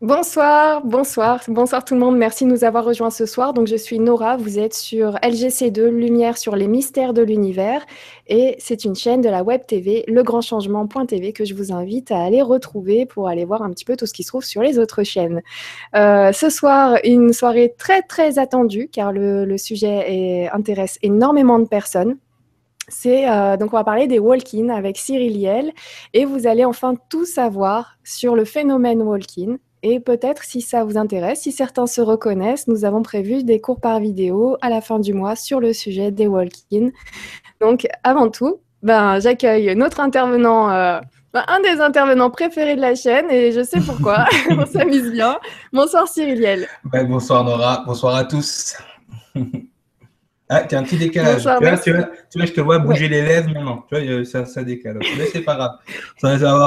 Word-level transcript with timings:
Bonsoir, 0.00 0.86
bonsoir, 0.86 1.42
bonsoir 1.48 1.84
tout 1.84 1.94
le 1.94 1.98
monde. 1.98 2.16
Merci 2.16 2.44
de 2.44 2.50
nous 2.50 2.62
avoir 2.62 2.84
rejoints 2.84 3.10
ce 3.10 3.26
soir. 3.26 3.52
Donc, 3.52 3.66
je 3.66 3.74
suis 3.74 3.98
Nora. 3.98 4.36
Vous 4.36 4.60
êtes 4.60 4.74
sur 4.74 5.14
LGC2, 5.16 5.88
Lumière 5.88 6.38
sur 6.38 6.54
les 6.54 6.68
mystères 6.68 7.12
de 7.12 7.20
l'univers. 7.20 7.84
Et 8.28 8.54
c'est 8.60 8.84
une 8.84 8.94
chaîne 8.94 9.22
de 9.22 9.28
la 9.28 9.42
web 9.42 9.62
TV, 9.66 10.04
legrandchangement.tv, 10.06 11.32
que 11.32 11.44
je 11.44 11.52
vous 11.52 11.72
invite 11.72 12.12
à 12.12 12.22
aller 12.22 12.42
retrouver 12.42 13.06
pour 13.06 13.26
aller 13.26 13.44
voir 13.44 13.62
un 13.62 13.70
petit 13.70 13.84
peu 13.84 13.96
tout 13.96 14.06
ce 14.06 14.14
qui 14.14 14.22
se 14.22 14.28
trouve 14.28 14.44
sur 14.44 14.62
les 14.62 14.78
autres 14.78 15.02
chaînes. 15.02 15.42
Euh, 15.96 16.30
ce 16.30 16.48
soir, 16.48 16.98
une 17.02 17.32
soirée 17.32 17.74
très, 17.76 18.02
très 18.02 18.38
attendue, 18.38 18.88
car 18.92 19.10
le, 19.10 19.56
sujet 19.58 20.48
intéresse 20.52 21.00
énormément 21.02 21.58
de 21.58 21.66
personnes. 21.66 22.18
C'est 22.86 23.28
euh, 23.28 23.56
donc 23.56 23.74
on 23.74 23.76
va 23.76 23.84
parler 23.84 24.06
des 24.06 24.20
walk-in 24.20 24.68
avec 24.70 24.96
Cyril 24.96 25.38
Liel 25.38 25.72
et 26.14 26.24
vous 26.24 26.46
allez 26.46 26.64
enfin 26.64 26.94
tout 27.10 27.26
savoir 27.26 27.98
sur 28.02 28.34
le 28.34 28.46
phénomène 28.46 29.02
walk-in 29.02 29.58
et 29.82 30.00
peut-être, 30.00 30.44
si 30.44 30.60
ça 30.60 30.84
vous 30.84 30.96
intéresse, 30.96 31.40
si 31.40 31.52
certains 31.52 31.86
se 31.86 32.00
reconnaissent, 32.00 32.68
nous 32.68 32.84
avons 32.84 33.02
prévu 33.02 33.44
des 33.44 33.60
cours 33.60 33.80
par 33.80 34.00
vidéo 34.00 34.56
à 34.60 34.68
la 34.70 34.80
fin 34.80 34.98
du 34.98 35.14
mois 35.14 35.36
sur 35.36 35.60
le 35.60 35.72
sujet 35.72 36.10
des 36.10 36.26
walk-in. 36.26 36.90
Donc, 37.60 37.86
avant 38.04 38.30
tout, 38.30 38.60
ben, 38.82 39.20
j'accueille 39.20 39.74
notre 39.76 40.00
intervenant, 40.00 40.70
euh, 40.70 41.00
ben, 41.32 41.44
un 41.48 41.60
des 41.60 41.80
intervenants 41.80 42.30
préférés 42.30 42.76
de 42.76 42.80
la 42.80 42.94
chaîne, 42.94 43.30
et 43.30 43.52
je 43.52 43.62
sais 43.62 43.80
pourquoi, 43.80 44.26
on 44.50 44.66
s'amuse 44.66 45.12
bien. 45.12 45.38
Bonsoir 45.72 46.08
Cyriliel. 46.08 46.66
bonsoir 47.06 47.44
Nora, 47.44 47.84
bonsoir 47.86 48.16
à 48.16 48.24
tous. 48.24 48.76
Ah, 50.50 50.62
tu 50.62 50.74
as 50.74 50.78
un 50.78 50.82
petit 50.82 50.96
décalage. 50.96 51.42
tu, 51.42 51.42
vois, 51.42 51.76
tu, 51.76 51.92
vois, 51.92 52.46
je 52.46 52.52
te 52.52 52.60
vois 52.60 52.78
bouger 52.78 53.08
les 53.08 53.20
lèvres 53.22 53.50
maintenant. 53.52 53.84
Tu 53.92 54.00
vois, 54.00 54.24
ça, 54.24 54.46
ça 54.46 54.62
décale. 54.62 54.98
Mais 55.00 55.26
c'est 55.26 55.42
pas 55.42 55.56
grave. 55.56 55.72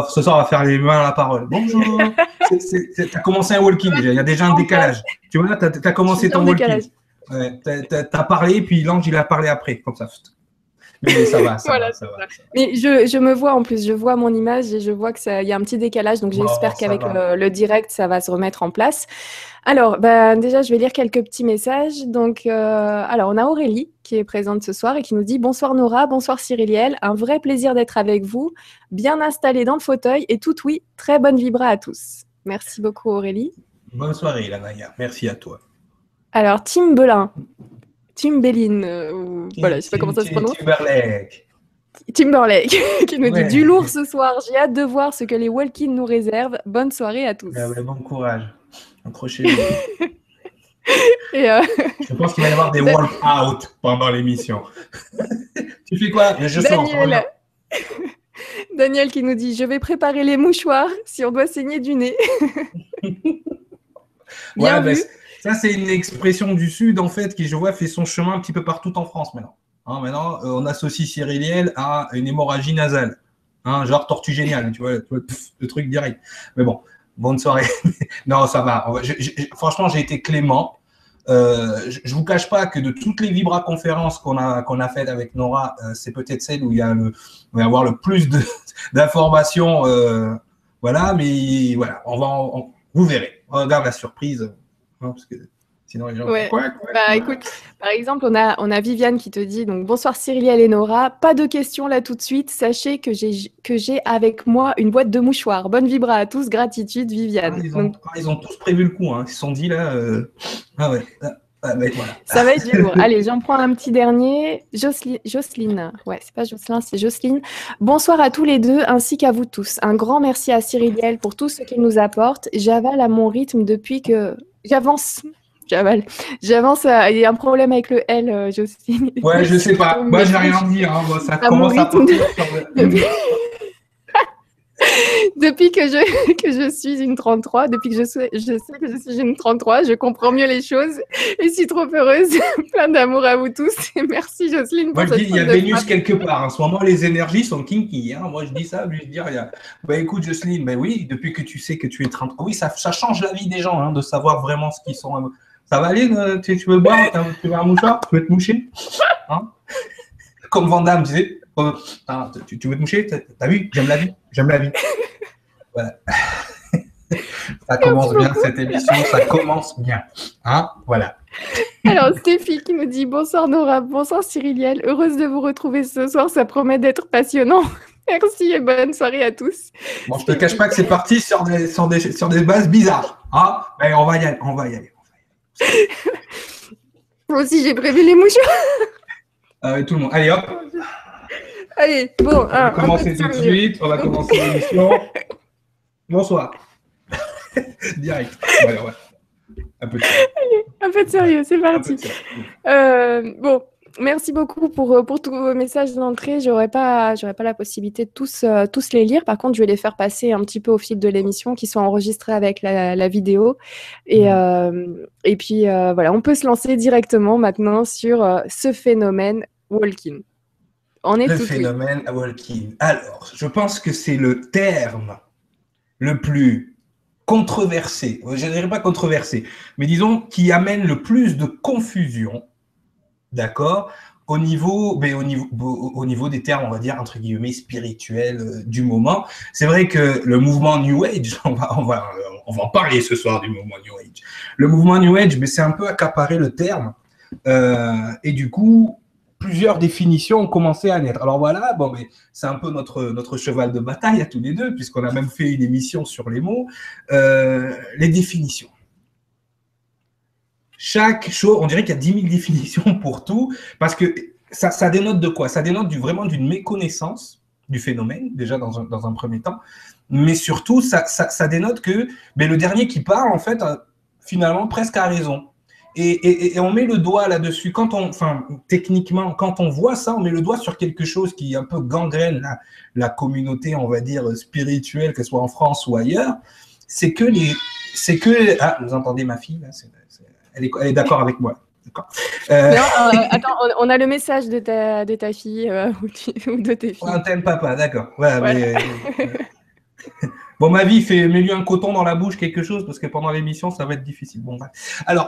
ce 0.10 0.22
soir, 0.22 0.38
on 0.38 0.42
va 0.42 0.46
faire 0.46 0.64
les 0.64 0.78
mains 0.78 1.00
à 1.00 1.04
la 1.04 1.12
parole. 1.12 1.48
Bonjour. 1.50 2.02
Tu 2.52 3.10
as 3.14 3.20
commencé 3.20 3.54
un 3.54 3.62
walking 3.62 3.92
déjà. 3.96 4.10
Il 4.10 4.16
y 4.16 4.20
a 4.20 4.24
déjà 4.24 4.46
un 4.48 4.56
décalage. 4.56 5.02
Tu 5.32 5.38
vois, 5.38 5.56
tu 5.56 5.66
as, 5.66 5.92
commencé 5.94 6.30
ton 6.30 6.46
walking. 6.46 6.82
Ouais, 7.30 7.60
tu 7.64 7.96
as, 7.96 8.24
parlé, 8.24 8.62
puis 8.62 8.84
l'ange, 8.84 9.08
il 9.08 9.16
a 9.16 9.24
parlé 9.24 9.48
après, 9.48 9.80
comme 9.80 9.96
ça. 9.96 10.10
Mais 11.02 11.26
ça 11.26 11.42
va, 11.42 11.58
ça, 11.58 11.72
va, 11.80 11.92
ça 11.94 12.06
va, 12.06 12.26
Mais 12.56 12.76
je, 12.76 13.08
je, 13.08 13.18
me 13.18 13.34
vois 13.34 13.54
en 13.54 13.64
plus, 13.64 13.86
je 13.86 13.94
vois 13.94 14.16
mon 14.16 14.34
image 14.34 14.74
et 14.74 14.80
je 14.80 14.92
vois 14.92 15.14
qu'il 15.14 15.44
y 15.44 15.52
a 15.52 15.56
un 15.56 15.62
petit 15.62 15.78
décalage. 15.78 16.22
Donc 16.22 16.34
j'espère 16.34 16.76
qu'avec 16.76 17.02
le, 17.04 17.50
direct, 17.50 17.92
ça 17.92 18.08
va 18.08 18.22
se 18.22 18.30
remettre 18.30 18.64
en 18.64 18.72
place. 18.72 19.08
Alors, 19.66 20.00
ben, 20.00 20.40
déjà, 20.40 20.62
je 20.62 20.72
vais 20.72 20.80
lire 20.80 20.92
quelques 20.92 21.24
petits 21.24 21.44
messages. 21.44 22.08
Donc, 22.08 22.46
euh, 22.46 23.06
alors, 23.08 23.30
on 23.30 23.38
a 23.38 23.46
Aurélie 23.46 23.92
qui 24.04 24.16
est 24.16 24.24
présente 24.24 24.64
ce 24.64 24.74
soir 24.74 24.96
et 24.96 25.02
qui 25.04 25.14
nous 25.14 25.24
dit 25.24 25.40
Bonsoir 25.40 25.76
Nora, 25.76 26.08
bonsoir 26.08 26.40
Cyriliel, 26.40 26.98
un 27.02 27.14
vrai 27.14 27.40
plaisir 27.40 27.76
d'être 27.76 27.98
avec 27.98 28.26
vous, 28.26 28.54
bien 28.92 29.22
installé 29.22 29.64
dans 29.64 29.76
le 29.76 29.80
fauteuil 29.80 30.26
et 30.30 30.40
tout 30.40 30.56
oui, 30.66 30.82
très 30.98 31.20
bonne 31.20 31.38
vibra 31.38 31.68
à 31.68 31.78
tous. 31.78 32.24
Merci 32.46 32.82
beaucoup 32.82 33.12
Aurélie. 33.12 33.54
Bonne 33.94 34.14
soirée 34.14 34.48
Lanaya, 34.48 34.94
merci 34.98 35.30
à 35.30 35.36
toi. 35.36 35.60
Alors, 36.34 36.64
Tim 36.64 36.94
Belin, 36.94 37.32
Tim 38.16 38.40
Bellin, 38.40 38.84
euh, 38.84 39.50
voilà, 39.58 39.78
je 39.78 39.82
sais 39.82 39.90
pas 39.90 39.98
comment 39.98 40.14
ça 40.14 40.26
se 40.26 40.32
prononce. 40.32 40.58
Timberlake. 40.58 41.48
Timberlake, 42.14 42.78
qui 43.08 43.20
nous 43.20 43.30
dit 43.30 43.44
du 43.46 43.64
lourd 43.64 43.88
ce 43.88 44.06
soir. 44.06 44.34
J'ai 44.48 44.56
hâte 44.58 44.74
de 44.74 44.84
voir 44.84 45.14
ce 45.14 45.24
que 45.24 45.36
les 45.36 45.50
walk 45.50 45.80
nous 45.82 46.06
réservent. 46.06 46.58
Bonne 46.66 46.92
soirée 46.92 47.28
à 47.28 47.36
tous. 47.36 47.54
Ah 47.58 47.68
bon 47.82 47.96
courage. 47.96 48.44
Accrochez-vous. 49.06 50.08
Euh, 51.36 51.62
je 52.10 52.14
pense 52.16 52.34
qu'il 52.34 52.44
va 52.44 52.50
y 52.50 52.54
avoir 52.54 52.72
des 52.72 52.82
walk-out 52.82 53.76
pendant 53.82 54.10
l'émission. 54.10 54.64
tu 55.86 55.98
fais 55.98 56.10
quoi? 56.10 56.36
Je 56.40 56.60
Daniel. 56.60 57.24
Daniel 58.76 59.12
qui 59.12 59.24
nous 59.24 59.36
dit 59.36 59.56
Je 59.56 59.64
vais 59.64 59.80
préparer 59.80 60.24
les 60.24 60.38
mouchoirs 60.38 60.90
si 61.06 61.24
on 61.24 61.32
doit 61.32 61.48
saigner 61.48 61.80
du 61.80 61.94
nez. 61.94 62.18
Bien 64.56 64.82
vu. 64.82 64.98
Ça, 65.42 65.56
c'est 65.56 65.74
une 65.74 65.90
expression 65.90 66.54
du 66.54 66.70
Sud, 66.70 67.00
en 67.00 67.10
fait, 67.10 67.34
qui, 67.34 67.48
je 67.48 67.56
vois, 67.56 67.74
fait 67.74 67.88
son 67.88 68.06
chemin 68.06 68.34
un 68.34 68.40
petit 68.40 68.54
peu 68.54 68.64
partout 68.64 68.96
en 68.96 69.06
France 69.06 69.34
maintenant. 69.34 69.56
Hein, 69.88 70.00
maintenant, 70.00 70.36
euh, 70.44 70.50
on 70.50 70.68
associe 70.68 71.10
Cyriliel 71.10 71.74
à 71.76 72.10
une 72.14 72.28
hémorragie 72.28 72.74
nasale. 72.74 73.18
Hein, 73.66 73.86
genre 73.86 74.06
tortue 74.06 74.34
géniale, 74.34 74.72
tu 74.72 74.82
vois, 74.82 74.92
le 74.92 75.68
truc 75.68 75.90
direct. 75.90 76.20
Mais 76.56 76.64
bon, 76.64 76.82
bonne 77.18 77.40
soirée. 77.40 77.66
non, 78.28 78.46
ça 78.46 78.62
va. 78.62 78.86
franchement, 79.56 79.90
j'ai 79.90 80.00
été 80.00 80.22
clément. 80.22 80.78
Euh, 81.30 81.90
je 81.90 82.14
ne 82.14 82.20
vous 82.20 82.24
cache 82.24 82.48
pas 82.48 82.68
que 82.68 82.80
de 82.80 82.92
toutes 82.92 83.20
les 83.22 83.32
Vibra 83.32 83.62
conférences 83.62 84.20
qu'on 84.20 84.38
a, 84.38 84.64
a 84.64 84.90
faites 84.90 85.10
avec 85.10 85.36
Nora, 85.36 85.76
euh, 85.84 85.94
c'est 85.94 86.12
peut-être 86.12 86.42
celle 86.42 86.64
où 86.64 86.72
il 86.72 86.80
y 86.80 86.82
a 86.82 86.94
le, 86.94 87.14
va 87.54 87.62
y 87.62 87.66
avoir 87.66 87.84
le 87.84 87.98
plus 87.98 88.28
d'informations. 88.94 89.84
voilà, 90.84 91.14
mais 91.16 91.74
voilà, 91.76 92.04
on 92.06 92.20
va, 92.20 92.68
vous 92.94 93.06
verrez. 93.06 93.44
On 93.50 93.58
regarde 93.58 93.86
la 93.86 93.92
surprise. 93.92 94.52
Hein, 95.02 95.12
parce 95.12 95.26
que 95.26 95.36
sinon 95.88 96.08
les 96.08 96.16
gens. 96.16 96.26
bah, 96.28 97.16
écoute, 97.16 97.40
par 97.80 97.90
exemple, 97.90 98.26
on 98.28 98.36
a, 98.36 98.56
on 98.60 98.72
a 98.72 98.82
Viviane 98.82 99.18
qui 99.18 99.32
te 99.32 99.40
dit 99.40 99.66
donc 99.66 99.86
bonsoir 99.86 100.16
Cyril 100.16 100.48
et 100.48 100.68
Nora. 100.68 101.10
Pas 101.10 101.34
de 101.34 101.46
questions 101.46 101.88
là 101.88 102.02
tout 102.02 102.16
de 102.16 102.22
suite. 102.22 102.50
Sachez 102.50 103.00
que 103.00 103.14
j'ai 103.14 103.52
que 103.64 103.78
j'ai 103.78 104.00
avec 104.06 104.48
moi 104.48 104.74
une 104.78 104.92
boîte 104.92 105.10
de 105.10 105.20
mouchoirs. 105.20 105.70
Bonne 105.70 105.88
vibra 105.88 106.16
à 106.16 106.26
tous, 106.26 106.50
gratitude 106.50 107.12
Viviane. 107.12 107.56
Ah, 107.58 107.62
ils, 107.64 107.78
ont, 107.78 107.92
ah, 108.04 108.10
ils, 108.16 108.30
ont, 108.30 108.36
tous 108.36 108.58
prévu 108.58 108.84
le 108.86 108.90
coup. 108.92 109.12
Hein. 109.14 109.26
Ils 109.28 109.32
se 109.32 109.40
sont 109.40 109.52
dit 109.52 109.68
là. 109.68 109.94
Euh, 109.96 110.32
ah 110.78 110.92
ouais. 110.92 111.04
Ah, 111.64 111.76
bah, 111.76 111.86
voilà. 111.94 112.18
Ça 112.26 112.44
va 112.44 112.56
être 112.56 112.68
du 112.68 112.76
lourd. 112.76 112.94
Allez, 113.00 113.22
j'en 113.22 113.40
prends 113.40 113.60
un 113.60 113.74
petit 113.76 113.92
dernier. 113.92 114.64
Jocelyne, 114.74 115.20
Jocelyne. 115.26 115.92
ouais, 116.08 116.20
c'est 116.22 116.34
pas 116.34 116.44
Jocelyne, 116.44 116.82
c'est 116.82 116.98
Jocelyne. 116.98 117.42
Bonsoir 117.80 118.20
à 118.20 118.32
tous 118.32 118.46
les 118.46 118.58
deux 118.58 118.82
ainsi 118.88 119.18
qu'à 119.18 119.32
vous 119.32 119.46
tous. 119.46 119.78
Un 119.84 119.94
grand 119.94 120.20
merci 120.20 120.52
à 120.52 120.60
Cyriliel 120.60 121.20
pour 121.20 121.36
tout 121.36 121.50
ce 121.50 121.62
qu'il 121.62 121.82
nous 121.82 122.00
apporte. 122.00 122.50
J'avale 122.54 123.00
à 123.00 123.08
mon 123.08 123.28
rythme 123.28 123.64
depuis 123.64 124.02
que 124.02 124.36
J'avance. 124.66 125.22
J'avale. 125.68 126.04
J'avance. 126.42 126.86
Il 126.86 127.18
y 127.18 127.26
a 127.26 127.30
un 127.30 127.34
problème 127.34 127.72
avec 127.72 127.90
le 127.90 128.04
L, 128.10 128.30
euh, 128.30 128.52
Jocelyne. 128.52 129.12
Ouais, 129.24 129.46
je 129.46 129.58
sais 129.58 129.76
pas. 129.76 130.02
Moi, 130.04 130.26
j'ai 130.26 130.36
rien 130.36 130.58
à 130.58 130.64
dire. 130.66 130.92
Hein. 130.92 131.20
ça 131.26 131.38
commence 131.38 131.78
à 131.78 131.90
depuis 135.36 135.72
que 135.72 135.88
je, 135.88 136.34
que 136.42 136.52
je 136.52 136.70
suis 136.70 137.00
une 137.00 137.16
33, 137.16 137.68
depuis 137.68 137.90
que 137.90 137.96
je, 137.96 138.04
sais, 138.04 138.30
je 138.34 138.40
sais 138.40 138.80
que 138.80 138.88
je 138.88 138.98
suis 138.98 139.20
une 139.20 139.36
33, 139.36 139.84
je 139.84 139.94
comprends 139.94 140.32
mieux 140.32 140.48
les 140.48 140.62
choses 140.62 141.00
et 141.40 141.50
suis 141.50 141.68
trop 141.68 141.86
heureuse. 141.94 142.32
Plein 142.74 142.90
d'amour 142.90 143.24
à 143.26 143.36
vous 143.36 143.50
tous 143.50 143.74
et 143.96 144.04
merci 144.04 144.52
Jocelyne 144.52 144.94
pour 144.94 145.04
Moi, 145.04 145.06
je 145.06 145.16
dis, 145.16 145.30
il 145.30 145.36
y 145.36 145.40
a 145.40 145.46
Vénus 145.46 145.84
quelque 145.84 146.14
part. 146.14 146.44
En 146.44 146.50
ce 146.50 146.62
moment, 146.62 146.80
les 146.82 147.06
énergies 147.06 147.44
sont 147.44 147.64
kinky. 147.64 148.14
Hein. 148.14 148.28
Moi, 148.30 148.46
je 148.46 148.54
dis 148.54 148.66
ça, 148.66 148.86
lui 148.86 149.02
il 149.04 149.14
y 149.14 149.20
a... 149.20 149.52
bah, 149.84 149.98
écoute 149.98 150.24
Jocelyne, 150.24 150.66
bah, 150.66 150.74
oui, 150.76 151.08
depuis 151.10 151.34
que 151.34 151.42
tu 151.42 151.60
sais 151.60 151.78
que 151.78 151.88
tu 151.88 152.04
es 152.04 152.10
33, 152.10 152.46
oui, 152.46 152.54
ça, 152.54 152.70
ça 152.70 152.92
change 152.92 153.22
la 153.22 153.34
vie 153.34 153.48
des 153.48 153.60
gens 153.60 153.80
hein, 153.80 153.92
de 153.92 154.02
savoir 154.02 154.42
vraiment 154.42 154.72
ce 154.72 154.80
qu'ils 154.86 154.96
sont. 154.96 155.32
Ça 155.66 155.80
va 155.80 155.88
aller 155.88 156.10
tu, 156.44 156.56
veux 156.68 156.80
boire 156.80 157.00
Tu 157.42 157.48
veux 157.48 157.56
un 157.56 157.64
mouchoir? 157.64 158.02
Tu 158.10 158.16
veux 158.16 158.26
te 158.26 158.32
moucher? 158.32 158.70
Hein? 159.30 159.50
Comme 160.50 160.68
Vandame, 160.68 161.04
tu 161.04 161.14
sais. 161.14 161.41
Oh, 161.56 161.74
tu, 162.48 162.58
tu 162.58 162.68
veux 162.68 162.76
te 162.76 162.80
moucher 162.80 163.08
T'as 163.08 163.48
vu 163.48 163.70
J'aime 163.74 163.88
la 163.88 163.98
vie. 163.98 164.14
J'aime 164.32 164.50
la 164.50 164.58
vie. 164.58 164.72
Voilà. 165.74 165.94
ça 167.70 167.78
commence 167.78 168.14
bien 168.14 168.34
cette 168.34 168.60
émission, 168.60 168.94
ça 169.10 169.22
commence 169.22 169.80
bien. 169.80 170.02
Hein 170.44 170.70
voilà. 170.86 171.18
Alors, 171.86 172.18
Stéphie 172.18 172.62
qui 172.62 172.74
nous 172.74 172.86
dit 172.86 173.06
bonsoir 173.06 173.48
Nora, 173.48 173.82
bonsoir 173.82 174.24
Cyriliel, 174.24 174.82
heureuse 174.86 175.18
de 175.18 175.26
vous 175.26 175.42
retrouver 175.42 175.84
ce 175.84 176.08
soir, 176.08 176.30
ça 176.30 176.46
promet 176.46 176.80
d'être 176.80 177.08
passionnant. 177.08 177.64
Merci 178.10 178.52
et 178.52 178.60
bonne 178.60 178.94
soirée 178.94 179.24
à 179.24 179.32
tous. 179.32 179.72
Bon, 180.08 180.18
je 180.20 180.26
te 180.26 180.32
cache 180.34 180.58
pas 180.58 180.68
que 180.68 180.76
c'est 180.76 180.88
parti 180.88 181.22
sur 181.22 181.44
des, 181.44 181.68
sur 181.68 181.88
des, 181.88 182.00
sur 182.00 182.28
des 182.28 182.42
bases 182.42 182.68
bizarres. 182.68 183.26
Hein 183.32 183.62
Mais 183.80 183.94
on 183.94 184.06
va 184.06 184.18
y 184.18 184.26
aller, 184.26 184.38
on 184.42 184.56
va 184.56 184.68
y 184.68 184.76
aller. 184.76 184.92
Moi 187.30 187.44
aussi, 187.44 187.64
j'ai 187.64 187.74
prévu 187.74 188.04
les 188.04 188.16
mouches. 188.16 188.34
Ah 189.62 189.82
tout 189.84 189.94
le 189.94 190.02
monde. 190.02 190.12
Allez, 190.14 190.32
hop. 190.32 190.42
Allez, 191.78 192.12
bon. 192.20 192.32
On 192.32 192.46
va 192.46 192.72
commencer 192.72 193.16
tout 193.16 193.28
de 193.28 193.34
suite. 193.34 193.78
On 193.82 193.88
va 193.88 193.98
commencer 193.98 194.36
l'émission. 194.36 194.92
Bonsoir. 196.10 196.52
Direct. 197.98 198.38
Un 199.82 199.88
peu 199.88 199.98
de 199.98 200.04
sérieux. 200.04 200.64
un 200.82 200.92
peu 200.92 201.06
de 201.06 201.10
sérieux, 201.10 201.42
c'est 201.44 201.58
parti. 201.58 201.96
Euh, 202.68 203.34
bon, 203.40 203.64
merci 204.00 204.32
beaucoup 204.32 204.70
pour, 204.70 205.06
pour 205.06 205.22
tous 205.22 205.32
vos 205.32 205.54
messages 205.54 205.96
d'entrée. 205.96 206.40
J'aurais 206.40 206.68
pas, 206.68 207.16
j'aurais 207.16 207.34
pas 207.34 207.44
la 207.44 207.54
possibilité 207.54 208.06
de 208.06 208.12
tous, 208.14 208.44
euh, 208.44 208.66
tous 208.68 208.94
les 208.94 209.06
lire. 209.06 209.26
Par 209.26 209.38
contre, 209.38 209.56
je 209.56 209.62
vais 209.62 209.68
les 209.68 209.78
faire 209.78 209.96
passer 209.96 210.32
un 210.32 210.42
petit 210.42 210.60
peu 210.60 210.72
au 210.72 210.78
fil 210.78 211.00
de 211.00 211.10
l'émission, 211.10 211.56
qui 211.56 211.68
sont 211.68 211.80
enregistrés 211.80 212.34
avec 212.34 212.62
la, 212.62 213.08
vidéo. 213.08 213.58
Et, 214.06 214.32
euh, 214.32 215.06
et 215.24 215.36
puis 215.36 215.64
voilà, 215.64 216.14
on 216.14 216.22
peut 216.22 216.36
se 216.36 216.46
lancer 216.46 216.76
directement 216.76 217.38
maintenant 217.38 217.86
sur 217.86 218.44
ce 218.48 218.72
phénomène 218.72 219.46
walking. 219.70 220.22
On 221.04 221.20
est 221.20 221.28
le 221.28 221.38
phénomène 221.38 222.04
walking. 222.14 222.76
Alors, 222.80 223.32
je 223.34 223.48
pense 223.48 223.80
que 223.80 223.92
c'est 223.92 224.18
le 224.18 224.42
terme 224.42 225.18
le 226.00 226.20
plus 226.20 226.76
controversé, 227.26 228.20
je 228.26 228.46
ne 228.46 228.52
dirais 228.52 228.70
pas 228.70 228.80
controversé, 228.80 229.46
mais 229.78 229.86
disons 229.86 230.20
qui 230.20 230.52
amène 230.52 230.86
le 230.86 231.02
plus 231.02 231.38
de 231.38 231.46
confusion, 231.46 232.44
d'accord, 233.32 233.92
au 234.28 234.38
niveau, 234.38 234.98
mais 235.00 235.14
au 235.14 235.24
niveau, 235.24 235.48
au 235.96 236.06
niveau 236.06 236.30
des 236.30 236.44
termes, 236.44 236.66
on 236.66 236.70
va 236.70 236.80
dire 236.80 236.98
entre 237.00 237.20
guillemets 237.20 237.52
spirituels 237.52 238.40
euh, 238.40 238.64
du 238.66 238.82
moment. 238.82 239.26
C'est 239.52 239.66
vrai 239.66 239.88
que 239.88 240.22
le 240.24 240.40
mouvement 240.40 240.78
New 240.80 241.04
Age, 241.04 241.40
on 241.46 241.54
va, 241.54 241.78
on 241.78 241.84
va, 241.84 242.10
on 242.48 242.54
va 242.54 242.64
en 242.64 242.70
parler 242.70 243.02
ce 243.02 243.16
soir 243.16 243.42
du 243.42 243.50
mouvement 243.50 243.76
New 243.86 243.98
Age. 243.98 244.22
Le 244.58 244.68
mouvement 244.68 245.00
New 245.00 245.16
Age, 245.18 245.38
mais 245.38 245.48
c'est 245.48 245.62
un 245.62 245.72
peu 245.72 245.88
accaparé 245.88 246.38
le 246.38 246.56
terme. 246.56 246.94
Euh, 247.48 248.12
et 248.24 248.32
du 248.32 248.50
coup, 248.50 249.01
plusieurs 249.42 249.80
définitions 249.80 250.40
ont 250.40 250.48
commencé 250.48 250.90
à 250.90 251.00
naître. 251.00 251.22
Alors 251.22 251.40
voilà, 251.40 251.74
bon, 251.74 251.92
mais 251.92 252.08
c'est 252.32 252.48
un 252.48 252.56
peu 252.56 252.70
notre, 252.70 253.38
cheval 253.38 253.74
de 253.74 253.80
bataille 253.80 254.22
à 254.22 254.26
tous 254.26 254.40
les 254.40 254.54
deux, 254.54 254.74
puisqu'on 254.76 255.04
a 255.04 255.12
même 255.12 255.28
fait 255.28 255.52
une 255.52 255.64
émission 255.64 256.06
sur 256.06 256.30
les 256.30 256.40
mots. 256.40 256.68
Euh, 257.12 257.76
les 257.98 258.08
définitions. 258.08 258.70
Chaque 260.78 261.30
chose, 261.30 261.58
on 261.60 261.68
dirait 261.68 261.84
qu'il 261.84 261.94
y 261.94 261.98
a 261.98 262.02
10 262.02 262.14
000 262.14 262.28
définitions 262.28 263.00
pour 263.02 263.26
tout, 263.26 263.54
parce 263.80 263.96
que 263.96 264.16
ça, 264.52 264.90
dénote 264.90 265.20
de 265.20 265.28
quoi? 265.28 265.50
Ça 265.50 265.62
dénote 265.62 265.94
vraiment 265.96 266.26
d'une 266.26 266.48
méconnaissance 266.48 267.42
du 267.68 267.80
phénomène, 267.80 268.36
déjà 268.36 268.58
dans 268.58 269.08
un, 269.08 269.14
premier 269.14 269.42
temps, 269.42 269.60
mais 270.10 270.36
surtout, 270.36 270.82
ça, 270.82 271.48
dénote 271.48 271.82
que 271.82 272.08
ben, 272.36 272.50
le 272.50 272.58
dernier 272.58 272.88
qui 272.88 273.02
parle, 273.02 273.32
en 273.32 273.40
fait, 273.40 273.64
finalement, 274.20 274.68
presque 274.68 274.98
a 274.98 275.08
raison. 275.08 275.51
Et, 275.96 276.12
et, 276.12 276.56
et, 276.56 276.60
on 276.60 276.72
met 276.72 276.86
le 276.86 276.98
doigt 276.98 277.28
là-dessus. 277.28 277.72
Quand 277.72 277.94
on, 277.94 278.10
enfin, 278.10 278.46
techniquement, 278.68 279.34
quand 279.34 279.60
on 279.60 279.70
voit 279.70 279.96
ça, 279.96 280.16
on 280.16 280.22
met 280.22 280.30
le 280.30 280.42
doigt 280.42 280.58
sur 280.58 280.78
quelque 280.78 281.04
chose 281.04 281.36
qui 281.36 281.56
un 281.56 281.66
peu 281.66 281.80
gangrène 281.80 282.40
la, 282.42 282.60
la 282.96 283.10
communauté, 283.10 283.76
on 283.76 283.88
va 283.88 284.00
dire, 284.00 284.26
spirituelle, 284.38 285.14
que 285.14 285.24
ce 285.24 285.30
soit 285.30 285.42
en 285.42 285.48
France 285.48 285.88
ou 285.88 285.98
ailleurs. 285.98 286.36
C'est 286.88 287.14
que 287.14 287.26
les, 287.26 287.54
c'est 287.94 288.18
que, 288.18 288.58
ah, 288.62 288.78
vous 288.82 288.94
entendez 288.94 289.26
ma 289.26 289.38
fille, 289.38 289.60
là, 289.60 289.70
elle 290.54 290.66
est, 290.66 290.72
elle 290.82 290.88
est 290.88 290.94
d'accord 290.94 291.22
avec 291.22 291.40
moi. 291.40 291.56
Euh... 292.50 292.72
Non, 292.72 292.78
euh, 292.78 293.28
attends, 293.32 293.56
on, 293.80 293.90
a 293.90 293.98
le 293.98 294.08
message 294.08 294.48
de 294.48 294.60
ta, 294.60 295.04
de 295.04 295.16
ta 295.16 295.34
fille 295.34 295.70
euh, 295.70 295.92
ou, 296.48 296.62
de 296.62 296.74
tes 296.74 296.94
filles. 296.94 297.10
On 297.10 297.20
t'aime 297.20 297.44
papa, 297.44 297.76
d'accord. 297.76 298.08
Ouais, 298.18 298.38
voilà. 298.38 298.54
mais, 298.54 298.76
euh, 298.76 300.28
Bon, 300.62 300.70
ma 300.70 300.84
vie, 300.84 301.02
fait, 301.02 301.28
mets-lui 301.28 301.52
un 301.52 301.64
coton 301.64 301.92
dans 301.92 302.04
la 302.04 302.14
bouche, 302.14 302.38
quelque 302.38 302.62
chose, 302.62 302.86
parce 302.86 303.00
que 303.00 303.08
pendant 303.08 303.32
l'émission, 303.32 303.72
ça 303.72 303.84
va 303.84 303.96
être 303.96 304.04
difficile. 304.04 304.44
Bon, 304.44 304.60
Alors, 305.08 305.28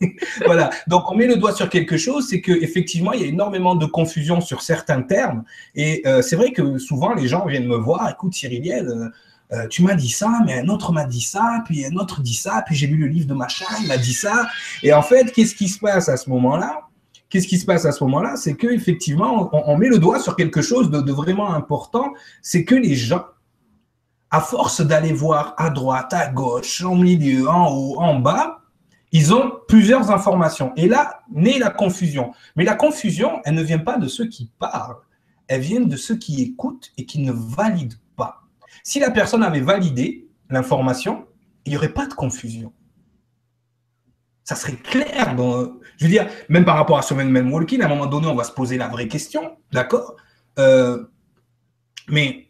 voilà. 0.44 0.70
Donc, 0.88 1.08
on 1.08 1.14
met 1.14 1.28
le 1.28 1.36
doigt 1.36 1.52
sur 1.52 1.68
quelque 1.68 1.96
chose, 1.96 2.26
c'est 2.28 2.40
qu'effectivement, 2.40 3.12
il 3.12 3.20
y 3.20 3.22
a 3.22 3.28
énormément 3.28 3.76
de 3.76 3.86
confusion 3.86 4.40
sur 4.40 4.60
certains 4.60 5.02
termes. 5.02 5.44
Et 5.76 6.02
euh, 6.04 6.20
c'est 6.20 6.34
vrai 6.34 6.50
que 6.50 6.78
souvent, 6.78 7.14
les 7.14 7.28
gens 7.28 7.46
viennent 7.46 7.68
me 7.68 7.76
voir, 7.76 8.10
écoute, 8.10 8.34
Cyriliel, 8.34 8.88
euh, 8.88 9.08
euh, 9.52 9.68
tu 9.68 9.84
m'as 9.84 9.94
dit 9.94 10.10
ça, 10.10 10.40
mais 10.44 10.58
un 10.58 10.66
autre 10.66 10.90
m'a 10.90 11.04
dit 11.04 11.20
ça, 11.20 11.62
puis 11.64 11.86
un 11.86 11.94
autre 11.94 12.20
dit 12.20 12.34
ça, 12.34 12.64
puis 12.66 12.74
j'ai 12.74 12.88
lu 12.88 12.96
le 12.96 13.06
livre 13.06 13.28
de 13.28 13.34
machin, 13.34 13.66
il 13.82 13.86
m'a 13.86 13.98
dit 13.98 14.14
ça. 14.14 14.48
Et 14.82 14.92
en 14.92 15.02
fait, 15.02 15.30
qu'est-ce 15.30 15.54
qui 15.54 15.68
se 15.68 15.78
passe 15.78 16.08
à 16.08 16.16
ce 16.16 16.28
moment-là? 16.28 16.88
Qu'est-ce 17.30 17.46
qui 17.46 17.58
se 17.58 17.66
passe 17.66 17.84
à 17.84 17.92
ce 17.92 18.02
moment-là? 18.02 18.34
C'est 18.34 18.56
qu'effectivement, 18.56 19.48
on, 19.52 19.62
on 19.64 19.76
met 19.76 19.88
le 19.88 20.00
doigt 20.00 20.18
sur 20.18 20.34
quelque 20.34 20.60
chose 20.60 20.90
de, 20.90 21.00
de 21.00 21.12
vraiment 21.12 21.54
important, 21.54 22.14
c'est 22.42 22.64
que 22.64 22.74
les 22.74 22.96
gens 22.96 23.22
à 24.32 24.40
force 24.40 24.80
d'aller 24.80 25.12
voir 25.12 25.54
à 25.58 25.68
droite, 25.68 26.14
à 26.14 26.28
gauche, 26.28 26.82
en 26.82 26.96
milieu, 26.96 27.48
en 27.48 27.70
haut, 27.70 28.00
en 28.00 28.18
bas, 28.18 28.62
ils 29.12 29.34
ont 29.34 29.52
plusieurs 29.68 30.10
informations. 30.10 30.72
Et 30.74 30.88
là, 30.88 31.20
naît 31.30 31.58
la 31.58 31.68
confusion. 31.68 32.32
Mais 32.56 32.64
la 32.64 32.74
confusion, 32.74 33.42
elle 33.44 33.54
ne 33.54 33.62
vient 33.62 33.78
pas 33.78 33.98
de 33.98 34.08
ceux 34.08 34.26
qui 34.26 34.50
parlent, 34.58 34.96
elle 35.48 35.60
vient 35.60 35.82
de 35.82 35.96
ceux 35.96 36.16
qui 36.16 36.40
écoutent 36.40 36.92
et 36.96 37.04
qui 37.04 37.20
ne 37.20 37.30
valident 37.30 37.98
pas. 38.16 38.40
Si 38.82 38.98
la 38.98 39.10
personne 39.10 39.42
avait 39.42 39.60
validé 39.60 40.26
l'information, 40.48 41.26
il 41.66 41.70
n'y 41.70 41.76
aurait 41.76 41.92
pas 41.92 42.06
de 42.06 42.14
confusion. 42.14 42.72
Ça 44.44 44.54
serait 44.54 44.76
clair. 44.76 45.36
Je 45.98 46.04
veux 46.04 46.10
dire, 46.10 46.26
même 46.48 46.64
par 46.64 46.76
rapport 46.76 46.96
à 46.96 47.02
ce 47.02 47.12
Man 47.12 47.52
Walking, 47.52 47.82
à 47.82 47.84
un 47.84 47.88
moment 47.88 48.06
donné, 48.06 48.28
on 48.28 48.34
va 48.34 48.44
se 48.44 48.52
poser 48.52 48.78
la 48.78 48.88
vraie 48.88 49.08
question, 49.08 49.58
d'accord? 49.72 50.16
Euh, 50.58 51.04
Mais 52.08 52.48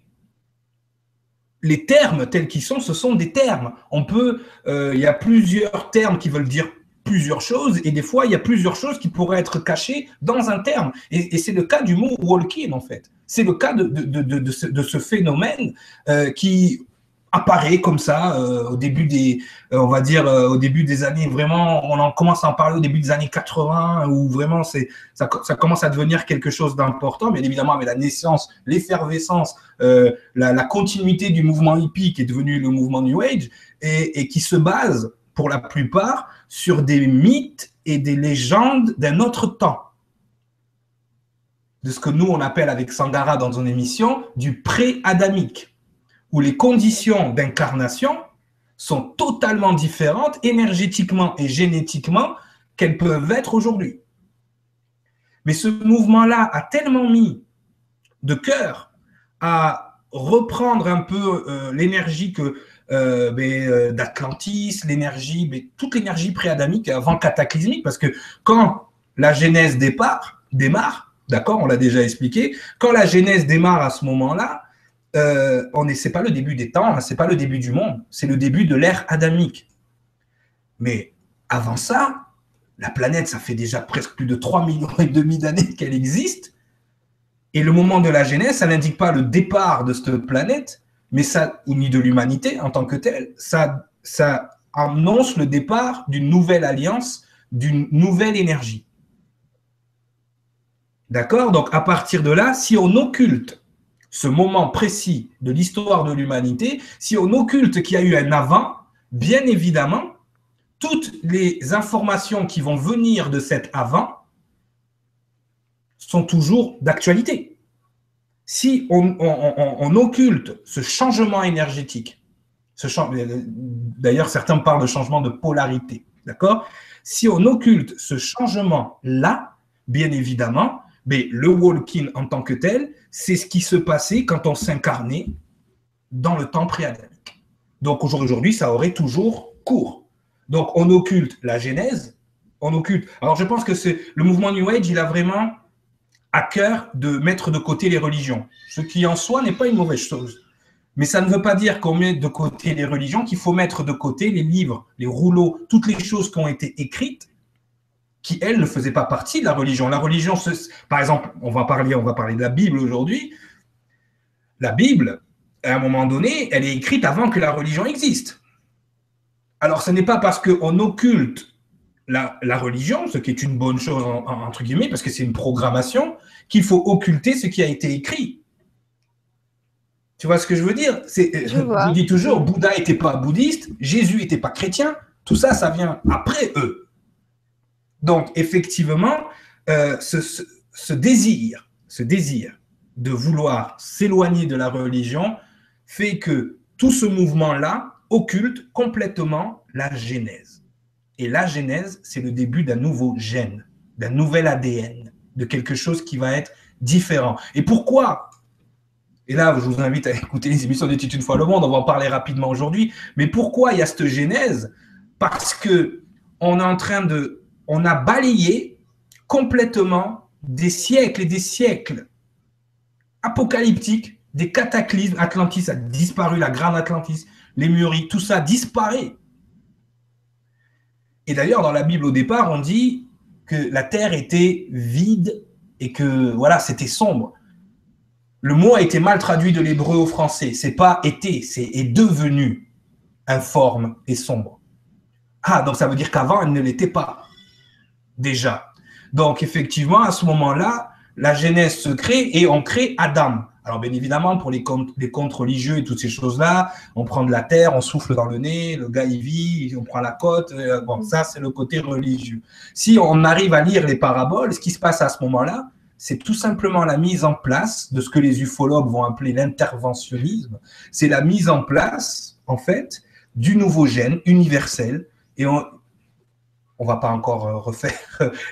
les 1.62 1.86
termes 1.86 2.26
tels 2.26 2.48
qu'ils 2.48 2.62
sont, 2.62 2.80
ce 2.80 2.94
sont 2.94 3.14
des 3.14 3.32
termes. 3.32 3.72
On 3.90 4.04
peut, 4.04 4.40
euh, 4.66 4.92
il 4.94 5.00
y 5.00 5.06
a 5.06 5.12
plusieurs 5.12 5.90
termes 5.90 6.18
qui 6.18 6.28
veulent 6.28 6.48
dire 6.48 6.68
plusieurs 7.04 7.40
choses, 7.40 7.80
et 7.84 7.90
des 7.90 8.02
fois, 8.02 8.26
il 8.26 8.32
y 8.32 8.34
a 8.34 8.38
plusieurs 8.38 8.76
choses 8.76 8.98
qui 8.98 9.08
pourraient 9.08 9.40
être 9.40 9.58
cachées 9.58 10.08
dans 10.22 10.50
un 10.50 10.60
terme. 10.60 10.92
Et, 11.10 11.36
c'est 11.38 11.52
le 11.52 11.64
cas 11.64 11.82
du 11.82 11.96
mot 11.96 12.16
walking, 12.20 12.72
en 12.72 12.80
fait. 12.80 13.10
C'est 13.26 13.42
le 13.42 13.54
cas 13.54 13.72
de, 13.72 13.84
de, 13.84 14.22
de, 14.22 14.38
de 14.38 14.50
ce, 14.50 14.82
ce, 14.82 14.98
phénomène 14.98 15.74
euh, 16.08 16.30
qui, 16.30 16.86
apparaît 17.32 17.80
comme 17.80 17.98
ça 17.98 18.36
euh, 18.36 18.68
au 18.68 18.76
début 18.76 19.06
des, 19.06 19.40
euh, 19.72 19.78
on 19.78 19.88
va 19.88 20.02
dire 20.02 20.26
euh, 20.26 20.48
au 20.48 20.58
début 20.58 20.84
des 20.84 21.02
années 21.02 21.26
vraiment, 21.26 21.84
on 21.90 21.98
en 21.98 22.12
commence 22.12 22.44
à 22.44 22.50
en 22.50 22.52
parler 22.52 22.76
au 22.76 22.80
début 22.80 23.00
des 23.00 23.10
années 23.10 23.30
80 23.30 24.06
où 24.08 24.28
vraiment 24.28 24.62
c'est 24.62 24.88
ça, 25.14 25.26
commence 25.26 25.82
à 25.82 25.88
devenir 25.88 26.26
quelque 26.26 26.50
chose 26.50 26.76
d'important. 26.76 27.30
Bien 27.30 27.42
évidemment, 27.42 27.72
avec 27.72 27.86
la 27.86 27.94
naissance, 27.94 28.50
l'effervescence, 28.66 29.56
la, 30.34 30.64
continuité 30.64 31.30
du 31.30 31.42
mouvement 31.42 31.76
hippie 31.76 32.12
qui 32.12 32.22
est 32.22 32.26
devenu 32.26 32.60
le 32.60 32.68
mouvement 32.68 33.02
New 33.02 33.20
Age 33.20 33.48
et, 33.80 34.20
et 34.20 34.28
qui 34.28 34.40
se 34.40 34.56
base 34.56 35.12
pour 35.34 35.48
la 35.48 35.58
plupart 35.58 36.28
sur 36.48 36.82
des 36.82 37.06
mythes 37.06 37.72
et 37.86 37.98
des 37.98 38.14
légendes 38.14 38.94
d'un 38.98 39.18
autre 39.20 39.46
temps 39.46 39.80
de 41.82 41.90
ce 41.90 41.98
que 41.98 42.10
nous 42.10 42.26
on 42.26 42.40
appelle 42.40 42.68
avec 42.68 42.92
Sangara 42.92 43.36
dans 43.36 43.52
une 43.52 43.66
émission 43.66 44.24
du 44.36 44.62
pré-adamique 44.62 45.71
où 46.32 46.40
les 46.40 46.56
conditions 46.56 47.30
d'incarnation 47.30 48.18
sont 48.76 49.02
totalement 49.02 49.74
différentes 49.74 50.38
énergétiquement 50.42 51.36
et 51.36 51.46
génétiquement 51.46 52.34
qu'elles 52.76 52.98
peuvent 52.98 53.30
être 53.30 53.54
aujourd'hui. 53.54 54.00
Mais 55.44 55.52
ce 55.52 55.68
mouvement-là 55.68 56.50
a 56.52 56.62
tellement 56.62 57.08
mis 57.08 57.44
de 58.22 58.34
cœur 58.34 58.92
à 59.40 59.98
reprendre 60.10 60.88
un 60.88 61.02
peu 61.02 61.44
euh, 61.48 61.72
l'énergie 61.72 62.34
euh, 62.38 62.52
euh, 62.90 63.92
d'Atlantis, 63.92 64.80
l'énergie, 64.86 65.70
toute 65.76 65.94
l'énergie 65.94 66.32
préadamique 66.32 66.88
avant 66.88 67.16
cataclysmique, 67.16 67.82
parce 67.82 67.98
que 67.98 68.14
quand 68.44 68.88
la 69.16 69.32
genèse 69.32 69.78
démarre, 69.78 70.42
d'accord, 71.28 71.60
on 71.62 71.66
l'a 71.66 71.76
déjà 71.76 72.02
expliqué, 72.02 72.56
quand 72.78 72.92
la 72.92 73.06
genèse 73.06 73.46
démarre 73.46 73.82
à 73.82 73.90
ce 73.90 74.04
moment-là, 74.04 74.61
euh, 75.14 75.68
on 75.74 75.84
n'est, 75.84 75.94
c'est 75.94 76.12
pas 76.12 76.22
le 76.22 76.30
début 76.30 76.54
des 76.54 76.70
temps, 76.70 76.94
hein, 76.94 77.00
c'est 77.00 77.16
pas 77.16 77.26
le 77.26 77.36
début 77.36 77.58
du 77.58 77.72
monde, 77.72 78.02
c'est 78.10 78.26
le 78.26 78.36
début 78.36 78.64
de 78.64 78.74
l'ère 78.74 79.04
adamique. 79.08 79.68
Mais 80.78 81.14
avant 81.48 81.76
ça, 81.76 82.26
la 82.78 82.90
planète, 82.90 83.28
ça 83.28 83.38
fait 83.38 83.54
déjà 83.54 83.80
presque 83.80 84.14
plus 84.16 84.26
de 84.26 84.34
3 84.34 84.66
millions 84.66 84.98
et 84.98 85.06
demi 85.06 85.38
d'années 85.38 85.74
qu'elle 85.78 85.94
existe. 85.94 86.54
Et 87.54 87.62
le 87.62 87.72
moment 87.72 88.00
de 88.00 88.08
la 88.08 88.24
genèse, 88.24 88.56
ça 88.56 88.66
n'indique 88.66 88.96
pas 88.96 89.12
le 89.12 89.22
départ 89.22 89.84
de 89.84 89.92
cette 89.92 90.16
planète, 90.26 90.82
mais 91.10 91.22
ça, 91.22 91.62
ni 91.66 91.90
de 91.90 91.98
l'humanité 91.98 92.58
en 92.60 92.70
tant 92.70 92.86
que 92.86 92.96
telle, 92.96 93.32
ça, 93.36 93.86
ça 94.02 94.50
annonce 94.72 95.36
le 95.36 95.44
départ 95.44 96.06
d'une 96.08 96.30
nouvelle 96.30 96.64
alliance, 96.64 97.26
d'une 97.52 97.88
nouvelle 97.92 98.36
énergie. 98.36 98.86
D'accord? 101.10 101.52
Donc 101.52 101.68
à 101.74 101.82
partir 101.82 102.22
de 102.22 102.30
là, 102.30 102.54
si 102.54 102.78
on 102.78 102.96
occulte 102.96 103.61
ce 104.12 104.28
moment 104.28 104.68
précis 104.68 105.30
de 105.40 105.50
l'histoire 105.50 106.04
de 106.04 106.12
l'humanité, 106.12 106.80
si 106.98 107.16
on 107.16 107.32
occulte 107.32 107.82
qu'il 107.82 107.94
y 107.94 107.96
a 107.96 108.02
eu 108.02 108.14
un 108.14 108.30
avant, 108.30 108.76
bien 109.10 109.40
évidemment, 109.46 110.02
toutes 110.78 111.12
les 111.24 111.72
informations 111.72 112.46
qui 112.46 112.60
vont 112.60 112.76
venir 112.76 113.30
de 113.30 113.40
cet 113.40 113.70
avant 113.72 114.18
sont 115.96 116.24
toujours 116.24 116.76
d'actualité. 116.82 117.56
Si 118.44 118.86
on, 118.90 119.96
occulte 119.96 120.60
ce 120.64 120.82
changement 120.82 121.42
énergétique, 121.42 122.22
ce 122.74 122.88
d'ailleurs 123.98 124.28
certains 124.28 124.58
parlent 124.58 124.82
de 124.82 124.86
changement 124.86 125.22
de 125.22 125.30
polarité, 125.30 126.04
d'accord? 126.26 126.66
Si 127.02 127.28
on 127.28 127.46
occulte 127.46 127.94
ce 127.98 128.18
changement-là, 128.18 129.56
bien 129.88 130.10
évidemment, 130.10 130.82
mais 131.06 131.28
le 131.30 131.48
walking 131.48 132.10
en 132.14 132.26
tant 132.26 132.42
que 132.42 132.54
tel, 132.54 132.92
c'est 133.12 133.36
ce 133.36 133.46
qui 133.46 133.60
se 133.60 133.76
passait 133.76 134.24
quand 134.24 134.46
on 134.46 134.56
s'incarnait 134.56 135.26
dans 136.10 136.36
le 136.36 136.46
temps 136.46 136.66
préadamique. 136.66 137.44
Donc 137.82 138.02
aujourd'hui, 138.02 138.52
ça 138.52 138.72
aurait 138.72 138.94
toujours 138.94 139.52
cours. 139.64 140.08
Donc 140.48 140.70
on 140.74 140.90
occulte 140.90 141.38
la 141.42 141.58
genèse, 141.58 142.18
on 142.60 142.72
occulte. 142.72 143.08
Alors 143.20 143.36
je 143.36 143.44
pense 143.44 143.64
que 143.64 143.74
c'est 143.74 144.00
le 144.14 144.24
mouvement 144.24 144.50
New 144.50 144.68
Age, 144.68 144.88
il 144.88 144.98
a 144.98 145.04
vraiment 145.04 145.52
à 146.32 146.42
cœur 146.42 146.88
de 146.94 147.18
mettre 147.18 147.50
de 147.50 147.58
côté 147.58 147.90
les 147.90 147.98
religions, 147.98 148.46
ce 148.70 148.80
qui 148.80 149.04
en 149.04 149.14
soi 149.14 149.42
n'est 149.42 149.52
pas 149.52 149.68
une 149.68 149.76
mauvaise 149.76 150.00
chose. 150.00 150.40
Mais 150.96 151.04
ça 151.04 151.20
ne 151.20 151.28
veut 151.28 151.42
pas 151.42 151.54
dire 151.54 151.80
qu'on 151.80 151.94
met 151.94 152.14
de 152.14 152.28
côté 152.28 152.74
les 152.74 152.84
religions, 152.86 153.24
qu'il 153.24 153.38
faut 153.38 153.52
mettre 153.52 153.82
de 153.82 153.92
côté 153.92 154.30
les 154.30 154.42
livres, 154.42 154.86
les 154.98 155.06
rouleaux, 155.06 155.58
toutes 155.68 155.86
les 155.86 156.02
choses 156.02 156.30
qui 156.30 156.38
ont 156.38 156.48
été 156.48 156.80
écrites 156.80 157.28
qui, 158.22 158.38
elle, 158.40 158.60
ne 158.60 158.66
faisait 158.66 158.92
pas 158.92 159.04
partie 159.04 159.40
de 159.40 159.44
la 159.44 159.52
religion. 159.52 159.88
La 159.88 159.98
religion, 159.98 160.34
par 160.88 161.00
exemple, 161.00 161.30
on 161.42 161.50
va 161.50 161.64
parler, 161.64 161.94
on 161.94 162.02
va 162.02 162.14
parler 162.14 162.34
de 162.34 162.40
la 162.40 162.48
Bible 162.48 162.78
aujourd'hui. 162.78 163.34
La 164.60 164.72
Bible, 164.72 165.20
à 165.64 165.74
un 165.74 165.78
moment 165.78 166.06
donné, 166.06 166.48
elle 166.52 166.64
est 166.64 166.74
écrite 166.74 167.04
avant 167.04 167.30
que 167.30 167.40
la 167.40 167.50
religion 167.50 167.84
existe. 167.84 168.40
Alors, 169.60 169.82
ce 169.82 169.90
n'est 169.90 170.04
pas 170.04 170.18
parce 170.18 170.38
qu'on 170.38 170.78
occulte 170.78 171.48
la, 172.08 172.38
la, 172.42 172.58
religion, 172.58 173.06
ce 173.06 173.18
qui 173.18 173.30
est 173.30 173.42
une 173.42 173.58
bonne 173.58 173.78
chose, 173.78 174.04
entre 174.04 174.62
guillemets, 174.62 174.88
parce 174.88 175.02
que 175.02 175.10
c'est 175.10 175.22
une 175.24 175.32
programmation, 175.32 176.16
qu'il 176.48 176.62
faut 176.64 176.82
occulter 176.86 177.34
ce 177.34 177.46
qui 177.46 177.62
a 177.62 177.66
été 177.66 177.92
écrit. 177.92 178.42
Tu 180.18 180.28
vois 180.28 180.38
ce 180.38 180.46
que 180.46 180.54
je 180.54 180.62
veux 180.62 180.74
dire? 180.74 181.00
C'est, 181.08 181.48
Je 181.48 181.58
vous 181.58 181.92
dis 181.92 182.06
toujours, 182.06 182.40
Bouddha 182.40 182.76
n'était 182.76 182.94
pas 182.94 183.16
bouddhiste, 183.16 183.70
Jésus 183.80 184.18
n'était 184.18 184.38
pas 184.38 184.50
chrétien. 184.50 184.94
Tout 185.24 185.34
ça, 185.34 185.54
ça 185.54 185.70
vient 185.70 186.00
après 186.08 186.52
eux. 186.56 186.81
Donc, 188.02 188.30
effectivement, 188.34 189.24
euh, 189.70 189.96
ce, 190.00 190.92
désir, 190.92 191.68
ce 191.88 192.02
désir 192.02 192.58
de 192.96 193.10
vouloir 193.10 193.76
s'éloigner 193.80 194.46
de 194.46 194.56
la 194.56 194.68
religion 194.68 195.36
fait 195.86 196.18
que 196.18 196.58
tout 196.76 196.90
ce 196.90 197.06
mouvement-là 197.06 197.94
occulte 198.10 198.72
complètement 198.72 199.64
la 199.72 199.94
Genèse. 199.94 200.64
Et 201.18 201.28
la 201.28 201.46
Genèse, 201.46 202.00
c'est 202.02 202.20
le 202.20 202.32
début 202.32 202.64
d'un 202.64 202.76
nouveau 202.76 203.14
gène, 203.16 203.64
d'un 203.98 204.10
nouvel 204.10 204.46
ADN, 204.46 205.12
de 205.36 205.44
quelque 205.44 205.74
chose 205.74 206.04
qui 206.04 206.16
va 206.16 206.32
être 206.32 206.52
différent. 206.80 207.36
Et 207.54 207.62
pourquoi 207.62 208.30
Et 209.28 209.34
là, 209.34 209.54
je 209.54 209.64
vous 209.64 209.80
invite 209.80 210.06
à 210.08 210.10
écouter 210.10 210.48
les 210.48 210.64
émissions 210.64 210.88
d'Études 210.88 211.14
une 211.14 211.22
fois 211.22 211.36
le 211.36 211.44
monde, 211.44 211.62
on 211.64 211.70
va 211.70 211.78
en 211.78 211.84
parler 211.84 212.08
rapidement 212.08 212.48
aujourd'hui. 212.48 212.92
Mais 213.16 213.28
pourquoi 213.28 213.72
il 213.72 213.78
y 213.78 213.82
a 213.82 213.86
cette 213.86 214.06
Genèse? 214.06 214.74
Parce 215.18 215.54
que 215.54 216.02
on 216.40 216.58
est 216.58 216.64
en 216.64 216.76
train 216.76 217.02
de, 217.02 217.41
on 217.66 217.84
a 217.84 217.94
balayé 217.94 218.78
complètement 219.26 220.28
des 220.42 220.70
siècles 220.70 221.22
et 221.22 221.26
des 221.26 221.38
siècles 221.38 222.08
apocalyptiques, 223.22 224.18
des 224.34 224.50
cataclysmes. 224.50 225.16
Atlantis 225.18 225.70
a 225.70 225.74
disparu, 225.74 226.38
la 226.38 226.50
grande 226.50 226.76
Atlantis, 226.76 227.26
les 227.56 227.68
Muries, 227.68 228.08
tout 228.08 228.20
ça 228.20 228.40
disparaît. 228.40 229.16
Et 231.26 231.34
d'ailleurs, 231.34 231.62
dans 231.62 231.72
la 231.72 231.82
Bible, 231.82 232.04
au 232.04 232.10
départ, 232.10 232.50
on 232.50 232.58
dit 232.58 233.08
que 233.46 233.70
la 233.70 233.84
terre 233.84 234.12
était 234.12 234.66
vide 234.70 235.44
et 235.78 235.92
que 235.92 236.32
voilà, 236.32 236.58
c'était 236.58 236.86
sombre. 236.86 237.34
Le 238.40 238.54
mot 238.54 238.74
a 238.74 238.80
été 238.80 238.98
mal 238.98 239.18
traduit 239.18 239.52
de 239.52 239.60
l'hébreu 239.60 239.96
au 239.96 240.06
français. 240.06 240.52
C'est 240.52 240.72
pas 240.72 241.00
été, 241.04 241.42
c'est 241.42 241.70
est 241.72 241.84
devenu 241.84 242.72
informe 243.28 243.96
et 244.08 244.16
sombre. 244.16 244.60
Ah, 245.44 245.62
donc 245.62 245.76
ça 245.76 245.86
veut 245.86 245.94
dire 245.94 246.10
qu'avant, 246.10 246.42
elle 246.42 246.52
ne 246.52 246.60
l'était 246.60 246.88
pas 246.88 247.22
déjà. 248.18 248.72
Donc 249.12 249.42
effectivement, 249.42 250.02
à 250.02 250.10
ce 250.10 250.24
moment-là, 250.26 250.90
la 251.16 251.34
Genèse 251.34 251.78
se 251.78 251.90
crée 251.90 252.30
et 252.32 252.46
on 252.46 252.62
crée 252.62 252.94
Adam. 252.98 253.44
Alors 253.64 253.78
bien 253.78 253.92
évidemment, 253.92 254.38
pour 254.38 254.50
les 254.50 254.64
contes, 254.64 254.88
les 254.96 255.10
contes 255.10 255.34
religieux 255.34 255.78
et 255.78 255.84
toutes 255.84 256.00
ces 256.00 256.08
choses-là, 256.08 256.72
on 256.96 257.04
prend 257.04 257.24
de 257.24 257.30
la 257.30 257.42
terre, 257.42 257.76
on 257.76 257.80
souffle 257.80 258.14
dans 258.14 258.24
le 258.24 258.38
nez, 258.38 258.76
le 258.76 258.88
gars 258.88 259.04
il 259.04 259.20
vit, 259.20 259.74
on 259.78 259.84
prend 259.84 260.00
la 260.00 260.12
côte. 260.12 260.50
euh, 260.52 260.80
Bon, 260.80 261.02
ça 261.02 261.22
c'est 261.22 261.38
le 261.38 261.50
côté 261.50 261.78
religieux. 261.78 262.40
Si 262.74 262.98
on 263.00 263.22
arrive 263.24 263.54
à 263.54 263.60
lire 263.60 263.86
les 263.86 263.96
paraboles, 263.96 264.52
ce 264.52 264.58
qui 264.60 264.70
se 264.70 264.78
passe 264.80 265.00
à 265.00 265.08
ce 265.08 265.22
moment-là, 265.22 265.70
c'est 265.96 266.18
tout 266.18 266.34
simplement 266.34 266.84
la 266.84 266.98
mise 266.98 267.24
en 267.24 267.34
place 267.34 267.92
de 267.92 268.00
ce 268.00 268.10
que 268.10 268.18
les 268.18 268.42
ufologues 268.42 268.88
vont 268.88 269.04
appeler 269.04 269.32
l'interventionnisme. 269.32 270.58
C'est 270.90 271.06
la 271.06 271.20
mise 271.20 271.48
en 271.48 271.62
place, 271.62 272.40
en 272.48 272.56
fait, 272.56 273.02
du 273.36 273.54
nouveau 273.54 273.86
gène 273.86 274.18
universel. 274.26 275.06
Et 275.38 275.46
on 275.46 275.64
on 276.78 276.84
va 276.84 276.96
pas 276.96 277.10
encore 277.10 277.46
euh, 277.46 277.56
refaire 277.56 277.92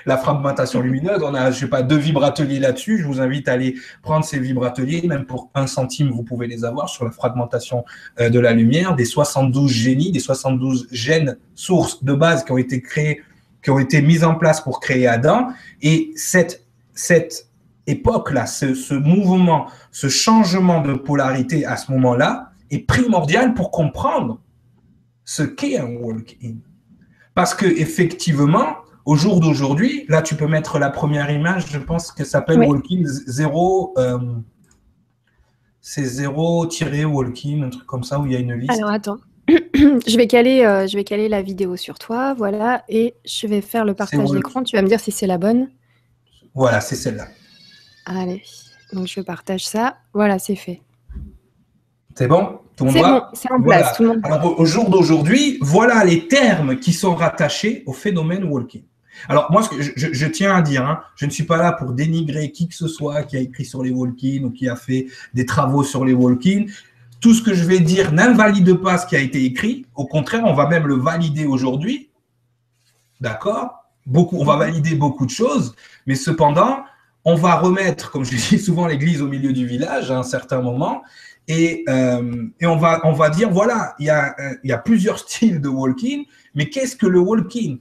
la 0.05 0.17
fragmentation 0.17 0.81
lumineuse. 0.81 1.21
On 1.23 1.33
a, 1.33 1.51
je 1.51 1.59
sais 1.59 1.67
pas, 1.67 1.81
deux 1.81 1.97
vibrateliers 1.97 2.59
là-dessus. 2.59 2.99
Je 2.99 3.05
vous 3.05 3.19
invite 3.19 3.47
à 3.49 3.53
aller 3.53 3.75
prendre 4.01 4.23
ces 4.23 4.39
vibrateliers. 4.39 5.07
Même 5.07 5.25
pour 5.25 5.49
un 5.53 5.67
centime, 5.67 6.11
vous 6.11 6.23
pouvez 6.23 6.47
les 6.47 6.63
avoir 6.63 6.89
sur 6.89 7.05
la 7.05 7.11
fragmentation 7.11 7.83
euh, 8.19 8.29
de 8.29 8.39
la 8.39 8.53
lumière. 8.53 8.95
Des 8.95 9.05
72 9.05 9.71
génies, 9.71 10.11
des 10.11 10.19
72 10.19 10.87
gènes 10.91 11.37
sources 11.55 12.03
de 12.03 12.13
base 12.13 12.45
qui 12.45 12.51
ont 12.51 12.57
été 12.57 12.81
créés, 12.81 13.21
qui 13.63 13.69
ont 13.69 13.79
été 13.79 14.01
mises 14.01 14.23
en 14.23 14.35
place 14.35 14.61
pour 14.61 14.79
créer 14.79 15.07
Adam. 15.07 15.49
Et 15.81 16.11
cette, 16.15 16.65
cette 16.93 17.47
époque-là, 17.87 18.45
ce, 18.45 18.73
ce 18.73 18.93
mouvement, 18.93 19.67
ce 19.91 20.07
changement 20.07 20.81
de 20.81 20.93
polarité 20.93 21.65
à 21.65 21.75
ce 21.75 21.91
moment-là 21.91 22.51
est 22.69 22.87
primordial 22.87 23.53
pour 23.53 23.71
comprendre 23.71 24.39
ce 25.25 25.43
qu'est 25.43 25.77
un 25.77 25.87
walk-in. 25.95 26.55
Parce 27.33 27.53
que 27.53 27.65
effectivement, 27.65 28.77
au 29.05 29.15
jour 29.15 29.39
d'aujourd'hui, 29.39 30.05
là 30.09 30.21
tu 30.21 30.35
peux 30.35 30.47
mettre 30.47 30.79
la 30.79 30.89
première 30.89 31.31
image, 31.31 31.67
je 31.67 31.79
pense 31.79 32.11
que 32.11 32.23
ça 32.23 32.31
s'appelle 32.31 32.59
Oui. 32.59 32.67
walk-in 32.67 33.03
0, 33.05 33.93
euh, 33.97 34.19
c'est 35.81 36.03
0-walk-in, 36.03 37.63
un 37.63 37.69
truc 37.69 37.85
comme 37.85 38.03
ça 38.03 38.19
où 38.19 38.25
il 38.25 38.33
y 38.33 38.35
a 38.35 38.39
une 38.39 38.53
liste. 38.53 38.71
Alors 38.71 38.91
attends, 38.91 39.17
je 39.49 40.15
vais 40.15 40.27
caler, 40.27 40.63
euh, 40.63 40.87
je 40.87 40.95
vais 40.95 41.03
caler 41.03 41.27
la 41.27 41.41
vidéo 41.41 41.75
sur 41.75 41.97
toi, 41.97 42.33
voilà, 42.35 42.83
et 42.87 43.15
je 43.25 43.47
vais 43.47 43.61
faire 43.61 43.83
le 43.85 43.93
partage 43.93 44.29
d'écran. 44.31 44.63
Tu 44.63 44.75
vas 44.75 44.81
me 44.83 44.87
dire 44.87 44.99
si 44.99 45.11
c'est 45.11 45.27
la 45.27 45.37
bonne. 45.37 45.69
Voilà, 46.53 46.81
c'est 46.81 46.95
celle-là. 46.95 47.27
Allez, 48.05 48.43
donc 48.93 49.07
je 49.07 49.21
partage 49.21 49.65
ça. 49.65 49.97
Voilà, 50.13 50.37
c'est 50.37 50.55
fait. 50.55 50.81
C'est 52.15 52.27
bon? 52.27 52.59
Tout 52.75 52.85
le 52.85 52.91
monde 52.91 52.93
C'est 53.01 53.09
voit 53.09 53.19
bon, 53.19 53.25
c'est 53.33 53.51
en 53.51 53.61
place. 53.61 53.81
Voilà. 53.81 53.93
Tout 53.95 54.03
le 54.03 54.09
monde. 54.09 54.21
Alors, 54.23 54.59
au- 54.59 54.65
jour 54.65 54.89
d'aujourd'hui, 54.89 55.57
voilà 55.61 56.03
les 56.03 56.27
termes 56.27 56.77
qui 56.77 56.93
sont 56.93 57.15
rattachés 57.15 57.83
au 57.85 57.93
phénomène 57.93 58.43
walking. 58.45 58.83
Alors, 59.29 59.51
moi, 59.51 59.61
ce 59.61 59.69
que 59.69 59.81
je, 59.81 59.91
je- 59.95 60.13
je 60.13 60.25
tiens 60.27 60.55
à 60.55 60.61
dire, 60.61 60.85
hein, 60.85 61.01
je 61.15 61.25
ne 61.25 61.31
suis 61.31 61.43
pas 61.43 61.57
là 61.57 61.73
pour 61.73 61.91
dénigrer 61.91 62.51
qui 62.51 62.67
que 62.67 62.73
ce 62.75 62.87
soit 62.87 63.23
qui 63.23 63.37
a 63.37 63.39
écrit 63.39 63.65
sur 63.65 63.83
les 63.83 63.91
walk-in 63.91 64.43
ou 64.45 64.49
qui 64.51 64.67
a 64.67 64.75
fait 64.75 65.07
des 65.33 65.45
travaux 65.45 65.83
sur 65.83 66.05
les 66.05 66.13
walk-in. 66.13 66.65
Tout 67.19 67.35
ce 67.35 67.43
que 67.43 67.53
je 67.53 67.63
vais 67.65 67.79
dire 67.81 68.11
n'invalide 68.13 68.73
pas 68.75 68.97
ce 68.97 69.05
qui 69.05 69.15
a 69.15 69.19
été 69.19 69.43
écrit. 69.45 69.85
Au 69.95 70.05
contraire, 70.07 70.41
on 70.45 70.53
va 70.53 70.67
même 70.67 70.87
le 70.87 70.95
valider 70.95 71.45
aujourd'hui. 71.45 72.09
D'accord? 73.19 73.75
Beaucoup, 74.07 74.37
On 74.39 74.45
va 74.45 74.55
valider 74.55 74.95
beaucoup 74.95 75.27
de 75.27 75.31
choses, 75.31 75.75
mais 76.07 76.15
cependant, 76.15 76.79
on 77.23 77.35
va 77.35 77.55
remettre, 77.57 78.09
comme 78.09 78.23
je 78.25 78.35
dis 78.35 78.57
souvent, 78.57 78.87
l'église 78.87 79.21
au 79.21 79.27
milieu 79.27 79.53
du 79.53 79.67
village 79.67 80.09
à 80.09 80.17
un 80.17 80.23
certain 80.23 80.61
moment. 80.61 81.03
Et, 81.47 81.83
euh, 81.89 82.47
on, 82.63 82.75
va, 82.77 83.29
dire, 83.29 83.49
voilà, 83.49 83.95
il 83.99 84.05
y 84.05 84.09
a, 84.09 84.35
euh, 84.39 84.55
y 84.63 84.71
a 84.71 84.77
plusieurs 84.77 85.19
styles 85.27 85.61
de 85.61 85.69
walking, 85.69 86.25
mais 86.55 86.69
qu'est-ce 86.69 86.95
que 86.95 87.07
le 87.07 87.19
walking 87.19 87.79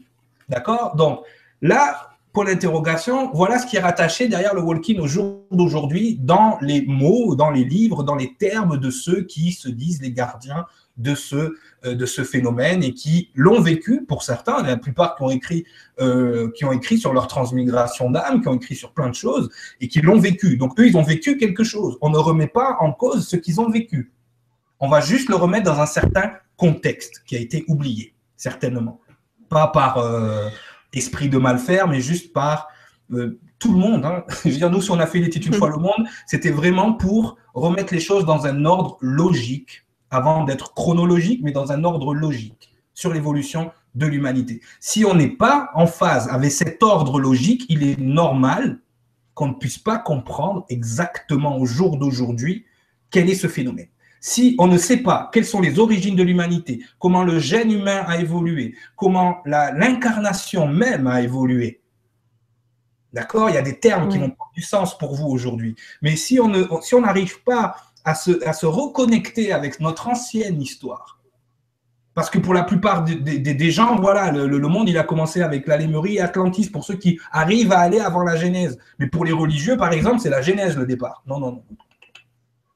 D'accord? 0.49 0.97
Donc 0.97 1.21
là, 1.63 2.11
pour 2.33 2.45
l'interrogation, 2.45 3.31
voilà 3.33 3.59
ce 3.59 3.67
qui 3.67 3.77
est 3.77 3.81
rattaché 3.81 4.29
derrière 4.29 4.55
le 4.55 4.63
walking 4.63 4.99
au 5.01 5.07
jour 5.07 5.45
d'aujourd'hui 5.51 6.17
dans 6.21 6.59
les 6.61 6.83
mots, 6.87 7.35
dans 7.35 7.51
les 7.51 7.65
livres, 7.65 8.03
dans 8.03 8.15
les 8.15 8.35
termes 8.35 8.79
de 8.79 8.91
ceux 8.91 9.23
qui 9.23 9.53
se 9.53 9.69
disent 9.69 10.01
les 10.01 10.13
gardiens 10.13 10.67
de 10.97 11.15
ce, 11.15 11.55
de 11.85 12.07
ce 12.07 12.25
phénomène 12.25 12.83
et 12.83 12.93
qui 12.93 13.31
l'ont 13.35 13.61
vécu 13.61 14.05
pour 14.07 14.23
certains, 14.23 14.63
la 14.63 14.77
plupart 14.77 15.17
qui 15.17 15.23
ont 15.23 15.31
écrit, 15.31 15.65
euh, 16.01 16.51
qui 16.57 16.65
ont 16.65 16.73
écrit 16.73 16.99
sur 16.99 17.13
leur 17.13 17.27
transmigration 17.27 18.11
d'âme, 18.11 18.43
qui 18.43 18.49
ont 18.49 18.55
écrit 18.55 18.77
sur 18.77 18.93
plein 18.93 19.09
de 19.09 19.15
choses 19.15 19.51
et 19.81 19.89
qui 19.89 20.01
l'ont 20.01 20.19
vécu. 20.19 20.57
Donc 20.57 20.79
eux, 20.79 20.87
ils 20.87 20.97
ont 20.97 21.03
vécu 21.03 21.37
quelque 21.37 21.65
chose. 21.65 21.97
On 22.01 22.11
ne 22.11 22.19
remet 22.19 22.49
pas 22.49 22.77
en 22.81 22.93
cause 22.93 23.27
ce 23.27 23.37
qu'ils 23.37 23.61
ont 23.61 23.71
vécu. 23.71 24.13
On 24.79 24.89
va 24.89 25.01
juste 25.01 25.29
le 25.29 25.37
remettre 25.37 25.65
dans 25.65 25.81
un 25.81 25.87
certain 25.87 26.33
contexte 26.57 27.23
qui 27.27 27.37
a 27.37 27.39
été 27.41 27.65
oublié, 27.69 28.15
certainement. 28.37 29.01
Pas 29.49 29.69
par 29.69 29.99
euh, 29.99 30.49
esprit 30.93 31.29
de 31.29 31.39
mal 31.39 31.59
faire, 31.59 31.89
mais 31.89 32.01
juste 32.01 32.33
par 32.33 32.69
euh, 33.13 33.39
tout 33.59 33.73
le 33.73 33.79
monde. 33.79 34.05
hein. 34.05 34.25
Je 34.45 34.51
veux 34.51 34.57
dire, 34.57 34.71
nous, 34.71 34.81
si 34.81 34.91
on 34.91 34.99
a 34.99 35.07
fait 35.07 35.19
l'étude 35.19 35.47
une 35.47 35.55
fois 35.55 35.71
le 35.71 35.77
monde, 35.77 36.07
c'était 36.27 36.51
vraiment 36.51 36.93
pour 36.93 37.37
remettre 37.55 37.93
les 37.93 38.01
choses 38.01 38.25
dans 38.25 38.47
un 38.47 38.65
ordre 38.65 38.97
logique, 39.01 39.85
avant 40.11 40.45
d'être 40.45 40.75
chronologique, 40.75 41.41
mais 41.43 41.53
dans 41.53 41.73
un 41.73 41.85
ordre 41.85 42.15
logique 42.15 42.75
sur 42.95 43.13
l'évolution 43.13 43.71
de 43.95 44.07
l'humanité. 44.07 44.61
Si 44.79 45.05
on 45.05 45.15
n'est 45.15 45.29
pas 45.37 45.71
en 45.75 45.87
phase 45.87 46.29
avec 46.29 46.53
cet 46.53 46.83
ordre 46.83 47.19
logique, 47.21 47.65
il 47.69 47.83
est 47.83 47.99
normal 47.99 48.81
qu'on 49.35 49.49
ne 49.49 49.55
puisse 49.55 49.79
pas 49.79 49.99
comprendre 49.99 50.65
exactement 50.69 51.57
au 51.59 51.67
jour 51.67 51.97
d'aujourd'hui 51.97 52.67
quel 53.11 53.31
est 53.31 53.35
ce 53.35 53.47
phénomène. 53.47 53.89
Si 54.21 54.55
on 54.59 54.67
ne 54.67 54.77
sait 54.77 54.99
pas 54.99 55.31
quelles 55.33 55.47
sont 55.47 55.61
les 55.63 55.79
origines 55.79 56.15
de 56.15 56.23
l'humanité, 56.23 56.85
comment 56.99 57.25
le 57.25 57.39
gène 57.39 57.73
humain 57.73 58.05
a 58.07 58.19
évolué, 58.21 58.75
comment 58.97 59.39
l'incarnation 59.47 60.67
même 60.69 61.07
a 61.07 61.23
évolué, 61.23 61.81
d'accord 63.13 63.49
Il 63.49 63.55
y 63.55 63.59
a 63.59 63.63
des 63.63 63.79
termes 63.79 64.09
qui 64.09 64.19
n'ont 64.19 64.31
pas 64.31 64.45
du 64.55 64.63
sens 64.63 64.97
pour 64.99 65.15
vous 65.15 65.27
aujourd'hui. 65.29 65.75
Mais 66.03 66.17
si 66.17 66.39
on 66.39 66.49
ne- 66.49 66.67
si 66.83 66.95
on 66.95 67.01
n'arrive 67.01 67.43
pas 67.43 67.77
à 68.05 68.15
se, 68.15 68.45
à 68.47 68.53
se 68.53 68.67
reconnecter 68.67 69.53
avec 69.53 69.81
notre 69.81 70.09
ancienne 70.09 70.61
histoire, 70.61 71.21
parce 72.15 72.29
que 72.29 72.39
pour 72.39 72.55
la 72.55 72.65
plupart 72.65 73.05
des, 73.05 73.15
des- 73.15 73.55
des 73.55 73.71
gens, 73.71 73.97
voilà, 73.97 74.31
le, 74.33 74.59
monde, 74.69 74.89
il 74.89 74.99
a 74.99 75.05
commencé 75.05 75.43
avec 75.43 75.67
la 75.67 75.77
Lémurie 75.77 76.17
et 76.17 76.21
Atlantis, 76.21 76.69
pour 76.69 76.85
ceux 76.85 76.97
qui 76.97 77.21
arrivent 77.31 77.73
à 77.73 77.79
aller 77.79 78.01
avant 78.01 78.23
la 78.23 78.37
Genèse. 78.37 78.79
Mais 78.99 79.07
pour 79.07 79.25
les 79.25 79.33
religieux, 79.33 79.77
par 79.77 79.93
exemple, 79.93 80.19
c'est 80.21 80.31
la 80.31 80.43
Genèse 80.43 80.77
le 80.77 80.87
départ. 80.87 81.23
Non, 81.27 81.39
non, 81.39 81.53
non. 81.53 81.65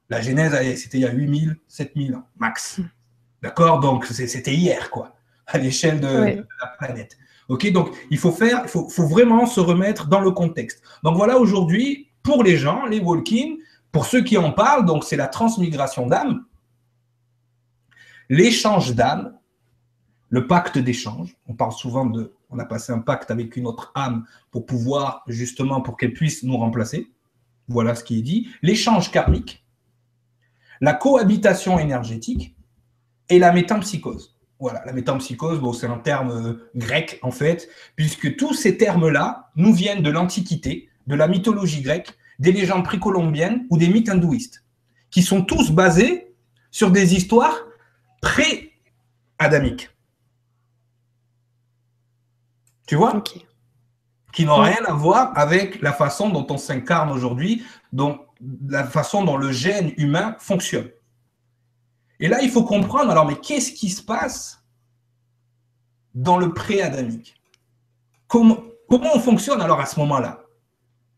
La 0.09 0.21
Genèse, 0.21 0.53
c'était 0.79 0.99
il 0.99 1.03
y 1.03 1.07
a 1.07 1.13
8000, 1.13 1.57
7000 1.67 2.15
ans, 2.15 2.27
max. 2.39 2.81
D'accord? 3.43 3.81
Donc, 3.81 4.07
c'était 4.07 4.55
hier, 4.55 4.91
quoi, 4.91 5.17
à 5.47 5.59
l'échelle 5.59 6.01
de, 6.01 6.07
la 6.07 6.67
planète. 6.79 7.19
OK? 7.49 7.71
Donc, 7.73 7.91
il 8.11 8.19
faut 8.19 8.33
faire, 8.33 8.61
il 8.65 8.69
faut, 8.69 8.89
faut 8.89 9.07
vraiment 9.07 9.47
se 9.47 9.61
remettre 9.61 10.07
dans 10.07 10.21
le 10.21 10.31
contexte. 10.31 10.83
Donc, 11.03 11.17
voilà, 11.17 11.39
aujourd'hui, 11.39 12.09
pour 12.23 12.43
les 12.43 12.57
gens, 12.57 12.87
les 12.87 13.01
walk-in, 13.01 13.57
pour 13.95 14.07
ceux 14.07 14.25
qui 14.25 14.37
en 14.37 14.51
parlent, 14.51 14.85
donc 14.85 15.05
c'est 15.05 15.15
la 15.15 15.29
transmigration 15.29 16.09
d'âme, 16.09 16.45
l'échange 18.29 18.97
d'âme, 18.97 19.39
le 20.31 20.49
pacte 20.49 20.79
d'échange. 20.79 21.37
On 21.47 21.55
parle 21.55 21.71
souvent 21.71 22.05
de, 22.05 22.35
on 22.51 22.59
a 22.59 22.65
passé 22.65 22.93
un 22.93 22.99
pacte 22.99 23.31
avec 23.31 23.57
une 23.57 23.69
autre 23.69 23.93
âme 23.95 24.27
pour 24.51 24.67
pouvoir, 24.67 25.23
justement, 25.29 25.81
pour 25.81 25.97
qu'elle 25.97 26.13
puisse 26.13 26.43
nous 26.43 26.57
remplacer. 26.57 27.09
Voilà 27.69 27.95
ce 27.95 28.03
qui 28.03 28.19
est 28.19 28.23
dit. 28.23 28.49
L'échange 28.63 29.13
karmique, 29.13 29.65
la 30.81 30.95
cohabitation 30.95 31.79
énergétique 31.79 32.57
et 33.29 33.39
la 33.39 33.53
métampsychose. 33.53 34.37
Voilà, 34.59 34.85
la 34.87 34.93
métampsychose, 34.93 35.61
c'est 35.79 35.87
un 35.87 35.99
terme 35.99 36.31
euh, 36.33 36.69
grec 36.75 37.21
en 37.23 37.31
fait, 37.31 37.69
puisque 37.95 38.35
tous 38.35 38.55
ces 38.55 38.77
termes-là 38.77 39.51
nous 39.55 39.73
viennent 39.73 40.03
de 40.03 40.11
l'Antiquité, 40.11 40.89
de 41.07 41.15
la 41.15 41.29
mythologie 41.29 41.83
grecque, 41.83 42.19
des 42.39 42.53
légendes 42.53 42.85
précolombiennes 42.85 43.67
ou 43.71 43.79
des 43.79 43.89
mythes 43.89 44.09
hindouistes, 44.09 44.65
qui 45.11 45.23
sont 45.23 45.43
tous 45.43 45.71
basés 45.71 46.35
sur 46.71 46.91
des 46.91 47.15
histoires 47.15 47.57
pré-adamiques. 48.21 49.91
Tu 52.87 52.97
vois? 52.97 53.23
Qui 54.33 54.45
n'ont 54.45 54.63
rien 54.63 54.85
à 54.87 54.93
voir 54.93 55.33
avec 55.39 55.81
la 55.81 55.93
façon 55.93 56.29
dont 56.29 56.47
on 56.51 56.59
s'incarne 56.59 57.11
aujourd'hui, 57.11 57.65
la 58.67 58.85
façon 58.85 59.25
dont 59.25 59.37
le 59.37 59.53
gène 59.53 59.93
humain 59.97 60.37
fonctionne. 60.41 60.91
Et 62.21 62.29
là, 62.29 62.43
il 62.43 62.51
faut 62.51 62.65
comprendre, 62.65 63.11
alors, 63.11 63.27
mais 63.27 63.37
qu'est-ce 63.37 63.73
qui 63.73 63.91
se 63.91 64.03
passe 64.03 64.63
dans 66.15 66.39
le 66.39 66.53
pré-adamique? 66.53 67.41
Comment, 68.27 68.59
comment 68.89 69.11
on 69.15 69.21
fonctionne 69.21 69.61
alors 69.61 69.81
à 69.81 69.87
ce 69.87 69.99
moment-là? 70.01 70.44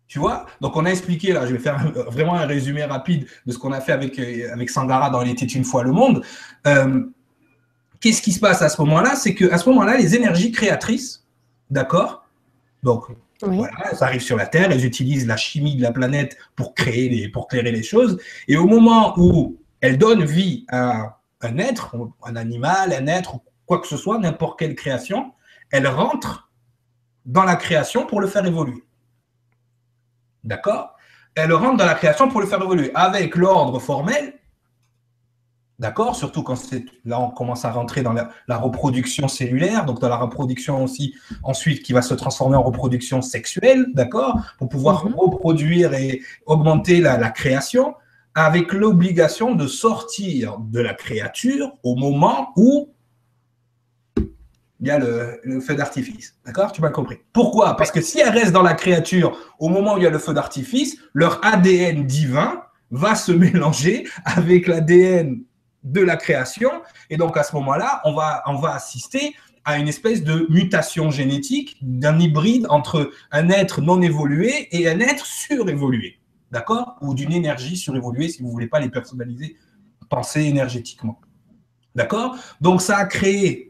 Tu 0.08 0.20
vois 0.20 0.46
Donc, 0.60 0.76
on 0.76 0.84
a 0.84 0.90
expliqué, 0.90 1.32
là, 1.32 1.46
je 1.46 1.52
vais 1.52 1.58
faire 1.58 1.84
vraiment 2.08 2.34
un 2.34 2.46
résumé 2.46 2.84
rapide 2.84 3.26
de 3.44 3.52
ce 3.52 3.58
qu'on 3.58 3.72
a 3.72 3.80
fait 3.80 3.92
avec, 3.92 4.18
euh, 4.18 4.52
avec 4.52 4.70
Sangara 4.70 5.10
dans 5.10 5.22
Il 5.22 5.30
était 5.30 5.46
une 5.46 5.64
fois 5.64 5.82
le 5.82 5.92
monde. 5.92 6.22
Euh, 6.66 7.04
qu'est-ce 8.00 8.22
qui 8.22 8.32
se 8.32 8.38
passe 8.38 8.62
à 8.62 8.68
ce 8.68 8.80
moment-là? 8.82 9.16
C'est 9.16 9.34
qu'à 9.34 9.58
ce 9.58 9.68
moment-là, 9.68 9.96
les 9.96 10.14
énergies 10.14 10.52
créatrices, 10.52 11.26
d'accord? 11.70 12.24
Donc, 12.84 13.06
voilà, 13.42 13.72
elles 13.90 14.02
arrivent 14.02 14.22
sur 14.22 14.36
la 14.36 14.46
Terre, 14.46 14.70
elles 14.70 14.84
utilisent 14.84 15.26
la 15.26 15.36
chimie 15.36 15.76
de 15.76 15.82
la 15.82 15.92
planète 15.92 16.36
pour 16.54 16.74
créer 16.74 17.08
les, 17.08 17.28
pour 17.28 17.48
clairer 17.48 17.72
les 17.72 17.82
choses. 17.82 18.18
Et 18.46 18.56
au 18.56 18.66
moment 18.66 19.14
où 19.18 19.58
elles 19.80 19.98
donnent 19.98 20.24
vie 20.24 20.64
à 20.68 21.18
un 21.42 21.58
être, 21.58 21.96
un 22.24 22.36
animal, 22.36 22.92
un 22.92 23.06
être, 23.08 23.40
quoi 23.66 23.80
que 23.80 23.86
ce 23.88 23.96
soit, 23.96 24.18
n'importe 24.18 24.58
quelle 24.58 24.74
création, 24.74 25.32
elles 25.70 25.88
rentrent 25.88 26.50
dans 27.24 27.44
la 27.44 27.56
création 27.56 28.06
pour 28.06 28.20
le 28.20 28.28
faire 28.28 28.46
évoluer. 28.46 28.84
D'accord? 30.46 30.94
Elles 31.34 31.52
rentrent 31.52 31.76
dans 31.76 31.86
la 31.86 31.94
création 31.94 32.28
pour 32.28 32.40
le 32.40 32.46
faire 32.46 32.62
évoluer 32.62 32.90
avec 32.94 33.36
l'ordre 33.36 33.78
formel. 33.78 34.34
D'accord? 35.78 36.16
Surtout 36.16 36.42
quand 36.42 36.56
là, 37.04 37.20
on 37.20 37.28
commence 37.28 37.66
à 37.66 37.72
rentrer 37.72 38.02
dans 38.02 38.14
la, 38.14 38.56
reproduction 38.56 39.28
cellulaire, 39.28 39.84
donc 39.84 40.00
dans 40.00 40.08
la 40.08 40.16
reproduction 40.16 40.82
aussi, 40.82 41.14
ensuite, 41.42 41.82
qui 41.82 41.92
va 41.92 42.00
se 42.00 42.14
transformer 42.14 42.56
en 42.56 42.62
reproduction 42.62 43.20
sexuelle, 43.20 43.86
d'accord? 43.92 44.40
Pour 44.58 44.70
pouvoir 44.70 45.04
mhm. 45.04 45.14
reproduire 45.14 45.92
et 45.92 46.22
augmenter 46.46 47.02
la, 47.02 47.28
création, 47.28 47.94
avec 48.34 48.72
l'obligation 48.72 49.54
de 49.54 49.66
sortir 49.66 50.58
de 50.60 50.80
la 50.80 50.94
créature 50.94 51.72
au 51.82 51.96
moment 51.96 52.52
où 52.56 52.88
il 54.80 54.88
y 54.88 54.90
a 54.90 54.98
le, 54.98 55.60
feu 55.60 55.74
d'artifice. 55.74 56.36
D'accord? 56.44 56.72
Tu 56.72 56.80
m'as 56.80 56.90
compris. 56.90 57.18
Pourquoi? 57.32 57.76
Parce 57.76 57.90
que 57.90 58.00
si 58.00 58.20
elle 58.20 58.30
reste 58.30 58.52
dans 58.52 58.62
la 58.62 58.74
créature 58.74 59.36
au 59.58 59.68
moment 59.68 59.94
où 59.94 59.98
il 59.98 60.04
y 60.04 60.06
a 60.06 60.10
le 60.10 60.18
feu 60.18 60.34
d'artifice, 60.34 60.98
leur 61.14 61.44
ADN 61.44 62.06
divin 62.06 62.62
va 62.90 63.14
se 63.14 63.32
mélanger 63.32 64.06
avec 64.24 64.66
l'ADN 64.66 65.42
de 65.82 66.00
la 66.00 66.16
création. 66.16 66.70
Et 67.10 67.16
donc, 67.16 67.36
à 67.36 67.42
ce 67.42 67.54
moment-là, 67.56 68.00
on 68.04 68.14
va, 68.14 68.42
on 68.46 68.56
va 68.56 68.74
assister 68.74 69.34
à 69.64 69.78
une 69.78 69.88
espèce 69.88 70.22
de 70.22 70.46
mutation 70.48 71.10
génétique 71.10 71.76
d'un 71.80 72.18
hybride 72.18 72.66
entre 72.68 73.10
un 73.32 73.48
être 73.48 73.80
non 73.80 74.00
évolué 74.02 74.68
et 74.70 74.88
un 74.88 75.00
être 75.00 75.26
surévolué. 75.26 76.20
D'accord? 76.52 76.96
Ou 77.00 77.14
d'une 77.14 77.32
énergie 77.32 77.76
surévoluée, 77.76 78.28
si 78.28 78.42
vous 78.42 78.48
ne 78.48 78.52
voulez 78.52 78.68
pas 78.68 78.78
les 78.78 78.90
personnaliser, 78.90 79.56
penser 80.08 80.42
énergétiquement. 80.42 81.20
D'accord? 81.94 82.36
Donc, 82.60 82.82
ça 82.82 82.98
a 82.98 83.06
créé. 83.06 83.65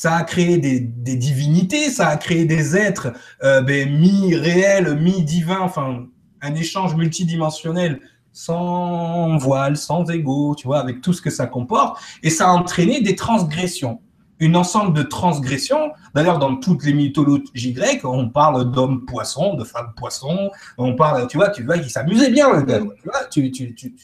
Ça 0.00 0.16
a 0.16 0.24
créé 0.24 0.56
des, 0.56 0.80
divinités, 0.80 1.90
ça 1.90 2.08
a 2.08 2.16
créé 2.16 2.46
des 2.46 2.74
êtres 2.74 3.12
euh, 3.44 3.60
ben, 3.60 3.86
mi-réels, 4.00 4.98
mi-divins, 4.98 5.60
enfin, 5.60 6.06
un 6.40 6.54
échange 6.54 6.94
multidimensionnel 6.94 8.00
sans 8.32 9.36
voile, 9.36 9.76
sans 9.76 10.10
ego, 10.10 10.54
tu 10.56 10.68
vois, 10.68 10.78
avec 10.78 11.02
tout 11.02 11.12
ce 11.12 11.20
que 11.20 11.28
ça 11.28 11.46
comporte. 11.46 12.00
Et 12.22 12.30
ça 12.30 12.48
a 12.48 12.52
entraîné 12.52 13.02
des 13.02 13.14
transgressions. 13.14 14.00
Une 14.40 14.56
ensemble 14.56 14.94
de 14.94 15.02
transgressions. 15.02 15.92
D'ailleurs, 16.14 16.38
dans 16.38 16.56
toutes 16.56 16.84
les 16.84 16.92
mythologies 16.92 17.72
grecques, 17.72 18.04
on 18.04 18.28
parle 18.28 18.70
d'hommes 18.72 19.04
poissons, 19.04 19.54
de 19.54 19.64
femmes 19.64 19.92
poissons. 19.96 20.50
On 20.78 20.94
parle, 20.96 21.28
tu 21.28 21.36
vois, 21.36 21.50
tu 21.50 21.62
vois, 21.62 21.76
il 21.76 21.88
s'amusait 21.90 22.30
bien, 22.30 22.52
le 22.52 22.62
gars. 22.62 22.80
Tu 22.80 23.08
vois, 23.08 23.24
tu, 23.30 23.50
tu, 23.50 23.74
tu, 23.74 23.94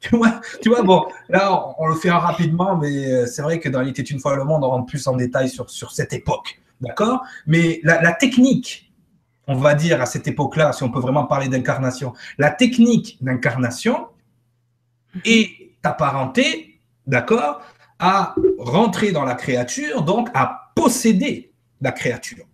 tu, 0.00 0.16
vois, 0.16 0.40
tu 0.62 0.68
vois, 0.68 0.82
bon, 0.82 1.04
là, 1.28 1.74
on, 1.78 1.86
le 1.86 1.96
fait 1.96 2.10
rapidement, 2.10 2.76
mais 2.76 3.12
euh, 3.12 3.26
c'est 3.26 3.42
vrai 3.42 3.58
que 3.58 3.68
dans 3.68 3.82
Il 3.82 3.88
était 3.88 4.02
une 4.02 4.20
fois 4.20 4.36
le 4.36 4.44
monde, 4.44 4.64
on 4.64 4.68
rentre 4.68 4.86
plus 4.86 5.06
en 5.06 5.16
détail 5.16 5.48
sur, 5.48 5.68
sur 5.68 5.90
cette 5.90 6.12
époque. 6.12 6.60
D'accord? 6.80 7.22
Mais 7.46 7.80
la, 7.84 8.00
la 8.00 8.12
technique 8.12 8.92
on 9.48 9.56
va 9.56 9.74
dire 9.74 10.00
à 10.00 10.06
cette 10.06 10.28
époque-là, 10.28 10.72
si 10.72 10.82
on 10.82 10.90
peut 10.90 11.00
vraiment 11.00 11.24
parler 11.24 11.48
d'incarnation, 11.48 12.12
la 12.38 12.50
technique 12.50 13.18
d'incarnation 13.20 14.08
est 15.24 15.72
apparentée, 15.82 16.80
d'accord, 17.06 17.60
à 18.02 18.34
rentrer 18.58 19.12
dans 19.12 19.24
la 19.24 19.36
créature, 19.36 20.02
donc 20.02 20.28
à 20.34 20.72
posséder 20.74 21.52
la 21.80 21.92
créature 21.92 22.44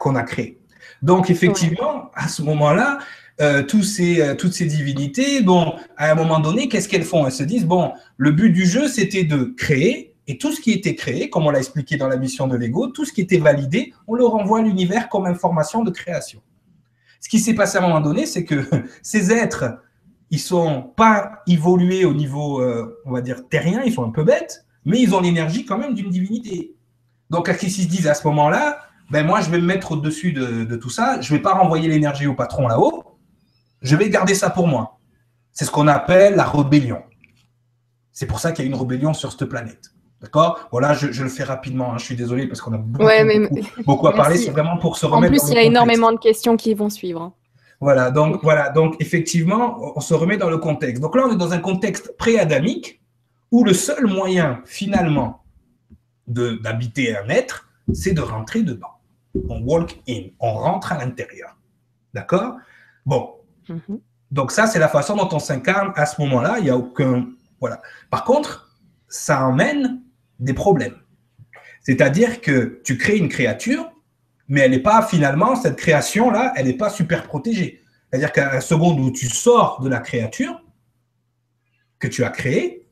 qu'on 0.00 0.16
a 0.16 0.24
créée. 0.24 0.58
Donc 1.02 1.30
effectivement, 1.30 2.10
à 2.14 2.26
ce 2.26 2.42
moment-là, 2.42 2.98
euh, 3.40 3.62
tous 3.62 3.84
ces, 3.84 4.20
euh, 4.20 4.34
toutes 4.34 4.54
ces 4.54 4.66
divinités, 4.66 5.40
bon, 5.40 5.76
à 5.96 6.10
un 6.10 6.16
moment 6.16 6.40
donné, 6.40 6.68
qu'est-ce 6.68 6.88
qu'elles 6.88 7.04
font? 7.04 7.26
Elles 7.26 7.32
se 7.32 7.44
disent, 7.44 7.64
bon, 7.64 7.92
le 8.16 8.32
but 8.32 8.50
du 8.50 8.66
jeu, 8.66 8.88
c'était 8.88 9.22
de 9.22 9.54
créer, 9.56 10.16
et 10.26 10.36
tout 10.36 10.52
ce 10.52 10.60
qui 10.60 10.72
était 10.72 10.96
créé, 10.96 11.30
comme 11.30 11.46
on 11.46 11.50
l'a 11.50 11.60
expliqué 11.60 11.96
dans 11.96 12.08
la 12.08 12.16
mission 12.16 12.48
de 12.48 12.56
Lego, 12.56 12.88
tout 12.88 13.04
ce 13.04 13.12
qui 13.12 13.20
était 13.20 13.38
validé, 13.38 13.94
on 14.08 14.14
le 14.14 14.24
renvoie 14.24 14.58
à 14.58 14.62
l'univers 14.62 15.08
comme 15.08 15.26
information 15.26 15.84
de 15.84 15.92
création. 15.92 16.42
Ce 17.20 17.28
qui 17.28 17.38
s'est 17.38 17.54
passé 17.54 17.78
à 17.78 17.84
un 17.84 17.86
moment 17.86 18.00
donné, 18.00 18.26
c'est 18.26 18.44
que 18.44 18.64
ces 19.02 19.30
êtres, 19.30 19.76
ils 20.30 20.38
sont 20.38 20.82
pas 20.96 21.42
évolués 21.46 22.04
au 22.04 22.14
niveau, 22.14 22.60
euh, 22.60 23.00
on 23.04 23.12
va 23.12 23.20
dire, 23.20 23.48
terrien, 23.48 23.82
ils 23.84 23.92
sont 23.92 24.04
un 24.04 24.10
peu 24.10 24.24
bêtes, 24.24 24.64
mais 24.84 25.00
ils 25.00 25.14
ont 25.14 25.20
l'énergie 25.20 25.64
quand 25.64 25.78
même 25.78 25.94
d'une 25.94 26.10
divinité. 26.10 26.74
Donc, 27.30 27.48
à 27.48 27.54
qui 27.54 27.70
se 27.70 27.86
disent 27.86 28.06
à 28.06 28.14
ce 28.14 28.26
moment-là, 28.28 28.78
ben 29.10 29.26
moi, 29.26 29.40
je 29.40 29.50
vais 29.50 29.58
me 29.58 29.66
mettre 29.66 29.92
au-dessus 29.92 30.32
de, 30.32 30.64
de, 30.64 30.76
tout 30.76 30.90
ça, 30.90 31.20
je 31.20 31.34
vais 31.34 31.40
pas 31.40 31.54
renvoyer 31.54 31.88
l'énergie 31.88 32.26
au 32.26 32.34
patron 32.34 32.68
là-haut, 32.68 33.18
je 33.82 33.96
vais 33.96 34.08
garder 34.08 34.34
ça 34.34 34.50
pour 34.50 34.68
moi. 34.68 34.98
C'est 35.52 35.64
ce 35.64 35.70
qu'on 35.70 35.88
appelle 35.88 36.36
la 36.36 36.44
rébellion. 36.44 37.02
C'est 38.12 38.26
pour 38.26 38.38
ça 38.38 38.52
qu'il 38.52 38.64
y 38.64 38.68
a 38.68 38.70
une 38.70 38.78
rébellion 38.78 39.14
sur 39.14 39.32
cette 39.32 39.46
planète. 39.46 39.90
D'accord? 40.20 40.68
Voilà, 40.70 40.92
je, 40.92 41.22
le 41.22 41.28
fais 41.28 41.44
rapidement. 41.44 41.92
Hein. 41.92 41.98
Je 41.98 42.04
suis 42.04 42.16
désolé 42.16 42.46
parce 42.46 42.60
qu'on 42.60 42.74
a 42.74 42.78
beaucoup, 42.78 44.06
à 44.06 44.12
parler. 44.12 44.36
C'est 44.36 44.50
vraiment 44.50 44.76
pour 44.76 44.98
se 44.98 45.06
remettre. 45.06 45.32
En 45.32 45.36
plus, 45.36 45.50
il 45.50 45.54
y 45.54 45.58
a 45.58 45.62
énormément 45.62 46.12
de 46.12 46.18
questions 46.18 46.56
qui 46.56 46.74
vont 46.74 46.90
suivre. 46.90 47.32
Voilà, 47.80 48.10
donc 48.10 48.42
voilà, 48.42 48.68
donc 48.68 48.96
effectivement, 49.00 49.96
on 49.96 50.00
se 50.00 50.12
remet 50.12 50.36
dans 50.36 50.50
le 50.50 50.58
contexte. 50.58 51.02
Donc 51.02 51.16
là, 51.16 51.24
on 51.26 51.32
est 51.32 51.38
dans 51.38 51.52
un 51.52 51.60
contexte 51.60 52.16
pré-adamique 52.18 53.00
où 53.50 53.64
le 53.64 53.72
seul 53.72 54.06
moyen 54.06 54.62
finalement 54.66 55.42
d'habiter 56.26 57.16
un 57.16 57.28
être, 57.28 57.68
c'est 57.92 58.12
de 58.12 58.20
rentrer 58.20 58.62
dedans. 58.62 59.00
On 59.48 59.62
walk 59.62 60.00
in, 60.08 60.28
on 60.40 60.52
rentre 60.52 60.92
à 60.92 60.98
l'intérieur. 60.98 61.56
D'accord? 62.12 62.56
Bon. 63.06 63.34
Mm-hmm. 63.68 64.00
Donc 64.30 64.52
ça, 64.52 64.66
c'est 64.66 64.78
la 64.78 64.88
façon 64.88 65.16
dont 65.16 65.28
on 65.32 65.38
s'incarne 65.38 65.92
à 65.96 66.06
ce 66.06 66.20
moment-là. 66.20 66.58
Il 66.58 66.64
n'y 66.64 66.70
a 66.70 66.76
aucun. 66.76 67.28
Voilà. 67.60 67.80
Par 68.10 68.24
contre, 68.24 68.76
ça 69.08 69.44
emmène 69.44 70.02
des 70.38 70.54
problèmes. 70.54 70.96
C'est-à-dire 71.80 72.40
que 72.40 72.80
tu 72.84 72.96
crées 72.98 73.16
une 73.16 73.28
créature, 73.28 73.89
mais 74.50 74.62
elle 74.62 74.72
n'est 74.72 74.80
pas 74.80 75.00
finalement, 75.02 75.54
cette 75.54 75.76
création-là, 75.76 76.52
elle 76.56 76.66
n'est 76.66 76.76
pas 76.76 76.90
super 76.90 77.22
protégée. 77.22 77.82
C'est-à-dire 78.10 78.32
qu'à 78.32 78.52
la 78.52 78.60
seconde 78.60 78.98
où 78.98 79.12
tu 79.12 79.28
sors 79.28 79.80
de 79.80 79.88
la 79.88 80.00
créature 80.00 80.60
que 82.00 82.08
tu 82.08 82.24
as 82.24 82.30
créée, 82.30 82.84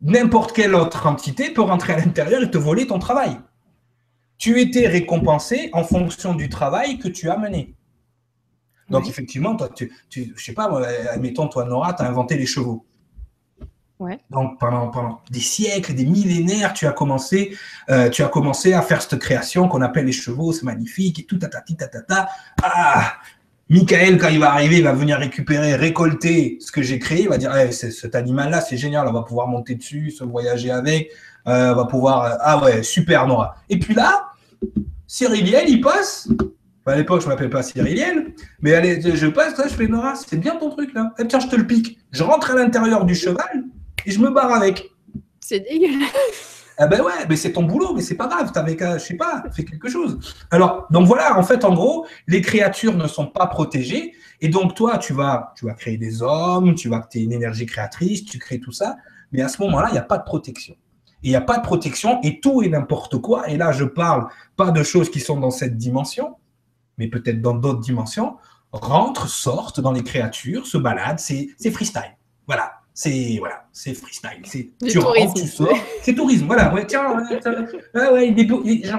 n'importe 0.00 0.52
quelle 0.52 0.74
autre 0.74 1.06
entité 1.06 1.50
peut 1.50 1.62
rentrer 1.62 1.92
à 1.92 1.98
l'intérieur 1.98 2.42
et 2.42 2.50
te 2.50 2.58
voler 2.58 2.88
ton 2.88 2.98
travail. 2.98 3.38
Tu 4.38 4.60
étais 4.60 4.88
récompensé 4.88 5.70
en 5.72 5.84
fonction 5.84 6.34
du 6.34 6.48
travail 6.48 6.98
que 6.98 7.06
tu 7.06 7.30
as 7.30 7.36
mené. 7.36 7.76
Donc, 8.90 9.06
effectivement, 9.06 9.54
toi, 9.54 9.68
tu, 9.68 9.92
tu, 10.10 10.32
je 10.36 10.44
sais 10.44 10.54
pas, 10.54 10.68
admettons, 11.10 11.46
toi, 11.46 11.64
Nora, 11.64 11.94
tu 11.94 12.02
as 12.02 12.08
inventé 12.08 12.36
les 12.36 12.46
chevaux. 12.46 12.84
Donc 14.30 14.58
pendant, 14.60 14.88
pendant, 14.88 15.20
des 15.30 15.40
siècles, 15.40 15.94
des 15.94 16.06
millénaires, 16.06 16.72
tu 16.72 16.86
as 16.86 16.92
commencé, 16.92 17.56
euh, 17.90 18.08
tu 18.08 18.22
as 18.22 18.28
commencé 18.28 18.72
à 18.72 18.82
faire 18.82 19.02
cette 19.02 19.18
création 19.18 19.68
qu'on 19.68 19.82
appelle 19.82 20.06
les 20.06 20.12
chevaux, 20.12 20.52
c'est 20.52 20.64
magnifique 20.64 21.18
et 21.18 21.24
tout, 21.24 21.38
tatati, 21.38 21.76
tatata. 21.76 22.28
Ah, 22.62 23.14
Michael, 23.68 24.18
quand 24.18 24.28
il 24.28 24.38
va 24.38 24.52
arriver, 24.52 24.78
il 24.78 24.84
va 24.84 24.92
venir 24.92 25.18
récupérer, 25.18 25.74
récolter 25.74 26.58
ce 26.60 26.72
que 26.72 26.80
j'ai 26.80 26.98
créé. 26.98 27.22
Il 27.22 27.28
va 27.28 27.38
dire, 27.38 27.54
eh, 27.56 27.72
cet 27.72 28.14
animal-là, 28.14 28.60
c'est 28.60 28.76
génial, 28.76 29.06
on 29.08 29.12
va 29.12 29.22
pouvoir 29.22 29.48
monter 29.48 29.74
dessus, 29.74 30.10
se 30.10 30.24
voyager 30.24 30.70
avec, 30.70 31.10
euh, 31.46 31.72
on 31.72 31.76
va 31.76 31.84
pouvoir, 31.84 32.38
ah 32.40 32.62
ouais, 32.62 32.82
super 32.82 33.26
Nora. 33.26 33.56
Et 33.68 33.78
puis 33.78 33.94
là, 33.94 34.32
Cyriliel, 35.06 35.68
il 35.68 35.80
passe, 35.80 36.28
à 36.86 36.96
l'époque, 36.96 37.20
je 37.20 37.28
m'appelle 37.28 37.50
pas 37.50 37.62
Cyriliel, 37.62 38.32
mais 38.60 38.74
allez, 38.74 39.02
je 39.02 39.26
passe, 39.26 39.54
je 39.62 39.74
fais 39.74 39.86
Nora, 39.86 40.14
c'est 40.14 40.38
bien 40.38 40.56
ton 40.56 40.70
truc 40.70 40.94
là. 40.94 41.12
Eh, 41.18 41.26
tiens, 41.26 41.40
je 41.40 41.48
te 41.48 41.56
le 41.56 41.66
pique. 41.66 41.98
Je 42.12 42.22
rentre 42.22 42.52
à 42.52 42.54
l'intérieur 42.54 43.04
du 43.04 43.14
cheval 43.14 43.64
et 44.08 44.10
je 44.10 44.20
me 44.20 44.30
barre 44.30 44.52
avec. 44.52 44.90
C'est 45.40 45.60
dégueulasse. 45.60 46.64
Ah 46.78 46.86
ben 46.86 47.02
ouais, 47.02 47.26
mais 47.28 47.36
c'est 47.36 47.52
ton 47.52 47.64
boulot, 47.64 47.92
mais 47.92 48.00
c'est 48.02 48.14
pas 48.14 48.28
grave, 48.28 48.52
t'avais 48.52 48.76
qu'à, 48.76 48.98
je 48.98 49.04
sais 49.04 49.16
pas, 49.16 49.44
fais 49.52 49.64
quelque 49.64 49.88
chose. 49.88 50.18
Alors, 50.50 50.86
donc 50.90 51.06
voilà, 51.06 51.36
en 51.36 51.42
fait, 51.42 51.64
en 51.64 51.74
gros, 51.74 52.06
les 52.28 52.40
créatures 52.40 52.96
ne 52.96 53.08
sont 53.08 53.26
pas 53.26 53.48
protégées, 53.48 54.14
et 54.40 54.48
donc 54.48 54.74
toi, 54.74 54.96
tu 54.96 55.12
vas, 55.12 55.52
tu 55.56 55.66
vas 55.66 55.74
créer 55.74 55.98
des 55.98 56.22
hommes, 56.22 56.76
tu 56.76 56.88
vas, 56.88 57.06
es 57.14 57.20
une 57.20 57.32
énergie 57.32 57.66
créatrice, 57.66 58.24
tu 58.24 58.38
crées 58.38 58.60
tout 58.60 58.70
ça, 58.70 58.96
mais 59.32 59.42
à 59.42 59.48
ce 59.48 59.60
moment-là, 59.62 59.88
il 59.90 59.92
n'y 59.92 59.98
a 59.98 60.02
pas 60.02 60.18
de 60.18 60.24
protection. 60.24 60.76
Il 61.24 61.30
n'y 61.30 61.36
a 61.36 61.40
pas 61.40 61.58
de 61.58 61.64
protection, 61.64 62.20
et 62.22 62.38
tout 62.38 62.62
est 62.62 62.68
n'importe 62.68 63.18
quoi, 63.18 63.50
et 63.50 63.56
là, 63.56 63.72
je 63.72 63.84
parle 63.84 64.28
pas 64.56 64.70
de 64.70 64.82
choses 64.84 65.10
qui 65.10 65.18
sont 65.18 65.40
dans 65.40 65.50
cette 65.50 65.76
dimension, 65.76 66.36
mais 66.96 67.08
peut-être 67.08 67.42
dans 67.42 67.54
d'autres 67.54 67.80
dimensions, 67.80 68.36
rentrent, 68.70 69.28
sortent 69.28 69.80
dans 69.80 69.92
les 69.92 70.04
créatures, 70.04 70.64
se 70.64 70.78
baladent, 70.78 71.18
c'est 71.18 71.70
freestyle. 71.72 72.16
Voilà 72.46 72.77
c'est 73.00 73.36
voilà, 73.38 73.64
c'est 73.72 73.94
freestyle. 73.94 74.42
C'est 74.42 74.70
tu 74.84 74.98
rentres, 74.98 75.34
tu 75.34 75.46
sors. 75.46 75.68
C'est 76.02 76.16
tourisme, 76.16 76.46
voilà. 76.46 76.74
Ouais, 76.74 76.84
tiens, 76.84 77.24
ouais, 77.94 78.34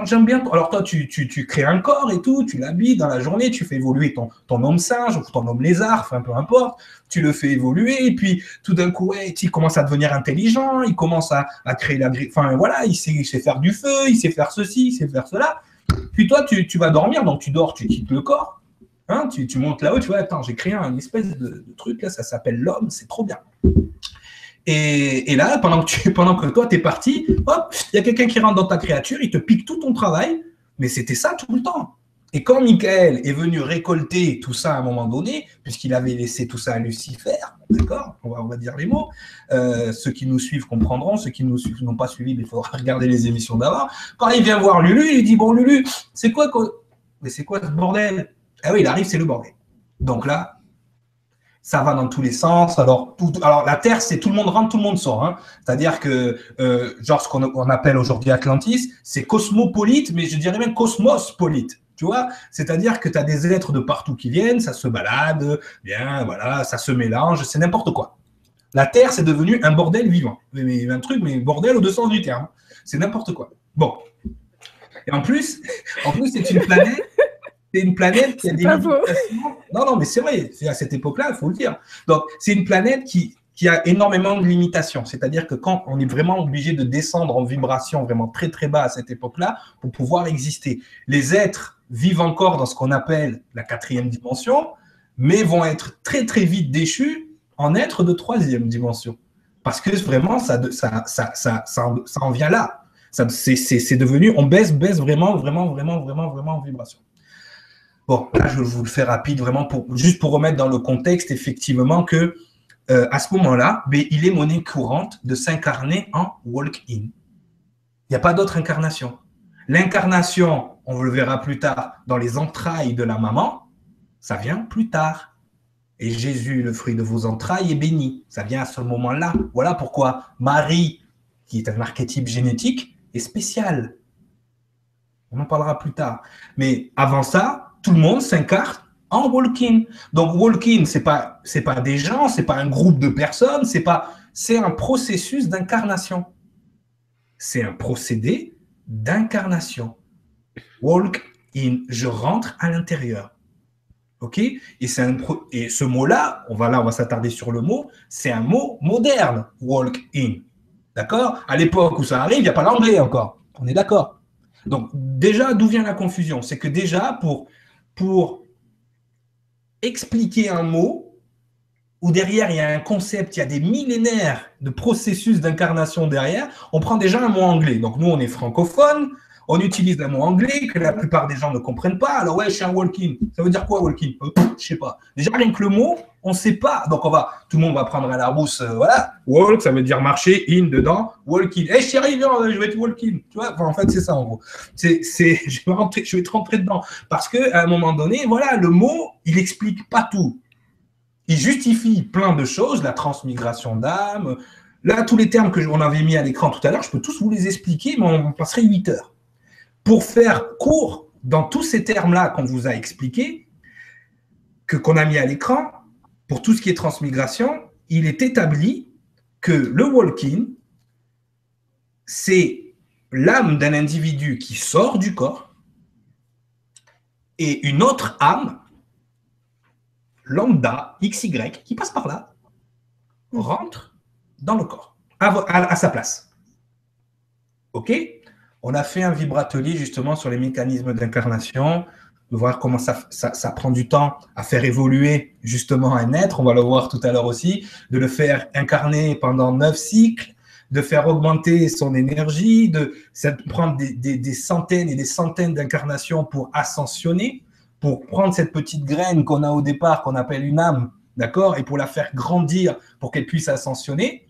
j'aime 0.04 0.24
bien. 0.24 0.42
Alors 0.50 0.70
toi, 0.70 0.82
tu, 0.82 1.06
tu, 1.06 1.28
tu, 1.28 1.46
crées 1.46 1.64
un 1.64 1.80
corps 1.80 2.10
et 2.10 2.22
tout, 2.22 2.46
tu 2.46 2.56
l'habilles 2.56 2.96
dans 2.96 3.08
la 3.08 3.20
journée, 3.20 3.50
tu 3.50 3.66
fais 3.66 3.76
évoluer 3.76 4.14
ton, 4.14 4.30
ton 4.46 4.64
homme 4.64 4.78
singe 4.78 5.18
ou 5.18 5.30
ton 5.30 5.46
homme 5.46 5.60
lézard, 5.60 6.00
enfin 6.00 6.22
peu 6.22 6.34
importe. 6.34 6.80
Tu 7.10 7.20
le 7.20 7.34
fais 7.34 7.48
évoluer 7.48 8.06
et 8.06 8.14
puis 8.14 8.42
tout 8.62 8.72
d'un 8.72 8.90
coup, 8.90 9.08
ouais, 9.08 9.34
il 9.42 9.50
commence 9.50 9.76
à 9.76 9.82
devenir 9.82 10.14
intelligent, 10.14 10.80
il 10.80 10.96
commence 10.96 11.30
à, 11.30 11.46
à 11.66 11.74
créer 11.74 11.98
la, 11.98 12.10
enfin 12.26 12.56
voilà, 12.56 12.86
il 12.86 12.94
sait, 12.94 13.10
il 13.10 13.26
sait 13.26 13.40
faire 13.40 13.60
du 13.60 13.74
feu, 13.74 14.08
il 14.08 14.16
sait 14.16 14.30
faire 14.30 14.50
ceci, 14.50 14.86
il 14.86 14.92
sait 14.92 15.08
faire 15.08 15.28
cela. 15.28 15.60
Puis 16.14 16.26
toi, 16.26 16.44
tu, 16.44 16.66
tu 16.66 16.78
vas 16.78 16.88
dormir, 16.88 17.22
donc 17.22 17.42
tu 17.42 17.50
dors, 17.50 17.74
tu 17.74 17.86
quittes 17.86 18.10
le 18.10 18.22
corps. 18.22 18.59
Hein, 19.10 19.28
tu, 19.28 19.58
montes 19.58 19.82
là-haut, 19.82 19.98
tu 19.98 20.08
vois, 20.08 20.18
attends, 20.18 20.42
j'ai 20.42 20.54
créé 20.54 20.74
un 20.74 20.96
espèce 20.96 21.36
de, 21.36 21.64
truc 21.76 22.02
là, 22.02 22.10
ça 22.10 22.22
s'appelle 22.22 22.60
l'homme, 22.60 22.90
c'est 22.90 23.08
trop 23.08 23.24
bien. 23.24 23.38
Et, 24.66 25.34
là, 25.34 25.58
pendant 25.58 25.82
que, 25.82 26.08
toi, 26.52 26.66
tu 26.66 26.76
es 26.76 26.78
parti, 26.78 27.26
hop, 27.46 27.74
il 27.92 27.96
y 27.96 27.98
a 27.98 28.02
quelqu'un 28.02 28.26
qui 28.26 28.38
rentre 28.38 28.54
dans 28.54 28.66
ta 28.66 28.76
créature, 28.76 29.18
il 29.20 29.30
te 29.30 29.38
pique 29.38 29.64
tout 29.66 29.78
ton 29.78 29.92
travail, 29.92 30.42
mais 30.78 30.88
c'était 30.88 31.14
ça 31.14 31.34
tout 31.34 31.52
le 31.54 31.62
temps. 31.62 31.96
Et 32.32 32.44
quand 32.44 32.60
Michael 32.60 33.20
est 33.24 33.32
venu 33.32 33.60
récolter 33.60 34.38
tout 34.38 34.52
ça 34.52 34.76
à 34.76 34.78
un 34.78 34.82
moment 34.82 35.06
donné, 35.06 35.48
puisqu'il 35.64 35.92
avait 35.92 36.14
laissé 36.14 36.46
tout 36.46 36.58
ça 36.58 36.74
à 36.74 36.78
Lucifer, 36.78 37.32
d'accord 37.68 38.14
on 38.22 38.44
va, 38.44 38.56
dire 38.56 38.76
les 38.76 38.86
mots, 38.86 39.08
euh, 39.50 39.92
ceux 39.92 40.12
qui 40.12 40.26
nous 40.26 40.38
suivent 40.38 40.66
comprendront, 40.66 41.16
ceux 41.16 41.30
qui 41.30 41.42
nous 41.42 41.58
n'ont 41.82 41.96
pas 41.96 42.06
suivi, 42.06 42.32
il 42.32 42.46
faudra 42.46 42.70
regarder 42.78 43.08
les 43.08 43.26
émissions 43.26 43.56
d'avant. 43.56 43.88
Quand 44.16 44.28
il 44.28 44.44
vient 44.44 44.60
voir 44.60 44.80
Lulu, 44.80 45.10
il 45.12 45.24
dit 45.24 45.34
Bon, 45.34 45.52
Lulu, 45.52 45.84
c'est 46.14 46.30
quoi, 46.30 46.48
mais 47.20 47.30
c'est 47.30 47.44
quoi 47.44 47.60
ce 47.60 47.66
bordel? 47.66 48.32
Ah 48.62 48.72
oui, 48.72 48.80
il 48.80 48.86
arrive, 48.86 49.06
c'est 49.06 49.18
le 49.18 49.24
bordel. 49.24 49.52
Donc 50.00 50.26
là, 50.26 50.60
ça 51.62 51.82
va 51.82 51.94
dans 51.94 52.08
tous 52.08 52.22
les 52.22 52.32
sens. 52.32 52.78
Alors, 52.78 53.16
alors 53.42 53.64
la 53.64 53.76
Terre, 53.76 54.00
c'est 54.00 54.18
tout 54.18 54.30
le 54.30 54.34
monde 54.34 54.48
rentre, 54.48 54.70
tout 54.70 54.76
le 54.76 54.82
monde 54.82 54.98
sort. 54.98 55.24
Hein. 55.24 55.36
C'est-à-dire 55.64 56.00
que, 56.00 56.38
euh, 56.58 56.94
genre, 57.00 57.20
ce 57.20 57.28
qu'on 57.28 57.70
appelle 57.70 57.96
aujourd'hui 57.96 58.30
Atlantis, 58.30 58.92
c'est 59.02 59.24
cosmopolite, 59.24 60.12
mais 60.12 60.26
je 60.26 60.36
dirais 60.36 60.58
même 60.58 60.74
cosmospolite. 60.74 61.80
Tu 61.96 62.06
vois? 62.06 62.28
C'est-à-dire 62.50 62.98
que 62.98 63.10
tu 63.10 63.18
as 63.18 63.22
des 63.24 63.46
êtres 63.52 63.72
de 63.72 63.80
partout 63.80 64.16
qui 64.16 64.30
viennent, 64.30 64.58
ça 64.58 64.72
se 64.72 64.88
balade, 64.88 65.60
bien, 65.84 66.24
voilà, 66.24 66.64
ça 66.64 66.78
se 66.78 66.92
mélange, 66.92 67.44
c'est 67.44 67.58
n'importe 67.58 67.92
quoi. 67.92 68.16
La 68.72 68.86
Terre, 68.86 69.12
c'est 69.12 69.24
devenu 69.24 69.60
un 69.62 69.72
bordel 69.72 70.08
vivant. 70.08 70.38
Mais, 70.52 70.88
un 70.88 71.00
truc, 71.00 71.22
mais 71.22 71.40
bordel 71.40 71.76
au 71.76 71.80
deux 71.80 71.92
sens 71.92 72.08
du 72.08 72.22
terme. 72.22 72.48
C'est 72.86 72.98
n'importe 72.98 73.34
quoi. 73.34 73.50
Bon. 73.76 73.98
Et 75.06 75.12
en 75.12 75.20
plus, 75.20 75.60
en 76.06 76.12
plus, 76.12 76.30
c'est 76.32 76.50
une 76.50 76.60
planète 76.60 77.02
c'est 77.72 77.80
une 77.80 77.94
planète 77.94 78.36
qui 78.36 78.50
a 78.50 78.52
des 78.52 78.64
limitations. 78.64 79.56
Non, 79.72 79.86
non, 79.86 79.96
mais 79.96 80.04
c'est 80.04 80.20
vrai, 80.20 80.50
c'est 80.52 80.68
à 80.68 80.74
cette 80.74 80.92
époque-là, 80.92 81.28
il 81.30 81.36
faut 81.36 81.48
le 81.48 81.54
dire. 81.54 81.76
Donc, 82.08 82.24
c'est 82.40 82.52
une 82.52 82.64
planète 82.64 83.04
qui, 83.04 83.36
qui 83.54 83.68
a 83.68 83.86
énormément 83.86 84.40
de 84.40 84.46
limitations. 84.46 85.04
C'est-à-dire 85.04 85.46
que 85.46 85.54
quand 85.54 85.84
on 85.86 86.00
est 86.00 86.10
vraiment 86.10 86.38
obligé 86.38 86.72
de 86.72 86.82
descendre 86.82 87.36
en 87.36 87.44
vibration 87.44 88.04
vraiment 88.04 88.28
très 88.28 88.50
très 88.50 88.68
bas 88.68 88.84
à 88.84 88.88
cette 88.88 89.10
époque-là 89.10 89.58
pour 89.80 89.92
pouvoir 89.92 90.26
exister, 90.26 90.80
les 91.06 91.34
êtres 91.34 91.80
vivent 91.90 92.20
encore 92.20 92.56
dans 92.56 92.66
ce 92.66 92.74
qu'on 92.74 92.90
appelle 92.90 93.42
la 93.54 93.62
quatrième 93.62 94.08
dimension, 94.08 94.68
mais 95.18 95.42
vont 95.42 95.64
être 95.64 96.00
très 96.02 96.24
très 96.24 96.44
vite 96.44 96.70
déchus 96.70 97.28
en 97.58 97.74
êtres 97.74 98.02
de 98.02 98.12
troisième 98.12 98.68
dimension. 98.68 99.18
Parce 99.62 99.80
que 99.80 99.94
vraiment, 100.04 100.38
ça, 100.38 100.60
ça, 100.72 101.04
ça, 101.06 101.32
ça, 101.34 101.64
ça 101.66 102.22
en 102.22 102.30
vient 102.30 102.48
là. 102.48 102.84
C'est 103.10 103.96
devenu, 103.96 104.32
on 104.36 104.46
baisse, 104.46 104.72
baisse 104.72 104.98
vraiment, 104.98 105.36
vraiment, 105.36 105.72
vraiment, 105.72 106.00
vraiment, 106.00 106.30
vraiment 106.30 106.56
en 106.56 106.60
vibration. 106.62 107.00
Bon, 108.10 108.28
là, 108.34 108.48
je 108.48 108.60
vous 108.60 108.82
le 108.82 108.88
fais 108.88 109.04
rapide, 109.04 109.38
vraiment, 109.38 109.66
pour, 109.66 109.96
juste 109.96 110.18
pour 110.18 110.32
remettre 110.32 110.56
dans 110.56 110.66
le 110.66 110.80
contexte, 110.80 111.30
effectivement, 111.30 112.02
que 112.02 112.34
euh, 112.90 113.06
à 113.12 113.20
ce 113.20 113.32
moment-là, 113.34 113.84
ben, 113.86 114.04
il 114.10 114.26
est 114.26 114.32
monnaie 114.32 114.64
courante 114.64 115.24
de 115.24 115.36
s'incarner 115.36 116.08
en 116.12 116.32
walk-in. 116.44 117.02
Il 117.02 117.12
n'y 118.10 118.16
a 118.16 118.18
pas 118.18 118.34
d'autre 118.34 118.56
incarnation. 118.56 119.16
L'incarnation, 119.68 120.72
on 120.86 121.00
le 121.00 121.08
verra 121.08 121.40
plus 121.40 121.60
tard, 121.60 122.02
dans 122.08 122.16
les 122.16 122.36
entrailles 122.36 122.94
de 122.94 123.04
la 123.04 123.16
maman, 123.16 123.68
ça 124.18 124.34
vient 124.34 124.56
plus 124.56 124.90
tard. 124.90 125.36
Et 126.00 126.10
Jésus, 126.10 126.64
le 126.64 126.72
fruit 126.72 126.96
de 126.96 127.04
vos 127.04 127.26
entrailles, 127.26 127.70
est 127.70 127.76
béni. 127.76 128.24
Ça 128.28 128.42
vient 128.42 128.62
à 128.62 128.66
ce 128.66 128.80
moment-là. 128.80 129.34
Voilà 129.54 129.74
pourquoi 129.74 130.24
Marie, 130.40 131.00
qui 131.46 131.58
est 131.58 131.68
un 131.68 131.80
archétype 131.80 132.26
génétique, 132.26 132.98
est 133.14 133.20
spécial. 133.20 133.94
On 135.30 135.38
en 135.38 135.46
parlera 135.46 135.78
plus 135.78 135.92
tard. 135.92 136.22
Mais 136.56 136.90
avant 136.96 137.22
ça, 137.22 137.69
tout 137.82 137.92
le 137.92 137.98
monde 137.98 138.20
s'incarne 138.22 138.76
en 139.10 139.28
walking. 139.28 139.86
Donc 140.12 140.34
walking, 140.34 140.86
c'est 140.86 141.02
pas 141.02 141.42
pas 141.64 141.80
des 141.80 141.98
gens, 141.98 142.28
c'est 142.28 142.44
pas 142.44 142.56
un 142.56 142.68
groupe 142.68 142.98
de 142.98 143.08
personnes, 143.08 143.64
c'est 143.64 144.56
un 144.56 144.70
processus 144.70 145.48
d'incarnation. 145.48 146.24
C'est 147.38 147.64
un 147.64 147.72
procédé 147.72 148.56
d'incarnation. 148.86 149.96
Walk 150.82 151.22
in, 151.56 151.78
je 151.88 152.06
rentre 152.06 152.56
à 152.60 152.70
l'intérieur. 152.70 153.30
OK? 154.20 154.38
Et 154.38 154.86
c'est 154.86 155.06
ce 155.70 155.84
mot-là, 155.84 156.44
on 156.50 156.54
va 156.54 156.68
là 156.68 156.80
on 156.80 156.84
va 156.84 156.92
s'attarder 156.92 157.30
sur 157.30 157.50
le 157.52 157.62
mot, 157.62 157.90
c'est 158.08 158.30
un 158.30 158.42
mot 158.42 158.78
moderne, 158.82 159.46
walk 159.60 159.98
in. 160.14 160.34
D'accord? 160.94 161.42
À 161.48 161.56
l'époque 161.56 161.98
où 161.98 162.04
ça 162.04 162.22
arrive, 162.22 162.38
il 162.38 162.42
n'y 162.42 162.48
a 162.48 162.52
pas 162.52 162.62
l'anglais 162.62 163.00
encore. 163.00 163.38
On 163.58 163.66
est 163.66 163.72
d'accord? 163.72 164.20
Donc 164.66 164.90
déjà 164.92 165.54
d'où 165.54 165.68
vient 165.68 165.82
la 165.82 165.94
confusion? 165.94 166.42
C'est 166.42 166.58
que 166.58 166.68
déjà 166.68 167.18
pour 167.20 167.46
pour 168.00 168.44
expliquer 169.82 170.48
un 170.48 170.62
mot 170.62 171.18
où 172.00 172.12
derrière 172.12 172.50
il 172.50 172.56
y 172.56 172.60
a 172.60 172.70
un 172.70 172.80
concept, 172.80 173.36
il 173.36 173.40
y 173.40 173.42
a 173.42 173.46
des 173.46 173.60
millénaires 173.60 174.46
de 174.62 174.70
processus 174.70 175.40
d'incarnation 175.40 176.06
derrière, 176.06 176.48
on 176.72 176.80
prend 176.80 176.96
déjà 176.96 177.22
un 177.22 177.28
mot 177.28 177.42
anglais. 177.42 177.74
Donc 177.74 177.98
nous, 177.98 178.06
on 178.06 178.18
est 178.18 178.26
francophone, 178.26 179.10
on 179.48 179.60
utilise 179.60 180.00
un 180.00 180.08
mot 180.08 180.22
anglais 180.22 180.66
que 180.66 180.78
la 180.78 180.94
plupart 180.94 181.26
des 181.26 181.36
gens 181.36 181.52
ne 181.52 181.58
comprennent 181.58 181.98
pas. 181.98 182.20
Alors 182.20 182.36
ouais, 182.38 182.46
je 182.46 182.54
suis 182.54 182.64
un 182.64 182.72
walking. 182.72 183.18
Ça 183.36 183.42
veut 183.42 183.50
dire 183.50 183.66
quoi 183.66 183.82
walking? 183.82 184.14
Euh, 184.22 184.30
Je 184.56 184.66
sais 184.68 184.76
pas. 184.76 184.98
Déjà 185.14 185.30
rien 185.36 185.52
que 185.52 185.62
le 185.62 185.68
mot, 185.68 185.98
on 186.22 186.32
sait 186.32 186.54
pas. 186.54 186.84
Donc 186.90 187.04
on 187.04 187.10
va, 187.10 187.30
tout 187.48 187.56
le 187.56 187.62
monde 187.62 187.74
va 187.74 187.84
prendre 187.84 188.10
à 188.10 188.16
la 188.16 188.28
rousse. 188.28 188.60
Euh, 188.60 188.74
voilà, 188.74 189.14
walk, 189.26 189.62
ça 189.62 189.70
veut 189.70 189.82
dire 189.82 190.00
marcher, 190.00 190.44
in 190.48 190.66
dedans, 190.66 191.12
walking. 191.26 191.68
Eh 191.74 191.80
chérie, 191.80 192.16
viens, 192.16 192.30
je 192.48 192.58
vais 192.58 192.66
être 192.66 192.76
walking. 192.76 193.22
Tu 193.30 193.38
vois, 193.38 193.54
en 193.60 193.72
fait 193.72 193.90
c'est 193.90 194.00
ça 194.00 194.14
en 194.14 194.24
gros. 194.24 194.40
C'est, 194.74 195.02
c'est, 195.02 195.40
je 195.46 195.60
vais 195.64 195.72
rentrer, 195.72 196.04
je 196.04 196.16
vais 196.16 196.22
te 196.22 196.30
rentrer 196.30 196.58
dedans 196.58 196.82
parce 197.08 197.28
que 197.28 197.52
à 197.52 197.62
un 197.62 197.66
moment 197.66 197.92
donné, 197.92 198.24
voilà, 198.26 198.56
le 198.56 198.68
mot, 198.68 199.10
il 199.24 199.38
explique 199.38 199.88
pas 199.88 200.08
tout. 200.10 200.40
Il 201.28 201.36
justifie 201.36 202.02
plein 202.02 202.34
de 202.34 202.44
choses, 202.44 202.82
la 202.82 202.92
transmigration 202.92 203.76
d'âme. 203.76 204.36
Là, 204.82 205.02
tous 205.02 205.16
les 205.16 205.30
termes 205.30 205.50
que 205.50 205.60
on 205.66 205.80
avait 205.80 206.02
mis 206.02 206.16
à 206.16 206.22
l'écran 206.22 206.50
tout 206.50 206.66
à 206.66 206.70
l'heure, 206.70 206.82
je 206.82 206.90
peux 206.90 207.00
tous 207.00 207.20
vous 207.20 207.30
les 207.30 207.46
expliquer, 207.46 207.96
mais 207.98 208.06
on 208.06 208.32
passerait 208.32 208.62
8 208.62 208.88
heures. 208.88 209.14
Pour 209.84 210.02
faire 210.02 210.56
court 210.58 211.08
dans 211.22 211.44
tous 211.44 211.62
ces 211.62 211.84
termes-là 211.84 212.30
qu'on 212.30 212.44
vous 212.44 212.66
a 212.66 212.70
expliqués, 212.70 213.46
que 214.66 214.76
qu'on 214.76 214.96
a 214.96 215.04
mis 215.04 215.18
à 215.18 215.26
l'écran, 215.26 215.70
pour 216.30 216.42
tout 216.42 216.54
ce 216.54 216.62
qui 216.62 216.70
est 216.70 216.74
transmigration, 216.74 217.68
il 217.88 218.06
est 218.06 218.22
établi 218.22 218.88
que 219.40 219.50
le 219.50 219.84
walking, 219.84 220.54
c'est 222.06 222.76
l'âme 223.10 223.58
d'un 223.58 223.74
individu 223.74 224.38
qui 224.38 224.54
sort 224.54 225.00
du 225.00 225.16
corps 225.16 225.52
et 227.38 227.66
une 227.66 227.82
autre 227.82 228.16
âme, 228.20 228.60
lambda, 230.22 230.96
XY, 231.02 231.50
qui 231.64 231.74
passe 231.74 231.90
par 231.90 232.06
là, 232.06 232.32
rentre 233.32 233.96
dans 234.38 234.54
le 234.54 234.62
corps, 234.62 234.96
à 235.18 235.74
sa 235.74 235.88
place. 235.88 236.30
OK? 237.72 237.92
On 238.62 238.74
a 238.74 238.84
fait 238.84 239.02
un 239.02 239.10
vibratelier 239.10 239.76
justement 239.76 240.14
sur 240.14 240.30
les 240.30 240.38
mécanismes 240.38 240.94
d'incarnation, 240.94 241.86
de 242.30 242.36
voir 242.36 242.58
comment 242.58 242.78
ça, 242.78 243.06
ça, 243.10 243.50
prend 243.50 243.70
du 243.70 243.88
temps 243.88 244.16
à 244.36 244.42
faire 244.42 244.64
évoluer 244.64 245.36
justement 245.42 245.96
un 245.96 246.12
être, 246.12 246.40
on 246.40 246.44
va 246.44 246.54
le 246.54 246.60
voir 246.60 246.88
tout 246.88 247.00
à 247.02 247.12
l'heure 247.12 247.26
aussi, 247.26 247.66
de 247.90 247.98
le 247.98 248.08
faire 248.08 248.46
incarner 248.54 249.16
pendant 249.16 249.52
neuf 249.52 249.76
cycles, 249.76 250.34
de 250.70 250.82
faire 250.82 251.08
augmenter 251.08 251.68
son 251.68 251.94
énergie, 251.94 252.68
de, 252.68 252.94
prendre 253.48 253.76
des, 253.76 254.34
centaines 254.34 254.88
et 254.88 254.94
des 254.94 255.04
centaines 255.04 255.54
d'incarnations 255.54 256.24
pour 256.24 256.50
ascensionner, 256.52 257.42
pour 257.80 258.06
prendre 258.06 258.32
cette 258.32 258.52
petite 258.52 258.84
graine 258.84 259.24
qu'on 259.24 259.42
a 259.42 259.50
au 259.50 259.62
départ, 259.62 260.02
qu'on 260.02 260.14
appelle 260.14 260.44
une 260.44 260.60
âme, 260.60 260.92
d'accord, 261.16 261.58
et 261.58 261.64
pour 261.64 261.76
la 261.76 261.86
faire 261.86 262.10
grandir, 262.14 262.76
pour 263.00 263.10
qu'elle 263.10 263.26
puisse 263.26 263.48
ascensionner. 263.48 264.26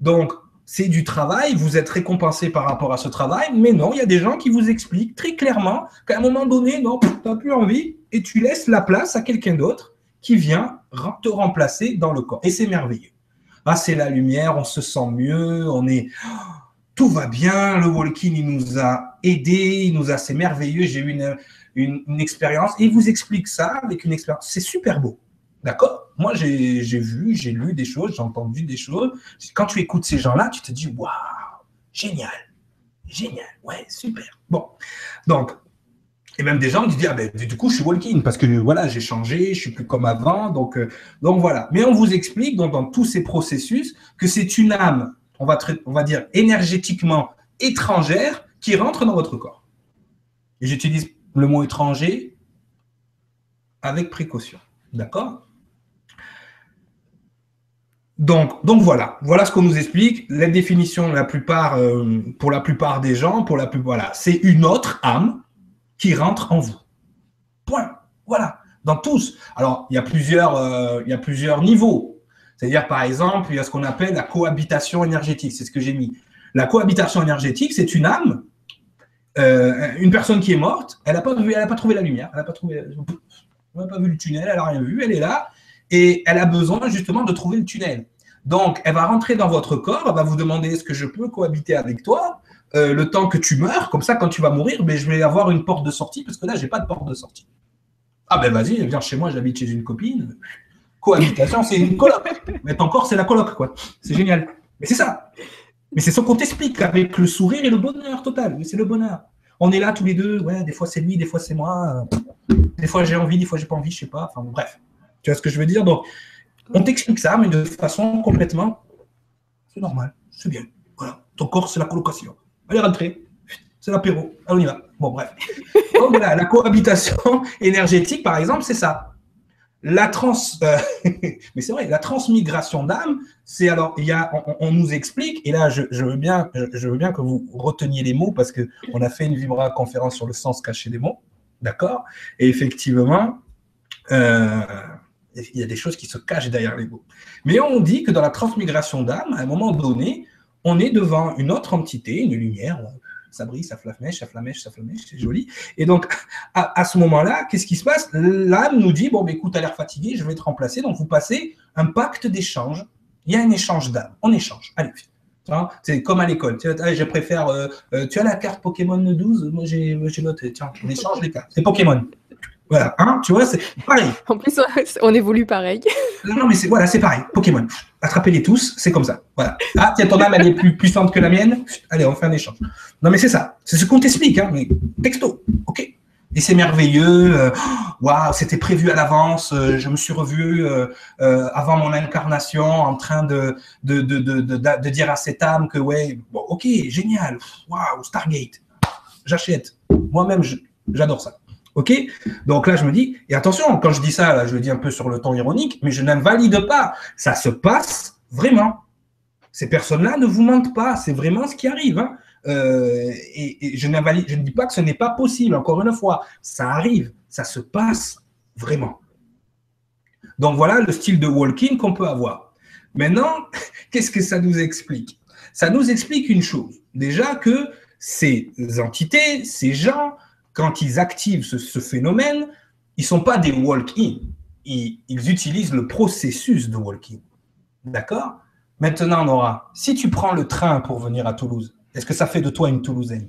Donc, 0.00 0.32
c'est 0.70 0.88
du 0.88 1.02
travail, 1.02 1.54
vous 1.54 1.78
êtes 1.78 1.88
récompensé 1.88 2.50
par 2.50 2.66
rapport 2.66 2.92
à 2.92 2.98
ce 2.98 3.08
travail, 3.08 3.46
mais 3.54 3.72
non, 3.72 3.94
il 3.94 3.96
y 3.96 4.02
a 4.02 4.06
des 4.06 4.18
gens 4.18 4.36
qui 4.36 4.50
vous 4.50 4.68
expliquent 4.68 5.16
très 5.16 5.34
clairement 5.34 5.86
qu'à 6.06 6.18
un 6.18 6.20
moment 6.20 6.44
donné, 6.44 6.82
non, 6.82 6.98
tu 6.98 7.08
n'as 7.24 7.36
plus 7.36 7.52
envie, 7.52 7.96
et 8.12 8.22
tu 8.22 8.40
laisses 8.40 8.66
la 8.66 8.82
place 8.82 9.16
à 9.16 9.22
quelqu'un 9.22 9.54
d'autre 9.54 9.94
qui 10.20 10.36
vient 10.36 10.80
te 11.22 11.30
remplacer 11.30 11.96
dans 11.96 12.12
le 12.12 12.20
corps. 12.20 12.40
Et 12.42 12.50
c'est 12.50 12.66
merveilleux. 12.66 13.12
Ah, 13.64 13.76
c'est 13.76 13.94
la 13.94 14.10
lumière, 14.10 14.58
on 14.58 14.64
se 14.64 14.82
sent 14.82 15.10
mieux, 15.10 15.66
on 15.70 15.86
est 15.88 16.08
tout 16.94 17.08
va 17.08 17.28
bien, 17.28 17.78
le 17.78 17.86
walking, 17.86 18.36
il 18.36 18.46
nous 18.46 18.78
a 18.78 19.18
aidés, 19.22 19.84
il 19.86 19.94
nous 19.94 20.10
a, 20.10 20.18
c'est 20.18 20.34
merveilleux, 20.34 20.84
j'ai 20.84 21.00
eu 21.00 21.08
une, 21.08 21.34
une, 21.76 22.20
expérience, 22.20 22.72
et 22.78 22.84
il 22.84 22.92
vous 22.92 23.08
explique 23.08 23.48
ça 23.48 23.80
avec 23.82 24.04
une 24.04 24.12
expérience, 24.12 24.46
c'est 24.50 24.60
super 24.60 25.00
beau, 25.00 25.18
d'accord? 25.68 26.08
Moi, 26.16 26.34
j'ai 26.34 26.80
vu, 26.98 27.36
j'ai 27.36 27.52
lu 27.52 27.74
des 27.74 27.84
choses, 27.84 28.14
j'ai 28.16 28.22
entendu 28.22 28.62
des 28.62 28.76
choses, 28.76 29.12
quand 29.54 29.66
tu 29.66 29.80
écoutes 29.80 30.04
ces 30.04 30.18
gens-là, 30.18 30.48
tu 30.48 30.62
te 30.62 30.72
dis, 30.72 30.88
waouh, 30.96 31.10
génial, 31.92 32.30
génial, 33.06 33.46
ouais, 33.62 33.84
super. 33.88 34.40
Bon, 34.48 34.64
donc, 35.26 35.52
et 36.38 36.42
même 36.42 36.58
des 36.58 36.70
gens 36.70 36.88
qui 36.88 36.96
disent, 36.96 37.08
ah 37.10 37.14
ben, 37.14 37.30
du 37.30 37.56
coup, 37.56 37.68
je 37.68 37.76
suis 37.76 37.84
walking 37.84 38.22
parce 38.22 38.38
que 38.38 38.46
voilà, 38.46 38.88
j'ai 38.88 39.00
changé, 39.00 39.54
je 39.54 39.60
suis 39.60 39.70
plus 39.72 39.86
comme 39.86 40.06
avant, 40.06 40.50
donc, 40.50 40.78
euh, 40.78 40.88
donc 41.20 41.40
voilà. 41.40 41.68
Mais 41.72 41.84
on 41.84 41.92
vous 41.92 42.14
explique 42.14 42.56
donc, 42.56 42.72
dans 42.72 42.86
tous 42.86 43.04
ces 43.04 43.22
processus 43.22 43.94
que 44.16 44.26
c'est 44.26 44.56
une 44.56 44.72
âme 44.72 45.14
on 45.38 45.46
va, 45.46 45.58
on 45.86 45.92
va 45.92 46.02
dire, 46.02 46.26
énergétiquement 46.32 47.30
étrangère 47.60 48.44
qui 48.60 48.74
rentre 48.76 49.04
dans 49.04 49.14
votre 49.14 49.36
corps. 49.36 49.64
Et 50.60 50.66
j'utilise 50.66 51.10
le 51.34 51.46
mot 51.46 51.62
étranger 51.62 52.36
avec 53.82 54.10
précaution. 54.10 54.58
D'accord? 54.92 55.47
Donc, 58.18 58.58
voilà, 58.64 59.18
voilà 59.22 59.44
ce 59.44 59.52
qu'on 59.52 59.62
nous 59.62 59.78
explique. 59.78 60.26
La 60.28 60.48
définition, 60.48 61.14
euh, 61.14 62.22
pour 62.38 62.50
la 62.50 62.60
plupart 62.60 63.00
des 63.00 63.14
gens, 63.14 63.44
pour 63.44 63.56
la 63.56 63.70
voilà, 63.76 64.10
c'est 64.12 64.34
une 64.34 64.64
autre 64.64 64.98
âme 65.02 65.42
qui 65.98 66.14
rentre 66.14 66.50
en 66.50 66.58
vous. 66.58 66.76
Point. 67.64 67.92
Voilà. 68.26 68.58
Dans 68.84 68.96
tous. 68.96 69.38
Alors, 69.54 69.86
il 69.90 69.94
y 69.94 69.98
a 69.98 70.02
plusieurs, 70.02 70.56
euh, 70.56 71.16
plusieurs 71.22 71.62
niveaux. 71.62 72.20
C'est-à-dire, 72.56 72.88
par 72.88 73.02
exemple, 73.02 73.48
il 73.50 73.56
y 73.56 73.58
a 73.58 73.64
ce 73.64 73.70
qu'on 73.70 73.84
appelle 73.84 74.14
la 74.14 74.22
cohabitation 74.22 75.04
énergétique. 75.04 75.52
C'est 75.52 75.64
ce 75.64 75.70
que 75.70 75.80
j'ai 75.80 75.94
mis. 75.94 76.16
La 76.54 76.66
cohabitation 76.66 77.22
énergétique, 77.22 77.72
c'est 77.72 77.94
une 77.94 78.06
âme, 78.06 78.42
euh, 79.38 79.92
une 79.98 80.10
personne 80.10 80.40
qui 80.40 80.52
est 80.52 80.56
morte, 80.56 81.00
elle 81.04 81.14
n'a 81.14 81.20
pas, 81.20 81.34
trouvé 81.76 81.94
la 81.94 82.00
lumière, 82.00 82.30
elle 82.32 82.38
n'a 82.38 82.44
pas, 82.44 82.52
trouvé, 82.52 82.82
pas 83.74 83.98
vu 84.00 84.10
le 84.10 84.16
tunnel, 84.16 84.48
elle 84.50 84.56
n'a 84.56 84.64
rien 84.64 84.80
vu, 84.80 85.00
elle 85.04 85.12
est 85.12 85.20
là, 85.20 85.50
et 85.90 86.22
elle 86.26 86.38
a 86.38 86.46
besoin 86.46 86.88
justement 86.88 87.24
de 87.24 87.32
trouver 87.32 87.58
le 87.58 87.64
tunnel. 87.64 88.06
Donc, 88.44 88.80
elle 88.84 88.94
va 88.94 89.06
rentrer 89.06 89.34
dans 89.36 89.48
votre 89.48 89.76
corps, 89.76 90.04
elle 90.06 90.14
va 90.14 90.22
vous 90.22 90.36
demander 90.36 90.68
est-ce 90.68 90.84
que 90.84 90.94
je 90.94 91.06
peux 91.06 91.28
cohabiter 91.28 91.76
avec 91.76 92.02
toi 92.02 92.40
euh, 92.74 92.94
le 92.94 93.10
temps 93.10 93.28
que 93.28 93.38
tu 93.38 93.56
meurs, 93.56 93.90
comme 93.90 94.02
ça, 94.02 94.14
quand 94.16 94.28
tu 94.28 94.42
vas 94.42 94.50
mourir, 94.50 94.84
mais 94.84 94.96
je 94.96 95.08
vais 95.08 95.22
avoir 95.22 95.50
une 95.50 95.64
porte 95.64 95.84
de 95.84 95.90
sortie, 95.90 96.24
parce 96.24 96.36
que 96.36 96.46
là, 96.46 96.54
je 96.54 96.62
n'ai 96.62 96.68
pas 96.68 96.78
de 96.78 96.86
porte 96.86 97.06
de 97.08 97.14
sortie. 97.14 97.46
Ah 98.28 98.38
ben 98.38 98.52
vas-y, 98.52 98.86
viens 98.86 99.00
chez 99.00 99.16
moi, 99.16 99.30
j'habite 99.30 99.58
chez 99.58 99.70
une 99.70 99.82
copine 99.82 100.36
cohabitation, 101.00 101.62
c'est 101.62 101.76
une 101.76 101.96
coloc. 101.96 102.22
Mais 102.64 102.80
encore, 102.80 103.06
c'est 103.06 103.16
la 103.16 103.24
coloc, 103.24 103.54
quoi. 103.54 103.74
C'est 104.00 104.14
génial. 104.14 104.48
Mais 104.80 104.86
c'est 104.86 104.94
ça. 104.94 105.30
Mais 105.94 106.02
c'est 106.02 106.10
ce 106.10 106.20
qu'on 106.20 106.36
t'explique 106.36 106.80
avec 106.82 107.16
le 107.16 107.26
sourire 107.26 107.64
et 107.64 107.70
le 107.70 107.78
bonheur 107.78 108.22
total. 108.22 108.58
C'est 108.64 108.76
le 108.76 108.84
bonheur. 108.84 109.20
On 109.60 109.72
est 109.72 109.80
là 109.80 109.92
tous 109.92 110.04
les 110.04 110.14
deux. 110.14 110.40
Ouais, 110.40 110.62
des 110.64 110.72
fois 110.72 110.86
c'est 110.86 111.00
lui, 111.00 111.16
des 111.16 111.24
fois 111.24 111.40
c'est 111.40 111.54
moi. 111.54 112.06
Des 112.76 112.86
fois 112.86 113.04
j'ai 113.04 113.16
envie, 113.16 113.38
des 113.38 113.46
fois 113.46 113.58
j'ai 113.58 113.66
pas 113.66 113.74
envie, 113.74 113.90
je 113.90 114.00
sais 114.00 114.06
pas. 114.06 114.30
Enfin 114.30 114.46
bref. 114.48 114.78
Tu 115.28 115.32
vois 115.32 115.36
ce 115.36 115.42
que 115.42 115.50
je 115.50 115.58
veux 115.58 115.66
dire? 115.66 115.84
Donc, 115.84 116.06
on 116.72 116.82
t'explique 116.82 117.18
ça, 117.18 117.36
mais 117.36 117.48
de 117.48 117.62
façon 117.62 118.22
complètement. 118.22 118.82
C'est 119.66 119.78
normal. 119.78 120.14
C'est 120.30 120.48
bien. 120.48 120.62
Voilà. 120.96 121.22
Ton 121.36 121.48
corps, 121.48 121.68
c'est 121.68 121.78
la 121.78 121.84
colocation. 121.84 122.34
Allez, 122.66 122.80
rentrez. 122.80 123.22
C'est 123.78 123.90
l'apéro. 123.90 124.34
Allez, 124.46 124.58
on 124.58 124.58
y 124.58 124.64
va. 124.64 124.80
Bon, 124.98 125.10
bref. 125.10 125.34
Donc, 125.94 126.12
voilà, 126.12 126.34
la 126.34 126.46
cohabitation 126.46 127.42
énergétique, 127.60 128.22
par 128.22 128.38
exemple, 128.38 128.62
c'est 128.62 128.72
ça. 128.72 129.12
La 129.82 130.08
trans, 130.08 130.32
euh, 130.62 130.78
mais 131.54 131.60
c'est 131.60 131.72
vrai, 131.72 131.86
la 131.88 131.98
transmigration 131.98 132.84
d'âme, 132.84 133.20
c'est 133.44 133.68
alors 133.68 133.94
il 133.98 134.06
y 134.06 134.12
a, 134.12 134.32
on, 134.60 134.72
nous 134.72 134.92
explique 134.92 135.40
et 135.46 135.52
là 135.52 135.68
je, 135.68 135.82
veux 136.04 136.16
bien, 136.16 136.50
je 136.54 136.88
veux 136.88 136.98
bien 136.98 137.12
que 137.12 137.20
vous 137.20 137.46
reteniez 137.54 138.02
les 138.02 138.12
mots 138.12 138.32
parce 138.32 138.50
que 138.50 138.68
on 138.92 139.02
a 139.02 139.08
fait 139.08 139.26
une 139.26 139.36
vibra 139.36 139.70
conférence 139.70 140.16
sur 140.16 140.26
le 140.26 140.32
sens 140.32 140.60
caché 140.60 140.90
des 140.90 140.98
mots, 140.98 141.20
d'accord? 141.62 142.04
Et 142.40 142.48
effectivement, 142.48 143.38
euh, 144.10 144.62
il 145.54 145.60
y 145.60 145.62
a 145.62 145.66
des 145.66 145.76
choses 145.76 145.96
qui 145.96 146.06
se 146.06 146.18
cachent 146.18 146.50
derrière 146.50 146.76
les. 146.76 146.88
Mais 147.44 147.60
on 147.60 147.80
dit 147.80 148.02
que 148.02 148.10
dans 148.10 148.20
la 148.20 148.30
transmigration 148.30 149.02
d'âme, 149.02 149.32
à 149.34 149.40
un 149.40 149.46
moment 149.46 149.72
donné, 149.72 150.26
on 150.64 150.78
est 150.78 150.90
devant 150.90 151.36
une 151.36 151.50
autre 151.50 151.74
entité, 151.74 152.22
une 152.22 152.34
lumière, 152.34 152.80
ça 153.30 153.44
brille, 153.44 153.64
ça 153.64 153.76
flamèche, 153.76 154.18
ça 154.18 154.26
flamèche, 154.26 154.62
ça 154.62 154.70
flamèche, 154.70 155.00
c'est 155.08 155.18
joli. 155.18 155.46
Et 155.76 155.86
donc, 155.86 156.06
à, 156.54 156.84
ce 156.84 156.98
moment-là, 156.98 157.46
qu'est-ce 157.50 157.66
qui 157.66 157.76
se 157.76 157.84
passe? 157.84 158.08
L'âme 158.12 158.78
nous 158.78 158.92
dit, 158.92 159.10
bon, 159.10 159.26
écoute, 159.26 159.52
tu 159.52 159.58
as 159.58 159.60
l'air 159.60 159.74
fatigué, 159.74 160.16
je 160.16 160.24
vais 160.24 160.34
te 160.34 160.42
remplacer. 160.42 160.82
Donc, 160.82 160.96
vous 160.96 161.06
passez 161.06 161.56
un 161.76 161.86
pacte 161.86 162.26
d'échange. 162.26 162.84
Il 163.26 163.34
y 163.34 163.36
a 163.36 163.42
un 163.42 163.50
échange 163.50 163.92
d'âme. 163.92 164.14
On 164.22 164.32
échange. 164.32 164.72
Allez, 164.76 164.90
c'est 165.82 166.02
comme 166.02 166.20
à 166.20 166.26
l'école. 166.26 166.58
Tu 166.58 166.68
je 166.68 167.04
préfère. 167.04 167.48
Euh, 167.48 167.68
euh, 167.94 168.06
tu 168.06 168.18
as 168.18 168.24
la 168.24 168.36
carte 168.36 168.62
Pokémon 168.62 168.98
12 168.98 169.50
Moi, 169.52 169.64
j'ai 169.64 169.94
l'autre. 170.22 170.46
Tiens, 170.48 170.72
on 170.84 170.88
échange 170.88 171.20
les 171.22 171.30
cartes. 171.30 171.50
C'est 171.54 171.62
Pokémon. 171.62 172.06
Voilà, 172.70 172.94
hein, 172.98 173.20
tu 173.24 173.32
vois, 173.32 173.46
c'est 173.46 173.60
pareil. 173.86 174.10
En 174.26 174.36
plus, 174.36 174.60
on 175.00 175.14
évolue 175.14 175.46
pareil. 175.46 175.80
Non, 176.24 176.46
mais 176.46 176.54
c'est 176.54 176.68
voilà, 176.68 176.86
c'est 176.86 176.98
pareil. 176.98 177.20
Pokémon. 177.32 177.66
Attrapez-les 178.02 178.42
tous, 178.42 178.74
c'est 178.76 178.92
comme 178.92 179.04
ça. 179.04 179.20
Voilà. 179.36 179.56
Ah, 179.76 179.94
tiens, 179.96 180.06
ton 180.06 180.20
âme, 180.20 180.34
elle 180.34 180.48
est 180.48 180.54
plus 180.54 180.76
puissante 180.76 181.12
que 181.12 181.20
la 181.20 181.30
mienne. 181.30 181.64
Allez, 181.90 182.04
on 182.04 182.14
fait 182.14 182.26
un 182.26 182.32
échange. 182.32 182.56
Non, 183.02 183.10
mais 183.10 183.18
c'est 183.18 183.28
ça. 183.28 183.56
C'est 183.64 183.76
ce 183.76 183.84
qu'on 183.86 184.00
t'explique, 184.00 184.38
hein. 184.38 184.50
Mais 184.52 184.68
texto, 185.02 185.42
ok. 185.66 185.80
Et 186.34 186.40
c'est 186.40 186.54
merveilleux. 186.54 187.34
Euh, 187.36 187.50
waouh, 188.00 188.32
c'était 188.32 188.58
prévu 188.58 188.90
à 188.90 188.94
l'avance. 188.94 189.52
Euh, 189.52 189.78
je 189.78 189.88
me 189.88 189.96
suis 189.96 190.12
revu 190.12 190.66
euh, 190.66 190.88
avant 191.18 191.78
mon 191.78 191.92
incarnation 191.92 192.66
en 192.66 192.96
train 192.96 193.22
de 193.22 193.56
de, 193.82 194.02
de, 194.02 194.18
de, 194.18 194.40
de, 194.40 194.88
dire 194.90 195.10
à 195.10 195.16
cette 195.16 195.42
âme 195.42 195.68
que, 195.68 195.78
ouais, 195.78 196.18
bon, 196.30 196.40
ok, 196.48 196.66
génial. 196.88 197.38
Waouh, 197.68 198.04
Stargate. 198.04 198.60
J'achète. 199.24 199.74
Moi-même, 200.12 200.42
j'adore 200.92 201.20
ça. 201.20 201.38
OK? 201.74 201.92
Donc 202.46 202.66
là, 202.66 202.76
je 202.76 202.84
me 202.84 202.92
dis, 202.92 203.16
et 203.28 203.34
attention, 203.34 203.78
quand 203.78 203.92
je 203.92 204.00
dis 204.00 204.12
ça, 204.12 204.46
je 204.46 204.54
le 204.54 204.60
dis 204.60 204.70
un 204.70 204.76
peu 204.76 204.90
sur 204.90 205.08
le 205.08 205.20
ton 205.20 205.34
ironique, 205.34 205.78
mais 205.82 205.90
je 205.90 206.02
n'invalide 206.02 206.66
pas. 206.66 206.94
Ça 207.16 207.34
se 207.34 207.48
passe 207.48 208.20
vraiment. 208.30 208.80
Ces 209.52 209.68
personnes-là 209.68 210.16
ne 210.16 210.26
vous 210.26 210.42
mentent 210.42 210.74
pas. 210.74 210.96
C'est 210.96 211.12
vraiment 211.12 211.46
ce 211.46 211.56
qui 211.56 211.68
arrive. 211.68 211.98
Hein. 211.98 212.16
Euh, 212.46 213.10
et, 213.34 213.76
je, 213.76 213.88
je 213.88 214.36
ne 214.36 214.42
dis 214.42 214.52
pas 214.52 214.66
que 214.66 214.72
ce 214.72 214.80
n'est 214.80 214.94
pas 214.94 215.10
possible. 215.10 215.54
Encore 215.54 215.80
une 215.82 215.92
fois, 215.92 216.24
ça 216.42 216.70
arrive. 216.70 217.12
Ça 217.28 217.44
se 217.44 217.60
passe 217.60 218.18
vraiment. 218.56 219.00
Donc 220.38 220.56
voilà 220.56 220.80
le 220.80 220.92
style 220.92 221.18
de 221.18 221.26
walking 221.26 221.76
qu'on 221.76 221.92
peut 221.92 222.06
avoir. 222.06 222.54
Maintenant, 222.94 223.34
qu'est-ce 223.90 224.10
que 224.10 224.20
ça 224.20 224.40
nous 224.40 224.58
explique? 224.58 225.18
Ça 225.52 225.70
nous 225.70 225.90
explique 225.90 226.28
une 226.28 226.42
chose. 226.42 226.76
Déjà 226.94 227.34
que 227.34 227.68
ces 227.98 228.52
entités, 228.78 229.44
ces 229.44 229.74
gens, 229.74 230.16
quand 230.58 230.82
ils 230.82 230.98
activent 230.98 231.44
ce, 231.44 231.78
phénomène, 231.78 232.48
ils 232.96 233.02
ne 233.02 233.06
sont 233.06 233.20
pas 233.20 233.38
des 233.38 233.52
walk-in. 233.52 234.16
Ils, 234.64 235.00
utilisent 235.08 235.72
le 235.72 235.86
processus 235.86 236.68
de 236.68 236.76
walk-in. 236.76 237.18
D'accord? 237.84 238.40
Maintenant, 238.80 239.24
Nora, 239.24 239.70
si 239.72 239.94
tu 239.94 240.10
prends 240.10 240.32
le 240.32 240.48
train 240.48 240.80
pour 240.80 240.98
venir 240.98 241.28
à 241.28 241.32
Toulouse, 241.32 241.76
est-ce 241.94 242.04
que 242.04 242.12
ça 242.12 242.26
fait 242.26 242.40
de 242.40 242.50
toi 242.50 242.68
une 242.70 242.82
Toulousaine? 242.82 243.28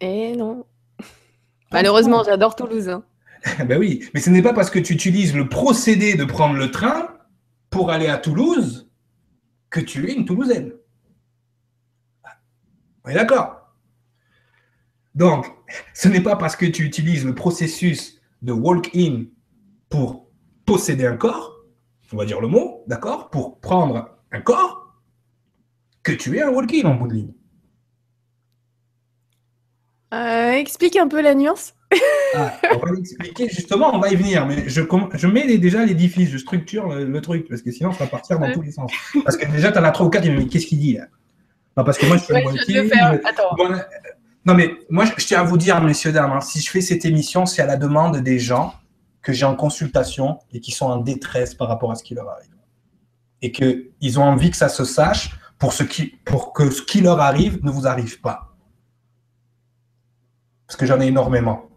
Eh 0.00 0.34
non. 0.34 0.64
Malheureusement, 1.70 2.24
j'adore 2.24 2.56
Toulouse. 2.56 2.88
Hein. 2.88 3.04
ben 3.66 3.78
oui, 3.78 4.08
mais 4.14 4.20
ce 4.20 4.30
n'est 4.30 4.42
pas 4.42 4.54
parce 4.54 4.70
que 4.70 4.78
tu 4.78 4.94
utilises 4.94 5.36
le 5.36 5.46
procédé 5.50 6.14
de 6.14 6.24
prendre 6.24 6.56
le 6.56 6.70
train 6.70 7.08
pour 7.68 7.90
aller 7.90 8.08
à 8.08 8.16
Toulouse 8.16 8.90
que 9.68 9.80
tu 9.80 10.08
es 10.08 10.14
une 10.14 10.24
Toulousaine. 10.24 10.72
Oui, 13.04 13.12
d'accord? 13.12 13.61
Donc, 15.14 15.46
ce 15.94 16.08
n'est 16.08 16.20
pas 16.20 16.36
parce 16.36 16.56
que 16.56 16.66
tu 16.66 16.84
utilises 16.84 17.24
le 17.24 17.34
processus 17.34 18.20
de 18.40 18.52
walk-in 18.52 19.24
pour 19.88 20.28
posséder 20.64 21.06
un 21.06 21.16
corps, 21.16 21.64
on 22.12 22.16
va 22.16 22.24
dire 22.24 22.40
le 22.40 22.48
mot, 22.48 22.84
d'accord, 22.86 23.30
pour 23.30 23.60
prendre 23.60 24.18
un 24.32 24.40
corps, 24.40 24.94
que 26.02 26.12
tu 26.12 26.36
es 26.36 26.42
un 26.42 26.50
walk-in 26.50 26.88
en 26.88 26.94
bout 26.94 27.08
de 27.08 27.14
ligne. 27.14 27.32
Euh, 30.14 30.52
explique 30.52 30.96
un 30.96 31.08
peu 31.08 31.20
la 31.22 31.34
nuance. 31.34 31.74
Ah, 32.34 32.54
on 32.74 32.78
va 32.78 32.92
l'expliquer 32.92 33.48
justement, 33.48 33.94
on 33.94 33.98
va 33.98 34.08
y 34.08 34.16
venir, 34.16 34.46
mais 34.46 34.66
je, 34.66 34.80
je 35.14 35.26
mets 35.26 35.58
déjà 35.58 35.84
l'édifice, 35.84 36.30
je 36.30 36.38
structure 36.38 36.88
le, 36.88 37.20
truc, 37.20 37.46
parce 37.48 37.60
que 37.60 37.70
sinon 37.70 37.92
ça 37.92 38.04
va 38.04 38.10
partir 38.10 38.38
dans 38.38 38.50
tous 38.52 38.62
les 38.62 38.72
sens. 38.72 38.90
Parce 39.24 39.36
que 39.36 39.46
déjà, 39.50 39.70
tu 39.70 39.78
en 39.78 39.84
as 39.84 39.90
trois 39.90 40.06
ou 40.06 40.10
quatre, 40.10 40.26
mais 40.26 40.46
qu'est-ce 40.46 40.66
qu'il 40.66 40.78
dit 40.78 40.94
là? 40.94 41.06
Parce 41.74 41.98
que 41.98 42.06
moi, 42.06 42.16
je 42.16 42.24
suis 42.24 42.34
un 42.34 42.42
walk-in. 42.42 43.88
Non, 44.44 44.54
mais 44.54 44.74
moi, 44.90 45.04
je, 45.04 45.12
tiens 45.24 45.40
à 45.40 45.44
vous 45.44 45.56
dire, 45.56 45.80
messieurs, 45.80 46.12
dames, 46.12 46.32
hein, 46.32 46.40
si 46.40 46.60
je 46.60 46.70
fais 46.70 46.80
cette 46.80 47.04
émission, 47.04 47.46
c'est 47.46 47.62
à 47.62 47.66
la 47.66 47.76
demande 47.76 48.18
des 48.18 48.38
gens 48.38 48.74
que 49.22 49.32
j'ai 49.32 49.44
en 49.44 49.54
consultation 49.54 50.40
et 50.52 50.60
qui 50.60 50.72
sont 50.72 50.86
en 50.86 50.96
détresse 50.96 51.54
par 51.54 51.68
rapport 51.68 51.92
à 51.92 51.94
ce 51.94 52.02
qui 52.02 52.14
leur 52.14 52.28
arrive. 52.28 52.50
Et 53.40 53.52
qu'ils 53.52 54.18
ont 54.18 54.24
envie 54.24 54.50
que 54.50 54.56
ça 54.56 54.68
se 54.68 54.84
sache 54.84 55.36
pour, 55.58 55.72
ce 55.72 55.84
qui, 55.84 56.06
pour 56.24 56.52
que 56.52 56.70
ce 56.70 56.82
qui 56.82 57.00
leur 57.00 57.20
arrive 57.20 57.64
ne 57.64 57.70
vous 57.70 57.86
arrive 57.86 58.20
pas. 58.20 58.56
Parce 60.66 60.76
que 60.76 60.86
j'en 60.86 61.00
ai 61.00 61.06
énormément. 61.06 61.68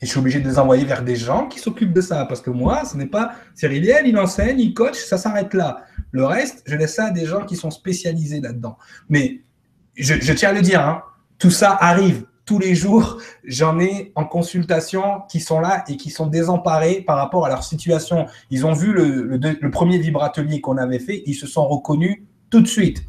Et 0.00 0.06
je 0.06 0.10
suis 0.10 0.18
obligé 0.18 0.40
de 0.40 0.48
les 0.48 0.58
envoyer 0.58 0.84
vers 0.84 1.02
des 1.02 1.16
gens 1.16 1.46
qui 1.46 1.58
s'occupent 1.58 1.92
de 1.92 2.00
ça. 2.00 2.24
Parce 2.24 2.40
que 2.40 2.50
moi, 2.50 2.84
ce 2.84 2.96
n'est 2.96 3.06
pas 3.06 3.32
Cyriliel, 3.54 4.06
il 4.06 4.18
enseigne, 4.18 4.60
il 4.60 4.74
coach, 4.74 4.96
ça 4.96 5.18
s'arrête 5.18 5.54
là. 5.54 5.84
Le 6.10 6.24
reste, 6.24 6.62
je 6.66 6.76
laisse 6.76 6.94
ça 6.94 7.06
à 7.06 7.10
des 7.10 7.26
gens 7.26 7.44
qui 7.44 7.56
sont 7.56 7.70
spécialisés 7.70 8.40
là-dedans. 8.40 8.78
Mais 9.08 9.42
je, 9.96 10.32
tiens 10.32 10.50
à 10.50 10.52
le 10.52 10.62
dire, 10.62 10.80
hein, 10.80 11.02
tout 11.38 11.50
ça 11.50 11.76
arrive 11.80 12.24
tous 12.44 12.58
les 12.58 12.74
jours. 12.74 13.18
J'en 13.44 13.78
ai 13.80 14.12
en 14.14 14.24
consultation 14.24 15.22
qui 15.28 15.40
sont 15.40 15.60
là 15.60 15.84
et 15.88 15.96
qui 15.96 16.10
sont 16.10 16.26
désemparés 16.26 17.00
par 17.00 17.16
rapport 17.16 17.46
à 17.46 17.48
leur 17.48 17.64
situation. 17.64 18.26
Ils 18.50 18.66
ont 18.66 18.72
vu 18.72 18.92
le, 18.92 19.70
premier 19.70 19.98
vibratelier 19.98 20.60
qu'on 20.60 20.76
avait 20.76 20.98
fait, 20.98 21.22
ils 21.26 21.34
se 21.34 21.46
sont 21.46 21.66
reconnus 21.66 22.22
tout 22.50 22.60
de 22.60 22.68
suite. 22.68 23.04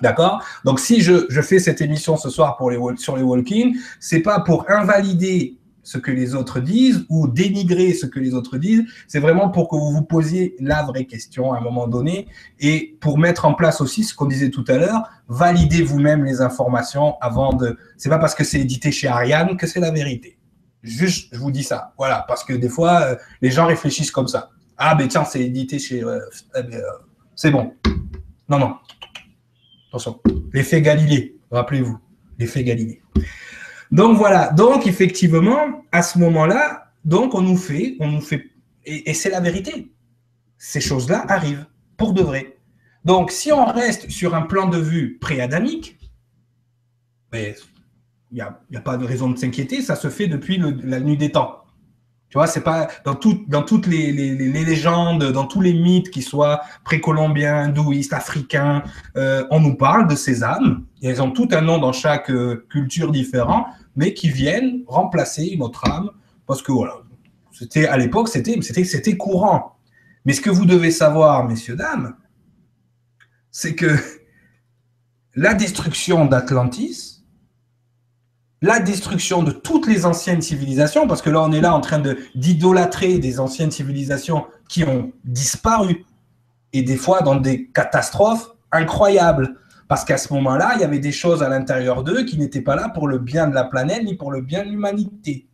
D'accord? 0.00 0.42
Donc, 0.64 0.80
si 0.80 1.00
je, 1.00 1.40
fais 1.42 1.58
cette 1.60 1.80
émission 1.80 2.16
ce 2.16 2.28
soir 2.28 2.56
pour 2.56 2.70
les, 2.70 2.78
sur 2.96 3.16
les 3.16 3.22
walk-in, 3.22 3.72
c'est 4.00 4.20
pas 4.20 4.40
pour 4.40 4.68
invalider 4.68 5.58
ce 5.84 5.98
que 5.98 6.10
les 6.10 6.34
autres 6.34 6.58
disent 6.58 7.06
ou 7.08 7.28
dénigrer 7.28 7.92
ce 7.92 8.06
que 8.06 8.18
les 8.18 8.34
autres 8.34 8.58
disent. 8.58 8.82
C'est 9.06 9.20
vraiment 9.20 9.50
pour 9.50 9.68
que 9.68 9.76
vous 9.76 9.92
vous 9.92 10.02
posiez 10.02 10.56
la 10.58 10.82
vraie 10.82 11.04
question 11.04 11.52
à 11.52 11.58
un 11.58 11.60
moment 11.60 11.86
donné 11.86 12.26
et 12.58 12.96
pour 13.00 13.18
mettre 13.18 13.44
en 13.44 13.54
place 13.54 13.80
aussi 13.80 14.02
ce 14.02 14.14
qu'on 14.14 14.26
disait 14.26 14.50
tout 14.50 14.64
à 14.66 14.76
l'heure, 14.76 15.08
validez 15.28 15.82
vous-même 15.82 16.24
les 16.24 16.40
informations 16.40 17.16
avant 17.20 17.52
de. 17.52 17.78
C'est 17.96 18.08
pas 18.08 18.18
parce 18.18 18.34
que 18.34 18.42
c'est 18.42 18.60
édité 18.60 18.90
chez 18.90 19.06
Ariane 19.06 19.56
que 19.56 19.66
c'est 19.66 19.80
la 19.80 19.92
vérité. 19.92 20.38
Juste, 20.82 21.28
je 21.32 21.38
vous 21.38 21.50
dis 21.50 21.62
ça. 21.62 21.94
Voilà, 21.96 22.24
parce 22.26 22.44
que 22.44 22.52
des 22.52 22.68
fois, 22.68 23.02
euh, 23.02 23.16
les 23.40 23.50
gens 23.50 23.66
réfléchissent 23.66 24.10
comme 24.10 24.28
ça. 24.28 24.50
Ah, 24.76 24.94
ben 24.94 25.06
tiens, 25.06 25.24
c'est 25.24 25.40
édité 25.40 25.78
chez. 25.78 26.02
Euh, 26.02 26.18
eh 26.56 26.58
euh, 26.74 26.82
c'est 27.34 27.50
bon. 27.50 27.72
Non, 28.48 28.58
non. 28.58 28.76
Attention. 29.88 30.20
L'effet 30.52 30.82
Galilée, 30.82 31.36
rappelez-vous. 31.50 31.98
L'effet 32.38 32.64
Galilée. 32.64 33.00
Donc 33.94 34.18
voilà, 34.18 34.50
donc 34.50 34.88
effectivement, 34.88 35.84
à 35.92 36.02
ce 36.02 36.18
moment-là, 36.18 36.90
donc 37.04 37.32
on 37.32 37.42
nous 37.42 37.56
fait, 37.56 37.96
on 38.00 38.08
nous 38.08 38.20
fait, 38.20 38.50
et, 38.84 39.14
c'est 39.14 39.30
la 39.30 39.38
vérité. 39.38 39.92
Ces 40.58 40.80
choses-là 40.80 41.24
arrivent 41.28 41.66
pour 41.96 42.12
de 42.12 42.20
vrai. 42.20 42.58
Donc 43.04 43.30
si 43.30 43.52
on 43.52 43.64
reste 43.66 44.10
sur 44.10 44.34
un 44.34 44.42
plan 44.42 44.68
de 44.68 44.78
vue 44.78 45.18
pré-adamique, 45.20 45.96
ben, 47.30 47.54
il 48.32 48.34
n'y 48.34 48.76
a, 48.76 48.80
pas 48.80 48.96
de 48.96 49.04
raison 49.04 49.30
de 49.30 49.38
s'inquiéter, 49.38 49.80
ça 49.80 49.94
se 49.94 50.10
fait 50.10 50.26
depuis 50.26 50.60
la 50.82 50.98
nuit 50.98 51.16
des 51.16 51.30
temps. 51.30 51.60
Tu 52.30 52.38
vois, 52.38 52.48
c'est 52.48 52.62
pas 52.62 52.88
dans, 53.04 53.16
dans 53.46 53.62
toutes 53.62 53.86
les, 53.86 54.10
légendes, 54.10 55.22
dans 55.22 55.46
tous 55.46 55.60
les 55.60 55.72
mythes, 55.72 56.10
qui 56.10 56.22
soient 56.22 56.62
précolombiens, 56.82 57.58
hindouistes, 57.58 58.12
africains, 58.12 58.82
euh, 59.16 59.46
on 59.52 59.60
nous 59.60 59.76
parle 59.76 60.08
de 60.08 60.16
ces 60.16 60.42
âmes. 60.42 60.84
Et 61.00 61.06
elles 61.06 61.22
ont 61.22 61.30
tout 61.30 61.46
un 61.52 61.60
nom 61.60 61.78
dans 61.78 61.92
chaque 61.92 62.28
euh, 62.30 62.66
culture 62.70 63.12
différent 63.12 63.68
mais 63.96 64.14
qui 64.14 64.28
viennent 64.28 64.82
remplacer 64.86 65.56
notre 65.58 65.88
âme, 65.88 66.10
parce 66.46 66.62
que 66.62 66.72
voilà, 66.72 66.96
c'était 67.52 67.86
à 67.86 67.96
l'époque, 67.96 68.28
c'était, 68.28 69.16
courant. 69.16 69.76
Mais 70.24 70.32
ce 70.32 70.40
que 70.40 70.50
vous 70.50 70.66
devez 70.66 70.90
savoir, 70.90 71.46
messieurs, 71.46 71.76
dames, 71.76 72.16
c'est 73.50 73.74
que 73.74 73.96
la 75.34 75.54
destruction 75.54 76.26
d'Atlantis, 76.26 77.22
la 78.62 78.80
destruction 78.80 79.42
de 79.42 79.50
toutes 79.50 79.86
les 79.86 80.06
anciennes 80.06 80.42
civilisations, 80.42 81.06
parce 81.06 81.22
que 81.22 81.30
là 81.30 81.42
on 81.42 81.52
est 81.52 81.60
là 81.60 81.74
en 81.74 81.80
train 81.80 82.02
d'idolâtrer 82.34 83.18
des 83.18 83.38
anciennes 83.38 83.70
civilisations 83.70 84.46
qui 84.68 84.84
ont 84.84 85.12
disparu, 85.24 86.04
et 86.72 86.82
des 86.82 86.96
fois 86.96 87.22
dans 87.22 87.36
des 87.36 87.68
catastrophes 87.68 88.50
incroyables. 88.72 89.56
Parce 89.88 90.04
qu'à 90.04 90.16
ce 90.16 90.32
moment-là, 90.32 90.72
il 90.74 90.80
y 90.80 90.84
avait 90.84 90.98
des 90.98 91.12
choses 91.12 91.42
à 91.42 91.48
l'intérieur 91.48 92.02
d'eux 92.02 92.24
qui 92.24 92.38
n'étaient 92.38 92.62
pas 92.62 92.76
là 92.76 92.88
pour 92.88 93.06
le 93.06 93.18
bien 93.18 93.48
de 93.48 93.54
la 93.54 93.64
planète 93.64 94.02
ni 94.04 94.14
pour 94.14 94.32
le 94.32 94.40
bien 94.40 94.64
de 94.64 94.70
l'humanité. 94.70 95.46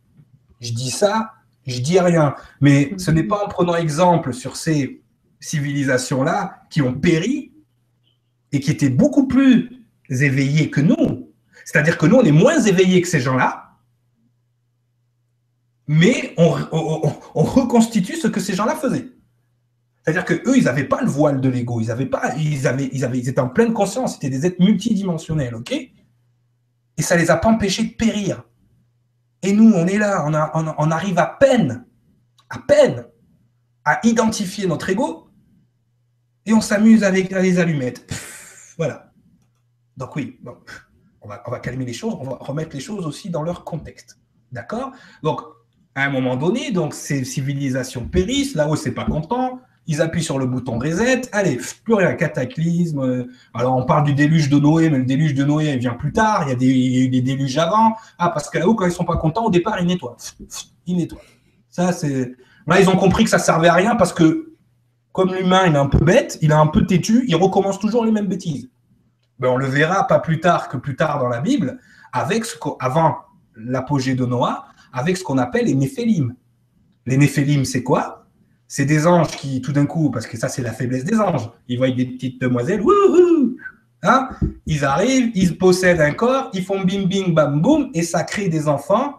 Je 0.61 0.71
dis 0.73 0.91
ça, 0.91 1.33
je 1.67 1.79
dis 1.79 1.99
rien. 1.99 2.35
Mais 2.61 2.93
ce 2.97 3.11
n'est 3.11 3.23
pas 3.23 3.43
en 3.43 3.47
prenant 3.47 3.75
exemple 3.75 4.33
sur 4.33 4.55
ces 4.55 5.01
civilisations-là 5.39 6.63
qui 6.69 6.81
ont 6.81 6.93
péri 6.93 7.51
et 8.51 8.59
qui 8.59 8.71
étaient 8.71 8.89
beaucoup 8.89 9.27
plus 9.27 9.85
éveillées 10.09 10.69
que 10.69 10.81
nous. 10.81 11.31
C'est-à-dire 11.65 11.97
que 11.97 12.05
nous, 12.05 12.17
on 12.17 12.23
est 12.23 12.31
moins 12.31 12.59
éveillés 12.59 13.01
que 13.01 13.07
ces 13.07 13.19
gens-là, 13.19 13.77
mais 15.87 16.33
on, 16.37 16.55
on 17.35 17.43
reconstitue 17.43 18.15
ce 18.15 18.27
que 18.27 18.39
ces 18.39 18.53
gens-là 18.53 18.75
faisaient. 18.75 19.09
C'est-à-dire 20.03 20.25
qu'eux, 20.25 20.57
ils 20.57 20.63
n'avaient 20.63 20.87
pas 20.87 21.01
le 21.01 21.07
voile 21.07 21.41
de 21.41 21.49
l'ego, 21.49 21.79
ils 21.79 21.91
avaient 21.91 22.07
pas, 22.07 22.35
ils 22.35 22.67
avaient, 22.67 22.89
ils 22.91 23.05
avaient, 23.05 23.19
ils 23.19 23.29
étaient 23.29 23.41
en 23.41 23.49
pleine 23.49 23.73
conscience, 23.73 24.13
c'était 24.13 24.31
des 24.31 24.45
êtres 24.45 24.63
multidimensionnels, 24.63 25.53
ok? 25.53 25.71
Et 25.71 27.01
ça 27.01 27.15
les 27.15 27.29
a 27.29 27.37
pas 27.37 27.49
empêchés 27.49 27.83
de 27.83 27.93
périr. 27.93 28.43
Et 29.43 29.53
nous, 29.53 29.71
on 29.71 29.85
est 29.85 29.97
là, 29.97 30.25
on, 30.25 30.65
on, 30.77 30.91
arrive 30.91 31.19
à 31.19 31.25
peine, 31.27 31.85
à 32.49 32.59
peine, 32.59 33.05
à 33.85 33.99
identifier 34.03 34.67
notre 34.67 34.89
ego, 34.89 35.29
et 36.45 36.53
on 36.53 36.61
s'amuse 36.61 37.03
avec 37.03 37.31
les 37.31 37.59
allumettes. 37.59 38.11
voilà. 38.77 39.11
Donc 39.97 40.15
oui, 40.15 40.39
on, 41.21 41.27
va, 41.27 41.43
on 41.45 41.51
va 41.51 41.59
calmer 41.59 41.85
les 41.85 41.93
choses, 41.93 42.15
on 42.19 42.23
va 42.23 42.37
remettre 42.39 42.75
les 42.75 42.81
choses 42.81 43.05
aussi 43.05 43.29
dans 43.29 43.43
leur 43.43 43.63
contexte. 43.63 44.19
D'accord? 44.51 44.91
Donc, 45.21 45.41
à 45.93 46.05
un 46.05 46.09
moment 46.09 46.35
donné, 46.35 46.71
donc 46.71 46.95
ces 46.95 47.23
civilisations 47.23 48.07
périssent, 48.07 48.55
là-haut, 48.55 48.75
c'est 48.75 48.93
pas 48.93 49.05
content 49.05 49.61
ils 49.91 50.01
appuient 50.01 50.23
sur 50.23 50.39
le 50.39 50.45
bouton 50.45 50.79
reset, 50.79 51.21
allez, 51.31 51.59
plus 51.83 51.93
rien, 51.93 52.13
cataclysme. 52.13 53.27
Alors 53.53 53.75
on 53.75 53.85
parle 53.85 54.05
du 54.05 54.13
déluge 54.13 54.49
de 54.49 54.57
Noé, 54.57 54.89
mais 54.89 54.99
le 54.99 55.05
déluge 55.05 55.33
de 55.33 55.43
Noé 55.43 55.73
il 55.73 55.79
vient 55.79 55.93
plus 55.93 56.13
tard, 56.13 56.45
il 56.47 56.63
y 56.63 56.97
a, 56.99 57.03
eu 57.03 57.09
des 57.09 57.21
déluges 57.21 57.57
avant. 57.57 57.95
Ah, 58.17 58.29
parce 58.29 58.49
que 58.49 58.57
là-haut, 58.57 58.75
quand 58.75 58.85
ils 58.85 58.91
sont 58.91 59.05
pas 59.05 59.17
contents, 59.17 59.45
au 59.45 59.51
départ, 59.51 59.79
ils 59.79 59.87
nettoient. 59.87 60.17
Ils 60.87 60.97
nettoient. 60.97 61.21
Ça, 61.69 61.91
c'est. 61.91 62.31
Là, 62.67 62.79
ils 62.79 62.89
ont 62.89 62.95
compris 62.97 63.23
que 63.25 63.29
ça 63.29 63.39
servait 63.39 63.67
à 63.67 63.73
rien 63.73 63.95
parce 63.95 64.13
que, 64.13 64.53
comme 65.11 65.33
l'humain, 65.33 65.63
il 65.67 65.73
est 65.73 65.79
un 65.79 65.87
peu 65.87 66.03
bête, 66.03 66.37
il 66.41 66.51
est 66.51 66.55
un 66.55 66.67
peu 66.67 66.85
têtu, 66.85 67.25
il 67.27 67.35
recommence 67.35 67.79
toujours 67.79 68.05
les 68.05 68.11
mêmes 68.11 68.27
bêtises. 68.27 68.69
Ben, 69.39 69.49
on 69.49 69.57
le 69.57 69.65
verra 69.65 70.07
pas 70.07 70.19
plus 70.19 70.39
tard 70.39 70.69
que 70.69 70.77
plus 70.77 70.95
tard 70.95 71.19
dans 71.19 71.27
la 71.27 71.41
Bible, 71.41 71.79
avec 72.13 72.45
ce 72.45 72.55
avant 72.79 73.17
l'apogée 73.55 74.15
de 74.15 74.25
Noah, 74.25 74.65
avec 74.93 75.17
ce 75.17 75.23
qu'on 75.23 75.37
appelle 75.37 75.65
les 75.65 75.75
Néphélim. 75.75 76.35
Les 77.05 77.17
Néphélim, 77.17 77.65
c'est 77.65 77.83
quoi? 77.83 78.20
C'est 78.73 78.85
des 78.85 79.05
anges 79.05 79.35
qui, 79.35 79.59
tout 79.59 79.73
d'un 79.73 79.85
coup, 79.85 80.11
parce 80.11 80.25
que 80.25 80.37
ça, 80.37 80.47
c'est 80.47 80.61
la 80.61 80.71
faiblesse 80.71 81.03
des 81.03 81.19
anges, 81.19 81.49
ils 81.67 81.77
voient 81.77 81.91
des 81.91 82.05
petites 82.05 82.39
demoiselles, 82.39 82.79
wouhou, 82.81 83.57
hein 84.01 84.29
ils 84.65 84.85
arrivent, 84.85 85.29
ils 85.35 85.57
possèdent 85.57 85.99
un 85.99 86.13
corps, 86.13 86.49
ils 86.53 86.63
font 86.63 86.79
bim, 86.79 87.03
bim, 87.03 87.33
bam, 87.33 87.61
boum, 87.61 87.89
et 87.93 88.01
ça 88.01 88.23
crée 88.23 88.47
des 88.47 88.69
enfants 88.69 89.15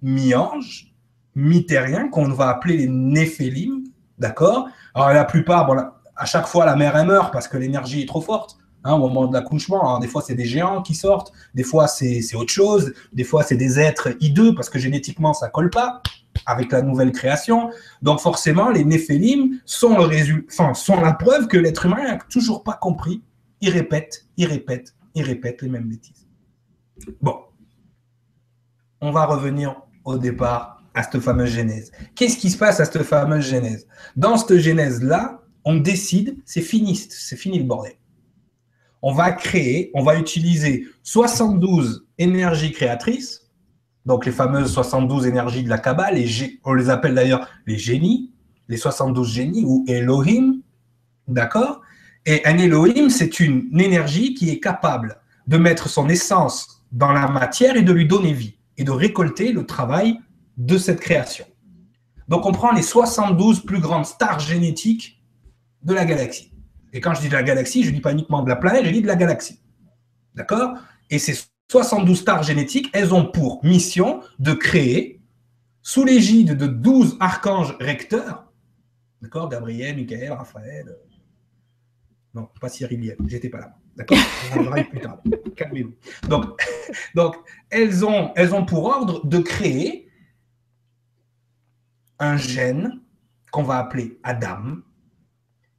mi-anges, 0.00 0.94
mi-terriens, 1.34 2.08
qu'on 2.08 2.28
va 2.28 2.48
appeler 2.48 2.78
les 2.78 2.88
néphélim, 2.88 3.84
d'accord? 4.18 4.68
Alors, 4.94 5.10
la 5.10 5.24
plupart, 5.26 5.70
à 6.16 6.24
chaque 6.24 6.46
fois, 6.46 6.64
la 6.64 6.74
mère, 6.74 6.96
elle 6.96 7.06
meurt 7.06 7.30
parce 7.30 7.46
que 7.46 7.58
l'énergie 7.58 8.00
est 8.00 8.08
trop 8.08 8.22
forte. 8.22 8.56
Hein, 8.86 8.94
au 8.94 8.98
moment 8.98 9.26
de 9.26 9.32
l'accouchement. 9.32 9.98
des 9.98 10.08
fois, 10.08 10.20
c'est 10.20 10.34
des 10.34 10.44
géants 10.44 10.82
qui 10.82 10.94
sortent, 10.94 11.32
des 11.54 11.62
fois, 11.62 11.88
c'est 11.88 12.22
autre 12.34 12.52
chose, 12.52 12.92
des 13.14 13.24
fois, 13.24 13.42
c'est 13.42 13.56
des 13.56 13.80
êtres 13.80 14.10
hideux 14.20 14.54
parce 14.54 14.68
que 14.68 14.78
génétiquement, 14.78 15.32
ça 15.32 15.48
colle 15.48 15.70
pas 15.70 16.02
avec 16.46 16.72
la 16.72 16.82
nouvelle 16.82 17.12
création. 17.12 17.70
Donc 18.02 18.20
forcément, 18.20 18.70
les 18.70 18.84
néphélim 18.84 19.60
sont, 19.64 19.96
le 20.06 20.46
sont 20.48 21.00
la 21.00 21.12
preuve 21.12 21.48
que 21.48 21.56
l'être 21.56 21.86
humain 21.86 22.04
n'a 22.04 22.18
toujours 22.18 22.62
pas 22.62 22.74
compris. 22.74 23.22
Il 23.60 23.70
répète, 23.70 24.26
il 24.36 24.46
répète, 24.46 24.94
il 25.14 25.22
répète 25.22 25.62
les 25.62 25.68
mêmes 25.68 25.88
bêtises. 25.88 26.26
Bon, 27.20 27.38
on 29.00 29.10
va 29.10 29.26
revenir 29.26 29.82
au 30.04 30.18
départ 30.18 30.82
à 30.94 31.02
cette 31.02 31.20
fameuse 31.20 31.50
genèse. 31.50 31.90
Qu'est-ce 32.14 32.38
qui 32.38 32.50
se 32.50 32.56
passe 32.56 32.80
à 32.80 32.84
cette 32.84 33.02
fameuse 33.02 33.48
genèse? 33.48 33.86
Dans 34.16 34.36
cette 34.36 34.58
genèse-là, 34.58 35.40
on 35.64 35.76
décide, 35.76 36.36
c'est 36.44 36.60
fini, 36.60 36.94
c'est 36.96 37.36
fini 37.36 37.58
le 37.58 37.64
bordel. 37.64 37.94
On 39.02 39.12
va 39.12 39.32
créer, 39.32 39.90
on 39.94 40.02
va 40.02 40.18
utiliser 40.18 40.86
72 41.02 42.06
énergies 42.18 42.72
créatrices 42.72 43.43
donc 44.06 44.26
les 44.26 44.32
fameuses 44.32 44.72
72 44.72 45.26
énergies 45.26 45.62
de 45.62 45.68
la 45.68 45.78
Kabbale, 45.78 46.22
on 46.64 46.74
les 46.74 46.90
appelle 46.90 47.14
d'ailleurs 47.14 47.48
les 47.66 47.78
génies, 47.78 48.32
les 48.68 48.76
72 48.76 49.32
génies 49.32 49.64
ou 49.64 49.84
Elohim, 49.88 50.60
d'accord? 51.26 51.80
Et 52.26 52.44
un 52.46 52.56
Elohim, 52.58 53.10
c'est 53.10 53.40
une 53.40 53.68
énergie 53.78 54.34
qui 54.34 54.50
est 54.50 54.60
capable 54.60 55.20
de 55.46 55.58
mettre 55.58 55.88
son 55.88 56.08
essence 56.08 56.82
dans 56.92 57.12
la 57.12 57.28
matière 57.28 57.76
et 57.76 57.82
de 57.82 57.92
lui 57.92 58.06
donner 58.06 58.32
vie, 58.32 58.56
et 58.76 58.84
de 58.84 58.90
récolter 58.90 59.52
le 59.52 59.66
travail 59.66 60.18
de 60.56 60.78
cette 60.78 61.00
création. 61.00 61.44
Donc 62.28 62.46
on 62.46 62.52
prend 62.52 62.72
les 62.72 62.82
72 62.82 63.64
plus 63.64 63.80
grandes 63.80 64.06
stars 64.06 64.38
génétiques 64.38 65.22
de 65.82 65.92
la 65.92 66.04
galaxie. 66.04 66.52
Et 66.92 67.00
quand 67.00 67.12
je 67.14 67.20
dis 67.20 67.28
de 67.28 67.34
la 67.34 67.42
galaxie, 67.42 67.82
je 67.82 67.90
ne 67.90 67.94
dis 67.94 68.00
pas 68.00 68.12
uniquement 68.12 68.42
de 68.42 68.48
la 68.48 68.56
planète, 68.56 68.84
je 68.84 68.90
dis 68.90 69.02
de 69.02 69.06
la 69.06 69.16
galaxie. 69.16 69.60
D'accord? 70.34 70.74
Et 71.10 71.18
ces 71.18 71.34
72 71.68 72.18
stars 72.18 72.42
génétiques, 72.42 72.90
elles 72.92 73.14
ont 73.14 73.24
pour 73.24 73.64
mission 73.64 74.20
de 74.38 74.52
créer, 74.52 75.20
sous 75.82 76.04
l'égide 76.04 76.56
de 76.56 76.66
12 76.66 77.16
archanges 77.20 77.76
recteurs, 77.80 78.52
d'accord 79.20 79.48
Gabriel, 79.48 79.96
Michael, 79.96 80.32
Raphaël, 80.32 80.88
euh, 80.88 81.14
non, 82.34 82.48
pas 82.60 82.68
Cyriliel, 82.68 83.16
j'étais 83.26 83.48
pas 83.48 83.60
là. 83.60 83.76
D'accord 83.96 84.18
On 84.56 84.70
plus 84.84 85.00
tard. 85.00 85.20
Calmez-vous. 85.56 85.94
Donc, 86.28 86.60
donc 87.14 87.36
elles, 87.70 88.04
ont, 88.04 88.32
elles 88.34 88.54
ont 88.54 88.64
pour 88.64 88.86
ordre 88.86 89.24
de 89.24 89.38
créer 89.38 90.08
un 92.18 92.36
gène 92.36 93.00
qu'on 93.52 93.62
va 93.62 93.78
appeler 93.78 94.18
Adam, 94.24 94.78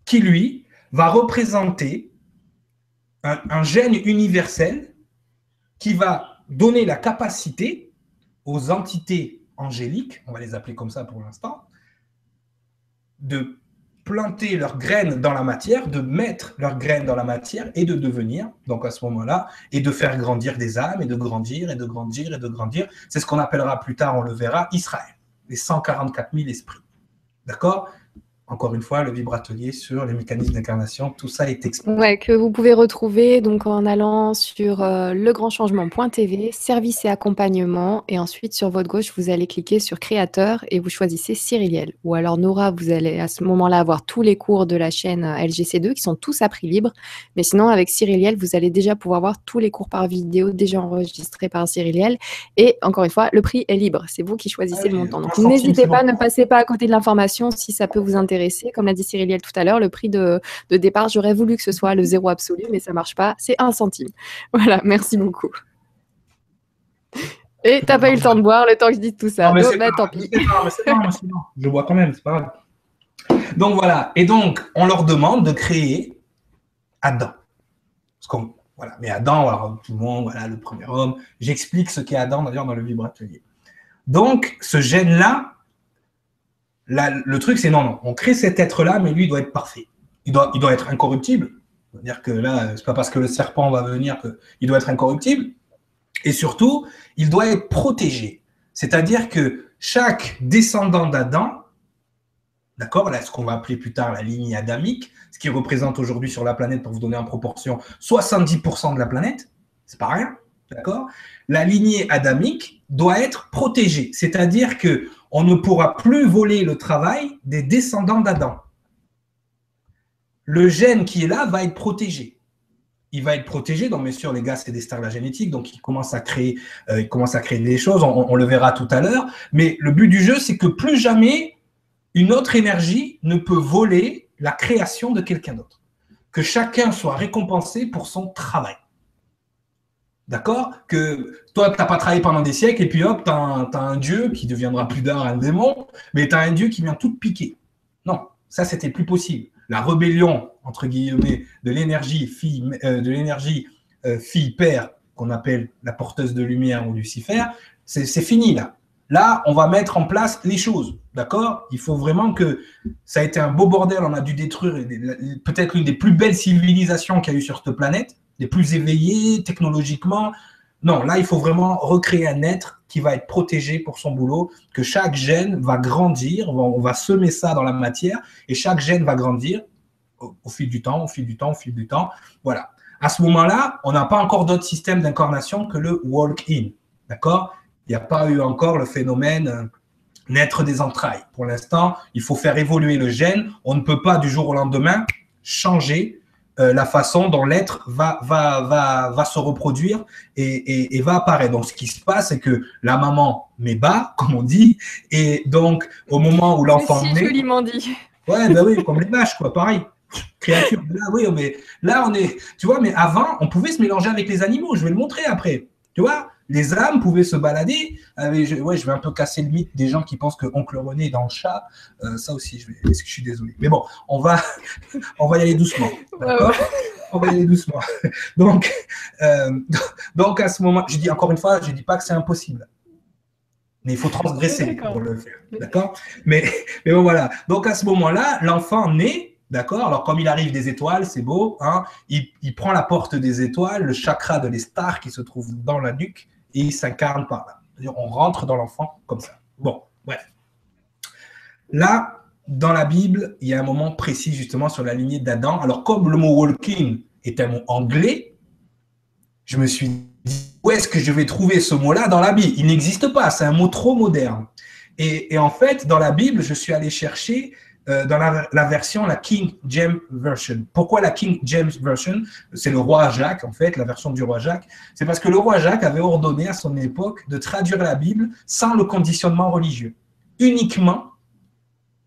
qui 0.05 0.19
lui 0.19 0.65
va 0.91 1.09
représenter 1.09 2.13
un, 3.23 3.63
gène 3.63 3.95
universel 3.95 4.94
qui 5.85 5.93
va 5.93 6.39
donner 6.49 6.83
la 6.83 6.95
capacité 6.95 7.93
aux 8.43 8.71
entités 8.71 9.45
angéliques, 9.55 10.23
on 10.25 10.31
va 10.31 10.39
les 10.39 10.55
appeler 10.55 10.73
comme 10.73 10.89
ça 10.89 11.03
pour 11.03 11.21
l'instant, 11.21 11.61
de 13.19 13.59
planter 14.03 14.57
leurs 14.57 14.79
graines 14.79 15.21
dans 15.21 15.31
la 15.31 15.43
matière, 15.43 15.87
de 15.87 16.01
mettre 16.01 16.55
leurs 16.57 16.79
graines 16.79 17.05
dans 17.05 17.15
la 17.15 17.23
matière 17.23 17.69
et 17.75 17.85
de 17.85 17.93
devenir, 17.93 18.49
donc 18.65 18.83
à 18.83 18.89
ce 18.89 19.05
moment-là, 19.05 19.47
et 19.71 19.79
de 19.79 19.91
faire 19.91 20.17
grandir 20.17 20.57
des 20.57 20.79
âmes, 20.79 21.03
et 21.03 21.05
de 21.05 21.13
grandir, 21.13 21.69
et 21.69 21.75
de 21.75 21.85
grandir, 21.85 22.33
et 22.33 22.39
de 22.39 22.47
grandir. 22.47 22.87
C'est 23.07 23.19
ce 23.19 23.27
qu'on 23.27 23.37
appellera 23.37 23.79
plus 23.79 23.95
tard, 23.95 24.17
on 24.17 24.23
le 24.23 24.33
verra, 24.33 24.67
Israël, 24.71 25.15
les 25.49 25.55
144 25.55 26.29
000 26.33 26.49
esprits. 26.49 26.79
D'accord? 27.45 27.89
Encore 28.47 28.75
une 28.75 28.83
fois, 28.83 29.03
le 29.03 29.11
vibratelier 29.11 29.71
sur 29.71 30.05
les 30.05 30.13
mécanismes 30.13 30.53
d'incarnation, 30.53 31.09
tout 31.09 31.27
ça 31.27 31.49
est 31.49 31.65
expliqué. 31.65 31.97
Ouais, 31.97 32.17
que 32.17 32.31
vous 32.31 32.51
pouvez 32.51 32.73
retrouver 32.73 33.41
donc 33.41 33.65
en 33.65 33.87
allant 33.87 34.35
sur 34.35 34.83
euh, 34.83 35.15
legrandchangement.tv, 35.15 36.51
service 36.51 37.05
et 37.05 37.09
accompagnement, 37.09 38.03
et 38.07 38.19
ensuite 38.19 38.53
sur 38.53 38.69
votre 38.69 38.87
gauche, 38.87 39.13
vous 39.17 39.31
allez 39.31 39.47
cliquer 39.47 39.79
sur 39.79 39.99
créateur 39.99 40.63
et 40.69 40.79
vous 40.79 40.91
choisissez 40.91 41.33
Cyriliel. 41.33 41.93
Ou 42.03 42.13
alors 42.13 42.37
Nora, 42.37 42.69
vous 42.69 42.91
allez 42.91 43.19
à 43.19 43.27
ce 43.27 43.43
moment-là 43.43 43.79
avoir 43.79 44.05
tous 44.05 44.21
les 44.21 44.35
cours 44.35 44.67
de 44.67 44.75
la 44.75 44.91
chaîne 44.91 45.23
euh, 45.23 45.37
LGC2 45.37 45.93
qui 45.93 46.03
sont 46.03 46.15
tous 46.15 46.43
à 46.43 46.49
prix 46.49 46.67
libre. 46.67 46.93
Mais 47.35 47.41
sinon, 47.41 47.69
avec 47.69 47.89
Cyriliel, 47.89 48.37
vous 48.37 48.55
allez 48.55 48.69
déjà 48.69 48.95
pouvoir 48.95 49.21
voir 49.21 49.43
tous 49.43 49.57
les 49.57 49.71
cours 49.71 49.89
par 49.89 50.07
vidéo 50.07 50.51
déjà 50.51 50.81
enregistrés 50.81 51.49
par 51.49 51.67
Cyriliel. 51.67 52.19
Et 52.57 52.77
encore 52.83 53.05
une 53.05 53.09
fois, 53.09 53.29
le 53.33 53.41
prix 53.41 53.65
est 53.67 53.75
libre. 53.75 54.05
C'est 54.07 54.21
vous 54.21 54.37
qui 54.37 54.49
choisissez 54.49 54.83
ah 54.85 54.89
le 54.89 54.97
montant. 54.99 55.19
Donc 55.19 55.35
n'hésitez 55.39 55.87
pas, 55.87 56.03
ne 56.03 56.13
passez 56.13 56.45
pas 56.45 56.57
à 56.57 56.63
côté 56.63 56.85
de 56.85 56.91
l'information 56.91 57.49
si 57.49 57.71
ça 57.71 57.87
peut 57.87 57.99
vous 57.99 58.15
intéresser 58.15 58.34
comme 58.73 58.85
l'a 58.85 58.93
dit 58.93 59.03
Cyriliel 59.03 59.41
tout 59.41 59.51
à 59.55 59.63
l'heure, 59.63 59.79
le 59.79 59.89
prix 59.89 60.09
de, 60.09 60.41
départ, 60.69 61.09
j'aurais 61.09 61.33
voulu 61.33 61.57
que 61.57 61.63
ce 61.63 61.71
soit 61.71 61.95
le 61.95 62.03
zéro 62.03 62.29
absolu, 62.29 62.63
mais 62.71 62.79
ça 62.79 62.93
marche 62.93 63.15
pas. 63.15 63.35
C'est 63.37 63.55
un 63.59 63.71
centime. 63.71 64.09
Voilà, 64.53 64.81
merci 64.83 65.17
beaucoup. 65.17 65.51
Et 67.63 67.81
t'as 67.85 67.99
pas 67.99 68.11
eu 68.11 68.15
le 68.15 68.21
temps 68.21 68.35
de 68.35 68.41
boire 68.41 68.65
le 68.67 68.75
temps 68.75 68.87
que 68.87 68.93
je 68.93 68.99
dis 68.99 69.15
tout 69.15 69.29
ça. 69.29 69.51
Non, 69.51 69.61
mais 69.71 69.77
bah, 69.77 69.89
tant 69.97 70.07
pis. 70.07 70.29
Je 71.57 71.69
bois 71.69 71.83
quand 71.83 71.95
même, 71.95 72.13
c'est 72.13 72.23
pas 72.23 72.39
grave. 72.39 72.51
Donc 73.57 73.75
voilà. 73.75 74.11
Et 74.15 74.25
donc, 74.25 74.63
on 74.75 74.85
leur 74.85 75.03
demande 75.03 75.45
de 75.45 75.51
créer 75.51 76.17
Adam. 77.01 77.31
voilà. 78.77 78.97
Mais 79.01 79.09
Adam, 79.09 79.47
alors, 79.47 79.81
tout 79.83 79.93
le 79.93 79.99
monde, 79.99 80.25
voilà, 80.25 80.47
le 80.47 80.59
premier 80.59 80.85
homme. 80.87 81.15
J'explique 81.39 81.89
ce 81.89 82.01
qu'est 82.01 82.15
Adam 82.15 82.43
d'ailleurs 82.43 82.65
dans 82.65 82.75
le 82.75 82.83
vibratelier. 82.83 83.41
Donc, 84.07 84.57
ce 84.61 84.79
gène-là, 84.79 85.54
le 86.87 87.37
truc, 87.39 87.57
c'est 87.57 87.69
non, 87.69 87.83
non, 87.83 87.99
on 88.03 88.13
crée 88.13 88.33
cet 88.33 88.59
être-là, 88.59 88.99
mais 88.99 89.11
lui, 89.11 89.23
il 89.25 89.29
doit 89.29 89.39
être 89.39 89.51
parfait. 89.51 89.87
Il 90.25 90.33
doit, 90.33 90.51
il 90.53 90.59
doit 90.59 90.73
être 90.73 90.89
incorruptible. 90.89 91.51
C'est-à-dire 91.91 92.21
que 92.21 92.31
là, 92.31 92.75
c'est 92.75 92.85
pas 92.85 92.93
parce 92.93 93.09
que 93.09 93.19
le 93.19 93.27
serpent 93.27 93.71
va 93.71 93.83
venir 93.83 94.17
qu'il 94.19 94.67
doit 94.67 94.77
être 94.77 94.89
incorruptible. 94.89 95.51
Et 96.23 96.31
surtout, 96.31 96.85
il 97.17 97.29
doit 97.29 97.47
être 97.47 97.69
protégé. 97.69 98.41
C'est-à-dire 98.73 99.29
que 99.29 99.67
chaque 99.79 100.37
descendant 100.41 101.07
d'Adam, 101.07 101.63
d'accord, 102.77 103.09
là, 103.09 103.21
ce 103.21 103.31
qu'on 103.31 103.45
va 103.45 103.53
appeler 103.53 103.77
plus 103.77 103.93
tard 103.93 104.11
la 104.11 104.21
lignée 104.21 104.55
adamique, 104.55 105.11
ce 105.31 105.39
qui 105.39 105.49
représente 105.49 105.99
aujourd'hui 105.99 106.29
sur 106.29 106.43
la 106.43 106.53
planète, 106.53 106.83
pour 106.83 106.91
vous 106.91 106.99
donner 106.99 107.17
en 107.17 107.23
proportion, 107.23 107.79
70% 108.01 108.95
de 108.95 108.99
la 108.99 109.05
planète, 109.05 109.49
c'est 109.85 109.99
pas 109.99 110.07
rien, 110.07 110.37
d'accord 110.71 111.07
La 111.47 111.63
lignée 111.63 112.09
adamique 112.09 112.83
doit 112.89 113.19
être 113.19 113.49
protégée. 113.51 114.11
C'est-à-dire 114.13 114.77
que 114.77 115.09
on 115.37 115.43
ne 115.43 115.55
pourra 115.55 115.97
plus 115.97 116.25
voler 116.25 116.63
le 116.63 116.77
travail 116.77 117.37
des 117.43 117.61
descendants 117.61 118.21
d'Adam. 118.21 118.61
Le 120.45 120.69
gène 120.69 121.03
qui 121.03 121.25
est 121.25 121.27
là 121.27 121.45
va 121.45 121.65
être 121.65 121.73
protégé. 121.73 122.39
Il 123.11 123.21
va 123.21 123.35
être 123.35 123.43
protégé, 123.43 123.89
donc 123.89 124.03
bien 124.03 124.13
sûr, 124.13 124.31
les 124.31 124.41
gars, 124.41 124.55
c'est 124.55 124.71
des 124.71 124.79
stars 124.79 124.99
de 124.99 125.03
la 125.03 125.09
génétique, 125.09 125.51
donc 125.51 125.73
ils 125.73 125.81
commencent 125.81 126.13
à 126.13 126.21
créer, 126.21 126.57
euh, 126.87 127.03
à 127.33 127.39
créer 127.41 127.59
des 127.59 127.77
choses, 127.77 128.01
on 128.01 128.33
le 128.33 128.45
verra 128.45 128.71
tout 128.71 128.87
à 128.91 129.01
l'heure. 129.01 129.25
Mais 129.51 129.75
le 129.81 129.91
but 129.91 130.07
du 130.07 130.23
jeu, 130.23 130.39
c'est 130.39 130.55
que 130.55 130.67
plus 130.67 130.97
jamais 130.97 131.57
une 132.13 132.31
autre 132.31 132.55
énergie 132.55 133.19
ne 133.21 133.35
peut 133.35 133.59
voler 133.59 134.29
la 134.39 134.53
création 134.53 135.11
de 135.11 135.19
quelqu'un 135.19 135.55
d'autre. 135.55 135.81
Que 136.31 136.43
chacun 136.43 136.93
soit 136.93 137.17
récompensé 137.17 137.87
pour 137.87 138.07
son 138.07 138.27
travail. 138.27 138.77
D'accord? 140.27 140.71
Que 140.87 141.41
toi, 141.53 141.69
tu 141.69 141.77
n'as 141.77 141.85
pas 141.85 141.97
travaillé 141.97 142.21
pendant 142.21 142.41
des 142.41 142.53
siècles 142.53 142.81
et 142.81 142.89
puis 142.89 143.03
hop, 143.03 143.23
tu 143.23 143.31
as, 143.31 143.69
un 143.73 143.97
dieu 143.97 144.29
qui 144.31 144.47
deviendra 144.47 144.87
plus 144.87 145.03
tard 145.03 145.25
un 145.25 145.37
démon, 145.37 145.87
mais 146.13 146.27
tu 146.27 146.35
as 146.35 146.39
un 146.39 146.51
dieu 146.51 146.69
qui 146.69 146.81
vient 146.81 146.95
tout 146.95 147.15
piquer. 147.15 147.57
Non, 148.05 148.21
ça, 148.49 148.65
c'était 148.65 148.89
plus 148.89 149.05
possible. 149.05 149.47
La 149.69 149.81
rébellion, 149.81 150.49
entre 150.63 150.87
guillemets, 150.87 151.45
de 151.63 151.71
l'énergie 151.71 152.27
fille, 152.27 152.69
euh, 152.83 153.01
euh, 154.05 154.19
fille-père, 154.19 154.89
qu'on 155.15 155.29
appelle 155.29 155.69
la 155.83 155.93
porteuse 155.93 156.33
de 156.33 156.43
lumière 156.43 156.87
ou 156.89 156.93
Lucifer, 156.93 157.43
c'est 157.85 158.21
fini 158.21 158.53
là. 158.53 158.75
Là, 159.09 159.43
on 159.45 159.53
va 159.53 159.67
mettre 159.67 159.97
en 159.97 160.05
place 160.05 160.39
les 160.43 160.57
choses. 160.57 160.97
D'accord? 161.13 161.67
Il 161.71 161.79
faut 161.79 161.95
vraiment 161.95 162.33
que 162.33 162.59
ça 163.05 163.19
a 163.19 163.23
été 163.23 163.39
un 163.39 163.51
beau 163.51 163.67
bordel. 163.67 163.99
On 164.01 164.13
a 164.13 164.21
dû 164.21 164.33
détruire 164.33 164.73
peut-être 165.45 165.75
l'une 165.75 165.83
des 165.83 165.93
plus 165.93 166.11
belles 166.11 166.35
civilisations 166.35 167.21
qu'il 167.21 167.33
y 167.33 167.35
a 167.35 167.39
eu 167.39 167.41
sur 167.41 167.61
cette 167.63 167.75
planète 167.75 168.15
les 168.39 168.47
plus 168.47 168.75
éveillés 168.75 169.43
technologiquement. 169.43 170.33
Non, 170.83 171.03
là, 171.03 171.17
il 171.17 171.25
faut 171.25 171.39
vraiment 171.39 171.77
recréer 171.77 172.27
un 172.27 172.41
être 172.43 172.83
qui 172.87 172.99
va 172.99 173.15
être 173.15 173.27
protégé 173.27 173.79
pour 173.79 173.97
son 173.97 174.11
boulot, 174.11 174.51
que 174.73 174.83
chaque 174.83 175.15
gène 175.15 175.59
va 175.59 175.77
grandir, 175.77 176.49
on 176.49 176.79
va 176.79 176.93
semer 176.93 177.31
ça 177.31 177.53
dans 177.53 177.63
la 177.63 177.73
matière, 177.73 178.19
et 178.47 178.55
chaque 178.55 178.79
gène 178.79 179.03
va 179.03 179.15
grandir 179.15 179.61
au, 180.19 180.49
fil 180.49 180.69
du 180.69 180.81
temps, 180.81 181.03
au 181.03 181.07
fil 181.07 181.25
du 181.25 181.37
temps, 181.37 181.51
au 181.51 181.55
fil 181.55 181.73
du 181.73 181.87
temps. 181.87 182.09
Voilà. 182.43 182.71
À 183.01 183.09
ce 183.09 183.21
moment-là, 183.23 183.79
on 183.83 183.91
n'a 183.91 184.05
pas 184.05 184.17
encore 184.17 184.45
d'autre 184.45 184.63
système 184.63 185.01
d'incarnation 185.01 185.67
que 185.67 185.77
le 185.77 186.01
walk-in. 186.05 186.69
D'accord? 187.09 187.53
Il 187.87 187.91
n'y 187.91 187.95
a 187.95 187.99
pas 187.99 188.29
eu 188.29 188.41
encore 188.41 188.77
le 188.77 188.85
phénomène 188.85 189.47
euh, 189.47 189.63
naître 190.29 190.63
des 190.63 190.81
entrailles. 190.81 191.23
Pour 191.33 191.45
l'instant, 191.45 191.95
il 192.13 192.21
faut 192.21 192.35
faire 192.35 192.57
évoluer 192.57 192.97
le 192.97 193.09
gène. 193.09 193.51
On 193.63 193.75
ne 193.75 193.81
peut 193.81 194.01
pas 194.01 194.17
du 194.17 194.29
jour 194.29 194.47
au 194.47 194.53
lendemain 194.53 195.05
changer 195.43 196.19
euh, 196.59 196.73
la 196.73 196.85
façon 196.85 197.29
dont 197.29 197.45
l'être 197.45 197.83
va, 197.87 198.19
va, 198.23 198.61
va, 198.61 199.09
va 199.11 199.25
se 199.25 199.39
reproduire 199.39 200.05
et, 200.37 200.95
et, 200.95 201.01
va 201.01 201.15
apparaître. 201.15 201.51
Donc, 201.51 201.65
ce 201.65 201.73
qui 201.73 201.87
se 201.87 201.99
passe, 201.99 202.29
c'est 202.29 202.39
que 202.39 202.61
la 202.81 202.97
maman 202.97 203.49
met 203.59 203.75
bas, 203.75 204.13
comme 204.17 204.35
on 204.35 204.43
dit, 204.43 204.77
et 205.11 205.43
donc, 205.45 205.87
au 206.09 206.19
moment 206.19 206.59
où 206.59 206.65
l'enfant 206.65 207.01
si 207.01 207.13
naît. 207.13 207.25
joliment 207.25 207.61
dit. 207.61 207.95
Ouais, 208.27 208.49
ben 208.49 208.65
oui, 208.65 208.83
comme 208.83 208.99
les 208.99 209.09
vaches, 209.09 209.37
quoi, 209.37 209.53
pareil. 209.53 209.81
Créature. 210.39 210.81
Là, 210.91 211.07
oui, 211.11 211.25
mais 211.33 211.57
là, 211.81 212.05
on 212.07 212.13
est. 212.13 212.37
Tu 212.57 212.67
vois, 212.67 212.79
mais 212.79 212.93
avant, 212.93 213.37
on 213.41 213.47
pouvait 213.47 213.71
se 213.71 213.81
mélanger 213.81 214.09
avec 214.09 214.29
les 214.29 214.41
animaux. 214.43 214.75
Je 214.75 214.83
vais 214.83 214.91
le 214.91 214.95
montrer 214.95 215.25
après. 215.25 215.67
Tu 215.93 216.01
vois 216.01 216.29
les 216.49 216.73
âmes 216.73 216.99
pouvaient 216.99 217.23
se 217.23 217.35
balader. 217.35 217.99
je, 218.17 218.61
ouais, 218.61 218.77
je 218.77 218.85
vais 218.85 218.91
un 218.91 218.99
peu 218.99 219.11
casser 219.11 219.41
le 219.41 219.49
mythe 219.49 219.75
des 219.75 219.87
gens 219.87 220.03
qui 220.03 220.17
pensent 220.17 220.35
que 220.35 220.47
Oncle 220.53 220.77
René 220.77 221.07
est 221.07 221.09
dans 221.09 221.23
le 221.23 221.29
chat. 221.29 221.65
Euh, 222.03 222.17
ça 222.17 222.33
aussi, 222.33 222.59
je, 222.59 222.67
vais, 222.67 222.75
je 222.83 223.05
suis 223.05 223.23
désolé? 223.23 223.55
Mais 223.59 223.69
bon, 223.69 223.83
on 224.07 224.19
va, 224.19 224.39
on 225.19 225.27
va 225.27 225.37
y 225.39 225.41
aller 225.41 225.55
doucement. 225.55 225.89
D'accord? 226.19 226.53
On 227.11 227.19
va 227.19 227.27
y 227.27 227.29
aller 227.31 227.45
doucement. 227.45 227.79
Donc, 228.37 228.71
euh, 229.21 229.59
donc 230.15 230.39
à 230.41 230.49
ce 230.49 230.61
moment, 230.61 230.85
je 230.87 230.97
dis 230.97 231.09
encore 231.09 231.31
une 231.31 231.37
fois, 231.37 231.61
je 231.61 231.69
ne 231.69 231.75
dis 231.75 231.83
pas 231.83 231.97
que 231.97 232.03
c'est 232.03 232.13
impossible. 232.13 232.67
Mais 233.85 233.93
il 233.93 233.97
faut 233.97 234.09
transgresser 234.09 234.75
pour 234.75 234.99
le 234.99 235.15
faire. 235.15 235.35
D'accord? 235.59 235.97
Mais, 236.25 236.43
mais 236.85 236.91
bon, 236.91 237.03
voilà. 237.03 237.29
Donc 237.47 237.67
à 237.67 237.75
ce 237.75 237.85
moment-là, 237.85 238.39
l'enfant 238.41 238.91
naît 238.91 239.31
D'accord? 239.51 239.85
Alors, 239.85 240.03
comme 240.03 240.19
il 240.19 240.27
arrive 240.27 240.51
des 240.51 240.69
étoiles, 240.69 241.05
c'est 241.05 241.21
beau. 241.21 241.55
Hein? 241.61 241.85
Il, 242.09 242.29
il, 242.41 242.55
prend 242.55 242.71
la 242.71 242.81
porte 242.81 243.13
des 243.13 243.43
étoiles, 243.43 243.83
le 243.83 243.93
chakra 243.93 244.39
de 244.39 244.47
l'Estar 244.47 244.99
qui 244.99 245.11
se 245.11 245.21
trouve 245.21 245.53
dans 245.55 245.79
la 245.79 245.93
nuque 245.93 246.27
et 246.55 246.61
il 246.61 246.73
s'incarne 246.73 247.27
par 247.27 247.45
là. 247.45 247.91
On 247.97 248.07
rentre 248.07 248.45
dans 248.45 248.55
l'enfant 248.55 249.01
comme 249.05 249.19
ça. 249.19 249.39
Bon, 249.59 249.83
bref. 250.05 250.25
Là, 251.69 252.21
dans 252.47 252.71
la 252.71 252.85
Bible, 252.85 253.37
il 253.41 253.49
y 253.49 253.53
a 253.53 253.59
un 253.59 253.63
moment 253.63 253.91
précis 253.91 254.33
justement 254.33 254.69
sur 254.69 254.83
la 254.83 254.93
lignée 254.93 255.19
d'Adam. 255.19 255.59
Alors, 255.59 255.83
comme 255.83 256.09
le 256.09 256.17
mot 256.17 256.33
walking 256.35 257.03
est 257.23 257.39
un 257.39 257.47
mot 257.47 257.61
anglais, 257.67 258.37
je 259.43 259.57
me 259.57 259.67
suis 259.67 259.89
dit, 260.23 260.57
où 260.63 260.71
est-ce 260.71 260.87
que 260.87 260.99
je 260.99 261.11
vais 261.11 261.25
trouver 261.25 261.59
ce 261.59 261.75
mot-là 261.75 262.07
dans 262.07 262.21
la 262.21 262.31
Bible? 262.31 262.53
Il 262.57 262.67
n'existe 262.67 263.11
pas, 263.13 263.29
c'est 263.29 263.45
un 263.45 263.51
mot 263.51 263.67
trop 263.67 263.95
moderne. 263.95 264.47
Et, 264.97 265.33
et, 265.33 265.37
en 265.37 265.49
fait, 265.49 265.85
dans 265.87 265.99
la 265.99 266.11
Bible, 266.11 266.41
je 266.41 266.53
suis 266.53 266.73
allé 266.73 266.89
chercher 266.89 267.53
euh, 267.87 268.05
dans 268.05 268.17
la, 268.17 268.65
version, 268.65 269.05
la 269.05 269.15
King 269.15 269.55
James 269.67 269.99
Version. 270.09 270.65
Pourquoi 270.73 271.01
la 271.01 271.11
King 271.11 271.39
James 271.43 271.71
Version? 271.81 272.23
C'est 272.53 272.71
le 272.71 272.79
roi 272.79 273.09
Jacques, 273.11 273.43
en 273.43 273.51
fait, 273.51 273.77
la 273.77 273.83
version 273.83 274.09
du 274.09 274.23
roi 274.23 274.39
Jacques. 274.39 274.67
C'est 274.95 275.05
parce 275.05 275.19
que 275.19 275.29
le 275.29 275.37
roi 275.37 275.59
Jacques 275.59 275.83
avait 275.83 275.99
ordonné 275.99 276.47
à 276.47 276.53
son 276.53 276.75
époque 276.77 277.27
de 277.29 277.37
traduire 277.37 277.77
la 277.77 277.95
Bible 277.95 278.29
sans 278.47 278.73
le 278.73 278.85
conditionnement 278.85 279.51
religieux. 279.51 279.93
Uniquement, 280.39 281.11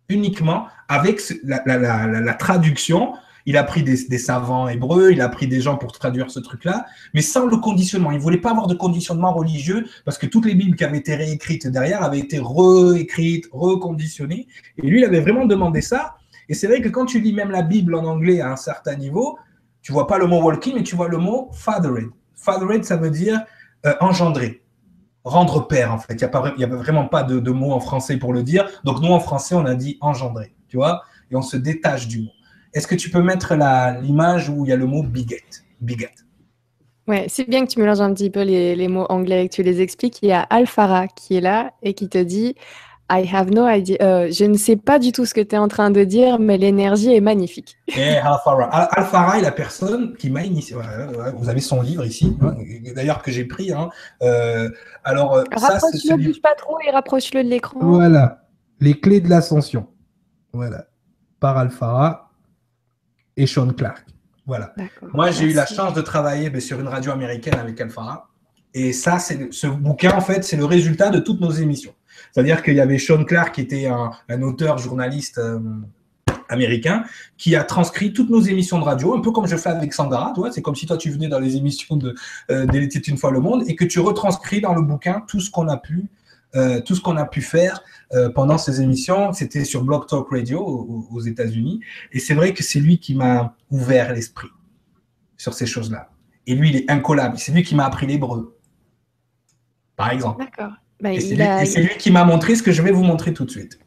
uniquement 0.08 0.66
avec 0.88 1.22
la, 1.44 1.60
la 1.76 2.34
traduction 2.34 3.14
il 3.48 3.56
a 3.56 3.64
pris 3.64 3.82
des, 3.82 4.18
savants 4.18 4.68
hébreux, 4.68 5.10
il 5.10 5.22
a 5.22 5.28
pris 5.30 5.48
des 5.48 5.62
gens 5.62 5.78
pour 5.78 5.92
traduire 5.92 6.30
ce 6.30 6.38
truc-là, 6.38 6.84
mais 7.14 7.22
sans 7.22 7.46
le 7.46 7.56
conditionnement. 7.56 8.10
Il 8.10 8.18
voulait 8.18 8.36
pas 8.36 8.50
avoir 8.50 8.66
de 8.66 8.74
conditionnement 8.74 9.32
religieux 9.32 9.86
parce 10.04 10.18
que 10.18 10.26
toutes 10.26 10.44
les 10.44 10.54
Bibles 10.54 10.76
qui 10.76 10.84
avaient 10.84 10.98
été 10.98 11.14
réécrites 11.14 11.66
derrière 11.66 12.02
avaient 12.02 12.18
été 12.18 12.42
réécrites, 12.44 13.48
reconditionnées. 13.50 14.48
Et 14.76 14.86
lui, 14.86 15.00
il 15.00 15.04
avait 15.06 15.20
vraiment 15.20 15.46
demandé 15.46 15.80
ça. 15.80 16.16
Et 16.50 16.52
c'est 16.52 16.66
vrai 16.66 16.82
que 16.82 16.90
quand 16.90 17.06
tu 17.06 17.20
lis 17.20 17.32
même 17.32 17.50
la 17.50 17.62
Bible 17.62 17.94
en 17.94 18.04
anglais 18.04 18.42
à 18.42 18.52
un 18.52 18.56
certain 18.56 18.96
niveau, 18.96 19.38
tu 19.80 19.92
vois 19.92 20.06
pas 20.06 20.18
le 20.18 20.26
mot 20.26 20.42
walking, 20.42 20.74
mais 20.74 20.82
tu 20.82 20.94
vois 20.94 21.08
le 21.08 21.16
mot 21.16 21.48
fathered. 21.54 22.10
Fathered, 22.34 22.84
ça 22.84 22.98
veut 22.98 23.10
dire 23.10 23.40
euh, 23.86 23.94
engendrer 24.00 24.62
rendre 25.24 25.66
père, 25.66 25.94
en 25.94 25.98
fait. 25.98 26.12
Il 26.20 26.56
n'y 26.58 26.64
a, 26.64 26.66
a, 26.66 26.76
vraiment 26.76 27.06
pas 27.06 27.22
de, 27.22 27.40
de, 27.40 27.50
mot 27.50 27.72
en 27.72 27.80
français 27.80 28.18
pour 28.18 28.34
le 28.34 28.42
dire. 28.42 28.68
Donc, 28.84 29.00
nous, 29.00 29.08
en 29.08 29.20
français, 29.20 29.54
on 29.54 29.64
a 29.64 29.74
dit 29.74 29.98
engendrer, 30.00 30.54
tu 30.68 30.76
vois, 30.76 31.02
et 31.30 31.36
on 31.36 31.42
se 31.42 31.56
détache 31.56 32.08
du 32.08 32.20
mot. 32.20 32.30
Est-ce 32.78 32.86
que 32.86 32.94
tu 32.94 33.10
peux 33.10 33.22
mettre 33.22 33.56
l'image 34.02 34.48
où 34.48 34.64
il 34.64 34.68
y 34.68 34.72
a 34.72 34.76
le 34.76 34.86
mot 34.86 35.02
bigot? 35.02 35.34
Bigot. 35.80 36.06
Ouais, 37.08 37.26
c'est 37.28 37.48
bien 37.48 37.66
que 37.66 37.72
tu 37.72 37.80
mélanges 37.80 38.00
un 38.00 38.14
petit 38.14 38.30
peu 38.30 38.42
les, 38.42 38.86
mots 38.86 39.06
anglais 39.08 39.44
et 39.44 39.48
que 39.48 39.54
tu 39.54 39.64
les 39.64 39.80
expliques. 39.80 40.20
Il 40.22 40.28
y 40.28 40.32
a 40.32 40.42
Alfara 40.42 41.08
qui 41.08 41.38
est 41.38 41.40
là 41.40 41.72
et 41.82 41.92
qui 41.94 42.08
te 42.08 42.18
dit 42.18 42.54
I 43.10 43.28
have 43.34 43.50
no 43.50 43.68
idea. 43.68 43.96
Euh, 44.00 44.30
je 44.30 44.44
ne 44.44 44.56
sais 44.56 44.76
pas 44.76 45.00
du 45.00 45.10
tout 45.10 45.26
ce 45.26 45.34
que 45.34 45.40
tu 45.40 45.56
es 45.56 45.58
en 45.58 45.66
train 45.66 45.90
de 45.90 46.04
dire, 46.04 46.38
mais 46.38 46.56
l'énergie 46.56 47.12
est 47.12 47.20
magnifique. 47.20 47.78
Et 47.96 48.18
Alfara. 48.18 48.66
Alfara 48.66 49.38
est 49.38 49.42
la 49.42 49.50
personne 49.50 50.14
qui 50.14 50.30
m'a 50.30 50.44
initié. 50.44 50.76
vous 51.34 51.48
avez 51.48 51.60
son 51.60 51.82
livre 51.82 52.04
ici, 52.04 52.36
hein, 52.40 52.54
d'ailleurs 52.94 53.22
que 53.22 53.32
j'ai 53.32 53.44
pris. 53.44 53.72
Hein. 53.72 53.88
Euh, 54.22 54.70
alors, 55.02 55.34
euh, 55.34 55.42
rapproche-le, 55.50 56.26
bouge 56.26 56.40
pas 56.40 56.54
trop 56.54 56.78
et 56.86 56.92
rapproche-le 56.92 57.42
de 57.42 57.48
l'écran. 57.48 57.80
Voilà, 57.82 58.44
les 58.78 59.00
clés 59.00 59.20
de 59.20 59.28
l'ascension. 59.28 59.88
Voilà, 60.52 60.84
par 61.40 61.58
Alfara 61.58 62.27
et 63.38 63.46
Sean 63.46 63.72
Clark. 63.72 64.04
Voilà. 64.46 64.74
Moi, 65.14 65.30
j'ai 65.30 65.44
eu 65.44 65.52
la 65.52 65.66
chance 65.66 65.94
de 65.94 66.00
travailler 66.00 66.58
sur 66.60 66.80
une 66.80 66.88
radio 66.88 67.12
américaine 67.12 67.58
avec 67.58 67.80
Alphara. 67.80 68.28
Et 68.74 68.92
ça, 68.92 69.18
c'est 69.18 69.52
ce 69.52 69.66
bouquin, 69.66 70.12
en 70.12 70.20
fait, 70.20 70.44
c'est 70.44 70.56
le 70.56 70.64
résultat 70.64 71.10
de 71.10 71.20
toutes 71.20 71.40
nos 71.40 71.50
émissions. 71.50 71.94
C'est-à-dire 72.32 72.62
qu'il 72.62 72.74
y 72.74 72.80
avait 72.80 72.98
Sean 72.98 73.24
Clark, 73.24 73.54
qui 73.54 73.60
était 73.62 73.86
un, 73.86 74.42
auteur 74.42 74.78
journaliste 74.78 75.38
euh, 75.38 75.60
américain, 76.48 77.04
qui 77.36 77.56
a 77.56 77.64
transcrit 77.64 78.12
toutes 78.12 78.30
nos 78.30 78.40
émissions 78.40 78.78
de 78.78 78.84
radio, 78.84 79.14
un 79.14 79.20
peu 79.20 79.32
comme 79.32 79.46
je 79.46 79.56
fais 79.56 79.70
avec 79.70 79.92
Sandra. 79.92 80.32
C'est 80.52 80.62
comme 80.62 80.74
si 80.74 80.86
toi, 80.86 80.96
tu 80.96 81.10
venais 81.10 81.28
dans 81.28 81.40
les 81.40 81.56
émissions 81.56 81.96
de 81.96 82.14
euh, 82.50 82.66
une 83.06 83.18
fois 83.18 83.30
le 83.30 83.40
monde 83.40 83.64
et 83.66 83.76
que 83.76 83.84
tu 83.84 84.00
retranscris 84.00 84.60
dans 84.60 84.74
le 84.74 84.82
bouquin 84.82 85.22
tout 85.28 85.40
ce 85.40 85.50
qu'on 85.50 85.68
a 85.68 85.76
pu 85.76 86.08
euh, 86.56 86.80
tout 86.80 86.94
ce 86.94 87.00
qu'on 87.02 87.16
a 87.16 87.26
pu 87.26 87.42
faire 87.42 87.82
euh, 88.14 88.30
pendant 88.30 88.56
ces 88.56 88.80
émissions, 88.80 89.32
c'était 89.34 89.64
sur 89.64 89.84
Blog 89.84 90.06
Talk 90.06 90.28
Radio 90.30 90.60
aux, 91.10 91.20
États-Unis. 91.20 91.80
Et 92.12 92.18
c'est 92.20 92.34
vrai 92.34 92.54
que 92.54 92.62
c'est 92.62 92.80
lui 92.80 92.98
qui 92.98 93.14
m'a 93.14 93.54
ouvert 93.70 94.14
l'esprit 94.14 94.48
sur 95.36 95.52
ces 95.52 95.66
choses-là. 95.66 96.10
Et 96.46 96.54
lui, 96.54 96.70
il 96.70 96.76
est 96.76 96.90
incollable. 96.90 97.38
C'est 97.38 97.52
lui 97.52 97.62
qui 97.62 97.74
m'a 97.74 97.84
appris 97.84 98.06
l'hébreu, 98.06 98.56
par 99.96 100.10
exemple. 100.10 100.42
D'accord. 100.42 100.72
Bah, 101.00 101.12
et 101.12 101.20
c'est 101.20 101.82
lui, 101.82 101.96
qui 101.98 102.10
m'a 102.10 102.24
montré 102.24 102.54
ce 102.56 102.62
que 102.62 102.72
je 102.72 102.82
vais 102.82 102.90
vous 102.90 103.04
montrer 103.04 103.34
tout 103.34 103.44
de 103.44 103.50
suite. 103.50 103.78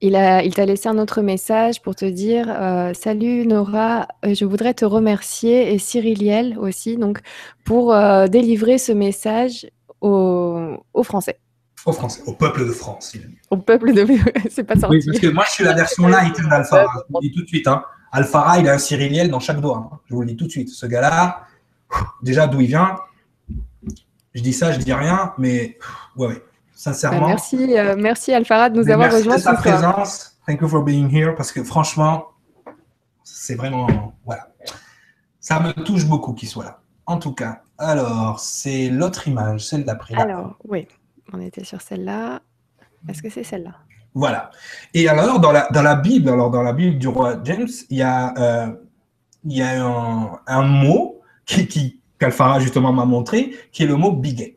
Il, 0.00 0.16
a, 0.16 0.42
il 0.42 0.54
t'a 0.54 0.66
laissé 0.66 0.88
un 0.88 0.98
autre 0.98 1.22
message 1.22 1.80
pour 1.80 1.94
te 1.94 2.04
dire 2.04 2.46
euh, 2.48 2.92
Salut 2.94 3.46
Nora, 3.46 4.08
je 4.24 4.44
voudrais 4.44 4.74
te 4.74 4.84
remercier 4.84 5.72
et 5.72 5.78
Cyriliel 5.78 6.58
aussi 6.58 6.96
donc, 6.96 7.20
pour 7.64 7.94
délivrer 8.28 8.78
ce 8.78 8.92
message 8.92 9.68
aux 10.00 11.02
Français. 11.02 11.38
Au 11.86 11.92
Français, 11.92 12.22
au 12.26 12.32
peuple 12.32 12.66
de 12.66 12.72
France. 12.72 13.14
Au 13.50 13.58
peuple 13.58 13.92
de. 13.92 14.06
c'est 14.50 14.64
pas 14.64 14.74
sorti. 14.74 14.96
Oui, 14.96 15.04
parce 15.04 15.18
que 15.18 15.26
moi, 15.26 15.44
je 15.46 15.52
suis 15.52 15.64
la 15.64 15.74
version 15.74 16.06
light 16.08 16.34
d'Alphara. 16.48 16.86
Je 17.08 17.12
vous 17.12 17.20
le 17.20 17.28
dis 17.28 17.34
tout 17.34 17.42
de 17.42 17.48
suite. 17.48 17.68
Hein. 17.68 17.84
Alphara, 18.10 18.58
il 18.58 18.68
a 18.68 18.74
un 18.74 18.78
cyriliel 18.78 19.30
dans 19.30 19.40
chaque 19.40 19.60
doigt. 19.60 19.90
Hein. 19.92 19.98
Je 20.06 20.14
vous 20.14 20.20
le 20.22 20.28
dis 20.28 20.36
tout 20.36 20.46
de 20.46 20.50
suite. 20.50 20.70
Ce 20.70 20.86
gars-là, 20.86 21.46
déjà 22.22 22.46
d'où 22.46 22.60
il 22.60 22.68
vient, 22.68 22.96
je 24.34 24.42
dis 24.42 24.52
ça, 24.52 24.72
je 24.72 24.78
dis 24.78 24.92
rien, 24.92 25.34
mais 25.36 25.78
ouais, 26.16 26.28
ouais. 26.28 26.44
sincèrement. 26.74 27.20
Bah, 27.20 27.26
merci, 27.26 27.78
euh, 27.78 27.96
merci 27.98 28.32
Alphara 28.32 28.70
de 28.70 28.80
nous 28.80 28.90
avoir 28.90 29.12
rejoints. 29.12 29.34
Merci 29.34 29.46
de 29.46 29.50
ta 29.50 29.56
présence. 29.56 30.38
Thank 30.46 30.60
you 30.60 30.68
for 30.68 30.82
being 30.82 31.08
here. 31.14 31.34
Parce 31.36 31.52
que 31.52 31.62
franchement, 31.62 32.28
c'est 33.22 33.56
vraiment. 33.56 33.86
Voilà. 34.24 34.48
Ça 35.40 35.60
me 35.60 35.72
touche 35.72 36.06
beaucoup 36.06 36.32
qu'il 36.32 36.48
soit 36.48 36.64
là. 36.64 36.80
En 37.06 37.18
tout 37.18 37.34
cas, 37.34 37.62
alors, 37.76 38.40
c'est 38.40 38.88
l'autre 38.88 39.28
image, 39.28 39.66
celle 39.66 39.84
d'après. 39.84 40.14
Alors, 40.14 40.56
oui. 40.66 40.88
On 41.34 41.40
était 41.40 41.64
sur 41.64 41.80
celle-là. 41.80 42.42
Est-ce 43.08 43.22
que 43.22 43.28
c'est 43.28 43.44
celle-là? 43.44 43.74
Voilà. 44.14 44.50
Et 44.94 45.08
alors, 45.08 45.40
dans 45.40 45.50
la, 45.50 45.68
dans 45.72 45.82
la 45.82 45.96
Bible, 45.96 46.28
alors 46.28 46.50
dans 46.50 46.62
la 46.62 46.72
Bible 46.72 46.98
du 46.98 47.08
roi 47.08 47.40
James, 47.44 47.68
il 47.90 47.98
y 47.98 48.02
a, 48.02 48.34
euh, 48.38 48.72
il 49.44 49.56
y 49.56 49.62
a 49.62 49.84
un, 50.46 50.62
mot 50.62 51.20
qui, 51.44 51.66
qui 51.66 52.00
qu'Alfara 52.18 52.60
justement 52.60 52.92
m'a 52.92 53.04
montré, 53.04 53.52
qui 53.72 53.82
est 53.82 53.86
le 53.86 53.96
mot 53.96 54.12
biget. 54.12 54.56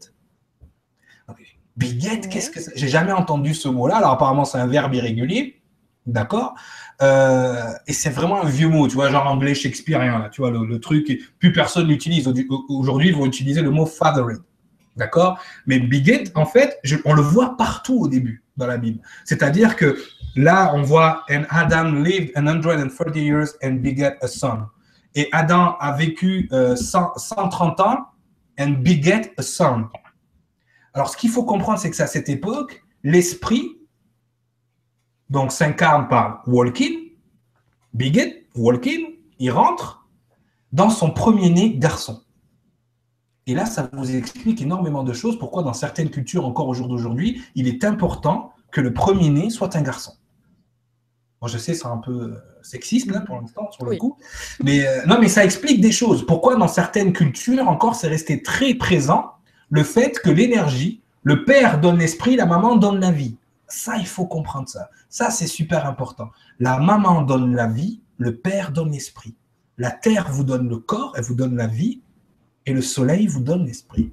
Biget, 1.75 2.21
qu'est-ce 2.21 2.49
que 2.49 2.59
c'est? 2.59 2.75
J'ai 2.75 2.87
jamais 2.87 3.11
entendu 3.11 3.53
ce 3.53 3.67
mot-là. 3.67 3.97
Alors 3.97 4.11
apparemment, 4.11 4.45
c'est 4.45 4.57
un 4.57 4.67
verbe 4.67 4.93
irrégulier, 4.93 5.61
d'accord? 6.05 6.55
Euh, 7.01 7.71
Et 7.85 7.93
c'est 7.93 8.09
vraiment 8.09 8.41
un 8.41 8.49
vieux 8.49 8.69
mot, 8.69 8.87
tu 8.87 8.95
vois, 8.95 9.09
genre 9.09 9.27
anglais 9.27 9.53
shakespearien, 9.53 10.29
tu 10.31 10.41
vois, 10.41 10.51
le, 10.51 10.79
truc, 10.79 11.19
plus 11.39 11.51
personne 11.51 11.87
l'utilise. 11.87 12.31
Aujourd'hui, 12.69 13.09
ils 13.09 13.15
vont 13.15 13.25
utiliser 13.25 13.61
le 13.61 13.69
mot 13.69 13.85
fathering. 13.85 14.39
D'accord? 14.97 15.39
Mais 15.67 15.79
biget, 15.79 16.25
en 16.35 16.45
fait, 16.45 16.79
on 17.05 17.13
le 17.13 17.21
voit 17.21 17.55
partout 17.55 17.99
au 18.01 18.07
début 18.07 18.43
dans 18.57 18.67
la 18.67 18.77
Bible. 18.77 18.99
C'est-à-dire 19.25 19.75
que 19.75 19.97
là, 20.35 20.71
on 20.73 20.81
voit 20.81 21.23
And 21.29 21.43
Adam 21.49 21.93
lived 22.03 22.31
130 22.35 23.15
years 23.15 23.49
and 23.63 23.75
beget 23.81 24.17
a 24.21 24.27
son. 24.27 24.65
Et 25.15 25.29
Adam 25.31 25.77
a 25.79 25.91
vécu 25.93 26.49
130 26.51 27.79
euh, 27.79 27.83
ans 27.83 28.05
and 28.59 28.71
beget 28.79 29.33
a 29.37 29.41
son. 29.41 29.85
Alors, 30.93 31.09
ce 31.09 31.17
qu'il 31.17 31.29
faut 31.29 31.43
comprendre, 31.43 31.79
c'est 31.79 31.91
que 31.91 32.01
à 32.01 32.07
cette 32.07 32.29
époque, 32.29 32.83
l'esprit 33.03 33.77
donc 35.29 35.51
s'incarne 35.51 36.07
par 36.07 36.41
walking, 36.47 37.11
beget, 37.93 38.47
walking, 38.55 39.17
il 39.39 39.51
rentre 39.51 40.07
dans 40.71 40.89
son 40.89 41.11
premier-né 41.11 41.77
garçon. 41.77 42.23
Et 43.47 43.55
là, 43.55 43.65
ça 43.65 43.89
vous 43.93 44.13
explique 44.13 44.61
énormément 44.61 45.03
de 45.03 45.13
choses. 45.13 45.39
Pourquoi 45.39 45.63
dans 45.63 45.73
certaines 45.73 46.09
cultures, 46.09 46.45
encore 46.45 46.67
au 46.67 46.73
jour 46.73 46.89
d'aujourd'hui, 46.89 47.41
il 47.55 47.67
est 47.67 47.85
important 47.85 48.51
que 48.71 48.81
le 48.81 48.93
premier-né 48.93 49.49
soit 49.49 49.75
un 49.77 49.81
garçon. 49.81 50.11
Moi, 51.41 51.49
je 51.49 51.57
sais, 51.57 51.73
c'est 51.73 51.85
un 51.87 51.97
peu 51.97 52.11
euh, 52.11 52.35
sexiste 52.61 53.09
là 53.09 53.21
pour 53.21 53.39
l'instant 53.39 53.71
sur 53.71 53.85
le 53.85 53.95
coup, 53.95 54.17
mais 54.63 54.85
euh, 54.85 55.05
non, 55.05 55.19
mais 55.19 55.29
ça 55.29 55.45
explique 55.45 55.81
des 55.81 55.91
choses. 55.91 56.25
Pourquoi 56.25 56.55
dans 56.55 56.67
certaines 56.67 57.13
cultures 57.13 57.69
encore, 57.69 57.95
c'est 57.95 58.07
resté 58.07 58.41
très 58.41 58.73
présent 58.73 59.33
le 59.69 59.83
fait 59.83 60.19
que 60.19 60.29
l'énergie, 60.29 61.01
le 61.23 61.45
père 61.45 61.79
donne 61.79 61.99
l'esprit, 61.99 62.35
la 62.35 62.47
maman 62.47 62.75
donne 62.75 62.99
la 62.99 63.11
vie. 63.11 63.37
Ça, 63.67 63.97
il 63.97 64.07
faut 64.07 64.25
comprendre 64.25 64.67
ça. 64.67 64.89
Ça, 65.09 65.29
c'est 65.29 65.47
super 65.47 65.85
important. 65.85 66.29
La 66.59 66.79
maman 66.79 67.21
donne 67.21 67.53
la 67.53 67.67
vie, 67.67 68.01
le 68.17 68.35
père 68.35 68.71
donne 68.71 68.91
l'esprit. 68.91 69.35
La 69.77 69.91
terre 69.91 70.27
vous 70.31 70.43
donne 70.43 70.67
le 70.67 70.77
corps, 70.77 71.13
elle 71.15 71.23
vous 71.23 71.35
donne 71.35 71.55
la 71.55 71.67
vie, 71.67 72.01
et 72.67 72.73
le 72.73 72.81
soleil 72.81 73.25
vous 73.25 73.39
donne 73.39 73.65
l'esprit. 73.65 74.11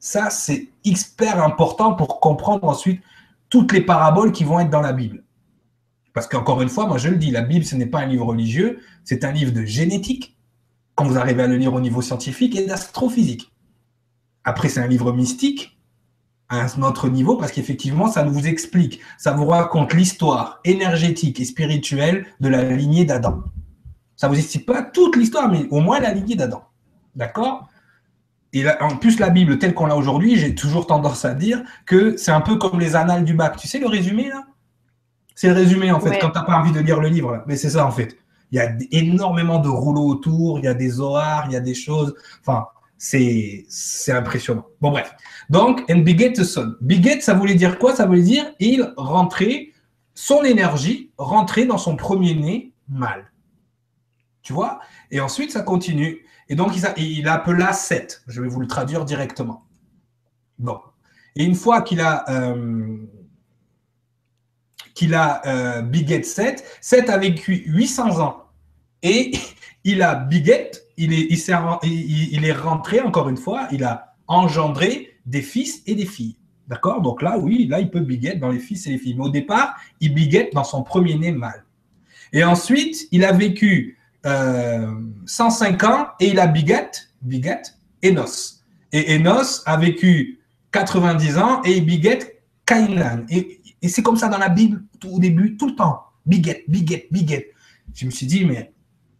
Ça, 0.00 0.30
c'est 0.30 0.68
hyper 0.84 1.42
important 1.42 1.94
pour 1.94 2.20
comprendre 2.20 2.64
ensuite 2.64 3.00
toutes 3.48 3.72
les 3.72 3.80
paraboles 3.80 4.32
qui 4.32 4.44
vont 4.44 4.60
être 4.60 4.68
dans 4.68 4.80
la 4.80 4.92
Bible. 4.92 5.24
Parce 6.12 6.26
qu'encore 6.26 6.60
une 6.60 6.68
fois, 6.68 6.86
moi 6.86 6.98
je 6.98 7.08
le 7.08 7.16
dis, 7.16 7.30
la 7.30 7.42
Bible, 7.42 7.64
ce 7.64 7.76
n'est 7.76 7.86
pas 7.86 8.00
un 8.00 8.06
livre 8.06 8.26
religieux, 8.26 8.80
c'est 9.04 9.24
un 9.24 9.30
livre 9.30 9.52
de 9.52 9.64
génétique, 9.64 10.36
quand 10.96 11.04
vous 11.04 11.16
arrivez 11.16 11.44
à 11.44 11.46
le 11.46 11.56
lire 11.56 11.72
au 11.72 11.80
niveau 11.80 12.02
scientifique, 12.02 12.56
et 12.56 12.66
d'astrophysique. 12.66 13.52
Après, 14.42 14.68
c'est 14.68 14.80
un 14.80 14.88
livre 14.88 15.12
mystique, 15.12 15.78
à 16.48 16.64
un 16.64 16.82
autre 16.82 17.08
niveau, 17.08 17.36
parce 17.36 17.52
qu'effectivement, 17.52 18.10
ça 18.10 18.24
vous 18.24 18.48
explique, 18.48 19.00
ça 19.18 19.32
vous 19.32 19.46
raconte 19.46 19.94
l'histoire 19.94 20.60
énergétique 20.64 21.38
et 21.38 21.44
spirituelle 21.44 22.26
de 22.40 22.48
la 22.48 22.64
lignée 22.64 23.04
d'Adam. 23.04 23.44
Ça 24.16 24.28
ne 24.28 24.32
vous 24.32 24.38
explique 24.40 24.66
pas 24.66 24.82
toute 24.82 25.14
l'histoire, 25.14 25.48
mais 25.48 25.68
au 25.70 25.80
moins 25.80 26.00
la 26.00 26.12
lignée 26.12 26.34
d'Adam. 26.34 26.67
D'accord? 27.18 27.68
Et 28.54 28.64
en 28.80 28.96
plus, 28.96 29.18
la 29.18 29.28
Bible 29.28 29.58
telle 29.58 29.74
qu'on 29.74 29.84
l'a 29.84 29.96
aujourd'hui, 29.96 30.36
j'ai 30.36 30.54
toujours 30.54 30.86
tendance 30.86 31.26
à 31.26 31.34
dire 31.34 31.62
que 31.84 32.16
c'est 32.16 32.30
un 32.30 32.40
peu 32.40 32.56
comme 32.56 32.80
les 32.80 32.96
annales 32.96 33.24
du 33.24 33.34
bac. 33.34 33.56
Tu 33.58 33.68
sais 33.68 33.78
le 33.78 33.88
résumé 33.88 34.30
là? 34.30 34.46
C'est 35.34 35.48
le 35.48 35.54
résumé 35.54 35.92
en 35.92 36.00
fait, 36.00 36.18
quand 36.18 36.30
tu 36.30 36.38
n'as 36.38 36.44
pas 36.44 36.56
envie 36.56 36.72
de 36.72 36.80
lire 36.80 36.98
le 36.98 37.08
livre. 37.08 37.44
Mais 37.46 37.56
c'est 37.56 37.70
ça 37.70 37.84
en 37.84 37.90
fait. 37.90 38.16
Il 38.50 38.56
y 38.56 38.60
a 38.60 38.72
énormément 38.90 39.58
de 39.58 39.68
rouleaux 39.68 40.06
autour, 40.06 40.58
il 40.58 40.64
y 40.64 40.68
a 40.68 40.72
des 40.74 40.88
zohars, 40.88 41.44
il 41.48 41.52
y 41.52 41.56
a 41.56 41.60
des 41.60 41.74
choses. 41.74 42.14
Enfin, 42.40 42.68
c'est 42.96 43.66
impressionnant. 44.08 44.64
Bon, 44.80 44.92
bref. 44.92 45.14
Donc, 45.50 45.84
and 45.90 45.98
beget 45.98 46.42
son. 46.42 46.74
Beget, 46.80 47.20
ça 47.20 47.34
voulait 47.34 47.54
dire 47.54 47.78
quoi? 47.78 47.94
Ça 47.94 48.06
voulait 48.06 48.22
dire 48.22 48.46
il 48.60 48.94
rentrait 48.96 49.72
son 50.14 50.42
énergie 50.42 51.10
rentrait 51.18 51.66
dans 51.66 51.78
son 51.78 51.96
premier-né 51.96 52.72
mâle. 52.88 53.30
Tu 54.42 54.54
vois? 54.54 54.80
Et 55.10 55.20
ensuite, 55.20 55.52
ça 55.52 55.60
continue. 55.60 56.24
Et 56.48 56.54
donc, 56.54 56.76
il, 56.76 57.02
il 57.02 57.28
appela 57.28 57.72
Seth. 57.72 58.22
Je 58.26 58.40
vais 58.40 58.48
vous 58.48 58.60
le 58.60 58.66
traduire 58.66 59.04
directement. 59.04 59.66
Bon. 60.58 60.78
Et 61.36 61.44
une 61.44 61.54
fois 61.54 61.82
qu'il 61.82 62.00
a, 62.00 62.24
euh, 62.30 62.96
qu'il 64.94 65.14
a 65.14 65.46
euh, 65.46 65.82
Biget 65.82 66.22
7, 66.22 66.64
Seth 66.80 67.10
a 67.10 67.18
vécu 67.18 67.62
800 67.66 68.20
ans. 68.20 68.44
Et 69.02 69.32
il 69.84 70.02
a 70.02 70.14
Biget, 70.14 70.72
il 70.96 71.12
est, 71.12 71.28
il, 71.84 72.44
est 72.44 72.52
rentré, 72.52 73.00
encore 73.00 73.28
une 73.28 73.36
fois, 73.36 73.68
il 73.70 73.84
a 73.84 74.16
engendré 74.26 75.12
des 75.26 75.42
fils 75.42 75.82
et 75.86 75.94
des 75.94 76.06
filles. 76.06 76.36
D'accord? 76.66 77.00
Donc 77.00 77.22
là, 77.22 77.38
oui, 77.38 77.66
là, 77.66 77.80
il 77.80 77.90
peut 77.90 78.00
biguet 78.00 78.36
dans 78.36 78.50
les 78.50 78.58
fils 78.58 78.86
et 78.86 78.90
les 78.90 78.98
filles. 78.98 79.14
Mais 79.14 79.24
au 79.24 79.30
départ, 79.30 79.76
il 80.00 80.12
biguette 80.12 80.52
dans 80.52 80.64
son 80.64 80.82
premier-né 80.82 81.32
mâle. 81.32 81.64
Et 82.32 82.44
ensuite, 82.44 83.08
il 83.10 83.24
a 83.24 83.32
vécu 83.32 83.97
105 85.26 85.82
euh, 85.82 85.86
ans 85.86 86.06
et 86.20 86.28
il 86.28 86.38
a 86.38 86.46
biguette, 86.46 87.10
biguette, 87.22 87.76
Enos. 88.04 88.64
Et 88.92 89.16
Enos 89.16 89.62
a 89.66 89.76
vécu 89.76 90.40
90 90.72 91.38
ans 91.38 91.62
et 91.62 91.80
biguette 91.80 92.42
Kainan. 92.66 93.24
Et, 93.28 93.60
et 93.80 93.88
c'est 93.88 94.02
comme 94.02 94.16
ça 94.16 94.28
dans 94.28 94.38
la 94.38 94.48
Bible, 94.48 94.82
tout, 95.00 95.08
au 95.08 95.18
début, 95.18 95.56
tout 95.56 95.68
le 95.68 95.74
temps. 95.74 96.02
Biguette, 96.26 96.64
biguette, 96.68 97.06
biguette. 97.10 97.48
Je 97.94 98.06
me 98.06 98.10
suis 98.10 98.26
dit, 98.26 98.44
mais 98.44 98.72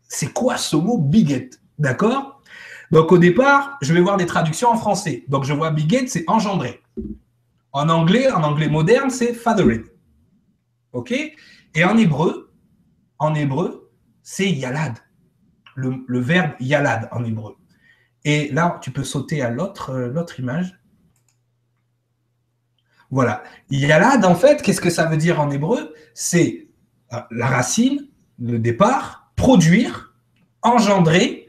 c'est 0.08 0.32
quoi 0.32 0.56
ce 0.56 0.76
mot 0.76 0.98
biguette 0.98 1.60
D'accord? 1.78 2.42
Donc 2.90 3.12
au 3.12 3.18
départ, 3.18 3.78
je 3.82 3.92
vais 3.92 4.00
voir 4.00 4.16
des 4.16 4.26
traductions 4.26 4.70
en 4.70 4.76
français. 4.76 5.24
Donc 5.28 5.44
je 5.44 5.52
vois 5.52 5.70
biguette, 5.70 6.08
c'est 6.08 6.24
engendré. 6.26 6.80
En 7.72 7.88
anglais, 7.88 8.30
en 8.30 8.42
anglais 8.42 8.68
moderne, 8.68 9.10
c'est 9.10 9.34
fathered. 9.34 9.84
OK? 10.92 11.12
Et 11.74 11.84
en 11.84 11.96
hébreu, 11.96 12.50
en 13.18 13.34
hébreu, 13.34 13.87
c'est 14.30 14.50
yalad. 14.50 14.98
Le, 15.74 16.20
verbe 16.20 16.52
yalad 16.60 17.08
en 17.12 17.24
hébreu. 17.24 17.56
Et 18.24 18.50
là, 18.52 18.78
tu 18.82 18.90
peux 18.90 19.02
sauter 19.02 19.40
à 19.40 19.48
l'autre 19.48 19.88
euh, 19.88 20.08
l'autre 20.08 20.38
image. 20.38 20.78
Voilà. 23.10 23.42
Yalad, 23.70 24.26
en 24.26 24.34
fait, 24.34 24.60
qu'est-ce 24.60 24.82
que 24.82 24.90
ça 24.90 25.06
veut 25.06 25.16
dire 25.16 25.40
en 25.40 25.50
hébreu? 25.50 25.94
C'est 26.12 26.68
euh, 27.14 27.20
la 27.30 27.46
racine, 27.46 28.06
le 28.38 28.58
départ, 28.58 29.32
produire, 29.34 30.14
engendrer. 30.60 31.48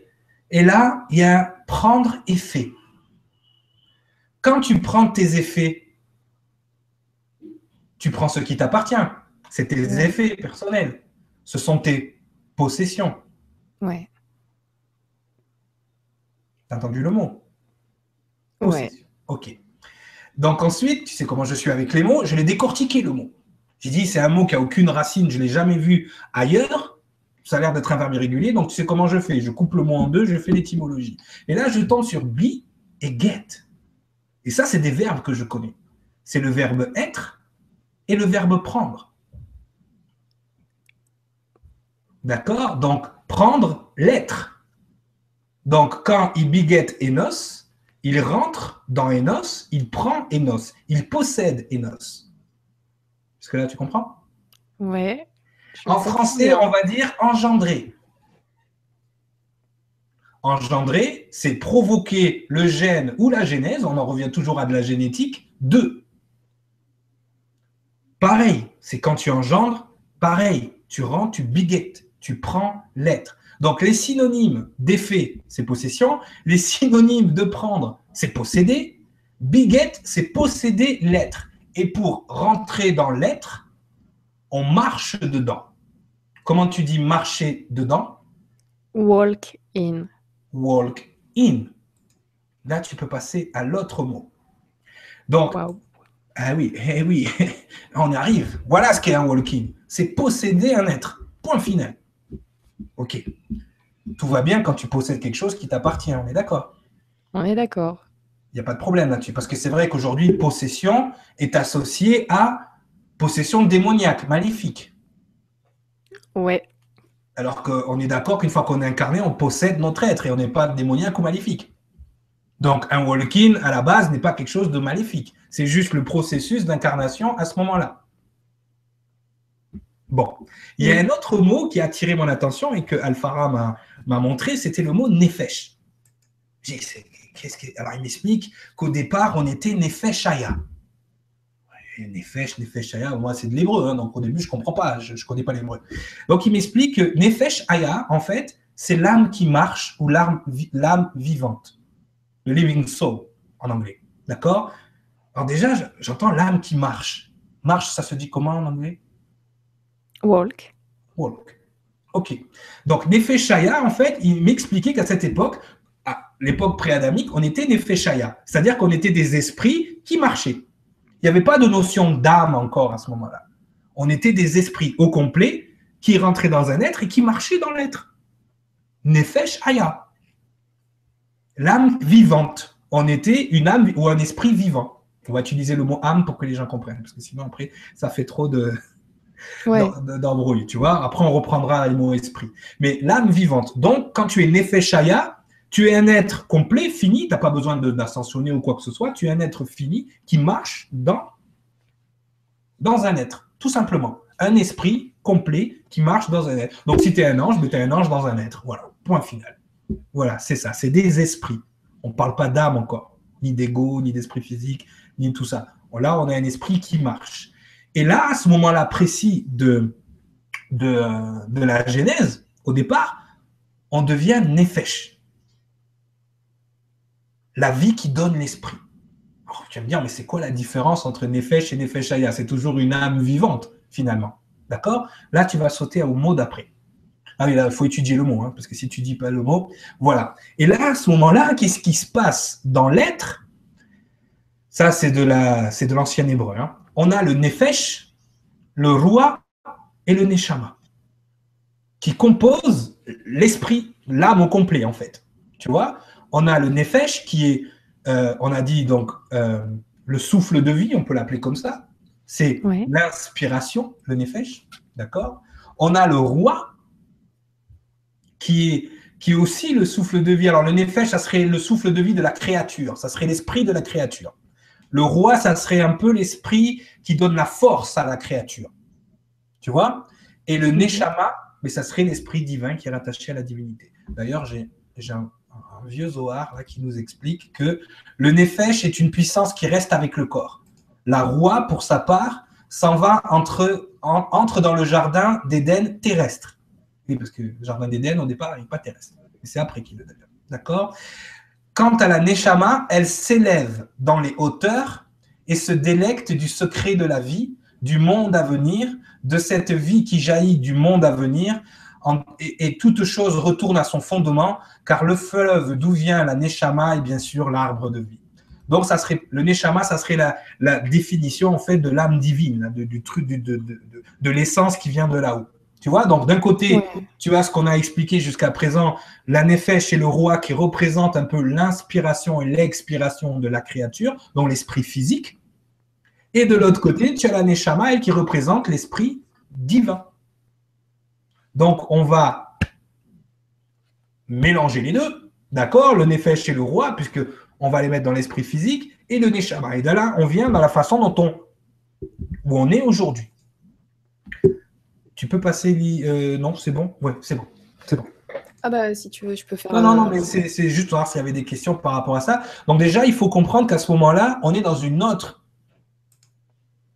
Et 0.49 0.63
là, 0.63 1.05
il 1.09 1.17
y 1.17 1.23
a 1.23 1.57
prendre 1.67 2.23
effet. 2.27 2.71
Quand 4.39 4.61
tu 4.61 4.79
prends 4.79 5.11
tes 5.11 5.35
effets 5.35 5.85
tu 7.97 8.11
prends 8.11 8.29
ce 8.29 8.39
qui 8.39 8.55
t'appartient. 8.55 8.95
C'est 9.49 9.67
tes 9.67 9.99
effets 9.99 10.37
personnels. 10.37 11.01
Ce 11.43 11.57
sont 11.57 11.77
tes 11.79 12.18
possessions. 12.59 13.15
Ouais. 13.81 14.09
T'as 16.67 16.75
entendu 16.75 17.01
le 17.01 17.09
mot? 17.09 17.43
Ouais. 18.59 18.91
Ok. 19.27 19.57
Donc 20.37 20.61
ensuite, 20.61 21.07
tu 21.07 21.15
sais 21.15 21.25
comment 21.25 21.45
je 21.45 21.55
suis 21.55 21.71
avec 21.71 21.93
les 21.93 22.03
mots, 22.03 22.25
je 22.25 22.35
l'ai 22.35 22.43
décortiqué 22.43 23.01
le 23.01 23.13
mot. 23.13 23.33
J'ai 23.79 23.89
dit, 23.89 24.05
c'est 24.05 24.19
un 24.19 24.27
mot 24.27 24.45
qui 24.45 24.55
n'a 24.55 24.61
aucune 24.61 24.89
racine, 24.89 25.31
je 25.31 25.37
ne 25.37 25.43
l'ai 25.43 25.49
jamais 25.49 25.77
vu 25.77 26.11
ailleurs. 26.33 26.99
Ça 27.45 27.57
a 27.57 27.59
l'air 27.61 27.71
d'être 27.71 27.91
un 27.93 27.97
verbe 27.97 28.13
irrégulier, 28.13 28.51
donc 28.51 28.67
tu 28.67 28.75
sais 28.75 28.85
comment 28.85 29.07
je 29.07 29.19
fais? 29.19 29.39
Je 29.39 29.51
coupe 29.51 29.73
le 29.73 29.83
mot 29.83 29.95
en 29.95 30.07
deux, 30.07 30.25
je 30.25 30.37
fais 30.37 30.51
l'étymologie. 30.51 31.17
Et 31.47 31.55
là, 31.55 31.69
je 31.69 31.79
tombe 31.79 32.03
sur 32.03 32.25
be 32.25 32.65
et 33.01 33.17
get. 33.17 33.47
Et 34.43 34.51
ça, 34.51 34.65
c'est 34.65 34.79
des 34.79 34.91
verbes 34.91 35.21
que 35.21 35.33
je 35.33 35.45
connais. 35.45 35.73
C'est 36.25 36.41
le 36.41 36.49
verbe 36.49 36.91
être 36.95 37.41
et 38.09 38.17
le 38.17 38.25
verbe 38.25 38.61
prendre. 38.63 39.08
D'accord? 42.29 42.77
Donc, 42.77 43.07
prendre 43.27 43.91
l'être. 43.97 44.63
Donc, 45.65 46.03
quand 46.05 46.31
il 46.35 46.51
biguette 46.51 46.95
Enos, 47.01 47.73
il 48.03 48.21
rentre 48.21 48.85
dans 48.87 49.09
Enos, 49.09 49.67
il 49.71 49.89
prend 49.89 50.27
Enos, 50.31 50.75
il 50.89 51.09
possède 51.09 51.65
Enos. 51.71 52.31
Est-ce 53.41 53.49
que 53.49 53.57
là, 53.57 53.65
tu 53.65 53.75
comprends? 53.75 54.17
Ouais. 54.77 55.27
En 55.87 55.99
français, 55.99 56.53
on 56.53 56.69
va 56.69 56.83
dire 56.83 57.15
engendrer. 57.19 57.95
Engendrer, 60.43 61.29
c'est 61.31 61.55
provoquer 61.55 62.45
le 62.49 62.67
gène 62.67 63.15
ou 63.17 63.31
la 63.31 63.43
genèse, 63.43 63.85
on 63.85 63.97
en 63.97 64.05
revient 64.05 64.29
toujours 64.29 64.59
à 64.59 64.67
de 64.67 64.73
la 64.75 64.83
génétique, 64.83 65.51
de. 65.61 66.05
Pareil, 68.19 68.67
c'est 68.81 68.99
quand 68.99 69.15
tu 69.15 69.31
engendres, 69.31 69.89
pareil, 70.19 70.73
tu 70.87 71.01
rends, 71.01 71.27
tu 71.27 71.41
biguettes, 71.41 72.08
tu 72.19 72.39
prends 72.39 72.83
l'être. 72.95 73.37
Donc 73.59 73.81
les 73.81 73.93
synonymes 73.93 74.69
d'effet, 74.79 75.41
c'est 75.47 75.63
possession. 75.63 76.19
Les 76.45 76.57
synonymes 76.57 77.33
de 77.33 77.43
prendre, 77.43 77.99
c'est 78.13 78.29
posséder. 78.29 79.01
Biguette, 79.41 80.01
c'est 80.03 80.23
posséder 80.23 80.99
l'être. 81.01 81.49
Et 81.75 81.87
pour 81.87 82.25
rentrer 82.27 82.91
dans 82.91 83.11
l'être, 83.11 83.67
on 84.51 84.63
marche 84.63 85.19
dedans. 85.19 85.65
Comment 86.43 86.67
tu 86.67 86.83
dis 86.83 86.99
marcher 86.99 87.67
dedans? 87.69 88.19
Walk 88.93 89.59
in. 89.75 90.07
Walk 90.51 91.09
in. 91.37 91.65
Là, 92.65 92.81
tu 92.81 92.95
peux 92.95 93.07
passer 93.07 93.51
à 93.53 93.63
l'autre 93.63 94.03
mot. 94.03 94.31
Donc, 95.27 95.53
ah 96.35 96.55
oui, 96.55 96.73
eh 96.75 97.03
oui, 97.03 97.27
on 97.95 98.11
y 98.11 98.15
arrive. 98.15 98.59
Voilà 98.67 98.93
ce 98.93 99.01
qu'est 99.01 99.13
un 99.13 99.25
walking. 99.25 99.73
C'est 99.87 100.05
posséder 100.05 100.73
un 100.73 100.87
être. 100.87 101.21
Point 101.41 101.59
final. 101.59 101.95
Ok. 102.97 103.23
Tout 104.17 104.27
va 104.27 104.41
bien 104.41 104.61
quand 104.61 104.73
tu 104.73 104.87
possèdes 104.87 105.19
quelque 105.19 105.35
chose 105.35 105.55
qui 105.57 105.67
t'appartient, 105.67 106.13
on 106.13 106.27
est 106.27 106.33
d'accord? 106.33 106.73
On 107.33 107.43
est 107.43 107.55
d'accord. 107.55 108.05
Il 108.53 108.55
n'y 108.55 108.61
a 108.61 108.63
pas 108.63 108.73
de 108.73 108.79
problème 108.79 109.09
là-dessus. 109.09 109.33
Parce 109.33 109.47
que 109.47 109.55
c'est 109.55 109.69
vrai 109.69 109.89
qu'aujourd'hui, 109.89 110.33
possession 110.33 111.11
est 111.37 111.55
associée 111.55 112.25
à 112.29 112.71
possession 113.17 113.63
démoniaque, 113.63 114.27
maléfique. 114.27 114.95
Ouais. 116.35 116.63
Alors 117.35 117.63
qu'on 117.63 117.99
est 117.99 118.07
d'accord 118.07 118.39
qu'une 118.39 118.49
fois 118.49 118.63
qu'on 118.63 118.81
est 118.81 118.85
incarné, 118.85 119.21
on 119.21 119.31
possède 119.31 119.79
notre 119.79 120.03
être 120.03 120.25
et 120.25 120.31
on 120.31 120.35
n'est 120.35 120.47
pas 120.47 120.67
démoniaque 120.67 121.19
ou 121.19 121.21
maléfique. 121.21 121.73
Donc, 122.59 122.85
un 122.91 123.05
walk-in, 123.05 123.55
à 123.63 123.71
la 123.71 123.81
base, 123.81 124.11
n'est 124.11 124.19
pas 124.19 124.33
quelque 124.33 124.49
chose 124.49 124.71
de 124.71 124.79
maléfique. 124.79 125.33
C'est 125.49 125.65
juste 125.65 125.93
le 125.93 126.03
processus 126.03 126.65
d'incarnation 126.65 127.37
à 127.37 127.45
ce 127.45 127.57
moment-là. 127.59 127.98
Bon, 130.09 130.35
il 130.77 130.87
y 130.87 130.91
a 130.91 130.99
un 130.99 131.07
autre 131.07 131.37
mot 131.37 131.69
qui 131.69 131.79
a 131.79 131.85
attiré 131.85 132.15
mon 132.15 132.27
attention 132.27 132.73
et 132.73 132.83
que 132.83 132.95
Alfara 132.95 133.77
m'a 134.05 134.19
montré, 134.19 134.57
c'était 134.57 134.81
le 134.81 134.91
mot 134.91 135.07
nefesh. 135.07 135.77
Alors, 137.77 137.93
il 137.93 138.01
m'explique 138.01 138.51
qu'au 138.75 138.89
départ, 138.89 139.33
on 139.37 139.45
était 139.45 139.73
nefeshaya. 139.73 140.57
Nefesh, 141.99 142.57
nefeshaya, 142.57 143.15
moi, 143.17 143.33
c'est 143.33 143.47
de 143.47 143.55
l'hébreu, 143.55 143.89
hein, 143.89 143.95
donc 143.95 144.15
au 144.15 144.21
début, 144.21 144.39
je 144.39 144.47
ne 144.47 144.51
comprends 144.51 144.73
pas, 144.73 144.99
je 144.99 145.13
ne 145.13 145.19
connais 145.27 145.43
pas 145.43 145.53
l'hébreu. 145.53 145.81
Donc, 146.27 146.45
il 146.45 146.51
m'explique 146.53 146.95
que 146.95 147.17
nefeshaya, 147.17 148.07
en 148.09 148.19
fait, 148.19 148.57
c'est 148.75 148.95
l'âme 148.95 149.29
qui 149.29 149.45
marche 149.45 149.95
ou 149.99 150.07
l'âme 150.07 151.11
vivante 151.15 151.79
le 152.45 152.53
living 152.53 152.87
soul 152.87 153.25
en 153.59 153.69
anglais. 153.69 154.01
D'accord? 154.27 154.71
Alors 155.35 155.45
déjà, 155.45 155.91
j'entends 155.99 156.31
l'âme 156.31 156.61
qui 156.61 156.75
marche. 156.75 157.31
Marche, 157.63 157.89
ça 157.89 158.01
se 158.01 158.15
dit 158.15 158.29
comment 158.29 158.51
en 158.51 158.65
anglais? 158.65 159.01
Walk. 160.23 160.75
Walk. 161.17 161.59
Ok. 162.13 162.37
Donc, 162.85 163.05
Nefeshaya, 163.07 163.83
en 163.83 163.89
fait, 163.89 164.17
il 164.21 164.43
m'expliquait 164.43 164.93
qu'à 164.93 165.05
cette 165.05 165.23
époque, 165.23 165.59
à 166.05 166.31
l'époque 166.41 166.77
pré-adamique, 166.77 167.29
on 167.33 167.43
était 167.43 167.67
Nefeshaya. 167.67 168.39
C'est-à-dire 168.45 168.77
qu'on 168.77 168.91
était 168.91 169.11
des 169.11 169.35
esprits 169.35 170.01
qui 170.03 170.17
marchaient. 170.17 170.65
Il 171.21 171.23
n'y 171.23 171.29
avait 171.29 171.43
pas 171.43 171.57
de 171.57 171.67
notion 171.67 172.15
d'âme 172.15 172.55
encore 172.55 172.93
à 172.93 172.97
ce 172.97 173.09
moment-là. 173.11 173.43
On 173.95 174.09
était 174.09 174.33
des 174.33 174.57
esprits 174.57 174.95
au 174.97 175.09
complet 175.09 175.67
qui 176.01 176.17
rentraient 176.17 176.49
dans 176.49 176.71
un 176.71 176.79
être 176.79 177.03
et 177.03 177.07
qui 177.07 177.21
marchaient 177.21 177.59
dans 177.59 177.71
l'être. 177.71 178.15
Nefesh 179.03 179.59
l'âme 181.57 181.99
vivante. 182.01 182.79
On 182.91 183.07
était 183.07 183.49
une 183.51 183.67
âme 183.67 183.91
ou 183.95 184.07
un 184.07 184.17
esprit 184.17 184.53
vivant. 184.53 185.03
On 185.27 185.33
va 185.33 185.41
utiliser 185.41 185.75
le 185.75 185.83
mot 185.83 185.99
âme 186.01 186.25
pour 186.25 186.37
que 186.37 186.45
les 186.45 186.55
gens 186.55 186.65
comprennent, 186.65 187.01
parce 187.03 187.13
que 187.13 187.21
sinon 187.21 187.43
après, 187.43 187.71
ça 187.93 188.09
fait 188.09 188.25
trop 188.25 188.47
de 188.47 188.73
d'embrouille, 190.19 190.65
tu 190.65 190.77
vois. 190.77 191.03
Après, 191.03 191.25
on 191.25 191.31
reprendra 191.31 191.87
le 191.87 191.95
mot 191.95 192.13
esprit. 192.13 192.47
Mais 192.79 192.99
l'âme 193.01 193.29
vivante. 193.29 193.77
Donc, 193.77 194.13
quand 194.13 194.27
tu 194.27 194.43
es 194.43 194.47
Nefeshaya, 194.47 195.39
tu 195.69 195.89
es 195.89 195.95
un 195.95 196.07
être 196.07 196.47
complet, 196.47 196.89
fini, 196.89 197.27
tu 197.27 197.29
n'as 197.29 197.37
pas 197.37 197.51
besoin 197.51 197.77
d'ascensionner 197.77 198.51
ou 198.51 198.61
quoi 198.61 198.75
que 198.75 198.81
ce 198.81 198.91
soit, 198.91 199.11
tu 199.11 199.27
es 199.27 199.29
un 199.29 199.39
être 199.39 199.65
fini 199.65 200.07
qui 200.25 200.37
marche 200.37 200.89
dans, 200.91 201.29
dans 202.79 203.05
un 203.05 203.15
être, 203.15 203.49
tout 203.59 203.69
simplement. 203.69 204.19
Un 204.39 204.55
esprit 204.55 205.13
complet 205.21 205.83
qui 205.89 206.01
marche 206.01 206.29
dans 206.29 206.47
un 206.47 206.57
être. 206.57 206.81
Donc, 206.85 207.01
si 207.01 207.13
tu 207.13 207.21
es 207.21 207.25
un 207.25 207.39
ange, 207.39 207.59
tu 207.61 207.75
es 207.75 207.81
un 207.81 207.91
ange 207.91 208.09
dans 208.09 208.25
un 208.25 208.37
être. 208.37 208.63
Voilà, 208.65 208.89
point 209.03 209.21
final. 209.21 209.59
Voilà, 210.13 210.39
c'est 210.39 210.55
ça, 210.55 210.73
c'est 210.73 210.89
des 210.89 211.19
esprits. 211.19 211.59
On 212.03 212.09
ne 212.09 212.13
parle 212.13 212.35
pas 212.35 212.47
d'âme 212.47 212.77
encore, 212.77 213.17
ni 213.41 213.53
d'ego, 213.53 214.01
ni 214.01 214.13
d'esprit 214.13 214.41
physique, 214.41 214.87
ni 215.17 215.33
tout 215.33 215.45
ça. 215.45 215.67
Là, 215.99 216.19
on 216.19 216.29
a 216.29 216.35
un 216.35 216.43
esprit 216.43 216.79
qui 216.79 216.99
marche. 216.99 217.48
Et 217.95 218.03
là, 218.03 218.29
à 218.31 218.35
ce 218.35 218.49
moment-là 218.49 218.85
précis 218.85 219.45
de, 219.47 219.95
la 220.71 221.87
Genèse, 221.87 222.45
au 222.63 222.73
départ, 222.73 223.23
on 223.91 224.01
devient 224.01 224.41
Nefesh. 224.47 225.19
La 227.55 227.71
vie 227.71 227.95
qui 227.95 228.09
donne 228.09 228.37
l'esprit. 228.37 228.77
tu 229.69 229.79
vas 229.79 229.83
me 229.83 229.89
dire, 229.89 230.01
mais 230.01 230.09
c'est 230.09 230.25
quoi 230.25 230.39
la 230.39 230.51
différence 230.51 231.05
entre 231.05 231.25
Nefesh 231.25 231.73
et 231.73 231.77
Nefeshaya 231.77 232.31
C'est 232.31 232.45
toujours 232.45 232.77
une 232.79 232.93
âme 232.93 233.21
vivante, 233.21 233.71
finalement. 233.89 234.39
D'accord? 234.69 235.07
Là, 235.31 235.45
tu 235.45 235.57
vas 235.57 235.69
sauter 235.69 236.03
au 236.03 236.13
mot 236.13 236.35
d'après. 236.35 236.71
Ah 237.39 237.45
oui, 237.45 237.55
là, 237.55 237.65
il 237.65 237.71
faut 237.71 237.85
étudier 237.85 238.17
le 238.17 238.23
mot, 238.23 238.43
hein, 238.43 238.51
parce 238.53 238.67
que 238.67 238.75
si 238.75 238.89
tu 238.89 239.01
dis 239.01 239.15
pas 239.15 239.31
le 239.31 239.41
mot, 239.41 239.71
voilà. 239.99 240.35
Et 240.57 240.65
là, 240.65 240.91
à 240.91 240.95
ce 240.95 241.09
moment-là, 241.09 241.53
qu'est-ce 241.55 241.79
qui 241.79 241.93
se 241.93 242.05
passe 242.05 242.61
dans 242.65 242.89
l'être? 242.89 243.45
Ça, 244.69 244.91
c'est 244.91 245.11
de 245.11 245.23
la, 245.23 245.71
c'est 245.71 245.87
de 245.87 245.95
l'ancien 245.95 246.27
hébreu. 246.27 246.55
Hein. 246.57 246.75
On 247.01 247.11
a 247.11 247.23
le 247.23 247.33
nefesh, 247.33 248.13
le 248.75 248.91
roi 248.91 249.41
et 250.05 250.13
le 250.13 250.25
neshama, 250.25 250.75
qui 252.01 252.13
composent 252.13 252.99
l'esprit, 253.25 253.95
l'âme 254.05 254.41
au 254.41 254.49
complet, 254.49 254.83
en 254.83 254.91
fait. 254.91 255.25
Tu 255.59 255.69
vois 255.69 255.99
On 256.33 256.45
a 256.45 256.59
le 256.59 256.67
nefesh 256.67 257.23
qui 257.23 257.45
est, 257.45 257.63
euh, 258.09 258.35
on 258.41 258.51
a 258.51 258.61
dit 258.61 258.83
donc, 258.83 259.11
euh, 259.31 259.65
le 260.05 260.19
souffle 260.19 260.61
de 260.61 260.71
vie, 260.71 260.91
on 260.93 261.05
peut 261.05 261.13
l'appeler 261.13 261.39
comme 261.39 261.55
ça. 261.55 261.87
C'est 262.25 262.61
l'inspiration, 262.89 263.95
le 264.03 264.15
nefesh, 264.15 264.67
d'accord? 264.97 265.41
On 265.77 265.95
a 265.95 266.05
le 266.05 266.17
roi 266.17 266.73
qui 268.39 268.73
est, 268.73 268.89
qui 269.21 269.31
est 269.31 269.35
aussi 269.35 269.73
le 269.73 269.85
souffle 269.85 270.21
de 270.21 270.33
vie. 270.33 270.49
Alors 270.49 270.63
le 270.63 270.73
nefesh, 270.73 271.07
ça 271.07 271.17
serait 271.17 271.45
le 271.45 271.59
souffle 271.59 271.93
de 271.93 272.01
vie 272.01 272.13
de 272.13 272.21
la 272.21 272.31
créature, 272.31 272.97
ça 272.97 273.07
serait 273.07 273.27
l'esprit 273.27 273.63
de 273.63 273.71
la 273.71 273.81
créature. 273.81 274.35
Le 274.91 275.03
roi, 275.03 275.37
ça 275.37 275.55
serait 275.55 275.81
un 275.81 275.93
peu 275.93 276.11
l'esprit 276.11 276.81
qui 277.03 277.15
donne 277.15 277.35
la 277.35 277.45
force 277.45 277.97
à 277.97 278.05
la 278.05 278.17
créature. 278.17 278.71
Tu 279.61 279.71
vois? 279.71 280.07
Et 280.47 280.57
le 280.57 280.71
neshama, 280.71 281.33
mais 281.63 281.69
ça 281.69 281.83
serait 281.83 282.03
l'esprit 282.03 282.43
divin 282.43 282.75
qui 282.75 282.87
est 282.87 282.91
rattaché 282.91 283.31
à 283.31 283.35
la 283.35 283.43
divinité. 283.43 283.91
D'ailleurs, 284.09 284.45
j'ai 284.45 284.69
un, 285.09 285.31
un, 285.51 285.87
vieux 285.87 286.09
Zohar 286.09 286.53
là, 286.55 286.63
qui 286.63 286.81
nous 286.81 286.97
explique 286.97 287.53
que 287.53 287.81
le 288.17 288.31
nefesh 288.31 288.83
est 288.85 288.99
une 288.99 289.11
puissance 289.11 289.53
qui 289.53 289.67
reste 289.67 289.93
avec 289.93 290.17
le 290.17 290.25
corps. 290.25 290.63
La 291.05 291.23
roi, 291.23 291.67
pour 291.67 291.83
sa 291.83 291.99
part, 291.99 292.45
s'en 292.69 292.95
va 292.95 293.21
entre, 293.29 293.89
entre 294.01 294.61
dans 294.61 294.75
le 294.75 294.85
jardin 294.85 295.41
d'Éden 295.45 295.99
terrestre 295.99 296.59
parce 297.17 297.31
que 297.31 297.41
le 297.41 297.55
jardin 297.61 297.87
d'Éden, 297.87 298.19
au 298.19 298.25
départ, 298.25 298.57
n'est 298.57 298.65
pas 298.65 298.79
terrestre. 298.79 299.15
C'est 299.43 299.59
après 299.59 299.81
qu'il 299.81 299.97
le 299.97 300.05
devient. 300.05 300.19
D'accord? 300.49 300.95
Quant 301.79 301.95
à 301.95 302.09
la 302.09 302.19
Neshama, 302.19 302.87
elle 302.89 303.05
s'élève 303.05 303.87
dans 303.99 304.19
les 304.19 304.35
hauteurs 304.37 305.05
et 305.47 305.55
se 305.55 305.71
délecte 305.71 306.33
du 306.33 306.49
secret 306.49 306.95
de 306.95 307.05
la 307.05 307.21
vie, 307.21 307.55
du 307.81 307.99
monde 307.99 308.35
à 308.35 308.43
venir, 308.43 308.89
de 309.23 309.37
cette 309.37 309.71
vie 309.71 310.03
qui 310.03 310.19
jaillit 310.19 310.57
du 310.57 310.73
monde 310.73 311.05
à 311.05 311.11
venir, 311.11 311.61
et, 312.41 312.77
toute 312.77 313.05
chose 313.05 313.37
retourne 313.37 313.77
à 313.77 313.85
son 313.85 314.01
fondement, 314.01 314.59
car 314.85 315.05
le 315.05 315.15
fleuve 315.15 315.77
d'où 315.77 315.91
vient 315.91 316.25
la 316.25 316.35
Neshama 316.35 316.97
est 316.97 317.01
bien 317.01 317.17
sûr 317.17 317.49
l'arbre 317.49 317.89
de 317.89 318.01
vie. 318.01 318.19
Donc, 318.67 318.83
ça 318.83 318.97
serait, 318.97 319.21
le 319.29 319.41
Neshama, 319.41 319.83
ça 319.83 319.97
serait 319.97 320.17
la, 320.59 320.79
définition 320.81 321.55
en 321.55 321.77
de 321.77 321.89
l'âme 321.89 322.19
divine, 322.19 322.73
du 322.75 323.01
de 324.21 324.29
l'essence 324.29 324.75
qui 324.75 324.89
vient 324.89 325.07
de 325.07 325.17
là-haut. 325.17 325.47
Tu 325.79 325.89
vois, 325.89 326.05
donc 326.05 326.27
d'un 326.27 326.39
côté, 326.39 326.83
tu 327.17 327.35
as 327.35 327.43
ce 327.43 327.51
qu'on 327.51 327.65
a 327.65 327.73
expliqué 327.73 328.19
jusqu'à 328.19 328.51
présent, 328.51 328.97
la 329.27 329.43
Nefesh 329.45 329.93
et 329.93 329.97
le 329.97 330.07
roi 330.07 330.37
qui 330.37 330.51
représentent 330.51 331.15
un 331.15 331.23
peu 331.23 331.41
l'inspiration 331.41 332.41
et 332.41 332.45
l'expiration 332.45 333.39
de 333.39 333.47
la 333.47 333.61
créature, 333.61 334.31
donc 334.35 334.49
l'esprit 334.49 334.83
physique. 334.83 335.39
Et 336.33 336.45
de 336.45 336.55
l'autre 336.55 336.81
côté, 336.81 337.13
tu 337.13 337.27
as 337.27 337.31
la 337.31 337.43
Neshama, 337.43 337.93
elle 337.93 338.01
qui 338.01 338.11
représente 338.11 338.67
l'esprit 338.67 339.21
divin. 339.51 340.05
Donc 341.55 341.89
on 341.89 342.03
va 342.03 342.57
mélanger 344.27 344.81
les 344.81 344.91
deux, 344.91 345.31
d'accord 345.51 345.95
Le 345.95 346.05
Nefesh 346.05 346.49
et 346.49 346.53
le 346.53 346.61
roi, 346.61 346.95
puisque 346.95 347.21
on 347.59 347.69
va 347.69 347.81
les 347.81 347.87
mettre 347.87 348.03
dans 348.03 348.11
l'esprit 348.11 348.43
physique, 348.43 348.91
et 349.09 349.17
le 349.17 349.29
Neshama. 349.29 349.77
Et 349.77 349.81
de 349.81 349.89
là, 349.89 350.13
on 350.17 350.25
vient 350.25 350.49
dans 350.49 350.59
la 350.59 350.69
façon 350.69 350.99
dont 350.99 351.23
on, 351.23 352.07
où 352.43 352.59
on 352.59 352.69
est 352.69 352.81
aujourd'hui. 352.81 353.31
Tu 355.19 355.27
peux 355.27 355.41
passer. 355.41 355.77
Euh, 356.05 356.37
non, 356.37 356.55
c'est 356.55 356.71
bon? 356.71 356.95
Ouais, 357.01 357.11
c'est 357.19 357.35
bon. 357.35 357.43
C'est 357.85 357.97
bon. 357.97 358.05
Ah 358.63 358.69
bah 358.69 358.95
si 358.95 359.09
tu 359.09 359.25
veux, 359.25 359.35
je 359.35 359.45
peux 359.45 359.57
faire. 359.57 359.73
Non, 359.73 359.81
non, 359.81 359.93
non, 359.93 360.09
mais 360.09 360.21
c'est 360.21 360.69
juste 360.69 360.91
voir 360.91 361.09
s'il 361.09 361.19
y 361.19 361.21
avait 361.21 361.33
des 361.33 361.43
questions 361.43 361.75
par 361.75 361.91
rapport 361.91 362.15
à 362.15 362.21
ça. 362.21 362.41
Donc 362.69 362.79
déjà, 362.79 363.05
il 363.05 363.13
faut 363.13 363.27
comprendre 363.27 363.67
qu'à 363.67 363.77
ce 363.77 363.91
moment-là, 363.91 364.39
on 364.43 364.53
est 364.53 364.61
dans 364.61 364.75
une 364.75 365.03
autre. 365.03 365.43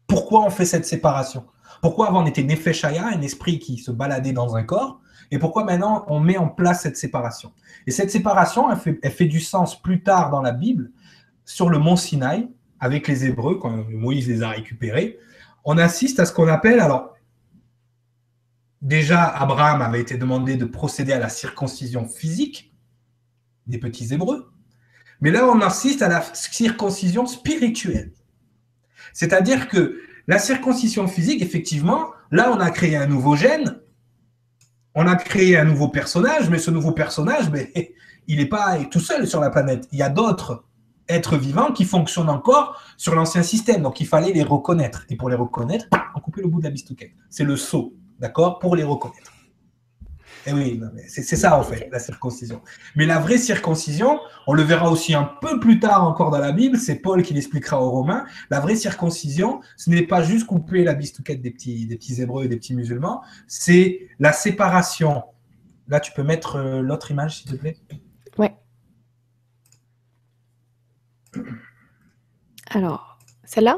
Pourquoi 0.08 0.46
on 0.46 0.50
fait 0.50 0.64
cette 0.64 0.86
séparation? 0.86 1.44
Pourquoi 1.82 2.08
avant 2.08 2.24
on 2.24 2.26
était 2.26 2.44
Nefeshaya, 2.44 3.08
un 3.08 3.22
esprit 3.22 3.60
qui 3.60 3.78
se 3.78 3.92
baladait 3.92 4.32
dans 4.32 4.56
un 4.56 4.64
corps 4.64 5.02
Et 5.30 5.38
pourquoi 5.38 5.66
maintenant 5.66 6.06
on 6.08 6.22
met 6.22 6.38
en 6.38 6.48
place 6.48 6.84
cette 6.84 6.96
séparation? 6.96 7.52
Et 7.88 7.92
cette 7.92 8.10
séparation, 8.10 8.72
elle 8.72 8.78
fait, 8.78 9.00
elle 9.04 9.12
fait 9.12 9.26
du 9.26 9.42
sens 9.42 9.82
plus 9.82 10.02
tard 10.02 10.30
dans 10.30 10.42
la 10.42 10.54
Bible, 10.54 10.92
sur 11.44 11.70
le 11.70 11.78
mont 11.78 11.98
Sinaï, 11.98 12.48
avec 12.80 13.10
les 13.10 13.26
Hébreux, 13.26 13.60
quand 13.60 13.84
Moïse 13.90 14.30
les 14.30 14.44
a 14.44 14.48
récupérés. 14.48 15.20
On 15.66 15.78
assiste 15.78 16.22
à 16.22 16.26
ce 16.26 16.32
qu'on 16.32 16.48
appelle, 16.48 16.80
alors 16.80 17.12
Déjà, 18.84 19.24
Abraham 19.24 19.82
avait 19.82 20.02
été 20.02 20.18
demandé 20.18 20.58
de 20.58 20.66
procéder 20.66 21.14
à 21.14 21.20
la 21.20 21.30
circoncision 21.30 22.06
physique 22.06 22.76
des 23.66 23.78
petits 23.78 24.14
Hébreux. 24.14 24.52
Mais 25.22 25.32
là, 25.32 25.48
on 25.48 25.62
insiste 25.62 26.02
à 26.02 26.10
la 26.10 26.22
circoncision 26.34 27.26
spirituelle. 27.26 28.12
C'est-à-dire 29.14 29.70
que 29.70 30.02
la 30.28 30.38
circoncision 30.38 31.08
physique, 31.08 31.42
effectivement, 31.42 32.10
là, 32.30 32.52
on 32.52 32.60
a 32.60 32.70
créé 32.72 32.98
un 32.98 33.08
nouveau 33.08 33.38
gène, 33.38 33.80
on 34.96 35.08
a 35.08 35.16
créé 35.16 35.58
un 35.58 35.64
nouveau 35.64 35.88
personnage, 35.88 36.50
mais 36.50 36.60
ce 36.60 36.70
nouveau 36.70 36.92
personnage, 36.92 37.50
mais, 37.52 37.72
il 38.28 38.40
n'est 38.40 38.48
pas 38.48 38.78
tout 38.92 39.00
seul 39.00 39.26
sur 39.26 39.40
la 39.40 39.50
planète. 39.50 39.88
Il 39.94 40.00
y 40.00 40.04
a 40.04 40.10
d'autres 40.10 40.66
êtres 41.08 41.38
vivants 41.38 41.72
qui 41.72 41.86
fonctionnent 41.86 42.30
encore 42.30 42.82
sur 42.98 43.16
l'ancien 43.16 43.44
système. 43.44 43.82
Donc, 43.82 44.02
il 44.02 44.08
fallait 44.08 44.34
les 44.34 44.44
reconnaître. 44.44 45.06
Et 45.08 45.16
pour 45.16 45.30
les 45.30 45.38
reconnaître, 45.38 45.86
on 46.16 46.20
coupait 46.20 46.42
le 46.42 46.50
bout 46.50 46.60
de 46.60 46.68
la. 46.68 46.74
C'est 47.30 47.46
le 47.46 47.56
saut 47.56 47.94
d'accord, 48.20 48.59
pour 48.59 48.76
les 48.76 48.84
reconnaître. 48.84 49.34
Et 50.45 50.49
eh 50.49 50.53
oui, 50.53 50.82
c'est 51.07 51.24
ça 51.24 51.57
en 51.57 51.64
fait, 51.64 51.88
la 51.89 51.99
circoncision. 51.99 52.61
Mais 52.97 53.05
la 53.05 53.18
vraie 53.18 53.38
circoncision, 53.38 54.20
on 54.45 54.53
le 54.53 54.61
verra 54.61 54.91
aussi 54.91 55.14
un 55.14 55.24
peu 55.24 55.57
plus 55.57 55.80
tard 55.80 56.05
encore 56.05 56.32
dans 56.32 56.39
la 56.39 56.51
Bible, 56.51 56.78
c'est 56.78 56.95
Paul 56.95 57.24
qui 57.24 57.34
l'expliquera 57.34 57.82
aux 57.82 57.89
Romains. 57.89 58.26
La 58.49 58.59
vraie 58.59 58.76
circoncision, 58.76 59.61
ce 59.78 59.89
n'est 59.89 60.05
pas 60.05 60.22
juste 60.22 60.45
couper 60.45 60.84
la 60.84 60.95
bistouquette 60.95 61.41
des 61.41 61.51
petits, 61.51 61.88
des 61.88 61.95
petits 61.95 62.22
Hébreux 62.22 62.43
et 62.43 62.49
des 62.49 62.57
petits 62.57 62.76
musulmans, 62.76 63.24
c'est 63.47 64.09
la 64.20 64.34
séparation. 64.34 65.24
Là, 65.88 66.01
tu 66.01 66.11
peux 66.11 66.24
mettre 66.24 66.57
euh, 66.57 66.82
l'autre 66.82 67.11
image, 67.11 67.38
s'il 67.38 67.51
te 67.51 67.55
plaît? 67.55 67.78
Ouais. 68.38 68.53
Alors, 72.70 73.18
celle-là? 73.45 73.78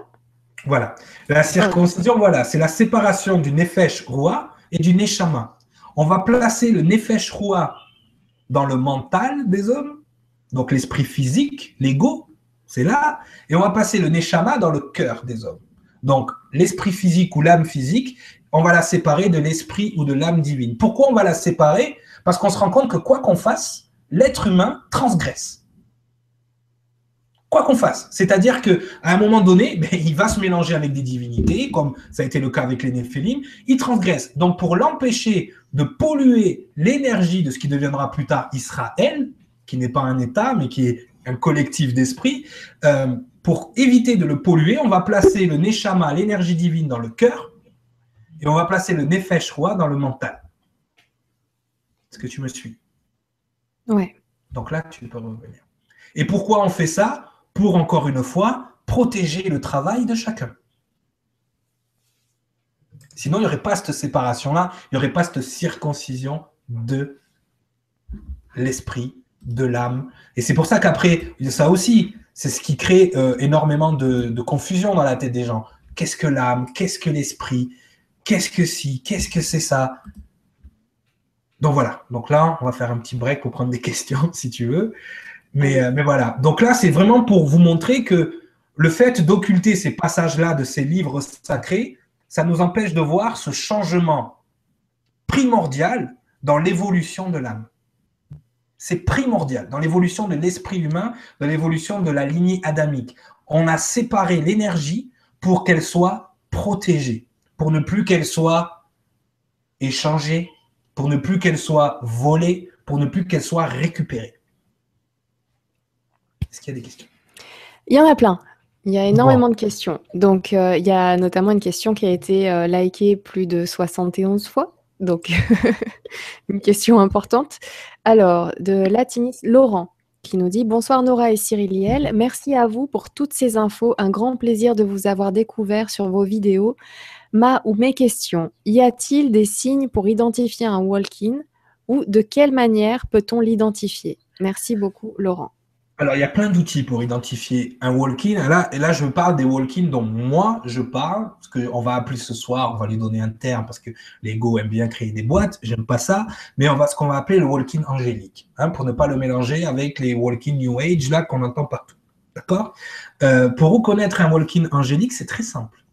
Voilà. 0.66 0.96
La 1.30 1.44
circoncision, 1.44 2.18
voilà, 2.18 2.44
c'est 2.44 2.58
la 2.58 2.68
séparation 2.68 3.40
du 3.40 3.52
nefesh 3.52 4.06
roi 4.06 4.52
et 4.72 4.78
du 4.78 4.94
neshama. 4.94 5.58
On 5.96 6.06
va 6.06 6.20
placer 6.20 6.72
le 6.72 6.82
nefesh 6.82 7.32
roi 7.32 7.76
dans 8.50 8.66
le 8.66 8.76
mental 8.76 9.50
des 9.50 9.70
hommes, 9.70 10.02
donc 10.52 10.72
l'esprit 10.72 11.04
physique, 11.04 11.76
l'ego, 11.80 12.28
c'est 12.68 12.84
là, 12.84 13.20
et 13.50 13.56
on 13.56 13.62
va 13.62 13.70
passer 13.70 14.00
le 14.00 14.10
neshama 14.10 14.58
dans 14.58 14.72
le 14.72 14.80
cœur 14.80 15.24
des 15.26 15.46
hommes. 15.46 15.60
Donc 16.04 16.32
l'esprit 16.54 16.92
physique 16.92 17.36
ou 17.36 17.42
l'âme 17.42 17.66
physique, 17.66 18.18
on 18.52 18.62
va 18.62 18.72
la 18.72 18.82
séparer 18.82 19.30
de 19.30 19.38
l'esprit 19.38 19.94
ou 19.98 20.06
de 20.06 20.14
l'âme 20.14 20.42
divine. 20.42 20.78
Pourquoi 20.78 21.10
on 21.10 21.14
va 21.14 21.24
la 21.24 21.34
séparer? 21.34 21.98
Parce 22.24 22.38
qu'on 22.38 22.50
se 22.50 22.58
rend 22.58 22.70
compte 22.70 22.90
que 22.90 22.98
quoi 22.98 23.20
qu'on 23.20 23.36
fasse, 23.36 23.90
l'être 24.10 24.48
humain 24.48 24.82
transgresse 24.92 25.65
quoi 27.56 27.64
qu'on 27.64 27.78
fasse. 27.78 28.10
C'est-à-dire 28.12 28.62
qu'à 28.62 28.76
un 29.04 29.16
moment 29.16 29.40
donné, 29.40 29.78
ben, 29.82 29.90
il 29.94 30.14
va 30.14 30.28
se 30.28 30.42
mélanger 30.42 30.76
avec 30.76 30.92
des 30.92 31.02
divinités, 31.02 31.72
comme 31.72 31.94
ça 32.12 32.24
a 32.24 32.26
été 32.26 32.42
le 32.42 32.50
cas 32.50 32.64
avec 32.64 32.84
les 32.84 32.92
Néphilim, 32.92 33.40
il 33.66 33.78
transgresse. 33.78 34.38
Donc 34.38 34.60
pour 34.60 34.76
l'empêcher 34.76 35.54
de 35.72 35.86
polluer 35.86 36.70
l'énergie 36.76 37.44
de 37.44 37.52
ce 37.52 37.60
qui 37.60 37.70
deviendra 37.70 38.12
plus 38.12 38.26
tard 38.26 38.50
Israël, 38.52 39.32
qui 39.66 39.78
n'est 39.78 39.88
pas 39.88 40.02
un 40.02 40.20
État, 40.20 40.54
mais 40.54 40.68
qui 40.68 40.86
est 40.86 41.08
un 41.26 41.36
collectif 41.36 41.94
d'esprit, 41.94 42.46
euh, 42.84 43.16
pour 43.42 43.72
éviter 43.78 44.18
de 44.18 44.26
le 44.26 44.42
polluer, 44.42 44.78
on 44.78 44.90
va 44.90 45.00
placer 45.00 45.46
le 45.46 45.56
Neshama, 45.56 46.14
l'énergie 46.14 46.56
divine, 46.56 46.90
dans 46.90 47.00
le 47.00 47.10
cœur, 47.10 47.54
et 48.42 48.48
on 48.48 48.56
va 48.56 48.66
placer 48.66 48.94
le 48.94 49.06
Nefesh 49.06 49.50
roi 49.52 49.76
dans 49.76 49.88
le 49.88 49.96
mental. 49.96 50.44
Est-ce 52.12 52.20
que 52.20 52.28
tu 52.28 52.42
me 52.42 52.50
suis? 52.50 52.78
Ouais. 53.88 54.18
Donc 54.52 54.72
là, 54.72 54.82
tu 54.82 55.08
peux 55.08 55.20
revenir. 55.20 55.66
Et 56.16 56.26
pourquoi 56.26 56.66
on 56.66 56.70
fait 56.70 56.88
ça? 56.88 57.32
Pour, 57.56 57.78
encore 57.78 58.08
une 58.08 58.22
fois, 58.22 58.74
protéger 58.86 59.50
le 59.50 59.60
travail 59.60 60.06
de 60.06 60.14
chacun. 60.14 60.54
Sinon, 63.16 63.38
il 63.38 63.42
n'y 63.42 63.48
aurait 63.48 63.64
pas 63.64 63.76
cette 63.76 63.94
séparation-là, 63.94 64.72
il 64.74 64.96
n'y 64.96 64.98
aurait 64.98 65.14
pas 65.14 65.24
cette 65.24 65.42
circoncision 65.42 66.44
de 66.70 67.22
l'esprit, 68.56 69.16
de 69.42 69.66
l'âme. 69.66 70.12
Et 70.36 70.42
c'est 70.42 70.54
pour 70.54 70.66
ça 70.66 70.80
qu'après, 70.80 71.34
ça 71.50 71.70
aussi, 71.70 72.16
c'est 72.34 72.50
ce 72.50 72.60
qui 72.60 72.76
crée 72.76 73.12
euh, 73.16 73.38
énormément 73.40 73.94
de, 73.94 74.42
confusion 74.42 74.94
dans 74.94 75.04
la 75.04 75.16
tête 75.16 75.32
des 75.32 75.46
gens. 75.46 75.66
qu'est-ce 75.96 76.18
que 76.18 76.28
l'âme, 76.28 76.66
qu'est-ce 76.74 77.00
que 77.00 77.10
l'esprit, 77.10 77.70
qu'est-ce 78.26 78.50
que 78.50 78.66
si, 78.66 79.02
qu'est-ce 79.02 79.30
que 79.30 79.40
c'est 79.40 79.62
ça? 79.62 80.04
Donc 81.62 81.74
voilà, 81.74 82.04
donc 82.12 82.30
là, 82.30 82.58
on 82.60 82.66
va 82.66 82.74
faire 82.74 82.92
un 82.92 82.98
petit 82.98 83.16
break 83.16 83.42
pour 83.42 83.52
prendre 83.52 83.72
des 83.72 83.82
questions 83.90 84.30
si 84.34 84.50
tu 84.50 84.66
veux. 84.66 84.94
Mais, 85.56 85.82
euh, 85.82 85.92
mais 85.92 86.04
voilà, 86.04 86.38
donc 86.42 86.62
là, 86.62 86.74
c'est 86.74 86.92
vraiment 86.92 87.24
pour 87.24 87.48
vous 87.48 87.60
montrer 87.60 88.04
que 88.04 88.42
le 88.76 88.90
fait 88.90 89.26
d'occulter 89.26 89.76
ces 89.76 89.92
passages-là 89.92 90.54
de 90.54 90.66
ces 90.66 90.84
livres 90.84 91.22
sacrés, 91.22 91.98
ça 92.28 92.44
nous 92.44 92.60
empêche 92.60 92.94
de 92.94 93.00
voir 93.00 93.38
ce 93.38 93.52
changement 93.52 94.44
primordial 95.28 96.16
dans 96.44 96.58
l'évolution 96.58 97.30
de 97.30 97.38
l'âme. 97.38 97.68
C'est 98.78 98.98
primordial 98.98 99.70
dans 99.70 99.80
l'évolution 99.80 100.28
de 100.28 100.36
l'esprit 100.36 100.82
humain, 100.82 101.14
dans 101.40 101.48
l'évolution 101.48 102.02
de 102.02 102.12
la 102.12 102.26
lignée 102.26 102.60
adamique. 102.64 103.16
On 103.48 103.68
a 103.68 103.78
séparé 103.78 104.42
l'énergie 104.42 105.10
pour 105.40 105.64
qu'elle 105.64 105.82
soit 105.82 106.36
protégée, 106.52 107.28
pour 107.56 107.72
ne 107.72 107.80
plus 107.80 108.04
qu'elle 108.04 108.26
soit 108.26 108.86
échangée, 109.80 110.52
pour 110.94 111.08
ne 111.08 111.16
plus 111.16 111.40
qu'elle 111.40 111.58
soit 111.58 112.00
volée, 112.04 112.70
pour 112.86 112.98
ne 112.98 113.06
plus 113.06 113.26
qu'elle 113.26 113.42
soit 113.42 113.66
récupérée. 113.66 114.35
Est-ce 116.56 116.62
qu'il 116.62 116.74
y 116.74 116.78
a 116.78 116.80
des 116.80 116.86
questions? 116.86 117.08
Il 117.88 117.98
y 117.98 118.00
en 118.00 118.08
a 118.08 118.16
plein. 118.16 118.40
Il 118.86 118.94
y 118.94 118.98
a 118.98 119.06
énormément 119.06 119.50
de 119.50 119.56
questions. 119.56 120.00
Donc, 120.14 120.54
euh, 120.54 120.78
il 120.78 120.88
y 120.88 120.92
a 120.92 121.18
notamment 121.18 121.52
une 121.52 121.60
question 121.60 121.94
qui 121.94 122.06
a 122.06 122.12
été 122.12 122.50
euh, 122.50 122.66
likée 122.66 123.18
plus 123.18 123.46
de 123.46 123.66
71 123.66 124.48
fois. 124.48 124.74
Donc, 125.02 125.34
une 126.50 126.62
question 126.62 127.02
importante. 127.02 127.60
Alors, 128.06 128.54
de 128.58 128.88
Latinis, 128.88 129.36
Laurent, 129.44 129.92
qui 130.22 130.38
nous 130.38 130.48
dit 130.48 130.64
Bonsoir 130.64 131.04
Nora 131.04 131.34
et 131.34 131.36
Cyriliel. 131.36 132.12
Merci 132.14 132.56
à 132.56 132.68
vous 132.68 132.88
pour 132.88 133.10
toutes 133.10 133.34
ces 133.34 133.58
infos. 133.58 133.94
Un 133.98 134.10
grand 134.10 134.38
plaisir 134.38 134.76
de 134.76 134.86
vous 134.86 135.08
avoir 135.08 135.34
découvert 135.34 135.90
sur 135.90 136.08
vos 136.08 136.24
vidéos. 136.24 136.78
Ma 137.34 137.62
ou 137.66 137.74
mes 137.74 137.94
questions 137.94 138.54
Y 138.66 138.80
a-t-il 138.80 139.30
des 139.30 139.44
signes 139.44 139.90
pour 139.90 140.08
identifier 140.08 140.68
un 140.68 140.80
walk-in 140.80 141.42
ou 141.90 142.06
de 142.06 142.22
quelle 142.22 142.54
manière 142.54 143.08
peut-on 143.08 143.42
l'identifier? 143.42 144.20
Merci 144.40 144.78
beaucoup, 144.78 145.16
Laurent. 145.18 145.52
Alors, 145.98 146.16
il 146.16 146.20
y 146.20 146.24
a 146.24 146.28
plein 146.28 146.50
d'outils 146.50 146.84
pour 146.84 147.02
identifier 147.04 147.78
un 147.80 147.96
walk-in. 147.96 148.50
Là, 148.50 148.68
et 148.74 148.80
là, 148.80 148.92
je 148.92 149.06
parle 149.06 149.38
des 149.38 149.46
walk-in 149.46 149.84
dont 149.84 150.02
moi, 150.02 150.62
je 150.66 150.82
parle, 150.82 151.30
parce 151.36 151.48
qu'on 151.48 151.82
va 151.82 151.96
appeler 151.96 152.18
ce 152.18 152.34
soir, 152.34 152.74
on 152.74 152.78
va 152.78 152.86
lui 152.86 152.98
donner 152.98 153.22
un 153.22 153.30
terme, 153.30 153.66
parce 153.66 153.80
que 153.80 153.92
l'ego 154.22 154.60
aime 154.60 154.68
bien 154.68 154.90
créer 154.90 155.14
des 155.14 155.24
boîtes, 155.24 155.58
j'aime 155.64 155.86
pas 155.86 155.98
ça, 155.98 156.28
mais 156.58 156.68
on 156.68 156.76
va 156.76 156.88
ce 156.88 156.98
qu'on 156.98 157.08
va 157.08 157.16
appeler 157.16 157.40
le 157.40 157.46
walk-in 157.46 157.84
angélique, 157.88 158.50
hein, 158.58 158.72
pour 158.72 158.84
ne 158.84 158.92
pas 158.92 159.08
le 159.08 159.16
mélanger 159.16 159.66
avec 159.66 160.00
les 160.00 160.14
walk-in 160.14 160.56
New 160.56 160.80
Age, 160.80 161.10
là, 161.10 161.22
qu'on 161.22 161.42
entend 161.44 161.64
partout. 161.64 161.96
D'accord? 162.36 162.74
Euh, 163.24 163.48
Pour 163.48 163.72
reconnaître 163.72 164.20
un 164.20 164.30
walk-in 164.30 164.68
angélique, 164.74 165.14
c'est 165.14 165.26
très 165.26 165.44
simple. 165.44 165.86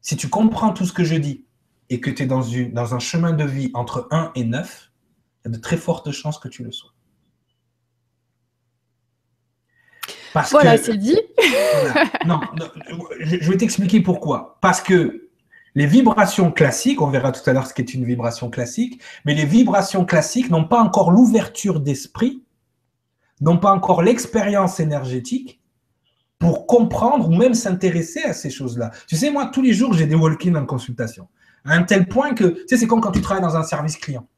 Si 0.00 0.16
tu 0.16 0.30
comprends 0.30 0.72
tout 0.72 0.86
ce 0.86 0.92
que 0.94 1.04
je 1.04 1.16
dis 1.16 1.44
et 1.90 2.00
que 2.00 2.08
tu 2.08 2.22
es 2.22 2.26
dans, 2.26 2.40
une, 2.40 2.72
dans 2.72 2.94
un 2.94 2.98
chemin 2.98 3.34
de 3.34 3.44
vie 3.44 3.70
entre 3.74 4.08
1 4.10 4.32
et 4.34 4.44
9, 4.44 4.90
il 5.44 5.48
y 5.50 5.54
a 5.54 5.56
de 5.56 5.60
très 5.60 5.76
fortes 5.76 6.10
chances 6.12 6.38
que 6.38 6.48
tu 6.48 6.64
le 6.64 6.72
sois. 6.72 6.93
Voilà, 10.50 10.76
c'est 10.76 10.96
dit. 10.96 11.18
Non, 12.26 12.40
je 13.20 13.50
vais 13.50 13.56
t'expliquer 13.56 14.00
pourquoi. 14.00 14.58
Parce 14.60 14.80
que 14.80 15.28
les 15.74 15.86
vibrations 15.86 16.52
classiques, 16.52 17.00
on 17.00 17.08
verra 17.08 17.32
tout 17.32 17.48
à 17.48 17.52
l'heure 17.52 17.66
ce 17.66 17.74
qu'est 17.74 17.94
une 17.94 18.04
vibration 18.04 18.48
classique, 18.50 19.00
mais 19.24 19.34
les 19.34 19.44
vibrations 19.44 20.04
classiques 20.04 20.50
n'ont 20.50 20.64
pas 20.64 20.80
encore 20.80 21.10
l'ouverture 21.10 21.80
d'esprit, 21.80 22.44
n'ont 23.40 23.58
pas 23.58 23.72
encore 23.72 24.02
l'expérience 24.02 24.78
énergétique 24.78 25.60
pour 26.38 26.66
comprendre 26.66 27.28
ou 27.28 27.34
même 27.34 27.54
s'intéresser 27.54 28.22
à 28.22 28.32
ces 28.32 28.50
choses-là. 28.50 28.90
Tu 29.08 29.16
sais, 29.16 29.30
moi, 29.30 29.46
tous 29.46 29.62
les 29.62 29.72
jours, 29.72 29.94
j'ai 29.94 30.06
des 30.06 30.14
walk-ins 30.14 30.54
en 30.54 30.66
consultation. 30.66 31.28
À 31.64 31.74
un 31.74 31.82
tel 31.82 32.06
point 32.06 32.34
que, 32.34 32.44
tu 32.44 32.64
sais, 32.68 32.76
c'est 32.76 32.86
comme 32.86 33.00
quand 33.00 33.12
tu 33.12 33.20
travailles 33.20 33.42
dans 33.42 33.56
un 33.56 33.62
service 33.62 33.96
client. 33.96 34.28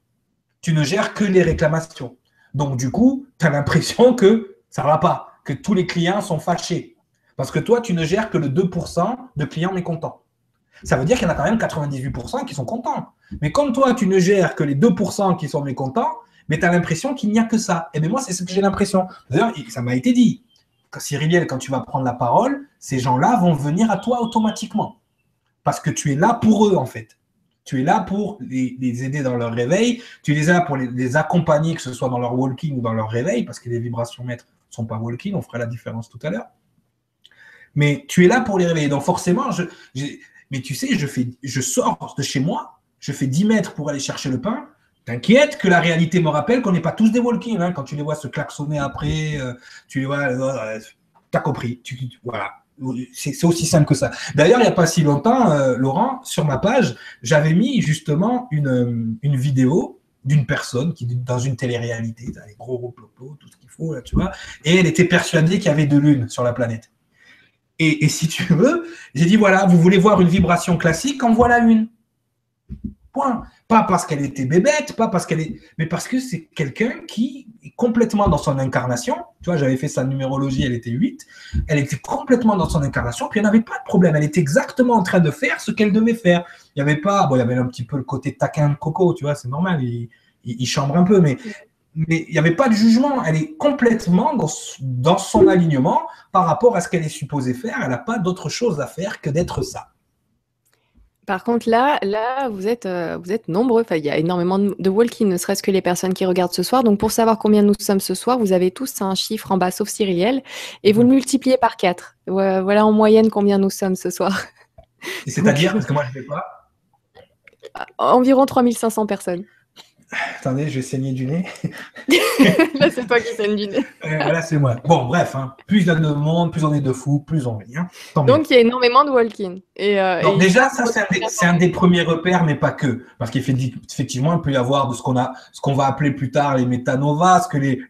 Tu 0.61 0.73
ne 0.73 0.83
gères 0.83 1.13
que 1.13 1.23
les 1.23 1.43
réclamations. 1.43 2.17
Donc, 2.53 2.77
du 2.77 2.89
coup, 2.89 3.25
tu 3.37 3.45
as 3.45 3.49
l'impression 3.49 4.15
que 4.15 4.55
ça 4.69 4.81
ne 4.83 4.87
va 4.87 4.97
pas 4.97 5.36
que 5.47 5.53
tous 5.53 5.73
les 5.73 5.87
clients 5.87 6.21
sont 6.21 6.39
fâchés. 6.39 6.97
Parce 7.37 7.51
que 7.51 7.59
toi, 7.59 7.79
tu 7.79 7.93
ne 7.93 8.03
gères 8.03 8.29
que 8.29 8.37
le 8.37 8.49
2% 8.49 9.15
de 9.37 9.45
clients 9.45 9.71
mécontents. 9.71 10.21
Ça 10.83 10.97
veut 10.97 11.05
dire 11.05 11.17
qu'il 11.17 11.27
y 11.27 11.31
en 11.31 11.33
a 11.33 11.35
quand 11.35 11.45
même 11.45 11.57
98% 11.57 12.45
qui 12.45 12.53
sont 12.53 12.65
contents. 12.65 13.13
Mais 13.41 13.51
comme 13.51 13.71
toi, 13.71 13.93
tu 13.93 14.07
ne 14.07 14.19
gères 14.19 14.55
que 14.55 14.63
les 14.63 14.75
2% 14.75 15.37
qui 15.37 15.47
sont 15.47 15.61
mécontents, 15.63 16.17
mais 16.49 16.59
tu 16.59 16.65
as 16.65 16.71
l'impression 16.71 17.13
qu'il 17.13 17.31
n'y 17.31 17.39
a 17.39 17.45
que 17.45 17.57
ça. 17.57 17.89
Et 17.93 17.99
bien 17.99 18.09
moi, 18.09 18.21
c'est 18.21 18.33
ce 18.33 18.43
que 18.43 18.51
j'ai 18.51 18.61
l'impression. 18.61 19.07
D'ailleurs, 19.29 19.53
ça 19.69 19.81
m'a 19.81 19.95
été 19.95 20.13
dit. 20.13 20.43
Cyriliel, 20.97 21.45
quand 21.45 21.59
tu 21.59 21.69
vas 21.69 21.81
prendre 21.81 22.05
la 22.05 22.13
parole, 22.13 22.67
ces 22.79 22.97
gens-là 22.97 23.37
vont 23.39 23.53
venir 23.53 23.91
à 23.91 23.97
toi 23.97 24.21
automatiquement. 24.21 24.97
Parce 25.63 25.79
que 25.79 25.91
tu 25.91 26.11
es 26.11 26.15
là 26.15 26.33
pour 26.33 26.67
eux, 26.67 26.75
en 26.75 26.87
fait. 26.87 27.17
Tu 27.65 27.81
es 27.81 27.83
là 27.83 27.99
pour 27.99 28.39
les, 28.41 29.03
aider 29.03 29.21
dans 29.21 29.37
leur 29.37 29.53
réveil. 29.53 30.01
Tu 30.23 30.35
es 30.35 30.43
là 30.45 30.61
pour 30.61 30.75
les, 30.75 30.87
les, 30.87 31.15
accompagner, 31.15 31.75
que 31.75 31.81
ce 31.81 31.93
soit 31.93 32.09
dans 32.09 32.17
leur 32.17 32.33
walking 32.33 32.77
ou 32.77 32.81
dans 32.81 32.93
leur 32.93 33.09
réveil, 33.09 33.43
parce 33.43 33.59
que 33.59 33.69
les 33.69 33.79
vibrations 33.79 34.23
maîtres 34.23 34.47
sont 34.69 34.85
pas 34.85 34.97
walking, 34.97 35.33
on 35.33 35.41
fera 35.41 35.57
la 35.57 35.65
différence 35.65 36.09
tout 36.09 36.19
à 36.23 36.29
l'heure. 36.29 36.47
Mais 37.75 38.05
tu 38.07 38.25
es 38.25 38.27
là 38.27 38.41
pour 38.41 38.57
les 38.57 38.65
réveiller. 38.65 38.89
Donc 38.89 39.03
forcément, 39.03 39.49
mais 40.51 40.61
tu 40.61 40.75
sais, 40.75 40.97
je, 40.97 41.07
fais, 41.07 41.29
je 41.43 41.61
sors 41.61 42.15
de 42.17 42.23
chez 42.23 42.39
moi, 42.39 42.79
je 42.99 43.11
fais 43.11 43.27
10 43.27 43.45
mètres 43.45 43.73
pour 43.73 43.89
aller 43.89 43.99
chercher 43.99 44.29
le 44.29 44.41
pain. 44.41 44.67
T'inquiète 45.05 45.57
que 45.57 45.67
la 45.67 45.79
réalité 45.79 46.19
me 46.19 46.29
rappelle 46.29 46.61
qu'on 46.61 46.71
n'est 46.71 46.81
pas 46.81 46.91
tous 46.91 47.11
des 47.11 47.19
walking. 47.19 47.59
Hein. 47.59 47.71
Quand 47.71 47.83
tu 47.83 47.95
les 47.95 48.03
vois 48.03 48.15
se 48.15 48.27
klaxonner 48.27 48.79
après, 48.79 49.39
euh, 49.39 49.53
tu 49.87 49.99
les 49.99 50.05
vois, 50.05 50.23
euh, 50.23 50.79
tu 51.31 51.37
as 51.37 51.41
compris. 51.41 51.81
Voilà. 52.23 52.51
C'est 53.13 53.43
aussi 53.45 53.65
simple 53.65 53.85
que 53.85 53.95
ça. 53.95 54.11
D'ailleurs, 54.35 54.59
il 54.59 54.63
n'y 54.63 54.67
a 54.67 54.73
pas 54.73 54.85
si 54.85 55.01
longtemps, 55.03 55.51
euh, 55.51 55.77
Laurent, 55.77 56.21
sur 56.23 56.45
ma 56.45 56.57
page, 56.57 56.95
j'avais 57.23 57.53
mis 57.53 57.81
justement 57.81 58.47
une 58.51 59.17
vidéo 59.23 59.96
d'une 60.27 60.45
personne 60.45 60.93
qui 60.93 61.05
dans 61.05 61.39
une 61.39 61.55
télé-réalité, 61.55 62.25
gros 62.59 62.77
gros 62.77 62.93
tout 63.39 63.47
ce 63.49 63.57
qu'il 63.57 63.69
faut, 63.69 63.93
là, 63.95 64.01
tu 64.01 64.15
vois, 64.15 64.31
et 64.65 64.75
elle 64.75 64.85
était 64.85 65.05
persuadée 65.05 65.57
qu'il 65.57 65.67
y 65.67 65.69
avait 65.69 65.87
deux 65.87 65.99
lunes 65.99 66.29
sur 66.29 66.43
la 66.43 66.53
planète. 66.53 66.91
Et, 67.79 68.09
si 68.09 68.27
tu 68.27 68.41
veux, 68.53 68.87
j'ai 69.13 69.25
dit 69.25 69.35
voilà, 69.35 69.65
vous 69.67 69.79
voulez 69.79 69.99
voir 69.99 70.19
une 70.19 70.27
vibration 70.27 70.77
classique, 70.77 71.23
en 71.23 71.33
voilà 71.33 71.59
une. 71.59 71.89
Point. 73.13 73.43
Pas 73.67 73.83
parce 73.83 74.05
qu'elle 74.05 74.23
était 74.23 74.45
bébête, 74.45 74.95
pas 74.95 75.07
parce 75.09 75.25
qu'elle 75.25 75.41
est, 75.41 75.59
mais 75.77 75.85
parce 75.85 76.07
que 76.07 76.19
c'est 76.19 76.45
quelqu'un 76.55 77.01
qui 77.07 77.46
complètement 77.75 78.27
dans 78.27 78.37
son 78.37 78.57
incarnation. 78.59 79.15
Tu 79.41 79.49
vois, 79.49 79.57
j'avais 79.57 79.77
fait 79.77 79.87
sa 79.87 80.03
numérologie, 80.03 80.63
elle 80.63 80.73
était 80.73 80.89
8. 80.89 81.25
Elle 81.67 81.79
était 81.79 81.97
complètement 81.97 82.55
dans 82.55 82.69
son 82.69 82.81
incarnation, 82.81 83.27
puis 83.29 83.39
elle 83.39 83.45
n'avait 83.45 83.61
pas 83.61 83.77
de 83.79 83.83
problème. 83.85 84.15
Elle 84.15 84.23
était 84.23 84.39
exactement 84.39 84.95
en 84.95 85.03
train 85.03 85.19
de 85.19 85.31
faire 85.31 85.59
ce 85.61 85.71
qu'elle 85.71 85.91
devait 85.91 86.13
faire. 86.13 86.45
Il 86.75 86.83
n'y 86.83 86.89
avait 86.89 86.99
pas, 86.99 87.27
bon, 87.27 87.35
il 87.35 87.39
y 87.39 87.41
avait 87.41 87.55
un 87.55 87.65
petit 87.65 87.83
peu 87.83 87.97
le 87.97 88.03
côté 88.03 88.35
taquin 88.35 88.69
de 88.69 88.75
coco, 88.75 89.13
tu 89.13 89.25
vois, 89.25 89.35
c'est 89.35 89.47
normal, 89.47 89.81
il, 89.83 90.65
chambre 90.65 90.97
un 90.97 91.03
peu, 91.03 91.19
mais, 91.19 91.37
il 91.95 92.27
n'y 92.29 92.37
avait 92.37 92.55
pas 92.55 92.69
de 92.69 92.73
jugement. 92.73 93.23
Elle 93.23 93.37
est 93.37 93.57
complètement 93.57 94.35
dans 94.79 95.17
son 95.17 95.47
alignement 95.47 96.03
par 96.31 96.45
rapport 96.45 96.75
à 96.75 96.81
ce 96.81 96.89
qu'elle 96.89 97.03
est 97.03 97.09
supposée 97.09 97.53
faire. 97.53 97.79
Elle 97.81 97.89
n'a 97.89 97.97
pas 97.97 98.19
d'autre 98.19 98.49
chose 98.49 98.79
à 98.79 98.87
faire 98.87 99.19
que 99.19 99.29
d'être 99.29 99.63
ça. 99.63 99.87
Par 101.27 101.43
contre, 101.43 101.69
là, 101.69 101.99
là, 102.03 102.47
vous 102.47 102.69
êtes, 102.69 102.85
euh, 102.85 103.17
vous 103.21 103.33
êtes 103.33 103.49
nombreux. 103.49 103.81
Enfin, 103.81 103.97
il 103.97 104.05
y 104.05 104.09
a 104.09 104.17
énormément 104.17 104.59
de 104.59 104.89
walk-in, 104.89 105.25
ne 105.25 105.35
serait-ce 105.35 105.61
que 105.61 105.71
les 105.71 105.81
personnes 105.81 106.13
qui 106.13 106.25
regardent 106.25 106.53
ce 106.53 106.63
soir. 106.63 106.85
Donc, 106.85 106.99
pour 107.01 107.11
savoir 107.11 107.37
combien 107.37 107.63
nous 107.63 107.73
sommes 107.77 107.99
ce 107.99 108.15
soir, 108.15 108.39
vous 108.39 108.53
avez 108.53 108.71
tous 108.71 109.01
un 109.01 109.13
chiffre 109.13 109.51
en 109.51 109.57
bas, 109.57 109.69
sauf 109.69 109.89
Cyrielle, 109.89 110.41
et 110.85 110.93
vous 110.93 111.01
le 111.01 111.09
multipliez 111.09 111.57
par 111.57 111.75
4. 111.75 112.15
Voilà 112.27 112.85
en 112.85 112.93
moyenne 112.93 113.29
combien 113.29 113.57
nous 113.57 113.69
sommes 113.69 113.97
ce 113.97 114.09
soir. 114.09 114.41
C'est-à-dire, 115.27 115.73
parce 115.73 115.85
que 115.85 115.91
moi, 115.91 116.05
je 116.05 116.17
ne 116.17 116.23
sais 116.23 116.27
pas. 116.27 116.45
Environ 117.97 118.45
3500 118.45 119.05
personnes. 119.05 119.43
Attendez, 120.39 120.69
je 120.69 120.75
vais 120.75 120.81
saigner 120.81 121.11
du 121.11 121.25
nez. 121.25 121.45
Là, 122.79 122.89
c'est 122.89 123.05
toi 123.05 123.19
qui 123.19 123.35
saigne 123.35 123.57
du 123.57 123.67
nez. 123.67 123.85
Là, 124.03 124.41
c'est 124.41 124.57
moi. 124.57 124.77
Bon, 124.85 125.05
bref, 125.05 125.35
hein. 125.35 125.53
plus 125.67 125.81
il 125.81 125.87
y 125.87 125.89
a 125.89 125.95
de 125.95 126.07
monde, 126.13 126.53
plus 126.53 126.63
on 126.63 126.73
est 126.73 126.79
de 126.79 126.93
fous, 126.93 127.19
plus 127.19 127.45
on 127.45 127.57
vient. 127.57 127.87
Donc, 128.15 128.49
il 128.49 128.53
y 128.53 128.57
a 128.57 128.61
énormément 128.61 129.03
de 129.03 129.09
walk-in. 129.09 129.57
Et, 129.75 129.99
euh, 129.99 130.37
déjà, 130.37 130.69
ça, 130.69 130.85
c'est 130.85 131.45
un, 131.45 131.57
des 131.57 131.69
premiers 131.69 132.03
repères, 132.03 132.45
mais 132.45 132.55
pas 132.55 132.71
que. 132.71 133.05
Parce 133.19 133.31
qu'effectivement, 133.31 134.35
il 134.35 134.41
peut 134.41 134.51
y 134.51 134.55
avoir 134.55 134.87
de 134.87 134.95
ce 134.95 135.01
qu'on 135.01 135.17
a, 135.17 135.33
ce 135.51 135.59
qu'on 135.59 135.73
va 135.73 135.87
appeler 135.87 136.11
plus 136.11 136.31
tard 136.31 136.55
les 136.55 136.65
métanovas, 136.65 137.41
ce 137.41 137.49
que 137.49 137.57
les, 137.57 137.81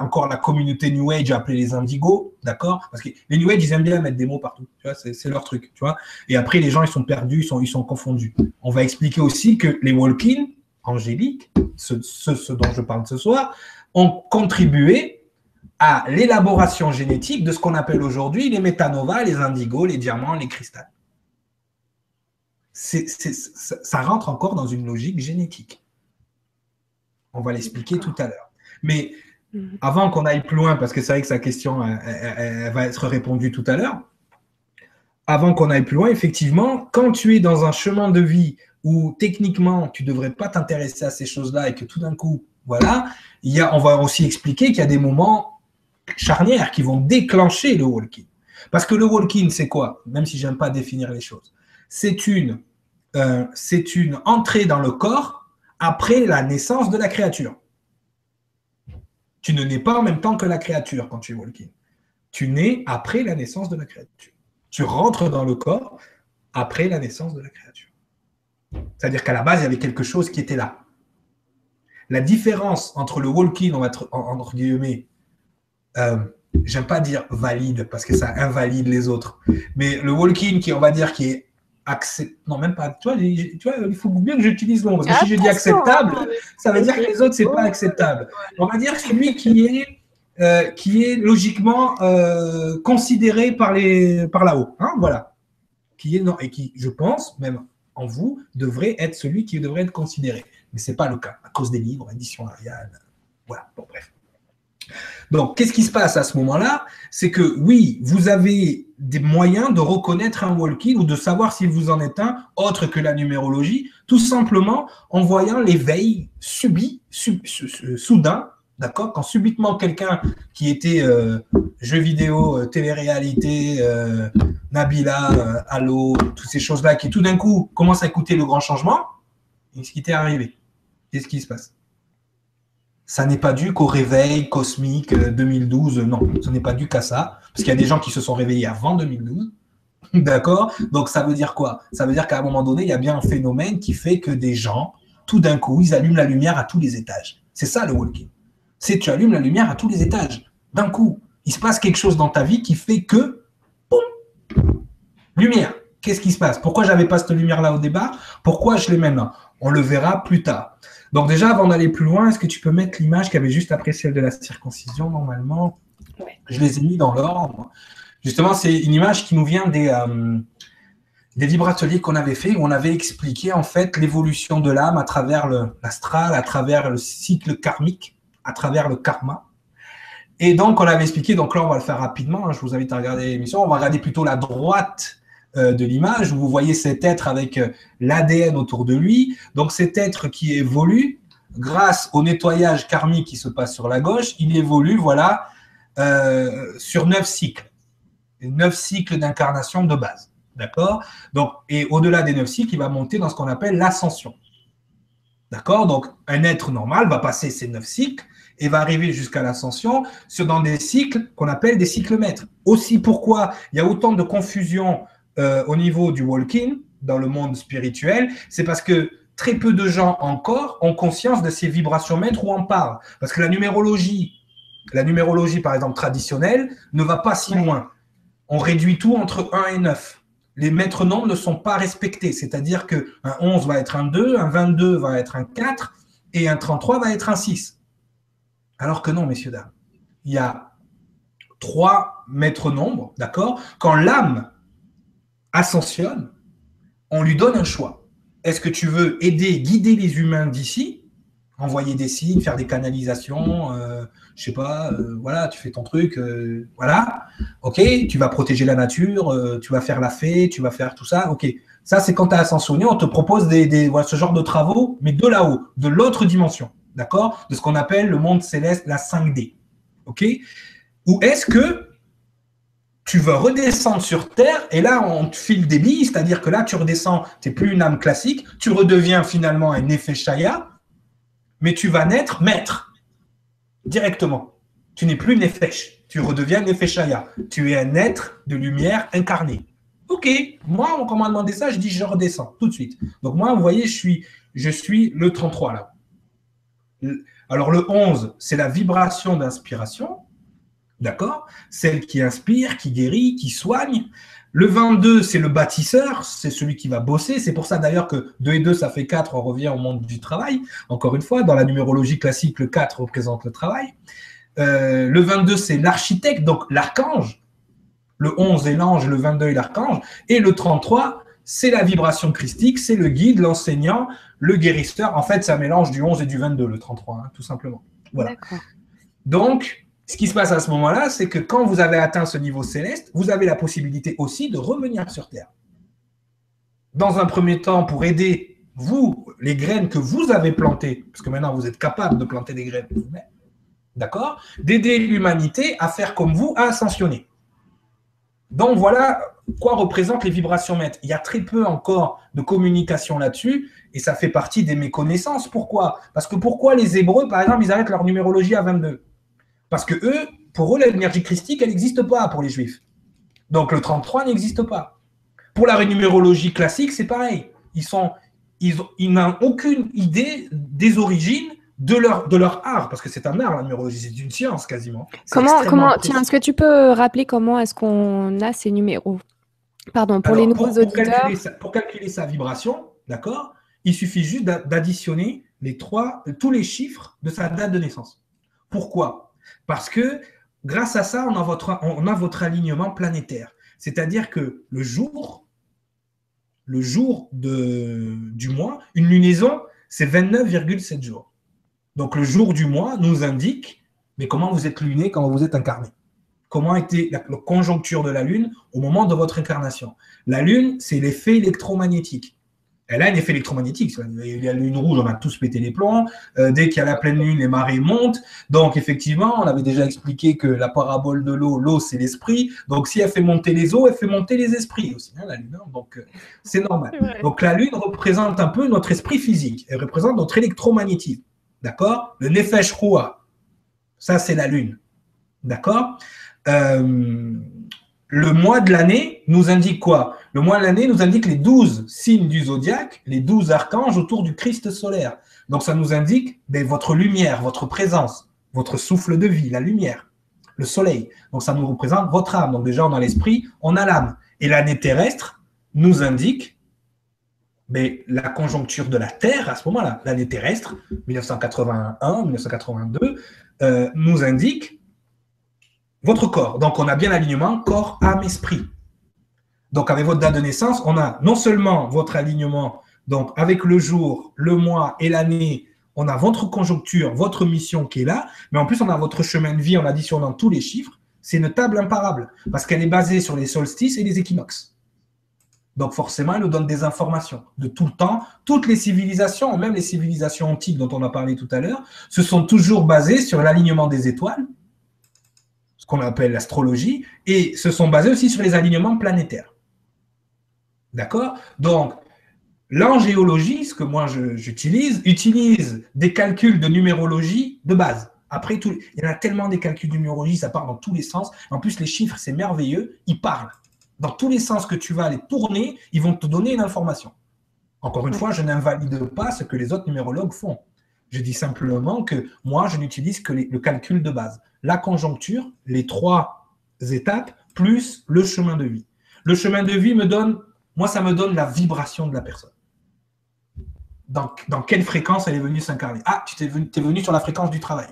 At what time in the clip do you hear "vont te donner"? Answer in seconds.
516.02-516.54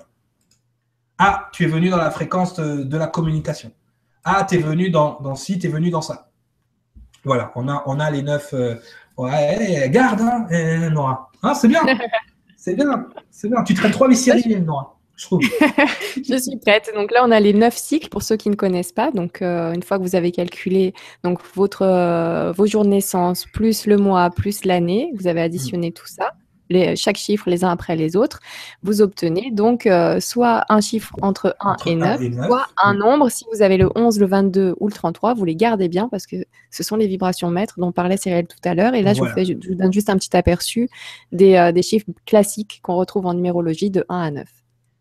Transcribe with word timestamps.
Ah, 1.17 1.49
tu 1.51 1.63
es 1.63 1.67
venu 1.67 1.89
dans 1.89 1.97
la 1.97 2.11
fréquence 2.11 2.55
de 2.55 2.97
la 2.97 3.07
communication. 3.07 3.71
Ah, 4.23 4.43
t'es 4.43 4.57
venu 4.57 4.89
dans, 4.89 5.19
dans 5.21 5.35
ci, 5.35 5.59
t'es 5.59 5.67
venu 5.67 5.89
dans 5.89 6.01
ça. 6.01 6.31
Voilà, 7.23 7.51
on 7.55 7.67
a, 7.67 7.83
on 7.85 7.99
a 7.99 8.09
les 8.11 8.21
neuf. 8.21 8.53
Euh, 8.53 8.75
ouais, 9.17 9.89
garde, 9.91 10.21
hein, 10.21 10.47
euh, 10.51 10.89
Nora. 10.89 11.31
Hein, 11.43 11.53
c'est 11.53 11.67
bien. 11.67 11.81
c'est 12.57 12.75
bien. 12.75 13.07
C'est 13.29 13.49
bien. 13.49 13.63
Tu 13.63 13.73
traînes 13.73 13.91
trois 13.91 14.13
séries, 14.13 14.61
Nora. 14.61 14.94
Je, 15.15 15.25
trouve. 15.25 15.41
je 16.15 16.37
suis 16.37 16.57
prête. 16.57 16.91
Donc 16.95 17.11
là, 17.11 17.23
on 17.25 17.31
a 17.31 17.39
les 17.39 17.53
neuf 17.53 17.75
cycles 17.75 18.09
pour 18.09 18.21
ceux 18.21 18.35
qui 18.35 18.49
ne 18.49 18.55
connaissent 18.55 18.91
pas. 18.91 19.11
Donc, 19.11 19.41
euh, 19.41 19.73
une 19.73 19.83
fois 19.83 19.97
que 19.97 20.03
vous 20.03 20.15
avez 20.15 20.31
calculé 20.31 20.93
donc 21.23 21.39
votre, 21.55 22.51
vos 22.51 22.65
jours 22.65 22.83
de 22.83 22.89
naissance, 22.89 23.45
plus 23.45 23.85
le 23.85 23.97
mois, 23.97 24.29
plus 24.29 24.65
l'année, 24.65 25.11
vous 25.15 25.27
avez 25.27 25.41
additionné 25.41 25.91
tout 25.91 26.07
ça 26.07 26.33
chaque 26.95 27.17
chiffre 27.17 27.49
les 27.49 27.63
uns 27.63 27.69
après 27.69 27.95
les 27.95 28.15
autres, 28.15 28.39
vous 28.83 29.01
obtenez 29.01 29.51
donc 29.51 29.85
euh, 29.85 30.19
soit 30.19 30.65
un 30.69 30.81
chiffre 30.81 31.15
entre 31.21 31.55
1 31.59 31.75
et 31.85 31.95
9, 31.95 32.21
soit 32.47 32.65
un 32.81 32.93
nombre. 32.95 33.29
Si 33.29 33.45
vous 33.53 33.61
avez 33.61 33.77
le 33.77 33.89
11, 33.95 34.19
le 34.19 34.25
22 34.25 34.75
ou 34.79 34.87
le 34.87 34.93
33, 34.93 35.33
vous 35.33 35.45
les 35.45 35.55
gardez 35.55 35.87
bien 35.87 36.07
parce 36.09 36.25
que 36.25 36.37
ce 36.71 36.83
sont 36.83 36.95
les 36.95 37.07
vibrations 37.07 37.49
maîtres 37.49 37.75
dont 37.77 37.91
parlait 37.91 38.17
Cyril 38.17 38.47
tout 38.47 38.57
à 38.67 38.73
l'heure. 38.73 38.95
Et 38.95 39.01
là, 39.01 39.13
je, 39.13 39.21
vous 39.21 39.27
fais, 39.27 39.45
je, 39.45 39.53
vous 39.53 39.75
donne 39.75 39.93
juste 39.93 40.09
un 40.09 40.17
petit 40.17 40.35
aperçu 40.35 40.89
des, 41.31 41.55
euh, 41.55 41.71
des 41.71 41.83
chiffres 41.83 42.07
classiques 42.25 42.79
qu'on 42.81 42.95
retrouve 42.95 43.25
en 43.25 43.33
numérologie 43.33 43.91
de 43.91 44.05
1 44.09 44.19
à 44.19 44.31
9. 44.31 44.47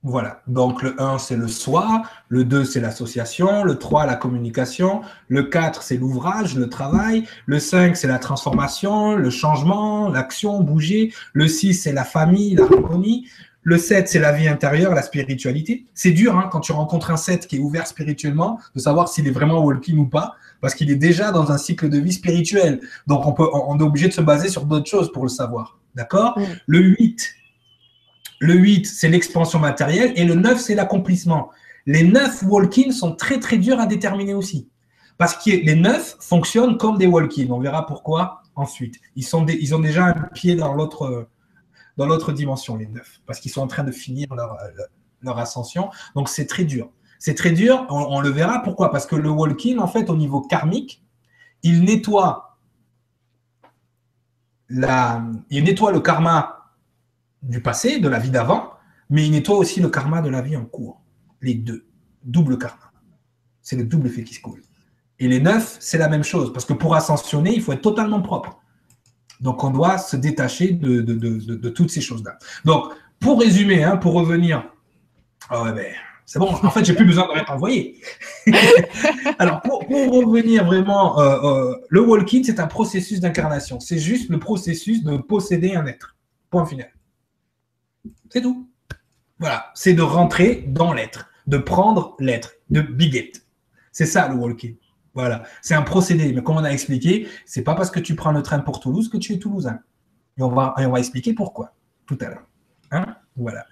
Voilà, 0.07 0.43
donc 0.47 0.83
le 0.83 1.01
1 1.01 1.17
c'est 1.17 1.35
le 1.35 1.49
soi, 1.49 2.03
le 2.29 2.45
2 2.45 2.67
c'est 2.67 2.81
l'association, 2.81 3.65
le 3.65 3.79
3 3.79 4.05
la 4.05 4.17
communication, 4.17 5.01
le 5.29 5.45
4 5.45 5.83
c'est 5.83 5.97
l'ouvrage, 5.97 6.57
le 6.57 6.69
travail, 6.69 7.25
le 7.47 7.59
5 7.59 7.97
c'est 7.97 8.07
la 8.07 8.19
transformation, 8.19 9.15
le 9.15 9.31
changement, 9.31 10.11
l'action, 10.11 10.61
bouger, 10.61 11.11
le 11.33 11.49
6 11.49 11.73
c'est 11.73 11.93
la 11.93 12.05
famille, 12.05 12.55
l'harmonie, 12.55 13.31
le 13.63 13.79
7 13.79 14.07
c'est 14.07 14.19
la 14.19 14.33
vie 14.33 14.47
intérieure, 14.47 14.95
la 14.95 15.01
spiritualité. 15.01 15.87
C'est 15.95 16.11
dur 16.11 16.37
hein, 16.37 16.51
quand 16.53 16.61
tu 16.61 16.73
rencontres 16.73 17.11
un 17.11 17.17
7 17.17 17.47
qui 17.47 17.57
est 17.57 17.61
ouvert 17.61 17.87
spirituellement 17.87 18.61
de 18.75 18.81
savoir 18.81 19.09
s'il 19.09 19.27
est 19.27 19.31
vraiment 19.31 19.65
walking 19.65 19.97
ou 19.97 20.07
pas 20.07 20.35
parce 20.61 20.75
qu'il 20.75 20.91
est 20.91 20.97
déjà 20.97 21.33
dans 21.33 21.51
un 21.51 21.57
cycle 21.57 21.89
de 21.89 21.99
vie 21.99 22.13
spirituel. 22.13 22.81
Donc 23.07 23.25
on, 23.25 23.33
peut, 23.33 23.49
on 23.55 23.79
est 23.79 23.83
obligé 23.83 24.09
de 24.09 24.13
se 24.13 24.21
baser 24.21 24.51
sur 24.51 24.67
d'autres 24.67 24.91
choses 24.91 25.11
pour 25.11 25.23
le 25.23 25.31
savoir. 25.31 25.79
D'accord? 25.95 26.39
Le 26.67 26.81
8 26.81 27.37
le 28.41 28.55
8, 28.55 28.87
c'est 28.87 29.09
l'expansion 29.09 29.59
matérielle. 29.59 30.13
Et 30.17 30.25
le 30.25 30.35
9, 30.35 30.59
c'est 30.59 30.75
l'accomplissement. 30.75 31.51
Les 31.87 32.05
9 32.05 32.45
walk-in 32.45 32.91
sont 32.91 33.15
très, 33.15 33.39
très 33.39 33.59
durs 33.59 33.81
à 33.81 33.87
déterminer 33.87 34.35
aussi. 34.35 34.69
Parce 35.19 35.37
que 35.37 35.51
les 35.51 35.75
9 35.75 36.17
fonctionnent 36.21 36.77
comme 36.77 36.99
des 36.99 37.07
walk-in. 37.07 37.47
On 37.51 37.61
verra 37.61 37.87
pourquoi 37.87 38.43
ensuite. 38.57 38.97
Ils, 39.17 39.35
ont 39.35 39.45
déjà 39.45 40.07
un 40.07 40.15
pied 40.35 40.57
dans 40.57 40.75
l'autre, 40.75 42.33
dimension, 42.33 42.77
les 42.77 42.87
9. 42.87 43.21
Parce 43.27 43.41
qu'ils 43.41 43.51
sont 43.51 43.63
en 43.63 43.67
train 43.67 43.85
de 43.85 43.93
finir 43.93 44.29
leur, 44.35 45.39
ascension. 45.39 45.91
Donc, 46.15 46.29
c'est 46.29 46.47
très 46.47 46.65
dur. 46.65 46.91
C'est 47.19 47.35
très 47.35 47.53
dur, 47.53 47.87
on, 47.89 48.21
le 48.21 48.29
verra. 48.29 48.61
Pourquoi? 48.63 48.91
Parce 48.91 49.07
que 49.07 49.17
le 49.17 49.31
walk-in, 49.31 49.79
en 49.79 49.87
fait, 49.87 50.11
au 50.11 50.17
niveau 50.17 50.43
karmique, 50.43 51.03
il 51.63 51.83
nettoie, 51.85 52.59
il 54.69 55.65
nettoie 55.65 55.93
le 55.93 56.01
karma 56.01 56.64
du 57.45 57.61
passé, 57.61 57.99
de 57.99 58.09
la 58.09 58.19
vie 58.19 58.31
d'avant, 58.31 58.71
mais 59.11 59.27
il 59.27 59.31
nettoie 59.31 59.57
aussi 59.57 59.81
le 59.81 59.89
karma 59.89 60.23
de 60.23 60.29
la 60.29 60.43
vie 60.43 60.57
en 60.57 60.65
cours. 60.65 61.01
Les 61.41 61.55
deux. 61.55 61.87
Double 62.25 62.59
karma. 62.59 62.93
C'est 63.63 63.77
le 63.77 63.85
double 63.85 64.09
effet 64.09 64.25
qui 64.25 64.35
se 64.35 64.41
coule. 64.41 64.63
Et 65.19 65.29
les 65.29 65.41
neuf, 65.41 65.77
c'est 65.81 65.99
la 65.99 66.09
même 66.09 66.25
chose, 66.25 66.53
parce 66.53 66.65
que 66.65 66.73
pour 66.73 66.95
ascensionner, 66.95 67.55
il 67.55 67.63
faut 67.63 67.73
être 67.73 67.83
totalement 67.83 68.21
propre. 68.21 68.61
Donc, 69.41 69.63
on 69.63 69.71
doit 69.71 69.99
se 69.99 70.17
détacher 70.17 70.73
de, 70.73 71.69
toutes 71.69 71.91
ces 71.91 72.01
choses-là. 72.01 72.39
Donc, 72.65 72.93
pour 73.21 73.41
résumer, 73.41 73.85
hein, 73.85 73.97
pour 73.97 74.15
revenir. 74.15 74.65
Oh, 75.51 75.65
ben, 75.75 75.93
c'est 76.27 76.39
bon, 76.39 76.51
en 76.51 76.71
fait, 76.71 76.85
j'ai 76.85 76.95
plus 76.95 77.05
besoin 77.05 77.27
de. 77.27 77.33
Alors, 79.39 79.61
pour, 79.61 79.87
revenir 79.89 80.65
vraiment, 80.65 81.21
euh, 81.21 81.39
euh, 81.43 81.75
le 81.89 82.01
walking, 82.01 82.45
c'est 82.45 82.61
un 82.61 82.67
processus 82.67 83.21
d'incarnation. 83.21 83.81
C'est 83.81 83.99
juste 83.99 84.31
le 84.31 84.39
processus 84.39 85.05
de 85.05 85.19
posséder 85.19 85.75
un 85.75 85.87
être. 85.87 86.17
Point 86.51 86.67
final. 86.67 86.94
C'est 88.31 88.43
tout. 88.43 88.69
Voilà, 89.39 89.73
c'est 89.75 89.95
de 89.95 90.03
rentrer 90.03 90.65
dans 90.69 90.93
l'être, 90.93 91.29
de 91.47 91.59
prendre 91.59 92.17
l'être, 92.19 92.55
de 92.71 92.81
biget. 92.81 93.33
C'est 93.93 94.07
ça 94.07 94.29
le 94.29 94.35
walking. 94.35 94.77
Voilà, 95.15 95.45
c'est 95.63 95.75
un 95.75 95.83
procédé. 95.83 96.33
Mais 96.33 96.43
comme 96.43 96.57
on 96.57 96.65
a 96.65 96.71
expliqué, 96.71 97.29
c'est 97.47 97.63
pas 97.63 97.75
parce 97.75 97.91
que 97.91 98.01
tu 98.01 98.15
prends 98.15 98.33
le 98.33 98.43
train 98.43 98.59
pour 98.59 98.81
Toulouse 98.81 99.09
que 99.09 99.17
tu 99.17 99.33
es 99.33 99.39
toulousain. 99.39 99.79
Et 100.37 100.43
on 100.43 100.49
va, 100.49 100.75
on 100.77 100.91
va 100.91 100.99
expliquer 100.99 101.33
pourquoi 101.35 101.75
tout 102.07 102.19
à 102.21 102.27
l'heure. 102.27 102.47
Hein? 102.91 103.17
Voilà. 103.37 103.67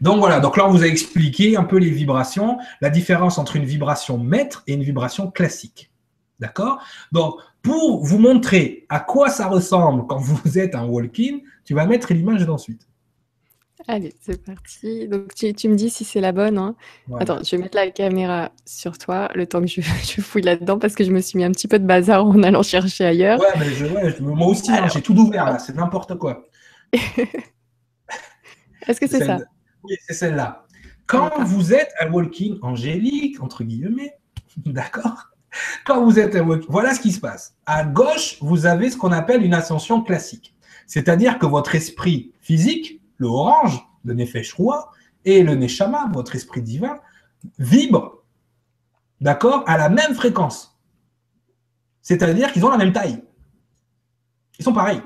Donc 0.00 0.18
voilà, 0.18 0.40
donc 0.40 0.56
là 0.56 0.68
on 0.68 0.70
vous 0.70 0.82
a 0.82 0.86
expliqué 0.86 1.56
un 1.56 1.64
peu 1.64 1.78
les 1.78 1.90
vibrations, 1.90 2.58
la 2.80 2.90
différence 2.90 3.38
entre 3.38 3.56
une 3.56 3.64
vibration 3.64 4.18
maître 4.18 4.62
et 4.66 4.74
une 4.74 4.82
vibration 4.82 5.30
classique. 5.30 5.90
D'accord? 6.38 6.80
Donc 7.10 7.34
pour 7.62 8.04
vous 8.04 8.18
montrer 8.18 8.86
à 8.88 9.00
quoi 9.00 9.28
ça 9.28 9.48
ressemble 9.48 10.06
quand 10.06 10.18
vous 10.18 10.58
êtes 10.58 10.74
un 10.74 10.84
walk-in, 10.84 11.38
tu 11.64 11.74
vas 11.74 11.86
mettre 11.86 12.12
l'image 12.12 12.46
d'ensuite. 12.46 12.87
Allez, 13.90 14.14
c'est 14.20 14.44
parti. 14.44 15.08
Donc, 15.08 15.34
tu, 15.34 15.46
me 15.66 15.74
dis 15.74 15.88
si 15.88 16.04
c'est 16.04 16.20
la 16.20 16.32
bonne. 16.32 16.58
Hein. 16.58 16.76
Attends, 17.18 17.42
je 17.42 17.56
vais 17.56 17.62
mettre 17.62 17.76
la 17.76 17.90
caméra 17.90 18.52
sur 18.66 18.98
toi 18.98 19.30
le 19.34 19.46
temps 19.46 19.62
que 19.62 19.66
je, 19.66 20.20
fouille 20.20 20.42
là-dedans 20.42 20.78
parce 20.78 20.94
que 20.94 21.04
je 21.04 21.10
me 21.10 21.20
suis 21.20 21.38
mis 21.38 21.44
un 21.44 21.50
petit 21.52 21.68
peu 21.68 21.78
de 21.78 21.86
bazar 21.86 22.26
en 22.26 22.42
allant 22.42 22.62
chercher 22.62 23.06
ailleurs. 23.06 23.40
Ouais, 23.40 23.46
mais 23.58 23.70
je, 23.70 23.86
moi 24.22 24.48
aussi, 24.48 24.70
hein, 24.70 24.88
j'ai 24.92 25.00
tout 25.00 25.14
ouvert 25.16 25.46
là, 25.46 25.58
c'est 25.58 25.74
n'importe 25.74 26.18
quoi. 26.18 26.46
Est-ce 28.86 29.00
que 29.00 29.06
c'est 29.06 29.24
ça? 29.24 29.38
Oui, 29.82 29.96
c'est 30.06 30.12
celle-là. 30.12 30.66
Quand 31.06 31.42
vous 31.42 31.72
êtes 31.72 31.92
un 31.98 32.10
walking 32.12 32.58
angélique, 32.60 33.42
entre 33.42 33.64
guillemets, 33.64 34.12
d'accord? 34.66 35.30
Quand 35.86 36.04
vous 36.04 36.18
êtes 36.18 36.36
un 36.36 36.42
walking, 36.42 36.68
voilà 36.68 36.92
ce 36.92 37.00
qui 37.00 37.12
se 37.12 37.20
passe. 37.20 37.54
À 37.64 37.86
gauche, 37.86 38.36
vous 38.42 38.66
avez 38.66 38.90
ce 38.90 38.98
qu'on 38.98 39.12
appelle 39.12 39.42
une 39.42 39.54
ascension 39.54 40.02
classique. 40.02 40.54
C'est-à-dire 40.86 41.38
que 41.38 41.46
votre 41.46 41.74
esprit 41.74 42.32
physique 42.42 42.98
le 43.18 43.26
orange, 43.26 43.80
le 44.04 44.14
Nefesh 44.14 44.56
et 45.24 45.42
le 45.42 45.54
Neshama, 45.54 46.08
votre 46.12 46.34
esprit 46.34 46.62
divin, 46.62 46.98
vibrent, 47.58 48.22
d'accord, 49.20 49.64
à 49.66 49.76
la 49.76 49.88
même 49.88 50.14
fréquence. 50.14 50.80
C'est-à-dire 52.00 52.52
qu'ils 52.52 52.64
ont 52.64 52.70
la 52.70 52.78
même 52.78 52.92
taille. 52.92 53.22
Ils 54.58 54.64
sont 54.64 54.72
pareils. 54.72 55.02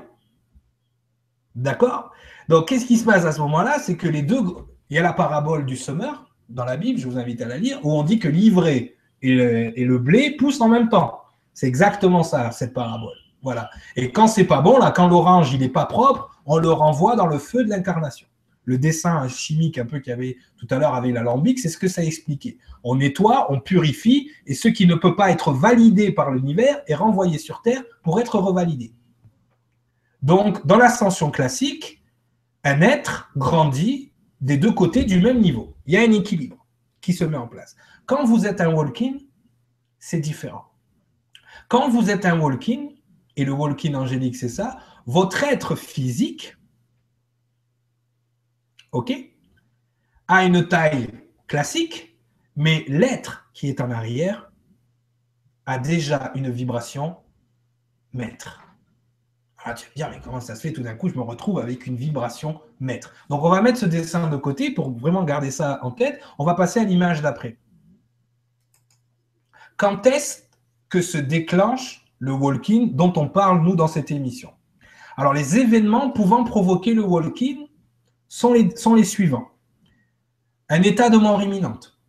D'accord? 1.53 2.11
Donc, 2.47 2.69
qu'est-ce 2.69 2.85
qui 2.85 2.97
se 2.97 3.05
passe 3.05 3.25
à 3.25 3.31
ce 3.31 3.41
moment-là? 3.41 3.79
C'est 3.79 3.97
que 3.97 4.07
les 4.07 4.21
deux. 4.21 4.41
Il 4.89 4.95
y 4.95 4.99
a 4.99 5.03
la 5.03 5.13
parabole 5.13 5.65
du 5.65 5.75
semeur 5.75 6.25
dans 6.49 6.65
la 6.65 6.77
Bible, 6.77 6.99
je 6.99 7.07
vous 7.07 7.17
invite 7.17 7.41
à 7.41 7.47
la 7.47 7.57
lire, 7.57 7.79
où 7.83 7.91
on 7.91 8.03
dit 8.03 8.19
que 8.19 8.27
l'ivraie 8.27 8.95
et 9.21 9.33
le, 9.33 9.79
et 9.79 9.85
le 9.85 9.97
blé 9.97 10.35
poussent 10.37 10.61
en 10.61 10.69
même 10.69 10.89
temps. 10.89 11.21
C'est 11.53 11.67
exactement 11.67 12.23
ça, 12.23 12.51
cette 12.51 12.73
parabole. 12.73 13.15
Voilà. 13.41 13.69
Et 13.95 14.11
quand 14.11 14.27
c'est 14.27 14.45
pas 14.45 14.61
bon, 14.61 14.77
là, 14.77 14.91
quand 14.91 15.07
l'orange 15.07 15.53
il 15.53 15.59
n'est 15.59 15.69
pas 15.69 15.85
propre, 15.85 16.32
on 16.45 16.57
le 16.57 16.71
renvoie 16.71 17.15
dans 17.15 17.27
le 17.27 17.37
feu 17.37 17.63
de 17.63 17.69
l'incarnation. 17.69 18.27
Le 18.65 18.77
dessin 18.77 19.27
chimique 19.27 19.77
un 19.77 19.85
peu 19.85 19.99
qu'il 19.99 20.11
y 20.11 20.13
avait 20.13 20.37
tout 20.57 20.67
à 20.69 20.77
l'heure 20.77 20.95
avec 20.95 21.13
l'alambic, 21.13 21.59
c'est 21.59 21.69
ce 21.69 21.77
que 21.77 21.89
ça 21.89 22.03
expliquait. 22.03 22.57
On 22.83 22.95
nettoie, 22.95 23.51
on 23.51 23.59
purifie, 23.59 24.29
et 24.45 24.53
ce 24.53 24.69
qui 24.69 24.87
ne 24.87 24.95
peut 24.95 25.15
pas 25.15 25.31
être 25.31 25.51
validé 25.51 26.11
par 26.11 26.31
l'univers 26.31 26.81
est 26.87 26.95
renvoyé 26.95 27.37
sur 27.37 27.61
Terre 27.61 27.83
pour 28.03 28.21
être 28.21 28.39
revalidé. 28.39 28.93
Donc, 30.21 30.65
dans 30.65 30.77
l'ascension 30.77 31.29
classique, 31.29 32.01
un 32.63 32.79
être 32.79 33.29
grandit 33.35 34.13
des 34.39 34.57
deux 34.57 34.71
côtés 34.71 35.03
du 35.03 35.19
même 35.19 35.41
niveau. 35.41 35.75
Il 35.85 35.93
y 35.93 35.97
a 35.97 36.01
un 36.01 36.11
équilibre 36.11 36.65
qui 37.01 37.11
se 37.11 37.25
met 37.25 37.37
en 37.37 37.47
place. 37.47 37.75
Quand 38.05 38.23
vous 38.23 38.45
êtes 38.45 38.61
un 38.61 38.73
walking, 38.73 39.25
c'est 39.99 40.19
différent. 40.19 40.65
Quand 41.67 41.89
vous 41.89 42.09
êtes 42.09 42.25
un 42.25 42.39
walking, 42.39 42.93
et 43.35 43.45
le 43.45 43.51
walking 43.51 43.95
angélique, 43.95 44.35
c'est 44.35 44.49
ça, 44.49 44.77
votre 45.05 45.43
être 45.43 45.75
physique, 45.75 46.55
OK, 48.91 49.13
a 50.27 50.43
une 50.43 50.67
taille 50.67 51.09
classique, 51.47 52.17
mais 52.55 52.85
l'être 52.87 53.49
qui 53.53 53.67
est 53.67 53.81
en 53.81 53.91
arrière 53.91 54.51
a 55.65 55.77
déjà 55.77 56.31
une 56.35 56.49
vibration 56.49 57.17
maître. 58.13 58.61
Ah, 59.65 59.73
tu 59.73 59.85
vas 59.85 59.89
me 59.91 59.95
dire, 59.95 60.09
mais 60.09 60.19
comment 60.21 60.41
ça 60.41 60.55
se 60.55 60.61
fait? 60.61 60.73
Tout 60.73 60.83
d'un 60.83 60.95
coup, 60.95 61.07
je 61.07 61.15
me 61.15 61.21
retrouve 61.21 61.59
avec 61.59 61.87
une 61.87 61.95
vibration 61.95 62.59
maître. 62.81 63.13
Donc, 63.29 63.43
on 63.43 63.49
va 63.49 63.61
mettre 63.61 63.79
ce 63.79 63.85
dessin 63.85 64.29
de 64.29 64.35
côté 64.35 64.71
pour 64.71 64.91
vraiment 64.91 65.23
garder 65.23 65.51
ça 65.51 65.79
en 65.83 65.91
tête. 65.91 66.21
On 66.37 66.45
va 66.45 66.53
passer 66.53 66.81
à 66.81 66.83
l'image 66.83 67.21
d'après. 67.21 67.57
Quand 69.77 70.05
est-ce 70.05 70.43
que 70.89 71.01
se 71.01 71.17
déclenche 71.17 72.05
le 72.19 72.33
walking 72.33 72.93
dont 72.95 73.13
on 73.15 73.29
parle, 73.29 73.63
nous, 73.63 73.75
dans 73.75 73.87
cette 73.87 74.11
émission? 74.11 74.53
Alors, 75.15 75.33
les 75.33 75.57
événements 75.57 76.09
pouvant 76.09 76.43
provoquer 76.43 76.93
le 76.93 77.03
walking 77.03 77.67
sont 78.27 78.53
les, 78.53 79.03
suivants. 79.03 79.51
Un 80.69 80.81
état 80.81 81.09
de 81.09 81.17
mort 81.17 81.41
imminente. 81.41 81.99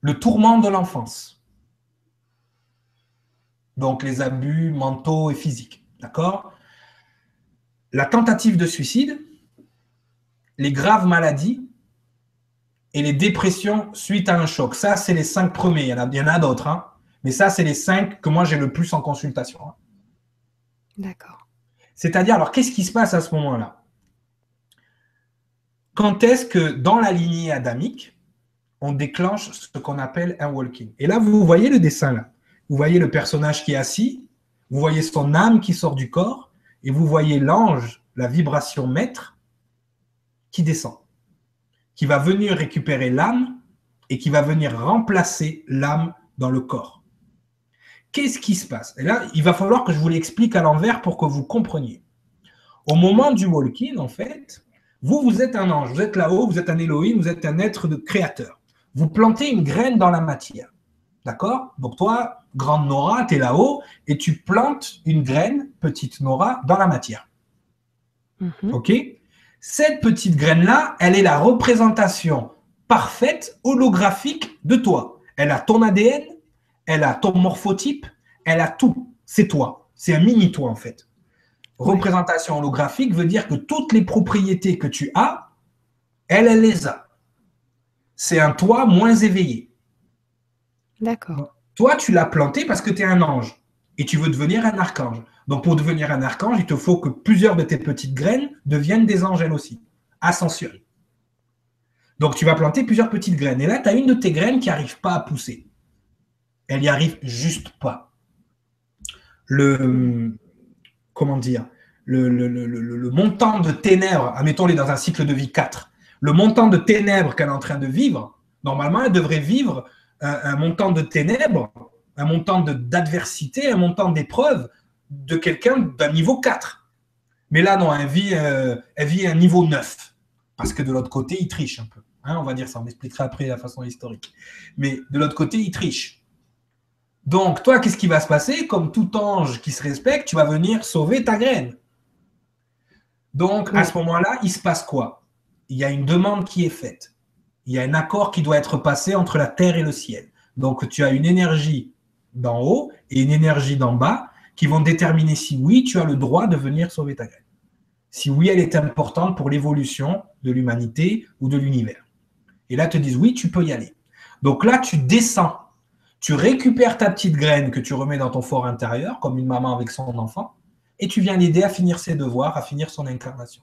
Le 0.00 0.18
tourment 0.18 0.58
de 0.58 0.68
l'enfance. 0.68 1.42
Donc, 3.76 4.02
les 4.02 4.22
abus 4.22 4.70
mentaux 4.72 5.30
et 5.30 5.34
physiques. 5.34 5.84
D'accord? 6.00 6.52
La 7.92 8.06
tentative 8.06 8.56
de 8.56 8.66
suicide, 8.66 9.20
les 10.56 10.72
graves 10.72 11.06
maladies 11.06 11.68
et 12.94 13.02
les 13.02 13.12
dépressions 13.12 13.92
suite 13.92 14.28
à 14.30 14.40
un 14.40 14.46
choc. 14.46 14.74
Ça, 14.74 14.96
c'est 14.96 15.14
les 15.14 15.24
cinq 15.24 15.52
premiers. 15.52 15.82
Il 15.82 15.88
y 15.88 15.92
en 15.92 16.26
a, 16.26 16.32
a 16.32 16.38
d'autres, 16.38 16.66
hein. 16.66 16.86
mais 17.24 17.30
ça, 17.30 17.50
c'est 17.50 17.64
les 17.64 17.74
cinq 17.74 18.20
que 18.20 18.28
moi 18.28 18.44
j'ai 18.44 18.58
le 18.58 18.72
plus 18.72 18.92
en 18.92 19.02
consultation. 19.02 19.60
Hein. 19.66 19.74
D'accord. 21.00 21.48
C'est-à-dire, 21.94 22.34
alors 22.34 22.52
qu'est-ce 22.52 22.72
qui 22.72 22.84
se 22.84 22.92
passe 22.92 23.14
à 23.14 23.22
ce 23.22 23.34
moment-là? 23.34 23.82
Quand 25.94 26.22
est-ce 26.22 26.44
que 26.44 26.72
dans 26.72 27.00
la 27.00 27.10
lignée 27.10 27.50
adamique, 27.50 28.14
on 28.82 28.92
déclenche 28.92 29.50
ce 29.50 29.78
qu'on 29.78 29.98
appelle 29.98 30.36
un 30.40 30.52
walking? 30.52 30.92
Et 30.98 31.06
là, 31.06 31.18
vous 31.18 31.46
voyez 31.46 31.70
le 31.70 31.80
dessin 31.80 32.12
là. 32.12 32.32
Vous 32.68 32.76
voyez 32.76 32.98
le 32.98 33.10
personnage 33.10 33.64
qui 33.64 33.72
est 33.72 33.76
assis, 33.76 34.28
vous 34.68 34.78
voyez 34.78 35.00
son 35.00 35.32
âme 35.32 35.60
qui 35.60 35.72
sort 35.72 35.94
du 35.94 36.10
corps, 36.10 36.52
et 36.84 36.90
vous 36.90 37.06
voyez 37.06 37.40
l'ange, 37.40 38.02
la 38.14 38.28
vibration 38.28 38.86
maître, 38.86 39.38
qui 40.50 40.62
descend, 40.62 40.98
qui 41.94 42.04
va 42.04 42.18
venir 42.18 42.56
récupérer 42.56 43.08
l'âme 43.08 43.58
et 44.10 44.18
qui 44.18 44.28
va 44.28 44.42
venir 44.42 44.78
remplacer 44.78 45.64
l'âme 45.66 46.12
dans 46.36 46.50
le 46.50 46.60
corps. 46.60 46.99
Qu'est-ce 48.12 48.38
qui 48.38 48.54
se 48.54 48.66
passe? 48.66 48.94
Et 48.98 49.02
là, 49.02 49.22
il 49.34 49.42
va 49.42 49.54
falloir 49.54 49.84
que 49.84 49.92
je 49.92 49.98
vous 49.98 50.08
l'explique 50.08 50.56
à 50.56 50.62
l'envers 50.62 51.00
pour 51.00 51.16
que 51.16 51.26
vous 51.26 51.44
compreniez. 51.44 52.02
Au 52.86 52.96
moment 52.96 53.32
du 53.32 53.46
walking, 53.46 53.98
en 53.98 54.08
fait, 54.08 54.64
vous, 55.02 55.22
vous 55.22 55.42
êtes 55.42 55.54
un 55.54 55.70
ange, 55.70 55.92
vous 55.92 56.00
êtes 56.00 56.16
là-haut, 56.16 56.46
vous 56.46 56.58
êtes 56.58 56.70
un 56.70 56.78
Elohim, 56.78 57.16
vous 57.16 57.28
êtes 57.28 57.44
un 57.44 57.58
être 57.58 57.88
de 57.88 57.96
créateur. 57.96 58.58
Vous 58.94 59.08
plantez 59.08 59.50
une 59.50 59.62
graine 59.62 59.96
dans 59.96 60.10
la 60.10 60.20
matière. 60.20 60.72
D'accord? 61.24 61.74
Donc 61.78 61.96
toi, 61.96 62.40
grande 62.56 62.88
Nora, 62.88 63.24
tu 63.24 63.36
es 63.36 63.38
là-haut 63.38 63.82
et 64.06 64.18
tu 64.18 64.38
plantes 64.38 65.00
une 65.06 65.22
graine, 65.22 65.68
petite 65.80 66.20
Nora, 66.20 66.60
dans 66.66 66.78
la 66.78 66.86
matière. 66.86 67.28
Mhm. 68.40 68.74
OK? 68.74 68.92
Cette 69.60 70.00
petite 70.00 70.36
graine-là, 70.36 70.96
elle 70.98 71.14
est 71.14 71.22
la 71.22 71.38
représentation 71.38 72.50
parfaite, 72.88 73.58
holographique 73.62 74.58
de 74.64 74.76
toi. 74.76 75.20
Elle 75.36 75.50
a 75.50 75.60
ton 75.60 75.82
ADN, 75.82 76.24
elle 76.90 77.04
a 77.04 77.14
ton 77.14 77.36
morphotype, 77.38 78.04
elle 78.44 78.60
a 78.60 78.66
tout. 78.66 79.14
C'est 79.24 79.46
toi. 79.46 79.88
C'est 79.94 80.14
un 80.14 80.20
mini-toi 80.20 80.68
en 80.68 80.74
fait. 80.74 81.06
Représentation 81.78 82.58
holographique 82.58 83.14
veut 83.14 83.26
dire 83.26 83.46
que 83.46 83.54
toutes 83.54 83.92
les 83.92 84.02
propriétés 84.02 84.76
que 84.76 84.88
tu 84.88 85.12
as, 85.14 85.52
elle, 86.26 86.48
elle 86.48 86.60
les 86.60 86.88
a. 86.88 87.08
C'est 88.16 88.40
un 88.40 88.50
toi 88.50 88.86
moins 88.86 89.14
éveillé. 89.14 89.72
D'accord. 91.00 91.56
Toi, 91.76 91.94
tu 91.94 92.10
l'as 92.10 92.26
planté 92.26 92.66
parce 92.66 92.82
que 92.82 92.90
tu 92.90 93.02
es 93.02 93.04
un 93.04 93.22
ange 93.22 93.54
et 93.96 94.04
tu 94.04 94.16
veux 94.16 94.28
devenir 94.28 94.66
un 94.66 94.76
archange. 94.76 95.22
Donc, 95.46 95.62
pour 95.62 95.76
devenir 95.76 96.10
un 96.10 96.22
archange, 96.22 96.58
il 96.58 96.66
te 96.66 96.76
faut 96.76 96.98
que 96.98 97.08
plusieurs 97.08 97.54
de 97.54 97.62
tes 97.62 97.78
petites 97.78 98.14
graines 98.14 98.50
deviennent 98.66 99.06
des 99.06 99.24
anges 99.24 99.42
elles 99.42 99.52
aussi. 99.52 99.80
Ascension. 100.20 100.70
Donc, 102.18 102.34
tu 102.34 102.44
vas 102.44 102.56
planter 102.56 102.82
plusieurs 102.82 103.10
petites 103.10 103.36
graines. 103.36 103.60
Et 103.60 103.66
là, 103.68 103.78
tu 103.78 103.88
as 103.88 103.92
une 103.92 104.06
de 104.06 104.14
tes 104.14 104.32
graines 104.32 104.58
qui 104.58 104.68
n'arrive 104.68 105.00
pas 105.00 105.14
à 105.14 105.20
pousser. 105.20 105.69
Elle 106.70 106.82
n'y 106.82 106.88
arrive 106.88 107.18
juste 107.22 107.70
pas. 107.80 108.12
Le, 109.46 110.38
comment 111.12 111.36
dire, 111.36 111.66
le, 112.04 113.10
montant 113.10 113.58
de 113.58 113.72
ténèbres, 113.72 114.32
admettons-les 114.36 114.74
dans 114.74 114.88
un 114.88 114.94
cycle 114.96 115.26
de 115.26 115.34
vie 115.34 115.50
4, 115.50 115.90
le 116.20 116.32
montant 116.32 116.68
de 116.68 116.76
ténèbres 116.76 117.34
qu'elle 117.34 117.48
est 117.48 117.52
en 117.52 117.58
train 117.58 117.78
de 117.78 117.88
vivre, 117.88 118.38
normalement, 118.62 119.02
elle 119.02 119.10
devrait 119.10 119.40
vivre 119.40 119.84
un, 120.20 120.54
montant 120.54 120.92
de 120.92 121.02
ténèbres, 121.02 121.72
un 122.16 122.24
montant 122.24 122.60
d'adversité, 122.60 123.72
un 123.72 123.76
montant 123.76 124.12
d'épreuve 124.12 124.68
de 125.10 125.34
quelqu'un 125.34 125.92
d'un 125.98 126.12
niveau 126.12 126.38
4. 126.38 126.88
Mais 127.50 127.62
là, 127.62 127.76
non, 127.78 127.92
elle 127.92 128.06
vit, 128.06 128.30
euh, 128.34 128.76
un 128.96 129.34
niveau 129.34 129.66
9. 129.66 130.14
Parce 130.56 130.72
que 130.72 130.84
de 130.84 130.92
l'autre 130.92 131.10
côté, 131.10 131.36
il 131.40 131.48
triche 131.48 131.80
un 131.80 131.86
peu. 131.86 132.00
Hein, 132.22 132.36
on 132.38 132.44
va 132.44 132.54
dire 132.54 132.68
ça, 132.68 132.78
on 132.78 132.84
m'expliquera 132.84 133.24
après 133.24 133.46
la 133.46 133.56
façon 133.56 133.82
historique. 133.82 134.32
Mais 134.76 135.00
de 135.10 135.18
l'autre 135.18 135.34
côté, 135.34 135.56
il 135.56 135.72
triche. 135.72 136.19
Donc, 137.26 137.62
toi, 137.62 137.78
qu'est-ce 137.78 137.96
qui 137.96 138.06
va 138.06 138.20
se 138.20 138.26
passer? 138.26 138.66
Comme 138.66 138.92
tout 138.92 139.16
ange 139.16 139.60
qui 139.60 139.70
se 139.70 139.82
respecte, 139.82 140.28
tu 140.28 140.36
vas 140.36 140.44
venir 140.44 140.84
sauver 140.84 141.24
ta 141.24 141.36
graine. 141.36 141.76
Donc, 143.34 143.70
à 143.74 143.84
ce 143.84 143.96
moment-là, 143.98 144.38
il 144.42 144.50
se 144.50 144.58
passe 144.58 144.82
quoi? 144.82 145.22
Il 145.68 145.76
y 145.76 145.84
a 145.84 145.90
une 145.90 146.04
demande 146.04 146.44
qui 146.44 146.64
est 146.64 146.70
faite 146.70 147.14
il 147.70 147.74
y 147.74 147.78
a 147.78 147.82
un 147.82 147.94
accord 147.94 148.32
qui 148.32 148.42
doit 148.42 148.56
être 148.56 148.78
passé 148.78 149.14
entre 149.14 149.38
la 149.38 149.46
terre 149.46 149.76
et 149.76 149.84
le 149.84 149.92
ciel. 149.92 150.32
Donc 150.56 150.88
tu 150.88 151.04
as 151.04 151.10
une 151.10 151.24
énergie 151.24 151.92
d'en 152.34 152.60
haut 152.60 152.90
et 153.10 153.22
une 153.22 153.30
énergie 153.30 153.76
d'en 153.76 153.94
bas 153.94 154.30
qui 154.56 154.66
vont 154.66 154.80
déterminer 154.80 155.36
si 155.36 155.56
oui, 155.56 155.84
tu 155.84 156.00
as 156.00 156.04
le 156.04 156.16
droit 156.16 156.48
de 156.48 156.56
venir 156.56 156.90
sauver 156.90 157.14
ta 157.14 157.26
graine. 157.26 157.44
Si 158.10 158.28
oui, 158.28 158.48
elle 158.48 158.58
est 158.58 158.74
importante 158.74 159.36
pour 159.36 159.50
l'évolution 159.50 160.24
de 160.42 160.50
l'humanité 160.50 161.28
ou 161.40 161.48
de 161.48 161.56
l'univers. 161.56 162.04
Et 162.70 162.74
là, 162.76 162.88
te 162.88 162.98
disent 162.98 163.16
oui, 163.16 163.34
tu 163.34 163.52
peux 163.52 163.64
y 163.64 163.72
aller. 163.72 163.94
Donc 164.42 164.64
là, 164.64 164.78
tu 164.78 164.96
descends. 164.96 165.56
Tu 166.20 166.34
récupères 166.34 166.98
ta 166.98 167.10
petite 167.10 167.34
graine 167.34 167.70
que 167.70 167.80
tu 167.80 167.94
remets 167.94 168.18
dans 168.18 168.30
ton 168.30 168.42
fort 168.42 168.66
intérieur, 168.66 169.20
comme 169.20 169.38
une 169.38 169.46
maman 169.46 169.74
avec 169.74 169.90
son 169.90 170.18
enfant, 170.18 170.54
et 170.98 171.08
tu 171.08 171.20
viens 171.20 171.36
l'aider 171.36 171.62
à 171.62 171.68
finir 171.68 171.98
ses 171.98 172.14
devoirs, 172.14 172.56
à 172.56 172.62
finir 172.62 172.90
son 172.90 173.06
incarnation 173.06 173.62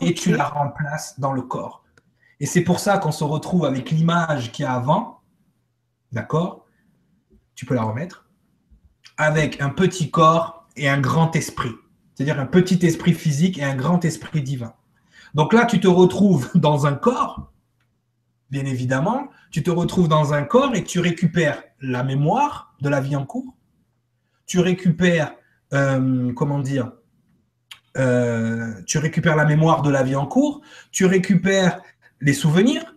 et 0.00 0.14
tu 0.14 0.34
la 0.34 0.44
remplaces 0.44 1.18
dans 1.18 1.32
le 1.32 1.42
corps. 1.42 1.84
Et 2.40 2.46
c'est 2.46 2.62
pour 2.62 2.80
ça 2.80 2.98
qu'on 2.98 3.12
se 3.12 3.24
retrouve 3.24 3.64
avec 3.64 3.90
l'image 3.90 4.50
qui 4.52 4.62
y 4.62 4.64
a 4.64 4.72
avant, 4.72 5.20
d'accord? 6.12 6.66
Tu 7.54 7.66
peux 7.66 7.74
la 7.74 7.82
remettre, 7.82 8.26
avec 9.18 9.60
un 9.60 9.68
petit 9.68 10.10
corps 10.10 10.66
et 10.76 10.88
un 10.88 11.00
grand 11.00 11.36
esprit. 11.36 11.74
C'est-à-dire 12.14 12.40
un 12.40 12.46
petit 12.46 12.84
esprit 12.86 13.12
physique 13.12 13.58
et 13.58 13.64
un 13.64 13.74
grand 13.74 14.04
esprit 14.04 14.42
divin. 14.42 14.72
Donc 15.34 15.52
là, 15.52 15.66
tu 15.66 15.80
te 15.80 15.88
retrouves 15.88 16.50
dans 16.54 16.86
un 16.86 16.94
corps, 16.94 17.49
bien 18.50 18.64
évidemment, 18.64 19.28
tu 19.50 19.62
te 19.62 19.70
retrouves 19.70 20.08
dans 20.08 20.34
un 20.34 20.42
corps 20.42 20.74
et 20.74 20.84
tu 20.84 21.00
récupères 21.00 21.62
la 21.80 22.02
mémoire 22.02 22.74
de 22.80 22.88
la 22.88 23.00
vie 23.00 23.16
en 23.16 23.26
cours, 23.26 23.56
tu 24.46 24.58
récupères, 24.60 25.34
euh, 25.72 26.32
comment 26.34 26.58
dire, 26.58 26.92
euh, 27.96 28.72
tu 28.86 28.98
récupères 28.98 29.36
la 29.36 29.44
mémoire 29.44 29.82
de 29.82 29.90
la 29.90 30.02
vie 30.02 30.16
en 30.16 30.26
cours, 30.26 30.60
tu 30.92 31.06
récupères 31.06 31.80
les 32.20 32.32
souvenirs. 32.32 32.96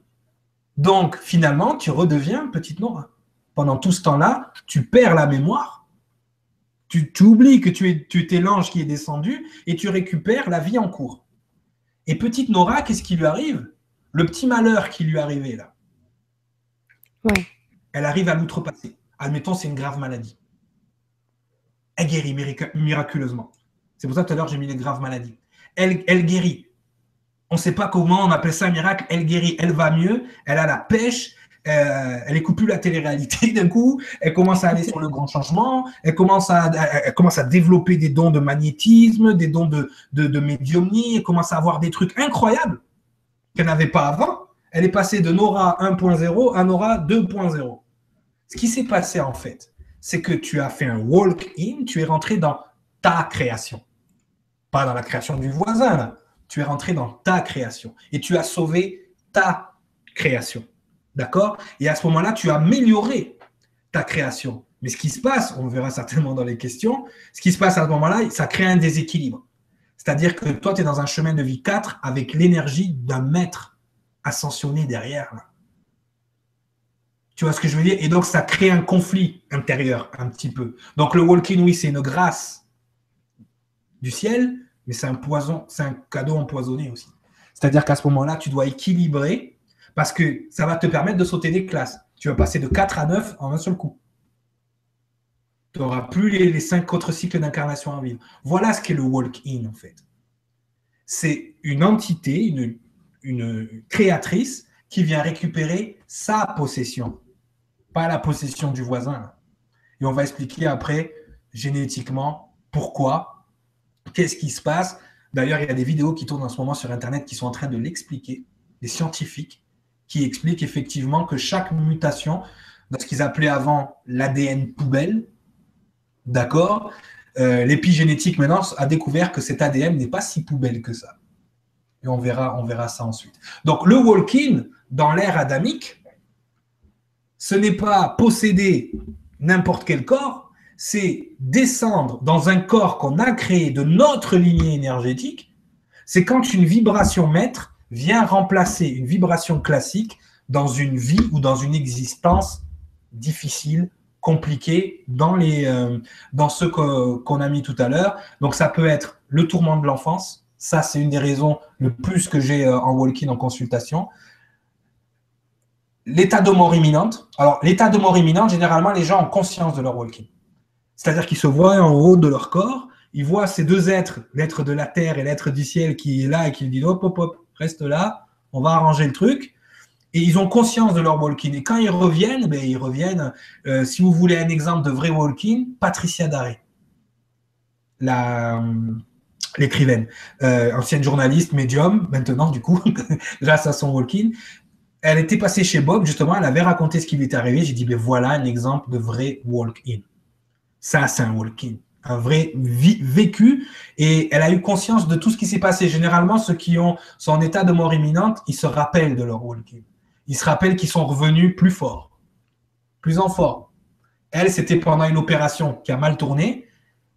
Donc, 0.78 1.18
finalement, 1.18 1.78
tu 1.78 1.92
redeviens 1.92 2.48
petite 2.48 2.80
Nora. 2.80 3.10
Pendant 3.56 3.78
tout 3.78 3.92
ce 3.92 4.02
temps-là, 4.02 4.52
tu 4.66 4.86
perds 4.86 5.16
la 5.16 5.28
mémoire. 5.28 5.88
Tu, 6.88 7.12
oublies 7.22 7.60
que 7.60 7.72
tu, 7.72 7.90
es, 7.90 8.40
l'ange 8.40 8.70
qui 8.70 8.80
est 8.80 8.86
descendu 8.86 9.48
et 9.66 9.76
tu 9.76 9.90
récupères 9.90 10.48
la 10.52 10.60
vie 10.60 10.78
en 10.78 10.88
cours. 10.90 11.26
Et 12.06 12.16
petite 12.16 12.50
Nora, 12.50 12.84
qu'est-ce 12.84 13.02
qui 13.02 13.16
lui 13.16 13.26
arrive? 13.26 13.68
Le 14.14 14.26
petit 14.28 14.46
malheur 14.46 14.90
qui 14.90 15.04
lui 15.04 15.18
est 15.18 15.22
arrivé 15.22 15.56
là. 15.56 15.74
Elle 17.94 18.06
arrive 18.06 18.30
à 18.30 18.36
l'outrepasser. 18.36 18.96
Admettons, 19.18 19.56
c'est 19.56 19.68
une 19.68 19.76
grave 19.76 19.98
maladie. 19.98 20.38
Elle 21.96 22.08
guérit 22.08 22.36
miraculeusement. 22.76 23.52
C'est 23.98 24.08
pour 24.08 24.16
ça 24.16 24.24
que 24.24 24.28
tout 24.28 24.34
à 24.34 24.36
l'heure, 24.36 24.48
j'ai 24.48 24.58
mis 24.58 24.68
les 24.68 24.76
graves 24.76 25.02
maladies. 25.02 25.38
Elle, 25.76 26.04
elle 26.08 26.26
guérit. 26.26 26.68
On 27.50 27.56
ne 27.56 27.60
sait 27.60 27.72
pas 27.72 27.88
comment, 27.88 28.24
on 28.24 28.32
appelle 28.32 28.54
ça 28.54 28.66
un 28.66 28.72
miracle. 28.72 29.06
Elle 29.10 29.26
guérit, 29.26 29.56
elle 29.60 29.72
va 29.72 29.90
mieux, 29.90 30.26
elle 30.46 30.60
a 30.60 30.68
la 30.68 30.78
pêche, 30.78 31.32
euh, 31.68 32.20
elle 32.26 32.34
n'écoute 32.34 32.58
plus 32.58 32.68
la 32.68 32.78
télé-réalité 32.78 33.52
d'un 33.52 33.68
coup, 33.68 34.02
elle 34.22 34.34
commence 34.34 34.64
à 34.64 34.70
aller 34.70 34.84
sur 34.84 35.00
le 35.00 35.08
grand 35.08 35.28
changement, 35.28 35.88
elle 36.04 36.16
commence 36.16 36.50
à, 36.50 36.70
elle 37.06 37.14
commence 37.14 37.38
à 37.38 37.44
développer 37.44 37.96
des 37.96 38.10
dons 38.10 38.32
de 38.32 38.40
magnétisme, 38.40 39.34
des 39.34 39.48
dons 39.48 39.68
de, 39.68 39.90
de, 40.12 40.28
de 40.28 40.40
médiumnie, 40.40 41.16
elle 41.16 41.24
commence 41.24 41.54
à 41.54 41.58
avoir 41.58 41.80
des 41.80 41.90
trucs 41.90 42.20
incroyables 42.20 42.80
qu'elle 43.56 43.66
n'avait 43.66 43.88
pas 43.88 44.08
avant. 44.08 44.48
Elle 44.72 44.86
est 44.86 44.90
passée 44.90 45.22
de 45.22 45.32
Nora 45.32 45.78
1.0 45.80 46.56
à 46.56 46.64
Nora 46.64 46.98
2.0. 46.98 47.80
Ce 48.48 48.58
qui 48.58 48.68
s'est 48.68 48.86
passé 48.86 49.20
en 49.20 49.34
fait, 49.34 49.72
c'est 50.02 50.22
que 50.22 50.34
tu 50.34 50.60
as 50.60 50.70
fait 50.70 50.86
un 50.86 51.00
walk-in, 51.00 51.86
tu 51.86 52.02
es 52.02 52.06
rentré 52.06 52.38
dans 52.38 52.60
ta 53.02 53.24
création 53.24 53.82
pas 54.74 54.86
dans 54.86 54.94
la 54.94 55.04
création 55.04 55.38
du 55.38 55.50
voisin. 55.50 56.16
Tu 56.50 56.60
es 56.60 56.64
rentré 56.64 56.94
dans 56.94 57.08
ta 57.08 57.40
création 57.40 57.96
et 58.12 58.20
tu 58.20 58.36
as 58.36 58.44
sauvé 58.44 59.14
ta 59.32 59.76
création. 60.16 60.66
D'accord? 61.16 61.58
Et 61.80 61.88
à 61.88 61.96
ce 61.96 62.06
moment-là, 62.08 62.34
tu 62.34 62.50
as 62.50 62.56
amélioré 62.56 63.38
ta 63.92 64.04
création. 64.04 64.66
Mais 64.82 64.90
ce 64.90 64.98
qui 64.98 65.10
se 65.10 65.22
passe, 65.22 65.54
on 65.58 65.68
verra 65.68 65.92
certainement 65.92 66.34
dans 66.34 66.44
les 66.44 66.58
questions, 66.58 67.06
ce 67.32 67.40
qui 67.40 67.52
se 67.54 67.58
passe 67.58 67.78
à 67.78 67.86
ce 67.86 67.90
moment-là, 67.90 68.30
ça 68.32 68.48
crée 68.48 68.66
un 68.66 68.76
déséquilibre. 68.76 69.46
C'est-à-dire 70.04 70.36
que 70.36 70.50
toi, 70.50 70.74
tu 70.74 70.82
es 70.82 70.84
dans 70.84 71.00
un 71.00 71.06
chemin 71.06 71.34
de 71.34 71.42
vie 71.42 71.62
4 71.62 72.00
avec 72.04 72.34
l'énergie 72.34 72.94
d'un 72.94 73.22
maître 73.22 73.78
ascensionné 74.26 74.86
derrière. 74.86 75.34
Tu 77.36 77.46
vois 77.46 77.54
ce 77.54 77.62
que 77.62 77.70
je 77.70 77.78
veux 77.78 77.84
dire? 77.84 77.96
Et 78.00 78.10
donc, 78.10 78.26
ça 78.26 78.42
crée 78.42 78.70
un 78.70 78.82
conflit 78.82 79.44
intérieur 79.50 80.12
un 80.18 80.28
petit 80.28 80.52
peu. 80.52 80.76
Donc, 80.98 81.16
le 81.16 81.22
walking, 81.22 81.64
oui, 81.64 81.74
c'est 81.74 81.88
une 81.88 82.02
grâce 82.02 82.68
du 84.02 84.12
ciel, 84.12 84.58
mais 84.88 84.94
c'est 84.94 85.08
un 85.08 85.16
poison, 85.16 85.64
c'est 85.70 85.84
un 85.84 85.96
cadeau 86.12 86.36
empoisonné 86.36 86.92
aussi. 86.92 87.08
C'est-à-dire 87.54 87.86
qu'à 87.86 87.96
ce 87.96 88.06
moment-là, 88.08 88.36
tu 88.36 88.50
dois 88.50 88.66
équilibrer 88.66 89.58
parce 89.96 90.12
que 90.12 90.48
ça 90.50 90.66
va 90.66 90.76
te 90.76 90.88
permettre 90.88 91.18
de 91.18 91.24
sauter 91.24 91.50
des 91.50 91.66
classes. 91.66 91.98
Tu 92.18 92.28
vas 92.28 92.36
passer 92.36 92.60
de 92.60 92.68
4 92.68 93.00
à 93.00 93.06
9 93.06 93.38
en 93.40 93.54
un 93.54 93.58
seul 93.58 93.78
coup. 93.78 93.98
Tu 95.74 95.80
n'auras 95.80 96.04
plus 96.04 96.30
les, 96.30 96.60
5 96.60 96.92
autres 96.94 97.12
cycles 97.12 97.40
d'incarnation 97.40 97.98
à 97.98 98.02
vivre. 98.02 98.20
Voilà 98.44 98.74
ce 98.74 98.82
qu'est 98.82 98.94
le 98.94 99.02
walk-in 99.02 99.66
en 99.68 99.74
fait. 99.74 99.96
C'est 101.06 101.56
une 101.64 101.84
entité, 101.84 102.46
une, 102.46 102.78
une 103.24 103.84
créatrice 103.90 104.68
qui 104.90 105.04
vient 105.04 105.22
récupérer 105.22 106.00
sa 106.08 106.46
possession, 106.56 107.20
pas 107.94 108.08
la 108.08 108.20
possession 108.20 108.72
du 108.72 108.84
voisin. 108.84 109.34
Et 110.00 110.06
on 110.06 110.12
va 110.12 110.22
expliquer 110.22 110.68
après 110.68 111.14
génétiquement 111.52 112.56
pourquoi 112.72 113.34
Qu'est-ce 114.14 114.36
qui 114.36 114.50
se 114.50 114.62
passe 114.62 115.00
D'ailleurs, 115.34 115.60
il 115.60 115.68
y 115.68 115.72
a 115.72 115.74
des 115.74 115.84
vidéos 115.84 116.14
qui 116.14 116.26
tournent 116.26 116.44
en 116.44 116.50
ce 116.50 116.58
moment 116.58 116.74
sur 116.74 116.92
Internet 116.92 117.26
qui 117.26 117.36
sont 117.36 117.48
en 117.48 117.52
train 117.52 117.68
de 117.68 117.78
l'expliquer, 117.78 118.46
des 118.82 118.88
scientifiques 118.88 119.64
qui 120.08 120.24
expliquent 120.24 120.62
effectivement 120.62 121.26
que 121.26 121.38
chaque 121.38 121.72
mutation, 121.72 122.44
dans 122.92 123.00
ce 123.00 123.06
qu'ils 123.08 123.22
appelaient 123.22 123.48
avant 123.48 123.98
l'ADN 124.06 124.74
poubelle, 124.74 125.26
d'accord, 126.26 126.92
euh, 127.40 127.66
l'épigénétique 127.66 128.38
maintenant 128.38 128.62
a 128.78 128.86
découvert 128.86 129.32
que 129.32 129.42
cet 129.42 129.62
ADN 129.62 129.98
n'est 129.98 130.08
pas 130.08 130.22
si 130.22 130.44
poubelle 130.44 130.82
que 130.82 130.94
ça. 130.94 131.18
Et 132.04 132.08
on 132.08 132.18
verra, 132.18 132.60
on 132.60 132.66
verra 132.66 132.88
ça 132.88 133.06
ensuite. 133.06 133.40
Donc 133.66 133.86
le 133.88 133.98
walk-in 133.98 134.66
dans 134.92 135.14
l'ère 135.14 135.38
adamique, 135.38 136.04
ce 137.38 137.56
n'est 137.56 137.72
pas 137.72 138.16
posséder 138.18 138.92
n'importe 139.40 139.86
quel 139.86 140.06
corps, 140.06 140.52
c'est 140.78 141.30
descendre 141.40 142.22
dans 142.24 142.50
un 142.50 142.58
corps 142.58 142.98
qu'on 142.98 143.20
a 143.20 143.32
créé 143.32 143.72
de 143.72 143.84
notre 143.84 144.38
lignée 144.38 144.76
énergétique, 144.76 145.54
c'est 146.06 146.26
quand 146.26 146.54
une 146.54 146.66
vibration 146.66 147.28
maître 147.28 147.76
vient 147.92 148.26
remplacer 148.26 148.88
une 148.88 149.06
vibration 149.06 149.60
classique 149.60 150.18
dans 150.50 150.68
une 150.68 150.98
vie 150.98 151.30
ou 151.32 151.40
dans 151.40 151.56
une 151.56 151.76
existence 151.76 152.64
difficile, 153.12 153.90
compliquée, 154.24 155.04
dans, 155.10 155.36
les, 155.36 155.66
euh, 155.66 156.00
dans 156.32 156.48
ce 156.48 156.64
qu'on 156.64 157.42
a 157.42 157.50
mis 157.50 157.62
tout 157.62 157.76
à 157.78 157.90
l'heure. 157.90 158.16
Donc 158.40 158.56
ça 158.56 158.70
peut 158.70 158.88
être 158.88 159.20
le 159.28 159.50
tourment 159.50 159.76
de 159.76 159.86
l'enfance, 159.86 160.48
ça 160.58 160.82
c'est 160.82 161.02
une 161.02 161.10
des 161.10 161.18
raisons 161.18 161.60
le 161.78 161.94
plus 161.94 162.30
que 162.30 162.40
j'ai 162.40 162.66
euh, 162.66 162.80
en 162.80 162.94
walking 162.94 163.28
en 163.28 163.36
consultation. 163.36 164.08
L'état 166.06 166.42
de 166.42 166.52
mort 166.52 166.74
imminente. 166.74 167.28
Alors 167.38 167.60
l'état 167.64 167.90
de 167.90 167.98
mort 167.98 168.18
imminente, 168.18 168.50
généralement 168.50 168.94
les 168.94 169.04
gens 169.04 169.22
ont 169.22 169.30
conscience 169.30 169.76
de 169.76 169.82
leur 169.82 169.98
walking. 169.98 170.28
C'est-à-dire 170.96 171.26
qu'ils 171.26 171.38
se 171.38 171.48
voient 171.48 171.82
en 171.82 171.92
haut 171.92 172.16
de 172.16 172.30
leur 172.30 172.50
corps, 172.50 172.88
ils 173.12 173.26
voient 173.26 173.46
ces 173.46 173.66
deux 173.66 173.90
êtres, 173.90 174.22
l'être 174.34 174.64
de 174.64 174.72
la 174.72 174.88
terre 174.88 175.18
et 175.18 175.24
l'être 175.24 175.50
du 175.50 175.66
ciel 175.66 175.98
qui 175.98 176.24
est 176.24 176.28
là 176.28 176.48
et 176.48 176.54
qui 176.54 176.70
dit 176.70 176.82
hop, 176.82 177.04
hop, 177.04 177.20
hop, 177.20 177.38
reste 177.56 177.82
là, 177.82 178.26
on 178.54 178.62
va 178.62 178.70
arranger 178.70 179.06
le 179.06 179.12
truc. 179.12 179.53
Et 180.14 180.20
ils 180.20 180.38
ont 180.38 180.48
conscience 180.48 180.94
de 180.94 181.02
leur 181.02 181.22
walking. 181.22 181.56
Et 181.56 181.64
quand 181.64 181.78
ils 181.78 181.90
reviennent, 181.90 182.48
ben, 182.48 182.64
ils 182.64 182.78
reviennent, 182.78 183.34
euh, 183.66 183.84
si 183.84 184.02
vous 184.02 184.12
voulez 184.12 184.38
un 184.38 184.50
exemple 184.50 184.86
de 184.86 184.92
vrai 184.92 185.10
walking, 185.10 185.76
Patricia 185.80 186.28
Daré. 186.28 186.60
La, 188.00 188.62
l'écrivaine, 189.58 190.08
euh, 190.42 190.76
ancienne 190.76 191.04
journaliste, 191.04 191.54
médium, 191.54 192.08
maintenant, 192.12 192.52
du 192.52 192.62
coup, 192.62 192.82
grâce 193.42 193.68
à 193.68 193.74
son 193.74 193.92
walk-in. 193.92 194.30
Elle 195.02 195.20
était 195.20 195.38
passée 195.38 195.64
chez 195.64 195.82
Bob, 195.82 196.06
justement, 196.06 196.36
elle 196.36 196.46
avait 196.46 196.62
raconté 196.62 197.00
ce 197.00 197.06
qui 197.06 197.18
lui 197.18 197.26
était 197.26 197.36
arrivé. 197.36 197.64
J'ai 197.64 197.74
dit, 197.74 197.86
ben 197.86 197.98
voilà 197.98 198.30
un 198.30 198.46
exemple 198.46 198.90
de 198.90 198.98
vrai 198.98 199.42
walk-in. 199.46 200.00
Ça, 200.80 201.08
c'est 201.08 201.24
un 201.24 201.34
walk-in, 201.34 201.74
un 202.04 202.18
vrai 202.18 202.54
vécu. 202.56 203.68
Et 203.98 204.34
elle 204.34 204.42
a 204.42 204.52
eu 204.52 204.62
conscience 204.62 205.08
de 205.08 205.16
tout 205.16 205.30
ce 205.30 205.38
qui 205.38 205.46
s'est 205.46 205.60
passé. 205.60 205.90
Généralement, 205.90 206.38
ceux 206.38 206.54
qui 206.54 206.78
ont, 206.78 206.98
sont 207.18 207.34
en 207.34 207.42
état 207.42 207.64
de 207.64 207.74
mort 207.74 207.94
imminente, 207.94 208.40
ils 208.48 208.56
se 208.56 208.66
rappellent 208.66 209.16
de 209.16 209.24
leur 209.24 209.44
walk-in. 209.44 209.82
Ils 210.28 210.38
se 210.38 210.46
rappellent 210.46 210.76
qu'ils 210.76 210.90
sont 210.90 211.06
revenus 211.06 211.56
plus 211.56 211.72
forts, 211.72 212.12
plus 213.02 213.20
en 213.20 213.30
forme. 213.30 213.66
Elle, 214.32 214.52
c'était 214.52 214.78
pendant 214.78 215.06
une 215.06 215.18
opération 215.18 215.76
qui 215.84 215.92
a 215.92 215.98
mal 215.98 216.18
tourné. 216.18 216.68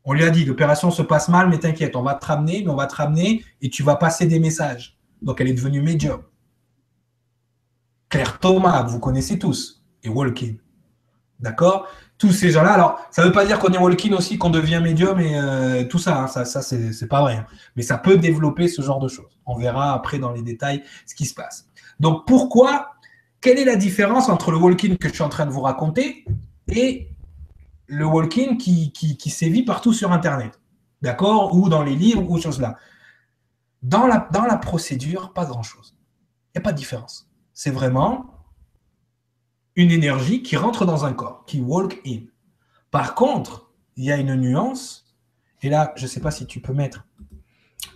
On 0.04 0.12
lui 0.12 0.22
a 0.22 0.30
dit, 0.30 0.44
l'opération 0.44 0.90
se 0.90 1.02
passe 1.02 1.28
mal, 1.28 1.48
mais 1.48 1.58
t'inquiète, 1.58 1.96
on 1.96 2.02
va 2.02 2.14
te 2.14 2.26
ramener, 2.26 2.62
mais 2.62 2.70
on 2.70 2.76
va 2.76 2.86
te 2.86 2.94
ramener 2.94 3.44
et 3.62 3.70
tu 3.70 3.82
vas 3.82 3.96
passer 3.96 4.26
des 4.26 4.38
messages. 4.38 4.98
Donc, 5.22 5.40
elle 5.40 5.48
est 5.48 5.54
devenue 5.54 5.80
médium. 5.80 6.22
Claire 8.08 8.38
Thomas, 8.38 8.82
vous 8.82 9.00
connaissez 9.00 9.38
tous, 9.38 9.82
et 10.02 10.08
Walking. 10.08 10.58
D'accord? 11.40 11.88
Tous 12.18 12.32
ces 12.32 12.50
gens-là. 12.50 12.72
Alors, 12.72 13.00
ça 13.10 13.22
ne 13.22 13.26
veut 13.26 13.32
pas 13.32 13.44
dire 13.44 13.58
qu'on 13.58 13.72
est 13.72 13.78
Walking 13.78 14.14
aussi, 14.14 14.38
qu'on 14.38 14.50
devient 14.50 14.80
médium 14.82 15.20
et 15.20 15.38
euh, 15.38 15.84
tout 15.84 15.98
ça. 15.98 16.22
Hein. 16.22 16.26
ça, 16.28 16.44
ça 16.44 16.62
c'est 16.62 17.08
pas 17.08 17.20
vrai. 17.20 17.36
Hein. 17.36 17.46
Mais 17.74 17.82
ça 17.82 17.98
peut 17.98 18.16
développer 18.16 18.68
ce 18.68 18.80
genre 18.80 19.00
de 19.00 19.08
choses. 19.08 19.38
On 19.44 19.56
verra 19.58 19.92
après 19.92 20.18
dans 20.18 20.32
les 20.32 20.42
détails 20.42 20.82
ce 21.04 21.14
qui 21.14 21.26
se 21.26 21.34
passe. 21.34 21.66
Donc, 22.00 22.26
pourquoi 22.26 22.92
Quelle 23.40 23.58
est 23.58 23.64
la 23.64 23.76
différence 23.76 24.28
entre 24.28 24.50
le 24.50 24.56
walking 24.56 24.96
que 24.96 25.08
je 25.08 25.14
suis 25.14 25.22
en 25.22 25.28
train 25.28 25.46
de 25.46 25.50
vous 25.50 25.60
raconter 25.60 26.24
et 26.68 27.10
le 27.86 28.06
walk-in 28.06 28.56
qui, 28.56 28.92
qui, 28.92 29.30
sévit 29.30 29.62
partout 29.62 29.92
sur 29.92 30.12
Internet. 30.12 30.60
D'accord 31.02 31.54
Ou 31.54 31.68
dans 31.68 31.82
les 31.82 31.94
livres 31.94 32.28
ou 32.28 32.40
choses 32.40 32.60
là. 32.60 32.76
Dans 33.82 34.06
la, 34.06 34.28
dans 34.32 34.44
la 34.44 34.56
procédure, 34.56 35.32
pas 35.32 35.44
grand-chose. 35.44 35.94
Il 36.48 36.58
n'y 36.58 36.62
a 36.62 36.62
pas 36.62 36.72
de 36.72 36.78
différence. 36.78 37.28
C'est 37.52 37.70
vraiment 37.70 38.36
une 39.76 39.90
énergie 39.90 40.42
qui 40.42 40.56
rentre 40.56 40.86
dans 40.86 41.04
un 41.04 41.12
corps, 41.12 41.44
qui 41.46 41.60
walk 41.60 42.00
in. 42.06 42.20
Par 42.90 43.14
contre, 43.14 43.70
il 43.96 44.04
y 44.04 44.12
a 44.12 44.16
une 44.16 44.34
nuance. 44.34 45.14
Et 45.62 45.68
là, 45.68 45.92
je 45.96 46.04
ne 46.04 46.08
sais 46.08 46.20
pas 46.20 46.30
si 46.30 46.46
tu 46.46 46.60
peux 46.60 46.72
mettre 46.72 47.06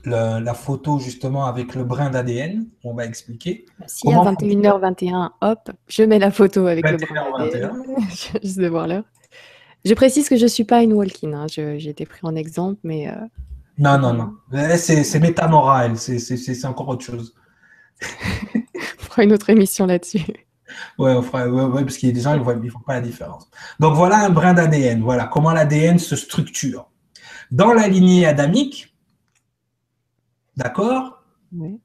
la 0.04 0.54
photo 0.54 0.98
justement 0.98 1.46
avec 1.46 1.74
le 1.74 1.84
brin 1.84 2.10
d'ADN. 2.10 2.66
On 2.84 2.94
va 2.94 3.04
expliquer. 3.04 3.66
Si 3.86 4.12
à 4.12 4.16
21h21, 4.16 5.30
hop, 5.40 5.70
je 5.88 6.02
mets 6.02 6.18
la 6.18 6.30
photo 6.30 6.66
avec 6.66 6.88
le 6.88 6.96
brin 6.96 7.38
d'ADN. 7.38 7.82
Juste 8.42 8.58
de 8.58 8.68
voir 8.68 8.88
l'heure. 8.88 9.04
Je 9.84 9.94
précise 9.94 10.28
que 10.28 10.36
je 10.36 10.42
ne 10.42 10.48
suis 10.48 10.64
pas 10.64 10.82
une 10.82 10.92
walk-in. 10.92 11.32
Hein. 11.32 11.46
J'ai 11.48 11.88
été 11.88 12.04
pris 12.06 12.20
en 12.22 12.36
exemple, 12.36 12.80
mais. 12.84 13.08
Euh, 13.08 13.14
non, 13.78 13.98
non, 13.98 14.12
non. 14.12 14.32
C'est 14.76 15.20
métamora, 15.20 15.86
elle. 15.86 15.96
C'est 15.96 16.64
encore 16.66 16.88
autre 16.88 17.04
chose. 17.04 17.34
on 18.54 19.02
fera 19.02 19.24
une 19.24 19.32
autre 19.32 19.50
émission 19.50 19.86
là-dessus. 19.86 20.24
Ouais, 20.98 21.12
on 21.12 21.22
fera, 21.22 21.46
parce 21.82 21.96
qu'il 21.96 22.08
y 22.08 22.12
a 22.12 22.14
des 22.14 22.20
gens 22.20 22.32
qui 22.38 22.66
ne 22.66 22.70
font 22.70 22.80
pas 22.80 22.94
la 22.94 23.00
différence. 23.00 23.48
Donc 23.80 23.94
voilà 23.94 24.24
un 24.24 24.30
brin 24.30 24.54
d'ADN. 24.54 25.02
Voilà 25.02 25.26
comment 25.26 25.52
l'ADN 25.52 25.98
se 25.98 26.14
structure. 26.14 26.88
Dans 27.50 27.72
la 27.72 27.88
lignée 27.88 28.26
adamique, 28.26 28.89
d'accord? 30.56 31.22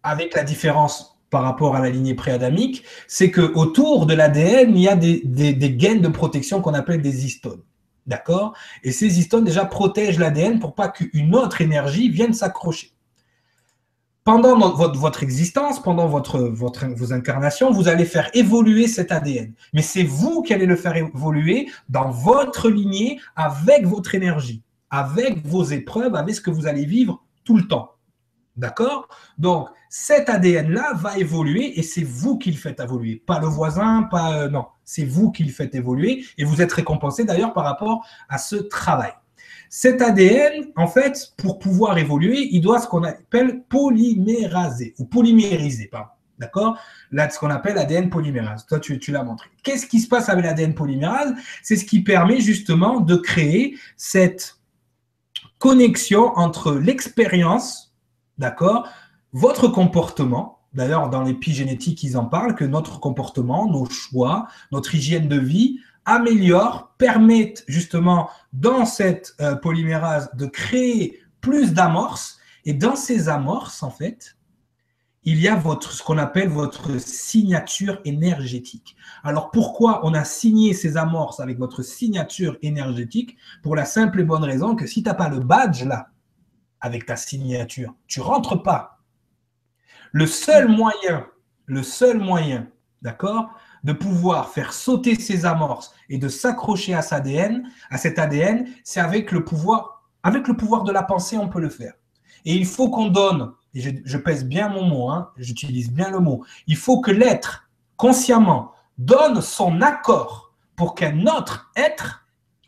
Avec 0.04 0.36
la 0.36 0.44
différence 0.44 1.18
par 1.32 1.44
rapport 1.44 1.76
à 1.76 1.80
la 1.80 1.90
lignée 1.90 2.14
préadamique, 2.14 2.84
c'est 3.08 3.32
que 3.32 3.42
autour 3.56 4.06
de 4.06 4.14
l'ADN, 4.14 4.76
il 4.76 4.82
y 4.82 4.88
a 4.88 4.96
des, 4.96 5.22
des 5.24 5.72
gaines 5.72 6.02
de 6.02 6.08
protection 6.08 6.62
qu'on 6.62 6.74
appelle 6.74 7.02
des 7.02 7.26
histones. 7.26 7.62
D'accord? 8.08 8.54
Et 8.84 8.92
ces 8.92 9.20
histones 9.20 9.44
déjà 9.44 9.66
protègent 9.66 10.20
l'ADN 10.20 10.60
pour 10.60 10.76
pas 10.76 10.90
qu'une 10.90 11.36
autre 11.36 11.62
énergie 11.62 12.10
vienne 12.10 12.34
s'accrocher. 12.34 12.92
Pendant 14.24 14.58
votre, 14.58 14.98
votre, 14.98 15.24
existence, 15.24 15.82
pendant 15.82 16.08
votre, 16.08 16.40
votre, 16.40 16.86
vos 16.88 17.14
incarnations, 17.14 17.72
vous 17.72 17.88
allez 17.88 18.06
faire 18.06 18.30
évoluer 18.34 18.88
cet 18.88 19.12
ADN. 19.12 19.54
Mais 19.74 19.84
c'est 19.84 20.04
vous 20.04 20.42
qui 20.42 20.54
allez 20.54 20.66
le 20.66 20.76
faire 20.76 20.96
évoluer 20.96 21.70
dans 21.90 22.10
votre 22.10 22.70
lignée 22.70 23.20
avec 23.36 23.86
votre 23.86 24.16
énergie, 24.16 24.64
avec 24.90 25.46
vos 25.46 25.64
épreuves, 25.64 26.16
avec 26.16 26.34
ce 26.34 26.42
que 26.42 26.50
vous 26.50 26.66
allez 26.66 26.86
vivre 26.86 27.24
tout 27.44 27.56
le 27.56 27.68
temps. 27.68 27.95
D'accord? 28.58 29.10
Donc, 29.38 29.68
cet 29.90 30.30
ADN-là 30.30 30.94
va 30.96 31.18
évoluer 31.18 31.78
et 31.78 31.84
c'est 31.84 32.04
vous 32.04 32.38
qui 32.38 32.52
le 32.52 32.58
faites 32.58 32.80
évoluer, 32.80 33.22
pas 33.26 33.40
le 33.40 33.48
voisin, 33.48 34.04
pas 34.04 34.44
euh, 34.44 34.50
non, 34.50 34.66
c'est 34.84 35.06
vous 35.06 35.32
qui 35.32 35.44
le 35.44 35.52
faites 35.52 35.76
évoluer 35.76 36.26
et 36.38 36.44
vous 36.46 36.62
êtes 36.62 36.72
récompensé 36.72 37.26
d'ailleurs 37.26 37.54
par 37.54 37.66
rapport 37.66 38.06
à 38.30 38.38
ce 38.38 38.56
travail. 38.56 39.12
Cet 39.70 40.02
ADN, 40.02 40.72
en 40.76 40.88
fait, 40.88 41.34
pour 41.38 41.60
pouvoir 41.60 41.98
évoluer, 41.98 42.48
il 42.52 42.62
doit 42.62 42.80
ce 42.80 42.88
qu'on 42.88 43.04
appelle 43.04 43.64
polyméraser 43.68 44.94
ou 45.00 45.06
polymériser, 45.06 45.88
pas 45.88 46.16
D'accord? 46.38 46.78
Là, 47.12 47.30
ce 47.30 47.40
qu'on 47.40 47.50
appelle 47.50 47.78
ADN 47.78 48.10
polymérase. 48.10 48.66
Toi, 48.66 48.80
tu, 48.80 49.00
tu 49.00 49.12
l'as 49.12 49.24
montré. 49.24 49.50
Qu'est-ce 49.64 49.88
qui 49.88 50.00
se 50.00 50.08
passe 50.08 50.28
avec 50.28 50.44
l'ADN 50.44 50.74
polymérase? 50.74 51.34
C'est 51.64 51.78
ce 51.78 51.86
qui 51.86 52.04
permet 52.04 52.42
justement 52.42 53.00
de 53.00 53.16
créer 53.16 53.78
cette 53.96 54.58
connexion 55.60 56.38
entre 56.38 56.74
l'expérience, 56.74 57.85
d'accord, 58.38 58.88
votre 59.34 59.68
comportement, 59.68 60.60
d'ailleurs 60.74 61.10
dans 61.10 61.24
l'épigénétique, 61.24 62.04
ils 62.04 62.18
en 62.18 62.26
parlent, 62.26 62.56
que 62.56 62.66
notre 62.66 63.00
comportement, 63.00 63.70
nos 63.70 63.86
choix, 63.86 64.48
notre 64.72 64.96
hygiène 64.96 65.28
de 65.28 65.38
vie 65.38 65.80
améliorent, 66.06 66.94
permettent 66.98 67.64
justement 67.68 68.30
dans 68.54 68.86
cette 68.86 69.36
euh, 69.42 69.56
polymérase 69.56 70.30
de 70.36 70.46
créer 70.46 71.20
plus 71.42 71.74
d'amorces. 71.74 72.40
Et 72.64 72.74
dans 72.74 72.96
ces 72.96 73.28
amorces, 73.28 73.84
en 73.84 73.90
fait, 73.90 74.36
il 75.26 75.42
y 75.42 75.48
a 75.48 75.56
votre, 75.56 75.92
ce 75.92 76.04
qu'on 76.04 76.20
appelle 76.20 76.50
votre 76.50 77.00
signature 77.00 78.00
énergétique. 78.06 78.96
Alors 79.24 79.50
pourquoi 79.50 80.06
on 80.06 80.14
a 80.14 80.24
signé 80.24 80.74
ces 80.74 80.98
amorces 80.98 81.40
avec 81.40 81.58
votre 81.58 81.82
signature 81.82 82.58
énergétique? 82.62 83.36
Pour 83.64 83.76
la 83.76 83.86
simple 83.86 84.22
et 84.22 84.24
bonne 84.24 84.44
raison 84.44 84.76
que 84.76 84.86
si 84.86 85.02
tu 85.02 85.10
n'as 85.10 85.16
pas 85.16 85.30
le 85.30 85.40
badge 85.40 85.84
là, 85.84 86.10
avec 86.86 87.08
ta 87.08 87.16
signature, 87.16 87.94
tu 88.08 88.22
rentres 88.22 88.62
pas 88.62 89.00
le 90.12 90.28
seul 90.28 90.70
moyen, 90.70 91.28
le 91.66 91.84
seul 91.84 92.20
moyen, 92.20 92.68
d'accord, 93.02 93.50
de 93.84 93.92
pouvoir 93.92 94.50
faire 94.50 94.72
sauter 94.72 95.16
ces 95.16 95.46
amorces 95.46 95.94
et 96.08 96.18
de 96.18 96.30
s'accrocher 96.30 96.94
à 96.94 97.02
cet 97.02 98.20
ADN, 98.20 98.70
c'est 98.84 99.02
avec 99.02 99.34
le 99.34 99.44
pouvoir, 99.44 100.04
avec 100.24 100.48
le 100.48 100.56
pouvoir 100.56 100.84
de 100.84 100.94
la 100.94 101.04
pensée, 101.04 101.38
on 101.38 101.50
peut 101.50 101.60
le 101.60 101.70
faire. 101.70 101.96
Et 102.46 102.56
il 102.56 102.66
faut 102.66 102.90
qu'on 102.90 103.08
donne, 103.08 103.52
et 103.74 103.82
je, 104.06 104.18
pèse 104.18 104.46
bien 104.46 104.70
mon 104.70 104.86
mot, 104.86 105.10
hein, 105.10 105.32
j'utilise 105.38 105.92
bien 105.92 106.10
le 106.12 106.20
mot, 106.20 106.46
il 106.68 106.78
faut 106.78 107.02
que 107.02 107.12
l'être, 107.12 107.68
consciemment, 107.98 108.72
donne 108.98 109.42
son 109.42 109.82
accord 109.82 110.54
pour 110.78 110.96
qu'un 110.96 111.26
autre 111.26 111.72
être 111.76 112.26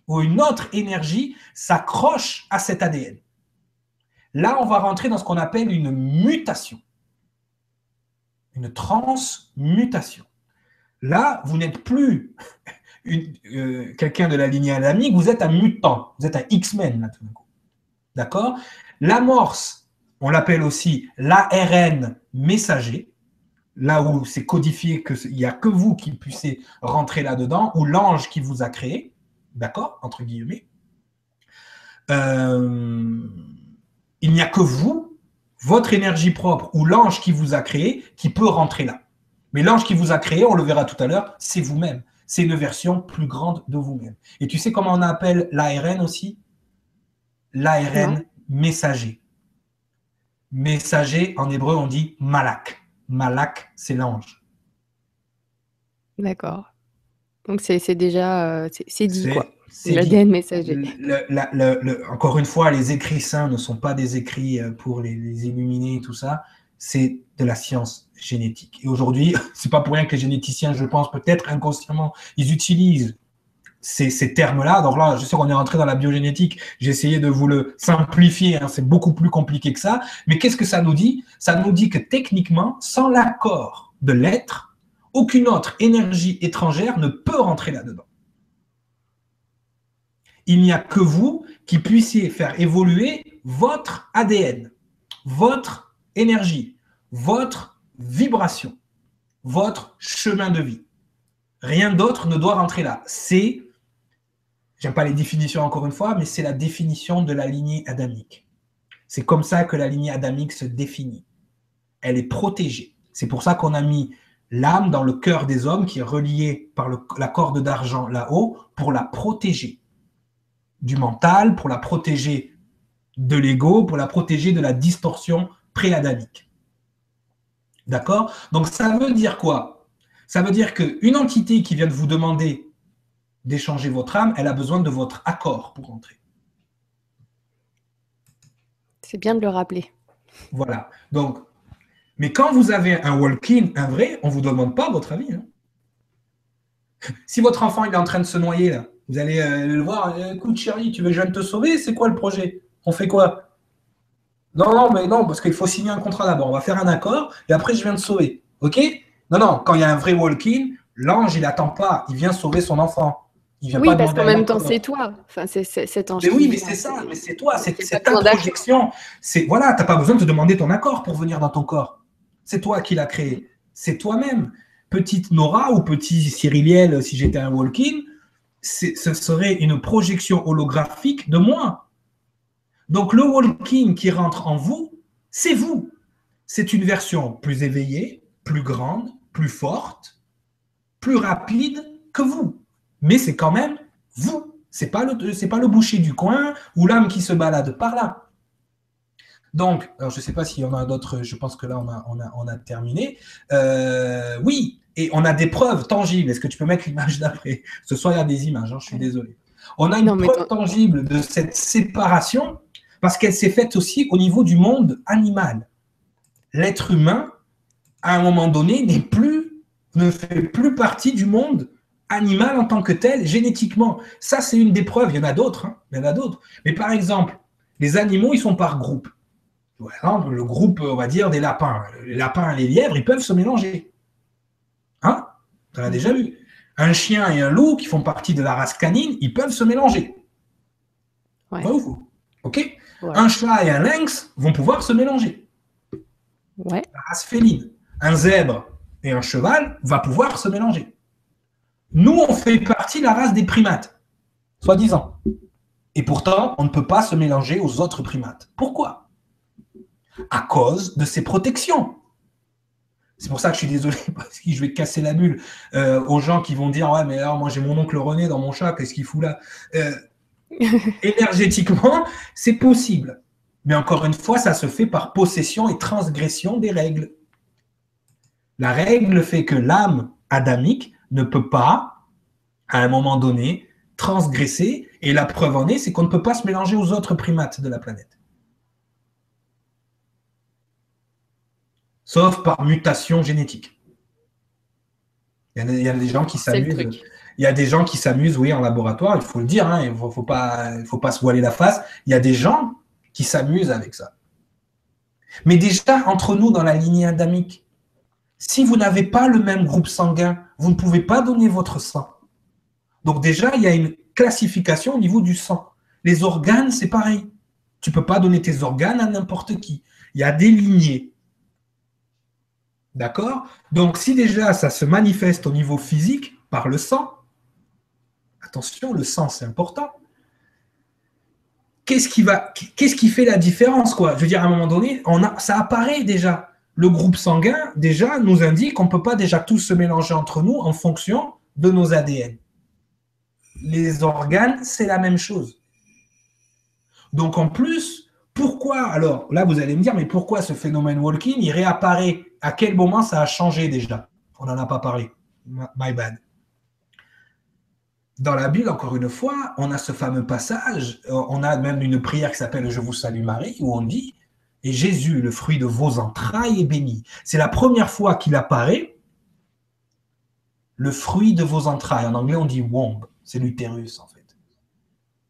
ou 0.10 0.22
une 0.22 0.42
autre 0.42 0.68
énergie 0.74 1.38
s'accroche 1.54 2.48
à 2.50 2.60
cet 2.60 2.84
ADN. 2.84 3.20
Là, 4.34 4.58
on 4.62 4.66
va 4.66 4.80
rentrer 4.80 5.10
dans 5.10 5.18
ce 5.18 5.24
qu'on 5.24 5.38
appelle 5.38 5.72
une 5.72 5.92
mutation 5.92 6.80
une 8.58 8.74
transmutation. 8.74 10.26
Là, 11.02 11.42
vous 11.46 11.58
n'êtes 11.58 11.84
plus 11.84 12.36
euh, 13.08 13.94
quelqu'un 13.98 14.28
de 14.28 14.36
la 14.36 14.48
lignée 14.48 14.72
adamique, 14.72 15.14
vous 15.14 15.30
êtes 15.30 15.42
un 15.42 15.52
mutant, 15.52 16.14
vous 16.20 16.26
êtes 16.26 16.36
un 16.36 16.44
X-Men 16.50 17.00
maintenant. 17.00 17.46
D'accord? 18.16 18.58
L'amorce, 19.00 19.90
on 20.20 20.32
l'appelle 20.32 20.64
aussi 20.64 21.08
l'ARN 21.18 22.16
messager, 22.34 23.12
là 23.76 24.02
où 24.02 24.26
c'est 24.26 24.46
codifié 24.46 25.04
qu'il 25.04 25.34
n'y 25.34 25.46
a 25.46 25.52
que 25.52 25.70
vous 25.70 25.96
qui 25.96 26.12
puissiez 26.12 26.62
rentrer 26.82 27.22
là-dedans, 27.22 27.72
ou 27.76 27.86
l'ange 27.86 28.28
qui 28.30 28.40
vous 28.40 28.64
a 28.64 28.70
créé, 28.70 29.14
d'accord? 29.54 30.00
Entre 30.02 30.24
guillemets. 30.24 30.66
Euh, 32.10 33.28
il 34.22 34.32
n'y 34.34 34.42
a 34.42 34.48
que 34.48 34.60
vous 34.60 35.18
votre 35.62 35.94
énergie 35.94 36.32
propre 36.32 36.70
ou 36.74 36.86
l'ange 36.86 37.22
qui 37.22 37.32
vous 37.32 37.54
a 37.54 37.62
créé 37.62 38.04
qui 38.16 38.30
peut 38.30 38.48
rentrer 38.48 38.86
là. 38.86 39.02
Mais 39.54 39.64
l'ange 39.64 39.86
qui 39.86 39.94
vous 39.94 40.12
a 40.12 40.20
créé, 40.20 40.46
on 40.46 40.54
le 40.54 40.64
verra 40.64 40.86
tout 40.86 41.02
à 41.02 41.08
l'heure, 41.08 41.36
c'est 41.40 41.62
vous-même. 41.62 42.04
C'est 42.26 42.44
une 42.44 42.56
version 42.56 43.02
plus 43.02 43.28
grande 43.28 43.64
de 43.68 43.78
vous-même. 43.78 44.16
Et 44.40 44.48
tu 44.48 44.58
sais 44.58 44.72
comment 44.72 44.94
on 44.94 45.02
appelle 45.02 45.48
l'ARN 45.52 46.02
aussi? 46.02 46.38
L'ARN 47.54 48.24
messager. 48.50 49.22
Messager, 50.52 51.34
en 51.38 51.50
hébreu, 51.50 51.76
on 51.76 51.88
dit 51.88 52.16
malak. 52.20 52.82
Malak, 53.08 53.72
c'est 53.76 53.96
l'ange. 53.96 54.44
D'accord. 56.18 56.74
Donc 57.48 57.62
c'est 57.62 57.96
déjà, 57.96 58.64
euh, 58.64 58.70
c'est 58.88 59.08
dit 59.08 59.30
quoi. 59.30 59.48
C'est 59.70 59.92
l'ADN 59.92 60.30
messager. 60.30 60.78
encore 62.12 62.38
une 62.38 62.46
fois, 62.46 62.72
les 62.72 62.92
écrits 62.92 63.22
saints 63.22 63.48
ne 63.48 63.58
sont 63.58 63.76
pas 63.76 63.94
des 63.94 64.18
écrits 64.18 64.60
euh, 64.60 64.72
pour 64.72 65.02
les, 65.02 65.12
illuminer 65.46 65.96
et 65.96 66.02
tout 66.02 66.14
ça. 66.14 66.44
C'est 66.78 67.20
de 67.38 67.46
la 67.46 67.56
science 67.56 68.10
génétique. 68.16 68.80
Et 68.84 68.88
aujourd'hui, 68.88 69.36
c'est 69.54 69.70
pas 69.70 69.82
pour 69.82 69.96
rien 69.96 70.06
que 70.06 70.16
les 70.16 70.22
généticiens, 70.22 70.74
je 70.74 70.86
pense, 70.86 71.12
peut-être 71.12 71.50
inconsciemment, 71.50 72.14
ils 72.38 72.54
utilisent 72.54 73.18
ces, 73.82 74.34
termes-là. 74.34 74.82
Donc 74.82 74.98
là, 74.98 75.18
je 75.18 75.26
sais 75.26 75.36
qu'on 75.36 75.50
est 75.50 75.54
rentré 75.54 75.78
dans 75.78 75.86
la 75.86 75.96
biogénétique, 75.96 76.60
j'ai 76.80 76.90
essayé 76.90 77.20
de 77.20 77.28
vous 77.28 77.48
le 77.48 77.76
simplifier, 77.78 78.58
hein. 78.58 78.68
c'est 78.68 78.88
beaucoup 78.88 79.14
plus 79.14 79.30
compliqué 79.30 79.72
que 79.72 79.80
ça. 79.80 80.02
Mais 80.28 80.38
qu'est-ce 80.40 80.58
que 80.58 80.66
ça 80.66 80.82
nous 80.82 80.94
dit? 80.94 81.24
Ça 81.40 81.56
nous 81.56 81.72
dit 81.72 81.90
que 81.90 81.98
techniquement, 81.98 82.78
sans 82.80 83.10
l'accord 83.10 83.94
de 84.02 84.14
l'être, 84.14 84.76
aucune 85.14 85.48
autre 85.48 85.76
énergie 85.80 86.38
étrangère 86.42 87.00
ne 87.00 87.08
peut 87.08 87.40
rentrer 87.40 87.72
là-dedans. 87.72 88.07
Il 90.48 90.62
n'y 90.62 90.72
a 90.72 90.80
que 90.80 91.02
vous 91.02 91.46
qui 91.66 91.78
puissiez 91.78 92.30
faire 92.30 92.60
évoluer 92.60 93.42
votre 93.44 94.10
ADN, 94.14 94.72
votre 95.26 95.96
énergie, 96.16 96.78
votre 97.12 97.82
vibration, 98.00 98.78
votre 99.44 99.98
chemin 100.00 100.50
de 100.50 100.62
vie. 100.62 100.86
Rien 101.62 101.94
d'autre 101.94 102.28
ne 102.28 102.38
doit 102.38 102.56
rentrer 102.56 102.82
là. 102.82 103.04
C'est, 103.06 103.62
j'aime 104.78 104.94
pas 104.94 105.04
les 105.04 105.14
définitions 105.14 105.64
encore 105.64 105.86
une 105.86 105.92
fois, 105.92 106.16
mais 106.16 106.26
c'est 106.26 106.44
la 106.44 106.54
définition 106.54 107.24
de 107.24 107.34
la 107.34 107.48
lignée 107.48 107.84
adamique. 107.88 108.48
C'est 109.10 109.26
comme 109.26 109.44
ça 109.44 109.66
que 109.66 109.76
la 109.76 109.90
lignée 109.90 110.12
adamique 110.12 110.54
se 110.54 110.66
définit. 110.66 111.26
Elle 112.00 112.18
est 112.18 112.24
protégée. 112.24 112.96
C'est 113.12 113.28
pour 113.28 113.44
ça 113.44 113.54
qu'on 113.54 113.74
a 113.74 113.82
mis 113.82 114.14
l'âme 114.50 114.92
dans 114.92 115.04
le 115.04 115.14
cœur 115.14 115.46
des 115.46 115.66
hommes 115.66 115.86
qui 115.86 116.00
est 116.00 116.04
reliée 116.04 116.72
par 116.74 116.90
la 117.18 117.28
corde 117.28 117.62
d'argent 117.62 118.08
là-haut 118.08 118.58
pour 118.76 118.94
la 118.94 119.04
protéger 119.04 119.82
du 120.82 120.96
mental, 120.96 121.56
pour 121.56 121.70
la 121.70 121.78
protéger 121.78 122.56
de 123.18 123.36
l'ego, 123.36 123.84
pour 123.84 123.98
la 123.98 124.08
protéger 124.08 124.52
de 124.52 124.62
la 124.62 124.74
distorsion 124.74 125.50
pré-adamique. 125.74 126.50
D'accord? 127.88 128.34
Donc 128.52 128.68
ça 128.68 128.98
veut 128.98 129.14
dire 129.14 129.38
quoi? 129.38 129.88
Ça 130.28 130.42
veut 130.42 130.52
dire 130.52 130.74
qu'une 130.74 131.16
entité 131.16 131.64
qui 131.64 131.76
vient 131.76 131.88
de 131.88 131.94
vous 131.94 132.08
demander 132.08 132.70
d'échanger 133.46 133.90
votre 133.90 134.16
âme, 134.18 134.34
elle 134.36 134.48
a 134.48 134.54
besoin 134.54 134.82
de 134.82 134.90
votre 134.90 135.22
accord 135.26 135.74
pour 135.74 135.92
entrer. 135.92 136.20
C'est 139.02 139.18
bien 139.18 139.36
de 139.36 139.40
le 139.40 139.48
rappeler. 139.48 139.92
Voilà. 140.52 140.90
Donc, 141.14 141.40
mais 142.18 142.34
quand 142.34 142.52
vous 142.52 142.72
avez 142.72 143.02
un 143.04 143.18
walk-in, 143.18 143.70
un 143.76 143.88
vrai, 143.88 144.20
on 144.22 144.28
ne 144.28 144.34
vous 144.34 144.42
demande 144.42 144.76
pas 144.76 144.90
votre 144.92 145.14
avis. 145.14 145.34
Hein. 145.34 145.46
Si 147.26 147.40
votre 147.40 147.64
enfant 147.64 147.86
il 147.86 147.94
est 147.94 147.98
en 147.98 148.04
train 148.04 148.20
de 148.20 148.26
se 148.26 148.38
noyer, 148.38 148.72
là, 148.72 148.86
vous 149.10 149.18
allez 149.18 149.40
euh, 149.40 149.66
le 149.66 149.82
voir, 149.82 150.16
euh, 150.18 150.34
écoute 150.34 150.58
chérie, 150.58 150.92
tu 150.92 151.02
veux 151.02 151.10
que 151.10 151.16
je 151.16 151.22
vienne 151.22 151.32
te 151.32 151.42
sauver? 151.42 151.78
C'est 151.78 151.94
quoi 151.94 152.10
le 152.10 152.16
projet? 152.16 152.62
On 152.86 152.92
fait 152.92 153.08
quoi? 153.08 153.50
Non, 154.56 154.74
non, 154.74 154.92
mais 154.92 155.08
non, 155.08 155.26
parce 155.26 155.40
qu'il 155.40 155.54
faut 155.54 155.68
signer 155.68 155.92
un 155.92 156.00
contrat 156.00 156.26
d'abord. 156.26 156.50
On 156.50 156.54
va 156.54 156.62
faire 156.62 156.78
un 156.78 156.88
accord 156.88 157.34
et 157.48 157.54
après 157.54 157.74
je 157.74 157.84
viens 157.84 157.96
te 157.96 158.02
sauver. 158.02 158.42
OK? 158.62 158.80
Non, 159.30 159.40
non, 159.40 159.62
quand 159.66 159.76
il 159.76 159.82
y 159.82 159.84
a 159.84 159.92
un 159.92 159.98
vrai 159.98 160.14
walk-in, 160.14 160.70
l'ange, 160.96 161.36
il 161.36 161.42
n'attend 161.42 161.70
pas, 161.70 162.06
il 162.10 162.16
vient 162.16 162.32
sauver 162.32 162.62
son 162.62 162.80
enfant. 162.80 163.24
Il 163.62 163.76
oui, 163.80 163.90
parce 163.98 164.14
qu'en 164.14 164.24
même 164.24 164.46
temps, 164.46 164.60
c'est 164.60 164.80
toi. 164.80 165.14
Enfin, 165.28 165.48
c'est 165.48 165.64
cet 165.64 166.12
ange. 166.12 166.24
Mais 166.24 166.30
oui, 166.30 166.48
mais 166.48 166.58
c'est 166.58 166.76
ça, 166.76 167.04
mais 167.08 167.16
c'est 167.16 167.36
toi, 167.36 167.58
c'est 167.58 167.74
ta 167.74 168.12
projection. 168.12 168.92
Voilà, 169.48 169.74
tu 169.74 169.82
n'as 169.82 169.88
pas 169.88 169.96
besoin 169.96 170.16
de 170.16 170.20
te 170.22 170.26
demander 170.26 170.58
ton 170.58 170.70
accord 170.70 171.02
pour 171.02 171.16
venir 171.16 171.40
dans 171.40 171.50
ton 171.50 171.64
corps. 171.64 172.00
C'est 172.46 172.62
toi 172.62 172.82
qui 172.82 172.94
l'as 172.94 173.08
créé. 173.08 173.50
C'est 173.74 173.98
toi-même. 173.98 174.52
Petite 174.90 175.32
Nora 175.32 175.72
ou 175.72 175.82
petit 175.82 176.22
Cyriliel, 176.30 177.04
si 177.04 177.18
j'étais 177.18 177.40
un 177.40 177.52
walk-in, 177.52 178.02
ce 178.68 179.14
serait 179.14 179.54
une 179.54 179.80
projection 179.80 180.48
holographique 180.48 181.30
de 181.30 181.38
moi. 181.38 181.90
Donc 182.90 183.14
le 183.14 183.24
walking 183.24 183.96
qui 183.96 184.12
rentre 184.12 184.48
en 184.48 184.56
vous, 184.56 184.94
c'est 185.32 185.54
vous. 185.54 185.90
C'est 186.46 186.74
une 186.74 186.84
version 186.84 187.34
plus 187.34 187.64
éveillée, 187.64 188.24
plus 188.44 188.64
grande, 188.64 189.10
plus 189.34 189.50
forte, 189.50 190.20
plus 191.00 191.18
rapide 191.18 191.84
que 192.14 192.22
vous. 192.22 192.62
Mais 193.02 193.18
c'est 193.18 193.36
quand 193.36 193.52
même 193.52 193.78
vous. 194.16 194.54
C'est 194.72 194.88
pas 194.88 195.04
le 195.04 195.48
pas 195.48 195.60
le 195.60 195.68
boucher 195.68 196.00
du 196.00 196.14
coin 196.14 196.54
ou 196.76 196.88
l'âme 196.88 197.08
qui 197.08 197.22
se 197.22 197.34
balade 197.34 197.78
par 197.78 197.96
là. 197.96 198.27
Donc, 199.54 199.90
je 200.00 200.06
ne 200.06 200.10
sais 200.10 200.34
pas 200.34 200.46
s'il 200.46 200.64
y 200.64 200.66
en 200.66 200.74
a 200.74 200.86
d'autres, 200.86 201.24
je 201.24 201.36
pense 201.36 201.56
que 201.56 201.66
là, 201.66 201.80
on 201.80 201.88
a, 201.88 202.06
on 202.10 202.20
a, 202.20 202.32
on 202.38 202.48
a 202.48 202.58
terminé. 202.58 203.18
Euh, 203.52 204.38
oui, 204.44 204.80
et 204.96 205.10
on 205.14 205.24
a 205.26 205.34
des 205.34 205.48
preuves 205.48 205.88
tangibles. 205.88 206.30
Est-ce 206.30 206.40
que 206.40 206.48
tu 206.48 206.58
peux 206.58 206.66
mettre 206.66 206.86
l'image 206.88 207.20
d'après? 207.20 207.64
Ce 207.86 207.96
soir, 207.96 208.14
il 208.14 208.18
y 208.18 208.20
a 208.20 208.26
des 208.26 208.48
images, 208.48 208.74
hein, 208.74 208.78
je 208.80 208.88
suis 208.88 208.98
désolé. 208.98 209.38
On 209.78 209.92
a 209.92 210.00
une 210.00 210.16
preuve 210.18 210.48
tangible 210.48 211.04
de 211.04 211.22
cette 211.22 211.56
séparation 211.56 212.60
parce 213.02 213.18
qu'elle 213.18 213.34
s'est 213.34 213.50
faite 213.50 213.76
aussi 213.76 214.08
au 214.12 214.18
niveau 214.18 214.44
du 214.44 214.58
monde 214.58 215.00
animal. 215.06 215.68
L'être 216.54 216.92
humain, 216.92 217.32
à 218.02 218.16
un 218.18 218.24
moment 218.24 218.48
donné, 218.48 218.86
n'est 218.86 219.00
plus, 219.00 219.62
ne 219.96 220.10
fait 220.10 220.42
plus 220.44 220.76
partie 220.76 221.14
du 221.14 221.26
monde 221.26 221.70
animal 222.10 222.58
en 222.58 222.66
tant 222.66 222.82
que 222.82 222.94
tel, 222.94 223.28
génétiquement. 223.28 224.00
Ça, 224.20 224.42
c'est 224.42 224.58
une 224.58 224.72
des 224.72 224.84
preuves. 224.84 225.10
Il 225.12 225.18
y 225.18 225.20
en 225.20 225.24
a 225.24 225.34
d'autres. 225.34 225.66
Hein. 225.66 225.78
Il 225.92 225.98
y 225.98 226.02
en 226.02 226.06
a 226.06 226.14
d'autres. 226.14 226.40
Mais 226.66 226.74
par 226.74 226.92
exemple, 226.92 227.38
les 227.80 227.98
animaux, 227.98 228.34
ils 228.34 228.40
sont 228.40 228.56
par 228.56 228.80
groupe. 228.80 229.10
Le 229.80 230.44
groupe, 230.44 230.80
on 230.82 230.96
va 230.96 231.08
dire, 231.08 231.30
des 231.30 231.40
lapins. 231.40 231.84
Les 232.06 232.16
lapins 232.16 232.52
et 232.52 232.58
les 232.58 232.68
lièvres, 232.68 232.98
ils 232.98 233.06
peuvent 233.06 233.20
se 233.20 233.34
mélanger. 233.34 233.94
Hein? 235.02 235.28
Tu 235.74 235.82
as 235.82 235.90
déjà 235.90 236.14
vu? 236.14 236.38
Un 236.78 236.94
chien 236.94 237.30
et 237.32 237.42
un 237.42 237.50
loup 237.50 237.76
qui 237.76 237.86
font 237.86 238.02
partie 238.02 238.34
de 238.34 238.42
la 238.42 238.56
race 238.56 238.74
canine, 238.74 239.18
ils 239.22 239.34
peuvent 239.34 239.52
se 239.52 239.64
mélanger. 239.64 240.16
Ouais. 241.52 241.64
OK? 242.44 242.78
Un 243.02 243.28
chat 243.28 243.64
et 243.64 243.70
un 243.70 243.80
lynx 243.80 244.34
vont 244.38 244.54
pouvoir 244.54 244.84
se 244.84 244.94
mélanger. 244.94 245.48
Ouais. 246.58 246.82
La 246.94 247.02
race 247.08 247.24
féline. 247.24 247.72
Un 248.02 248.16
zèbre 248.16 248.68
et 249.04 249.12
un 249.12 249.22
cheval 249.22 249.80
vont 249.84 250.00
pouvoir 250.00 250.38
se 250.38 250.50
mélanger. 250.50 250.96
Nous, 251.92 252.20
on 252.28 252.34
fait 252.34 252.60
partie 252.60 253.00
de 253.00 253.06
la 253.06 253.14
race 253.14 253.34
des 253.34 253.46
primates, 253.46 254.00
soi-disant. 254.64 255.18
Et 255.96 256.04
pourtant, 256.04 256.56
on 256.58 256.66
ne 256.66 256.70
peut 256.70 256.86
pas 256.86 257.02
se 257.02 257.16
mélanger 257.16 257.60
aux 257.60 257.80
autres 257.80 258.04
primates. 258.04 258.52
Pourquoi? 258.56 259.07
À 260.30 260.42
cause 260.42 260.98
de 260.98 261.06
ces 261.06 261.24
protections. 261.24 261.96
C'est 263.18 263.30
pour 263.30 263.40
ça 263.40 263.50
que 263.50 263.56
je 263.56 263.60
suis 263.60 263.68
désolé, 263.68 263.98
parce 264.16 264.40
que 264.40 264.52
je 264.52 264.62
vais 264.62 264.74
casser 264.74 265.02
la 265.02 265.14
bulle 265.14 265.42
euh, 265.74 266.04
aux 266.06 266.20
gens 266.20 266.42
qui 266.42 266.56
vont 266.56 266.70
dire 266.70 266.92
Ouais, 266.92 267.04
mais 267.04 267.18
alors 267.18 267.38
moi 267.38 267.50
j'ai 267.50 267.62
mon 267.62 267.78
oncle 267.78 267.98
René 267.98 268.28
dans 268.28 268.40
mon 268.40 268.52
chat, 268.52 268.74
qu'est-ce 268.74 268.94
qu'il 268.94 269.06
fout 269.06 269.24
là? 269.24 269.40
Euh, 269.76 269.92
Énergétiquement, 271.04 272.06
c'est 272.36 272.54
possible. 272.54 273.22
Mais 273.66 273.76
encore 273.76 274.06
une 274.06 274.14
fois, 274.14 274.38
ça 274.38 274.54
se 274.54 274.68
fait 274.68 274.86
par 274.86 275.14
possession 275.14 275.68
et 275.68 275.78
transgression 275.78 276.58
des 276.58 276.72
règles. 276.72 277.12
La 278.60 278.72
règle 278.72 279.22
fait 279.24 279.46
que 279.46 279.56
l'âme 279.56 280.12
adamique 280.30 280.94
ne 281.12 281.24
peut 281.24 281.50
pas, 281.50 282.06
à 282.70 282.80
un 282.80 282.88
moment 282.88 283.18
donné, 283.18 283.68
transgresser. 283.98 284.88
Et 285.02 285.12
la 285.12 285.26
preuve 285.26 285.58
en 285.58 285.68
est, 285.68 285.80
c'est 285.80 285.92
qu'on 285.92 286.04
ne 286.04 286.08
peut 286.08 286.24
pas 286.24 286.34
se 286.34 286.48
mélanger 286.48 286.76
aux 286.76 286.94
autres 286.94 287.14
primates 287.14 287.62
de 287.62 287.68
la 287.68 287.80
planète. 287.80 288.17
Sauf 292.08 292.42
par 292.42 292.64
mutation 292.64 293.22
génétique. 293.22 293.78
Il 295.56 295.82
y, 295.82 295.90
a, 295.90 295.94
des 295.94 296.08
gens 296.08 296.24
qui 296.24 296.38
s'amusent. 296.38 297.02
Il 297.38 297.44
y 297.44 297.46
a 297.46 297.52
des 297.52 297.66
gens 297.66 297.84
qui 297.84 297.98
s'amusent, 297.98 298.38
oui, 298.38 298.54
en 298.54 298.62
laboratoire, 298.62 299.16
il 299.16 299.22
faut 299.22 299.40
le 299.40 299.46
dire, 299.46 299.68
hein, 299.68 299.84
il 299.84 299.92
ne 299.92 299.96
faut, 299.96 300.24
pas, 300.24 300.72
faut 300.86 301.00
pas 301.00 301.12
se 301.12 301.20
voiler 301.20 301.42
la 301.42 301.52
face. 301.52 301.82
Il 302.06 302.12
y 302.12 302.14
a 302.14 302.20
des 302.20 302.34
gens 302.34 302.76
qui 303.12 303.24
s'amusent 303.24 303.72
avec 303.72 303.94
ça. 303.94 304.14
Mais 305.46 305.58
déjà, 305.58 306.08
entre 306.08 306.36
nous, 306.36 306.52
dans 306.52 306.64
la 306.64 306.76
lignée 306.76 307.06
adamique, 307.06 307.66
si 308.38 308.64
vous 308.64 308.78
n'avez 308.78 309.04
pas 309.04 309.28
le 309.28 309.40
même 309.40 309.66
groupe 309.66 309.88
sanguin, 309.88 310.44
vous 310.60 310.70
ne 310.70 310.76
pouvez 310.76 311.02
pas 311.02 311.22
donner 311.22 311.50
votre 311.50 311.82
sang. 311.82 312.10
Donc 313.04 313.22
déjà, 313.22 313.54
il 313.56 313.64
y 313.64 313.68
a 313.68 313.74
une 313.74 313.96
classification 314.16 314.96
au 314.96 315.00
niveau 315.00 315.22
du 315.22 315.36
sang. 315.36 315.72
Les 316.04 316.24
organes, 316.24 316.72
c'est 316.72 316.88
pareil. 316.88 317.28
Tu 317.82 317.90
ne 317.90 317.96
peux 317.96 318.06
pas 318.06 318.20
donner 318.20 318.42
tes 318.42 318.64
organes 318.64 319.02
à 319.02 319.08
n'importe 319.08 319.60
qui. 319.60 319.84
Il 320.14 320.22
y 320.22 320.24
a 320.24 320.32
des 320.32 320.52
lignées. 320.52 321.12
D'accord? 322.98 323.46
Donc, 323.72 323.96
si 323.96 324.16
déjà 324.16 324.54
ça 324.54 324.72
se 324.72 324.84
manifeste 324.84 325.46
au 325.46 325.52
niveau 325.52 325.78
physique 325.78 326.34
par 326.50 326.68
le 326.68 326.80
sang, 326.80 327.14
attention, 328.42 328.92
le 328.92 329.04
sang 329.04 329.30
c'est 329.30 329.46
important. 329.46 329.92
Qu'est-ce 331.86 332.10
qui 332.10 332.24
va, 332.24 332.52
qu'est-ce 332.76 332.96
qui 332.96 333.10
fait 333.10 333.24
la 333.24 333.38
différence 333.38 333.94
quoi? 333.94 334.16
Je 334.16 334.22
veux 334.22 334.28
dire, 334.28 334.42
à 334.42 334.46
un 334.46 334.50
moment 334.50 334.66
donné, 334.66 335.04
on 335.06 335.24
a, 335.24 335.38
ça 335.38 335.60
apparaît 335.60 336.04
déjà. 336.06 336.50
Le 336.74 336.90
groupe 336.90 337.18
sanguin 337.18 337.72
déjà 337.76 338.18
nous 338.18 338.42
indique 338.42 338.74
qu'on 338.74 338.86
ne 338.86 338.90
peut 338.90 339.04
pas 339.04 339.16
déjà 339.16 339.40
tous 339.40 339.60
se 339.60 339.76
mélanger 339.76 340.16
entre 340.16 340.42
nous 340.42 340.58
en 340.58 340.74
fonction 340.74 341.34
de 341.56 341.70
nos 341.70 341.94
ADN. 341.94 342.38
Les 343.62 344.02
organes, 344.02 344.64
c'est 344.64 344.88
la 344.88 344.98
même 344.98 345.20
chose. 345.20 345.62
Donc 347.14 347.38
en 347.38 347.48
plus, 347.48 348.07
pourquoi 348.38 348.84
alors 348.84 349.28
Là, 349.32 349.44
vous 349.44 349.60
allez 349.60 349.76
me 349.76 349.82
dire, 349.82 349.96
mais 349.96 350.06
pourquoi 350.06 350.42
ce 350.42 350.54
phénomène 350.54 351.00
walking 351.00 351.38
il 351.40 351.52
réapparaît? 351.52 352.24
À 352.40 352.52
quel 352.52 352.76
moment 352.76 353.02
ça 353.02 353.22
a 353.22 353.26
changé 353.26 353.68
déjà? 353.68 354.10
On 354.40 354.46
n'en 354.46 354.58
a 354.58 354.68
pas 354.68 354.80
parlé. 354.80 355.12
My 355.48 355.92
bad. 355.94 356.20
Dans 358.20 358.36
la 358.36 358.48
Bible, 358.48 358.70
encore 358.70 358.96
une 358.96 359.10
fois, 359.10 359.54
on 359.58 359.72
a 359.72 359.78
ce 359.78 359.92
fameux 359.92 360.26
passage, 360.26 361.02
euh, 361.10 361.14
on 361.30 361.44
a 361.44 361.58
même 361.58 361.82
une 361.82 362.02
prière 362.02 362.32
qui 362.32 362.38
s'appelle 362.38 362.70
Je 362.70 362.80
vous 362.80 362.94
salue 362.94 363.24
Marie, 363.24 363.58
où 363.60 363.76
on 363.76 363.82
dit 363.82 364.16
Et 364.64 364.72
Jésus, 364.72 365.22
le 365.22 365.32
fruit 365.32 365.58
de 365.58 365.66
vos 365.66 366.00
entrailles, 366.00 366.62
est 366.62 366.66
béni. 366.66 367.04
C'est 367.24 367.38
la 367.38 367.48
première 367.48 367.90
fois 367.90 368.16
qu'il 368.16 368.36
apparaît, 368.36 368.98
le 370.76 370.92
fruit 370.92 371.34
de 371.34 371.44
vos 371.44 371.68
entrailles. 371.68 372.06
En 372.06 372.14
anglais, 372.14 372.36
on 372.36 372.46
dit 372.46 372.62
womb. 372.62 373.06
c'est 373.24 373.40
l'utérus 373.40 374.00
en 374.00 374.08
fait. 374.08 374.26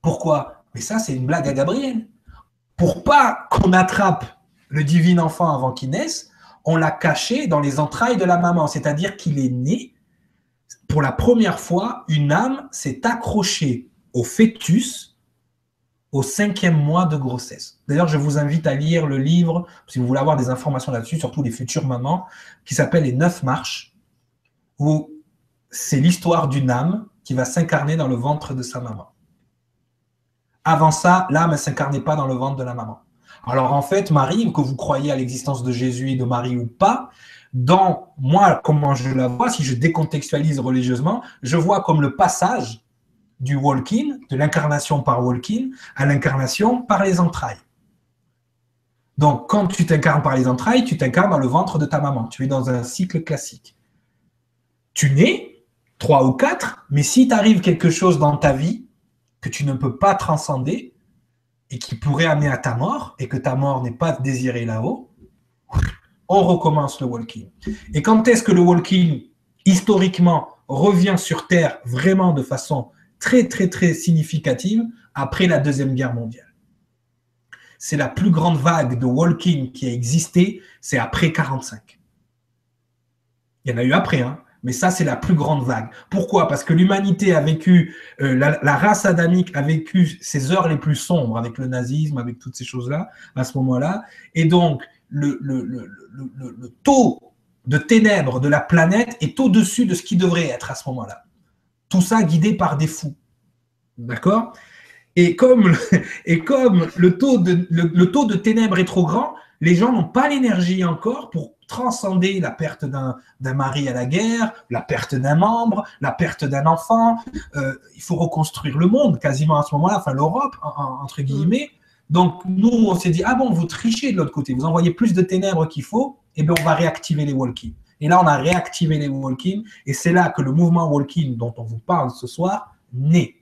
Pourquoi? 0.02 0.64
Mais 0.74 0.82
ça, 0.82 1.00
c'est 1.00 1.16
une 1.16 1.26
blague 1.26 1.48
à 1.48 1.54
Gabriel. 1.54 2.08
Pour 2.78 3.04
pas 3.04 3.48
qu'on 3.50 3.74
attrape 3.74 4.26
le 4.70 4.84
divin 4.84 5.18
enfant 5.18 5.54
avant 5.54 5.72
qu'il 5.72 5.90
naisse, 5.90 6.30
on 6.64 6.76
l'a 6.76 6.92
caché 6.92 7.48
dans 7.48 7.60
les 7.60 7.80
entrailles 7.80 8.18
de 8.18 8.26
la 8.26 8.38
maman, 8.38 8.68
c'est-à-dire 8.68 9.18
qu'il 9.18 9.40
est 9.40 9.50
né. 9.50 9.94
Pour 10.88 11.02
la 11.02 11.12
première 11.12 11.60
fois, 11.60 12.06
une 12.08 12.32
âme 12.32 12.68
s'est 12.72 13.06
accrochée 13.06 13.90
au 14.14 14.24
fœtus 14.24 15.18
au 16.12 16.24
cinquième 16.24 16.78
mois 16.78 17.06
de 17.06 17.18
grossesse. 17.18 17.80
D'ailleurs, 17.88 18.08
je 18.08 18.18
vous 18.18 18.38
invite 18.38 18.66
à 18.68 18.76
lire 18.76 19.08
le 19.08 19.18
livre, 19.18 19.68
si 19.88 20.00
vous 20.00 20.08
voulez 20.08 20.20
avoir 20.20 20.38
des 20.38 20.50
informations 20.50 20.92
là-dessus, 20.92 21.20
surtout 21.20 21.44
les 21.44 21.52
futures 21.52 21.86
mamans, 21.86 22.26
qui 22.66 22.76
s'appelle 22.76 23.04
Les 23.04 23.14
Neuf 23.14 23.44
Marches, 23.44 23.96
où 24.80 25.12
c'est 25.70 26.00
l'histoire 26.00 26.48
d'une 26.48 26.70
âme 26.70 27.08
qui 27.24 27.34
va 27.34 27.44
s'incarner 27.44 27.98
dans 27.98 28.08
le 28.08 28.16
ventre 28.16 28.54
de 28.54 28.62
sa 28.62 28.80
maman. 28.80 29.12
Avant 30.70 30.92
ça, 30.92 31.28
l'âme 31.30 31.52
ne 31.52 31.56
s'incarnait 31.56 32.02
pas 32.02 32.18
dans 32.18 32.28
le 32.28 32.34
ventre 32.34 32.58
de 32.58 32.64
la 32.64 32.74
maman. 32.74 33.00
Alors 33.46 33.72
en 33.72 33.82
fait, 33.82 34.12
Marie, 34.12 34.52
que 34.52 34.60
vous 34.60 34.76
croyez 34.76 35.14
à 35.14 35.16
l'existence 35.16 35.64
de 35.64 35.72
Jésus 35.72 36.12
et 36.12 36.18
de 36.18 36.26
Marie 36.26 36.58
ou 36.58 36.68
pas, 36.68 37.10
dans 37.54 38.14
moi, 38.18 38.60
comment 38.66 38.94
je 38.94 39.10
la 39.12 39.30
vois, 39.30 39.50
si 39.50 39.64
je 39.64 39.76
décontextualise 39.76 40.60
religieusement, 40.60 41.24
je 41.42 41.56
vois 41.56 41.84
comme 41.84 42.02
le 42.02 42.18
passage 42.18 42.82
du 43.40 43.56
walk-in, 43.56 44.18
de 44.30 44.36
l'incarnation 44.36 45.02
par 45.02 45.24
walk-in, 45.24 45.70
à 45.96 46.06
l'incarnation 46.06 46.82
par 46.82 47.02
les 47.06 47.22
entrailles. 47.22 47.64
Donc, 49.18 49.50
quand 49.50 49.68
tu 49.68 49.86
t'incarnes 49.86 50.22
par 50.22 50.36
les 50.36 50.50
entrailles, 50.50 50.84
tu 50.84 50.98
t'incarnes 50.98 51.32
dans 51.32 51.40
le 51.40 51.48
ventre 51.48 51.80
de 51.80 51.86
ta 51.86 52.02
maman. 52.02 52.26
Tu 52.26 52.44
es 52.44 52.48
dans 52.48 52.70
un 52.70 52.84
cycle 52.84 53.24
classique. 53.24 53.78
Tu 54.94 55.12
nais, 55.12 55.64
trois 55.98 56.26
ou 56.26 56.34
quatre, 56.34 56.86
mais 56.90 57.04
si 57.04 57.30
t'arrive 57.30 57.62
quelque 57.62 57.90
chose 57.90 58.20
dans 58.20 58.36
ta 58.36 58.52
vie 58.52 58.87
tu 59.48 59.66
ne 59.66 59.74
peux 59.74 59.98
pas 59.98 60.16
transcender 60.16 60.94
et 61.70 61.80
qui 61.80 61.96
pourrait 61.96 62.26
amener 62.26 62.48
à 62.48 62.58
ta 62.58 62.76
mort 62.76 63.16
et 63.20 63.28
que 63.28 63.38
ta 63.38 63.56
mort 63.56 63.84
n'est 63.84 63.92
pas 63.92 64.14
désirée 64.14 64.66
là-haut, 64.66 65.12
on 66.30 66.44
recommence 66.44 67.00
le 67.02 67.08
walking. 67.08 67.50
Et 67.94 68.02
quand 68.02 68.28
est-ce 68.28 68.44
que 68.44 68.52
le 68.52 68.62
walking, 68.62 69.24
historiquement, 69.66 70.50
revient 70.68 71.16
sur 71.18 71.48
Terre 71.48 71.80
vraiment 71.86 72.34
de 72.34 72.44
façon 72.44 72.92
très, 73.20 73.48
très, 73.48 73.70
très 73.70 73.94
significative 73.94 74.84
après 75.14 75.48
la 75.48 75.60
Deuxième 75.60 75.94
Guerre 75.96 76.14
mondiale? 76.14 76.54
C'est 77.80 77.98
la 77.98 78.10
plus 78.10 78.32
grande 78.32 78.58
vague 78.58 78.98
de 79.00 79.06
walking 79.06 79.72
qui 79.72 79.88
a 79.88 79.94
existé, 79.94 80.62
c'est 80.82 80.98
après 80.98 81.32
45. 81.32 82.00
Il 83.64 83.72
y 83.72 83.74
en 83.74 83.78
a 83.78 83.84
eu 83.84 83.94
après, 83.94 84.22
hein, 84.22 84.40
mais 84.64 84.72
ça, 84.72 84.90
c'est 84.92 85.04
la 85.04 85.16
plus 85.16 85.34
grande 85.34 85.66
vague. 85.66 85.90
Pourquoi? 86.10 86.48
Parce 86.48 86.64
que 86.64 86.74
l'humanité 86.74 87.34
a 87.34 87.42
vécu, 87.42 87.96
euh, 88.22 88.36
la, 88.36 88.76
race 88.76 89.06
adamique 89.06 89.56
a 89.56 89.62
vécu 89.62 90.18
ses 90.22 90.52
heures 90.52 90.68
les 90.68 90.78
plus 90.78 90.96
sombres 90.96 91.38
avec 91.38 91.58
le 91.58 91.68
nazisme, 91.68 92.18
avec 92.18 92.40
toutes 92.40 92.56
ces 92.56 92.66
choses-là, 92.66 93.10
à 93.36 93.44
ce 93.44 93.58
moment-là. 93.58 94.04
Et 94.36 94.46
donc, 94.46 94.84
le, 95.10 95.38
le, 95.42 96.74
taux 96.84 97.22
de 97.66 97.78
ténèbres 97.78 98.40
de 98.40 98.48
la 98.48 98.60
planète 98.60 99.18
est 99.22 99.40
au-dessus 99.40 99.86
de 99.86 99.94
ce 99.94 100.04
qui 100.04 100.18
devrait 100.18 100.48
être 100.48 100.72
à 100.72 100.76
ce 100.76 100.88
moment-là. 100.90 101.24
Tout 101.90 102.02
ça 102.02 102.24
guidé 102.24 102.54
par 102.54 102.78
des 102.78 102.88
fous. 102.88 103.16
D'accord? 103.98 104.54
Et 105.16 105.36
comme, 105.36 105.76
et 106.26 106.40
comme 106.40 106.88
le, 106.98 107.18
taux 107.18 107.38
de, 107.38 107.68
le 107.70 108.12
taux 108.12 108.26
de 108.26 108.36
ténèbres 108.36 108.80
est 108.80 108.86
trop 108.86 109.06
grand, 109.06 109.36
les 109.62 109.76
gens 109.76 109.92
n'ont 109.92 110.08
pas 110.08 110.30
l'énergie 110.30 110.84
encore 110.84 111.30
pour 111.30 111.54
transcender 111.68 112.40
la 112.40 112.52
perte 112.52 112.86
d'un 112.86 113.18
mari 113.42 113.90
à 113.90 113.94
la 113.94 114.06
guerre, 114.06 114.54
la 114.70 114.82
perte 114.82 115.16
d'un 115.16 115.36
membre, 115.36 115.84
la 116.00 116.12
perte 116.12 116.46
d'un 116.46 116.66
enfant. 116.66 117.18
Euh, 117.56 117.74
il 117.96 118.02
faut 118.02 118.16
reconstruire 118.16 118.78
le 118.78 118.88
monde 118.88 119.20
quasiment 119.20 119.60
à 119.60 119.64
ce 119.64 119.76
moment-là, 119.76 119.98
enfin 120.00 120.14
l'Europe, 120.14 120.56
entre 120.62 121.22
guillemets. 121.22 121.72
Donc 122.10 122.42
nous, 122.46 122.70
on 122.70 122.96
s'est 122.96 123.10
dit, 123.10 123.24
ah 123.26 123.36
bon, 123.36 123.52
vous 123.52 123.66
trichez 123.66 124.14
de 124.14 124.18
l'autre 124.18 124.32
côté, 124.32 124.54
vous 124.54 124.66
envoyez 124.66 124.92
plus 124.92 125.14
de 125.14 125.22
ténèbres 125.22 125.68
qu'il 125.68 125.84
faut, 125.84 126.20
et 126.36 126.42
eh 126.42 126.44
bien 126.44 126.54
on 126.58 126.64
va 126.64 126.74
réactiver 126.74 127.26
les 127.26 127.34
walking. 127.34 127.74
Et 128.00 128.08
là, 128.08 128.22
on 128.24 128.28
a 128.28 128.38
réactivé 128.38 128.98
les 128.98 129.08
walking, 129.08 129.64
et 129.86 129.94
c'est 129.94 130.14
là 130.14 130.30
que 130.30 130.42
le 130.42 130.52
mouvement 130.52 130.90
walking 130.90 131.36
dont 131.36 131.54
on 131.58 131.64
vous 131.64 131.80
parle 131.80 132.12
ce 132.12 132.28
soir 132.28 132.76
naît. 132.94 133.36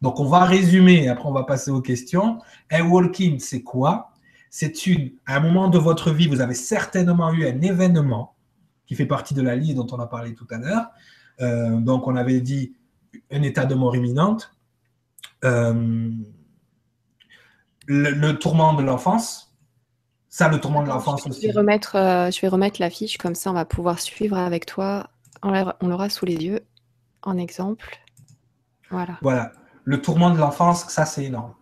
Donc 0.00 0.20
on 0.20 0.26
va 0.26 0.44
résumer, 0.44 1.08
après 1.08 1.28
on 1.28 1.32
va 1.32 1.44
passer 1.44 1.70
aux 1.70 1.80
questions. 1.80 2.38
Un 2.70 2.88
walking, 2.88 3.38
c'est 3.38 3.62
quoi? 3.62 4.12
C'est 4.58 4.86
une, 4.86 5.10
à 5.26 5.36
un 5.36 5.40
moment 5.40 5.68
de 5.68 5.76
votre 5.76 6.10
vie, 6.10 6.28
vous 6.28 6.40
avez 6.40 6.54
certainement 6.54 7.30
eu 7.30 7.46
un 7.46 7.60
événement 7.60 8.36
qui 8.86 8.94
fait 8.94 9.04
partie 9.04 9.34
de 9.34 9.42
la 9.42 9.54
liste 9.54 9.74
dont 9.74 9.86
on 9.90 10.00
a 10.00 10.06
parlé 10.06 10.34
tout 10.34 10.46
à 10.50 10.56
l'heure. 10.56 10.86
Euh, 11.42 11.78
donc, 11.78 12.06
on 12.06 12.16
avait 12.16 12.40
dit 12.40 12.74
un 13.30 13.42
état 13.42 13.66
de 13.66 13.74
mort 13.74 13.94
imminente, 13.94 14.56
euh, 15.44 16.10
le, 17.86 18.32
tourment 18.32 18.72
de 18.72 18.82
l'enfance. 18.82 19.54
Ça, 20.30 20.48
le 20.48 20.58
tourment 20.58 20.82
de 20.82 20.88
l'enfance 20.88 21.26
aussi. 21.26 21.42
Je 21.42 21.48
vais, 21.48 21.52
remettre, 21.52 21.94
euh, 21.96 22.30
je 22.30 22.40
vais 22.40 22.48
remettre 22.48 22.80
la 22.80 22.88
fiche, 22.88 23.18
comme 23.18 23.34
ça 23.34 23.50
on 23.50 23.54
va 23.54 23.66
pouvoir 23.66 23.98
suivre 24.00 24.38
avec 24.38 24.64
toi. 24.64 25.10
On 25.42 25.52
l'aura 25.86 26.08
sous 26.08 26.24
les 26.24 26.36
yeux 26.36 26.60
en 27.20 27.36
exemple. 27.36 27.98
Voilà. 28.90 29.18
Voilà. 29.20 29.52
Le 29.84 30.00
tourment 30.00 30.30
de 30.30 30.38
l'enfance, 30.38 30.88
ça 30.88 31.04
c'est 31.04 31.24
énorme. 31.24 31.52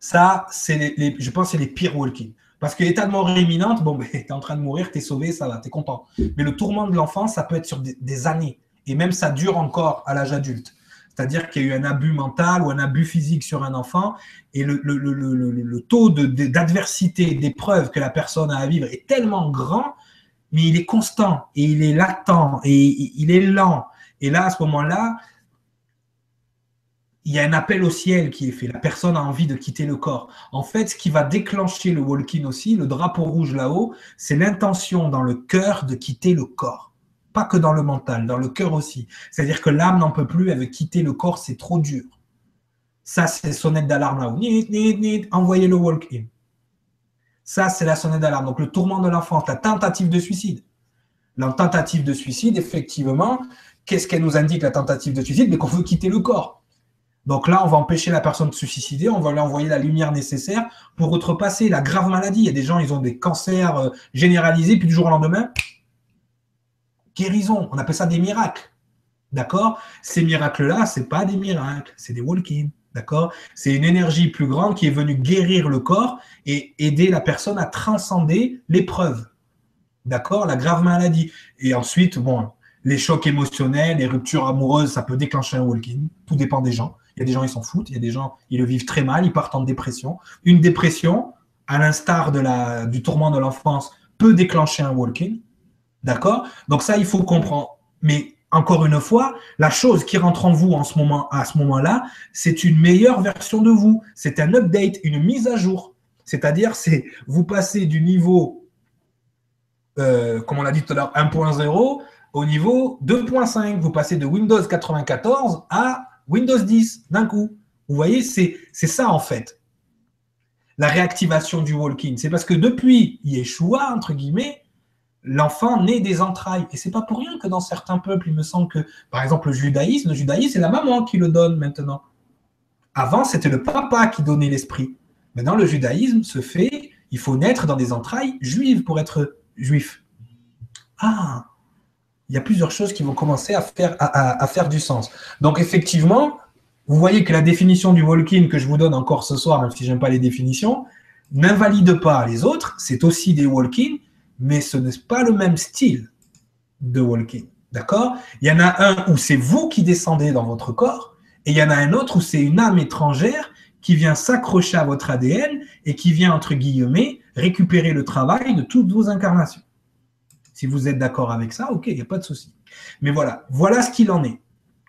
Ça, 0.00 0.46
c'est 0.50 0.94
les, 0.96 1.16
je 1.18 1.30
pense 1.30 1.50
c'est 1.50 1.58
les 1.58 1.66
pires 1.66 1.96
walking. 1.96 2.32
Parce 2.58 2.74
que 2.74 2.84
l'état 2.84 3.06
de 3.06 3.10
mort 3.10 3.30
imminente, 3.30 3.82
bon, 3.82 3.94
ben, 3.98 4.06
tu 4.10 4.18
es 4.18 4.32
en 4.32 4.40
train 4.40 4.56
de 4.56 4.62
mourir, 4.62 4.90
tu 4.90 4.98
es 4.98 5.00
sauvé, 5.00 5.32
ça 5.32 5.48
va, 5.48 5.58
tu 5.58 5.68
es 5.68 5.70
content. 5.70 6.06
Mais 6.36 6.44
le 6.44 6.56
tourment 6.56 6.86
de 6.88 6.94
l'enfant, 6.94 7.26
ça 7.26 7.42
peut 7.42 7.56
être 7.56 7.66
sur 7.66 7.80
des, 7.80 8.26
années. 8.26 8.58
Et 8.86 8.94
même 8.94 9.12
ça 9.12 9.30
dure 9.30 9.58
encore 9.58 10.02
à 10.06 10.14
l'âge 10.14 10.32
adulte. 10.32 10.74
C'est-à-dire 11.14 11.48
qu'il 11.48 11.62
y 11.62 11.64
a 11.72 11.74
eu 11.74 11.78
un 11.78 11.84
abus 11.84 12.12
mental 12.12 12.62
ou 12.62 12.70
un 12.70 12.78
abus 12.78 13.04
physique 13.04 13.42
sur 13.42 13.64
un 13.64 13.74
enfant. 13.74 14.14
Et 14.52 14.64
le, 14.64 14.80
le, 14.84 15.80
taux 15.80 16.10
d'adversité, 16.10 17.34
d'épreuve 17.34 17.90
que 17.90 18.00
la 18.00 18.10
personne 18.10 18.50
a 18.50 18.58
à 18.58 18.66
vivre 18.66 18.86
est 18.86 19.06
tellement 19.06 19.50
grand, 19.50 19.94
mais 20.52 20.62
il 20.62 20.76
est 20.76 20.84
constant 20.84 21.46
et 21.56 21.64
il 21.64 21.82
est 21.82 21.94
latent 21.94 22.60
et 22.64 23.12
il 23.16 23.30
est 23.30 23.40
lent. 23.40 23.86
Et 24.20 24.30
là, 24.30 24.46
à 24.46 24.50
ce 24.50 24.62
moment-là, 24.62 25.16
il 27.26 27.34
y 27.34 27.40
a 27.40 27.44
un 27.44 27.52
appel 27.52 27.82
au 27.82 27.90
ciel 27.90 28.30
qui 28.30 28.48
est 28.48 28.52
fait. 28.52 28.68
La 28.68 28.78
personne 28.78 29.16
a 29.16 29.22
envie 29.22 29.48
de 29.48 29.56
quitter 29.56 29.84
le 29.84 29.96
corps. 29.96 30.28
En 30.52 30.62
fait, 30.62 30.86
ce 30.86 30.94
qui 30.94 31.10
va 31.10 31.24
déclencher 31.24 31.90
le 31.90 32.00
walking 32.00 32.44
aussi, 32.44 32.76
le 32.76 32.86
drapeau 32.86 33.24
rouge 33.24 33.52
là-haut, 33.52 33.96
c'est 34.16 34.36
l'intention 34.36 35.08
dans 35.08 35.22
le 35.22 35.34
cœur 35.34 35.86
de 35.86 35.96
quitter 35.96 36.34
le 36.34 36.44
corps. 36.44 36.92
Pas 37.32 37.42
que 37.42 37.56
dans 37.56 37.72
le 37.72 37.82
mental, 37.82 38.28
dans 38.28 38.38
le 38.38 38.48
cœur 38.48 38.72
aussi. 38.72 39.08
C'est-à-dire 39.32 39.60
que 39.60 39.70
l'âme 39.70 39.98
n'en 39.98 40.12
peut 40.12 40.28
plus, 40.28 40.50
elle 40.50 40.60
veut 40.60 40.66
quitter 40.66 41.02
le 41.02 41.14
corps, 41.14 41.38
c'est 41.38 41.56
trop 41.56 41.80
dur. 41.80 42.04
Ça, 43.02 43.26
c'est 43.26 43.52
sonnette 43.52 43.88
d'alarme 43.88 44.20
là-haut. 44.20 44.38
Envoyez 45.32 45.66
le 45.66 45.74
walk-in. 45.74 46.26
Ça, 47.42 47.70
c'est 47.70 47.84
la 47.84 47.96
sonnette 47.96 48.20
d'alarme. 48.20 48.46
Donc, 48.46 48.60
le 48.60 48.70
tourment 48.70 49.00
de 49.00 49.08
l'enfant, 49.08 49.42
la 49.48 49.56
tentative 49.56 50.08
de 50.08 50.20
suicide. 50.20 50.62
La 51.36 51.52
tentative 51.52 52.04
de 52.04 52.12
suicide, 52.12 52.56
effectivement, 52.56 53.40
qu'est-ce 53.84 54.06
qu'elle 54.06 54.22
nous 54.22 54.36
indique, 54.36 54.62
la 54.62 54.70
tentative 54.70 55.12
de 55.12 55.22
suicide? 55.22 55.50
Mais 55.50 55.58
qu'on 55.58 55.66
veut 55.66 55.82
quitter 55.82 56.08
le 56.08 56.20
corps. 56.20 56.62
Donc 57.26 57.48
là, 57.48 57.62
on 57.64 57.68
va 57.68 57.76
empêcher 57.76 58.12
la 58.12 58.20
personne 58.20 58.50
de 58.50 58.54
se 58.54 58.66
suicider, 58.66 59.08
on 59.08 59.20
va 59.20 59.32
lui 59.32 59.40
envoyer 59.40 59.68
la 59.68 59.78
lumière 59.78 60.12
nécessaire 60.12 60.64
pour 60.96 61.10
outrepasser 61.10 61.68
la 61.68 61.80
grave 61.80 62.08
maladie. 62.08 62.40
Il 62.40 62.46
y 62.46 62.48
a 62.48 62.52
des 62.52 62.62
gens, 62.62 62.78
ils 62.78 62.94
ont 62.94 63.00
des 63.00 63.18
cancers 63.18 63.76
euh, 63.76 63.90
généralisés, 64.14 64.76
puis 64.76 64.86
du 64.86 64.94
jour 64.94 65.06
au 65.06 65.10
lendemain, 65.10 65.50
guérison. 67.16 67.68
On 67.72 67.78
appelle 67.78 67.94
ça 67.94 68.06
des 68.06 68.20
miracles. 68.20 68.70
D'accord? 69.32 69.80
Ces 70.02 70.24
miracles-là, 70.24 70.86
ce 70.86 71.00
pas 71.00 71.24
des 71.24 71.36
miracles, 71.36 71.92
c'est 71.96 72.12
des 72.12 72.20
walk-in. 72.20 72.68
D'accord? 72.94 73.32
C'est 73.54 73.74
une 73.74 73.84
énergie 73.84 74.28
plus 74.28 74.46
grande 74.46 74.76
qui 74.76 74.86
est 74.86 74.90
venue 74.90 75.16
guérir 75.16 75.68
le 75.68 75.80
corps 75.80 76.18
et 76.46 76.74
aider 76.78 77.08
la 77.08 77.20
personne 77.20 77.58
à 77.58 77.66
transcender 77.66 78.62
l'épreuve. 78.68 79.26
D'accord? 80.06 80.46
La 80.46 80.56
grave 80.56 80.84
maladie. 80.84 81.32
Et 81.58 81.74
ensuite, 81.74 82.18
bon, 82.18 82.50
les 82.84 82.98
chocs 82.98 83.26
émotionnels, 83.26 83.98
les 83.98 84.06
ruptures 84.06 84.46
amoureuses, 84.46 84.92
ça 84.92 85.02
peut 85.02 85.16
déclencher 85.16 85.56
un 85.56 85.62
walk-in. 85.62 86.06
Tout 86.24 86.36
dépend 86.36 86.60
des 86.60 86.72
gens. 86.72 86.96
Il 87.16 87.20
y 87.20 87.22
a 87.22 87.26
des 87.26 87.32
gens, 87.32 87.42
ils 87.42 87.48
s'en 87.48 87.62
foutent. 87.62 87.88
Il 87.88 87.94
y 87.94 87.96
a 87.96 88.00
des 88.00 88.10
gens, 88.10 88.36
ils 88.50 88.58
le 88.58 88.66
vivent 88.66 88.84
très 88.84 89.02
mal. 89.02 89.24
Ils 89.24 89.32
partent 89.32 89.54
en 89.54 89.62
dépression. 89.62 90.18
Une 90.44 90.60
dépression, 90.60 91.32
à 91.66 91.78
l'instar 91.78 92.30
de 92.30 92.40
la, 92.40 92.86
du 92.86 93.02
tourment 93.02 93.30
de 93.30 93.38
l'enfance, 93.38 93.90
peut 94.18 94.34
déclencher 94.34 94.82
un 94.82 94.90
walking. 94.90 95.40
D'accord? 96.04 96.46
Donc 96.68 96.82
ça, 96.82 96.98
il 96.98 97.06
faut 97.06 97.22
comprendre. 97.22 97.78
Mais 98.02 98.34
encore 98.50 98.84
une 98.84 99.00
fois, 99.00 99.34
la 99.58 99.70
chose 99.70 100.04
qui 100.04 100.18
rentre 100.18 100.44
en 100.44 100.52
vous 100.52 100.72
en 100.72 100.84
ce 100.84 100.98
moment, 100.98 101.28
à 101.30 101.44
ce 101.44 101.56
moment-là, 101.58 102.04
c'est 102.32 102.64
une 102.64 102.78
meilleure 102.78 103.22
version 103.22 103.62
de 103.62 103.70
vous. 103.70 104.02
C'est 104.14 104.38
un 104.38 104.52
update, 104.54 104.98
une 105.02 105.22
mise 105.22 105.48
à 105.48 105.56
jour. 105.56 105.94
C'est-à-dire, 106.24 106.74
c'est 106.74 107.06
vous 107.26 107.44
passez 107.44 107.86
du 107.86 108.02
niveau, 108.02 108.68
euh, 109.98 110.42
comme 110.42 110.58
on 110.58 110.62
l'a 110.62 110.72
dit 110.72 110.82
tout 110.82 110.92
à 110.92 110.96
l'heure, 110.96 111.12
1.0 111.14 112.02
au 112.34 112.44
niveau 112.44 112.98
2.5. 113.04 113.80
Vous 113.80 113.90
passez 113.90 114.16
de 114.16 114.26
Windows 114.26 114.62
94 114.62 115.62
à 115.70 116.04
Windows 116.28 116.58
10 116.58 117.06
d'un 117.10 117.26
coup. 117.26 117.56
Vous 117.88 117.94
voyez, 117.94 118.22
c'est 118.22 118.58
ça 118.72 119.10
en 119.10 119.18
fait. 119.18 119.60
La 120.78 120.88
réactivation 120.88 121.62
du 121.62 121.72
walking. 121.72 122.18
C'est 122.18 122.30
parce 122.30 122.44
que 122.44 122.54
depuis 122.54 123.20
Yeshua, 123.24 123.94
entre 123.94 124.12
guillemets, 124.12 124.62
l'enfant 125.22 125.82
naît 125.82 126.00
des 126.00 126.20
entrailles. 126.20 126.66
Et 126.70 126.76
c'est 126.76 126.90
pas 126.90 127.02
pour 127.02 127.18
rien 127.18 127.38
que 127.38 127.48
dans 127.48 127.60
certains 127.60 127.98
peuples, 127.98 128.28
il 128.28 128.34
me 128.34 128.42
semble 128.42 128.68
que, 128.68 128.86
par 129.10 129.22
exemple, 129.22 129.48
le 129.48 129.54
judaïsme, 129.54 130.10
le 130.10 130.14
judaïsme, 130.14 130.52
c'est 130.52 130.60
la 130.60 130.68
maman 130.68 131.04
qui 131.04 131.16
le 131.16 131.28
donne 131.28 131.56
maintenant. 131.56 132.02
Avant, 132.94 133.24
c'était 133.24 133.48
le 133.48 133.62
papa 133.62 134.06
qui 134.06 134.22
donnait 134.22 134.48
l'esprit. 134.48 134.96
Maintenant, 135.34 135.56
le 135.56 135.66
judaïsme 135.66 136.22
se 136.22 136.40
fait, 136.40 136.90
il 137.10 137.18
faut 137.18 137.36
naître 137.36 137.66
dans 137.66 137.76
des 137.76 137.92
entrailles 137.92 138.38
juives 138.40 138.84
pour 138.84 138.98
être 138.98 139.36
juif. 139.56 140.02
Ah, 140.98 141.46
il 142.28 142.34
y 142.34 142.38
a 142.38 142.40
plusieurs 142.40 142.70
choses 142.70 142.92
qui 142.92 143.02
vont 143.02 143.14
commencer 143.14 143.54
à 143.54 143.60
faire, 143.60 144.68
du 144.68 144.80
sens. 144.80 145.10
Donc, 145.40 145.60
effectivement, 145.60 146.38
vous 146.88 146.96
voyez 146.96 147.24
que 147.24 147.32
la 147.32 147.42
définition 147.42 147.92
du 147.92 148.02
walking 148.02 148.48
que 148.48 148.58
je 148.58 148.66
vous 148.66 148.76
donne 148.76 148.94
encore 148.94 149.24
ce 149.24 149.36
soir, 149.36 149.62
même 149.62 149.70
si 149.70 149.84
j'aime 149.84 149.98
pas 149.98 150.08
les 150.08 150.18
définitions, 150.18 150.86
n'invalide 151.32 152.00
pas 152.00 152.26
les 152.26 152.44
autres. 152.44 152.74
C'est 152.78 153.04
aussi 153.04 153.34
des 153.34 153.46
walking, 153.46 154.00
mais 154.38 154.60
ce 154.60 154.76
n'est 154.76 154.90
pas 155.08 155.22
le 155.22 155.32
même 155.32 155.56
style 155.56 156.10
de 156.80 157.00
walking. 157.00 157.46
D'accord? 157.72 158.16
Il 158.40 158.48
y 158.48 158.50
en 158.50 158.60
a 158.60 158.84
un 158.84 159.12
où 159.12 159.16
c'est 159.16 159.36
vous 159.36 159.68
qui 159.68 159.82
descendez 159.82 160.32
dans 160.32 160.44
votre 160.44 160.72
corps, 160.72 161.16
et 161.44 161.52
il 161.52 161.56
y 161.56 161.62
en 161.62 161.70
a 161.70 161.76
un 161.76 161.92
autre 161.92 162.16
où 162.16 162.20
c'est 162.20 162.42
une 162.42 162.58
âme 162.58 162.78
étrangère 162.78 163.50
qui 163.80 163.94
vient 163.94 164.16
s'accrocher 164.16 164.76
à 164.76 164.84
votre 164.84 165.10
ADN 165.10 165.60
et 165.84 165.94
qui 165.94 166.12
vient, 166.12 166.32
entre 166.32 166.54
guillemets, 166.54 167.20
récupérer 167.36 167.92
le 167.92 168.04
travail 168.04 168.56
de 168.56 168.62
toutes 168.62 168.90
vos 168.90 169.08
incarnations. 169.08 169.62
Si 170.56 170.64
vous 170.64 170.88
êtes 170.88 170.98
d'accord 170.98 171.30
avec 171.30 171.52
ça, 171.52 171.70
ok, 171.70 171.86
il 171.88 171.96
n'y 171.96 172.00
a 172.00 172.06
pas 172.06 172.16
de 172.16 172.24
souci. 172.24 172.54
Mais 173.02 173.10
voilà, 173.10 173.44
voilà 173.50 173.82
ce 173.82 173.90
qu'il 173.90 174.10
en 174.10 174.24
est. 174.24 174.40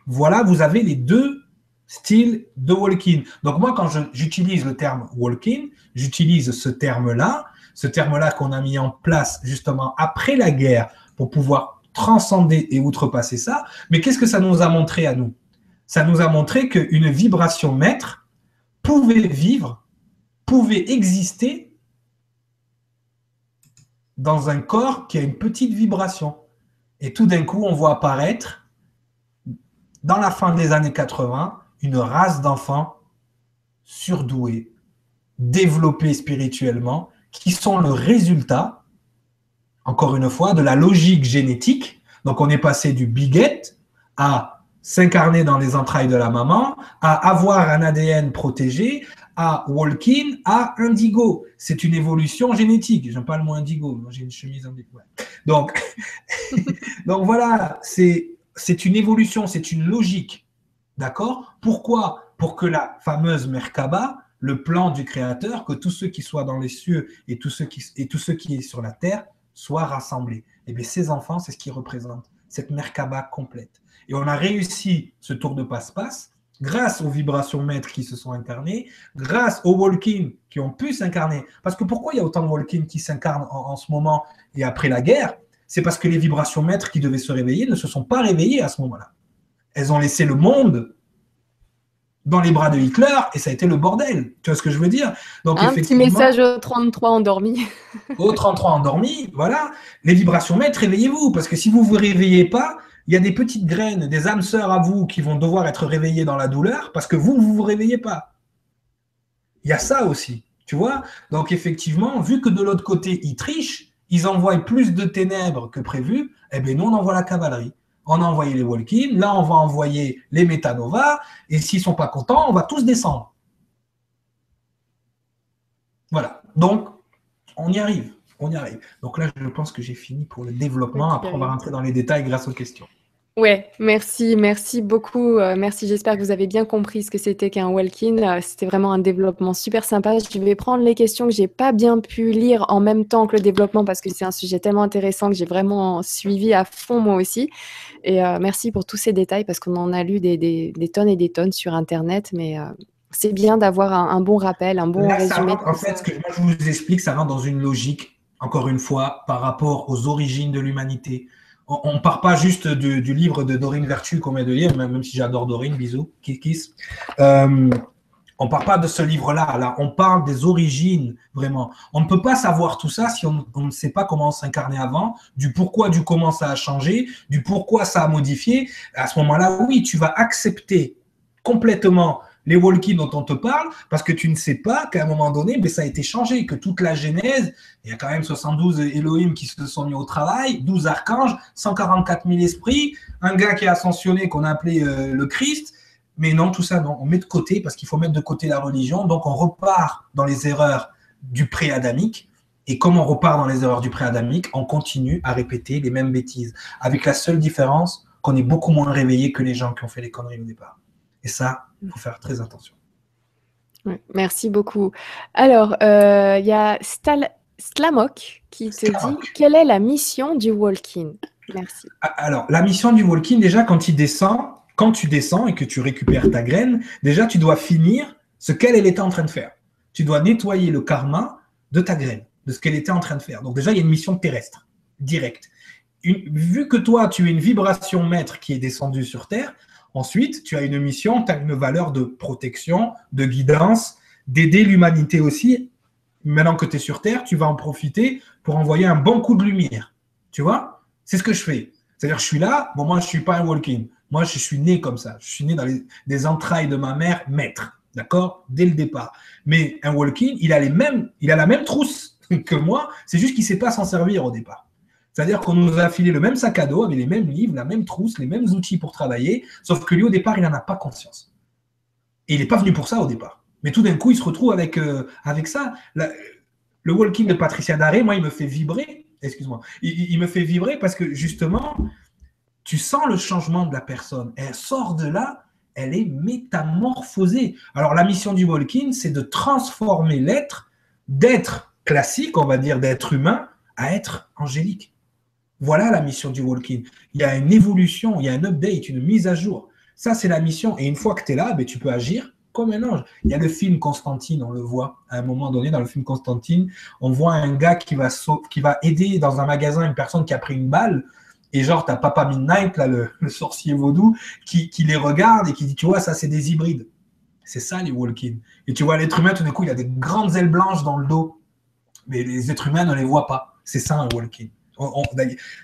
Voilà, 0.06 0.44
vous 0.44 0.62
avez 0.62 0.82
les 0.82 0.96
deux 0.96 1.42
styles 1.88 2.46
de 2.56 2.72
walking. 2.74 3.26
Donc 3.44 3.60
moi, 3.60 3.74
quand 3.76 3.90
j'utilise 4.14 4.64
le 4.64 4.78
terme 4.78 5.10
walking, 5.18 5.72
j'utilise 5.94 6.52
ce 6.52 6.70
terme-là 6.70 7.48
ce 7.78 7.86
terme-là 7.86 8.32
qu'on 8.32 8.54
a 8.54 8.60
mis 8.60 8.80
en 8.80 8.90
place 8.90 9.40
justement 9.44 9.94
après 10.00 10.36
la 10.36 10.50
guerre 10.50 10.90
pour 11.16 11.30
pouvoir 11.30 11.84
transcender 11.94 12.68
et 12.72 12.80
outrepasser 12.80 13.38
ça. 13.38 13.66
Mais 13.92 14.02
qu'est-ce 14.02 14.18
que 14.18 14.26
ça 14.26 14.40
nous 14.40 14.64
a 14.64 14.70
montré 14.70 15.06
à 15.06 15.14
nous? 15.14 15.36
Ça 15.86 16.04
nous 16.04 16.20
a 16.20 16.28
montré 16.28 16.70
qu'une 16.70 17.12
vibration 17.12 17.76
maître 17.76 18.28
pouvait 18.82 19.28
vivre, 19.28 19.86
pouvait 20.48 20.92
exister 20.92 21.67
dans 24.18 24.50
un 24.50 24.60
corps 24.60 25.08
qui 25.08 25.18
a 25.18 25.22
une 25.22 25.36
petite 25.36 25.74
vibration. 25.74 26.38
Et 27.00 27.14
tout 27.14 27.26
d'un 27.26 27.44
coup, 27.44 27.64
on 27.66 27.74
voit 27.74 27.92
apparaître, 27.92 28.68
dans 30.04 30.18
la 30.18 30.32
fin 30.32 30.56
des 30.56 30.72
années 30.72 30.94
80, 30.94 31.60
une 31.82 31.98
race 31.98 32.42
d'enfants 32.42 32.96
surdoués, 33.84 34.72
développés 35.38 36.14
spirituellement, 36.14 37.10
qui 37.32 37.52
sont 37.52 37.80
le 37.80 37.92
résultat, 37.92 38.84
encore 39.86 40.16
une 40.16 40.30
fois, 40.30 40.54
de 40.54 40.62
la 40.62 40.76
logique 40.76 41.24
génétique. 41.24 42.02
Donc 42.26 42.42
on 42.42 42.50
est 42.50 42.58
passé 42.58 42.94
du 42.94 43.06
biguette 43.06 43.78
à 44.18 44.64
s'incarner 44.82 45.44
dans 45.44 45.58
les 45.58 45.76
entrailles 45.76 46.08
de 46.08 46.16
la 46.16 46.30
maman, 46.30 46.78
à 47.02 47.30
avoir 47.30 47.70
un 47.70 47.82
ADN 47.82 48.32
protégé, 48.32 49.06
à 49.38 49.64
walking, 49.70 50.42
à 50.44 50.74
indigo. 50.80 51.46
C'est 51.58 51.84
une 51.84 51.94
évolution 51.94 52.54
génétique. 52.54 53.10
J'aime 53.12 53.24
pas 53.24 53.38
le 53.38 53.44
mot 53.44 53.54
indigo, 53.54 54.04
j'ai 54.10 54.24
une 54.24 54.32
chemise 54.32 54.66
indigo. 54.66 54.98
Donc, 55.46 55.80
donc 57.06 57.26
voilà, 57.26 57.80
c'est 57.84 58.36
une 58.84 58.96
évolution, 58.96 59.46
c'est 59.48 59.72
une 59.72 59.86
logique. 59.86 60.46
D'accord? 60.98 61.56
Pourquoi? 61.62 62.34
Pour 62.38 62.56
que 62.56 62.66
la 62.66 62.98
fameuse 63.02 63.48
Merkaba 63.48 64.18
le 64.40 64.62
plan 64.64 64.92
du 64.92 65.06
Créateur, 65.06 65.66
que 65.66 65.74
tous 65.74 65.90
ceux 65.90 66.08
qui 66.08 66.22
soient 66.22 66.44
dans 66.44 66.60
les 66.60 66.70
cieux 66.70 67.08
et 67.28 67.40
tous 67.40 67.50
ceux 67.50 67.66
qui, 67.66 67.84
et 67.96 68.08
tous 68.08 68.20
ceux 68.20 68.34
qui 68.34 68.62
sont 68.62 68.70
sur 68.70 68.82
la 68.82 68.92
terre 68.92 69.26
soient 69.54 69.86
rassemblés. 69.86 70.38
Et 70.38 70.72
eh 70.72 70.74
bien 70.74 70.84
ces 70.84 71.10
enfants, 71.10 71.40
c'est 71.40 71.52
ce 71.52 71.58
qui 71.58 71.72
représente 71.72 72.30
cette 72.50 72.70
Merkaba 72.72 73.24
complète. 73.24 73.82
Et 74.08 74.14
on 74.14 74.28
a 74.28 74.36
réussi 74.36 75.14
ce 75.20 75.34
tour 75.34 75.56
de 75.56 75.64
passe-passe 75.64 76.32
grâce 76.62 77.02
aux 77.02 77.10
vibrations 77.10 77.62
maîtres 77.62 77.90
qui 77.90 78.04
se 78.04 78.16
sont 78.16 78.32
incarnées, 78.32 78.90
grâce 79.16 79.62
aux 79.64 79.76
walking 79.76 80.36
qui 80.50 80.60
ont 80.60 80.72
pu 80.72 80.94
s'incarner. 80.94 81.46
Parce 81.64 81.76
que 81.76 81.84
pourquoi 81.84 82.14
il 82.14 82.18
y 82.18 82.20
a 82.20 82.24
autant 82.24 82.44
de 82.44 82.48
walking 82.48 82.86
qui 82.86 83.00
s'incarnent 83.00 83.48
en, 83.52 83.72
en, 83.72 83.76
ce 83.76 83.92
moment 83.92 84.26
et 84.56 84.64
après 84.64 84.90
la 84.90 85.02
guerre? 85.02 85.38
C'est 85.68 85.82
parce 85.82 85.98
que 85.98 86.08
les 86.08 86.18
vibrations 86.18 86.62
maîtres 86.62 86.92
qui 86.92 87.00
devaient 87.00 87.18
se 87.18 87.32
réveiller 87.32 87.66
ne 87.66 87.76
se 87.76 87.88
sont 87.88 88.04
pas 88.04 88.22
réveillées 88.22 88.62
à 88.62 88.70
ce 88.70 88.82
moment-là. 88.82 89.12
Elles 89.74 89.92
ont 89.92 90.00
laissé 90.00 90.26
le 90.26 90.36
monde 90.36 90.96
dans 92.28 92.42
les 92.42 92.52
bras 92.52 92.70
de 92.70 92.78
Hitler 92.78 93.16
et 93.34 93.40
ça 93.40 93.50
a 93.50 93.54
été 93.54 93.66
le 93.66 93.78
bordel. 93.78 94.34
Tu 94.44 94.50
vois 94.50 94.58
ce 94.58 94.62
que 94.62 94.70
je 94.70 94.78
veux 94.78 94.90
dire? 94.90 95.14
Donc, 95.46 95.60
Un 95.62 95.74
petit 95.74 95.96
message 95.96 96.38
au 96.40 96.58
33 96.58 97.10
endormi. 97.10 97.66
au 98.18 98.34
33 98.34 98.72
endormi, 98.72 99.30
voilà. 99.34 99.72
Les 100.04 100.14
vibrations 100.14 100.58
maîtres, 100.58 100.80
réveillez-vous 100.80 101.32
parce 101.32 101.48
que 101.48 101.56
si 101.56 101.70
vous 101.70 101.84
ne 101.84 101.86
vous 101.86 101.96
réveillez 101.96 102.46
pas, 102.46 102.78
il 103.08 103.14
y 103.14 103.18
a 103.18 103.20
des 103.20 103.34
petites 103.34 103.66
graines, 103.66 104.08
des 104.08 104.28
âmes 104.28 104.42
sœurs 104.42 104.72
à 104.72 104.80
vous 104.80 105.06
qui 105.06 105.22
vont 105.22 105.36
devoir 105.36 105.66
être 105.68 105.86
réveillées 105.86 106.26
dans 106.26 106.36
la 106.36 106.48
douleur 106.48 106.92
parce 106.92 107.08
que 107.08 107.16
vous, 107.16 107.36
vous 107.40 107.52
ne 107.52 107.58
vous 107.58 107.64
réveillez 107.64 107.98
pas. 107.98 108.34
Il 109.64 109.70
y 109.70 109.74
a 109.74 109.80
ça 109.80 110.06
aussi, 110.06 110.44
tu 110.66 110.76
vois 110.76 111.04
Donc 111.32 111.52
effectivement, 111.52 112.20
vu 112.20 112.42
que 112.42 112.50
de 112.50 112.62
l'autre 112.62 112.84
côté, 112.84 113.20
ils 113.24 113.36
trichent, 113.36 113.94
ils 114.10 114.28
envoient 114.28 114.58
plus 114.60 114.94
de 114.94 115.06
ténèbres 115.06 115.70
que 115.70 115.80
prévu, 115.80 116.34
eh 116.52 116.60
bien 116.60 116.76
nous, 116.76 116.86
on 116.86 116.94
envoie 116.94 117.14
la 117.14 117.24
cavalerie 117.24 117.74
on 118.08 118.22
a 118.22 118.26
envoyé 118.26 118.54
les 118.54 118.64
walk 118.64 118.90
là 119.12 119.36
on 119.36 119.44
va 119.44 119.56
envoyer 119.56 120.22
les 120.32 120.46
métanovas, 120.46 121.20
et 121.50 121.60
s'ils 121.60 121.80
ne 121.80 121.84
sont 121.84 121.94
pas 121.94 122.08
contents, 122.08 122.50
on 122.50 122.54
va 122.54 122.64
tous 122.64 122.86
descendre. 122.86 123.34
Voilà, 126.12 126.42
donc 126.56 126.88
on 127.58 127.72
y 127.72 127.80
arrive, 127.80 128.14
on 128.40 128.50
y 128.50 128.56
arrive. 128.56 128.80
Donc 129.02 129.18
là, 129.18 129.30
je 129.36 129.48
pense 129.50 129.74
que 129.74 129.82
j'ai 129.82 129.94
fini 129.94 130.24
pour 130.24 130.46
le 130.46 130.54
développement, 130.54 131.12
après 131.12 131.34
on 131.34 131.38
va 131.38 131.52
rentrer 131.52 131.70
dans 131.70 131.82
les 131.82 131.92
détails 131.92 132.24
grâce 132.24 132.48
aux 132.48 132.54
questions. 132.54 132.88
Ouais, 133.38 133.70
merci, 133.78 134.36
merci 134.36 134.82
beaucoup. 134.82 135.38
Euh, 135.38 135.54
merci, 135.56 135.88
j'espère 135.88 136.16
que 136.16 136.22
vous 136.22 136.32
avez 136.32 136.48
bien 136.48 136.66
compris 136.66 137.04
ce 137.04 137.12
que 137.12 137.20
c'était 137.20 137.52
qu'un 137.52 137.68
walk-in. 137.68 138.18
Euh, 138.18 138.40
c'était 138.42 138.66
vraiment 138.66 138.92
un 138.92 138.98
développement 138.98 139.54
super 139.54 139.84
sympa. 139.84 140.18
Je 140.18 140.40
vais 140.40 140.56
prendre 140.56 140.84
les 140.84 140.96
questions 140.96 141.28
que 141.28 141.32
j'ai 141.32 141.48
pas 141.48 141.72
bien 141.72 142.00
pu 142.00 142.32
lire 142.32 142.66
en 142.70 142.80
même 142.80 143.06
temps 143.06 143.28
que 143.28 143.36
le 143.36 143.44
développement 143.44 143.86
parce 143.86 144.02
que 144.02 144.10
c'est 144.10 144.26
un 144.26 144.32
sujet 144.32 144.60
tellement 144.60 144.82
intéressant 144.82 145.30
que 145.30 145.36
j'ai 145.36 145.46
vraiment 145.46 146.02
suivi 146.02 146.52
à 146.52 146.66
fond 146.66 147.00
moi 147.00 147.14
aussi. 147.14 147.52
Et 148.04 148.26
euh, 148.26 148.40
merci 148.42 148.72
pour 148.72 148.86
tous 148.86 148.98
ces 148.98 149.14
détails 149.14 149.46
parce 149.46 149.60
qu'on 149.60 149.76
en 149.76 149.94
a 149.94 150.04
lu 150.04 150.20
des, 150.20 150.74
tonnes 150.92 151.10
et 151.10 151.16
des 151.16 151.30
tonnes 151.30 151.52
sur 151.52 151.76
Internet, 151.76 152.32
mais 152.34 152.58
c'est 153.12 153.34
bien 153.34 153.60
d'avoir 153.60 153.94
un, 153.94 154.20
bon 154.20 154.38
rappel, 154.38 154.80
un 154.80 154.88
bon 154.88 155.08
résumé. 155.08 155.54
en 155.64 155.74
fait, 155.76 156.00
ce 156.00 156.02
que 156.02 156.12
je 156.12 156.42
vous 156.42 156.68
explique, 156.68 157.02
ça 157.02 157.14
rentre 157.14 157.28
dans 157.28 157.40
une 157.40 157.62
logique, 157.62 158.20
encore 158.40 158.68
une 158.68 158.80
fois, 158.80 159.26
par 159.28 159.42
rapport 159.42 159.92
aux 159.92 160.08
origines 160.08 160.52
de 160.52 160.60
l'humanité 160.60 161.28
on 161.68 161.94
ne 161.94 162.00
part 162.00 162.22
pas 162.22 162.36
juste 162.36 162.68
du, 162.68 163.14
livre 163.14 163.44
de 163.44 163.58
Dorine 163.58 163.86
Vertu 163.86 164.20
qu'on 164.20 164.34
vient 164.34 164.46
de 164.46 164.54
lire, 164.54 164.76
même, 164.78 165.04
si 165.04 165.18
j'adore 165.18 165.46
Dorine, 165.46 165.76
bisous, 165.76 166.12
kiss 166.22 166.40
kiss. 166.40 166.72
Euh, 167.20 167.70
on 168.40 168.48
part 168.48 168.66
pas 168.66 168.78
de 168.78 168.88
ce 168.88 169.02
livre-là, 169.02 169.58
là, 169.58 169.76
on 169.80 169.90
parle 169.90 170.24
des 170.24 170.46
origines, 170.46 171.16
vraiment. 171.34 171.72
On 171.92 172.02
ne 172.02 172.08
peut 172.08 172.22
pas 172.22 172.36
savoir 172.36 172.78
tout 172.78 172.90
ça 172.90 173.10
si 173.10 173.26
on, 173.26 173.46
ne 173.56 173.72
sait 173.72 173.90
pas 173.90 174.06
comment 174.06 174.32
s'incarner 174.32 174.78
avant, 174.78 175.16
du 175.36 175.54
pourquoi, 175.54 175.90
du 175.90 176.04
comment 176.04 176.32
ça 176.32 176.52
a 176.52 176.56
changé, 176.56 177.08
du 177.30 177.42
pourquoi 177.42 177.84
ça 177.84 178.04
a 178.04 178.08
modifié. 178.08 178.70
À 178.96 179.08
ce 179.08 179.18
moment-là, 179.20 179.58
oui, 179.68 179.82
tu 179.82 179.98
vas 179.98 180.14
accepter 180.16 180.98
complètement 181.44 182.22
les 182.48 182.56
walkies 182.56 182.96
dont 182.96 183.10
on 183.14 183.22
te 183.22 183.34
parle, 183.34 183.68
parce 183.90 184.02
que 184.02 184.14
tu 184.14 184.28
ne 184.30 184.36
sais 184.36 184.56
pas 184.56 184.88
qu'à 184.88 185.04
un 185.04 185.06
moment 185.06 185.30
donné, 185.32 185.60
mais 185.62 185.70
ça 185.70 185.84
a 185.84 185.86
été 185.86 186.02
changé, 186.02 186.46
que 186.48 186.56
toute 186.56 186.82
la 186.82 186.96
Genèse, 186.96 187.54
il 187.84 187.92
y 187.92 187.94
a 187.94 187.98
quand 187.98 188.10
même 188.10 188.24
72 188.24 188.80
Elohim 188.80 189.34
qui 189.34 189.46
se 189.46 189.68
sont 189.68 189.86
mis 189.86 189.94
au 189.94 190.06
travail, 190.06 190.62
12 190.62 190.88
archanges, 190.88 191.36
144 191.54 192.28
000 192.28 192.40
esprits, 192.40 192.96
un 193.22 193.36
gars 193.36 193.54
qui 193.54 193.66
est 193.66 193.68
ascensionné 193.68 194.30
qu'on 194.30 194.44
a 194.46 194.50
appelé 194.50 194.82
euh, 194.82 195.14
le 195.14 195.26
Christ, 195.28 195.74
mais 196.18 196.34
non, 196.34 196.50
tout 196.50 196.64
ça, 196.64 196.84
on 197.00 197.06
met 197.06 197.20
de 197.20 197.26
côté, 197.26 197.60
parce 197.60 197.76
qu'il 197.76 197.88
faut 197.88 197.98
mettre 197.98 198.14
de 198.14 198.22
côté 198.22 198.48
la 198.48 198.60
religion, 198.60 199.06
donc 199.06 199.26
on 199.26 199.36
repart 199.36 200.06
dans 200.16 200.26
les 200.26 200.48
erreurs 200.48 200.90
du 201.22 201.48
pré-adamique, 201.48 202.30
et 202.66 202.80
comme 202.80 202.98
on 202.98 203.04
repart 203.04 203.38
dans 203.38 203.48
les 203.48 203.64
erreurs 203.64 203.82
du 203.82 203.90
pré-adamique, 203.90 204.48
on 204.54 204.64
continue 204.64 205.20
à 205.24 205.34
répéter 205.34 205.82
les 205.82 205.90
mêmes 205.90 206.14
bêtises, 206.14 206.54
avec 206.80 207.06
la 207.06 207.14
seule 207.14 207.40
différence 207.40 208.06
qu'on 208.22 208.38
est 208.38 208.44
beaucoup 208.44 208.72
moins 208.72 208.92
réveillé 208.92 209.34
que 209.34 209.44
les 209.44 209.54
gens 209.54 209.74
qui 209.74 209.84
ont 209.84 209.90
fait 209.90 210.02
les 210.02 210.12
conneries 210.12 210.40
au 210.40 210.46
départ. 210.46 210.80
Et 211.24 211.28
ça, 211.28 211.67
il 211.82 211.90
faut 211.90 212.00
faire 212.00 212.20
très 212.20 212.42
attention. 212.42 212.76
merci 214.14 214.50
beaucoup. 214.50 214.92
Alors, 215.34 215.76
euh, 215.82 216.38
il 216.40 216.46
y 216.46 216.52
a 216.52 216.78
Slamok 217.60 218.44
qui 218.50 218.70
te 218.70 218.86
dit 218.86 219.18
quelle 219.34 219.56
est 219.56 219.66
la 219.66 219.80
mission 219.80 220.36
du 220.36 220.52
walking? 220.52 221.18
Merci. 221.54 221.88
Ah, 222.02 222.08
alors, 222.18 222.46
la 222.50 222.62
mission 222.62 222.92
du 222.92 223.04
walking, 223.04 223.40
déjà, 223.40 223.64
quand 223.64 223.88
il 223.88 223.96
descend, 223.96 224.40
quand 224.76 224.92
tu 224.92 225.08
descends 225.08 225.48
et 225.48 225.56
que 225.56 225.66
tu 225.66 225.80
récupères 225.82 226.30
ta 226.30 226.44
graine, 226.44 226.84
déjà, 227.04 227.26
tu 227.26 227.38
dois 227.38 227.56
finir 227.56 228.16
ce 228.38 228.52
qu'elle 228.52 228.76
était 228.86 229.00
en 229.00 229.10
train 229.10 229.24
de 229.24 229.30
faire. 229.30 229.52
Tu 229.94 230.04
dois 230.04 230.22
nettoyer 230.22 230.72
le 230.72 230.82
karma 230.82 231.40
de 231.72 231.82
ta 231.82 231.96
graine, 231.96 232.26
de 232.46 232.54
ce 232.54 232.60
qu'elle 232.60 232.76
était 232.76 232.92
en 232.92 233.00
train 233.00 233.16
de 233.16 233.24
faire. 233.24 233.42
Donc, 233.42 233.56
déjà, 233.56 233.72
il 233.72 233.78
y 233.78 233.80
a 233.80 233.84
une 233.84 233.90
mission 233.90 234.18
terrestre, 234.18 234.68
directe. 235.00 235.50
vu 236.04 236.68
que 236.68 236.78
toi, 236.78 237.08
tu 237.08 237.28
es 237.28 237.32
une 237.32 237.40
vibration 237.40 238.04
maître 238.04 238.40
qui 238.40 238.54
est 238.54 238.60
descendue 238.60 239.06
sur 239.06 239.28
Terre, 239.28 239.54
Ensuite, 239.98 240.44
tu 240.44 240.56
as 240.56 240.62
une 240.62 240.78
mission, 240.80 241.24
tu 241.24 241.32
as 241.32 241.38
une 241.38 241.56
valeur 241.56 241.92
de 241.92 242.04
protection, 242.04 242.94
de 243.14 243.26
guidance, 243.26 243.98
d'aider 244.28 244.64
l'humanité 244.64 245.20
aussi. 245.20 245.72
Maintenant 246.24 246.56
que 246.56 246.68
tu 246.68 246.76
es 246.76 246.80
sur 246.80 247.02
Terre, 247.02 247.24
tu 247.24 247.36
vas 247.36 247.48
en 247.48 247.56
profiter 247.56 248.22
pour 248.44 248.58
envoyer 248.58 248.86
un 248.86 248.96
bon 248.96 249.22
coup 249.22 249.36
de 249.36 249.44
lumière. 249.44 249.96
Tu 250.30 250.44
vois? 250.44 250.84
C'est 251.04 251.18
ce 251.18 251.24
que 251.24 251.34
je 251.34 251.42
fais. 251.42 251.72
C'est-à-dire, 251.98 252.20
je 252.20 252.26
suis 252.26 252.38
là, 252.38 252.72
moi, 252.76 253.00
je 253.00 253.06
ne 253.06 253.10
suis 253.10 253.22
pas 253.22 253.40
un 253.40 253.48
walk-in. 253.48 253.86
Moi, 254.12 254.24
je 254.24 254.38
suis 254.38 254.60
né 254.60 254.80
comme 254.82 255.00
ça. 255.00 255.18
Je 255.20 255.32
suis 255.32 255.46
né 255.46 255.56
dans 255.56 255.66
les, 256.06 256.28
entrailles 256.28 256.68
de 256.68 256.76
ma 256.76 256.94
mère, 256.94 257.24
maître. 257.28 257.82
D'accord? 257.96 258.46
Dès 258.50 258.66
le 258.66 258.76
départ. 258.76 259.14
Mais 259.48 259.80
un 259.82 259.96
walk-in, 259.96 260.36
il 260.40 260.54
a 260.54 260.60
les 260.60 260.70
mêmes, 260.70 261.10
il 261.22 261.32
a 261.32 261.36
la 261.36 261.48
même 261.48 261.64
trousse 261.64 262.20
que 262.46 262.54
moi. 262.54 262.92
C'est 263.08 263.18
juste 263.18 263.34
qu'il 263.34 263.44
ne 263.44 263.48
sait 263.48 263.58
pas 263.58 263.72
s'en 263.72 263.84
servir 263.84 264.24
au 264.26 264.30
départ. 264.30 264.67
C'est-à-dire 265.18 265.40
qu'on 265.40 265.56
nous 265.56 265.80
a 265.80 265.90
filé 265.90 266.12
le 266.12 266.20
même 266.20 266.36
sac 266.36 266.60
à 266.60 266.68
dos 266.68 266.84
avec 266.84 266.96
les 266.96 267.08
mêmes 267.08 267.28
livres, 267.28 267.56
la 267.56 267.66
même 267.66 267.86
trousse, 267.86 268.20
les 268.20 268.28
mêmes 268.28 268.44
outils 268.52 268.78
pour 268.78 268.92
travailler, 268.92 269.44
sauf 269.64 269.84
que 269.84 269.96
lui, 269.96 270.04
au 270.04 270.12
départ, 270.12 270.38
il 270.38 270.44
n'en 270.44 270.54
a 270.54 270.60
pas 270.60 270.76
conscience. 270.76 271.34
Et 272.28 272.36
il 272.36 272.40
n'est 272.40 272.46
pas 272.46 272.58
venu 272.58 272.72
pour 272.72 272.88
ça 272.88 273.00
au 273.02 273.08
départ. 273.08 273.44
Mais 273.64 273.72
tout 273.72 273.82
d'un 273.82 273.98
coup, 273.98 274.12
il 274.12 274.16
se 274.16 274.22
retrouve 274.22 274.52
avec, 274.52 274.78
euh, 274.78 275.08
avec 275.24 275.48
ça. 275.48 275.74
le 275.96 276.94
walk-in 276.94 277.24
de 277.24 277.34
Patricia 277.34 277.78
Daré, 277.78 278.04
moi, 278.04 278.14
il 278.14 278.22
me 278.22 278.30
fait 278.30 278.46
vibrer. 278.46 279.08
Excuse-moi. 279.24 279.62
il, 279.82 280.20
me 280.20 280.28
fait 280.28 280.44
vibrer 280.44 280.78
parce 280.78 280.94
que 280.94 281.12
justement, 281.12 281.76
tu 282.64 282.78
sens 282.78 283.08
le 283.10 283.18
changement 283.18 283.66
de 283.66 283.74
la 283.74 283.82
personne. 283.82 284.34
Elle 284.36 284.54
sort 284.54 284.94
de 284.94 285.08
là, 285.08 285.46
elle 285.74 285.96
est 285.96 286.06
métamorphosée. 286.06 287.56
Alors 287.74 287.96
la 287.96 288.04
mission 288.04 288.34
du 288.34 288.46
Walking, 288.46 288.94
c'est 288.94 289.10
de 289.10 289.22
transformer 289.22 290.20
l'être 290.20 290.70
d'être 291.08 291.74
classique, 291.86 292.38
on 292.38 292.46
va 292.46 292.60
dire 292.60 292.80
d'être 292.80 293.14
humain, 293.14 293.50
à 293.78 293.96
être 293.96 294.30
angélique. 294.36 294.94
Voilà 295.60 295.90
la 295.92 296.02
mission 296.02 296.30
du 296.30 296.42
Walking. 296.42 296.86
Il 297.14 297.22
y 297.22 297.24
a 297.24 297.36
une 297.36 297.52
évolution, 297.52 298.20
il 298.20 298.26
y 298.26 298.30
a 298.30 298.34
un 298.34 298.44
update, 298.44 298.90
une 298.90 299.02
mise 299.02 299.28
à 299.28 299.36
jour. 299.36 299.70
Ça, 299.96 300.14
c'est 300.14 300.28
la 300.28 300.40
mission. 300.40 300.78
Et 300.78 300.86
une 300.86 300.96
fois 300.96 301.16
que 301.16 301.24
tu 301.24 301.32
es 301.32 301.36
là, 301.36 301.54
ben, 301.54 301.66
tu 301.66 301.80
peux 301.80 301.90
agir 301.92 302.32
comme 302.58 302.72
un 302.72 302.84
ange. 302.84 303.04
Il 303.24 303.32
y 303.32 303.34
a 303.36 303.38
le 303.38 303.48
film 303.48 303.78
Constantine, 303.78 304.42
on 304.44 304.52
le 304.52 304.62
voit 304.62 304.98
à 305.10 305.20
un 305.20 305.22
moment 305.22 305.52
donné 305.52 305.70
dans 305.70 305.80
le 305.80 305.86
film 305.86 306.04
Constantine. 306.04 306.72
On 307.02 307.12
voit 307.12 307.34
un 307.34 307.54
gars 307.54 307.76
qui 307.76 307.96
va, 307.96 308.10
qui 308.50 308.62
va 308.62 308.80
aider 308.82 309.20
dans 309.20 309.40
un 309.40 309.46
magasin 309.46 309.86
une 309.86 309.94
personne 309.94 310.26
qui 310.26 310.34
a 310.34 310.40
pris 310.40 310.56
une 310.56 310.68
balle. 310.68 311.06
Et 311.54 311.64
genre, 311.64 311.86
t'as 311.86 311.96
Papa 311.96 312.26
Midnight, 312.26 312.76
là, 312.78 312.88
le, 312.88 313.10
sorcier 313.30 313.74
vaudou, 313.74 314.16
qui, 314.46 314.72
les 314.80 314.96
regarde 314.96 315.50
et 315.50 315.54
qui 315.54 315.66
dit, 315.66 315.76
tu 315.76 315.86
vois, 315.86 316.00
ça, 316.00 316.14
c'est 316.14 316.28
des 316.28 316.52
hybrides. 316.52 316.88
C'est 317.44 317.60
ça, 317.60 317.82
les 317.82 317.92
walk-in. 317.92 318.36
Et 318.68 318.74
tu 318.74 318.84
vois, 318.84 318.98
l'être 318.98 319.20
humain, 319.20 319.34
tout 319.34 319.44
d'un 319.44 319.52
coup, 319.52 319.64
il 319.64 319.70
a 319.70 319.76
des 319.76 319.86
grandes 319.86 320.36
ailes 320.36 320.50
blanches 320.50 320.84
dans 320.84 320.98
le 320.98 321.08
dos. 321.08 321.40
Mais 322.08 322.24
les 322.24 322.52
êtres 322.52 322.68
humains 322.68 322.86
ne 322.86 322.94
les 322.94 323.06
voient 323.06 323.28
pas. 323.28 323.56
C'est 323.64 323.80
ça, 323.80 323.96
un 324.00 324.10
walk-in. 324.14 324.48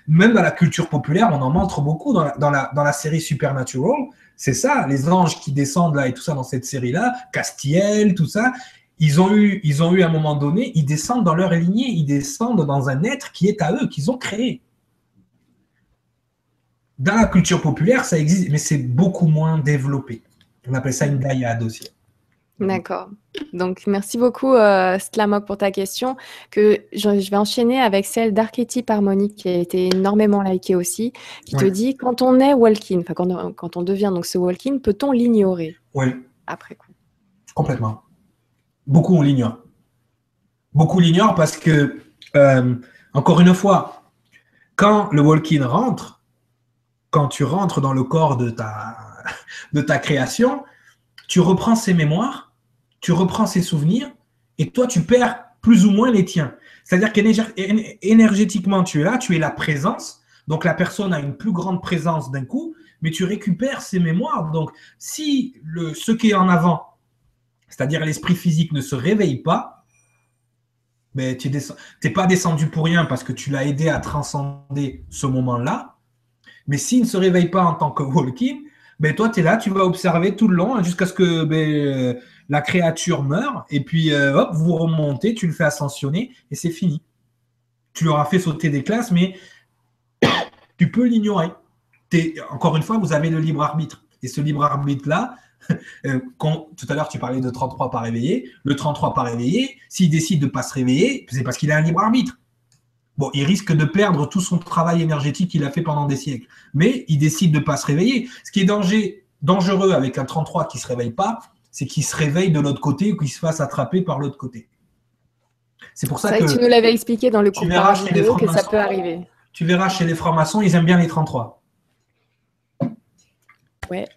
Même 0.08 0.32
dans 0.32 0.42
la 0.42 0.50
culture 0.50 0.88
populaire, 0.88 1.30
on 1.32 1.40
en 1.40 1.50
montre 1.50 1.80
beaucoup 1.80 2.12
dans 2.12 2.50
la, 2.50 2.92
série 2.92 3.20
Supernatural. 3.20 4.08
C'est 4.36 4.54
ça, 4.54 4.86
les 4.88 5.08
anges 5.08 5.40
qui 5.40 5.52
descendent 5.52 5.94
là 5.94 6.08
et 6.08 6.12
tout 6.12 6.22
ça 6.22 6.34
dans 6.34 6.42
cette 6.42 6.64
série-là, 6.64 7.14
Castiel, 7.32 8.14
tout 8.14 8.26
ça. 8.26 8.52
Ils 8.98 9.20
ont, 9.20 9.34
eu, 9.34 9.60
ils 9.64 9.82
ont 9.82 9.92
eu 9.92 10.02
à 10.02 10.08
un 10.08 10.12
moment 10.12 10.36
donné, 10.36 10.72
ils 10.74 10.84
descendent 10.84 11.24
dans 11.24 11.34
leur 11.34 11.52
lignée, 11.52 11.88
ils 11.88 12.04
descendent 12.04 12.64
dans 12.64 12.88
un 12.88 13.02
être 13.02 13.32
qui 13.32 13.48
est 13.48 13.60
à 13.60 13.72
eux, 13.72 13.88
qu'ils 13.88 14.10
ont 14.10 14.18
créé. 14.18 14.60
Dans 16.98 17.16
la 17.16 17.26
culture 17.26 17.60
populaire, 17.60 18.04
ça 18.04 18.18
existe, 18.18 18.50
mais 18.50 18.58
c'est 18.58 18.78
beaucoup 18.78 19.26
moins 19.26 19.58
développé. 19.58 20.22
On 20.68 20.74
appelle 20.74 20.94
ça 20.94 21.06
une 21.06 21.18
dyade 21.18 21.62
aussi. 21.62 21.88
D'accord. 22.60 23.08
Donc, 23.52 23.82
merci 23.86 24.16
beaucoup, 24.16 24.54
euh, 24.54 24.96
Slamok, 24.98 25.44
pour 25.44 25.58
ta 25.58 25.72
question. 25.72 26.16
Que 26.50 26.78
je, 26.92 27.08
vais 27.30 27.36
enchaîner 27.36 27.80
avec 27.80 28.06
celle 28.06 28.32
d'Archétype 28.32 28.90
Harmonique, 28.90 29.36
qui 29.36 29.48
a 29.48 29.56
été 29.56 29.88
énormément 29.92 30.40
likée 30.40 30.76
aussi, 30.76 31.12
qui 31.44 31.56
te 31.56 31.64
dit 31.64 31.96
quand 31.96 32.22
on 32.22 32.38
est 32.38 32.54
walk-in, 32.54 33.00
enfin, 33.00 33.14
quand, 33.14 33.52
quand, 33.54 33.76
on 33.76 33.82
devient 33.82 34.12
donc 34.14 34.26
ce 34.26 34.38
walk-in, 34.38 34.78
peut-on 34.78 35.10
l'ignorer? 35.10 35.76
Oui. 35.94 36.06
Après 36.46 36.76
coup. 36.76 36.92
Complètement. 37.54 38.02
Beaucoup, 38.86 39.16
on 39.16 39.22
l'ignore. 39.22 39.58
Beaucoup 40.72 41.00
l'ignorent 41.00 41.34
parce 41.34 41.56
que, 41.56 42.00
euh, 42.36 42.74
encore 43.14 43.40
une 43.40 43.54
fois, 43.54 44.02
quand 44.76 45.08
le 45.12 45.22
walk-in 45.22 45.66
rentre, 45.66 46.20
quand 47.10 47.28
tu 47.28 47.44
rentres 47.44 47.80
dans 47.80 47.92
le 47.92 48.04
corps 48.04 48.36
de 48.36 48.50
ta, 48.50 48.96
de 49.72 49.80
ta 49.80 49.98
création, 49.98 50.64
tu 51.28 51.40
reprends 51.40 51.76
ses 51.76 51.94
mémoires, 51.94 52.52
tu 53.00 53.12
reprends 53.12 53.46
ses 53.46 53.62
souvenirs, 53.62 54.10
et 54.58 54.70
toi, 54.70 54.86
tu 54.86 55.02
perds 55.02 55.44
plus 55.60 55.86
ou 55.86 55.90
moins 55.90 56.10
les 56.10 56.24
tiens. 56.24 56.54
C'est-à-dire 56.84 57.12
qu'énergétiquement, 57.12 58.84
tu 58.84 59.00
es 59.00 59.04
là, 59.04 59.18
tu 59.18 59.34
es 59.34 59.38
la 59.38 59.50
présence, 59.50 60.22
donc 60.46 60.64
la 60.64 60.74
personne 60.74 61.12
a 61.12 61.20
une 61.20 61.36
plus 61.36 61.52
grande 61.52 61.82
présence 61.82 62.30
d'un 62.30 62.44
coup, 62.44 62.74
mais 63.00 63.10
tu 63.10 63.24
récupères 63.24 63.82
ses 63.82 63.98
mémoires. 63.98 64.50
Donc, 64.50 64.70
si 64.98 65.56
le, 65.62 65.94
ce 65.94 66.12
qui 66.12 66.30
est 66.30 66.34
en 66.34 66.48
avant, 66.48 66.98
c'est-à-dire 67.68 68.04
l'esprit 68.04 68.36
physique, 68.36 68.72
ne 68.72 68.80
se 68.80 68.94
réveille 68.94 69.42
pas, 69.42 69.84
mais 71.14 71.32
ben, 71.32 71.36
tu 71.36 71.50
n'es 71.50 72.10
pas 72.10 72.26
descendu 72.26 72.66
pour 72.66 72.84
rien 72.84 73.04
parce 73.04 73.22
que 73.22 73.32
tu 73.32 73.50
l'as 73.50 73.64
aidé 73.64 73.88
à 73.88 74.00
transcender 74.00 75.04
ce 75.10 75.26
moment-là. 75.26 75.96
Mais 76.66 76.76
s'il 76.76 77.02
ne 77.02 77.06
se 77.06 77.16
réveille 77.16 77.50
pas 77.50 77.64
en 77.64 77.74
tant 77.74 77.92
que 77.92 78.02
walking, 78.02 78.64
ben 79.00 79.14
toi, 79.14 79.28
tu 79.28 79.40
es 79.40 79.42
là, 79.42 79.56
tu 79.56 79.70
vas 79.70 79.84
observer 79.84 80.36
tout 80.36 80.48
le 80.48 80.56
long 80.56 80.76
hein, 80.76 80.82
jusqu'à 80.82 81.06
ce 81.06 81.12
que 81.12 81.44
ben, 81.44 81.68
euh, 81.68 82.14
la 82.48 82.60
créature 82.60 83.22
meure. 83.22 83.66
Et 83.70 83.80
puis, 83.80 84.12
euh, 84.12 84.36
hop, 84.36 84.50
vous 84.54 84.74
remontez, 84.74 85.34
tu 85.34 85.46
le 85.46 85.52
fais 85.52 85.64
ascensionner 85.64 86.32
et 86.50 86.54
c'est 86.54 86.70
fini. 86.70 87.02
Tu 87.92 88.04
leur 88.04 88.18
as 88.18 88.24
fait 88.24 88.38
sauter 88.38 88.70
des 88.70 88.82
classes, 88.82 89.10
mais 89.10 89.36
tu 90.78 90.90
peux 90.90 91.06
l'ignorer. 91.06 91.50
Encore 92.50 92.76
une 92.76 92.82
fois, 92.82 92.98
vous 92.98 93.12
avez 93.12 93.30
le 93.30 93.40
libre 93.40 93.62
arbitre. 93.62 94.04
Et 94.22 94.28
ce 94.28 94.40
libre 94.40 94.64
arbitre-là, 94.64 95.34
euh, 96.06 96.20
tout 96.38 96.86
à 96.88 96.94
l'heure, 96.94 97.08
tu 97.08 97.18
parlais 97.18 97.40
de 97.40 97.50
33 97.50 97.90
pas 97.90 98.00
réveillé. 98.00 98.50
Le 98.62 98.76
33 98.76 99.14
pas 99.14 99.22
réveillé, 99.22 99.78
s'il 99.88 100.10
décide 100.10 100.40
de 100.40 100.46
ne 100.46 100.50
pas 100.50 100.62
se 100.62 100.74
réveiller, 100.74 101.26
c'est 101.30 101.42
parce 101.42 101.56
qu'il 101.56 101.72
a 101.72 101.76
un 101.76 101.82
libre 101.82 102.00
arbitre. 102.00 102.38
Bon, 103.16 103.30
il 103.32 103.44
risque 103.44 103.72
de 103.72 103.84
perdre 103.84 104.28
tout 104.28 104.40
son 104.40 104.58
travail 104.58 105.02
énergétique 105.02 105.50
qu'il 105.50 105.64
a 105.64 105.70
fait 105.70 105.82
pendant 105.82 106.06
des 106.06 106.16
siècles. 106.16 106.48
Mais 106.74 107.04
il 107.08 107.18
décide 107.18 107.52
de 107.52 107.60
ne 107.60 107.64
pas 107.64 107.76
se 107.76 107.86
réveiller. 107.86 108.28
Ce 108.44 108.50
qui 108.50 108.60
est 108.60 108.64
danger, 108.64 109.24
dangereux 109.42 109.92
avec 109.92 110.18
un 110.18 110.24
33 110.24 110.66
qui 110.66 110.78
ne 110.78 110.82
se 110.82 110.86
réveille 110.88 111.12
pas, 111.12 111.38
c'est 111.70 111.86
qu'il 111.86 112.04
se 112.04 112.16
réveille 112.16 112.50
de 112.50 112.60
l'autre 112.60 112.80
côté 112.80 113.12
ou 113.12 113.16
qu'il 113.16 113.28
se 113.28 113.38
fasse 113.38 113.60
attraper 113.60 114.02
par 114.02 114.18
l'autre 114.18 114.36
côté. 114.36 114.68
C'est 115.94 116.08
pour 116.08 116.18
ça, 116.18 116.36
que, 116.36 116.52
tu 116.52 116.60
nous 116.60 116.68
l'avais 116.68 116.92
expliqué 116.92 117.30
dans 117.30 117.42
le 117.42 117.52
cours 117.52 117.68
que 118.38 118.46
ça 118.48 118.64
peut 118.68 118.78
arriver. 118.78 119.20
Tu 119.52 119.64
verras 119.64 119.88
chez 119.88 120.04
les 120.04 120.14
francs-maçons, 120.14 120.60
ils 120.60 120.74
aiment 120.74 120.86
bien 120.86 120.98
les 120.98 121.06
33. 121.06 121.62
Ouais. 123.90 124.08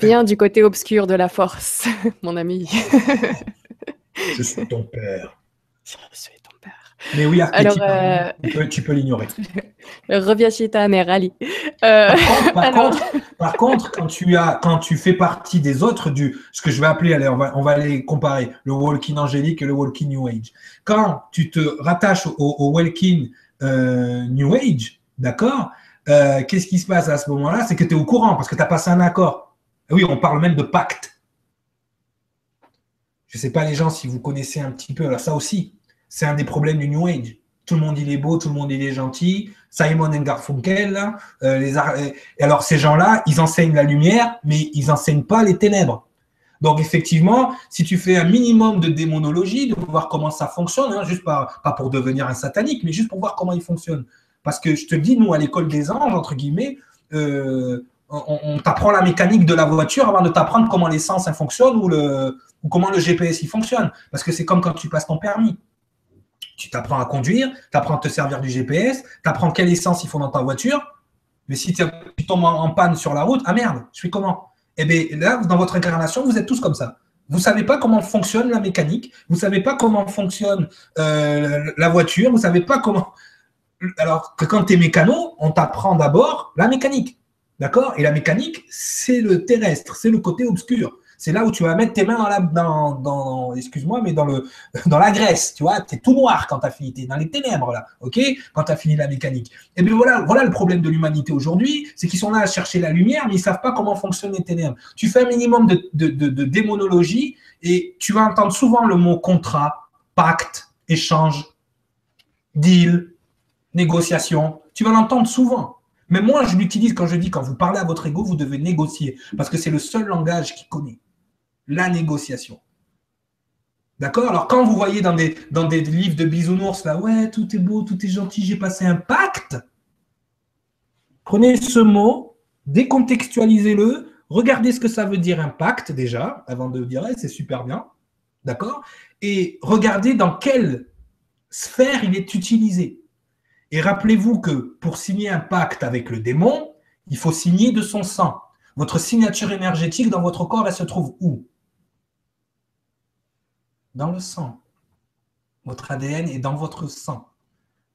Viens 0.00 0.22
du 0.22 0.36
côté 0.36 0.62
obscur 0.62 1.06
de 1.06 1.14
la 1.14 1.28
force, 1.28 1.88
mon 2.22 2.36
ami. 2.36 2.68
Je 4.36 4.42
suis 4.42 4.66
ton 4.68 4.84
père. 4.84 5.36
Je 5.84 6.18
suis 6.18 6.32
mais 7.14 7.26
oui, 7.26 7.40
Alors, 7.40 7.76
euh, 7.80 8.30
tu 8.70 8.82
peux, 8.82 8.92
l'ignorer. 8.92 9.28
Reviens 10.08 10.50
chez 10.50 10.70
ta 10.70 10.88
mère, 10.88 11.08
Ali. 11.08 11.32
Euh, 11.84 12.10
par, 13.38 13.52
contre, 13.56 13.90
quand, 13.92 14.06
tu 14.06 14.36
as, 14.36 14.58
quand 14.62 14.78
tu 14.78 14.96
fais 14.96 15.12
partie 15.12 15.60
des 15.60 15.82
autres, 15.82 16.10
du, 16.10 16.36
ce 16.52 16.62
que 16.62 16.70
je 16.70 16.80
vais 16.80 16.86
appeler, 16.86 17.14
allez, 17.14 17.28
on 17.28 17.36
va, 17.36 17.52
on 17.56 17.62
va 17.62 17.78
les 17.78 18.04
comparer, 18.04 18.50
le 18.64 18.72
walking 18.72 19.16
angélique 19.18 19.62
et 19.62 19.66
le 19.66 19.72
walking 19.72 20.08
new 20.08 20.26
age. 20.26 20.52
Quand 20.84 21.22
tu 21.32 21.50
te 21.50 21.60
rattaches 21.82 22.26
au, 22.26 22.70
walking 22.72 23.30
euh, 23.62 24.24
new 24.28 24.54
age, 24.54 25.00
d'accord 25.18 25.70
Qu'est-ce 26.06 26.68
qui 26.68 26.78
se 26.78 26.86
passe 26.86 27.08
à 27.08 27.18
ce 27.18 27.28
moment-là? 27.30 27.66
C'est 27.66 27.74
que 27.74 27.82
tu 27.82 27.90
es 27.90 27.98
au 27.98 28.04
courant 28.04 28.36
parce 28.36 28.48
que 28.48 28.54
tu 28.54 28.62
as 28.62 28.66
passé 28.66 28.90
un 28.90 29.00
accord. 29.00 29.56
Oui, 29.90 30.04
on 30.08 30.16
parle 30.16 30.40
même 30.40 30.54
de 30.54 30.62
pacte. 30.62 31.16
Je 33.26 33.38
ne 33.38 33.40
sais 33.40 33.50
pas 33.50 33.64
les 33.64 33.74
gens 33.74 33.90
si 33.90 34.06
vous 34.06 34.20
connaissez 34.20 34.60
un 34.60 34.70
petit 34.70 34.94
peu, 34.94 35.06
alors 35.06 35.20
ça 35.20 35.34
aussi, 35.34 35.75
c'est 36.08 36.26
un 36.26 36.34
des 36.34 36.44
problèmes 36.44 36.78
du 36.78 36.88
New 36.88 37.06
Age. 37.06 37.36
Tout 37.66 37.74
le 37.74 37.80
monde 37.80 37.98
il 37.98 38.10
est 38.10 38.16
beau, 38.16 38.38
tout 38.38 38.48
le 38.48 38.54
monde 38.54 38.70
il 38.70 38.82
est 38.82 38.92
gentil. 38.92 39.50
Simon 39.70 40.08
Garfunkel, 40.08 41.12
euh, 41.42 41.58
les 41.58 41.76
alors 42.40 42.62
ces 42.62 42.78
gens-là, 42.78 43.22
ils 43.26 43.40
enseignent 43.40 43.74
la 43.74 43.82
lumière, 43.82 44.36
mais 44.44 44.70
ils 44.72 44.90
enseignent 44.90 45.24
pas 45.24 45.42
les 45.42 45.58
ténèbres. 45.58 46.06
Donc 46.60 46.80
effectivement, 46.80 47.52
si 47.68 47.84
tu 47.84 47.98
fais 47.98 48.16
un 48.16 48.24
minimum 48.24 48.80
de 48.80 48.88
démonologie, 48.88 49.68
de 49.68 49.74
voir 49.88 50.08
comment 50.08 50.30
ça 50.30 50.46
fonctionne, 50.46 50.92
hein, 50.92 51.04
juste 51.04 51.24
pas, 51.24 51.48
pour 51.76 51.90
devenir 51.90 52.26
un 52.28 52.34
satanique, 52.34 52.82
mais 52.84 52.92
juste 52.92 53.08
pour 53.08 53.18
voir 53.18 53.34
comment 53.34 53.52
il 53.52 53.60
fonctionne. 53.60 54.06
Parce 54.42 54.60
que 54.60 54.74
je 54.74 54.86
te 54.86 54.94
dis, 54.94 55.18
nous 55.18 55.34
à 55.34 55.38
l'école 55.38 55.68
des 55.68 55.90
anges, 55.90 56.14
entre 56.14 56.34
guillemets, 56.34 56.78
euh, 57.12 57.84
on, 58.08 58.58
t'apprend 58.58 58.92
la 58.92 59.02
mécanique 59.02 59.44
de 59.44 59.54
la 59.54 59.64
voiture 59.64 60.08
avant 60.08 60.22
de 60.22 60.28
t'apprendre 60.28 60.68
comment 60.70 60.86
l'essence 60.86 61.28
fonctionne 61.32 61.76
ou, 61.76 61.90
ou 62.62 62.68
comment 62.68 62.90
le 62.90 63.00
GPS 63.00 63.44
fonctionne. 63.48 63.90
Parce 64.12 64.22
que 64.22 64.30
c'est 64.30 64.44
comme 64.44 64.60
quand 64.60 64.74
tu 64.74 64.88
passes 64.88 65.06
ton 65.06 65.18
permis 65.18 65.58
tu 66.56 66.70
t'apprends 66.70 66.98
à 66.98 67.04
conduire, 67.04 67.48
tu 67.70 67.76
apprends 67.76 67.96
à 67.96 67.98
te 67.98 68.08
servir 68.08 68.40
du 68.40 68.48
GPS, 68.48 69.02
tu 69.02 69.28
apprends 69.28 69.50
quelle 69.50 69.70
essence 69.70 70.02
il 70.04 70.08
faut 70.08 70.18
dans 70.18 70.30
ta 70.30 70.40
voiture. 70.40 70.80
Mais 71.48 71.56
si 71.56 71.72
tu 71.72 71.84
tombes 72.26 72.44
en, 72.44 72.70
panne 72.70 72.96
sur 72.96 73.14
la 73.14 73.22
route, 73.22 73.42
ah 73.44 73.52
merde, 73.52 73.84
je 73.92 74.00
fais 74.00 74.10
comment? 74.10 74.50
Eh 74.76 74.84
bien 74.84 75.04
là, 75.12 75.38
dans 75.38 75.56
votre 75.56 75.76
incarnation, 75.76 76.24
vous 76.24 76.36
êtes 76.38 76.46
tous 76.46 76.60
comme 76.60 76.74
ça. 76.74 76.98
Vous 77.28 77.38
ne 77.38 77.42
savez 77.42 77.64
pas 77.64 77.78
comment 77.78 78.02
fonctionne 78.02 78.50
la 78.50 78.60
mécanique, 78.60 79.12
vous 79.28 79.36
ne 79.36 79.40
savez 79.40 79.62
pas 79.62 79.74
comment 79.76 80.06
fonctionne 80.06 80.68
euh, 80.98 81.72
la 81.76 81.88
voiture, 81.88 82.30
vous 82.30 82.36
ne 82.36 82.42
savez 82.42 82.60
pas 82.60 82.78
comment. 82.78 83.12
Alors 83.98 84.36
que 84.36 84.44
quand 84.44 84.64
tu 84.64 84.74
es 84.74 84.76
mécano, 84.76 85.34
on 85.38 85.50
t'apprend 85.50 85.96
d'abord 85.96 86.52
la 86.56 86.68
mécanique. 86.68 87.18
D'accord? 87.58 87.94
Et 87.96 88.02
la 88.02 88.12
mécanique, 88.12 88.64
c'est 88.68 89.20
le 89.20 89.44
terrestre, 89.44 89.96
c'est 89.96 90.10
le 90.10 90.18
côté 90.18 90.46
obscur. 90.46 90.98
C'est 91.18 91.32
là 91.32 91.44
où 91.44 91.50
tu 91.50 91.62
vas 91.62 91.74
mettre 91.74 91.92
tes 91.92 92.04
mains 92.04 92.18
dans 92.18 92.28
la, 92.28 92.40
dans, 92.40 92.94
dans 92.94 93.54
excuse-moi, 93.54 94.00
mais 94.02 94.12
dans 94.12 94.24
le, 94.24 94.44
dans 94.86 94.98
la 94.98 95.10
graisse, 95.10 95.54
tu 95.54 95.62
vois. 95.62 95.78
es 95.90 95.98
tout 95.98 96.14
noir 96.14 96.46
quand 96.46 96.60
tu 96.60 96.66
as 96.66 96.70
fini, 96.70 97.06
dans 97.06 97.16
les 97.16 97.30
ténèbres 97.30 97.72
là, 97.72 97.86
ok? 98.00 98.18
Quand 98.52 98.64
tu 98.64 98.72
as 98.72 98.76
fini 98.76 98.96
la 98.96 99.08
mécanique. 99.08 99.50
Et 99.76 99.82
bien 99.82 99.94
voilà, 99.94 100.22
voilà 100.22 100.44
le 100.44 100.50
problème 100.50 100.80
de 100.80 100.88
l'humanité 100.88 101.32
aujourd'hui, 101.32 101.88
c'est 101.96 102.06
qu'ils 102.06 102.18
sont 102.18 102.30
là 102.30 102.40
à 102.40 102.46
chercher 102.46 102.80
la 102.80 102.90
lumière, 102.90 103.24
mais 103.26 103.34
ils 103.34 103.40
savent 103.40 103.60
pas 103.60 103.72
comment 103.72 103.96
fonctionnent 103.96 104.32
les 104.32 104.44
ténèbres. 104.44 104.76
Tu 104.96 105.08
fais 105.08 105.24
un 105.24 105.28
minimum 105.28 105.66
de, 105.66 105.88
de, 105.94 106.08
de, 106.08 106.28
de 106.28 106.44
démonologie 106.44 107.36
et 107.62 107.96
tu 107.98 108.12
vas 108.12 108.22
entendre 108.22 108.52
souvent 108.52 108.86
le 108.86 108.96
mot 108.96 109.18
contrat, 109.18 109.88
pacte, 110.14 110.68
échange, 110.88 111.44
deal, 112.54 113.12
négociation. 113.74 114.60
Tu 114.74 114.84
vas 114.84 114.90
l'entendre 114.90 115.26
souvent. 115.26 115.76
Mais 116.08 116.20
moi, 116.20 116.44
je 116.44 116.56
l'utilise 116.56 116.94
quand 116.94 117.06
je 117.06 117.16
dis, 117.16 117.30
quand 117.30 117.42
vous 117.42 117.56
parlez 117.56 117.78
à 117.78 117.84
votre 117.84 118.06
ego, 118.06 118.22
vous 118.22 118.36
devez 118.36 118.58
négocier, 118.58 119.18
parce 119.36 119.50
que 119.50 119.56
c'est 119.56 119.70
le 119.70 119.78
seul 119.78 120.04
langage 120.04 120.54
qu'il 120.54 120.68
connaît, 120.68 120.98
la 121.66 121.88
négociation. 121.88 122.60
D'accord? 123.98 124.28
Alors, 124.28 124.46
quand 124.46 124.64
vous 124.64 124.74
voyez 124.74 125.00
dans 125.00 125.14
des, 125.14 125.34
livres 125.80 126.16
de 126.16 126.24
bisounours, 126.24 126.84
là, 126.84 126.98
ouais, 126.98 127.30
tout 127.30 127.54
est 127.56 127.58
beau, 127.58 127.82
tout 127.82 128.04
est 128.04 128.08
gentil, 128.08 128.44
j'ai 128.44 128.56
passé 128.56 128.84
un 128.84 128.96
pacte, 128.96 129.56
prenez 131.24 131.56
ce 131.56 131.80
mot, 131.80 132.36
décontextualisez-le, 132.66 134.12
regardez 134.28 134.72
ce 134.72 134.80
que 134.80 134.88
ça 134.88 135.06
veut 135.06 135.16
dire 135.16 135.40
un 135.40 135.48
pacte 135.48 135.92
déjà, 135.92 136.44
avant 136.46 136.68
de 136.68 136.84
dire, 136.84 137.06
c'est 137.16 137.28
super 137.28 137.64
bien, 137.64 137.86
d'accord? 138.44 138.82
Et 139.22 139.58
regardez 139.62 140.12
dans 140.12 140.36
quelle 140.36 140.88
sphère 141.48 142.04
il 142.04 142.14
est 142.14 142.34
utilisé. 142.34 143.00
Et 143.70 143.80
rappelez-vous 143.80 144.40
que 144.40 144.76
pour 144.80 144.98
signer 144.98 145.30
un 145.30 145.40
pacte 145.40 145.82
avec 145.82 146.10
le 146.10 146.20
démon, 146.20 146.74
il 147.08 147.16
faut 147.16 147.32
signer 147.32 147.72
de 147.72 147.82
son 147.82 148.02
sang. 148.02 148.42
Votre 148.76 149.00
signature 149.00 149.52
énergétique 149.52 150.10
dans 150.10 150.20
votre 150.20 150.44
corps, 150.44 150.66
elle 150.66 150.74
se 150.74 150.84
trouve 150.84 151.16
où? 151.20 151.46
Dans 153.96 154.12
le 154.12 154.20
sang. 154.20 154.60
Votre 155.64 155.90
ADN 155.90 156.28
est 156.28 156.38
dans 156.38 156.54
votre 156.54 156.86
sang. 156.86 157.30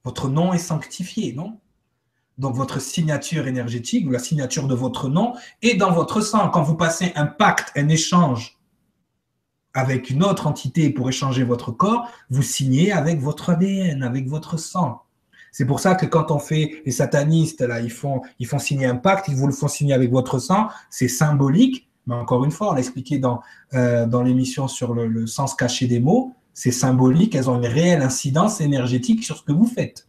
Votre 0.02 0.28
nom 0.28 0.52
est 0.52 0.58
sanctifié, 0.58 1.32
non? 1.32 1.60
Donc 2.38 2.56
votre 2.56 2.80
signature 2.80 3.46
énergétique, 3.46 4.08
ou 4.08 4.10
la 4.10 4.18
signature 4.18 4.66
de 4.66 4.74
votre 4.74 5.08
nom, 5.08 5.34
est 5.62 5.74
dans 5.76 5.92
votre 5.92 6.20
sang. 6.20 6.48
Quand 6.48 6.64
vous 6.64 6.74
passez 6.74 7.12
un 7.14 7.26
pacte, 7.26 7.70
un 7.76 7.88
échange 7.88 8.58
avec 9.74 10.10
une 10.10 10.24
autre 10.24 10.48
entité 10.48 10.90
pour 10.90 11.08
échanger 11.08 11.44
votre 11.44 11.70
corps, 11.70 12.10
vous 12.30 12.42
signez 12.42 12.90
avec 12.90 13.20
votre 13.20 13.50
ADN, 13.50 14.02
avec 14.02 14.26
votre 14.26 14.56
sang. 14.56 15.02
C'est 15.52 15.66
pour 15.66 15.78
ça 15.78 15.94
que 15.94 16.04
quand 16.04 16.32
on 16.32 16.40
fait 16.40 16.82
les 16.84 16.90
satanistes, 16.90 17.60
là, 17.60 17.80
ils 17.80 17.92
font, 17.92 18.22
ils 18.40 18.48
font 18.48 18.58
signer 18.58 18.86
un 18.86 18.96
pacte, 18.96 19.28
ils 19.28 19.36
vous 19.36 19.46
le 19.46 19.52
font 19.52 19.68
signer 19.68 19.94
avec 19.94 20.10
votre 20.10 20.40
sang, 20.40 20.66
c'est 20.90 21.06
symbolique. 21.06 21.88
Mais 22.06 22.14
encore 22.14 22.44
une 22.44 22.50
fois, 22.50 22.70
on 22.70 22.72
l'a 22.72 22.80
expliqué 22.80 23.18
dans, 23.18 23.42
euh, 23.74 24.06
dans 24.06 24.22
l'émission 24.22 24.68
sur 24.68 24.94
le, 24.94 25.26
sens 25.26 25.54
caché 25.54 25.86
des 25.86 26.00
mots, 26.00 26.34
c'est 26.54 26.72
symbolique, 26.72 27.34
elles 27.34 27.48
ont 27.48 27.56
une 27.56 27.66
réelle 27.66 28.02
incidence 28.02 28.60
énergétique 28.60 29.24
sur 29.24 29.36
ce 29.36 29.42
que 29.42 29.52
vous 29.52 29.66
faites. 29.66 30.08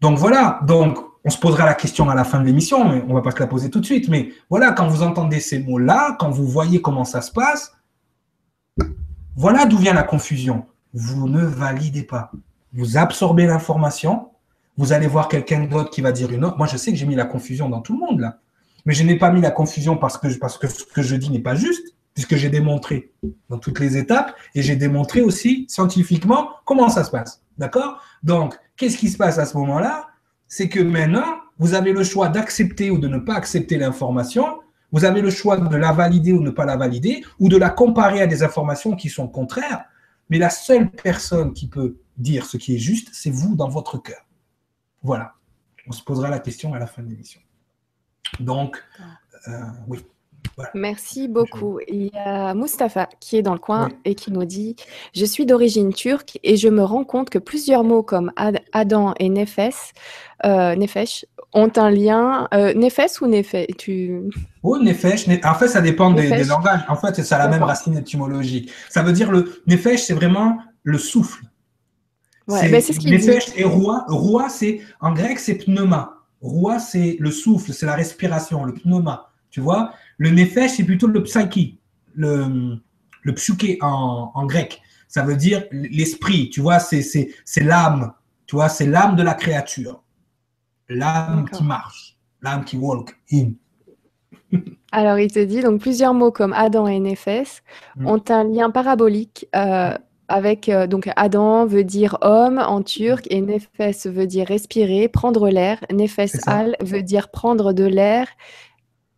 Donc 0.00 0.18
voilà, 0.18 0.60
donc 0.66 0.98
on 1.24 1.30
se 1.30 1.38
posera 1.38 1.66
la 1.66 1.74
question 1.74 2.08
à 2.08 2.14
la 2.14 2.24
fin 2.24 2.40
de 2.40 2.46
l'émission, 2.46 2.88
mais 2.88 3.02
on 3.02 3.08
ne 3.08 3.14
va 3.14 3.22
pas 3.22 3.32
se 3.32 3.38
la 3.38 3.46
poser 3.46 3.70
tout 3.70 3.80
de 3.80 3.84
suite. 3.84 4.08
Mais 4.08 4.30
voilà, 4.48 4.72
quand 4.72 4.86
vous 4.86 5.02
entendez 5.02 5.40
ces 5.40 5.58
mots-là, 5.58 6.16
quand 6.18 6.30
vous 6.30 6.46
voyez 6.46 6.80
comment 6.80 7.04
ça 7.04 7.20
se 7.20 7.32
passe, 7.32 7.74
voilà 9.36 9.66
d'où 9.66 9.78
vient 9.78 9.94
la 9.94 10.02
confusion. 10.02 10.66
Vous 10.92 11.28
ne 11.28 11.44
validez 11.44 12.02
pas 12.02 12.30
vous 12.72 12.96
absorbez 12.96 13.46
l'information, 13.46 14.30
vous 14.76 14.92
allez 14.92 15.06
voir 15.06 15.28
quelqu'un 15.28 15.64
d'autre 15.64 15.90
qui 15.90 16.00
va 16.00 16.12
dire 16.12 16.32
une 16.32 16.44
autre. 16.44 16.56
Moi, 16.56 16.66
je 16.66 16.76
sais 16.76 16.92
que 16.92 16.96
j'ai 16.96 17.06
mis 17.06 17.16
la 17.16 17.24
confusion 17.24 17.68
dans 17.68 17.80
tout 17.80 17.92
le 17.92 17.98
monde 17.98 18.20
là. 18.20 18.38
Mais 18.86 18.94
je 18.94 19.02
n'ai 19.04 19.16
pas 19.16 19.30
mis 19.30 19.40
la 19.40 19.50
confusion 19.50 19.96
parce 19.96 20.18
que, 20.18 20.28
parce 20.38 20.58
que 20.58 20.66
ce 20.68 20.84
que 20.84 21.02
je 21.02 21.16
dis 21.16 21.30
n'est 21.30 21.40
pas 21.40 21.54
juste, 21.54 21.94
puisque 22.14 22.36
j'ai 22.36 22.48
démontré 22.48 23.12
dans 23.48 23.58
toutes 23.58 23.80
les 23.80 23.96
étapes 23.96 24.34
et 24.54 24.62
j'ai 24.62 24.76
démontré 24.76 25.20
aussi 25.20 25.66
scientifiquement 25.68 26.50
comment 26.64 26.88
ça 26.88 27.04
se 27.04 27.10
passe. 27.10 27.42
D'accord? 27.58 28.02
Donc, 28.22 28.58
qu'est-ce 28.76 28.96
qui 28.96 29.08
se 29.08 29.16
passe 29.16 29.38
à 29.38 29.44
ce 29.44 29.56
moment-là? 29.58 30.08
C'est 30.48 30.68
que 30.68 30.80
maintenant, 30.80 31.36
vous 31.58 31.74
avez 31.74 31.92
le 31.92 32.02
choix 32.02 32.28
d'accepter 32.28 32.90
ou 32.90 32.98
de 32.98 33.06
ne 33.06 33.18
pas 33.18 33.34
accepter 33.34 33.76
l'information. 33.76 34.60
Vous 34.92 35.04
avez 35.04 35.20
le 35.20 35.30
choix 35.30 35.56
de 35.56 35.76
la 35.76 35.92
valider 35.92 36.32
ou 36.32 36.40
ne 36.40 36.50
pas 36.50 36.64
la 36.64 36.76
valider, 36.76 37.22
ou 37.38 37.48
de 37.48 37.56
la 37.56 37.70
comparer 37.70 38.22
à 38.22 38.26
des 38.26 38.42
informations 38.42 38.96
qui 38.96 39.08
sont 39.08 39.28
contraires. 39.28 39.84
Mais 40.30 40.38
la 40.38 40.50
seule 40.50 40.90
personne 40.90 41.52
qui 41.52 41.68
peut 41.68 41.98
dire 42.16 42.46
ce 42.46 42.56
qui 42.56 42.74
est 42.74 42.78
juste, 42.78 43.10
c'est 43.12 43.30
vous 43.30 43.54
dans 43.54 43.68
votre 43.68 43.98
cœur. 43.98 44.26
Voilà. 45.02 45.34
On 45.86 45.92
se 45.92 46.02
posera 46.02 46.28
la 46.28 46.38
question 46.38 46.74
à 46.74 46.78
la 46.78 46.86
fin 46.86 47.02
de 47.02 47.08
l'émission. 47.08 47.40
Donc, 48.38 48.82
euh, 49.48 49.52
oui. 49.88 49.98
Merci 50.74 51.28
beaucoup. 51.28 51.78
Il 51.88 52.06
y 52.06 52.16
a 52.16 52.54
Mustapha 52.54 53.08
qui 53.20 53.36
est 53.36 53.42
dans 53.42 53.52
le 53.52 53.58
coin 53.58 53.88
et 54.04 54.14
qui 54.14 54.30
nous 54.30 54.44
dit 54.44 54.76
Je 55.14 55.24
suis 55.24 55.46
d'origine 55.46 55.92
turque 55.92 56.38
et 56.42 56.56
je 56.56 56.68
me 56.68 56.82
rends 56.82 57.04
compte 57.04 57.30
que 57.30 57.38
plusieurs 57.38 57.84
mots 57.84 58.02
comme 58.02 58.32
Adam 58.72 59.14
et 59.18 59.28
Nefes, 59.28 59.92
euh, 60.44 60.74
Nefesh 60.76 61.24
ont 61.52 61.70
un 61.76 61.90
lien. 61.90 62.48
Euh, 62.54 62.74
Nefes 62.74 63.20
ou 63.20 63.26
Nefesh 63.26 63.68
tu... 63.78 64.22
Oh, 64.62 64.78
Nefesh. 64.78 65.26
En 65.44 65.54
fait, 65.54 65.68
ça 65.68 65.80
dépend 65.80 66.10
des, 66.10 66.28
des, 66.28 66.44
langages. 66.44 66.82
En 66.88 66.96
fait, 66.96 67.22
c'est 67.22 67.38
la 67.38 67.48
même 67.48 67.62
racine 67.62 67.96
étymologique. 67.96 68.70
Ça 68.88 69.02
veut 69.02 69.12
dire 69.12 69.30
le 69.30 69.62
Nefesh, 69.66 70.02
c'est 70.02 70.14
vraiment 70.14 70.58
le 70.82 70.98
souffle. 70.98 71.44
Ben, 72.48 72.80
c'est 72.80 72.92
ce 72.92 72.98
qu'il 72.98 73.16
dit. 73.16 73.30
Et 73.56 73.64
roi, 73.64 74.04
roi 74.08 74.48
c'est 74.48 74.80
en 75.00 75.12
grec, 75.12 75.38
c'est 75.38 75.54
pneuma. 75.54 76.19
Roi, 76.40 76.78
c'est 76.78 77.16
le 77.20 77.30
souffle, 77.30 77.72
c'est 77.72 77.86
la 77.86 77.94
respiration, 77.94 78.64
le 78.64 78.72
pneuma. 78.72 79.30
Tu 79.50 79.60
vois 79.60 79.92
Le 80.16 80.30
nefesh, 80.30 80.72
c'est 80.72 80.84
plutôt 80.84 81.06
le 81.06 81.22
psyche, 81.22 81.76
le, 82.14 82.78
le 83.22 83.34
psyché 83.34 83.78
en, 83.80 84.30
en, 84.34 84.46
grec. 84.46 84.80
Ça 85.08 85.22
veut 85.22 85.36
dire 85.36 85.64
l'esprit, 85.72 86.50
tu 86.50 86.60
vois, 86.60 86.78
c'est 86.78 87.34
l'âme. 87.58 88.12
Tu 88.46 88.56
vois, 88.56 88.68
c'est 88.68 88.86
l'âme 88.86 89.16
de 89.16 89.22
la 89.22 89.34
créature. 89.34 90.02
L'âme 90.88 91.48
qui 91.52 91.62
marche, 91.62 92.16
l'âme 92.42 92.64
qui 92.64 92.76
walk 92.76 93.16
in. 93.32 93.50
Alors, 94.92 95.18
il 95.18 95.30
te 95.30 95.38
dit 95.38 95.62
donc 95.62 95.80
plusieurs 95.80 96.14
mots 96.14 96.32
comme 96.32 96.52
Adam 96.52 96.88
et 96.88 96.98
Néphès 96.98 97.62
mm. 97.96 98.06
ont 98.06 98.22
un 98.28 98.44
lien 98.44 98.70
parabolique 98.70 99.46
euh, 99.54 99.96
avec 100.30 100.68
euh, 100.68 100.86
donc 100.86 101.10
Adam 101.16 101.66
veut 101.66 101.84
dire 101.84 102.16
homme 102.22 102.58
en 102.58 102.82
turc 102.82 103.26
et 103.30 103.40
Nefes 103.40 104.06
veut 104.06 104.26
dire 104.26 104.46
respirer, 104.46 105.08
prendre 105.08 105.50
l'air. 105.50 105.78
Nefes 105.92 106.36
al 106.46 106.76
veut 106.80 107.02
dire 107.02 107.28
prendre 107.28 107.72
de 107.72 107.84
l'air. 107.84 108.26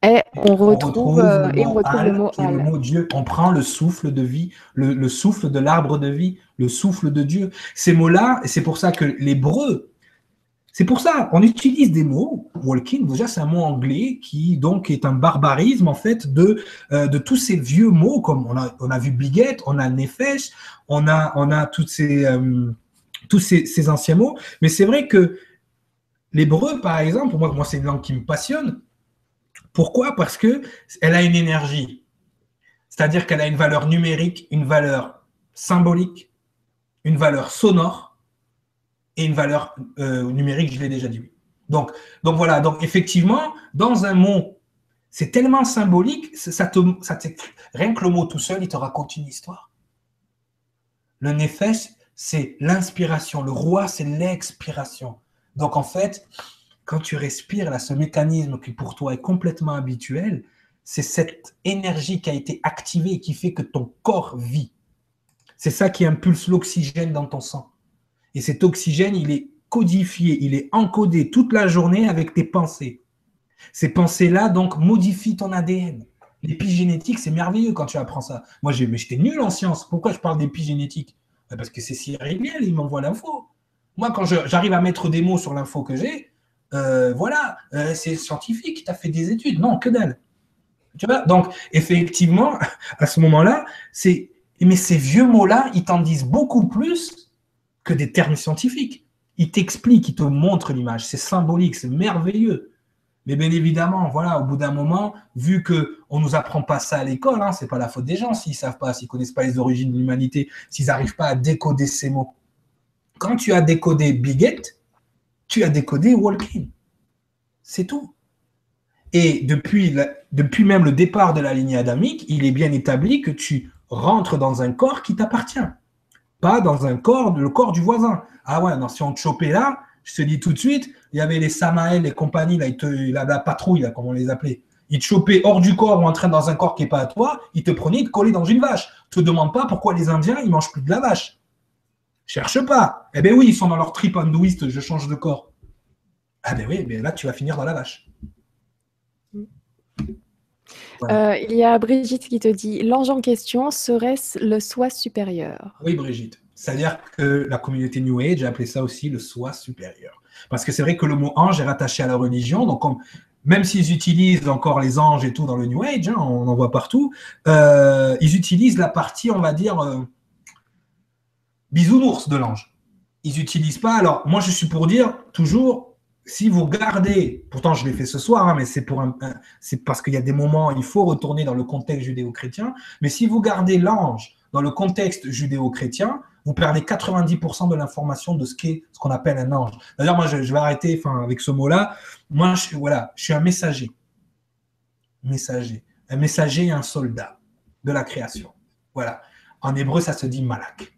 Et 0.05 0.21
on 0.35 0.57
retrouve, 0.57 1.21
euh, 1.21 1.53
et 1.55 1.65
on 1.65 1.75
retrouve 1.75 2.03
le 2.03 2.13
mot 2.13 2.31
al. 2.37 2.57
Le 2.57 2.63
mot 2.65 2.79
Dieu. 2.79 3.07
On 3.15 3.23
prend 3.23 3.53
le 3.53 3.63
souffle 3.63 4.13
de 4.13 4.23
vie, 4.23 4.51
le, 4.75 4.95
le 4.95 5.09
souffle 5.09 5.49
de 5.49 5.59
l'arbre 5.61 5.99
de 5.99 6.09
vie, 6.09 6.39
le 6.57 6.69
souffle 6.69 7.13
de 7.13 7.23
Dieu. 7.23 7.51
Ces 7.77 7.93
mots-là, 7.93 8.41
c'est 8.45 8.63
pour 8.63 8.79
ça 8.79 8.91
que 8.91 9.05
l'hébreu 9.05 9.92
c'est 10.73 10.87
pour 10.87 11.01
ça, 11.01 11.29
on 11.33 11.43
utilise 11.43 11.93
des 11.93 12.03
mots. 12.03 12.51
Walking, 12.55 13.07
déjà, 13.07 13.27
c'est 13.29 13.41
un 13.41 13.47
mot 13.47 13.61
anglais 13.61 14.19
qui 14.23 14.57
donc 14.57 14.91
est 14.91 15.05
un 15.05 15.13
barbarisme 15.13 15.87
en 15.87 15.95
fait 15.95 16.33
de, 16.33 16.65
euh, 16.93 17.19
tous 17.19 17.37
ces 17.37 17.57
vieux 17.57 17.91
mots 17.91 18.23
comme 18.23 18.47
on 18.47 18.91
a, 18.91 18.99
vu 18.99 19.11
Biguette, 19.11 19.61
on 19.67 19.79
a 19.79 19.91
Nefesh, 19.91 20.51
on 20.89 21.09
a, 21.09 21.35
euh, 21.37 22.73
tous 23.29 23.39
ces, 23.39 23.67
ces, 23.67 23.89
anciens 23.91 24.15
mots. 24.15 24.39
Mais 24.63 24.71
c'est 24.71 24.87
vrai 24.87 25.09
que 25.09 25.39
l'hébreu, 26.33 26.81
par 26.81 27.01
exemple, 27.01 27.37
moi, 27.37 27.53
moi 27.53 27.67
c'est 27.67 27.77
une 27.77 27.85
langue 27.85 28.01
qui 28.01 28.15
me 28.15 28.25
passionne. 28.25 28.81
Pourquoi? 29.75 30.17
Parce 30.17 30.39
que 30.39 30.63
elle 31.03 31.15
a 31.15 31.23
une 31.23 31.37
énergie. 31.37 32.03
C'est-à-dire 32.89 33.27
qu'elle 33.27 33.43
a 33.43 33.47
une 33.47 33.57
valeur 33.57 33.89
numérique, 33.89 34.47
une 34.51 34.65
valeur 34.65 35.23
symbolique, 35.53 36.31
une 37.05 37.19
valeur 37.19 37.51
sonore 37.51 38.12
et 39.17 39.25
une 39.25 39.35
valeur 39.35 39.75
euh, 39.99 40.23
numérique, 40.31 40.73
je 40.73 40.81
l'ai 40.81 40.89
déjà 40.89 41.09
dit. 41.09 41.23
Donc, 41.69 41.91
voilà, 42.23 42.61
donc 42.61 42.83
effectivement, 42.83 43.55
dans 43.73 44.05
un 44.05 44.15
mot, 44.15 44.59
c'est 45.11 45.31
tellement 45.31 45.65
symbolique, 45.65 46.37
ça 46.37 46.67
te, 46.67 46.79
ça 47.03 47.19
rien 47.75 47.95
que 47.95 48.05
le 48.05 48.11
mot 48.11 48.27
tout 48.27 48.39
seul, 48.39 48.63
il 48.63 48.69
te 48.69 48.77
raconte 48.77 49.17
une 49.17 49.27
histoire. 49.27 49.71
Le 51.21 51.33
nefesh, 51.33 51.89
c'est 52.15 52.57
l'inspiration. 52.61 53.43
Le 53.43 53.53
roi, 53.53 53.89
c'est 53.89 54.05
l'expiration. 54.05 55.19
Donc 55.57 55.77
en 55.77 55.83
fait, 55.83 56.27
quand 56.85 56.99
tu 56.99 57.17
respires, 57.17 57.71
là, 57.71 57.79
ce 57.79 57.95
mécanisme 57.95 58.59
qui 58.59 58.73
pour 58.73 58.95
toi 58.95 59.15
est 59.15 59.21
complètement 59.21 59.75
habituel, 59.75 60.45
c'est 60.85 61.03
cette 61.03 61.57
énergie 61.65 62.21
qui 62.21 62.31
a 62.31 62.33
été 62.33 62.61
activée 62.63 63.13
et 63.13 63.21
qui 63.21 63.35
fait 63.35 63.53
que 63.53 63.63
ton 63.63 63.93
corps 64.03 64.37
vit. 64.37 64.73
C'est 65.57 65.71
ça 65.71 65.91
qui 65.91 66.05
impulse 66.05 66.49
l'oxygène 66.49 67.13
dans 67.13 67.27
ton 67.27 67.41
sang. 67.41 67.72
Et 68.35 68.41
cet 68.41 68.65
oxygène, 68.65 69.17
il 69.17 69.31
est 69.31 69.49
codifié, 69.69 70.39
il 70.43 70.55
est 70.55 70.69
encodé 70.73 71.31
toute 71.31 71.53
la 71.53 71.67
journée 71.67 72.09
avec 72.09 72.35
tes 72.35 72.45
pensées. 72.45 73.03
Ces 73.73 73.89
pensées-là, 73.89 74.49
donc, 74.49 74.77
modifient 74.77 75.37
ton 75.37 75.53
ADN. 75.53 76.05
L'épigénétique, 76.43 77.19
c'est 77.19 77.31
merveilleux 77.31 77.73
quand 77.73 77.87
tu 77.87 77.97
apprends 77.97 78.21
ça. 78.21 78.43
Moi, 78.63 78.73
j'étais 78.73 79.17
nul 79.17 79.41
en 79.41 79.51
science. 79.51 79.89
Pourquoi 79.89 80.13
je 80.13 80.19
parle 80.19 80.39
d'épigénétique? 80.39 81.17
Ben, 81.49 81.57
Parce 81.57 81.71
que 81.71 81.81
c'est 81.81 81.95
Cyril 81.95 82.43
il 82.61 82.75
m'envoie 82.75 83.01
l'info. 83.01 83.47
Moi, 83.97 84.11
quand 84.11 84.25
j'arrive 84.25 84.73
à 84.73 84.81
mettre 84.81 85.09
des 85.09 85.23
mots 85.23 85.39
sur 85.39 85.55
l'info 85.55 85.83
que 85.83 85.97
j'ai, 85.97 86.31
euh, 86.75 87.13
voilà, 87.15 87.59
euh, 87.75 87.95
c'est 87.95 88.17
scientifique, 88.17 88.85
tu 88.85 88.91
as 88.91 88.95
fait 88.95 89.11
des 89.11 89.31
études. 89.31 89.61
Non, 89.61 89.79
que 89.79 89.89
dalle. 89.89 90.19
Tu 90.99 91.07
vois? 91.07 91.23
Donc, 91.23 91.47
effectivement, 91.73 92.59
à 92.99 93.07
ce 93.07 93.21
moment-là, 93.21 93.65
c'est. 93.93 94.31
Mais 94.61 94.77
ces 94.77 94.97
vieux 94.97 95.27
mots-là, 95.27 95.71
ils 95.75 95.85
t'en 95.85 96.01
disent 96.01 96.25
beaucoup 96.25 96.69
plus 96.69 97.22
que 97.85 97.95
des 97.95 98.13
termes 98.13 98.37
scientifiques. 98.37 99.07
Ils 99.39 99.51
t'expliquent, 99.51 100.09
ils 100.11 100.15
te 100.15 100.23
montrent 100.23 100.73
l'image. 100.73 101.07
C'est 101.07 101.17
symbolique, 101.17 101.75
c'est 101.75 101.89
merveilleux. 101.89 102.73
Mais 103.27 103.37
bien 103.37 103.51
évidemment, 103.51 104.09
voilà, 104.09 104.41
au 104.41 104.45
bout 104.45 104.57
d'un 104.57 104.73
moment, 104.73 105.15
vu 105.37 105.63
que 105.63 105.99
on 106.11 106.19
nous 106.19 106.35
apprend 106.35 106.63
pas 106.63 106.81
ça 106.81 106.99
à 106.99 107.05
l'école, 107.05 107.41
hein, 107.41 107.53
c'est 107.53 107.69
pas 107.69 107.79
la 107.79 107.89
faute 107.89 108.05
des 108.05 108.17
gens 108.17 108.35
s'ils 108.35 108.55
savent 108.55 108.79
pas, 108.79 108.93
s'ils 108.93 109.07
connaissent 109.07 109.33
pas 109.33 109.45
les 109.45 109.59
origines 109.59 109.93
de 109.93 109.99
l'humanité, 109.99 110.51
s'ils 110.71 110.87
n'arrivent 110.87 111.15
pas 111.15 111.27
à 111.27 111.35
décoder 111.37 111.87
ces 111.87 112.11
mots. 112.11 112.35
Quand 113.19 113.37
tu 113.37 113.53
as 113.53 113.61
décodé 113.61 114.13
Biget, 114.13 114.63
tu 115.47 115.63
as 115.63 115.69
décodé 115.69 116.15
Walking. 116.15 116.71
C'est 117.63 117.87
tout. 117.87 118.13
Et 119.13 119.45
depuis, 119.45 119.95
depuis 120.33 120.65
même 120.65 120.85
le 120.85 120.93
départ 120.93 121.35
de 121.35 121.41
la 121.41 121.55
lignée 121.55 121.77
adamique, 121.77 122.25
il 122.29 122.45
est 122.45 122.51
bien 122.51 122.73
établi 122.73 123.21
que 123.21 123.31
tu 123.31 123.71
rentres 123.89 124.39
dans 124.39 124.63
un 124.63 124.73
corps 124.73 125.03
qui 125.03 125.15
t'appartient, 125.15 125.61
pas 126.43 126.61
dans 126.61 126.85
un 126.85 126.97
corps, 126.97 127.39
le 127.39 127.49
corps 127.49 127.73
du 127.73 127.81
voisin. 127.81 128.25
Ah 128.45 128.63
ouais, 128.63 128.77
non, 128.77 128.89
si 128.89 129.03
on 129.03 129.13
te 129.13 129.21
chopait 129.21 129.53
là, 129.53 129.79
je 130.03 130.17
te 130.17 130.23
dis 130.23 130.41
tout 130.41 130.53
de 130.53 130.59
suite, 130.59 130.93
il 131.13 131.19
y 131.19 131.21
avait 131.21 131.39
les 131.39 131.49
Samael, 131.49 132.03
les 132.03 132.11
compagnies, 132.11 132.59
là, 132.59 133.25
la, 133.25 133.39
patrouille, 133.39 133.81
là, 133.81 133.93
comme 133.93 134.07
on 134.07 134.13
les 134.13 134.29
appelait. 134.29 134.61
Ils 134.91 134.99
te 134.99 135.05
chopaient 135.05 135.41
hors 135.45 135.61
du 135.61 135.77
corps 135.77 136.01
ou 136.01 136.07
en 136.07 136.29
dans 136.29 136.51
un 136.51 136.55
corps 136.57 136.75
qui 136.75 136.83
n'est 136.83 136.89
pas 136.89 136.99
à 136.99 137.07
toi, 137.07 137.41
ils 137.55 137.63
te 137.63 137.71
prenaient, 137.71 138.01
ils 138.01 138.07
te 138.07 138.11
collaient 138.11 138.33
dans 138.33 138.45
une 138.45 138.61
vache. 138.61 138.89
Te 139.11 139.21
demande 139.21 139.55
pas 139.55 139.67
pourquoi 139.67 139.95
les 139.95 140.09
Indiens, 140.09 140.39
ils 140.45 140.51
mangent 140.51 140.73
plus 140.73 140.83
de 140.83 140.91
la 140.91 140.99
vache. 140.99 141.39
Cherche 142.27 142.61
pas. 142.67 143.09
Eh 143.15 143.23
bien 143.23 143.35
oui, 143.35 143.47
ils 143.49 143.55
sont 143.55 143.69
dans 143.69 143.77
leur 143.77 143.93
trip 143.93 144.17
hindouiste, 144.17 144.69
je 144.69 144.81
change 144.81 145.07
de 145.07 145.15
corps. 145.15 145.53
Ah 146.43 146.55
ben 146.55 146.67
oui, 146.69 146.85
mais 146.89 146.99
là, 146.99 147.13
tu 147.13 147.29
vas 147.29 147.33
finir 147.33 147.57
dans 147.57 147.65
la 147.65 147.73
vache. 147.73 148.11
Euh, 151.11 151.37
il 151.37 151.57
y 151.57 151.65
a 151.65 151.79
Brigitte 151.79 152.29
qui 152.29 152.39
te 152.39 152.49
dit 152.49 152.83
L'ange 152.83 153.11
en 153.11 153.21
question 153.21 153.71
serait-ce 153.71 154.39
le 154.39 154.61
soi 154.61 154.91
supérieur? 154.91 155.75
Oui, 155.85 155.95
Brigitte. 155.95 156.41
C'est-à-dire 156.55 156.99
que 157.17 157.47
la 157.49 157.59
communauté 157.59 158.01
New 158.01 158.21
Age 158.21 158.45
a 158.45 158.49
appelé 158.49 158.67
ça 158.67 158.83
aussi 158.83 159.11
le 159.11 159.19
soi 159.19 159.53
supérieur. 159.53 160.23
Parce 160.49 160.65
que 160.65 160.73
c'est 160.73 160.83
vrai 160.83 160.97
que 160.97 161.07
le 161.07 161.17
mot 161.17 161.33
ange 161.37 161.61
est 161.61 161.65
rattaché 161.65 162.03
à 162.03 162.07
la 162.07 162.17
religion. 162.17 162.67
Donc, 162.67 162.83
même 163.45 163.65
s'ils 163.65 163.93
utilisent 163.93 164.49
encore 164.49 164.81
les 164.81 164.99
anges 164.99 165.25
et 165.25 165.33
tout 165.33 165.47
dans 165.47 165.57
le 165.57 165.67
New 165.67 165.83
Age, 165.83 166.09
hein, 166.09 166.15
on 166.17 166.47
en 166.47 166.55
voit 166.55 166.71
partout, 166.71 167.13
euh, 167.49 168.17
ils 168.21 168.37
utilisent 168.37 168.79
la 168.79 168.89
partie, 168.89 169.31
on 169.31 169.41
va 169.41 169.53
dire, 169.53 169.81
euh, 169.81 170.03
bisounours 171.73 172.29
de 172.29 172.37
l'ange. 172.37 172.75
Ils 173.25 173.39
n'utilisent 173.39 173.79
pas. 173.79 173.97
Alors, 173.97 174.23
moi, 174.27 174.41
je 174.41 174.51
suis 174.51 174.67
pour 174.67 174.87
dire 174.87 175.17
toujours 175.33 175.92
si 176.25 176.49
vous 176.49 176.67
gardez, 176.67 177.45
pourtant 177.51 177.75
je 177.75 177.85
l'ai 177.85 177.93
fait 177.93 178.07
ce 178.07 178.19
soir, 178.19 178.49
hein, 178.49 178.55
mais 178.55 178.65
c'est 178.65 178.83
pour 178.83 179.03
parce 179.85 180.03
qu'il 180.03 180.15
y 180.15 180.17
a 180.17 180.23
des 180.23 180.33
moments, 180.33 180.71
il 180.71 180.85
faut 180.85 181.05
retourner 181.05 181.45
dans 181.45 181.55
le 181.55 181.65
contexte 181.65 182.05
judéo-chrétien. 182.05 182.75
Mais 183.01 183.09
si 183.09 183.27
vous 183.27 183.41
gardez 183.41 183.79
l'ange 183.79 184.37
dans 184.53 184.63
le 184.63 184.71
contexte 184.71 185.29
judéo-chrétien, 185.29 186.23
vous 186.45 186.55
perdez 186.55 186.81
90% 186.81 187.69
de 187.69 187.75
l'information 187.75 188.35
de 188.35 188.45
ce 188.45 188.55
qu'est 188.55 188.83
ce 188.93 188.99
qu'on 188.99 189.11
appelle 189.11 189.39
un 189.39 189.53
ange. 189.53 189.73
D'ailleurs, 189.99 190.17
moi, 190.17 190.27
je, 190.27 190.37
vais 190.37 190.59
arrêter, 190.59 190.99
enfin, 190.99 191.23
avec 191.23 191.41
ce 191.41 191.51
mot-là. 191.51 191.97
Moi, 192.31 192.55
je, 192.55 192.77
voilà, 192.77 193.13
je 193.17 193.25
suis 193.25 193.33
un 193.33 193.41
messager, 193.41 193.91
messager, 195.23 195.85
un 196.09 196.17
messager 196.17 196.67
et 196.67 196.73
un 196.73 196.83
soldat 196.83 197.39
de 197.85 197.93
la 197.93 198.05
création. 198.05 198.53
Voilà. 198.95 199.23
En 199.61 199.75
hébreu, 199.77 200.01
ça 200.01 200.13
se 200.13 200.27
dit 200.27 200.43
malak. 200.43 200.93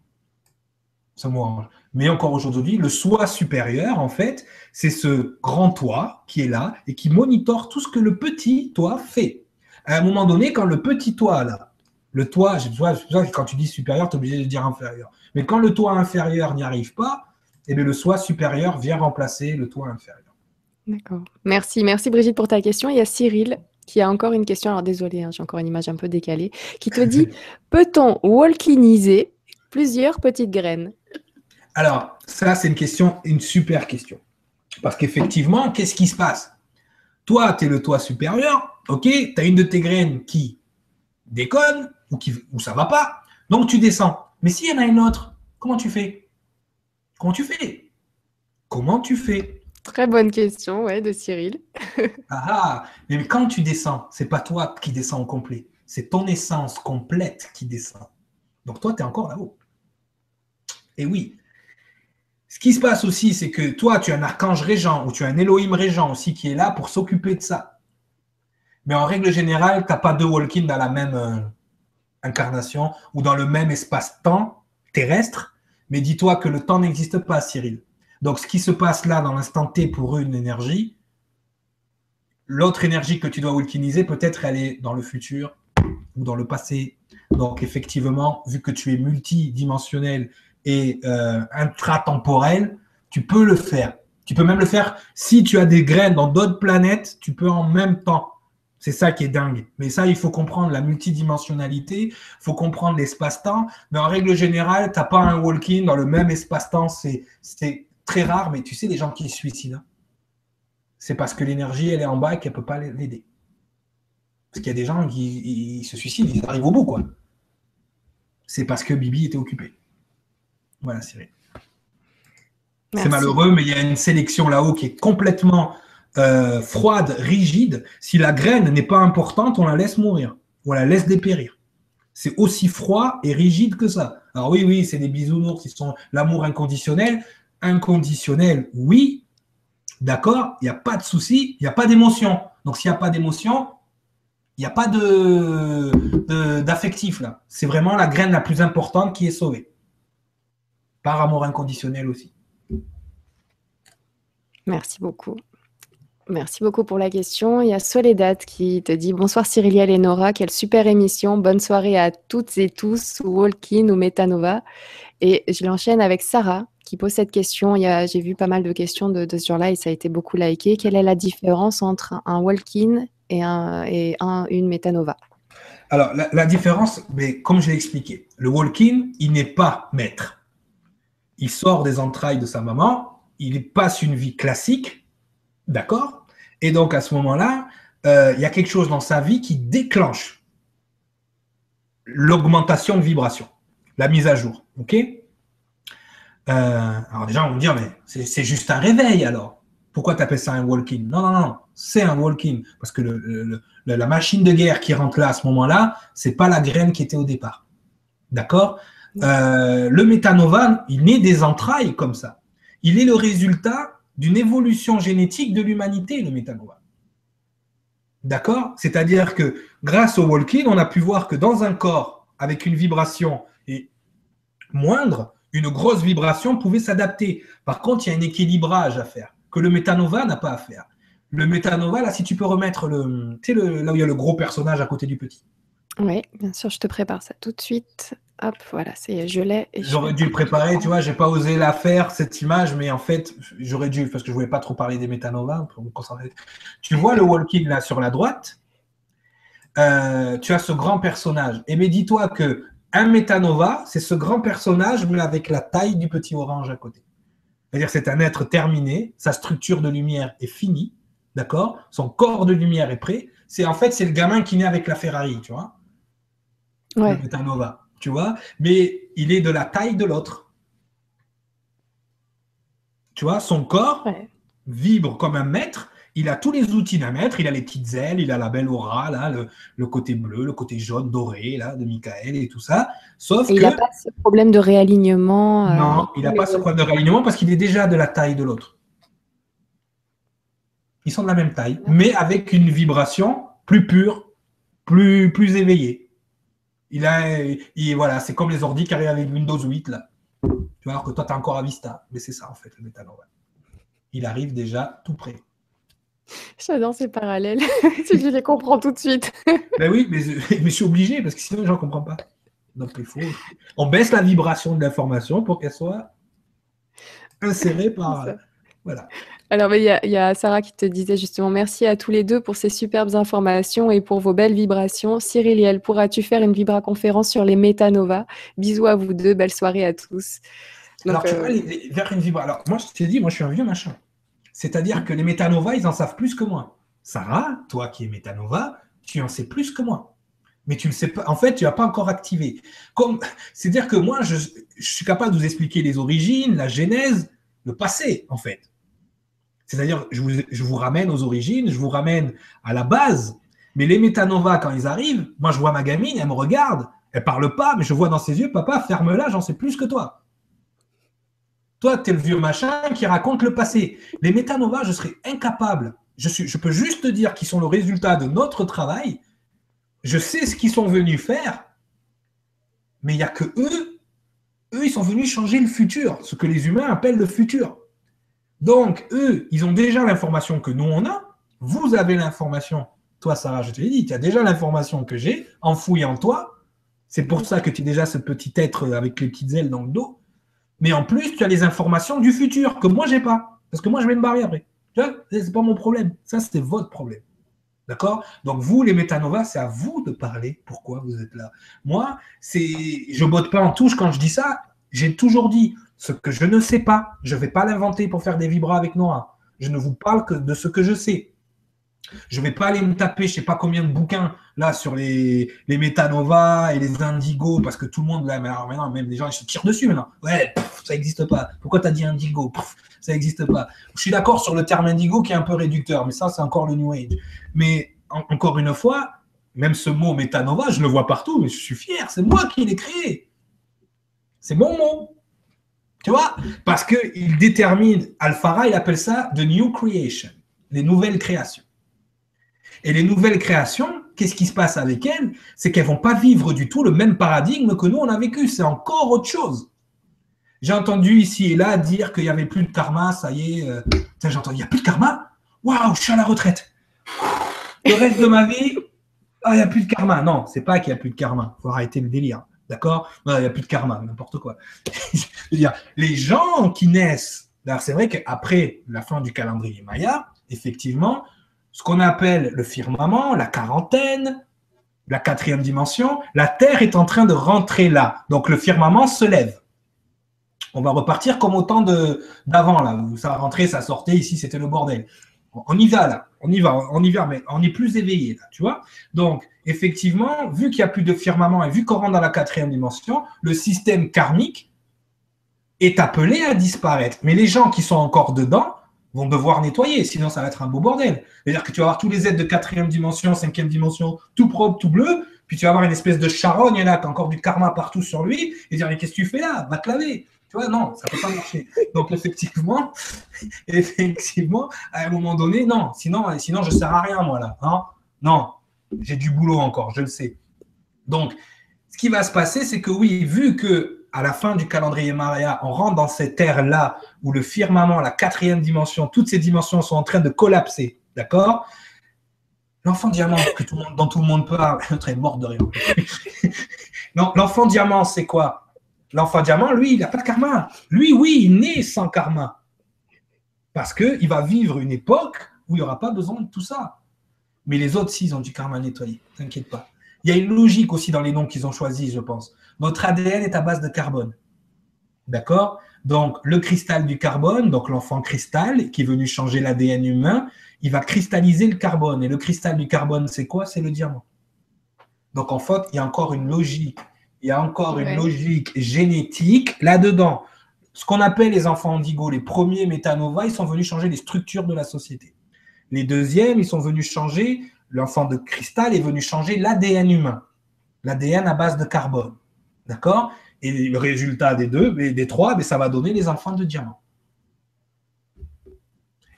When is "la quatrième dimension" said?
475.07-476.21, 492.21-493.23, 527.99-529.07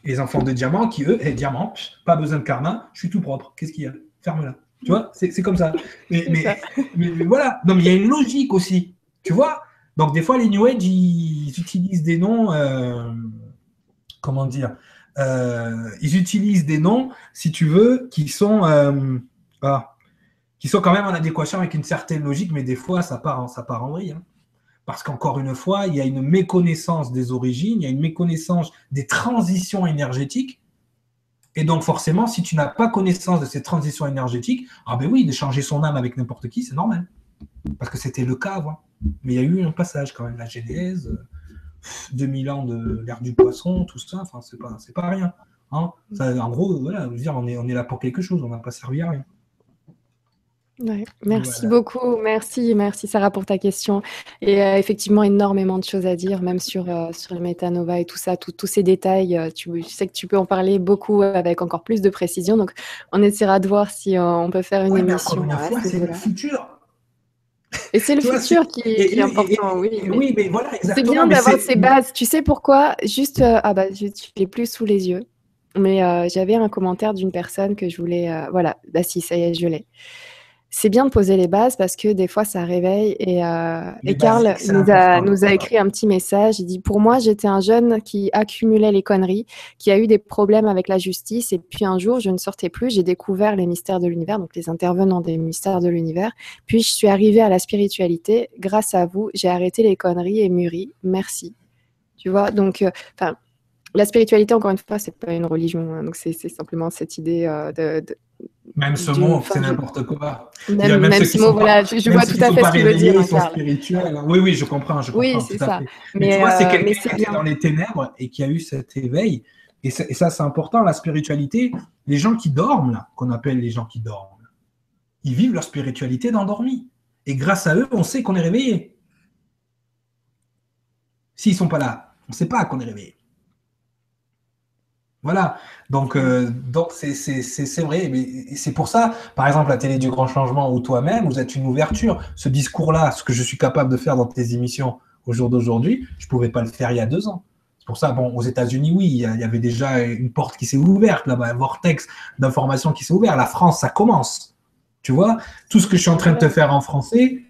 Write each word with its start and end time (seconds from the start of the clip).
les 0.07 0.21
enfants 0.21 0.41
de 0.41 0.53
diamant 0.53 0.87
qui, 0.87 1.03
eux, 1.03 1.17
eh, 1.19 1.33
diamant, 1.33 1.73
pas 2.05 2.15
besoin 2.15 2.39
de 2.39 2.43
karma, 2.43 2.89
je 2.93 2.99
suis 2.99 3.09
tout 3.09 3.19
propre. 3.19 3.53
Qu'est-ce 3.57 3.73
qu'il 3.73 3.83
y 3.83 3.87
a? 3.87 3.93
Ferme-la. 4.21 4.55
Tu 4.83 4.91
vois, 4.91 5.11
c'est 5.13 5.41
comme 5.41 5.57
ça. 5.57 5.73
Mais, 6.09 7.23
voilà, 7.25 7.59
non, 7.65 7.75
mais 7.75 7.81
il 7.83 7.87
y 7.87 7.89
a 7.89 7.95
une 7.95 8.07
logique 8.07 8.53
aussi. 8.53 8.95
Tu 9.23 9.33
vois? 9.33 9.61
Donc, 9.97 10.13
des 10.13 10.21
fois, 10.21 10.37
les 10.37 10.47
New 10.47 10.65
Age, 10.65 10.83
ils, 10.83 11.49
utilisent 11.49 12.03
des 12.03 12.17
noms. 12.17 12.53
Euh, 12.53 13.11
comment 14.21 14.45
dire? 14.45 14.75
Euh, 15.17 15.89
Ils 16.01 16.17
utilisent 16.17 16.65
des 16.65 16.79
noms, 16.79 17.11
si 17.33 17.51
tu 17.51 17.65
veux, 17.65 18.07
qui 18.11 18.27
sont. 18.27 18.65
Euh, 18.65 19.17
ah, 19.61 19.93
qui 20.59 20.69
sont 20.69 20.81
quand 20.81 20.91
même 20.91 21.05
en 21.05 21.13
adéquation 21.13 21.59
avec 21.59 21.75
une 21.75 21.83
certaine 21.83 22.23
logique, 22.23 22.51
mais 22.51 22.63
des 22.63 22.75
fois, 22.75 23.03
ça 23.03 23.19
part 23.19 23.41
en, 23.41 23.47
ça 23.47 23.61
part 23.61 23.83
en 23.83 23.91
vrille. 23.91 24.13
Hein. 24.13 24.23
Parce 24.85 25.03
qu'encore 25.03 25.39
une 25.39 25.53
fois, 25.53 25.85
il 25.85 25.95
y 25.95 26.01
a 26.01 26.05
une 26.05 26.21
méconnaissance 26.21 27.11
des 27.11 27.31
origines, 27.31 27.81
il 27.81 27.83
y 27.83 27.85
a 27.85 27.89
une 27.89 27.99
méconnaissance 27.99 28.71
des 28.91 29.05
transitions 29.05 29.85
énergétiques 29.85 30.59
et 31.57 31.63
donc, 31.63 31.81
forcément, 31.81 32.27
si 32.27 32.43
tu 32.43 32.55
n'as 32.55 32.67
pas 32.67 32.87
connaissance 32.87 33.41
de 33.41 33.47
ces 33.47 33.63
transitions 33.63 34.05
énergétiques, 34.05 34.67
ah 34.85 34.95
ben 34.95 35.11
oui, 35.11 35.25
de 35.25 35.31
changer 35.31 35.63
son 35.63 35.83
âme 35.83 35.95
avec 35.95 36.15
n'importe 36.15 36.49
qui, 36.49 36.61
c'est 36.61 36.75
normal. 36.75 37.07
Parce 37.79 37.89
que 37.89 37.97
c'était 37.97 38.25
le 38.25 38.35
cas 38.35 38.53
avant. 38.53 38.79
Mais 39.23 39.33
il 39.33 39.35
y 39.37 39.39
a 39.39 39.41
eu 39.41 39.63
un 39.63 39.71
passage 39.71 40.13
quand 40.13 40.25
même, 40.25 40.37
la 40.37 40.45
Genèse, 40.45 41.11
2000 42.13 42.49
ans 42.49 42.65
de 42.65 43.03
l'ère 43.05 43.21
du 43.21 43.33
poisson, 43.33 43.85
tout 43.85 43.99
ça, 43.99 44.19
enfin, 44.21 44.41
c'est 44.41 44.57
pas, 44.57 44.77
pas 44.95 45.09
rien. 45.09 45.33
Hein. 45.71 45.91
en 46.19 46.49
gros, 46.49 46.79
voilà, 46.79 47.07
dire, 47.07 47.35
on 47.35 47.47
est, 47.47 47.57
on 47.57 47.67
est 47.67 47.73
là 47.73 47.83
pour 47.83 47.99
quelque 47.99 48.21
chose, 48.21 48.41
on 48.43 48.49
n'a 48.49 48.57
pas 48.57 48.71
servi 48.71 49.01
à 49.01 49.09
rien. 49.09 49.25
Merci 51.25 51.65
beaucoup, 51.65 52.17
merci, 52.17 52.75
merci 52.75 53.07
Sarah 53.07 53.31
pour 53.31 53.45
ta 53.45 53.57
question. 53.57 54.03
Et 54.41 54.61
euh, 54.61 54.77
effectivement, 54.77 55.23
énormément 55.23 55.79
de 55.79 55.83
choses 55.83 56.05
à 56.05 56.15
dire, 56.15 56.41
même 56.41 56.59
sur, 56.59 56.87
euh, 56.89 57.11
sur 57.13 57.33
le 57.33 57.41
métanova 57.41 57.99
et 57.99 58.05
tout 58.05 58.17
ça, 58.17 58.37
tous 58.37 58.67
ces 58.67 58.83
détails. 58.83 59.37
Euh, 59.37 59.49
tu, 59.49 59.81
sais 59.83 60.07
que 60.07 60.13
tu 60.13 60.27
peux 60.27 60.37
en 60.37 60.45
parler 60.45 60.77
beaucoup 60.77 61.23
avec 61.23 61.61
encore 61.63 61.83
plus 61.83 62.01
de 62.01 62.09
précision. 62.09 62.57
Donc, 62.57 62.73
on 63.11 63.23
essaiera 63.23 63.59
de 63.59 63.67
voir 63.67 63.89
si 63.89 64.17
on 64.19 64.51
peut 64.51 64.61
faire 64.61 64.85
une 64.85 64.97
émission. 64.97 65.47
c'est 65.83 65.99
le 65.99 66.13
futur. 66.13 66.76
Et 67.93 67.99
c'est 67.99 68.15
le 68.15 68.21
futur 68.21 68.67
qui, 68.67 68.81
est 68.81 69.19
important, 69.19 69.77
oui. 69.77 70.01
oui, 70.09 70.33
mais 70.35 70.47
voilà. 70.47 70.71
C'est 70.81 71.03
bien 71.03 71.27
d'avoir 71.27 71.59
ces 71.59 71.75
bases. 71.75 72.13
Tu 72.13 72.25
sais 72.25 72.41
pourquoi? 72.41 72.95
Juste, 73.03 73.41
ah 73.41 73.73
bah, 73.73 73.85
je 73.93 74.05
ne 74.05 74.11
l'ai 74.37 74.47
plus 74.47 74.71
sous 74.71 74.85
les 74.85 75.09
yeux. 75.09 75.23
Mais 75.77 76.29
j'avais 76.29 76.55
un 76.55 76.69
commentaire 76.69 77.13
d'une 77.13 77.31
personne 77.31 77.75
que 77.75 77.89
je 77.89 77.97
voulais. 77.97 78.29
voilà, 78.51 78.77
bah 78.93 79.03
si, 79.03 79.21
ça 79.21 79.35
y 79.35 79.43
est, 79.43 79.53
je 79.53 79.67
l'ai 79.67 79.85
c'est 80.69 80.89
bien 80.89 81.05
de 81.05 81.09
poser 81.09 81.37
les 81.37 81.47
bases 81.47 81.75
parce 81.75 81.95
que 81.95 82.11
des 82.11 82.27
fois 82.27 82.43
ça 82.43 82.63
réveille. 82.63 83.15
Et, 83.19 83.43
euh, 83.43 83.91
Karl 84.19 84.55
nous 84.69 84.91
a, 84.91 85.21
nous 85.21 85.45
a, 85.45 85.53
écrit 85.53 85.77
un 85.77 85.87
petit 85.87 86.07
message. 86.07 86.59
Il 86.59 86.65
dit 86.65 86.79
Pour 86.79 86.99
moi, 86.99 87.19
j'étais 87.19 87.47
un 87.47 87.61
jeune 87.61 88.01
qui 88.01 88.29
accumulait 88.33 88.91
les 88.91 89.03
conneries, 89.03 89.45
qui 89.77 89.91
a 89.91 89.97
eu 89.97 90.07
des 90.07 90.17
problèmes 90.17 90.67
avec 90.67 90.87
la 90.87 90.97
justice. 90.97 91.53
Et 91.53 91.59
puis 91.59 91.85
un 91.85 91.97
jour, 91.97 92.19
je 92.19 92.29
ne 92.29 92.37
sortais 92.37 92.69
plus. 92.69 92.91
J'ai 92.91 93.03
découvert 93.03 93.55
les 93.55 93.65
mystères 93.65 93.99
de 93.99 94.07
l'univers, 94.07 94.39
donc 94.39 94.55
les 94.55 94.69
intervenants 94.69 95.21
des 95.21 95.37
mystères 95.37 95.79
de 95.79 95.87
l'univers. 95.87 96.31
Puis 96.65 96.81
je 96.81 96.91
suis 96.91 97.07
arrivée 97.07 97.41
à 97.41 97.49
la 97.49 97.59
spiritualité. 97.59 98.49
Grâce 98.59 98.93
à 98.93 99.05
vous, 99.05 99.29
j'ai 99.33 99.49
arrêté 99.49 99.83
les 99.83 99.95
conneries 99.95 100.41
et 100.41 100.49
mûri. 100.49 100.93
Merci. 101.03 101.55
Tu 102.17 102.29
vois, 102.29 102.51
donc, 102.51 102.81
euh. 102.81 102.91
La 103.95 104.05
spiritualité, 104.05 104.53
encore 104.53 104.71
une 104.71 104.77
fois, 104.77 104.99
c'est 104.99 105.17
pas 105.17 105.33
une 105.33 105.45
religion, 105.45 105.93
hein. 105.93 106.03
donc 106.03 106.15
c'est 106.15 106.33
simplement 106.33 106.89
cette 106.89 107.17
idée 107.17 107.45
euh, 107.45 107.71
de, 107.71 108.15
même 108.75 108.95
ce 108.95 109.11
mot, 109.11 109.41
c'est 109.51 109.59
n'importe 109.59 110.03
quoi. 110.03 110.51
Même, 110.69 110.99
même, 110.99 111.25
ce 111.25 111.39
mot, 111.39 111.53
voilà, 111.53 111.83
je, 111.83 112.11
vois 112.11 112.25
tout 112.25 112.37
à 112.39 112.53
fait 112.53 112.63
ce 112.63 112.71
qu'il 112.71 112.83
veut 112.83 112.93
dire. 112.93 113.19
Hein, 113.97 114.25
oui, 114.27 114.39
oui, 114.39 114.53
je 114.53 114.65
comprends. 114.65 115.01
Je 115.01 115.11
comprends 115.11 115.19
oui, 115.19 115.35
c'est 115.47 115.57
ça. 115.57 115.79
Mais, 116.13 116.33
tu 116.33 116.39
vois, 116.39 116.51
c'est 116.51 116.65
euh, 116.65 116.69
quelqu'un 116.71 117.15
qui 117.15 117.23
est 117.23 117.33
dans 117.33 117.41
les 117.41 117.57
ténèbres 117.57 118.13
et 118.19 118.29
qui 118.29 118.43
a 118.43 118.47
eu 118.47 118.59
cet 118.59 118.95
éveil. 118.97 119.43
Et, 119.83 119.89
ça, 119.89 120.29
c'est 120.29 120.43
important, 120.43 120.83
la 120.83 120.93
spiritualité. 120.93 121.71
Les 122.05 122.17
gens 122.17 122.35
qui 122.35 122.51
dorment, 122.51 123.03
qu'on 123.15 123.31
appelle 123.31 123.59
les 123.59 123.71
gens 123.71 123.85
qui 123.85 123.99
dorment, 123.99 124.47
ils 125.23 125.33
vivent 125.33 125.53
leur 125.53 125.63
spiritualité 125.63 126.29
d'endormi. 126.29 126.87
Et 127.25 127.35
grâce 127.35 127.65
à 127.67 127.75
eux, 127.75 127.87
on 127.91 128.03
sait 128.03 128.21
qu'on 128.21 128.35
est 128.35 128.41
réveillé. 128.41 128.95
S'ils 131.35 131.53
ne 131.53 131.57
sont 131.57 131.67
pas 131.67 131.79
là, 131.79 132.13
on 132.27 132.31
ne 132.31 132.35
sait 132.35 132.47
pas 132.47 132.63
qu'on 132.65 132.79
est 132.79 132.85
réveillé. 132.85 133.16
Voilà, 135.23 135.57
donc 135.89 136.15
euh, 136.15 136.49
donc 136.49 136.91
c'est 136.91 137.81
vrai, 137.81 138.07
mais 138.11 138.55
c'est 138.55 138.71
pour 138.71 138.87
ça, 138.87 139.13
par 139.35 139.47
exemple, 139.47 139.69
la 139.69 139.77
télé 139.77 139.97
du 139.97 140.09
grand 140.09 140.27
changement 140.27 140.71
ou 140.71 140.79
toi-même, 140.79 141.25
vous 141.25 141.39
êtes 141.39 141.55
une 141.55 141.65
ouverture. 141.65 142.21
Ce 142.35 142.49
discours-là, 142.49 143.11
ce 143.11 143.23
que 143.23 143.33
je 143.33 143.41
suis 143.41 143.57
capable 143.57 143.91
de 143.91 143.97
faire 143.97 144.15
dans 144.15 144.27
tes 144.27 144.53
émissions 144.53 144.99
au 145.25 145.33
jour 145.33 145.49
d'aujourd'hui, 145.49 146.07
je 146.19 146.27
ne 146.27 146.29
pouvais 146.29 146.49
pas 146.49 146.61
le 146.61 146.69
faire 146.69 146.91
il 146.91 146.97
y 146.97 146.99
a 146.99 147.07
deux 147.07 147.27
ans. 147.27 147.43
C'est 147.79 147.87
pour 147.87 147.97
ça, 147.97 148.11
bon, 148.11 148.33
aux 148.35 148.43
États-Unis, 148.43 148.93
oui, 148.95 149.05
il 149.07 149.17
y, 149.17 149.25
avait 149.25 149.59
déjà 149.59 149.99
une 149.99 150.31
porte 150.31 150.55
qui 150.55 150.65
s'est 150.65 150.77
ouverte 150.77 151.25
là-bas, 151.25 151.47
un 151.47 151.53
vortex 151.53 152.07
d'information 152.37 152.93
qui 152.93 153.03
s'est 153.03 153.13
ouvert. 153.13 153.35
La 153.35 153.45
France, 153.45 153.79
ça 153.79 153.89
commence. 153.89 154.55
Tu 155.01 155.13
vois, 155.13 155.37
tout 155.69 155.79
ce 155.79 155.87
que 155.87 155.97
je 155.97 156.01
suis 156.01 156.11
en 156.11 156.17
train 156.17 156.33
de 156.33 156.37
te 156.37 156.49
faire 156.49 156.73
en 156.73 156.81
français, 156.81 157.43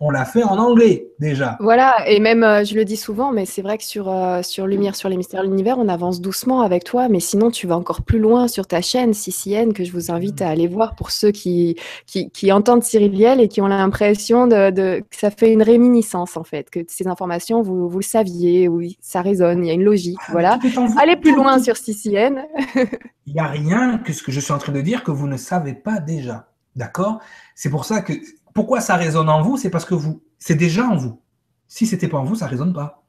on 0.00 0.10
l'a 0.10 0.24
fait 0.24 0.42
en 0.42 0.58
anglais 0.58 1.08
déjà. 1.18 1.56
Voilà, 1.60 2.06
et 2.06 2.20
même, 2.20 2.44
euh, 2.44 2.64
je 2.64 2.74
le 2.74 2.84
dis 2.84 2.96
souvent, 2.96 3.32
mais 3.32 3.46
c'est 3.46 3.62
vrai 3.62 3.78
que 3.78 3.84
sur, 3.84 4.10
euh, 4.10 4.42
sur 4.42 4.66
Lumière 4.66 4.94
sur 4.94 5.08
les 5.08 5.16
mystères 5.16 5.42
de 5.42 5.48
l'univers, 5.48 5.78
on 5.78 5.88
avance 5.88 6.20
doucement 6.20 6.60
avec 6.60 6.84
toi, 6.84 7.08
mais 7.08 7.20
sinon 7.20 7.50
tu 7.50 7.66
vas 7.66 7.76
encore 7.76 8.02
plus 8.02 8.18
loin 8.18 8.46
sur 8.46 8.66
ta 8.66 8.82
chaîne 8.82 9.14
CCN 9.14 9.72
que 9.72 9.84
je 9.84 9.92
vous 9.92 10.10
invite 10.10 10.42
à 10.42 10.48
aller 10.48 10.66
voir 10.66 10.94
pour 10.96 11.10
ceux 11.10 11.30
qui, 11.30 11.76
qui, 12.06 12.52
entendent 12.52 12.84
Cyriliel 12.84 13.40
et 13.40 13.48
qui 13.48 13.60
ont 13.60 13.66
l'impression 13.66 14.46
de, 14.46 15.00
que 15.00 15.16
ça 15.16 15.30
fait 15.30 15.52
une 15.52 15.62
réminiscence 15.62 16.36
en 16.36 16.44
fait, 16.44 16.68
que 16.68 16.80
ces 16.88 17.06
informations, 17.06 17.62
vous, 17.62 17.88
vous 17.88 17.98
le 17.98 18.04
saviez, 18.04 18.68
oui, 18.68 18.98
ça 19.00 19.22
résonne, 19.22 19.64
il 19.64 19.68
y 19.68 19.70
a 19.70 19.74
une 19.74 19.84
logique, 19.84 20.18
ah, 20.28 20.32
voilà. 20.32 20.58
Allez 21.00 21.16
plus 21.16 21.34
loin 21.34 21.58
sur 21.58 21.76
CCN. 21.76 22.44
il 23.26 23.32
n'y 23.32 23.40
a 23.40 23.46
rien 23.46 23.98
que 23.98 24.12
ce 24.12 24.22
que 24.22 24.30
je 24.30 24.40
suis 24.40 24.52
en 24.52 24.58
train 24.58 24.72
de 24.72 24.80
dire 24.80 25.02
que 25.02 25.10
vous 25.10 25.26
ne 25.26 25.36
savez 25.36 25.74
pas 25.74 26.00
déjà. 26.00 26.48
D'accord? 26.76 27.20
C'est 27.54 27.70
pour 27.70 27.86
ça 27.86 28.02
que 28.02 28.12
pourquoi 28.56 28.80
ça 28.80 28.96
résonne 28.96 29.28
en 29.28 29.42
vous? 29.42 29.58
C'est 29.58 29.70
parce 29.70 29.84
que 29.84 29.94
vous, 29.94 30.22
c'est 30.38 30.54
déjà 30.54 30.84
en 30.86 30.96
vous. 30.96 31.20
Si 31.68 31.86
c'était 31.86 32.08
pas 32.08 32.16
en 32.18 32.24
vous, 32.24 32.36
ça 32.36 32.46
résonne 32.46 32.72
pas. 32.72 33.02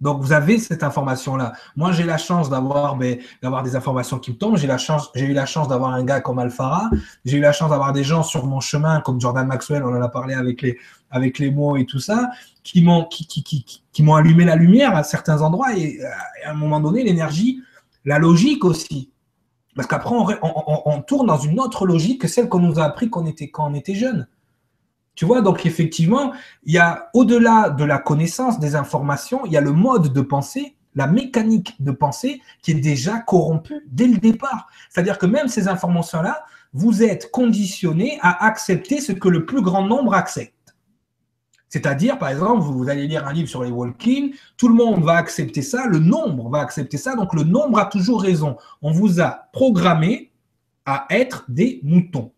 Donc, 0.00 0.22
vous 0.22 0.32
avez 0.32 0.58
cette 0.58 0.82
information-là. 0.82 1.52
Moi, 1.76 1.92
j'ai 1.92 2.04
la 2.04 2.18
chance 2.18 2.48
d'avoir 2.48 2.96
ben, 2.96 3.18
des 3.64 3.76
informations 3.76 4.18
qui 4.18 4.30
me 4.30 4.36
tombent. 4.36 4.56
J'ai 4.56 4.66
eu 4.66 5.32
la 5.34 5.46
chance 5.46 5.68
d'avoir 5.68 5.92
un 5.92 6.04
gars 6.04 6.20
comme 6.20 6.38
Alfara. 6.38 6.88
J'ai 7.24 7.36
eu 7.36 7.40
la 7.40 7.52
chance 7.52 7.70
d'avoir 7.70 7.92
des 7.92 8.04
gens 8.04 8.22
sur 8.22 8.46
mon 8.46 8.60
chemin 8.60 9.00
comme 9.00 9.20
Jordan 9.20 9.46
Maxwell. 9.46 9.82
On 9.82 9.94
en 9.94 10.00
a 10.00 10.08
parlé 10.08 10.34
avec 10.34 11.38
les 11.38 11.50
mots 11.50 11.76
et 11.76 11.84
tout 11.84 11.98
ça, 11.98 12.30
qui 12.62 12.80
m'ont 12.82 14.14
allumé 14.14 14.44
la 14.44 14.56
lumière 14.56 14.96
à 14.96 15.02
certains 15.02 15.42
endroits 15.42 15.76
et 15.76 15.98
à 16.46 16.52
un 16.52 16.54
moment 16.54 16.80
donné, 16.80 17.02
l'énergie, 17.02 17.60
la 18.04 18.18
logique 18.18 18.64
aussi. 18.64 19.10
Parce 19.74 19.86
qu'après, 19.86 20.14
on, 20.42 21.02
tourne 21.02 21.26
dans 21.26 21.38
une 21.38 21.60
autre 21.60 21.86
logique 21.86 22.22
que 22.22 22.28
celle 22.28 22.48
qu'on 22.48 22.60
nous 22.60 22.78
a 22.78 22.84
appris 22.84 23.10
quand 23.10 23.22
on 23.56 23.74
était 23.74 23.94
jeune. 23.94 24.26
Tu 25.18 25.24
vois, 25.24 25.40
donc 25.40 25.66
effectivement, 25.66 26.32
il 26.62 26.74
y 26.74 26.78
a 26.78 27.10
au-delà 27.12 27.70
de 27.70 27.82
la 27.82 27.98
connaissance 27.98 28.60
des 28.60 28.76
informations, 28.76 29.44
il 29.46 29.50
y 29.50 29.56
a 29.56 29.60
le 29.60 29.72
mode 29.72 30.12
de 30.12 30.20
pensée, 30.20 30.76
la 30.94 31.08
mécanique 31.08 31.74
de 31.82 31.90
pensée 31.90 32.40
qui 32.62 32.70
est 32.70 32.74
déjà 32.74 33.18
corrompue 33.18 33.84
dès 33.88 34.06
le 34.06 34.18
départ. 34.18 34.68
C'est-à-dire 34.88 35.18
que 35.18 35.26
même 35.26 35.48
ces 35.48 35.66
informations-là, 35.66 36.44
vous 36.72 37.02
êtes 37.02 37.32
conditionné 37.32 38.20
à 38.22 38.46
accepter 38.46 39.00
ce 39.00 39.10
que 39.10 39.28
le 39.28 39.44
plus 39.44 39.60
grand 39.60 39.84
nombre 39.84 40.14
accepte. 40.14 40.76
C'est-à-dire, 41.68 42.16
par 42.20 42.28
exemple, 42.28 42.62
vous, 42.62 42.88
allez 42.88 43.08
lire 43.08 43.26
un 43.26 43.32
livre 43.32 43.48
sur 43.48 43.64
les 43.64 43.72
walk-in, 43.72 44.28
tout 44.56 44.68
le 44.68 44.74
monde 44.74 45.02
va 45.02 45.14
accepter 45.14 45.62
ça, 45.62 45.88
le 45.88 45.98
nombre 45.98 46.48
va 46.48 46.60
accepter 46.60 46.96
ça, 46.96 47.16
donc 47.16 47.34
le 47.34 47.42
nombre 47.42 47.80
a 47.80 47.86
toujours 47.86 48.22
raison. 48.22 48.56
On 48.82 48.92
vous 48.92 49.20
a 49.20 49.48
programmé 49.52 50.30
à 50.86 51.06
être 51.10 51.44
des 51.48 51.80
moutons. 51.82 52.30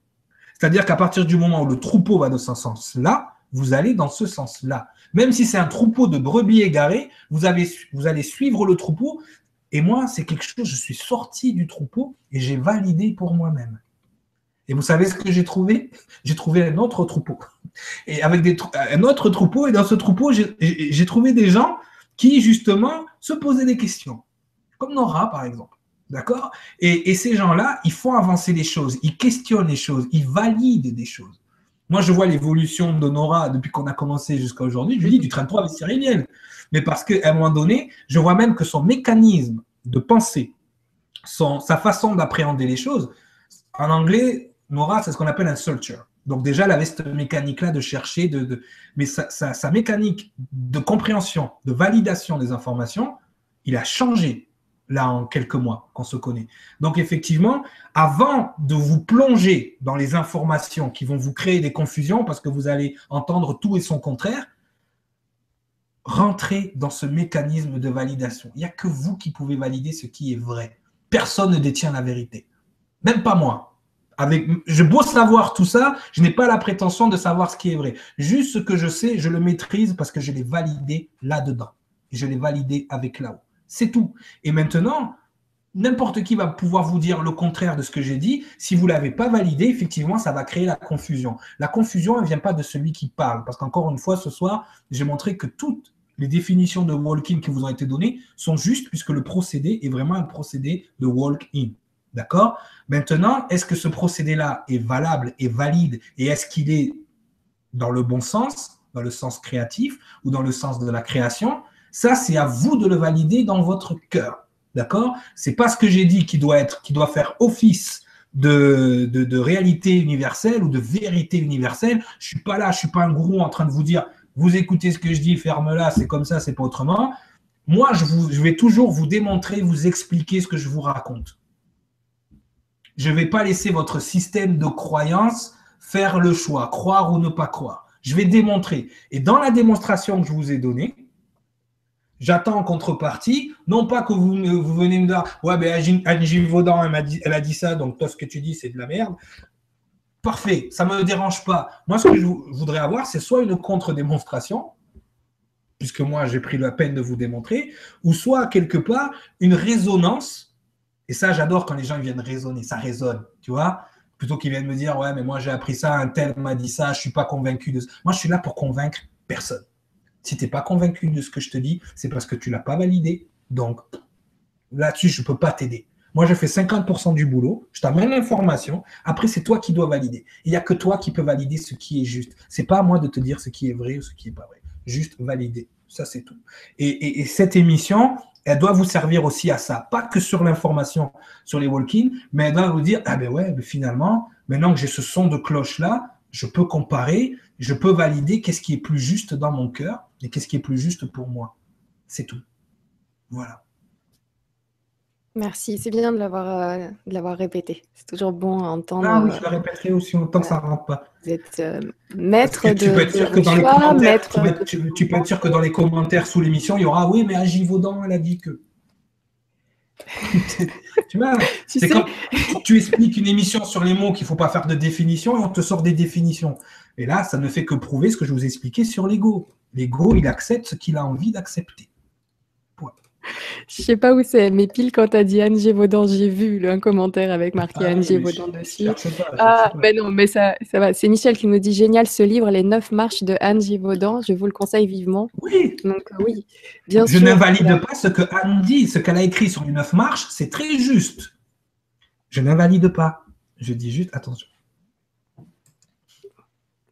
C'est-à-dire 0.61 0.85
qu'à 0.85 0.97
partir 0.97 1.25
du 1.25 1.39
moment 1.39 1.63
où 1.63 1.67
le 1.67 1.81
troupeau 1.81 2.19
va 2.19 2.29
dans 2.29 2.37
ce 2.37 2.55
sens-là, 2.55 3.33
vous 3.51 3.73
allez 3.73 3.95
dans 3.95 4.11
ce 4.11 4.27
sens-là. 4.27 4.91
Même 5.15 5.33
si 5.33 5.47
c'est 5.47 5.57
un 5.57 5.65
troupeau 5.65 6.07
de 6.07 6.19
brebis 6.19 6.61
égarés, 6.61 7.09
vous, 7.31 7.47
allez 7.47 8.23
suivre 8.23 8.67
le 8.67 8.77
troupeau. 8.77 9.23
Et 9.73 9.81
moi, 9.81 10.07
c'est 10.07 10.27
quelque 10.27 10.45
chose, 10.45 10.69
je 10.69 10.77
suis 10.77 10.95
sorti 10.95 11.55
du 11.55 11.67
troupeau 11.67 12.15
et 12.31 12.41
j'ai 12.41 12.59
validé 12.59 13.13
pour 13.15 13.33
moi-même. 13.33 13.81
Et 14.69 14.75
vous 14.75 14.83
savez 14.83 15.07
ce 15.07 15.15
que 15.15 15.33
j'ai 15.33 15.45
trouvé? 15.45 15.91
J'ai 16.25 16.37
trouvé 16.37 16.63
un 16.63 16.77
autre 16.77 17.07
troupeau. 17.07 17.39
Et 18.07 18.23
avec 18.23 18.47
un 18.75 19.03
autre 19.03 19.31
troupeau, 19.31 19.67
et 19.67 19.73
dans 19.73 19.85
ce 19.85 19.95
troupeau, 19.95 20.31
j'ai 20.31 21.07
trouvé 21.07 21.33
des 21.33 21.49
gens 21.49 21.79
qui, 22.19 22.43
justement, 22.43 23.07
se 23.19 23.33
posaient 23.33 23.65
des 23.65 23.79
questions. 23.79 24.25
Comme 24.77 24.93
Nora, 24.93 25.31
par 25.31 25.45
exemple. 25.45 25.80
D'accord? 26.11 26.51
Et, 26.81 27.15
ces 27.15 27.37
gens-là, 27.37 27.81
ils 27.85 27.93
font 27.93 28.15
avancer 28.15 28.53
les 28.53 28.65
choses, 28.65 28.99
ils 29.03 29.17
questionnent 29.17 29.69
les 29.69 29.77
choses, 29.77 30.09
ils 30.11 30.27
valident 30.27 30.93
des 30.93 31.05
choses. 31.05 31.41
Moi, 31.89 32.01
je 32.01 32.13
vois 32.13 32.27
l'évolution 32.27 32.99
de 32.99 33.09
Nora 33.09 33.49
depuis 33.49 33.71
qu'on 33.71 33.87
a 33.87 33.93
commencé 33.93 34.37
jusqu'à 34.37 34.65
aujourd'hui. 34.65 34.99
Je 34.99 35.05
lui 35.05 35.11
dis, 35.11 35.19
du 35.21 35.29
train 35.29 35.45
3 35.45 35.63
avec 35.63 35.73
Cyrilienne. 35.73 36.27
Mais 36.73 36.83
parce 36.83 37.05
qu'à 37.05 37.31
un 37.31 37.33
moment 37.33 37.51
donné, 37.51 37.91
je 38.09 38.19
vois 38.19 38.35
même 38.35 38.57
que 38.57 38.65
son 38.65 38.83
mécanisme 38.83 39.63
de 39.85 40.01
pensée, 40.01 40.53
sa 41.25 41.77
façon 41.77 42.17
d'appréhender 42.17 42.67
les 42.67 42.77
choses, 42.77 43.11
en 43.79 43.91
anglais, 43.91 44.53
Nora, 44.69 45.03
c'est 45.03 45.13
ce 45.13 45.17
qu'on 45.17 45.27
appelle 45.27 45.49
un 45.49 45.57
searcher. 45.57 45.99
Donc 46.27 46.43
déjà, 46.43 46.65
elle 46.65 46.73
avait 46.73 46.85
cette 46.85 47.07
mécanique-là 47.07 47.71
de 47.71 47.81
chercher, 47.81 48.29
de, 48.29 48.63
mais 48.97 49.07
sa 49.07 49.71
mécanique 49.71 50.33
de 50.53 50.81
compréhension, 50.81 51.53
de 51.65 51.73
validation 51.73 52.37
des 52.37 52.51
informations, 52.51 53.15
il 53.65 53.77
a 53.77 53.85
changé 53.85 54.50
là 54.91 55.09
en 55.09 55.25
quelques 55.25 55.55
mois 55.55 55.89
qu'on 55.95 56.05
se 56.05 56.17
connaît. 56.17 56.49
Donc 56.81 56.99
effectivement, 56.99 57.65
avant 57.95 58.53
de 58.59 58.75
vous 58.75 59.01
plonger 59.01 59.79
dans 59.81 59.97
les 59.97 60.15
informations 60.15 60.91
qui 60.91 61.07
vont 61.07 61.17
vous 61.17 61.33
créer 61.33 61.61
des 61.61 61.73
confusions 61.73 62.25
parce 62.25 62.41
que 62.41 62.51
vous 62.51 62.69
allez 62.69 62.97
entendre 63.09 63.59
tout 63.59 63.77
et 63.77 63.81
son 63.81 63.99
contraire, 63.99 64.47
rentrez 66.05 66.73
dans 66.77 66.91
ce 66.91 67.07
mécanisme 67.07 67.79
de 67.79 67.89
validation. 67.89 68.51
Il 68.57 68.59
n'y 68.59 68.65
a 68.65 68.69
que 68.69 68.89
vous 68.89 69.17
qui 69.17 69.31
pouvez 69.31 69.57
valider 69.57 69.93
ce 69.93 70.07
qui 70.07 70.33
est 70.33 70.37
vrai. 70.37 70.79
Personne 71.09 71.53
ne 71.53 71.59
détient 71.59 71.93
la 71.93 72.03
vérité. 72.03 72.47
Même 73.03 73.23
pas 73.23 73.35
moi. 73.35 73.79
Avec, 74.19 74.47
je 74.67 74.85
beau 74.85 75.03
savoir 75.03 75.55
tout 75.55 75.65
ça, 75.65 75.97
je 76.13 76.21
n'ai 76.21 76.31
pas 76.31 76.47
la 76.47 76.59
prétention 76.59 77.09
de 77.09 77.17
savoir 77.17 77.51
ce 77.51 77.57
qui 77.57 77.73
est 77.73 77.77
vrai. 77.77 77.95
Juste 78.19 78.53
ce 78.53 78.59
que 78.59 78.77
je 78.77 78.89
sais, 78.89 79.19
je 79.19 79.31
le 79.31 79.41
maîtrise 79.41 79.95
parce 79.95 80.11
que 80.11 80.21
je 80.21 80.31
l'ai 80.33 80.43
validé 80.43 81.09
là-dedans. 81.23 81.71
Je 82.13 82.27
l'ai 82.27 82.37
validé 82.37 82.87
avec 82.91 83.19
là-haut. 83.19 83.41
C'est 83.71 83.93
tout. 83.93 84.13
Et 84.43 84.51
maintenant, 84.51 85.15
n'importe 85.75 86.25
qui 86.25 86.35
va 86.35 86.49
pouvoir 86.49 86.83
vous 86.89 86.99
dire 86.99 87.23
le 87.23 87.31
contraire 87.31 87.77
de 87.77 87.83
ce 87.83 87.93
que 87.93 88.03
j'ai 88.03 88.17
dit. 88.17 88.45
Si 88.59 88.75
vous 88.75 88.89
ne 88.89 88.93
l'avez 88.93 89.13
pas 89.13 89.29
validé, 89.29 89.67
effectivement, 89.67 90.19
ça 90.19 90.33
va 90.33 90.43
créer 90.43 90.67
la 90.67 90.75
confusion. 90.75 91.37
La 91.61 91.69
confusion, 91.69 92.21
ne 92.21 92.27
vient 92.27 92.39
pas 92.39 92.53
de 92.53 92.65
celui 92.65 92.91
qui 92.91 93.09
parle. 93.09 93.45
Parce 93.45 93.57
qu'encore 93.57 93.89
une 93.89 93.97
fois, 93.97 94.17
ce 94.17 94.29
soir, 94.29 94.67
j'ai 94.91 95.05
montré 95.05 95.37
que 95.37 95.47
toutes 95.47 95.95
les 96.19 96.27
définitions 96.27 96.83
de 96.83 96.93
walk-in 96.93 97.39
qui 97.39 97.51
vous 97.51 97.65
ont 97.65 97.69
été 97.69 97.87
données 97.87 98.19
sont 98.35 98.57
justes 98.57 98.89
puisque 98.89 99.11
le 99.11 99.23
procédé 99.23 99.79
est 99.83 99.89
vraiment 99.89 100.15
un 100.15 100.25
procédé 100.25 100.89
de 100.99 101.07
walk-in. 101.07 101.69
D'accord? 102.13 102.59
Maintenant, 102.89 103.47
est-ce 103.51 103.65
que 103.65 103.77
ce 103.77 103.87
procédé-là 103.87 104.65
est 104.69 104.79
valable 104.79 105.33
et 105.39 105.47
valide? 105.47 106.01
Et 106.19 106.27
est-ce 106.27 106.49
qu'il 106.49 106.71
est 106.71 106.93
dans 107.73 107.91
le 107.91 108.03
bon 108.03 108.21
sens, 108.21 108.81
dans 108.95 109.01
le 109.01 109.13
sens 109.13 109.39
créatif 109.39 109.97
ou 110.25 110.33
dans 110.33 110.43
le 110.43 110.51
sens 110.51 110.81
de 110.81 110.91
la 110.91 111.03
création? 111.03 111.63
Ça, 111.93 112.15
c'est 112.15 112.37
à 112.37 112.47
vous 112.47 112.77
de 112.77 112.87
le 112.87 112.97
valider 112.97 113.45
dans 113.45 113.63
votre 113.63 113.97
cœur. 114.09 114.47
D'accord? 114.75 115.15
C'est 115.35 115.55
pas 115.55 115.69
ce 115.69 115.77
que 115.77 115.89
j'ai 115.89 116.05
dit 116.05 116.27
qui 116.27 116.39
doit 116.39 116.59
être, 116.59 116.83
qui 116.83 116.93
doit 116.93 117.09
faire 117.09 117.35
office 117.41 118.03
de, 118.35 119.39
réalité 119.39 119.97
universelle 119.99 120.63
ou 120.63 120.69
de 120.69 120.79
vérité 120.79 121.39
universelle. 121.39 122.03
Je 122.19 122.29
suis 122.29 122.41
pas 122.41 122.59
là, 122.59 122.71
je 122.71 122.79
suis 122.79 122.89
pas 122.89 123.05
un 123.05 123.13
gourou 123.13 123.41
en 123.41 123.49
train 123.49 123.65
de 123.65 123.71
vous 123.71 123.83
dire, 123.83 124.07
vous 124.37 124.57
écoutez 124.57 124.93
ce 124.93 124.99
que 124.99 125.13
je 125.13 125.21
dis, 125.21 125.37
ferme-la, 125.37 125.91
c'est 125.91 126.07
comme 126.07 126.25
ça, 126.25 126.39
c'est 126.41 126.53
pas 126.53 126.63
autrement. 126.63 127.13
Moi, 127.67 127.91
je 127.93 128.43
vais 128.43 128.57
toujours 128.57 128.91
vous 128.91 129.07
démontrer, 129.07 129.61
vous 129.61 129.87
expliquer 129.87 130.41
ce 130.41 130.47
que 130.47 130.57
je 130.57 130.69
vous 130.69 130.81
raconte. 130.81 131.39
Je 132.97 133.11
ne 133.11 133.15
vais 133.15 133.27
pas 133.27 133.45
laisser 133.45 133.71
votre 133.71 134.01
système 134.01 134.59
de 134.59 134.67
croyance 134.67 135.55
faire 135.79 136.21
le 136.21 136.33
choix, 136.35 136.69
croire 136.69 137.13
ou 137.13 137.19
ne 137.19 137.29
pas 137.29 137.47
croire. 137.47 137.87
Je 138.03 138.15
vais 138.15 138.25
démontrer. 138.25 138.89
Et 139.11 139.21
dans 139.21 139.39
la 139.39 139.51
démonstration 139.51 140.21
que 140.21 140.29
je 140.29 140.33
vous 140.33 140.53
ai 140.53 140.59
donnée, 140.59 140.95
J'attends 142.21 142.57
en 142.57 142.65
contrepartie, 142.65 143.55
non 143.67 143.87
pas 143.87 144.03
que 144.03 144.13
vous, 144.13 144.37
vous 144.63 144.75
venez 144.75 145.01
me 145.01 145.07
dire 145.07 145.25
Ouais, 145.43 145.57
ben 145.57 145.83
Angie 146.07 146.45
Vaudan, 146.45 146.85
elle 146.85 146.95
a, 146.95 147.03
dit, 147.03 147.21
elle 147.25 147.33
a 147.33 147.41
dit 147.41 147.55
ça, 147.55 147.75
donc 147.75 147.99
toi, 147.99 148.09
ce 148.09 148.17
que 148.17 148.27
tu 148.27 148.41
dis, 148.41 148.55
c'est 148.55 148.69
de 148.69 148.79
la 148.79 148.87
merde. 148.87 149.15
Parfait, 150.21 150.69
ça 150.71 150.85
ne 150.85 150.91
me 150.95 151.03
dérange 151.03 151.45
pas. 151.45 151.71
Moi, 151.89 151.99
ce 151.99 152.09
que 152.09 152.21
je 152.21 152.27
voudrais 152.27 152.79
avoir, 152.79 153.07
c'est 153.07 153.21
soit 153.21 153.43
une 153.43 153.57
contre-démonstration, 153.57 154.73
puisque 155.79 156.01
moi, 156.01 156.27
j'ai 156.27 156.41
pris 156.41 156.59
la 156.59 156.73
peine 156.73 156.95
de 156.95 157.01
vous 157.01 157.17
démontrer, 157.17 157.73
ou 158.05 158.13
soit 158.13 158.47
quelque 158.49 158.77
part 158.77 159.11
une 159.41 159.55
résonance. 159.55 160.55
Et 161.09 161.15
ça, 161.15 161.33
j'adore 161.33 161.65
quand 161.65 161.75
les 161.75 161.85
gens 161.85 161.99
viennent 161.99 162.21
raisonner, 162.21 162.63
ça 162.63 162.77
résonne, 162.77 163.25
tu 163.41 163.51
vois 163.51 163.87
plutôt 164.21 164.37
qu'ils 164.37 164.51
viennent 164.51 164.67
me 164.67 164.77
dire 164.77 164.99
ouais 164.99 165.15
mais 165.15 165.23
moi 165.23 165.41
j'ai 165.41 165.51
appris 165.51 165.75
ça 165.75 165.95
un 165.97 166.07
tel 166.07 166.35
m'a 166.37 166.55
dit 166.55 166.69
ça 166.69 166.93
je 166.93 167.01
suis 167.01 167.11
pas 167.11 167.25
convaincu 167.25 167.73
de 167.73 167.81
ça 167.81 167.87
moi 168.05 168.13
je 168.13 168.19
suis 168.19 168.29
là 168.29 168.39
pour 168.39 168.55
convaincre 168.55 169.01
personne 169.27 169.65
si 170.23 170.37
tu 170.37 170.45
n'es 170.45 170.51
pas 170.51 170.63
convaincu 170.63 171.09
de 171.09 171.21
ce 171.21 171.31
que 171.31 171.41
je 171.41 171.51
te 171.51 171.59
dis, 171.59 171.81
c'est 171.95 172.09
parce 172.09 172.27
que 172.27 172.37
tu 172.37 172.51
ne 172.51 172.57
l'as 172.57 172.63
pas 172.63 172.77
validé. 172.77 173.29
Donc, 173.51 173.81
là-dessus, 174.73 175.09
je 175.09 175.23
ne 175.23 175.27
peux 175.27 175.37
pas 175.37 175.53
t'aider. 175.53 175.87
Moi, 176.15 176.27
je 176.27 176.35
fais 176.35 176.47
50% 176.47 177.15
du 177.15 177.25
boulot, 177.25 177.69
je 177.73 177.81
t'amène 177.81 178.11
l'information, 178.11 178.83
après, 179.05 179.29
c'est 179.29 179.43
toi 179.43 179.61
qui 179.61 179.73
dois 179.73 179.87
valider. 179.87 180.25
Il 180.45 180.51
n'y 180.51 180.57
a 180.57 180.61
que 180.61 180.75
toi 180.75 180.99
qui 180.99 181.13
peux 181.13 181.23
valider 181.23 181.57
ce 181.57 181.75
qui 181.75 182.03
est 182.03 182.05
juste. 182.05 182.35
Ce 182.49 182.61
n'est 182.61 182.67
pas 182.67 182.79
à 182.79 182.83
moi 182.83 182.99
de 182.99 183.07
te 183.07 183.21
dire 183.21 183.41
ce 183.41 183.49
qui 183.49 183.71
est 183.71 183.75
vrai 183.75 183.99
ou 183.99 184.03
ce 184.03 184.15
qui 184.15 184.29
n'est 184.29 184.35
pas 184.35 184.47
vrai. 184.47 184.61
Juste 184.87 185.15
valider. 185.21 185.69
Ça, 185.87 186.05
c'est 186.05 186.23
tout. 186.23 186.37
Et, 186.79 187.25
cette 187.27 187.57
émission, 187.57 188.17
elle 188.45 188.59
doit 188.59 188.73
vous 188.73 188.85
servir 188.85 189.25
aussi 189.25 189.51
à 189.51 189.59
ça. 189.59 189.89
Pas 189.91 190.03
que 190.03 190.21
sur 190.21 190.43
l'information 190.43 191.13
sur 191.45 191.61
les 191.61 191.67
walk-in, 191.67 192.11
mais 192.33 192.45
elle 192.45 192.55
doit 192.55 192.71
vous 192.71 192.81
dire, 192.81 193.03
ah 193.05 193.17
ben 193.17 193.29
ouais, 193.29 193.55
finalement, 193.61 194.29
maintenant 194.49 194.73
que 194.73 194.81
j'ai 194.81 194.87
ce 194.87 195.03
son 195.03 195.27
de 195.27 195.37
cloche-là, 195.37 196.17
je 196.31 196.47
peux 196.47 196.65
comparer, 196.65 197.35
je 197.59 197.75
peux 197.75 197.93
valider 197.93 198.41
qu'est-ce 198.41 198.61
qui 198.61 198.75
est 198.75 198.79
plus 198.79 198.99
juste 198.99 199.35
dans 199.35 199.53
mon 199.53 199.69
cœur 199.69 200.09
et 200.23 200.31
qu'est-ce 200.31 200.49
qui 200.49 200.57
est 200.57 200.61
plus 200.61 200.79
juste 200.79 201.07
pour 201.07 201.29
moi. 201.29 201.57
C'est 202.07 202.25
tout. 202.25 202.41
Voilà. 203.31 203.65
Merci, 205.37 205.79
c'est 205.79 205.91
bien 205.91 206.11
de 206.13 206.19
l'avoir, 206.19 206.71
euh, 206.71 206.89
l'avoir 207.07 207.39
répété. 207.39 207.83
C'est 207.95 208.07
toujours 208.07 208.33
bon 208.33 208.65
à 208.65 208.69
entendre. 208.69 209.07
Ah 209.09 209.23
oui, 209.25 209.31
je 209.37 209.41
le 209.41 209.49
répéterai 209.49 209.93
aussi 209.93 210.17
longtemps 210.17 210.41
que 210.41 210.47
ça 210.47 210.57
ne 210.57 210.67
rentre 210.67 210.87
pas. 210.87 211.05
Vous 211.23 211.31
êtes 211.31 211.61
euh, 211.61 211.81
maître 212.17 212.67
de, 212.69 212.75
tu 212.75 212.91
peux 212.91 213.01
être 213.03 213.15
sûr 213.15 213.31
que 213.31 213.39
dans 213.39 213.55
les 213.55 213.63
commentaires, 213.63 214.29
tu, 214.65 215.07
peux 215.09 215.17
être 215.17 215.27
sûr 215.27 215.39
que 215.39 215.49
dans 215.49 215.61
les 215.61 215.71
commentaires 215.71 216.27
sous 216.27 216.41
l'émission, 216.41 216.77
il 216.79 216.83
y 216.83 216.85
aura 216.85 217.09
oui, 217.09 217.25
mais 217.25 217.37
Agi 217.37 217.65
Vaudan, 217.65 218.03
elle 218.03 218.13
a 218.13 218.19
dit 218.19 218.39
que. 218.39 218.61
tu 221.09 221.19
vois, 221.19 221.37
c'est 221.67 221.89
quand 221.89 222.07
tu 222.65 222.77
expliques 222.77 223.17
une 223.17 223.27
émission 223.27 223.65
sur 223.65 223.85
les 223.85 223.95
mots 223.95 224.13
qu'il 224.13 224.25
ne 224.25 224.29
faut 224.29 224.37
pas 224.37 224.49
faire 224.49 224.67
de 224.67 224.75
définition 224.75 225.37
et 225.39 225.45
on 225.45 225.49
te 225.49 225.61
sort 225.61 225.83
des 225.83 225.93
définitions. 225.93 226.57
Et 226.99 227.07
là, 227.07 227.25
ça 227.25 227.39
ne 227.39 227.49
fait 227.49 227.65
que 227.65 227.75
prouver 227.75 228.11
ce 228.11 228.17
que 228.17 228.25
je 228.25 228.33
vous 228.33 228.43
ai 228.43 228.47
expliqué 228.47 228.85
sur 228.85 229.07
l'ego. 229.07 229.49
L'ego, 229.75 230.15
il 230.17 230.27
accepte 230.27 230.67
ce 230.67 230.75
qu'il 230.75 230.97
a 230.97 231.05
envie 231.05 231.31
d'accepter. 231.31 231.90
Je 233.69 233.83
sais 233.83 233.97
pas 233.97 234.15
où 234.15 234.23
c'est, 234.23 234.51
mais 234.51 234.67
pile 234.67 234.93
quand 234.93 235.09
tu 235.09 235.17
as 235.17 235.25
dit 235.25 235.41
Anne 235.43 235.59
Gévaudan, 235.59 236.07
j'ai 236.07 236.29
vu 236.29 236.67
un 236.69 236.81
commentaire 236.81 237.31
avec 237.33 237.55
marqué 237.55 237.85
Ah 237.85 237.89
Anne 237.89 238.03
Gévaudan 238.03 238.47
je 238.55 238.59
dessus. 238.59 238.85
pas, 238.87 238.95
je 238.97 239.09
Ah, 239.39 239.73
mais 239.77 239.93
non, 239.93 240.11
mais 240.11 240.27
ça, 240.27 240.57
ça 240.71 240.81
va. 240.81 240.93
C'est 240.95 241.09
Michel 241.09 241.37
qui 241.37 241.47
nous 241.47 241.59
dit 241.59 241.73
génial 241.73 242.07
ce 242.07 242.23
livre, 242.23 242.51
Les 242.51 242.63
neuf 242.63 242.91
marches 242.93 243.23
de 243.23 243.37
Anne 243.41 243.61
Gévaudan. 243.61 244.21
Je 244.23 244.33
vous 244.33 244.47
le 244.47 244.53
conseille 244.53 244.87
vivement. 244.87 245.31
Oui, 245.43 245.77
Donc, 245.85 246.03
euh, 246.13 246.25
oui, 246.25 246.47
bien 246.89 247.07
je 247.07 247.19
sûr. 247.19 247.23
n'invalide 247.23 247.63
voilà. 247.63 247.79
pas 247.79 247.95
ce 247.95 248.09
que 248.09 248.23
Anne 248.43 248.63
dit, 248.63 248.89
ce 248.89 248.99
qu'elle 248.99 249.17
a 249.19 249.23
écrit 249.23 249.51
sur 249.51 249.65
les 249.65 249.73
neuf 249.73 249.93
marches, 249.93 250.27
c'est 250.31 250.49
très 250.51 250.79
juste. 250.79 251.33
Je 252.31 252.41
n'invalide 252.41 252.89
pas. 252.89 253.25
Je 253.59 253.75
dis 253.75 253.91
juste 253.93 254.11
attention. 254.15 254.47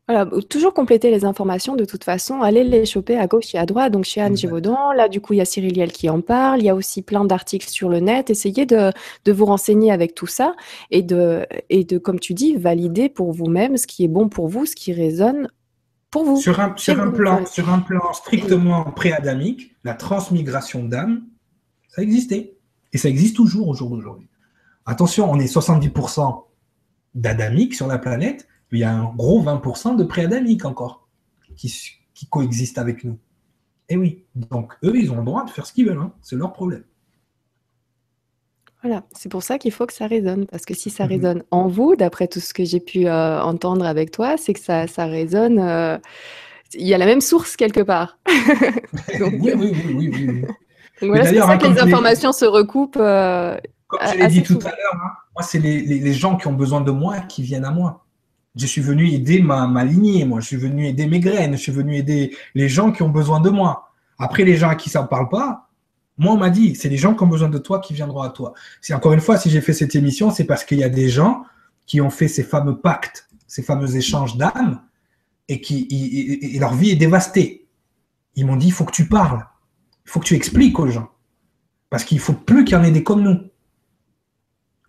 Voilà, 0.08 0.26
toujours 0.48 0.72
compléter 0.72 1.10
les 1.10 1.26
informations 1.26 1.76
de 1.76 1.84
toute 1.84 2.02
façon, 2.02 2.40
allez 2.40 2.64
les 2.64 2.86
choper 2.86 3.18
à 3.18 3.26
gauche 3.26 3.54
et 3.54 3.58
à 3.58 3.66
droite. 3.66 3.92
Donc 3.92 4.04
chez 4.04 4.22
Anne 4.22 4.32
Exact. 4.32 4.48
Gévaudan, 4.48 4.92
là 4.92 5.08
du 5.08 5.20
coup 5.20 5.34
il 5.34 5.36
y 5.36 5.42
a 5.42 5.44
Cyril 5.44 5.74
Liel 5.74 5.92
qui 5.92 6.08
en 6.08 6.22
parle, 6.22 6.60
il 6.60 6.64
y 6.64 6.70
a 6.70 6.74
aussi 6.74 7.02
plein 7.02 7.26
d'articles 7.26 7.68
sur 7.68 7.90
le 7.90 8.00
net. 8.00 8.30
Essayez 8.30 8.64
de, 8.64 8.90
de 9.26 9.32
vous 9.32 9.44
renseigner 9.44 9.92
avec 9.92 10.14
tout 10.14 10.26
ça 10.26 10.54
et 10.90 11.02
de, 11.02 11.46
et 11.68 11.84
de, 11.84 11.98
comme 11.98 12.20
tu 12.20 12.32
dis, 12.32 12.56
valider 12.56 13.10
pour 13.10 13.32
vous-même 13.32 13.76
ce 13.76 13.86
qui 13.86 14.02
est 14.02 14.08
bon 14.08 14.30
pour 14.30 14.48
vous, 14.48 14.64
ce 14.64 14.74
qui 14.74 14.94
résonne 14.94 15.48
pour 16.10 16.24
vous. 16.24 16.38
Sur 16.38 16.58
un, 16.60 16.74
sur 16.76 16.98
un 17.00 17.10
plan, 17.10 17.44
sur 17.44 17.68
un 17.68 17.80
plan 17.80 18.12
strictement 18.14 18.84
pré-adamique, 18.84 19.76
la 19.84 19.92
transmigration 19.92 20.84
d'âme, 20.84 21.24
ça 21.88 22.02
existait. 22.02 22.54
Et 22.94 22.98
ça 22.98 23.10
existe 23.10 23.36
toujours 23.36 23.68
au 23.68 23.74
jour 23.74 23.90
d'aujourd'hui. 23.90 24.28
Attention, 24.86 25.30
on 25.30 25.38
est 25.38 25.52
70% 25.54 26.44
d'adamique 27.14 27.74
sur 27.74 27.86
la 27.86 27.98
planète, 27.98 28.48
il 28.72 28.78
y 28.80 28.84
a 28.84 28.92
un 28.92 29.04
gros 29.14 29.42
20% 29.42 29.96
de 29.96 30.04
pré-adamique 30.04 30.64
encore 30.64 31.08
qui, 31.56 31.72
qui 32.14 32.26
coexistent 32.26 32.78
avec 32.78 33.04
nous. 33.04 33.18
Et 33.88 33.96
oui, 33.96 34.24
donc 34.34 34.74
eux, 34.84 34.92
ils 34.96 35.10
ont 35.10 35.16
le 35.18 35.24
droit 35.24 35.44
de 35.44 35.50
faire 35.50 35.64
ce 35.66 35.72
qu'ils 35.72 35.86
veulent, 35.86 35.98
hein. 35.98 36.12
c'est 36.22 36.36
leur 36.36 36.52
problème. 36.52 36.84
Voilà, 38.82 39.02
c'est 39.12 39.28
pour 39.28 39.42
ça 39.42 39.58
qu'il 39.58 39.72
faut 39.72 39.86
que 39.86 39.92
ça 39.92 40.06
résonne, 40.06 40.46
parce 40.46 40.64
que 40.64 40.74
si 40.74 40.88
ça 40.90 41.04
Mhm. 41.04 41.10
résonne 41.10 41.42
en 41.50 41.66
vous, 41.66 41.96
d'après 41.96 42.28
tout 42.28 42.38
ce 42.40 42.54
que 42.54 42.64
j'ai 42.64 42.78
pu 42.80 43.06
euh, 43.08 43.40
entendre 43.42 43.84
avec 43.84 44.12
toi, 44.12 44.36
c'est 44.36 44.52
que 44.54 44.60
ça, 44.60 44.86
ça 44.86 45.06
résonne. 45.06 45.58
euh, 45.58 45.98
il 46.74 46.86
y 46.86 46.92
a 46.94 46.98
la 46.98 47.06
même 47.06 47.20
source 47.22 47.56
quelque 47.56 47.80
part. 47.80 48.18
Donc, 49.18 49.34
oui, 49.40 49.52
oui, 49.56 49.72
oui, 49.84 50.10
oui, 50.12 50.26
oui, 50.28 50.44
voilà, 51.08 51.24
c'est 51.24 51.38
pour 51.38 51.46
ça 51.46 51.52
hein, 51.54 51.58
que 51.58 51.66
les 51.66 51.80
informations 51.80 52.32
se 52.32 52.44
recoupent. 52.44 52.98
euh, 52.98 53.56
Comme 53.88 54.00
je 54.12 54.18
l'ai 54.18 54.26
dit 54.28 54.42
tout 54.42 54.52
souvent. 54.54 54.68
à 54.68 54.70
l'heure, 54.72 54.94
hein, 55.02 55.10
moi, 55.34 55.42
c'est 55.42 55.58
les, 55.58 55.80
les- 55.80 55.98
les 56.00 56.12
gens 56.12 56.36
qui 56.36 56.46
ont 56.46 56.52
besoin 56.52 56.80
de 56.82 56.90
moi 56.90 57.20
qui 57.20 57.42
viennent 57.42 57.64
à 57.64 57.70
moi. 57.70 58.04
Je 58.58 58.66
suis 58.66 58.80
venu 58.80 59.08
aider 59.08 59.40
ma, 59.40 59.66
ma 59.66 59.84
lignée, 59.84 60.24
moi. 60.24 60.40
Je 60.40 60.46
suis 60.46 60.56
venu 60.56 60.86
aider 60.86 61.06
mes 61.06 61.20
graines. 61.20 61.52
Je 61.52 61.62
suis 61.62 61.72
venu 61.72 61.96
aider 61.96 62.36
les 62.54 62.68
gens 62.68 62.90
qui 62.92 63.02
ont 63.02 63.08
besoin 63.08 63.40
de 63.40 63.50
moi. 63.50 63.92
Après, 64.18 64.44
les 64.44 64.56
gens 64.56 64.68
à 64.68 64.74
qui 64.74 64.90
ça 64.90 65.02
ne 65.02 65.06
parle 65.06 65.28
pas, 65.28 65.68
moi, 66.18 66.32
on 66.32 66.36
m'a 66.36 66.50
dit, 66.50 66.74
c'est 66.74 66.88
les 66.88 66.96
gens 66.96 67.14
qui 67.14 67.22
ont 67.22 67.28
besoin 67.28 67.48
de 67.48 67.58
toi 67.58 67.78
qui 67.78 67.94
viendront 67.94 68.22
à 68.22 68.30
toi. 68.30 68.52
C'est 68.80 68.92
encore 68.92 69.12
une 69.12 69.20
fois, 69.20 69.38
si 69.38 69.50
j'ai 69.50 69.60
fait 69.60 69.72
cette 69.72 69.94
émission, 69.94 70.32
c'est 70.32 70.44
parce 70.44 70.64
qu'il 70.64 70.78
y 70.78 70.84
a 70.84 70.88
des 70.88 71.08
gens 71.08 71.44
qui 71.86 72.00
ont 72.00 72.10
fait 72.10 72.26
ces 72.26 72.42
fameux 72.42 72.76
pactes, 72.76 73.28
ces 73.46 73.62
fameux 73.62 73.96
échanges 73.96 74.36
d'âmes, 74.36 74.82
et 75.48 75.62
leur 76.58 76.74
vie 76.74 76.90
est 76.90 76.96
dévastée. 76.96 77.68
Ils 78.34 78.44
m'ont 78.44 78.56
dit, 78.56 78.66
il 78.66 78.72
faut 78.72 78.84
que 78.84 78.92
tu 78.92 79.06
parles, 79.06 79.46
il 80.04 80.10
faut 80.10 80.18
que 80.18 80.26
tu 80.26 80.34
expliques 80.34 80.78
aux 80.80 80.88
gens, 80.88 81.08
parce 81.88 82.02
qu'il 82.02 82.18
faut 82.18 82.34
plus 82.34 82.64
qu'il 82.64 82.74
y 82.74 82.76
en 82.76 82.82
ait 82.82 82.90
des 82.90 83.04
comme 83.04 83.22
nous. 83.22 83.40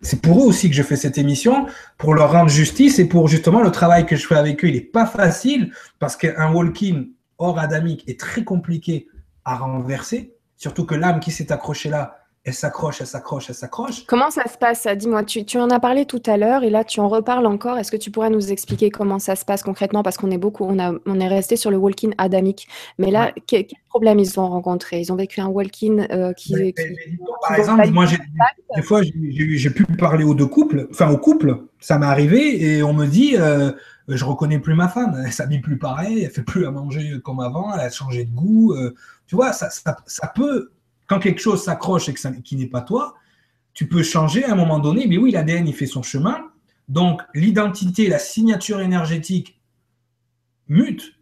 C'est 0.02 0.22
pour 0.22 0.42
eux 0.42 0.46
aussi 0.46 0.70
que 0.70 0.76
je 0.76 0.82
fais 0.82 0.96
cette 0.96 1.18
émission, 1.18 1.66
pour 1.98 2.14
leur 2.14 2.32
rendre 2.32 2.48
justice 2.48 2.98
et 2.98 3.06
pour 3.06 3.28
justement 3.28 3.60
le 3.60 3.70
travail 3.70 4.06
que 4.06 4.16
je 4.16 4.26
fais 4.26 4.36
avec 4.36 4.64
eux. 4.64 4.68
Il 4.68 4.74
n'est 4.74 4.80
pas 4.80 5.06
facile 5.06 5.72
parce 5.98 6.16
qu'un 6.16 6.52
walk-in 6.52 7.04
hors 7.38 7.58
adamique 7.58 8.04
est 8.08 8.18
très 8.18 8.44
compliqué 8.44 9.08
à 9.44 9.56
renverser, 9.56 10.34
surtout 10.56 10.86
que 10.86 10.94
l'âme 10.94 11.20
qui 11.20 11.30
s'est 11.30 11.52
accrochée 11.52 11.90
là, 11.90 12.19
elle 12.42 12.54
s'accroche, 12.54 13.02
elle 13.02 13.06
s'accroche, 13.06 13.50
elle 13.50 13.54
s'accroche. 13.54 14.06
Comment 14.06 14.30
ça 14.30 14.44
se 14.48 14.56
passe 14.56 14.86
Dis-moi, 14.96 15.24
tu, 15.24 15.44
tu 15.44 15.58
en 15.58 15.68
as 15.68 15.78
parlé 15.78 16.06
tout 16.06 16.22
à 16.24 16.38
l'heure 16.38 16.62
et 16.64 16.70
là 16.70 16.84
tu 16.84 16.98
en 17.00 17.08
reparles 17.08 17.44
encore. 17.46 17.76
Est-ce 17.78 17.90
que 17.92 17.98
tu 17.98 18.10
pourrais 18.10 18.30
nous 18.30 18.50
expliquer 18.50 18.90
comment 18.90 19.18
ça 19.18 19.36
se 19.36 19.44
passe 19.44 19.62
concrètement? 19.62 20.02
Parce 20.02 20.16
qu'on 20.16 20.30
est 20.30 20.38
beaucoup, 20.38 20.64
on, 20.64 20.78
a, 20.78 20.94
on 21.04 21.20
est 21.20 21.28
resté 21.28 21.56
sur 21.56 21.70
le 21.70 21.76
walk-in 21.76 22.10
adamique. 22.16 22.66
Mais 22.98 23.10
là, 23.10 23.32
que- 23.32 23.40
quel 23.62 23.66
problème 23.90 24.18
ils 24.18 24.40
ont 24.40 24.48
rencontré? 24.48 25.00
Ils 25.00 25.12
ont 25.12 25.16
vécu 25.16 25.40
un 25.42 25.48
walk-in 25.48 26.06
euh, 26.10 26.32
qui, 26.32 26.54
Mais- 26.54 26.72
qui- 26.72 26.82
mais- 26.88 27.18
par 27.46 27.56
exemple, 27.58 27.88
moi, 27.90 28.06
des 28.74 28.82
fois, 28.82 29.02
j'ai 29.02 29.70
pu 29.70 29.84
parler 29.84 30.24
aux 30.24 30.34
deux 30.34 30.46
couples, 30.46 30.88
enfin 30.90 31.10
au 31.10 31.18
couple, 31.18 31.64
ça 31.78 31.98
m'est 31.98 32.06
arrivé 32.06 32.62
et 32.64 32.82
on 32.82 32.94
me 32.94 33.06
dit, 33.06 33.36
euh, 33.36 33.70
je 34.08 34.24
reconnais 34.24 34.58
plus 34.58 34.74
ma 34.74 34.88
femme, 34.88 35.22
elle 35.26 35.32
s'habille 35.32 35.60
plus 35.60 35.78
pareil, 35.78 36.24
elle 36.24 36.30
fait 36.30 36.42
plus 36.42 36.66
à 36.66 36.70
manger 36.70 37.20
comme 37.22 37.40
avant, 37.40 37.72
elle 37.74 37.80
a 37.80 37.90
changé 37.90 38.24
de 38.24 38.30
goût. 38.34 38.72
euh, 38.72 38.94
tu 39.26 39.36
vois, 39.36 39.52
ça, 39.52 39.68
ça, 39.70 39.96
ça 40.06 40.26
peut, 40.34 40.70
quand 41.10 41.18
quelque 41.18 41.40
chose 41.40 41.64
s'accroche 41.64 42.08
et 42.08 42.14
que 42.14 42.40
qui 42.40 42.54
n'est 42.54 42.68
pas 42.68 42.82
toi, 42.82 43.16
tu 43.74 43.88
peux 43.88 44.04
changer 44.04 44.44
à 44.44 44.52
un 44.52 44.54
moment 44.54 44.78
donné. 44.78 45.08
Mais 45.08 45.18
oui, 45.18 45.32
l'ADN, 45.32 45.66
il 45.66 45.74
fait 45.74 45.86
son 45.86 46.04
chemin. 46.04 46.38
Donc, 46.86 47.20
l'identité, 47.34 48.06
la 48.06 48.20
signature 48.20 48.80
énergétique 48.80 49.60
mute. 50.68 51.18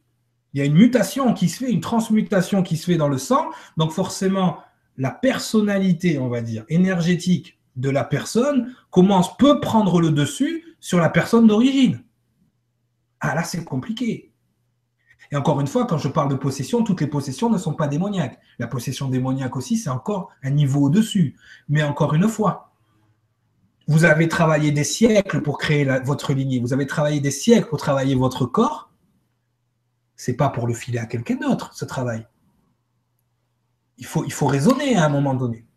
Il 0.52 0.58
y 0.58 0.60
a 0.60 0.66
une 0.66 0.74
mutation 0.74 1.32
qui 1.32 1.48
se 1.48 1.64
fait, 1.64 1.72
une 1.72 1.80
transmutation 1.80 2.62
qui 2.62 2.76
se 2.76 2.84
fait 2.84 2.98
dans 2.98 3.08
le 3.08 3.16
sang. 3.16 3.46
Donc, 3.78 3.92
forcément, 3.92 4.58
la 4.98 5.10
personnalité, 5.10 6.18
on 6.18 6.28
va 6.28 6.42
dire, 6.42 6.66
énergétique 6.68 7.58
de 7.76 7.88
la 7.88 8.04
personne 8.04 8.74
commence, 8.90 9.38
peut 9.38 9.58
prendre 9.58 10.02
le 10.02 10.10
dessus 10.10 10.76
sur 10.80 10.98
la 10.98 11.08
personne 11.08 11.46
d'origine. 11.46 12.04
Ah 13.20 13.34
là, 13.34 13.42
c'est 13.42 13.64
compliqué. 13.64 14.27
Et 15.30 15.36
encore 15.36 15.60
une 15.60 15.66
fois, 15.66 15.86
quand 15.86 15.98
je 15.98 16.08
parle 16.08 16.30
de 16.30 16.34
possession, 16.34 16.82
toutes 16.82 17.00
les 17.00 17.06
possessions 17.06 17.50
ne 17.50 17.58
sont 17.58 17.74
pas 17.74 17.86
démoniaques. 17.86 18.38
La 18.58 18.66
possession 18.66 19.08
démoniaque 19.08 19.56
aussi, 19.56 19.76
c'est 19.76 19.90
encore 19.90 20.30
un 20.42 20.50
niveau 20.50 20.86
au-dessus. 20.86 21.36
Mais 21.68 21.82
encore 21.82 22.14
une 22.14 22.28
fois, 22.28 22.72
vous 23.86 24.04
avez 24.04 24.28
travaillé 24.28 24.70
des 24.70 24.84
siècles 24.84 25.42
pour 25.42 25.58
créer 25.58 25.84
votre 26.04 26.32
lignée, 26.32 26.60
vous 26.60 26.72
avez 26.72 26.86
travaillé 26.86 27.20
des 27.20 27.30
siècles 27.30 27.68
pour 27.68 27.78
travailler 27.78 28.14
votre 28.14 28.46
corps. 28.46 28.90
C'est 30.16 30.36
pas 30.36 30.48
pour 30.48 30.66
le 30.66 30.74
filer 30.74 30.98
à 30.98 31.06
quelqu'un 31.06 31.36
d'autre, 31.36 31.72
ce 31.74 31.84
travail. 31.84 32.26
Il 33.98 34.06
faut 34.06 34.46
raisonner 34.46 34.96
à 34.96 35.04
un 35.04 35.08
moment 35.08 35.34
donné. 35.34 35.67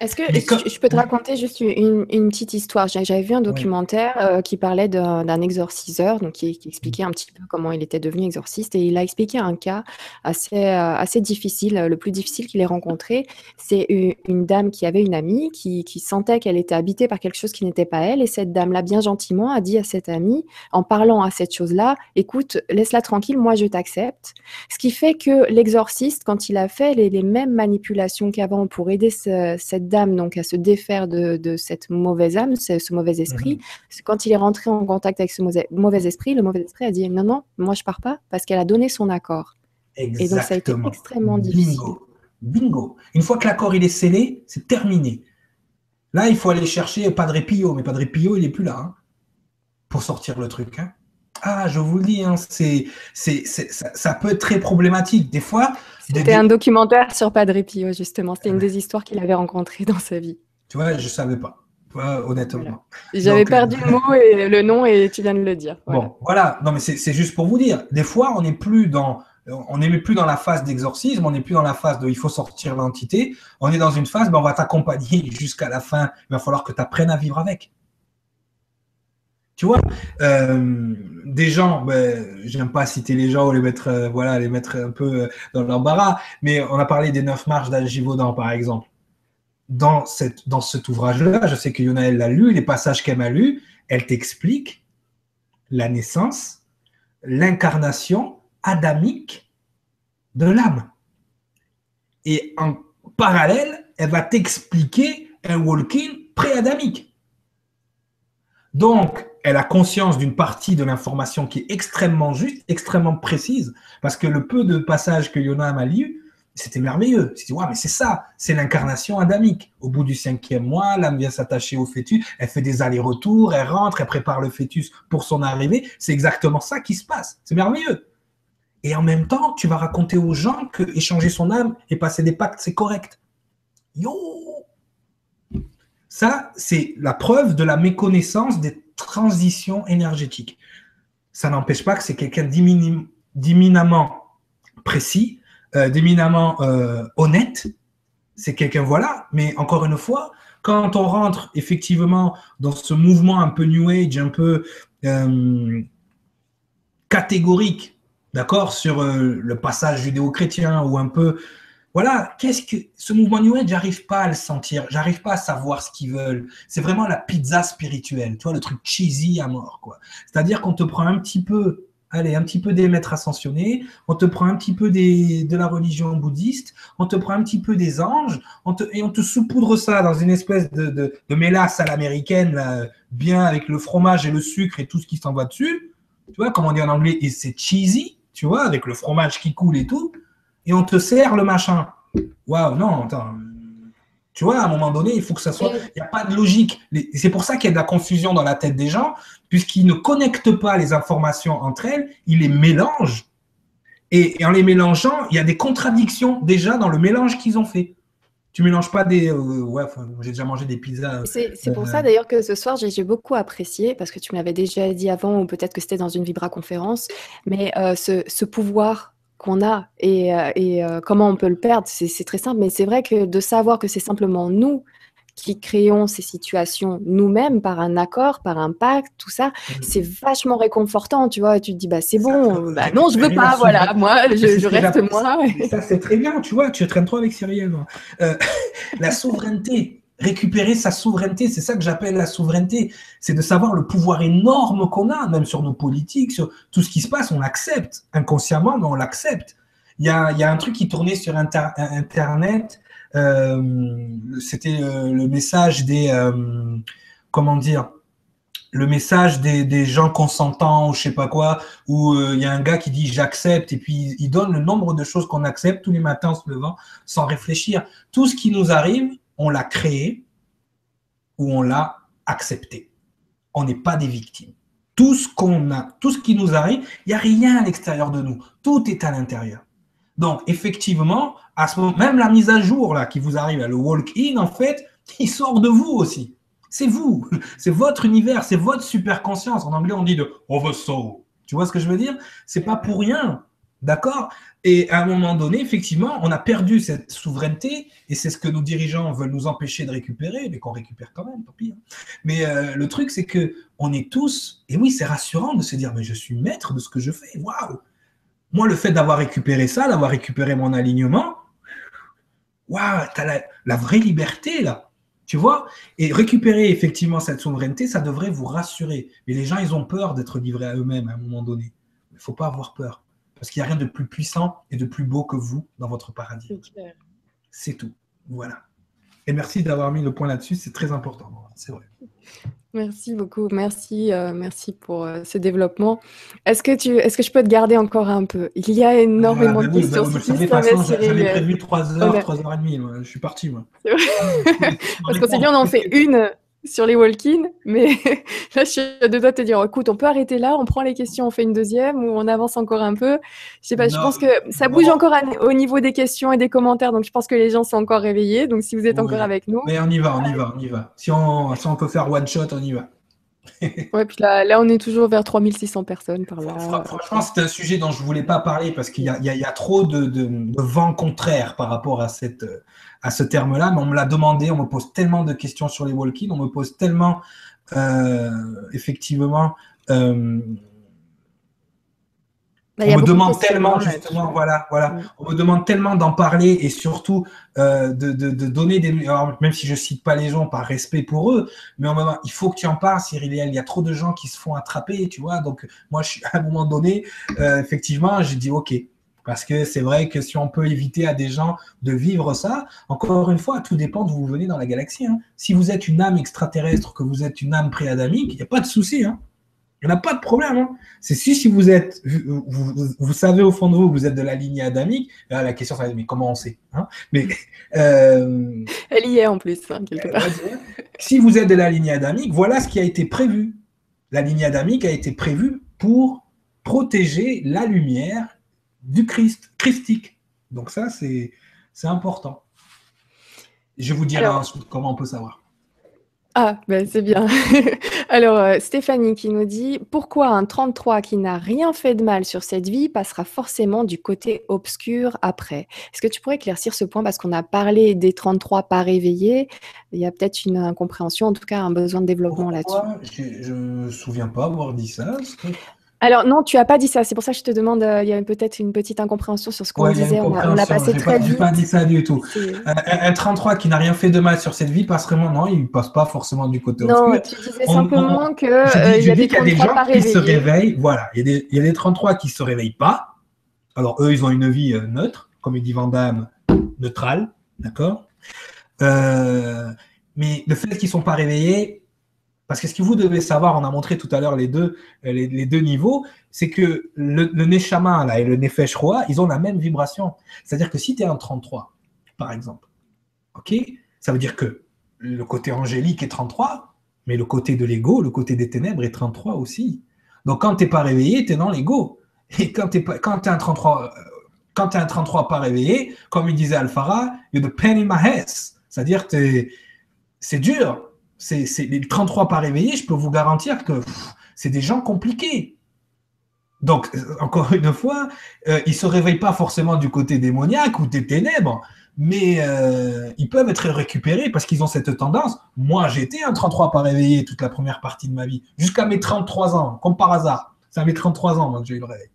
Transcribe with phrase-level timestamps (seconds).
[0.00, 2.88] Est-ce que je- peux te raconter juste une, une petite histoire?
[2.88, 7.30] J'avais vu un documentaire euh, qui parlait d'un exorciseur, donc qui, qui expliquait un petit
[7.30, 9.84] peu comment il était devenu exorciste, et il a expliqué un cas
[10.24, 13.26] assez, euh, assez difficile, le plus difficile qu'il ait rencontré.
[13.58, 17.20] C'est une, une dame qui avait une amie qui, qui sentait qu'elle était habitée par
[17.20, 20.08] quelque chose qui n'était pas elle, et cette dame-là, bien gentiment, a dit à cette
[20.08, 24.32] amie, en parlant à cette chose-là, écoute, laisse-la tranquille, moi je t'accepte.
[24.70, 28.90] Ce qui fait que l'exorciste, quand il a fait les, les mêmes manipulations qu'avant pour
[28.90, 32.94] aider ce- cette dame donc à se défaire de, de cette mauvaise âme, ce, ce
[32.94, 33.60] mauvais esprit,
[33.90, 36.90] c'est quand il est rentré en contact avec ce mauvais, esprit, le mauvais esprit a
[36.90, 39.56] dit non, non, moi je pars pas parce qu'elle a donné son accord.
[39.96, 40.24] Exactement.
[40.24, 41.78] Et donc ça a été extrêmement difficile.
[42.40, 42.96] Bingo.
[43.14, 45.22] Une fois que l'accord il est scellé, c'est terminé.
[46.12, 48.94] Là, il faut aller chercher Padre Pio, mais Padre Pio, il n'est plus là hein,
[49.88, 50.78] pour sortir le truc.
[50.78, 50.92] hein.
[51.42, 55.30] Ah, je vous le dis, hein, c'est, c'est, ça, ça peut être très problématique.
[55.30, 55.72] Des fois,
[56.14, 58.34] C'était un documentaire sur Padre Pio, justement.
[58.34, 60.38] C'était une des histoires qu'il avait rencontrées dans sa vie.
[60.68, 61.58] tu vois, je ne savais pas,
[61.94, 62.60] honnêtement.
[62.60, 62.82] Voilà.
[63.14, 65.76] J'avais Donc, euh, perdu le mot et le nom et tu viens de le dire.
[65.86, 66.00] Voilà.
[66.00, 66.58] Bon, voilà.
[66.64, 67.84] Non, mais c'est c'est juste pour vous dire.
[67.90, 71.40] Des fois, on n'est plus dans, on n'est plus dans la phase d'exorcisme, on n'est
[71.40, 73.34] plus dans la phase de il faut sortir l'entité.
[73.60, 76.10] On est dans une phase, ben, on va t'accompagner jusqu'à la fin.
[76.30, 77.70] Il va falloir que tu apprennes à vivre avec.
[79.60, 79.82] Tu vois,
[80.22, 80.94] euh,
[81.26, 84.76] des gens, ben, j'aime pas citer les gens ou les mettre, euh, voilà, les mettre
[84.76, 88.88] un peu euh, dans l'embarras, mais on a parlé des neuf marches d'Algivaudan, par exemple.
[89.68, 93.28] Dans, cette, dans cet ouvrage-là, je sais que Yona, l'a lu, les passages qu'elle m'a
[93.28, 94.82] lus, elle t'explique
[95.70, 96.62] la naissance,
[97.22, 99.52] l'incarnation adamique
[100.36, 100.90] de l'âme.
[102.24, 102.78] Et en
[103.18, 107.14] parallèle, elle va t'expliquer un walk-in pré-adamique.
[108.72, 114.16] Donc, elle a conscience d'une partie de l'information qui est extrêmement juste, extrêmement précise, parce
[114.16, 116.20] que le peu de passages que Yona m'a lu,
[116.54, 117.32] c'était merveilleux.
[117.36, 119.72] C'était, ouais, mais c'est ça, c'est l'incarnation adamique.
[119.80, 123.68] Au bout du cinquième mois, l'âme vient s'attacher au fœtus, elle fait des allers-retours, elle
[123.68, 125.88] rentre, elle prépare le fœtus pour son arrivée.
[125.98, 127.40] C'est exactement ça qui se passe.
[127.44, 128.06] C'est merveilleux.
[128.82, 132.22] Et en même temps, tu vas raconter aux gens que échanger son âme et passer
[132.22, 133.20] des pactes, c'est correct.
[133.94, 134.14] Yo
[136.08, 140.58] Ça, c'est la preuve de la méconnaissance des transitions énergétiques.
[141.32, 142.48] Ça n'empêche pas que c'est quelqu'un
[143.34, 144.24] d'éminemment
[144.84, 145.40] précis,
[145.76, 147.68] euh, d'éminemment euh, honnête.
[148.36, 149.26] C'est quelqu'un, voilà.
[149.32, 150.32] Mais encore une fois,
[150.62, 154.64] quand on rentre effectivement dans ce mouvement un peu New Age, un peu
[155.04, 155.82] euh,
[157.08, 157.98] catégorique,
[158.34, 161.38] d'accord, sur le passage judéo-chrétien ou un peu
[161.92, 165.36] voilà, qu'est-ce que ce mouvement New Age, j'arrive pas à le sentir, j'arrive pas à
[165.36, 166.48] savoir ce qu'ils veulent.
[166.68, 169.98] C'est vraiment la pizza spirituelle, tu vois, le truc cheesy à mort, quoi.
[170.30, 174.14] C'est-à-dire qu'on te prend un petit peu, allez, un petit peu des maîtres ascensionnés, on
[174.14, 177.60] te prend un petit peu des, de la religion bouddhiste, on te prend un petit
[177.60, 181.14] peu des anges, on te, et on te saupoudre ça dans une espèce de, de,
[181.28, 185.16] de mélasse à l'américaine, bien avec le fromage et le sucre et tout ce qui
[185.16, 185.92] s'en va dessus.
[186.28, 189.40] Tu vois, comme on dit en anglais, et c'est cheesy, tu vois, avec le fromage
[189.40, 190.12] qui coule et tout
[190.70, 191.88] et on te sert le machin.
[192.46, 193.34] Waouh, non, attends.
[194.32, 195.72] Tu vois, à un moment donné, il faut que ça soit.
[195.74, 196.80] Il n'y a pas de logique.
[197.12, 199.14] C'est pour ça qu'il y a de la confusion dans la tête des gens,
[199.48, 203.24] puisqu'ils ne connectent pas les informations entre elles, ils les mélangent.
[204.12, 207.64] Et, en les mélangeant, il y a des contradictions déjà dans le mélange qu'ils ont
[207.64, 207.96] fait.
[208.52, 209.28] Tu mélanges pas des.
[209.28, 209.84] Euh, ouais,
[210.20, 211.22] j'ai déjà mangé des pizzas.
[211.24, 214.36] C'est pour euh, ça d'ailleurs que ce soir, j'ai beaucoup apprécié, parce que tu me
[214.38, 217.08] l'avais déjà dit avant, ou peut-être que c'était dans une Vibra conférence,
[217.44, 221.88] mais euh, ce, ce pouvoir qu'on a et, euh, euh, comment on peut le perdre,
[221.88, 222.60] c'est très simple.
[222.60, 224.84] Mais c'est vrai que de savoir que c'est simplement nous
[225.34, 229.72] qui créons ces situations nous-mêmes par un accord, par un pacte, tout ça, mmh.
[229.80, 231.58] c'est vachement réconfortant, tu vois.
[231.60, 235.10] tu te dis, bah c'est bon, bah, non, je veux pas, voilà, moi, je, reste
[235.10, 235.38] moi.
[235.70, 237.72] Ça, c'est très bien, tu vois, tu traînes trop avec Cyrielle.
[238.20, 238.34] Euh,
[239.00, 241.48] la souveraineté, récupérer sa souveraineté.
[241.48, 242.92] C'est ça que j'appelle la souveraineté.
[243.20, 246.90] C'est de savoir le pouvoir énorme qu'on a, même sur nos politiques, sur tout ce
[246.90, 247.32] qui se passe.
[247.32, 249.56] On l'accepte inconsciemment, mais on l'accepte.
[249.98, 252.80] Il y a, y a, un truc qui tournait sur Internet.
[253.16, 254.08] Euh,
[254.40, 256.10] C'était euh, le message des.
[256.10, 256.76] Euh,
[257.30, 257.88] comment dire
[258.72, 262.52] le message des, gens consentants ou je sais pas quoi, où euh, il y a
[262.52, 265.84] un gars qui dit j'accepte et puis il donne le nombre de choses qu'on accepte
[265.84, 267.84] tous les matins en se levant sans réfléchir.
[268.12, 270.26] Tout ce qui nous arrive, on l'a créé
[271.38, 271.96] ou on l'a
[272.26, 272.92] accepté.
[273.54, 274.52] On n'est pas des victimes.
[274.94, 278.10] Tout ce qu'on a, tout ce qui nous arrive, il n'y a rien à l'extérieur
[278.10, 278.44] de nous.
[278.62, 279.64] Tout est à l'intérieur.
[280.18, 281.36] Donc, effectivement,
[281.96, 284.86] même la mise à jour là qui vous arrive, le walk-in, en fait,
[285.18, 286.36] il sort de vous aussi.
[286.68, 287.26] C'est vous,
[287.58, 289.64] c'est votre univers, c'est votre super conscience.
[289.64, 291.22] En anglais, on dit de over soul.
[291.46, 292.14] Tu vois ce que je veux dire?
[292.46, 293.42] C'est pas pour rien.
[293.82, 294.30] D'accord?
[294.62, 298.48] Et à un moment donné, effectivement, on a perdu cette souveraineté, et c'est ce que
[298.48, 301.72] nos dirigeants veulent nous empêcher de récupérer, mais qu'on récupère quand même, tant pis.
[301.74, 301.80] Hein.
[302.24, 305.76] Mais euh, le truc, c'est que on est tous, et oui, c'est rassurant de se
[305.76, 307.38] dire, mais je suis maître de ce que je fais.
[307.38, 307.80] Waouh
[308.52, 311.36] Moi, le fait d'avoir récupéré ça, d'avoir récupéré mon alignement,
[312.68, 314.90] waouh, tu as la, la vraie liberté là.
[315.24, 315.68] Tu vois?
[315.96, 319.08] Et récupérer effectivement cette souveraineté, ça devrait vous rassurer.
[319.28, 321.72] Mais les gens, ils ont peur d'être livrés à eux-mêmes à un moment donné.
[322.10, 323.04] Il ne faut pas avoir peur.
[323.40, 325.88] Parce qu'il n'y a rien de plus puissant et de plus beau que vous dans
[325.88, 326.60] votre paradis.
[327.50, 327.92] C'est tout.
[328.28, 328.64] Voilà.
[329.26, 331.30] Et merci d'avoir mis le point là-dessus, c'est très important.
[331.56, 331.86] C'est vrai.
[332.74, 336.00] Merci beaucoup, merci, euh, merci pour euh, ce développement.
[336.46, 338.50] Est-ce que tu, est-ce que je peux te garder encore un peu?
[338.54, 340.04] Il y a énormément ah, bah de questions.
[340.48, 342.80] Bah, J'avais prévu 3 heures, 3 heures et demie.
[343.02, 343.64] Je suis parti, moi.
[343.84, 346.30] Parce qu'on s'est dit, on en fait une
[346.64, 347.88] sur les walk-in, mais
[348.54, 350.64] là, je suis à deux doigts de te dire, écoute, on peut arrêter là, on
[350.64, 353.18] prend les questions, on fait une deuxième ou on avance encore un peu.
[353.62, 356.48] Je sais pas, je pense que ça bouge encore au niveau des questions et des
[356.48, 358.46] commentaires, donc je pense que les gens sont encore réveillés.
[358.46, 359.62] Donc si vous êtes encore avec nous.
[359.66, 360.92] Mais on y va, on y va, on y va.
[360.96, 362.88] Si on, si on peut faire one shot, on y va.
[363.92, 366.82] ouais, puis là, là, on est toujours vers 3600 personnes par là.
[366.84, 369.52] Franchement, c'est un sujet dont je voulais pas parler parce qu'il y, y, y a,
[369.52, 372.44] trop de, de, de, vent contraire par rapport à cette
[373.02, 375.86] à ce terme-là, mais on me l'a demandé, on me pose tellement de questions sur
[375.86, 377.20] les walk on me pose tellement,
[377.76, 378.30] euh,
[378.72, 379.54] effectivement,
[379.90, 380.38] euh,
[382.80, 386.70] bah, on me demande tellement justement, voilà, voilà, on me demande tellement d'en parler et
[386.70, 387.26] surtout
[387.58, 391.50] euh, de, donner des, même si je cite pas les gens par respect pour eux,
[391.78, 393.32] mais on me il faut que tu en parles, Cyril.
[393.32, 395.40] Il y a trop de gens qui se font attraper, tu vois.
[395.40, 397.04] Donc moi, je suis à un moment donné,
[397.38, 398.72] effectivement, j'ai dit ok,
[399.24, 402.66] Parce que c'est vrai que si on peut éviter à des gens de vivre ça,
[402.88, 405.06] encore une fois, tout dépend d'où vous venez dans la galaxie.
[405.06, 405.18] Hein.
[405.36, 408.46] Si vous êtes une âme extraterrestre, que vous êtes une âme préadamique, il n'y a
[408.46, 409.04] pas de souci.
[409.04, 409.18] Hein.
[409.82, 410.58] Il n'y a pas de problème.
[410.58, 410.76] Hein.
[411.00, 414.22] C'est si, si vous êtes, vous, savez au fond de vous que vous êtes de
[414.22, 416.86] la lignée adamique, là, la question, c'est mais comment on sait hein?
[417.12, 417.28] Mais,
[417.76, 420.26] euh, Elle y est en plus, hein, quelque part.
[420.98, 423.56] si vous êtes de la lignée adamique, voilà ce qui a été prévu.
[424.10, 426.26] La lignée adamique a été prévue pour
[426.62, 428.36] protéger la lumière
[428.82, 430.18] du Christ, christique.
[430.50, 431.32] Donc ça, c'est
[431.84, 432.42] important.
[433.78, 435.39] Je vous dirai ensuite comment on peut savoir.
[436.42, 437.26] Ah, ben c'est bien.
[438.08, 442.24] Alors, euh, Stéphanie qui nous dit pourquoi un 33 qui n'a rien fait de mal
[442.24, 445.68] sur cette vie passera forcément du côté obscur après?
[445.92, 447.02] Est-ce que tu pourrais éclaircir ce point?
[447.02, 449.48] Parce qu'on a parlé des 33 pas réveillés.
[449.92, 452.78] Il y a peut-être une incompréhension, en tout cas un besoin de développement là-dessus.
[453.42, 455.18] Je ne me souviens pas avoir dit ça.
[456.02, 457.04] Alors non, tu as pas dit ça.
[457.04, 457.82] C'est pour ça que je te demande.
[457.82, 460.20] Euh, il y a peut-être une petite incompréhension sur ce qu'on disait.
[460.20, 461.32] On l'a passé très vite.
[461.32, 462.24] n'ai pas dit ça du tout.
[462.64, 465.68] Un, 33 qui n'a rien fait de mal sur cette vie passe vraiment non, il
[465.68, 469.26] passe pas forcément du côté non, tu disais simplement que euh, il y a des,
[469.26, 470.76] y a des gens qui se réveillent.
[470.78, 473.16] Voilà, il y, a des, il y a des 33 qui se réveillent pas.
[473.76, 476.28] Alors eux, ils ont une vie euh, neutre, comme il dit Vandame,
[476.78, 478.06] neutrale, d'accord.
[478.80, 481.82] mais le fait qu'ils sont pas réveillés,
[482.50, 484.76] parce que ce que vous devez savoir, on a montré tout à l'heure les deux,
[485.04, 489.38] les, deux niveaux, c'est que le, le là, et le Nefesh Roa, ils ont la
[489.38, 490.14] même vibration.
[490.42, 491.72] C'est-à-dire que si tu es un 33,
[492.16, 492.66] par exemple,
[493.36, 493.54] ok,
[494.00, 494.64] ça veut dire que
[494.98, 496.74] le côté angélique est 33,
[497.06, 499.84] mais le côté de l'ego, le côté des ténèbres est 33 aussi.
[500.26, 502.00] Donc quand tu n'es pas réveillé, tu es dans l'ego.
[502.40, 506.56] Et quand tu es, es un 33, euh, un 33 pas réveillé, comme il disait
[506.56, 508.26] Alfara, you're the pen in my head.
[508.68, 509.46] C'est-à-dire que
[510.18, 510.89] c'est dur
[511.20, 513.80] c'est les 33 pas réveillés, je peux vous garantir que
[514.34, 515.56] c'est des gens compliqués.
[516.62, 518.08] Donc, euh, encore une fois,
[518.48, 521.60] euh, ils ne se réveillent pas forcément du côté démoniaque ou des ténèbres,
[521.96, 525.38] mais euh, ils peuvent être récupérés parce qu'ils ont cette tendance.
[525.56, 528.98] Moi, j'étais un 33 pas réveillé toute la première partie de ma vie, jusqu'à mes
[528.98, 530.54] 33 ans, comme par hasard.
[530.70, 532.08] C'est à mes 33 ans que j'ai eu le réveil.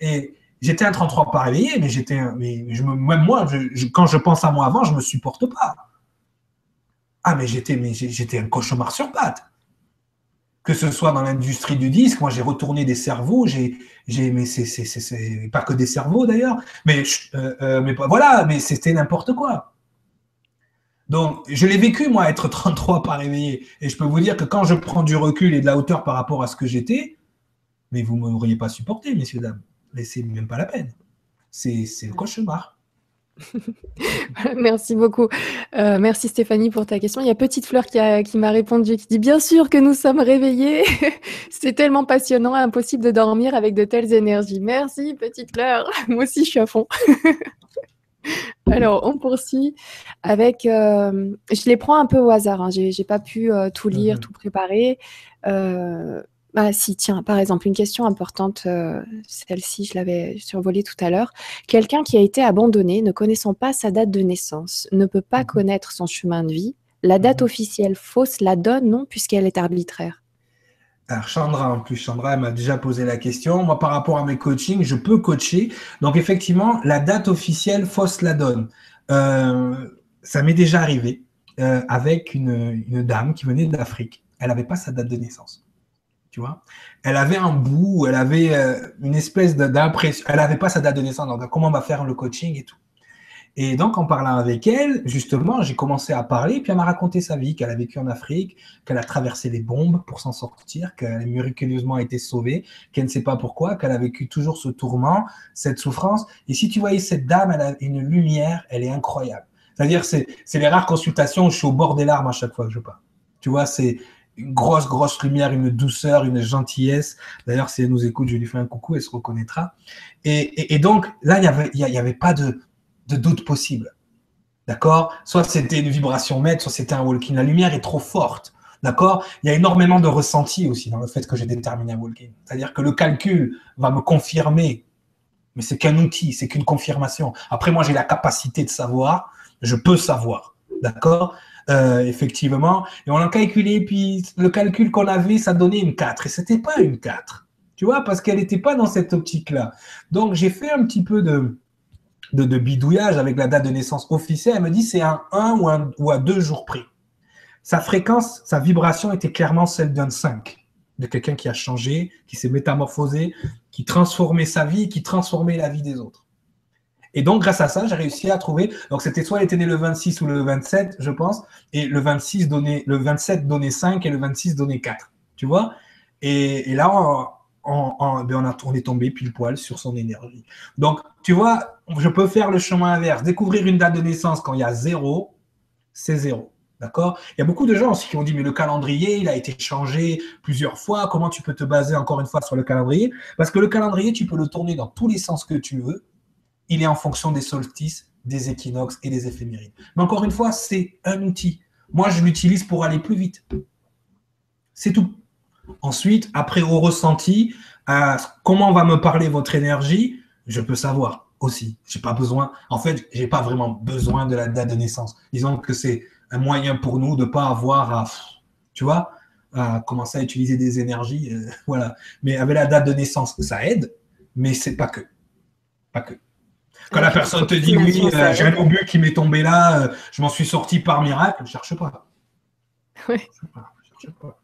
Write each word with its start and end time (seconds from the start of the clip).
Et 0.00 0.34
j'étais 0.60 0.84
un 0.84 0.92
33 0.92 1.30
pas 1.30 1.42
réveillé, 1.42 1.78
mais 1.80 1.88
j'étais, 1.88 2.20
mais 2.36 2.66
je 2.70 2.82
même 2.82 3.22
moi, 3.22 3.46
quand 3.92 4.06
je 4.06 4.16
pense 4.16 4.44
à 4.44 4.52
moi 4.52 4.66
avant, 4.66 4.84
je 4.84 4.92
ne 4.92 4.96
me 4.96 5.00
supporte 5.00 5.46
pas. 5.46 5.74
Ah, 7.24 7.34
mais 7.34 7.46
j'étais, 7.46 8.38
un 8.38 8.48
cauchemar 8.48 8.92
sur 8.92 9.10
pattes. 9.10 9.42
Que 10.62 10.74
ce 10.74 10.90
soit 10.90 11.12
dans 11.12 11.22
l'industrie 11.22 11.76
du 11.76 11.90
disque, 11.90 12.20
moi 12.20 12.30
j'ai 12.30 12.40
retourné 12.40 12.84
des 12.84 12.94
cerveaux, 12.94 13.46
j'ai, 13.46 13.76
j'ai, 14.08 14.30
mais 14.30 14.46
c'est, 14.46 14.64
c'est, 14.64 15.50
pas 15.52 15.62
que 15.62 15.74
des 15.74 15.86
cerveaux 15.86 16.26
d'ailleurs, 16.26 16.56
mais, 16.86 17.02
euh, 17.34 17.54
euh, 17.60 17.94
voilà, 18.08 18.46
mais 18.46 18.60
c'était 18.60 18.92
n'importe 18.94 19.34
quoi. 19.34 19.74
Donc, 21.08 21.44
je 21.48 21.66
l'ai 21.66 21.76
vécu, 21.76 22.08
moi, 22.08 22.30
être 22.30 22.48
33 22.48 23.02
pas 23.02 23.16
réveillé. 23.16 23.66
Et 23.80 23.90
je 23.90 23.96
peux 23.96 24.04
vous 24.04 24.20
dire 24.20 24.36
que 24.36 24.44
quand 24.44 24.64
je 24.64 24.74
prends 24.74 25.02
du 25.02 25.16
recul 25.16 25.52
et 25.54 25.60
de 25.60 25.66
la 25.66 25.76
hauteur 25.76 26.02
par 26.02 26.14
rapport 26.14 26.42
à 26.42 26.46
ce 26.46 26.56
que 26.56 26.66
j'étais, 26.66 27.18
mais 27.92 28.02
vous 28.02 28.16
ne 28.16 28.22
m'auriez 28.22 28.56
pas 28.56 28.70
supporté, 28.70 29.14
messieurs, 29.14 29.40
dames. 29.40 29.60
Mais 29.92 30.04
c'est 30.04 30.22
même 30.22 30.48
pas 30.48 30.56
la 30.56 30.64
peine. 30.64 30.92
C'est, 31.50 31.84
c'est 31.86 32.06
le 32.06 32.14
cauchemar. 32.14 32.73
Merci 34.56 34.94
beaucoup. 34.94 35.28
Euh, 35.76 35.98
merci 35.98 36.28
Stéphanie 36.28 36.70
pour 36.70 36.86
ta 36.86 36.98
question. 36.98 37.20
Il 37.20 37.26
y 37.26 37.30
a 37.30 37.34
Petite 37.34 37.66
Fleur 37.66 37.84
qui, 37.86 38.38
m'a 38.38 38.50
répondu, 38.50 38.96
qui 38.96 39.06
dit 39.06 39.18
Bien 39.18 39.40
sûr 39.40 39.68
que 39.68 39.78
nous 39.78 39.94
sommes 39.94 40.20
réveillés. 40.20 40.84
C'est 41.50 41.72
tellement 41.72 42.04
passionnant, 42.04 42.54
impossible 42.54 43.04
de 43.04 43.10
dormir 43.10 43.54
avec 43.54 43.74
de 43.74 43.84
telles 43.84 44.12
énergies. 44.12 44.60
Merci 44.60 45.14
Petite 45.14 45.52
Fleur. 45.54 45.90
Moi 46.08 46.24
aussi, 46.24 46.44
je 46.44 46.50
suis 46.50 46.60
à 46.60 46.66
fond. 46.66 46.86
Alors, 48.70 49.04
on 49.04 49.18
poursuit 49.18 49.74
avec. 50.22 50.64
Euh, 50.66 51.34
je 51.52 51.68
les 51.68 51.76
prends 51.76 51.96
un 51.96 52.06
peu 52.06 52.18
au 52.18 52.30
hasard. 52.30 52.62
Hein. 52.62 52.70
J'ai 52.70 53.04
pas 53.04 53.18
pu 53.18 53.52
euh, 53.52 53.70
tout 53.70 53.88
lire, 53.88 54.16
mhm. 54.16 54.20
tout 54.20 54.32
préparer. 54.32 54.98
Ah 56.56 56.72
si, 56.72 56.94
tiens, 56.94 57.24
par 57.24 57.38
exemple, 57.38 57.66
une 57.66 57.74
question 57.74 58.06
importante, 58.06 58.62
euh, 58.66 59.02
celle-ci, 59.26 59.86
je 59.86 59.94
l'avais 59.94 60.36
survolée 60.38 60.84
tout 60.84 60.94
à 61.00 61.10
l'heure. 61.10 61.32
Quelqu'un 61.66 62.04
qui 62.04 62.16
a 62.16 62.20
été 62.20 62.44
abandonné, 62.44 63.02
ne 63.02 63.10
connaissant 63.10 63.54
pas 63.54 63.72
sa 63.72 63.90
date 63.90 64.12
de 64.12 64.20
naissance, 64.20 64.86
ne 64.92 65.06
peut 65.06 65.20
pas 65.20 65.42
mmh 65.42 65.46
connaître 65.46 65.90
son 65.90 66.06
chemin 66.06 66.44
de 66.44 66.52
vie. 66.52 66.76
La 67.02 67.18
date 67.18 67.42
mmh 67.42 67.44
officielle 67.44 67.94
fausse 67.96 68.40
la 68.40 68.54
donne, 68.54 68.88
non, 68.88 69.04
puisqu'elle 69.04 69.46
est 69.46 69.58
arbitraire. 69.58 70.22
Alors 71.08 71.26
Chandra, 71.26 71.72
en 71.72 71.80
plus, 71.80 71.96
Chandra, 71.96 72.36
m'a 72.36 72.52
déjà 72.52 72.78
posé 72.78 73.04
la 73.04 73.16
question. 73.16 73.64
Moi, 73.64 73.80
par 73.80 73.90
rapport 73.90 74.18
à 74.18 74.24
mes 74.24 74.38
coachings, 74.38 74.84
je 74.84 74.94
peux 74.94 75.18
coacher. 75.18 75.72
Donc, 76.02 76.14
effectivement, 76.16 76.80
la 76.84 77.00
date 77.00 77.26
officielle 77.26 77.84
fausse 77.84 78.22
la 78.22 78.32
donne. 78.32 78.68
Euh, 79.10 79.74
ça 80.22 80.44
m'est 80.44 80.54
déjà 80.54 80.82
arrivé 80.82 81.24
euh, 81.58 81.82
avec 81.88 82.32
une, 82.32 82.84
une 82.88 83.02
dame 83.02 83.34
qui 83.34 83.44
venait 83.44 83.66
d'Afrique. 83.66 84.22
Elle 84.38 84.48
n'avait 84.48 84.64
pas 84.64 84.76
sa 84.76 84.92
date 84.92 85.08
de 85.08 85.16
naissance 85.16 85.63
vois. 86.40 86.62
Elle 87.02 87.16
avait 87.16 87.36
un 87.36 87.52
bout, 87.52 88.06
elle 88.06 88.14
avait 88.14 88.54
euh, 88.54 88.88
une 89.00 89.14
espèce 89.14 89.56
d'impression, 89.56 90.24
elle 90.28 90.36
n'avait 90.36 90.56
pas 90.56 90.68
sa 90.68 90.80
date 90.80 90.96
de 90.96 91.02
naissance, 91.02 91.28
comment 91.50 91.68
on 91.68 91.72
va 91.72 91.82
faire 91.82 92.04
le 92.04 92.14
coaching 92.14 92.58
et 92.58 92.64
tout. 92.64 92.76
Et 93.56 93.76
donc, 93.76 93.98
en 93.98 94.04
parlant 94.04 94.36
avec 94.36 94.66
elle, 94.66 95.02
justement, 95.04 95.62
j'ai 95.62 95.76
commencé 95.76 96.12
à 96.12 96.24
parler, 96.24 96.60
puis 96.60 96.72
elle 96.72 96.76
m'a 96.76 96.84
raconté 96.84 97.20
sa 97.20 97.36
vie, 97.36 97.54
qu'elle 97.54 97.70
a 97.70 97.76
vécu 97.76 98.00
en 98.00 98.08
Afrique, 98.08 98.56
qu'elle 98.84 98.98
a 98.98 99.04
traversé 99.04 99.48
les 99.48 99.60
bombes 99.60 100.02
pour 100.06 100.18
s'en 100.18 100.32
sortir, 100.32 100.96
qu'elle 100.96 101.12
a 101.12 101.24
miraculeusement 101.24 101.98
été 101.98 102.18
sauvée, 102.18 102.64
qu'elle 102.92 103.04
ne 103.04 103.08
sait 103.08 103.22
pas 103.22 103.36
pourquoi, 103.36 103.76
qu'elle 103.76 103.92
a 103.92 103.98
vécu 103.98 104.28
toujours 104.28 104.56
ce 104.56 104.68
tourment, 104.70 105.26
cette 105.54 105.78
souffrance. 105.78 106.26
Et 106.48 106.54
si 106.54 106.68
tu 106.68 106.80
voyais 106.80 106.98
cette 106.98 107.26
dame, 107.26 107.52
elle 107.52 107.60
a 107.60 107.74
une 107.80 108.00
lumière, 108.00 108.64
elle 108.70 108.82
est 108.82 108.90
incroyable. 108.90 109.46
C'est-à-dire, 109.76 110.04
c'est 110.04 110.26
les 110.54 110.68
rares 110.68 110.86
consultations 110.86 111.46
où 111.46 111.50
je 111.50 111.56
suis 111.56 111.66
au 111.66 111.72
bord 111.72 111.94
des 111.94 112.04
larmes 112.04 112.26
à 112.26 112.32
chaque 112.32 112.54
fois 112.54 112.66
que 112.66 112.72
je 112.72 112.80
parle. 112.80 112.98
Tu 113.40 113.50
vois, 113.50 113.66
c'est 113.66 113.98
une 114.36 114.52
grosse, 114.52 114.86
grosse 114.86 115.22
lumière, 115.22 115.52
une 115.52 115.70
douceur, 115.70 116.24
une 116.24 116.40
gentillesse. 116.40 117.16
D'ailleurs, 117.46 117.70
si 117.70 117.82
elle 117.82 117.90
nous 117.90 118.04
écoute, 118.04 118.28
je 118.28 118.36
lui 118.36 118.46
fais 118.46 118.58
un 118.58 118.66
coucou, 118.66 118.96
elle 118.96 119.02
se 119.02 119.10
reconnaîtra. 119.10 119.74
Et, 120.24 120.78
donc, 120.78 121.06
là, 121.22 121.38
il 121.38 121.42
n'y 121.42 121.46
avait, 121.46 121.70
y 121.72 121.98
avait 121.98 122.14
pas 122.14 122.34
de, 122.34 122.60
doute 123.08 123.44
possible. 123.44 123.94
D'accord? 124.66 125.14
Soit 125.24 125.44
c'était 125.44 125.80
une 125.80 125.90
vibration 125.90 126.40
maître, 126.40 126.62
soit 126.62 126.72
c'était 126.72 126.94
un 126.94 127.02
walking. 127.02 127.36
La 127.36 127.42
lumière 127.42 127.74
est 127.74 127.80
trop 127.80 127.98
forte. 127.98 128.54
D'accord? 128.82 129.24
Il 129.42 129.48
y 129.48 129.50
a 129.50 129.54
énormément 129.54 130.00
de 130.00 130.08
ressenti 130.08 130.68
aussi 130.68 130.90
dans 130.90 130.98
le 130.98 131.06
fait 131.06 131.26
que 131.26 131.36
j'ai 131.36 131.46
déterminé 131.46 131.92
un 131.92 131.98
walking. 131.98 132.32
C'est-à-dire 132.44 132.72
que 132.72 132.82
le 132.82 132.92
calcul 132.92 133.58
va 133.76 133.90
me 133.90 134.00
confirmer, 134.00 134.84
mais 135.54 135.62
c'est 135.62 135.78
qu'un 135.78 135.96
outil, 135.98 136.32
c'est 136.32 136.48
qu'une 136.48 136.64
confirmation. 136.64 137.32
Après, 137.50 137.70
moi, 137.70 137.82
j'ai 137.82 137.92
la 137.92 138.04
capacité 138.04 138.64
de 138.64 138.70
savoir, 138.70 139.30
je 139.62 139.76
peux 139.76 139.96
savoir. 139.96 140.56
D'accord? 140.82 141.34
Euh, 141.70 142.00
effectivement. 142.00 142.86
Et 143.06 143.10
on 143.10 143.16
a 143.16 143.28
calculé, 143.28 143.84
puis 143.84 144.24
le 144.36 144.50
calcul 144.50 144.90
qu'on 144.90 145.06
avait, 145.06 145.38
ça 145.38 145.54
donnait 145.54 145.80
une 145.80 145.94
4. 145.94 146.26
Et 146.26 146.28
c'était 146.28 146.58
pas 146.58 146.76
une 146.78 146.98
4. 146.98 147.46
Tu 147.76 147.84
vois, 147.84 148.02
parce 148.04 148.20
qu'elle 148.20 148.36
n'était 148.36 148.58
pas 148.58 148.74
dans 148.74 148.86
cette 148.86 149.12
optique-là. 149.12 149.72
Donc, 150.10 150.34
j'ai 150.34 150.50
fait 150.50 150.70
un 150.70 150.84
petit 150.84 151.02
peu 151.02 151.22
de, 151.22 151.58
de, 152.32 152.58
bidouillage 152.58 153.16
avec 153.16 153.36
la 153.36 153.48
date 153.48 153.64
de 153.64 153.70
naissance 153.70 154.06
officielle. 154.10 154.54
Elle 154.56 154.62
me 154.62 154.70
dit 154.70 154.82
c'est 154.82 155.00
un 155.00 155.22
1 155.32 155.58
ou, 155.58 155.68
un, 155.68 155.90
ou 155.98 156.10
à 156.10 156.18
2 156.18 156.40
jours 156.40 156.64
près. 156.64 156.84
Sa 157.62 157.80
fréquence, 157.80 158.42
sa 158.44 158.60
vibration 158.60 159.12
était 159.12 159.32
clairement 159.32 159.66
celle 159.66 159.92
d'un 159.92 160.10
5, 160.10 160.58
de 160.98 161.06
quelqu'un 161.06 161.34
qui 161.34 161.48
a 161.48 161.54
changé, 161.54 162.12
qui 162.26 162.36
s'est 162.36 162.50
métamorphosé, 162.50 163.34
qui 163.70 163.84
transformait 163.84 164.44
sa 164.44 164.64
vie, 164.64 164.88
qui 164.88 165.02
transformait 165.02 165.56
la 165.56 165.70
vie 165.70 165.82
des 165.82 165.98
autres. 165.98 166.23
Et 167.14 167.22
donc, 167.22 167.42
grâce 167.42 167.60
à 167.60 167.68
ça, 167.68 167.86
j'ai 167.86 167.94
réussi 167.94 168.30
à 168.30 168.38
trouver. 168.38 168.72
Donc, 168.90 169.00
c'était 169.00 169.22
soit 169.22 169.38
elle 169.38 169.44
était 169.44 169.56
née 169.56 169.66
le 169.66 169.76
26 169.76 170.20
ou 170.20 170.26
le 170.26 170.42
27, 170.42 170.96
je 170.98 171.10
pense. 171.10 171.42
Et 171.72 171.86
le 171.86 172.00
26 172.00 172.48
donnait, 172.48 172.82
le 172.86 172.96
27 172.96 173.46
donnait 173.46 173.70
5 173.70 174.04
et 174.04 174.10
le 174.10 174.18
26 174.18 174.56
donnait 174.56 174.80
4. 174.80 175.10
Tu 175.36 175.46
vois? 175.46 175.74
Et, 176.20 176.74
là, 176.74 176.90
on, 176.92 177.26
ben, 178.24 178.36
on, 178.36 178.44
a, 178.44 178.56
on 178.64 178.74
est 178.74 178.86
tombé 178.86 179.10
pile 179.10 179.32
poil 179.32 179.56
sur 179.56 179.78
son 179.78 179.96
énergie. 179.96 180.44
Donc, 180.76 181.00
tu 181.22 181.32
vois, 181.32 181.78
je 181.98 182.08
peux 182.08 182.26
faire 182.26 182.50
le 182.50 182.58
chemin 182.58 182.92
inverse. 182.92 183.22
Découvrir 183.22 183.66
une 183.66 183.78
date 183.78 183.94
de 183.94 184.00
naissance 184.00 184.40
quand 184.40 184.54
il 184.54 184.60
y 184.60 184.64
a 184.64 184.74
zéro, 184.74 185.36
c'est 185.92 186.16
zéro. 186.16 186.50
D'accord? 186.80 187.18
Il 187.30 187.40
y 187.40 187.42
a 187.42 187.44
beaucoup 187.44 187.66
de 187.66 187.74
gens 187.74 187.92
aussi 187.92 188.08
qui 188.08 188.16
ont 188.16 188.24
dit, 188.24 188.34
mais 188.34 188.42
le 188.42 188.52
calendrier, 188.52 189.16
il 189.16 189.28
a 189.28 189.36
été 189.36 189.54
changé 189.58 190.20
plusieurs 190.42 190.78
fois. 190.78 191.08
Comment 191.08 191.30
tu 191.30 191.40
peux 191.40 191.54
te 191.54 191.64
baser 191.64 191.94
encore 191.94 192.20
une 192.20 192.26
fois 192.26 192.40
sur 192.42 192.56
le 192.56 192.64
calendrier? 192.64 193.12
Parce 193.38 193.52
que 193.52 193.60
le 193.60 193.68
calendrier, 193.68 194.12
tu 194.12 194.26
peux 194.26 194.36
le 194.36 194.48
tourner 194.48 194.74
dans 194.74 194.88
tous 194.88 195.06
les 195.06 195.18
sens 195.18 195.44
que 195.44 195.54
tu 195.54 195.80
veux 195.80 196.04
il 196.68 196.82
est 196.82 196.86
en 196.86 196.94
fonction 196.94 197.32
des 197.32 197.40
solstices, 197.40 198.10
des 198.24 198.50
équinoxes 198.50 198.98
et 199.02 199.10
des 199.10 199.26
éphémérides. 199.26 199.72
Mais 199.96 200.02
encore 200.02 200.24
une 200.24 200.30
fois, 200.30 200.52
c'est 200.52 200.98
un 201.04 201.22
outil. 201.22 201.60
Moi, 201.92 202.10
je 202.10 202.22
l'utilise 202.22 202.64
pour 202.64 202.84
aller 202.84 202.98
plus 202.98 203.16
vite. 203.16 203.44
C'est 204.72 204.92
tout. 204.92 205.14
Ensuite, 205.82 206.30
après 206.34 206.62
au 206.62 206.80
ressenti, 206.80 207.54
comment 208.42 208.72
va 208.72 208.84
me 208.84 208.96
parler 208.96 209.28
votre 209.28 209.54
énergie, 209.54 210.20
je 210.46 210.60
peux 210.60 210.74
savoir 210.74 211.30
aussi. 211.40 211.78
J'ai 211.86 212.00
pas 212.00 212.12
besoin. 212.12 212.52
En 212.70 212.78
fait, 212.78 213.06
j'ai 213.12 213.26
pas 213.26 213.42
vraiment 213.42 213.70
besoin 213.70 214.26
de 214.26 214.36
la 214.36 214.48
date 214.48 214.70
de 214.70 214.74
naissance. 214.74 215.16
Disons 215.32 215.58
que 215.58 215.72
c'est 215.72 216.04
un 216.30 216.38
moyen 216.38 216.76
pour 216.76 216.98
nous 216.98 217.16
de 217.16 217.24
pas 217.24 217.46
avoir 217.46 217.92
à, 217.92 218.04
tu 218.72 218.84
vois, 218.84 219.12
commencer 219.86 220.18
à 220.18 220.22
utiliser 220.22 220.56
des 220.56 220.80
énergies, 220.80 221.32
euh, 221.32 221.48
voilà. 221.66 221.96
Mais 222.22 222.36
avec 222.36 222.54
la 222.54 222.66
date 222.66 222.86
de 222.86 222.92
naissance, 222.92 223.40
ça 223.40 223.64
aide, 223.64 223.92
mais 224.34 224.54
c'est 224.54 224.76
pas 224.76 224.88
que, 224.88 225.00
pas 225.92 226.00
que. 226.00 226.14
Quand 226.94 227.00
la 227.00 227.10
personne 227.10 227.44
te 227.44 227.54
dit 227.54 227.76
oui, 227.76 228.08
euh, 228.14 228.32
j'ai 228.32 228.44
un 228.44 228.56
obus 228.56 228.84
qui 228.86 229.00
m'est 229.00 229.14
tombé 229.14 229.42
là, 229.42 229.82
euh, 229.82 229.94
je 230.12 230.22
m'en 230.22 230.28
suis 230.28 230.46
sorti 230.46 230.78
par 230.78 231.02
miracle, 231.02 231.42
ne 231.42 231.48
cherche 231.48 231.74
pas. 231.74 232.06
Oui. 233.08 233.18
Cherche 234.00 234.14
pas. 234.20 234.38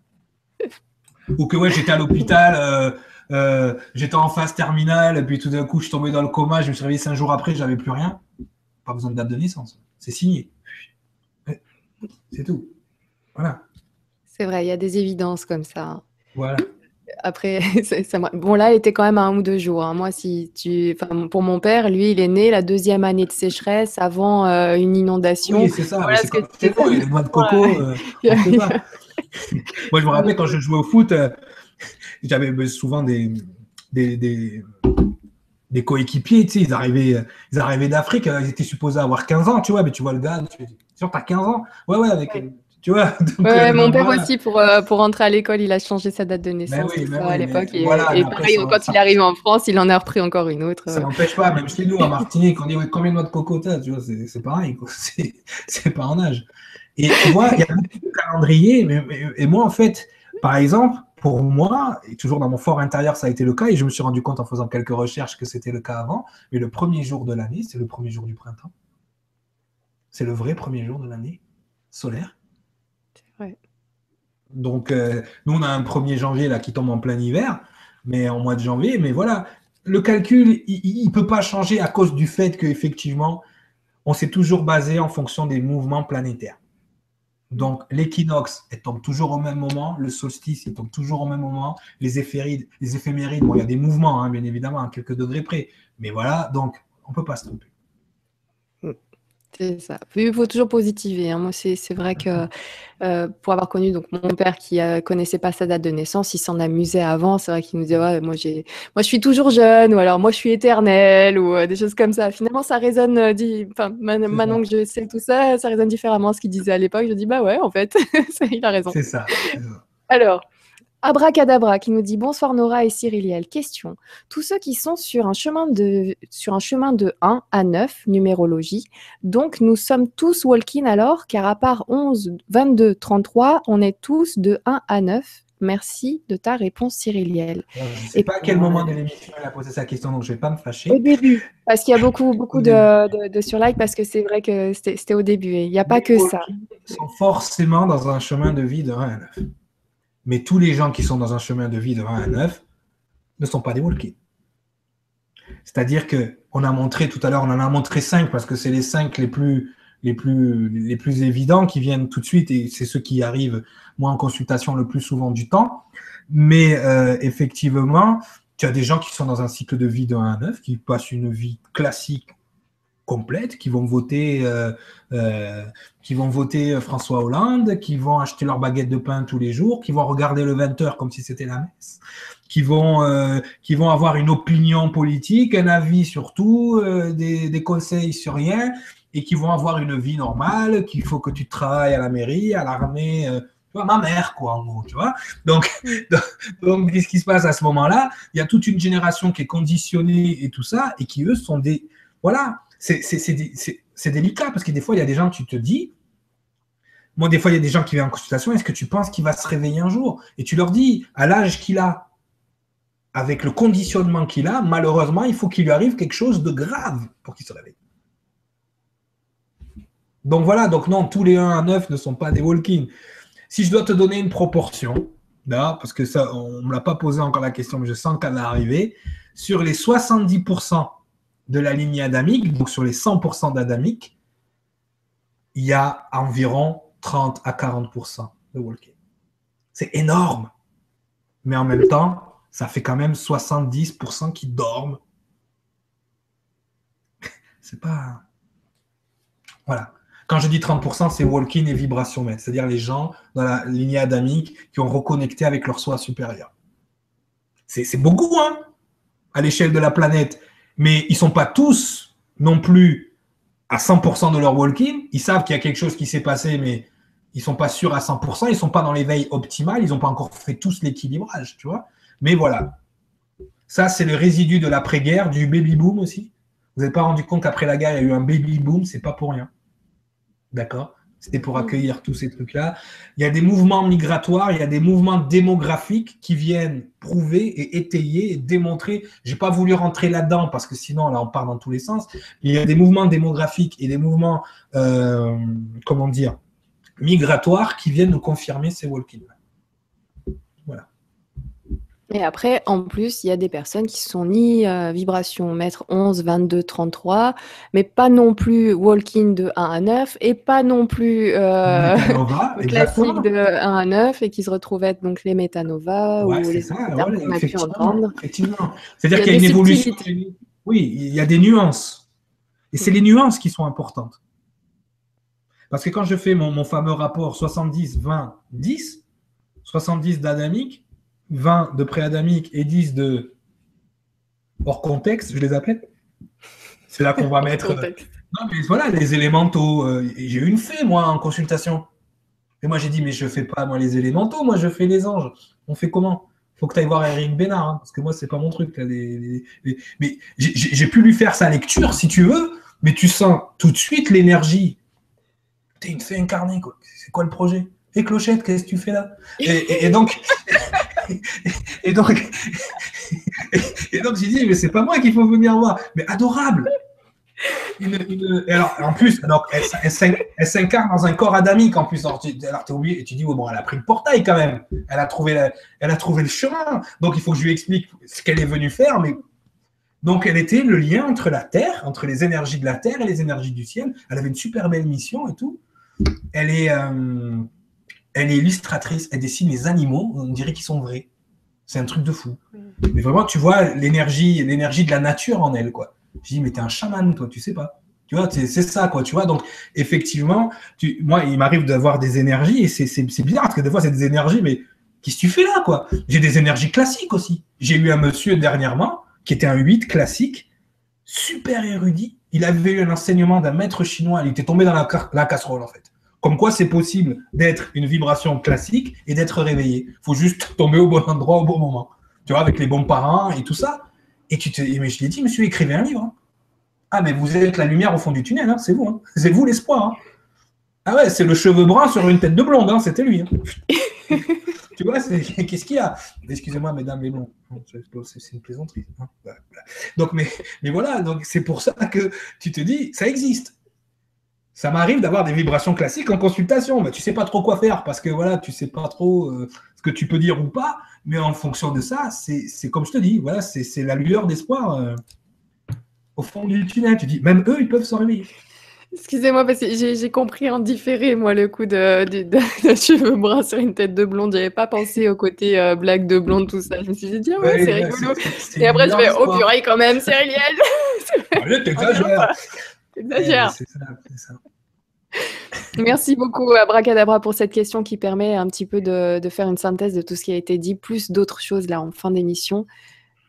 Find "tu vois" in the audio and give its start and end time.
39.60-39.82, 39.92-40.12, 42.82-43.14, 53.60-54.00, 57.08-57.50, 193.28-193.86, 194.86-195.14, 271.58-271.86, 393.24-393.74, 398.08-398.28, 399.04-399.24, 422.26-422.42, 434.08-434.98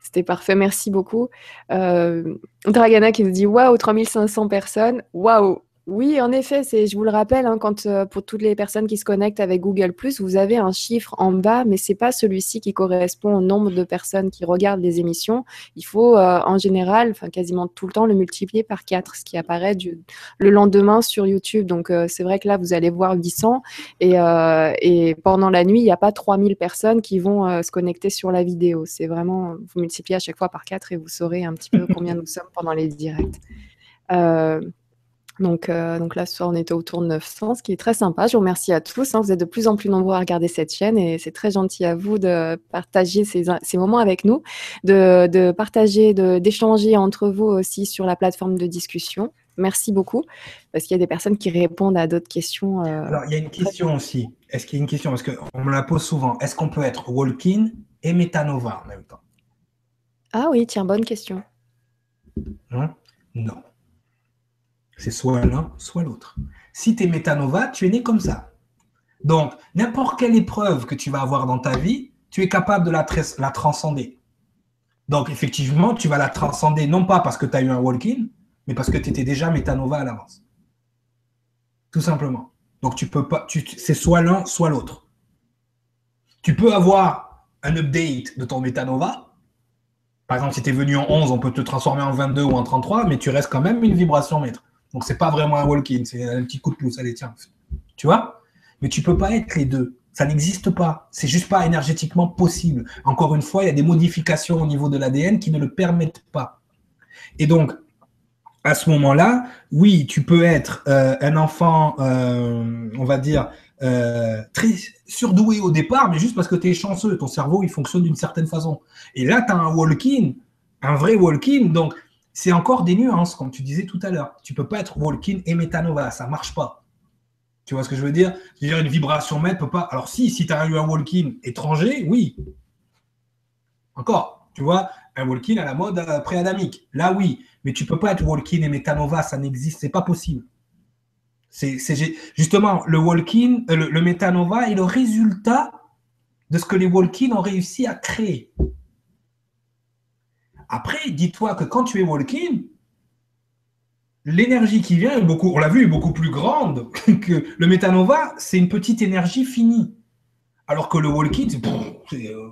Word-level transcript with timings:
C'était 0.03 0.23
parfait, 0.23 0.55
merci 0.55 0.91
beaucoup. 0.91 1.29
Euh, 1.71 2.35
Dragana 2.65 3.11
qui 3.11 3.23
nous 3.23 3.31
dit 3.31 3.45
Waouh, 3.45 3.77
3500 3.77 4.47
personnes. 4.47 5.03
Waouh, 5.13 5.61
oui, 5.91 6.21
en 6.21 6.31
effet, 6.31 6.63
c'est, 6.63 6.87
je 6.87 6.95
vous 6.95 7.03
le 7.03 7.09
rappelle, 7.09 7.45
hein, 7.45 7.57
quand, 7.59 7.85
euh, 7.85 8.05
pour 8.05 8.23
toutes 8.23 8.41
les 8.41 8.55
personnes 8.55 8.87
qui 8.87 8.95
se 8.95 9.03
connectent 9.03 9.41
avec 9.41 9.59
Google⁇ 9.59 9.91
vous 10.21 10.37
avez 10.37 10.55
un 10.55 10.71
chiffre 10.71 11.13
en 11.17 11.33
bas, 11.33 11.65
mais 11.65 11.75
ce 11.75 11.91
n'est 11.91 11.97
pas 11.97 12.13
celui-ci 12.13 12.61
qui 12.61 12.73
correspond 12.73 13.35
au 13.35 13.41
nombre 13.41 13.71
de 13.71 13.83
personnes 13.83 14.31
qui 14.31 14.45
regardent 14.45 14.79
les 14.79 15.01
émissions. 15.01 15.43
Il 15.75 15.81
faut 15.83 16.15
euh, 16.15 16.39
en 16.45 16.57
général, 16.57 17.11
enfin 17.11 17.29
quasiment 17.29 17.67
tout 17.67 17.87
le 17.87 17.91
temps, 17.91 18.05
le 18.05 18.13
multiplier 18.13 18.63
par 18.63 18.85
4, 18.85 19.17
ce 19.17 19.25
qui 19.25 19.37
apparaît 19.37 19.75
le 20.37 20.49
lendemain 20.49 21.01
sur 21.01 21.27
YouTube. 21.27 21.65
Donc 21.65 21.89
euh, 21.89 22.05
c'est 22.07 22.23
vrai 22.23 22.39
que 22.39 22.47
là, 22.47 22.55
vous 22.55 22.71
allez 22.71 22.89
voir 22.89 23.15
800 23.17 23.61
et, 23.99 24.13
et 24.81 25.15
pendant 25.15 25.49
la 25.49 25.65
nuit, 25.65 25.81
il 25.81 25.83
n'y 25.83 25.91
a 25.91 25.97
pas 25.97 26.13
3000 26.13 26.55
personnes 26.55 27.01
qui 27.01 27.19
vont 27.19 27.61
se 27.61 27.69
connecter 27.69 28.09
sur 28.09 28.31
la 28.31 28.43
vidéo. 28.43 28.85
C'est 28.85 29.07
vraiment, 29.07 29.55
vous 29.55 29.81
multipliez 29.81 30.15
à 30.15 30.19
chaque 30.19 30.37
fois 30.37 30.47
par 30.47 30.63
4 30.63 30.93
et 30.93 30.95
vous 30.95 31.09
saurez 31.09 31.43
un 31.43 31.53
petit 31.53 31.69
peu 31.69 31.85
combien 31.93 32.15
nous 32.15 32.25
sommes 32.25 32.47
pendant 32.53 32.71
les 32.71 32.87
directs. 32.87 33.41
Donc, 35.41 35.69
euh, 35.69 35.99
donc 35.99 36.15
là, 36.15 36.25
ce 36.25 36.35
soir, 36.35 36.49
on 36.49 36.55
était 36.55 36.73
autour 36.73 37.01
de 37.01 37.07
900, 37.07 37.55
ce 37.55 37.63
qui 37.63 37.71
est 37.71 37.77
très 37.77 37.93
sympa. 37.93 38.27
Je 38.27 38.33
vous 38.33 38.39
remercie 38.39 38.71
à 38.71 38.81
tous. 38.81 39.13
Hein. 39.13 39.21
Vous 39.21 39.31
êtes 39.31 39.39
de 39.39 39.45
plus 39.45 39.67
en 39.67 39.75
plus 39.75 39.89
nombreux 39.89 40.15
à 40.15 40.19
regarder 40.19 40.47
cette 40.47 40.73
chaîne 40.73 40.97
et 40.97 41.17
c'est 41.17 41.31
très 41.31 41.51
gentil 41.51 41.85
à 41.85 41.95
vous 41.95 42.19
de 42.19 42.55
partager 42.71 43.23
ces, 43.23 43.45
ces 43.61 43.77
moments 43.77 43.97
avec 43.97 44.23
nous, 44.23 44.43
de, 44.83 45.27
de 45.27 45.51
partager, 45.51 46.13
d'échanger 46.13 46.95
entre 46.97 47.29
vous 47.29 47.45
aussi 47.45 47.85
sur 47.85 48.05
la 48.05 48.15
plateforme 48.15 48.57
de 48.57 48.67
discussion. 48.67 49.33
Merci 49.57 49.91
beaucoup, 49.91 50.23
parce 50.71 50.85
qu'il 50.85 50.95
y 50.95 50.99
a 50.99 51.03
des 51.03 51.07
personnes 51.07 51.37
qui 51.37 51.49
répondent 51.49 51.97
à 51.97 52.07
d'autres 52.07 52.27
questions. 52.27 52.85
Euh, 52.85 53.05
Alors, 53.05 53.25
il 53.25 53.31
y 53.31 53.35
a 53.35 53.37
une 53.37 53.49
question 53.49 53.93
aussi. 53.93 54.29
Est-ce 54.49 54.65
qu'il 54.65 54.79
y 54.79 54.81
a 54.81 54.83
une 54.83 54.89
question? 54.89 55.11
Parce 55.11 55.23
qu'on 55.23 55.63
me 55.63 55.71
la 55.71 55.83
pose 55.83 56.03
souvent. 56.03 56.37
Est-ce 56.39 56.55
qu'on 56.55 56.69
peut 56.69 56.83
être 56.83 57.09
walk-in 57.09 57.69
et 58.01 58.13
metanova 58.13 58.81
en 58.83 58.87
même 58.87 59.03
temps? 59.03 59.19
Ah 60.33 60.47
oui, 60.49 60.65
tiens, 60.65 60.85
bonne 60.85 61.03
question. 61.03 61.43
Hein? 62.71 62.95
Non. 63.35 63.61
C'est 65.01 65.09
soit 65.09 65.43
l'un, 65.45 65.71
soit 65.79 66.03
l'autre. 66.03 66.35
Si 66.73 66.95
tu 66.95 67.03
es 67.03 67.07
métanova, 67.07 67.69
tu 67.69 67.87
es 67.87 67.89
né 67.89 68.03
comme 68.03 68.19
ça. 68.19 68.51
Donc, 69.23 69.51
n'importe 69.73 70.19
quelle 70.19 70.35
épreuve 70.35 70.85
que 70.85 70.93
tu 70.93 71.09
vas 71.09 71.21
avoir 71.21 71.47
dans 71.47 71.57
ta 71.57 71.75
vie, 71.75 72.11
tu 72.29 72.43
es 72.43 72.47
capable 72.47 72.85
de 72.85 72.91
la, 72.91 73.03
transcender. 73.49 74.19
Donc, 75.09 75.31
effectivement, 75.31 75.95
tu 75.95 76.07
vas 76.07 76.19
la 76.19 76.29
transcender 76.29 76.85
non 76.85 77.05
pas 77.05 77.19
parce 77.19 77.35
que 77.35 77.47
tu 77.47 77.57
as 77.57 77.61
eu 77.63 77.71
un 77.71 77.79
walk-in, 77.79 78.27
mais 78.67 78.75
parce 78.75 78.91
que 78.91 78.97
tu 78.99 79.09
étais 79.09 79.23
déjà 79.23 79.49
métanova 79.49 79.97
à 79.97 80.03
l'avance. 80.03 80.43
Tout 81.91 82.01
simplement. 82.01 82.51
Donc, 82.83 82.93
tu 82.95 83.07
peux 83.07 83.27
pas, 83.27 83.47
c'est 83.77 83.95
soit 83.95 84.21
l'un, 84.21 84.45
soit 84.45 84.69
l'autre. 84.69 85.07
Tu 86.43 86.55
peux 86.55 86.75
avoir 86.75 87.47
un 87.63 87.75
update 87.75 88.37
de 88.37 88.45
ton 88.45 88.61
métanova, 88.61 89.33
par 90.27 90.37
exemple, 90.37 90.53
si 90.53 90.61
tu 90.61 90.69
es 90.69 90.73
venu 90.73 90.95
en 90.95 91.07
11, 91.09 91.31
on 91.31 91.39
peut 91.39 91.51
te 91.51 91.61
transformer 91.61 92.03
en 92.03 92.11
22 92.11 92.43
ou 92.43 92.51
en 92.51 92.63
33, 92.63 93.07
mais 93.07 93.17
tu 93.17 93.31
restes 93.31 93.51
quand 93.51 93.61
même 93.61 93.83
une 93.83 93.95
vibration 93.95 94.39
maître. 94.39 94.63
Donc, 94.93 95.03
c'est 95.03 95.17
pas 95.17 95.31
vraiment 95.31 95.57
un 95.57 95.65
walk-in, 95.65 96.03
c'est 96.05 96.23
un 96.23 96.43
petit 96.43 96.59
coup 96.59 96.71
de 96.71 96.75
pouce. 96.75 96.99
Allez, 96.99 97.13
tiens. 97.13 97.33
Tu 97.95 98.07
vois? 98.07 98.41
Mais 98.81 98.89
tu 98.89 99.01
peux 99.01 99.17
pas 99.17 99.31
être 99.31 99.55
les 99.55 99.65
deux. 99.65 99.97
Ça 100.13 100.25
n'existe 100.25 100.69
pas. 100.71 101.07
C'est 101.11 101.27
juste 101.27 101.47
pas 101.47 101.65
énergétiquement 101.65 102.27
possible. 102.27 102.85
Encore 103.05 103.33
une 103.35 103.41
fois, 103.41 103.63
il 103.63 103.67
y 103.67 103.69
a 103.69 103.73
des 103.73 103.83
modifications 103.83 104.61
au 104.61 104.65
niveau 104.65 104.89
de 104.89 104.97
l'ADN 104.97 105.39
qui 105.39 105.51
ne 105.51 105.59
le 105.59 105.73
permettent 105.73 106.23
pas. 106.31 106.59
Et 107.39 107.47
donc, 107.47 107.73
à 108.63 108.75
ce 108.75 108.89
moment-là, 108.89 109.45
oui, 109.71 110.05
tu 110.05 110.23
peux 110.23 110.43
être 110.43 110.83
euh, 110.87 111.15
un 111.21 111.35
enfant, 111.35 111.95
euh, 111.99 112.89
on 112.97 113.05
va 113.05 113.17
dire, 113.17 113.49
euh, 113.81 114.41
très 114.53 114.67
surdoué 115.07 115.59
au 115.59 115.71
départ, 115.71 116.09
mais 116.11 116.19
juste 116.19 116.35
parce 116.35 116.47
que 116.47 116.55
tu 116.55 116.69
es 116.69 116.73
chanceux, 116.73 117.17
ton 117.17 117.27
cerveau, 117.27 117.63
il 117.63 117.69
fonctionne 117.69 118.03
d'une 118.03 118.15
certaine 118.15 118.45
façon. 118.45 118.81
Et 119.15 119.25
là, 119.25 119.41
tu 119.41 119.51
as 119.51 119.55
un 119.55 119.73
walk-in, 119.73 120.33
un 120.83 120.95
vrai 120.95 121.15
walk-in, 121.15 121.65
donc 121.67 121.95
c'est 122.33 122.51
encore 122.51 122.83
des 122.83 122.95
nuances, 122.95 123.35
comme 123.35 123.51
tu 123.51 123.61
disais 123.61 123.85
tout 123.85 123.99
à 124.03 124.09
l'heure. 124.09 124.35
Tu 124.43 124.53
peux 124.53 124.67
pas 124.67 124.79
être 124.79 124.97
walk-in 124.97 125.39
et 125.45 125.55
métanova, 125.55 126.11
ça 126.11 126.27
marche 126.27 126.53
pas. 126.53 126.83
Tu 127.65 127.73
vois 127.73 127.83
ce 127.83 127.89
que 127.89 127.95
je 127.95 128.01
veux 128.01 128.11
dire? 128.11 128.33
Je 128.59 128.67
veux 128.67 128.73
dire, 128.73 128.79
une 128.79 128.91
vibration 128.91 129.39
mètre 129.39 129.59
peut 129.59 129.69
pas. 129.69 129.87
Alors, 129.91 130.07
si, 130.07 130.29
si 130.29 130.45
tu 130.45 130.53
as 130.53 130.65
eu 130.65 130.77
un 130.77 130.87
walk-in 130.87 131.33
étranger, 131.43 132.05
oui. 132.07 132.35
Encore, 133.95 134.49
tu 134.53 134.63
vois, 134.63 134.89
un 135.15 135.27
walk-in 135.27 135.57
à 135.57 135.65
la 135.65 135.73
mode 135.73 135.99
euh, 135.99 136.19
pré-adamique. 136.19 136.87
Là, 136.93 137.13
oui. 137.13 137.45
Mais 137.63 137.73
tu 137.73 137.85
peux 137.85 137.99
pas 137.99 138.13
être 138.13 138.25
walk-in 138.25 138.61
et 138.61 138.69
métanova, 138.69 139.21
ça 139.23 139.37
n'existe, 139.37 139.79
c'est 139.79 139.89
pas 139.89 140.01
possible. 140.01 140.45
C'est 141.49 141.77
justement 142.35 142.81
le 142.87 142.97
walk-in, 142.97 143.63
euh, 143.69 143.75
le, 143.75 144.01
metanova 144.01 144.69
est 144.69 144.75
le 144.75 144.83
résultat 144.83 145.71
de 146.49 146.57
ce 146.57 146.65
que 146.65 146.77
les 146.77 146.85
walk-in 146.85 147.31
ont 147.31 147.41
réussi 147.41 147.85
à 147.85 147.93
créer. 147.93 148.53
Après, 150.71 151.11
dis-toi 151.11 151.53
que 151.55 151.65
quand 151.65 151.83
tu 151.83 151.99
es 151.99 152.03
walk-in, 152.03 152.61
l'énergie 154.23 154.81
qui 154.81 154.95
vient 154.95 155.19
beaucoup, 155.19 155.51
on 155.53 155.59
l'a 155.59 155.67
vu, 155.67 155.83
est 155.83 155.87
beaucoup 155.87 156.13
plus 156.13 156.31
grande 156.31 156.89
que 157.21 157.45
le 157.57 157.67
metanova, 157.67 158.33
c'est 158.37 158.57
une 158.57 158.69
petite 158.69 159.01
énergie 159.01 159.43
finie. 159.43 159.93
Alors 160.67 160.87
que 160.87 160.97
le 160.97 161.09
walk-in, 161.09 161.47
c'est 161.49 161.65
euh, 162.33 162.47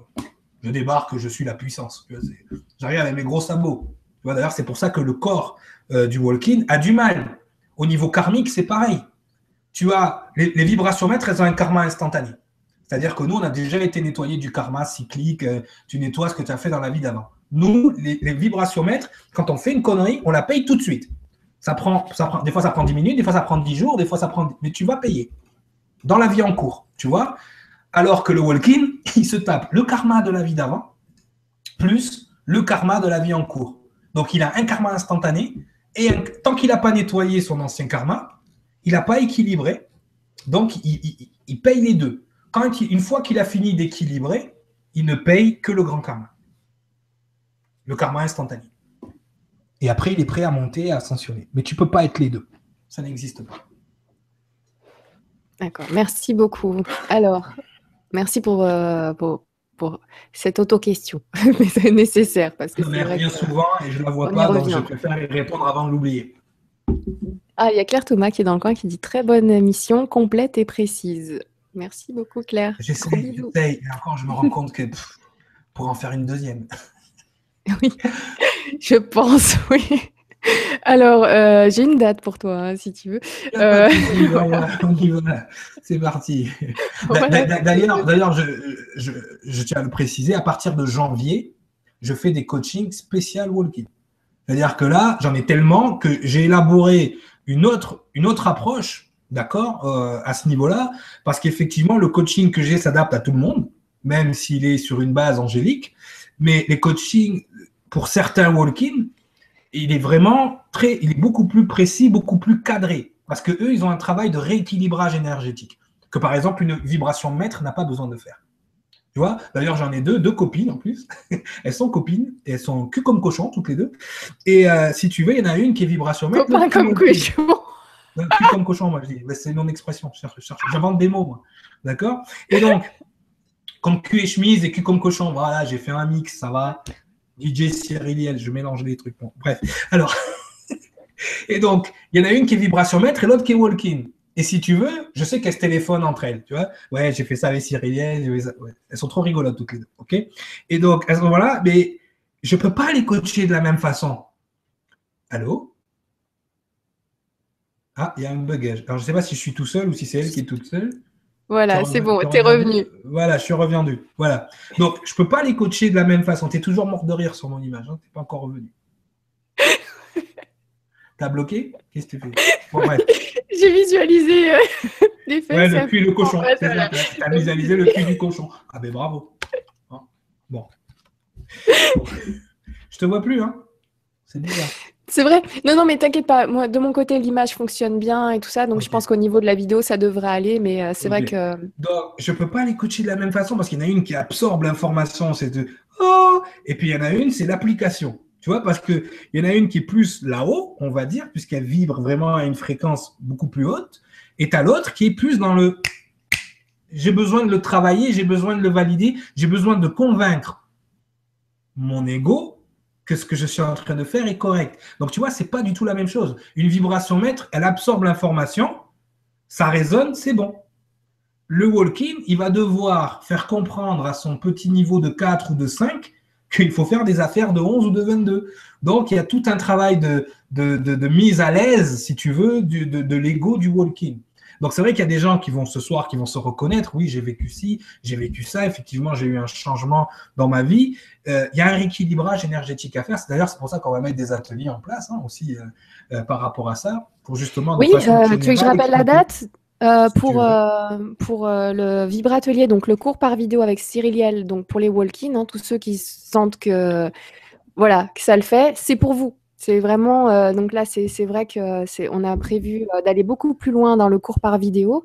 je 0.61 0.69
débarque, 0.69 1.17
je 1.17 1.29
suis 1.29 1.45
la 1.45 1.53
puissance. 1.53 2.05
J'arrive 2.77 2.99
avec 2.99 3.15
mes 3.15 3.23
gros 3.23 3.39
sabots. 3.39 3.95
D'ailleurs, 4.25 4.51
c'est 4.51 4.65
pour 4.65 4.75
ça 4.75 4.89
que 4.89 4.99
le 4.99 5.13
corps 5.13 5.57
euh, 5.91 6.05
du 6.05 6.17
walk-in 6.17 6.63
a 6.67 6.77
du 6.77 6.91
mal 6.91 7.39
au 7.77 7.85
niveau 7.85 8.09
karmique, 8.09 8.49
c'est 8.49 8.63
pareil. 8.63 9.01
Tu 9.71 9.93
as 9.93 10.29
les, 10.35 10.65
vibrations 10.65 11.07
maîtres, 11.07 11.29
elles 11.29 11.41
ont 11.41 11.45
un 11.45 11.53
karma 11.53 11.83
instantané. 11.83 12.31
C'est-à-dire 12.85 13.15
que 13.15 13.23
nous, 13.23 13.35
on 13.35 13.43
a 13.43 13.49
déjà 13.49 13.77
été 13.77 14.01
nettoyé 14.01 14.35
du 14.35 14.51
karma 14.51 14.83
cyclique. 14.83 15.43
Euh, 15.43 15.61
tu 15.87 15.99
nettoies 15.99 16.27
ce 16.27 16.35
que 16.35 16.43
tu 16.43 16.51
as 16.51 16.57
fait 16.57 16.69
dans 16.69 16.81
la 16.81 16.89
vie 16.89 16.99
d'avant. 16.99 17.29
Nous, 17.51 17.91
les, 17.97 18.33
vibrations 18.33 18.83
maîtres, 18.83 19.09
quand 19.33 19.49
on 19.49 19.57
fait 19.57 19.73
une 19.73 19.81
connerie, 19.81 20.21
on 20.25 20.31
la 20.31 20.43
paye 20.43 20.65
tout 20.65 20.75
de 20.75 20.81
suite. 20.81 21.09
Ça 21.59 21.73
prend, 21.73 22.05
ça 22.13 22.27
prend, 22.27 22.43
des 22.43 22.51
fois, 22.51 22.61
ça 22.61 22.71
prend 22.71 22.83
10 22.83 22.93
minutes, 22.93 23.17
des 23.17 23.23
fois, 23.23 23.33
ça 23.33 23.41
prend 23.41 23.57
10 23.57 23.75
jours, 23.75 23.97
des 23.97 24.05
fois, 24.05 24.17
ça 24.17 24.27
prend. 24.27 24.57
Mais 24.61 24.71
tu 24.71 24.85
vas 24.85 24.97
payer. 24.97 25.31
Dans 26.03 26.17
la 26.17 26.27
vie 26.27 26.41
en 26.41 26.53
cours, 26.53 26.87
tu 26.95 27.07
vois? 27.07 27.35
Alors 27.91 28.23
que 28.23 28.31
le 28.31 28.39
walk-in, 28.39 28.87
il 29.15 29.25
se 29.25 29.35
tape 29.35 29.69
le 29.71 29.83
karma 29.83 30.21
de 30.21 30.31
la 30.31 30.43
vie 30.43 30.53
d'avant, 30.53 30.93
plus 31.77 32.29
le 32.45 32.61
karma 32.61 32.99
de 32.99 33.07
la 33.07 33.19
vie 33.19 33.33
en 33.33 33.43
cours. 33.43 33.79
Donc, 34.13 34.33
il 34.33 34.43
a 34.43 34.55
un 34.55 34.63
karma 34.63 34.93
instantané 34.93 35.55
et 35.95 36.09
tant 36.43 36.55
qu'il 36.55 36.69
n'a 36.69 36.77
pas 36.77 36.91
nettoyé 36.91 37.41
son 37.41 37.59
ancien 37.59 37.87
karma, 37.87 38.39
il 38.83 38.93
n'a 38.93 39.01
pas 39.01 39.19
équilibré. 39.19 39.87
Donc, 40.47 40.77
il, 40.83 41.61
paye 41.61 41.81
les 41.81 41.93
deux. 41.93 42.25
Quand 42.51 42.79
une 42.81 42.99
fois 42.99 43.21
qu'il 43.21 43.37
a 43.39 43.45
fini 43.45 43.73
d'équilibrer, 43.73 44.55
il 44.95 45.05
ne 45.05 45.15
paye 45.15 45.59
que 45.61 45.71
le 45.71 45.83
grand 45.83 46.01
karma. 46.01 46.31
Le 47.89 47.95
karma 47.95 48.21
instantané. 48.21 48.61
Et 49.81 49.89
après, 49.89 50.13
il 50.13 50.19
est 50.19 50.25
prêt 50.25 50.43
à 50.43 50.51
monter, 50.51 50.91
à 50.91 50.97
ascensionner. 50.97 51.49
Mais 51.55 51.63
tu 51.63 51.73
ne 51.73 51.79
peux 51.79 51.89
pas 51.89 52.03
être 52.03 52.19
les 52.19 52.29
deux. 52.29 52.47
Ça 52.87 53.01
n'existe 53.01 53.43
pas. 53.43 53.65
D'accord. 55.59 55.87
Merci 55.91 56.35
beaucoup. 56.35 56.83
Alors, 57.09 57.49
merci 58.13 58.41
pour, 58.41 58.63
euh, 58.63 59.15
pour, 59.15 59.43
pour 59.75 59.99
cette 60.33 60.59
auto-question, 60.59 61.19
mais 61.59 61.65
c'est 61.65 61.89
nécessaire. 61.89 62.55
Parce 62.55 62.75
que 62.75 62.83
revient 62.83 63.31
souvent 63.31 63.65
et 63.83 63.91
je 63.91 63.97
ne 63.97 64.03
la 64.03 64.11
vois 64.11 64.29
pas, 64.29 64.49
donc 64.49 64.69
je 64.69 64.77
préfère 64.77 65.17
y 65.17 65.25
répondre 65.25 65.65
avant 65.65 65.87
de 65.87 65.91
l'oublier. 65.91 66.35
Ah, 67.57 67.71
il 67.71 67.77
y 67.77 67.79
a 67.79 67.85
Claire 67.85 68.05
Thomas 68.05 68.29
qui 68.29 68.41
est 68.41 68.45
dans 68.45 68.53
le 68.53 68.59
coin 68.59 68.75
qui 68.75 68.85
dit 68.85 68.99
très 68.99 69.23
bonne 69.23 69.49
émission, 69.49 70.05
complète 70.05 70.59
et 70.59 70.65
précise. 70.65 71.39
Merci 71.73 72.13
beaucoup, 72.13 72.43
Claire. 72.43 72.75
J'essaie, 72.79 73.33
j'essaie, 73.35 73.81
et 73.81 73.91
encore, 73.95 74.15
je 74.15 74.27
me 74.27 74.31
rends 74.31 74.49
compte 74.49 74.71
que 74.73 74.83
pour 75.73 75.89
en 75.89 75.95
faire 75.95 76.11
une 76.11 76.27
deuxième. 76.27 76.67
Oui, 77.81 77.91
je 78.79 78.95
pense, 78.95 79.55
oui. 79.71 79.83
Alors, 80.83 81.25
euh, 81.25 81.69
j'ai 81.69 81.83
une 81.83 81.97
date 81.97 82.21
pour 82.21 82.37
toi, 82.37 82.57
hein, 82.57 82.75
si 82.77 82.93
tu 82.93 83.09
veux. 83.11 83.19
Euh, 83.55 83.89
C'est 85.83 85.99
parti. 85.99 86.49
D'ailleurs, 87.09 88.33
je, 88.95 89.63
tiens 89.63 89.81
à 89.81 89.83
le 89.83 89.89
préciser, 89.89 90.33
à 90.33 90.41
partir 90.41 90.75
de 90.75 90.85
janvier, 90.85 91.55
je 92.01 92.13
fais 92.13 92.31
des 92.31 92.45
coachings 92.45 92.91
spécial 92.91 93.49
walking. 93.49 93.87
C'est-à-dire 94.47 94.77
que 94.77 94.85
là, 94.85 95.17
j'en 95.21 95.33
ai 95.35 95.45
tellement 95.45 95.97
que 95.97 96.09
j'ai 96.23 96.45
élaboré 96.45 97.17
une 97.45 97.65
autre, 97.65 98.05
une 98.13 98.25
autre 98.25 98.47
approche, 98.47 99.11
d'accord, 99.31 99.85
euh, 99.85 100.19
à 100.23 100.33
ce 100.33 100.47
niveau-là, 100.47 100.91
parce 101.25 101.39
qu'effectivement, 101.39 101.97
le 101.97 102.07
coaching 102.07 102.49
que 102.51 102.61
j'ai 102.61 102.77
s'adapte 102.77 103.13
à 103.13 103.19
tout 103.19 103.31
le 103.31 103.39
monde, 103.39 103.69
même 104.03 104.33
s'il 104.33 104.65
est 104.65 104.77
sur 104.77 105.01
une 105.01 105.13
base 105.13 105.39
angélique. 105.39 105.93
Mais 106.39 106.65
les 106.69 106.79
coachings, 106.79 107.45
pour 107.89 108.07
certains 108.07 108.53
walking, 108.53 109.09
il 109.73 109.91
est 109.91 109.99
vraiment 109.99 110.61
très, 110.71 110.99
il 111.01 111.11
est 111.11 111.19
beaucoup 111.19 111.47
plus 111.47 111.67
précis, 111.67 112.09
beaucoup 112.09 112.37
plus 112.37 112.61
cadré. 112.61 113.13
Parce 113.27 113.41
que 113.41 113.51
eux, 113.51 113.73
ils 113.73 113.85
ont 113.85 113.89
un 113.89 113.97
travail 113.97 114.31
de 114.31 114.37
rééquilibrage 114.37 115.15
énergétique 115.15 115.79
que 116.11 116.19
par 116.19 116.33
exemple 116.33 116.63
une 116.63 116.75
vibration 116.79 117.31
maître 117.31 117.63
n'a 117.63 117.71
pas 117.71 117.83
besoin 117.83 118.07
de 118.07 118.15
faire. 118.15 118.41
Tu 119.13 119.19
vois? 119.19 119.37
D'ailleurs, 119.55 119.75
j'en 119.75 119.91
ai 119.91 120.01
deux, 120.01 120.19
deux 120.19 120.31
copines 120.31 120.69
en 120.69 120.77
plus. 120.77 121.07
elles 121.63 121.73
sont 121.73 121.89
copines 121.89 122.33
et 122.45 122.53
elles 122.53 122.59
sont 122.59 122.87
cul 122.87 123.01
comme 123.01 123.21
cochon 123.21 123.49
toutes 123.49 123.69
les 123.69 123.75
deux. 123.75 123.91
Et 124.45 124.69
euh, 124.69 124.93
si 124.93 125.09
tu 125.09 125.23
veux, 125.23 125.33
il 125.33 125.39
y 125.39 125.41
en 125.41 125.49
a 125.49 125.57
une 125.57 125.73
qui 125.73 125.83
est 125.83 125.87
vibration 125.87 126.29
maître. 126.29 126.45
Copain 126.45 126.69
comme 126.69 126.93
cochon. 126.93 127.47
Cul 128.15 128.45
comme 128.51 128.65
cochon, 128.65 128.89
moi 128.89 129.01
je 129.03 129.07
dis. 129.07 129.23
C'est 129.33 129.53
mon 129.53 129.67
expression. 129.67 130.11
J'invente 130.71 130.99
des 130.99 131.07
mots, 131.07 131.25
moi. 131.25 131.41
D'accord? 131.83 132.19
Et 132.49 132.59
donc, 132.59 132.83
comme 133.81 134.01
cul 134.01 134.21
et 134.21 134.27
chemise 134.27 134.63
et 134.65 134.71
cul 134.71 134.83
comme 134.83 134.99
cochon, 134.99 135.31
voilà, 135.31 135.65
j'ai 135.65 135.77
fait 135.77 135.91
un 135.91 136.05
mix, 136.05 136.37
ça 136.37 136.51
va. 136.51 136.83
DJ 137.39 137.71
Cyriliel, 137.71 138.37
je 138.37 138.51
mélange 138.51 138.83
les 138.83 138.97
trucs. 138.97 139.15
bref. 139.37 139.59
Alors, 139.91 140.13
et 141.49 141.59
donc, 141.59 141.91
il 142.11 142.21
y 142.21 142.23
en 142.23 142.27
a 142.27 142.33
une 142.33 142.45
qui 142.45 142.55
est 142.55 142.57
vibration 142.57 142.99
maître 142.99 143.23
et 143.23 143.27
l'autre 143.27 143.43
qui 143.43 143.53
est 143.53 143.55
walking. 143.55 144.09
Et 144.35 144.43
si 144.43 144.61
tu 144.61 144.75
veux, 144.75 145.11
je 145.15 145.23
sais 145.23 145.41
qu'elles 145.41 145.53
se 145.53 145.59
téléphonent 145.59 146.03
entre 146.03 146.23
elles, 146.23 146.43
tu 146.45 146.53
vois. 146.53 146.69
Ouais, 146.91 147.11
j'ai 147.11 147.23
fait 147.23 147.35
ça 147.35 147.49
avec 147.49 147.61
Cyriliel. 147.61 148.23
Elles 148.89 148.97
sont 148.97 149.07
trop 149.07 149.21
rigolotes 149.21 149.57
toutes 149.57 149.73
les 149.73 149.79
deux, 149.79 149.89
ok? 149.97 150.15
Et 150.69 150.79
donc, 150.79 151.09
à 151.09 151.15
ce 151.15 151.21
moment-là, 151.21 151.61
mais 151.65 151.99
je 152.41 152.55
ne 152.55 152.61
peux 152.61 152.73
pas 152.73 152.91
les 152.93 153.05
coacher 153.05 153.47
de 153.47 153.51
la 153.51 153.61
même 153.61 153.77
façon. 153.77 154.23
Allô? 155.29 155.75
Ah, 157.95 158.13
il 158.15 158.23
y 158.23 158.25
a 158.27 158.31
un 158.31 158.37
bug. 158.37 158.65
Alors, 158.87 158.97
je 158.97 159.03
ne 159.03 159.05
sais 159.07 159.13
pas 159.13 159.21
si 159.21 159.35
je 159.35 159.39
suis 159.41 159.53
tout 159.53 159.65
seul 159.65 159.89
ou 159.89 159.93
si 159.93 160.05
c'est 160.05 160.19
elle 160.19 160.31
qui 160.31 160.39
est 160.39 160.45
toute 160.45 160.65
seule. 160.65 160.89
Voilà, 161.49 161.83
c'est 161.83 161.99
bon, 161.99 162.19
tu 162.29 162.37
es 162.37 162.41
revenu. 162.41 162.85
Voilà, 163.03 163.39
je 163.39 163.43
suis 163.43 163.55
revenu. 163.55 164.03
Voilà. 164.17 164.49
Donc, 164.77 164.99
je 165.03 165.13
ne 165.13 165.17
peux 165.17 165.27
pas 165.27 165.41
les 165.41 165.55
coacher 165.55 165.89
de 165.89 165.95
la 165.95 166.03
même 166.03 166.23
façon. 166.23 166.47
Tu 166.47 166.57
es 166.57 166.61
toujours 166.61 166.85
mort 166.85 167.03
de 167.05 167.11
rire 167.11 167.33
sur 167.33 167.49
mon 167.49 167.59
image. 167.59 167.85
Hein, 167.89 167.97
tu 167.99 168.07
n'es 168.07 168.13
pas 168.13 168.21
encore 168.21 168.41
revenu. 168.41 168.71
T'as 171.17 171.29
bloqué? 171.29 171.73
Qu'est-ce 171.91 172.05
que 172.05 172.17
tu 172.17 172.19
fais 172.19 173.05
J'ai 173.59 173.73
visualisé 173.73 174.53
euh, 174.53 174.57
les 175.27 175.41
fesses. 175.41 175.57
Ouais, 175.73 175.81
le 175.81 175.87
cul 175.87 176.01
du 176.01 176.13
cochon. 176.13 176.43
Tu 176.59 176.65
as 176.65 177.29
visualisé 177.31 177.75
le 177.75 177.85
cul 177.85 178.03
du 178.05 178.17
cochon. 178.17 178.49
Ah 178.71 178.77
ben 178.77 178.91
bravo. 178.91 179.35
Hein 179.89 180.01
bon. 180.51 180.67
Je 182.89 182.97
te 182.99 183.05
vois 183.05 183.23
plus, 183.23 183.41
hein 183.41 183.55
C'est 184.27 184.39
bizarre. 184.39 184.69
C'est 185.09 185.23
vrai. 185.23 185.41
Non, 185.65 185.75
non, 185.75 185.85
mais 185.85 185.97
t'inquiète 185.97 186.27
pas. 186.27 186.47
Moi, 186.47 186.67
de 186.67 186.79
mon 186.79 186.93
côté, 186.93 187.19
l'image 187.19 187.53
fonctionne 187.53 187.99
bien 187.99 188.29
et 188.29 188.39
tout 188.39 188.49
ça. 188.49 188.67
Donc, 188.67 188.81
je 188.81 188.89
pense 188.89 189.07
qu'au 189.07 189.15
niveau 189.15 189.39
de 189.41 189.45
la 189.45 189.55
vidéo, 189.55 189.81
ça 189.81 189.97
devrait 189.97 190.27
aller. 190.27 190.59
Mais 190.59 190.83
euh, 190.83 190.91
c'est 190.93 191.09
vrai 191.09 191.25
que. 191.25 191.55
Donc, 191.77 192.13
je 192.17 192.31
peux 192.31 192.49
pas 192.49 192.65
les 192.65 192.75
coacher 192.75 193.03
de 193.03 193.07
la 193.07 193.15
même 193.15 193.31
façon 193.31 193.55
parce 193.55 193.69
qu'il 193.69 193.79
y 193.79 193.81
en 193.81 193.85
a 193.85 193.89
une 193.89 194.03
qui 194.03 194.15
absorbe 194.15 194.63
l'information. 194.63 195.33
C'est 195.33 195.49
de 195.49 195.67
Oh 195.99 196.43
Et 196.65 196.75
puis, 196.75 196.89
il 196.89 196.93
y 196.93 196.95
en 196.95 197.01
a 197.01 197.11
une, 197.11 197.31
c'est 197.31 197.45
l'application. 197.45 198.19
Tu 198.41 198.49
vois, 198.49 198.63
parce 198.63 198.79
qu'il 198.79 199.03
y 199.33 199.41
en 199.41 199.43
a 199.43 199.53
une 199.53 199.67
qui 199.67 199.79
est 199.79 199.85
plus 199.85 200.23
là-haut, 200.23 200.77
on 200.79 200.89
va 200.89 201.05
dire, 201.05 201.29
puisqu'elle 201.31 201.65
vibre 201.65 202.01
vraiment 202.01 202.35
à 202.35 202.45
une 202.45 202.55
fréquence 202.55 203.17
beaucoup 203.19 203.47
plus 203.47 203.65
haute. 203.65 204.01
Et 204.37 204.49
tu 204.49 204.55
as 204.55 204.63
l'autre 204.63 204.93
qui 204.93 205.07
est 205.07 205.15
plus 205.15 205.39
dans 205.39 205.53
le 205.53 205.81
j'ai 206.91 207.11
besoin 207.11 207.45
de 207.45 207.51
le 207.51 207.61
travailler, 207.61 208.13
j'ai 208.13 208.23
besoin 208.23 208.55
de 208.55 208.63
le 208.63 208.69
valider, 208.69 209.15
j'ai 209.35 209.45
besoin 209.45 209.75
de 209.77 209.87
convaincre 209.87 210.67
mon 211.75 212.07
ego 212.07 212.58
que 213.09 213.15
ce 213.15 213.25
que 213.25 213.35
je 213.35 213.47
suis 213.47 213.63
en 213.63 213.73
train 213.73 213.95
de 213.95 214.03
faire 214.03 214.27
est 214.27 214.37
correct. 214.37 214.79
Donc, 214.99 215.09
tu 215.09 215.19
vois, 215.19 215.31
c'est 215.31 215.45
pas 215.45 215.63
du 215.63 215.73
tout 215.73 215.83
la 215.83 215.95
même 215.95 216.07
chose. 216.07 216.35
Une 216.55 216.67
vibration 216.67 217.17
maître, 217.17 217.49
elle 217.51 217.63
absorbe 217.63 218.03
l'information, 218.03 218.75
ça 219.47 219.67
résonne, 219.67 220.13
c'est 220.13 220.33
bon. 220.33 220.53
Le 221.47 221.65
walking, 221.65 222.17
il 222.27 222.37
va 222.37 222.51
devoir 222.51 223.23
faire 223.23 223.47
comprendre 223.47 224.05
à 224.05 224.13
son 224.13 224.37
petit 224.37 224.69
niveau 224.69 224.99
de 224.99 225.09
4 225.09 225.53
ou 225.53 225.55
de 225.55 225.65
5 225.65 226.13
qu'il 226.51 226.71
faut 226.71 226.85
faire 226.85 227.03
des 227.03 227.19
affaires 227.19 227.51
de 227.51 227.61
11 227.61 227.87
ou 227.87 227.89
de 227.89 228.01
22. 228.03 228.53
Donc, 228.83 229.09
il 229.09 229.15
y 229.15 229.19
a 229.19 229.23
tout 229.23 229.41
un 229.47 229.57
travail 229.57 229.97
de, 229.97 231.07
mise 231.07 231.41
à 231.41 231.49
l'aise, 231.49 232.03
si 232.03 232.15
tu 232.15 232.31
veux, 232.31 232.61
de, 232.61 233.01
de 233.01 233.15
l'ego 233.15 233.57
du 233.57 233.69
walking. 233.69 234.19
Donc 234.61 234.73
c'est 234.73 234.81
vrai 234.81 234.91
qu'il 234.91 234.99
y 234.99 235.03
a 235.03 235.07
des 235.07 235.19
gens 235.19 235.39
qui 235.39 235.51
vont 235.51 235.65
ce 235.65 235.79
soir, 235.79 236.07
qui 236.07 236.17
vont 236.17 236.25
se 236.25 236.37
reconnaître, 236.37 236.91
oui, 236.95 237.07
j'ai 237.07 237.21
vécu 237.21 237.49
ci, 237.49 237.81
j'ai 238.03 238.15
vécu 238.15 238.43
ça, 238.43 238.65
effectivement, 238.65 239.13
j'ai 239.13 239.27
eu 239.27 239.37
un 239.37 239.47
changement 239.47 240.07
dans 240.37 240.47
ma 240.47 240.63
vie. 240.63 240.97
Euh, 241.27 241.47
il 241.53 241.59
y 241.59 241.61
a 241.61 241.67
un 241.67 241.75
rééquilibrage 241.75 242.45
énergétique 242.45 242.95
à 242.95 243.03
faire. 243.03 243.17
D'ailleurs, 243.29 243.49
c'est 243.49 243.59
pour 243.59 243.69
ça 243.69 243.79
qu'on 243.79 243.91
va 243.91 244.01
mettre 244.01 244.17
des 244.17 244.31
ateliers 244.31 244.69
en 244.69 244.79
place 244.79 245.09
hein, 245.11 245.21
aussi 245.25 245.55
euh, 245.55 245.63
euh, 246.11 246.23
par 246.23 246.39
rapport 246.41 246.69
à 246.69 246.75
ça, 246.75 247.07
pour 247.23 247.35
justement... 247.35 247.77
Oui, 247.77 247.89
tu 247.99 248.09
veux 248.09 248.37
que 248.37 248.55
je 248.55 248.65
rappelle 248.65 248.91
la 248.91 249.03
date 249.03 249.45
pour, 250.15 250.43
pour 251.19 251.47
le 251.47 252.05
vibratelier, 252.05 252.67
donc 252.67 252.87
le 252.87 252.95
cours 252.95 253.17
par 253.17 253.35
vidéo 253.35 253.61
avec 253.61 253.79
Cyriliel, 253.79 254.45
donc 254.45 254.65
pour 254.67 254.79
les 254.79 254.89
walk-in, 254.89 255.35
hein, 255.35 255.45
tous 255.45 255.59
ceux 255.59 255.77
qui 255.77 255.97
sentent 255.97 256.57
que 256.57 257.09
voilà 257.75 258.09
que 258.13 258.21
ça 258.21 258.35
le 258.35 258.41
fait, 258.41 258.75
c'est 258.75 258.97
pour 258.97 259.13
vous. 259.13 259.37
C'est 259.61 259.81
vraiment, 259.81 260.29
euh, 260.29 260.53
donc 260.53 260.71
là, 260.71 260.85
c'est 260.85 261.25
vrai 261.25 261.45
que 261.45 261.83
c'est, 261.85 262.07
on 262.09 262.23
a 262.23 262.37
prévu 262.37 262.87
euh, 262.95 263.01
d'aller 263.01 263.23
beaucoup 263.23 263.53
plus 263.53 263.73
loin 263.73 263.97
dans 263.97 264.07
le 264.07 264.17
cours 264.17 264.39
par 264.39 264.57
vidéo. 264.57 265.03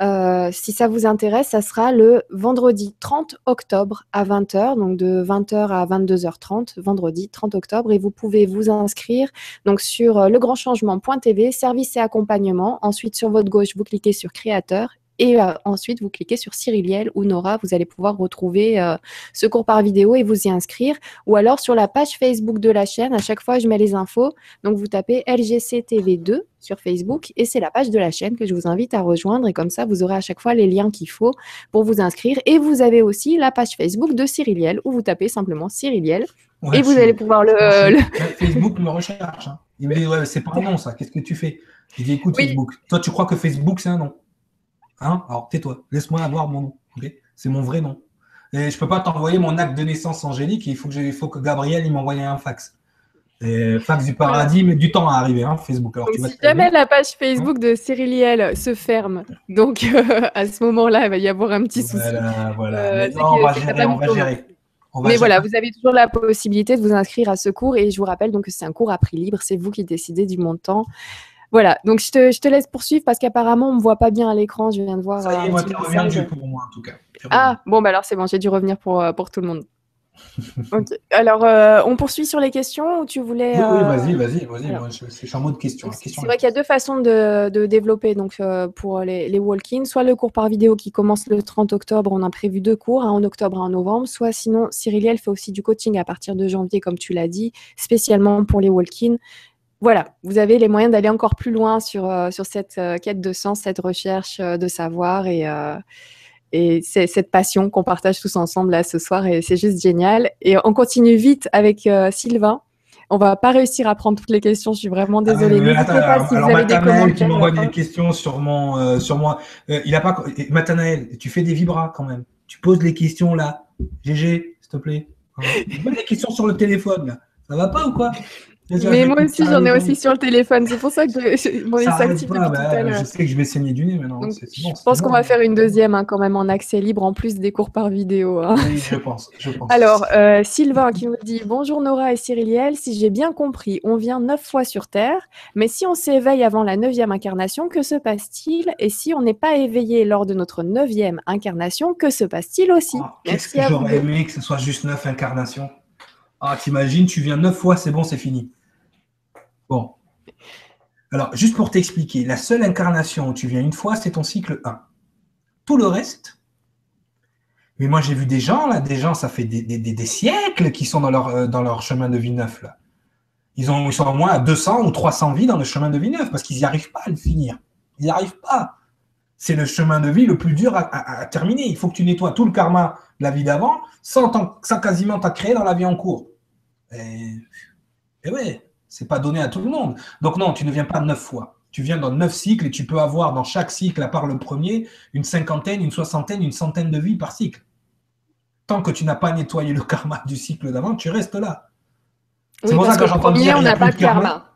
Euh, 0.00 0.50
si 0.52 0.70
ça 0.70 0.86
vous 0.86 1.06
intéresse, 1.06 1.48
ça 1.48 1.60
sera 1.60 1.90
le 1.90 2.22
vendredi 2.30 2.94
30 3.00 3.34
octobre 3.46 4.04
à 4.12 4.24
20h, 4.24 4.76
donc 4.76 4.96
de 4.96 5.24
20h 5.24 5.70
à 5.72 5.84
22h30, 5.86 6.80
vendredi 6.80 7.28
30 7.28 7.56
octobre, 7.56 7.90
et 7.90 7.98
vous 7.98 8.12
pouvez 8.12 8.46
vous 8.46 8.70
inscrire 8.70 9.28
donc 9.64 9.80
sur 9.80 10.28
legrandchangement.tv, 10.28 11.50
service 11.50 11.96
et 11.96 12.00
accompagnement. 12.00 12.78
Ensuite, 12.82 13.16
sur 13.16 13.30
votre 13.30 13.50
gauche, 13.50 13.74
vous 13.74 13.82
cliquez 13.82 14.12
sur 14.12 14.32
créateur 14.32 14.90
et 15.18 15.40
euh, 15.40 15.52
ensuite, 15.64 16.02
vous 16.02 16.10
cliquez 16.10 16.36
sur 16.36 16.54
Cyriliel 16.54 17.10
ou 17.14 17.24
Nora, 17.24 17.58
vous 17.62 17.74
allez 17.74 17.84
pouvoir 17.84 18.16
retrouver 18.16 18.80
euh, 18.80 18.96
ce 19.32 19.46
cours 19.46 19.64
par 19.64 19.82
vidéo 19.82 20.14
et 20.14 20.22
vous 20.22 20.46
y 20.46 20.50
inscrire. 20.50 20.96
Ou 21.26 21.36
alors 21.36 21.60
sur 21.60 21.74
la 21.74 21.88
page 21.88 22.18
Facebook 22.18 22.58
de 22.58 22.70
la 22.70 22.86
chaîne, 22.86 23.14
à 23.14 23.18
chaque 23.18 23.40
fois, 23.40 23.58
je 23.58 23.68
mets 23.68 23.78
les 23.78 23.94
infos. 23.94 24.32
Donc, 24.64 24.76
vous 24.76 24.86
tapez 24.86 25.22
LGCTV2 25.26 26.42
sur 26.60 26.80
Facebook 26.80 27.32
et 27.36 27.44
c'est 27.44 27.60
la 27.60 27.70
page 27.70 27.90
de 27.90 27.98
la 27.98 28.10
chaîne 28.10 28.36
que 28.36 28.44
je 28.46 28.54
vous 28.54 28.66
invite 28.66 28.92
à 28.94 29.00
rejoindre. 29.00 29.48
Et 29.48 29.52
comme 29.52 29.70
ça, 29.70 29.84
vous 29.84 30.02
aurez 30.02 30.16
à 30.16 30.20
chaque 30.20 30.40
fois 30.40 30.54
les 30.54 30.66
liens 30.66 30.90
qu'il 30.90 31.08
faut 31.08 31.32
pour 31.72 31.84
vous 31.84 32.00
inscrire. 32.00 32.38
Et 32.44 32.58
vous 32.58 32.82
avez 32.82 33.02
aussi 33.02 33.38
la 33.38 33.50
page 33.50 33.76
Facebook 33.76 34.14
de 34.14 34.26
Cyriliel 34.26 34.80
où 34.84 34.92
vous 34.92 35.02
tapez 35.02 35.28
simplement 35.28 35.68
Cyriliel. 35.68 36.26
et 36.72 36.82
vous 36.82 36.92
allez 36.92 37.14
pouvoir 37.14 37.44
le, 37.44 37.52
Facebook 38.38 38.78
me 38.78 38.90
recherche. 38.90 39.48
Hein. 39.48 39.58
Il 39.78 39.88
me 39.88 39.94
dit, 39.94 40.06
ouais, 40.06 40.24
c'est 40.26 40.40
pas 40.40 40.52
un 40.54 40.60
nom 40.60 40.76
ça, 40.76 40.92
qu'est-ce 40.92 41.10
que 41.10 41.20
tu 41.20 41.34
fais? 41.34 41.60
Je 41.96 42.02
dis, 42.02 42.14
écoute, 42.14 42.36
Facebook. 42.36 42.72
Toi, 42.88 42.98
tu 42.98 43.10
crois 43.10 43.26
que 43.26 43.36
Facebook, 43.36 43.80
c'est 43.80 43.88
un 43.88 43.98
nom? 43.98 44.12
Hein 45.00 45.24
Alors 45.28 45.48
tais-toi, 45.48 45.84
laisse-moi 45.90 46.22
avoir 46.22 46.48
mon 46.48 46.60
nom. 46.60 46.76
c'est 47.34 47.48
mon 47.48 47.62
vrai 47.62 47.80
nom. 47.80 48.00
Et 48.52 48.70
je 48.70 48.78
peux 48.78 48.88
pas 48.88 49.00
t'envoyer 49.00 49.38
mon 49.38 49.58
acte 49.58 49.76
de 49.76 49.82
naissance 49.82 50.24
angélique. 50.24 50.66
Il 50.66 50.76
faut 50.76 50.88
que, 50.88 50.94
il 50.94 51.12
faut 51.12 51.28
que 51.28 51.38
Gabriel 51.38 51.84
il 51.84 51.92
m'envoie 51.92 52.14
un 52.14 52.38
fax. 52.38 52.74
Et 53.42 53.78
fax 53.78 54.06
du 54.06 54.14
paradis, 54.14 54.64
mais 54.64 54.76
du 54.76 54.90
temps 54.90 55.08
à 55.08 55.16
arriver, 55.16 55.42
hein, 55.42 55.58
Facebook. 55.58 55.94
Alors, 55.98 56.08
si 56.14 56.36
jamais 56.42 56.70
la 56.70 56.86
page 56.86 57.08
Facebook 57.18 57.58
de 57.58 57.74
Cyriliel 57.74 58.56
se 58.56 58.74
ferme, 58.74 59.24
donc 59.50 59.84
à 60.34 60.46
ce 60.46 60.64
moment-là, 60.64 61.04
il 61.04 61.10
va 61.10 61.18
y 61.18 61.28
avoir 61.28 61.52
un 61.52 61.62
petit 61.64 61.82
souci. 61.82 61.98
Voilà, 61.98 62.54
voilà. 62.56 62.78
Euh, 62.78 63.10
on, 63.16 63.42
va 63.42 63.52
gérer, 63.52 63.84
on 63.84 63.96
va 63.96 64.14
gérer. 64.14 64.44
mais 65.04 65.16
voilà, 65.16 65.40
vous 65.40 65.54
avez 65.54 65.70
toujours 65.70 65.92
la 65.92 66.08
possibilité 66.08 66.76
de 66.76 66.80
vous 66.80 66.94
inscrire 66.94 67.28
à 67.28 67.36
ce 67.36 67.50
cours 67.50 67.76
et 67.76 67.90
je 67.90 67.98
vous 67.98 68.06
rappelle 68.06 68.30
donc 68.30 68.46
que 68.46 68.50
c'est 68.50 68.64
un 68.64 68.72
cours 68.72 68.90
à 68.90 68.96
prix 68.96 69.18
libre, 69.18 69.38
c'est 69.42 69.58
vous 69.58 69.70
qui 69.70 69.84
décidez 69.84 70.24
du 70.24 70.38
montant. 70.38 70.86
Voilà, 71.56 71.78
donc 71.86 72.00
je 72.00 72.10
te, 72.10 72.32
je 72.32 72.38
te 72.38 72.48
laisse 72.48 72.66
poursuivre 72.66 73.02
parce 73.02 73.18
qu'apparemment 73.18 73.70
on 73.70 73.72
ne 73.72 73.76
me 73.78 73.82
voit 73.82 73.96
pas 73.96 74.10
bien 74.10 74.28
à 74.28 74.34
l'écran. 74.34 74.70
Je 74.70 74.82
viens 74.82 74.98
de 74.98 75.02
voir. 75.02 75.22
Ça 75.22 75.42
y 75.42 75.46
est, 75.46 75.50
moi, 75.50 75.62
tu 75.62 75.74
reviens 75.74 76.24
pour 76.24 76.46
moi 76.46 76.64
en 76.68 76.70
tout 76.70 76.82
cas. 76.82 76.92
Ah, 77.30 77.62
bon, 77.64 77.80
bah 77.80 77.88
alors 77.88 78.04
c'est 78.04 78.14
bon, 78.14 78.26
j'ai 78.26 78.38
dû 78.38 78.50
revenir 78.50 78.76
pour, 78.76 79.00
euh, 79.00 79.14
pour 79.14 79.30
tout 79.30 79.40
le 79.40 79.46
monde. 79.46 79.64
Alors, 81.10 81.44
euh, 81.44 81.80
on 81.86 81.96
poursuit 81.96 82.26
sur 82.26 82.40
les 82.40 82.50
questions 82.50 83.00
ou 83.00 83.06
tu 83.06 83.20
voulais. 83.20 83.54
Oui, 83.54 83.64
oui 83.70 83.78
euh, 83.78 83.82
vas-y, 83.84 84.14
vas-y, 84.14 84.44
vas-y. 84.44 84.90
Je, 84.90 85.10
suis 85.10 85.34
en 85.34 85.40
mode 85.40 85.58
question. 85.58 85.90
C'est 85.92 86.14
vrai 86.26 86.36
qu'il 86.36 86.46
y 86.46 86.52
a 86.52 86.54
deux 86.54 86.62
façons 86.62 86.98
de, 86.98 87.48
de 87.48 87.64
développer 87.64 88.14
donc, 88.14 88.38
pour 88.74 89.00
les, 89.00 89.30
les 89.30 89.38
walk-ins. 89.38 89.86
Soit 89.86 90.02
le 90.04 90.14
cours 90.14 90.32
par 90.32 90.50
vidéo 90.50 90.76
qui 90.76 90.92
commence 90.92 91.26
le 91.26 91.42
30 91.42 91.72
octobre, 91.72 92.12
on 92.12 92.22
a 92.22 92.28
prévu 92.28 92.60
deux 92.60 92.76
cours, 92.76 93.02
un 93.02 93.10
en 93.10 93.24
octobre 93.24 93.56
et 93.56 93.60
un 93.60 93.64
en 93.64 93.68
novembre. 93.70 94.06
Soit 94.06 94.32
sinon, 94.32 94.68
Cyriliel 94.70 95.16
fait 95.16 95.30
aussi 95.30 95.52
du 95.52 95.62
coaching 95.62 95.96
à 95.96 96.04
partir 96.04 96.36
de 96.36 96.48
janvier, 96.48 96.80
comme 96.80 96.98
tu 96.98 97.14
l'as 97.14 97.28
dit, 97.28 97.52
spécialement 97.76 98.44
pour 98.44 98.60
les 98.60 98.68
walk-ins 98.68 99.16
voilà, 99.80 100.06
vous 100.22 100.38
avez 100.38 100.58
les 100.58 100.68
moyens 100.68 100.90
d'aller 100.92 101.10
encore 101.10 101.34
plus 101.34 101.50
loin 101.50 101.80
sur, 101.80 102.08
euh, 102.10 102.30
sur 102.30 102.46
cette 102.46 102.76
euh, 102.78 102.96
quête 102.96 103.20
de 103.20 103.32
sens, 103.32 103.60
cette 103.60 103.78
recherche 103.78 104.40
euh, 104.40 104.56
de 104.56 104.68
savoir 104.68 105.26
et, 105.26 105.44
et 106.52 106.80
c'est 106.82 107.06
cette 107.06 107.30
passion 107.30 107.68
qu'on 107.68 107.82
partage 107.84 108.20
tous 108.20 108.36
ensemble 108.36 108.70
là 108.70 108.82
ce 108.82 108.98
soir 108.98 109.26
et 109.26 109.42
c'est 109.42 109.56
juste 109.56 109.82
génial. 109.82 110.30
Et 110.40 110.56
on 110.64 110.72
continue 110.72 111.16
vite 111.16 111.48
avec 111.52 111.88
Sylvain. 112.10 112.62
On 113.10 113.18
va 113.18 113.36
pas 113.36 113.52
réussir 113.52 113.86
à 113.86 113.94
prendre 113.94 114.18
toutes 114.18 114.30
les 114.30 114.40
questions, 114.40 114.72
je 114.72 114.80
suis 114.80 114.88
vraiment 114.88 115.20
ah, 115.20 115.34
désolée. 115.34 115.60
N'hésitez 115.60 115.84
pas 115.84 116.26
si 116.26 116.34
vous 116.34 116.50
avez 116.50 116.64
des 116.64 117.14
qui 117.14 117.24
m'envoie 117.24 117.50
des 117.50 117.70
questions 117.70 118.12
sur, 118.12 118.38
mon, 118.38 118.98
sur 118.98 119.18
moi. 119.18 119.38
il 119.68 119.94
a 119.94 120.00
pas. 120.00 120.24
Matanaël, 120.50 121.18
tu 121.18 121.28
fais 121.28 121.42
des 121.42 121.54
vibras 121.54 121.92
quand 121.94 122.04
même. 122.04 122.24
Tu 122.46 122.58
poses 122.60 122.82
les 122.82 122.94
questions 122.94 123.34
là. 123.34 123.66
GG, 124.04 124.56
s'il 124.60 124.70
te 124.70 124.76
plaît. 124.76 125.08
Pose 125.84 125.94
des 125.94 126.04
questions 126.04 126.30
sur 126.30 126.46
le 126.46 126.56
téléphone 126.56 127.06
là. 127.06 127.18
Ça 127.48 127.56
va 127.56 127.68
pas 127.68 127.86
ou 127.86 127.92
quoi? 127.92 128.10
Mais 128.70 129.06
moi 129.06 129.22
aussi, 129.22 129.44
j'en 129.44 129.64
ai 129.64 129.72
aussi 129.72 129.94
sur 129.94 130.12
le 130.12 130.18
téléphone. 130.18 130.66
C'est 130.66 130.78
pour 130.78 130.90
ça 130.90 131.06
que 131.06 131.12
je, 131.12 131.64
mon 131.64 131.78
depuis 131.78 132.26
tout 132.26 132.34
à 132.34 132.82
l'heure. 132.82 132.98
Je 132.98 133.04
sais 133.04 133.18
que 133.18 133.26
je 133.26 133.36
vais 133.36 133.44
saigner 133.44 133.72
du 133.72 133.84
nez 133.84 133.98
maintenant. 133.98 134.20
je 134.30 134.82
pense 134.84 135.00
qu'on 135.00 135.12
va 135.12 135.22
faire 135.22 135.40
une 135.40 135.54
deuxième 135.54 135.94
hein, 135.94 136.04
quand 136.04 136.18
même 136.18 136.36
en 136.36 136.48
accès 136.48 136.80
libre, 136.80 137.02
en 137.02 137.12
plus 137.12 137.36
des 137.36 137.52
cours 137.52 137.70
par 137.70 137.88
vidéo. 137.88 138.40
Hein. 138.40 138.56
Oui, 138.68 138.78
je 138.78 138.96
pense, 138.96 139.30
je 139.38 139.50
pense. 139.50 139.70
Alors, 139.70 140.06
euh, 140.12 140.42
Sylvain 140.44 140.90
qui 140.92 141.06
nous 141.06 141.14
dit 141.22 141.42
Bonjour 141.44 141.80
Nora 141.80 142.12
et 142.12 142.16
Cyriliel. 142.16 142.76
Si 142.76 142.98
j'ai 142.98 143.10
bien 143.10 143.32
compris, 143.32 143.80
on 143.84 143.96
vient 143.96 144.20
neuf 144.20 144.42
fois 144.42 144.64
sur 144.64 144.88
Terre, 144.88 145.28
mais 145.54 145.68
si 145.68 145.86
on 145.86 145.94
s'éveille 145.94 146.42
avant 146.42 146.62
la 146.62 146.76
neuvième 146.76 147.12
incarnation, 147.12 147.68
que 147.68 147.82
se 147.82 147.94
passe-t-il? 147.94 148.74
Et 148.78 148.90
si 148.90 149.14
on 149.14 149.22
n'est 149.22 149.34
pas 149.34 149.56
éveillé 149.56 150.04
lors 150.04 150.26
de 150.26 150.34
notre 150.34 150.62
neuvième 150.62 151.20
incarnation, 151.26 151.94
que 151.94 152.10
se 152.10 152.24
passe-t-il 152.24 152.72
aussi? 152.72 152.98
Ah, 153.00 153.16
Qu'est-ce 153.24 153.48
que 153.48 153.62
j'aurais 153.68 153.96
aimé 153.96 154.24
que 154.24 154.32
ce 154.32 154.40
soit 154.40 154.58
juste 154.58 154.84
neuf 154.84 155.06
incarnations? 155.06 155.68
Ah, 156.46 156.56
t'imagines, 156.56 157.06
tu 157.06 157.20
viens 157.20 157.36
neuf 157.36 157.56
fois, 157.56 157.76
c'est 157.76 157.90
bon, 157.90 158.04
c'est 158.04 158.16
fini. 158.16 158.50
Bon. 159.68 159.92
Alors, 161.12 161.34
juste 161.34 161.56
pour 161.56 161.70
t'expliquer, 161.70 162.24
la 162.24 162.36
seule 162.36 162.62
incarnation 162.62 163.28
où 163.28 163.34
tu 163.34 163.48
viens 163.48 163.60
une 163.60 163.72
fois, 163.72 163.96
c'est 163.96 164.12
ton 164.12 164.22
cycle 164.22 164.60
1. 164.64 164.80
Tout 165.64 165.76
le 165.76 165.86
reste, 165.86 166.36
mais 167.78 167.88
moi 167.88 168.00
j'ai 168.00 168.14
vu 168.14 168.26
des 168.26 168.40
gens, 168.40 168.66
là, 168.66 168.80
des 168.80 168.96
gens, 168.96 169.14
ça 169.14 169.28
fait 169.28 169.44
des, 169.44 170.06
siècles 170.06 170.70
qui 170.70 170.84
sont 170.84 171.00
dans 171.00 171.10
leur, 171.10 171.28
euh, 171.28 171.46
dans 171.46 171.62
leur 171.62 171.82
chemin 171.82 172.08
de 172.08 172.16
vie 172.16 172.30
neuf, 172.30 172.62
là. 172.62 172.76
Ils, 173.58 173.70
ont, 173.70 173.88
ils 173.88 173.92
sont 173.92 174.06
au 174.06 174.12
moins 174.12 174.30
à 174.30 174.38
200 174.38 174.84
ou 174.84 174.90
300 174.90 175.32
vies 175.32 175.46
dans 175.46 175.56
le 175.56 175.64
chemin 175.64 175.88
de 175.88 175.98
vie 175.98 176.10
neuf 176.10 176.30
parce 176.30 176.42
qu'ils 176.42 176.58
n'y 176.58 176.64
arrivent 176.64 176.90
pas 176.90 177.00
à 177.06 177.10
le 177.10 177.16
finir. 177.16 177.58
Ils 177.98 178.04
n'y 178.04 178.10
arrivent 178.10 178.38
pas. 178.40 178.76
C'est 179.38 179.56
le 179.56 179.64
chemin 179.64 179.98
de 179.98 180.10
vie 180.10 180.26
le 180.26 180.36
plus 180.36 180.52
dur 180.52 180.76
à, 180.76 181.24
terminer. 181.26 181.66
Il 181.66 181.76
faut 181.76 181.88
que 181.88 181.94
tu 181.94 182.04
nettoies 182.04 182.32
tout 182.32 182.44
le 182.44 182.52
karma 182.52 182.98
de 183.18 183.24
la 183.24 183.30
vie 183.30 183.44
d'avant 183.44 183.80
sans, 184.02 184.30
sans 184.62 184.80
quasiment 184.80 185.18
t'as 185.18 185.30
créé 185.30 185.54
dans 185.54 185.64
la 185.64 185.72
vie 185.72 185.86
en 185.86 185.96
cours. 185.96 186.26
Et, 186.92 187.34
et 188.24 188.30
ouais, 188.30 188.66
c'est 188.88 189.08
pas 189.08 189.18
donné 189.18 189.40
à 189.40 189.48
tout 189.48 189.60
le 189.60 189.70
monde. 189.70 189.96
Donc 190.20 190.36
non, 190.36 190.52
tu 190.52 190.64
ne 190.64 190.70
viens 190.70 190.84
pas 190.84 191.00
neuf 191.00 191.18
fois. 191.18 191.58
Tu 191.70 191.82
viens 191.82 191.98
dans 191.98 192.10
neuf 192.10 192.32
cycles 192.32 192.66
et 192.66 192.70
tu 192.70 192.86
peux 192.86 192.98
avoir 192.98 193.32
dans 193.34 193.44
chaque 193.44 193.70
cycle, 193.70 194.02
à 194.02 194.08
part 194.08 194.26
le 194.26 194.38
premier, 194.38 194.88
une 195.12 195.24
cinquantaine, 195.24 195.82
une 195.82 195.90
soixantaine, 195.90 196.42
une 196.42 196.52
centaine 196.52 196.90
de 196.90 196.98
vies 196.98 197.16
par 197.16 197.32
cycle. 197.32 197.62
Tant 198.66 198.82
que 198.82 198.90
tu 198.90 199.04
n'as 199.04 199.14
pas 199.14 199.32
nettoyé 199.32 199.72
le 199.72 199.82
karma 199.82 200.22
du 200.26 200.36
cycle 200.36 200.72
d'avant, 200.72 200.94
tu 200.94 201.10
restes 201.10 201.34
là. 201.34 201.68
C'est 202.64 202.74
pour 202.74 202.86
ça 202.86 202.96
que 202.96 203.06
j'entends 203.06 203.32
dire 203.32 203.56
on 203.58 203.62
n'a 203.62 203.76
pas 203.76 203.90
de 203.90 203.96
karma. 203.96 204.54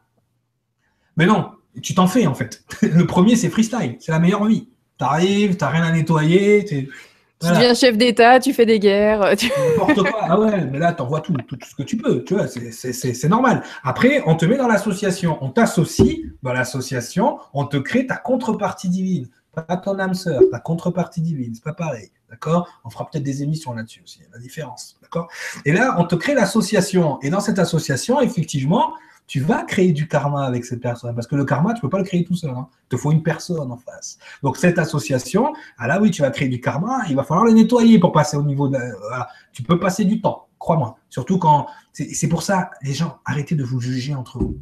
Mais 1.16 1.26
non, 1.26 1.52
tu 1.82 1.94
t'en 1.94 2.06
fais 2.06 2.26
en 2.26 2.34
fait. 2.34 2.64
Le 2.82 3.06
premier, 3.06 3.36
c'est 3.36 3.50
freestyle, 3.50 3.96
c'est 4.00 4.12
la 4.12 4.18
meilleure 4.18 4.46
vie. 4.46 4.68
Tu 4.98 5.04
arrives, 5.04 5.56
tu 5.56 5.64
n'as 5.64 5.70
rien 5.70 5.82
à 5.82 5.92
nettoyer. 5.92 6.88
Tu 7.40 7.48
deviens 7.48 7.72
chef 7.72 7.96
d'État, 7.96 8.38
tu 8.38 8.52
fais 8.52 8.66
des 8.66 8.78
guerres. 8.78 9.34
Tu... 9.36 9.50
N'importe 9.78 10.10
quoi. 10.10 10.20
Ah 10.22 10.38
ouais, 10.38 10.64
mais 10.66 10.78
là, 10.78 10.92
tu 10.92 11.00
envoies 11.00 11.22
tout, 11.22 11.32
tout, 11.32 11.56
ce 11.66 11.74
que 11.74 11.82
tu 11.82 11.96
peux. 11.96 12.22
Tu 12.24 12.34
vois, 12.34 12.46
c'est 12.46 13.28
normal. 13.28 13.62
Après, 13.82 14.22
on 14.26 14.34
te 14.34 14.44
met 14.44 14.58
dans 14.58 14.68
l'association, 14.68 15.38
on 15.40 15.48
t'associe 15.48 16.18
dans 16.42 16.52
l'association, 16.52 17.38
on 17.54 17.64
te 17.64 17.78
crée 17.78 18.06
ta 18.06 18.16
contrepartie 18.16 18.90
divine. 18.90 19.28
Pas 19.52 19.76
ton 19.78 19.98
âme 19.98 20.14
sœur, 20.14 20.40
ta 20.52 20.60
contrepartie 20.60 21.22
divine, 21.22 21.54
c'est 21.54 21.64
pas 21.64 21.72
pareil. 21.72 22.10
D'accord? 22.28 22.68
On 22.84 22.90
fera 22.90 23.08
peut-être 23.10 23.24
des 23.24 23.42
émissions 23.42 23.72
là-dessus 23.72 24.02
aussi, 24.04 24.20
la 24.32 24.38
différence. 24.38 24.96
D'accord? 25.02 25.28
Et 25.64 25.72
là, 25.72 25.96
on 25.98 26.04
te 26.04 26.14
crée 26.14 26.34
l'association. 26.34 27.18
Et 27.22 27.30
dans 27.30 27.40
cette 27.40 27.58
association, 27.58 28.20
effectivement, 28.20 28.92
tu 29.30 29.38
vas 29.38 29.62
créer 29.62 29.92
du 29.92 30.08
karma 30.08 30.44
avec 30.44 30.64
cette 30.64 30.80
personne. 30.80 31.14
Parce 31.14 31.28
que 31.28 31.36
le 31.36 31.44
karma, 31.44 31.72
tu 31.72 31.80
peux 31.80 31.88
pas 31.88 31.98
le 31.98 32.04
créer 32.04 32.24
tout 32.24 32.34
seul. 32.34 32.50
Hein. 32.50 32.66
Il 32.86 32.88
te 32.88 32.96
faut 32.96 33.12
une 33.12 33.22
personne 33.22 33.70
en 33.70 33.76
face. 33.76 34.18
Donc, 34.42 34.56
cette 34.56 34.76
association, 34.76 35.52
ah 35.78 35.86
là, 35.86 36.00
oui, 36.00 36.10
tu 36.10 36.22
vas 36.22 36.30
créer 36.30 36.48
du 36.48 36.60
karma. 36.60 37.02
Il 37.08 37.14
va 37.14 37.22
falloir 37.22 37.46
le 37.46 37.52
nettoyer 37.52 38.00
pour 38.00 38.10
passer 38.10 38.36
au 38.36 38.42
niveau 38.42 38.66
de. 38.66 38.76
Tu 39.52 39.62
peux 39.62 39.78
passer 39.78 40.04
du 40.04 40.20
temps, 40.20 40.48
crois-moi. 40.58 40.96
Surtout 41.10 41.38
quand. 41.38 41.68
C'est 41.92 42.26
pour 42.26 42.42
ça, 42.42 42.72
les 42.82 42.92
gens, 42.92 43.18
arrêtez 43.24 43.54
de 43.54 43.62
vous 43.62 43.78
juger 43.78 44.16
entre 44.16 44.40
vous. 44.40 44.58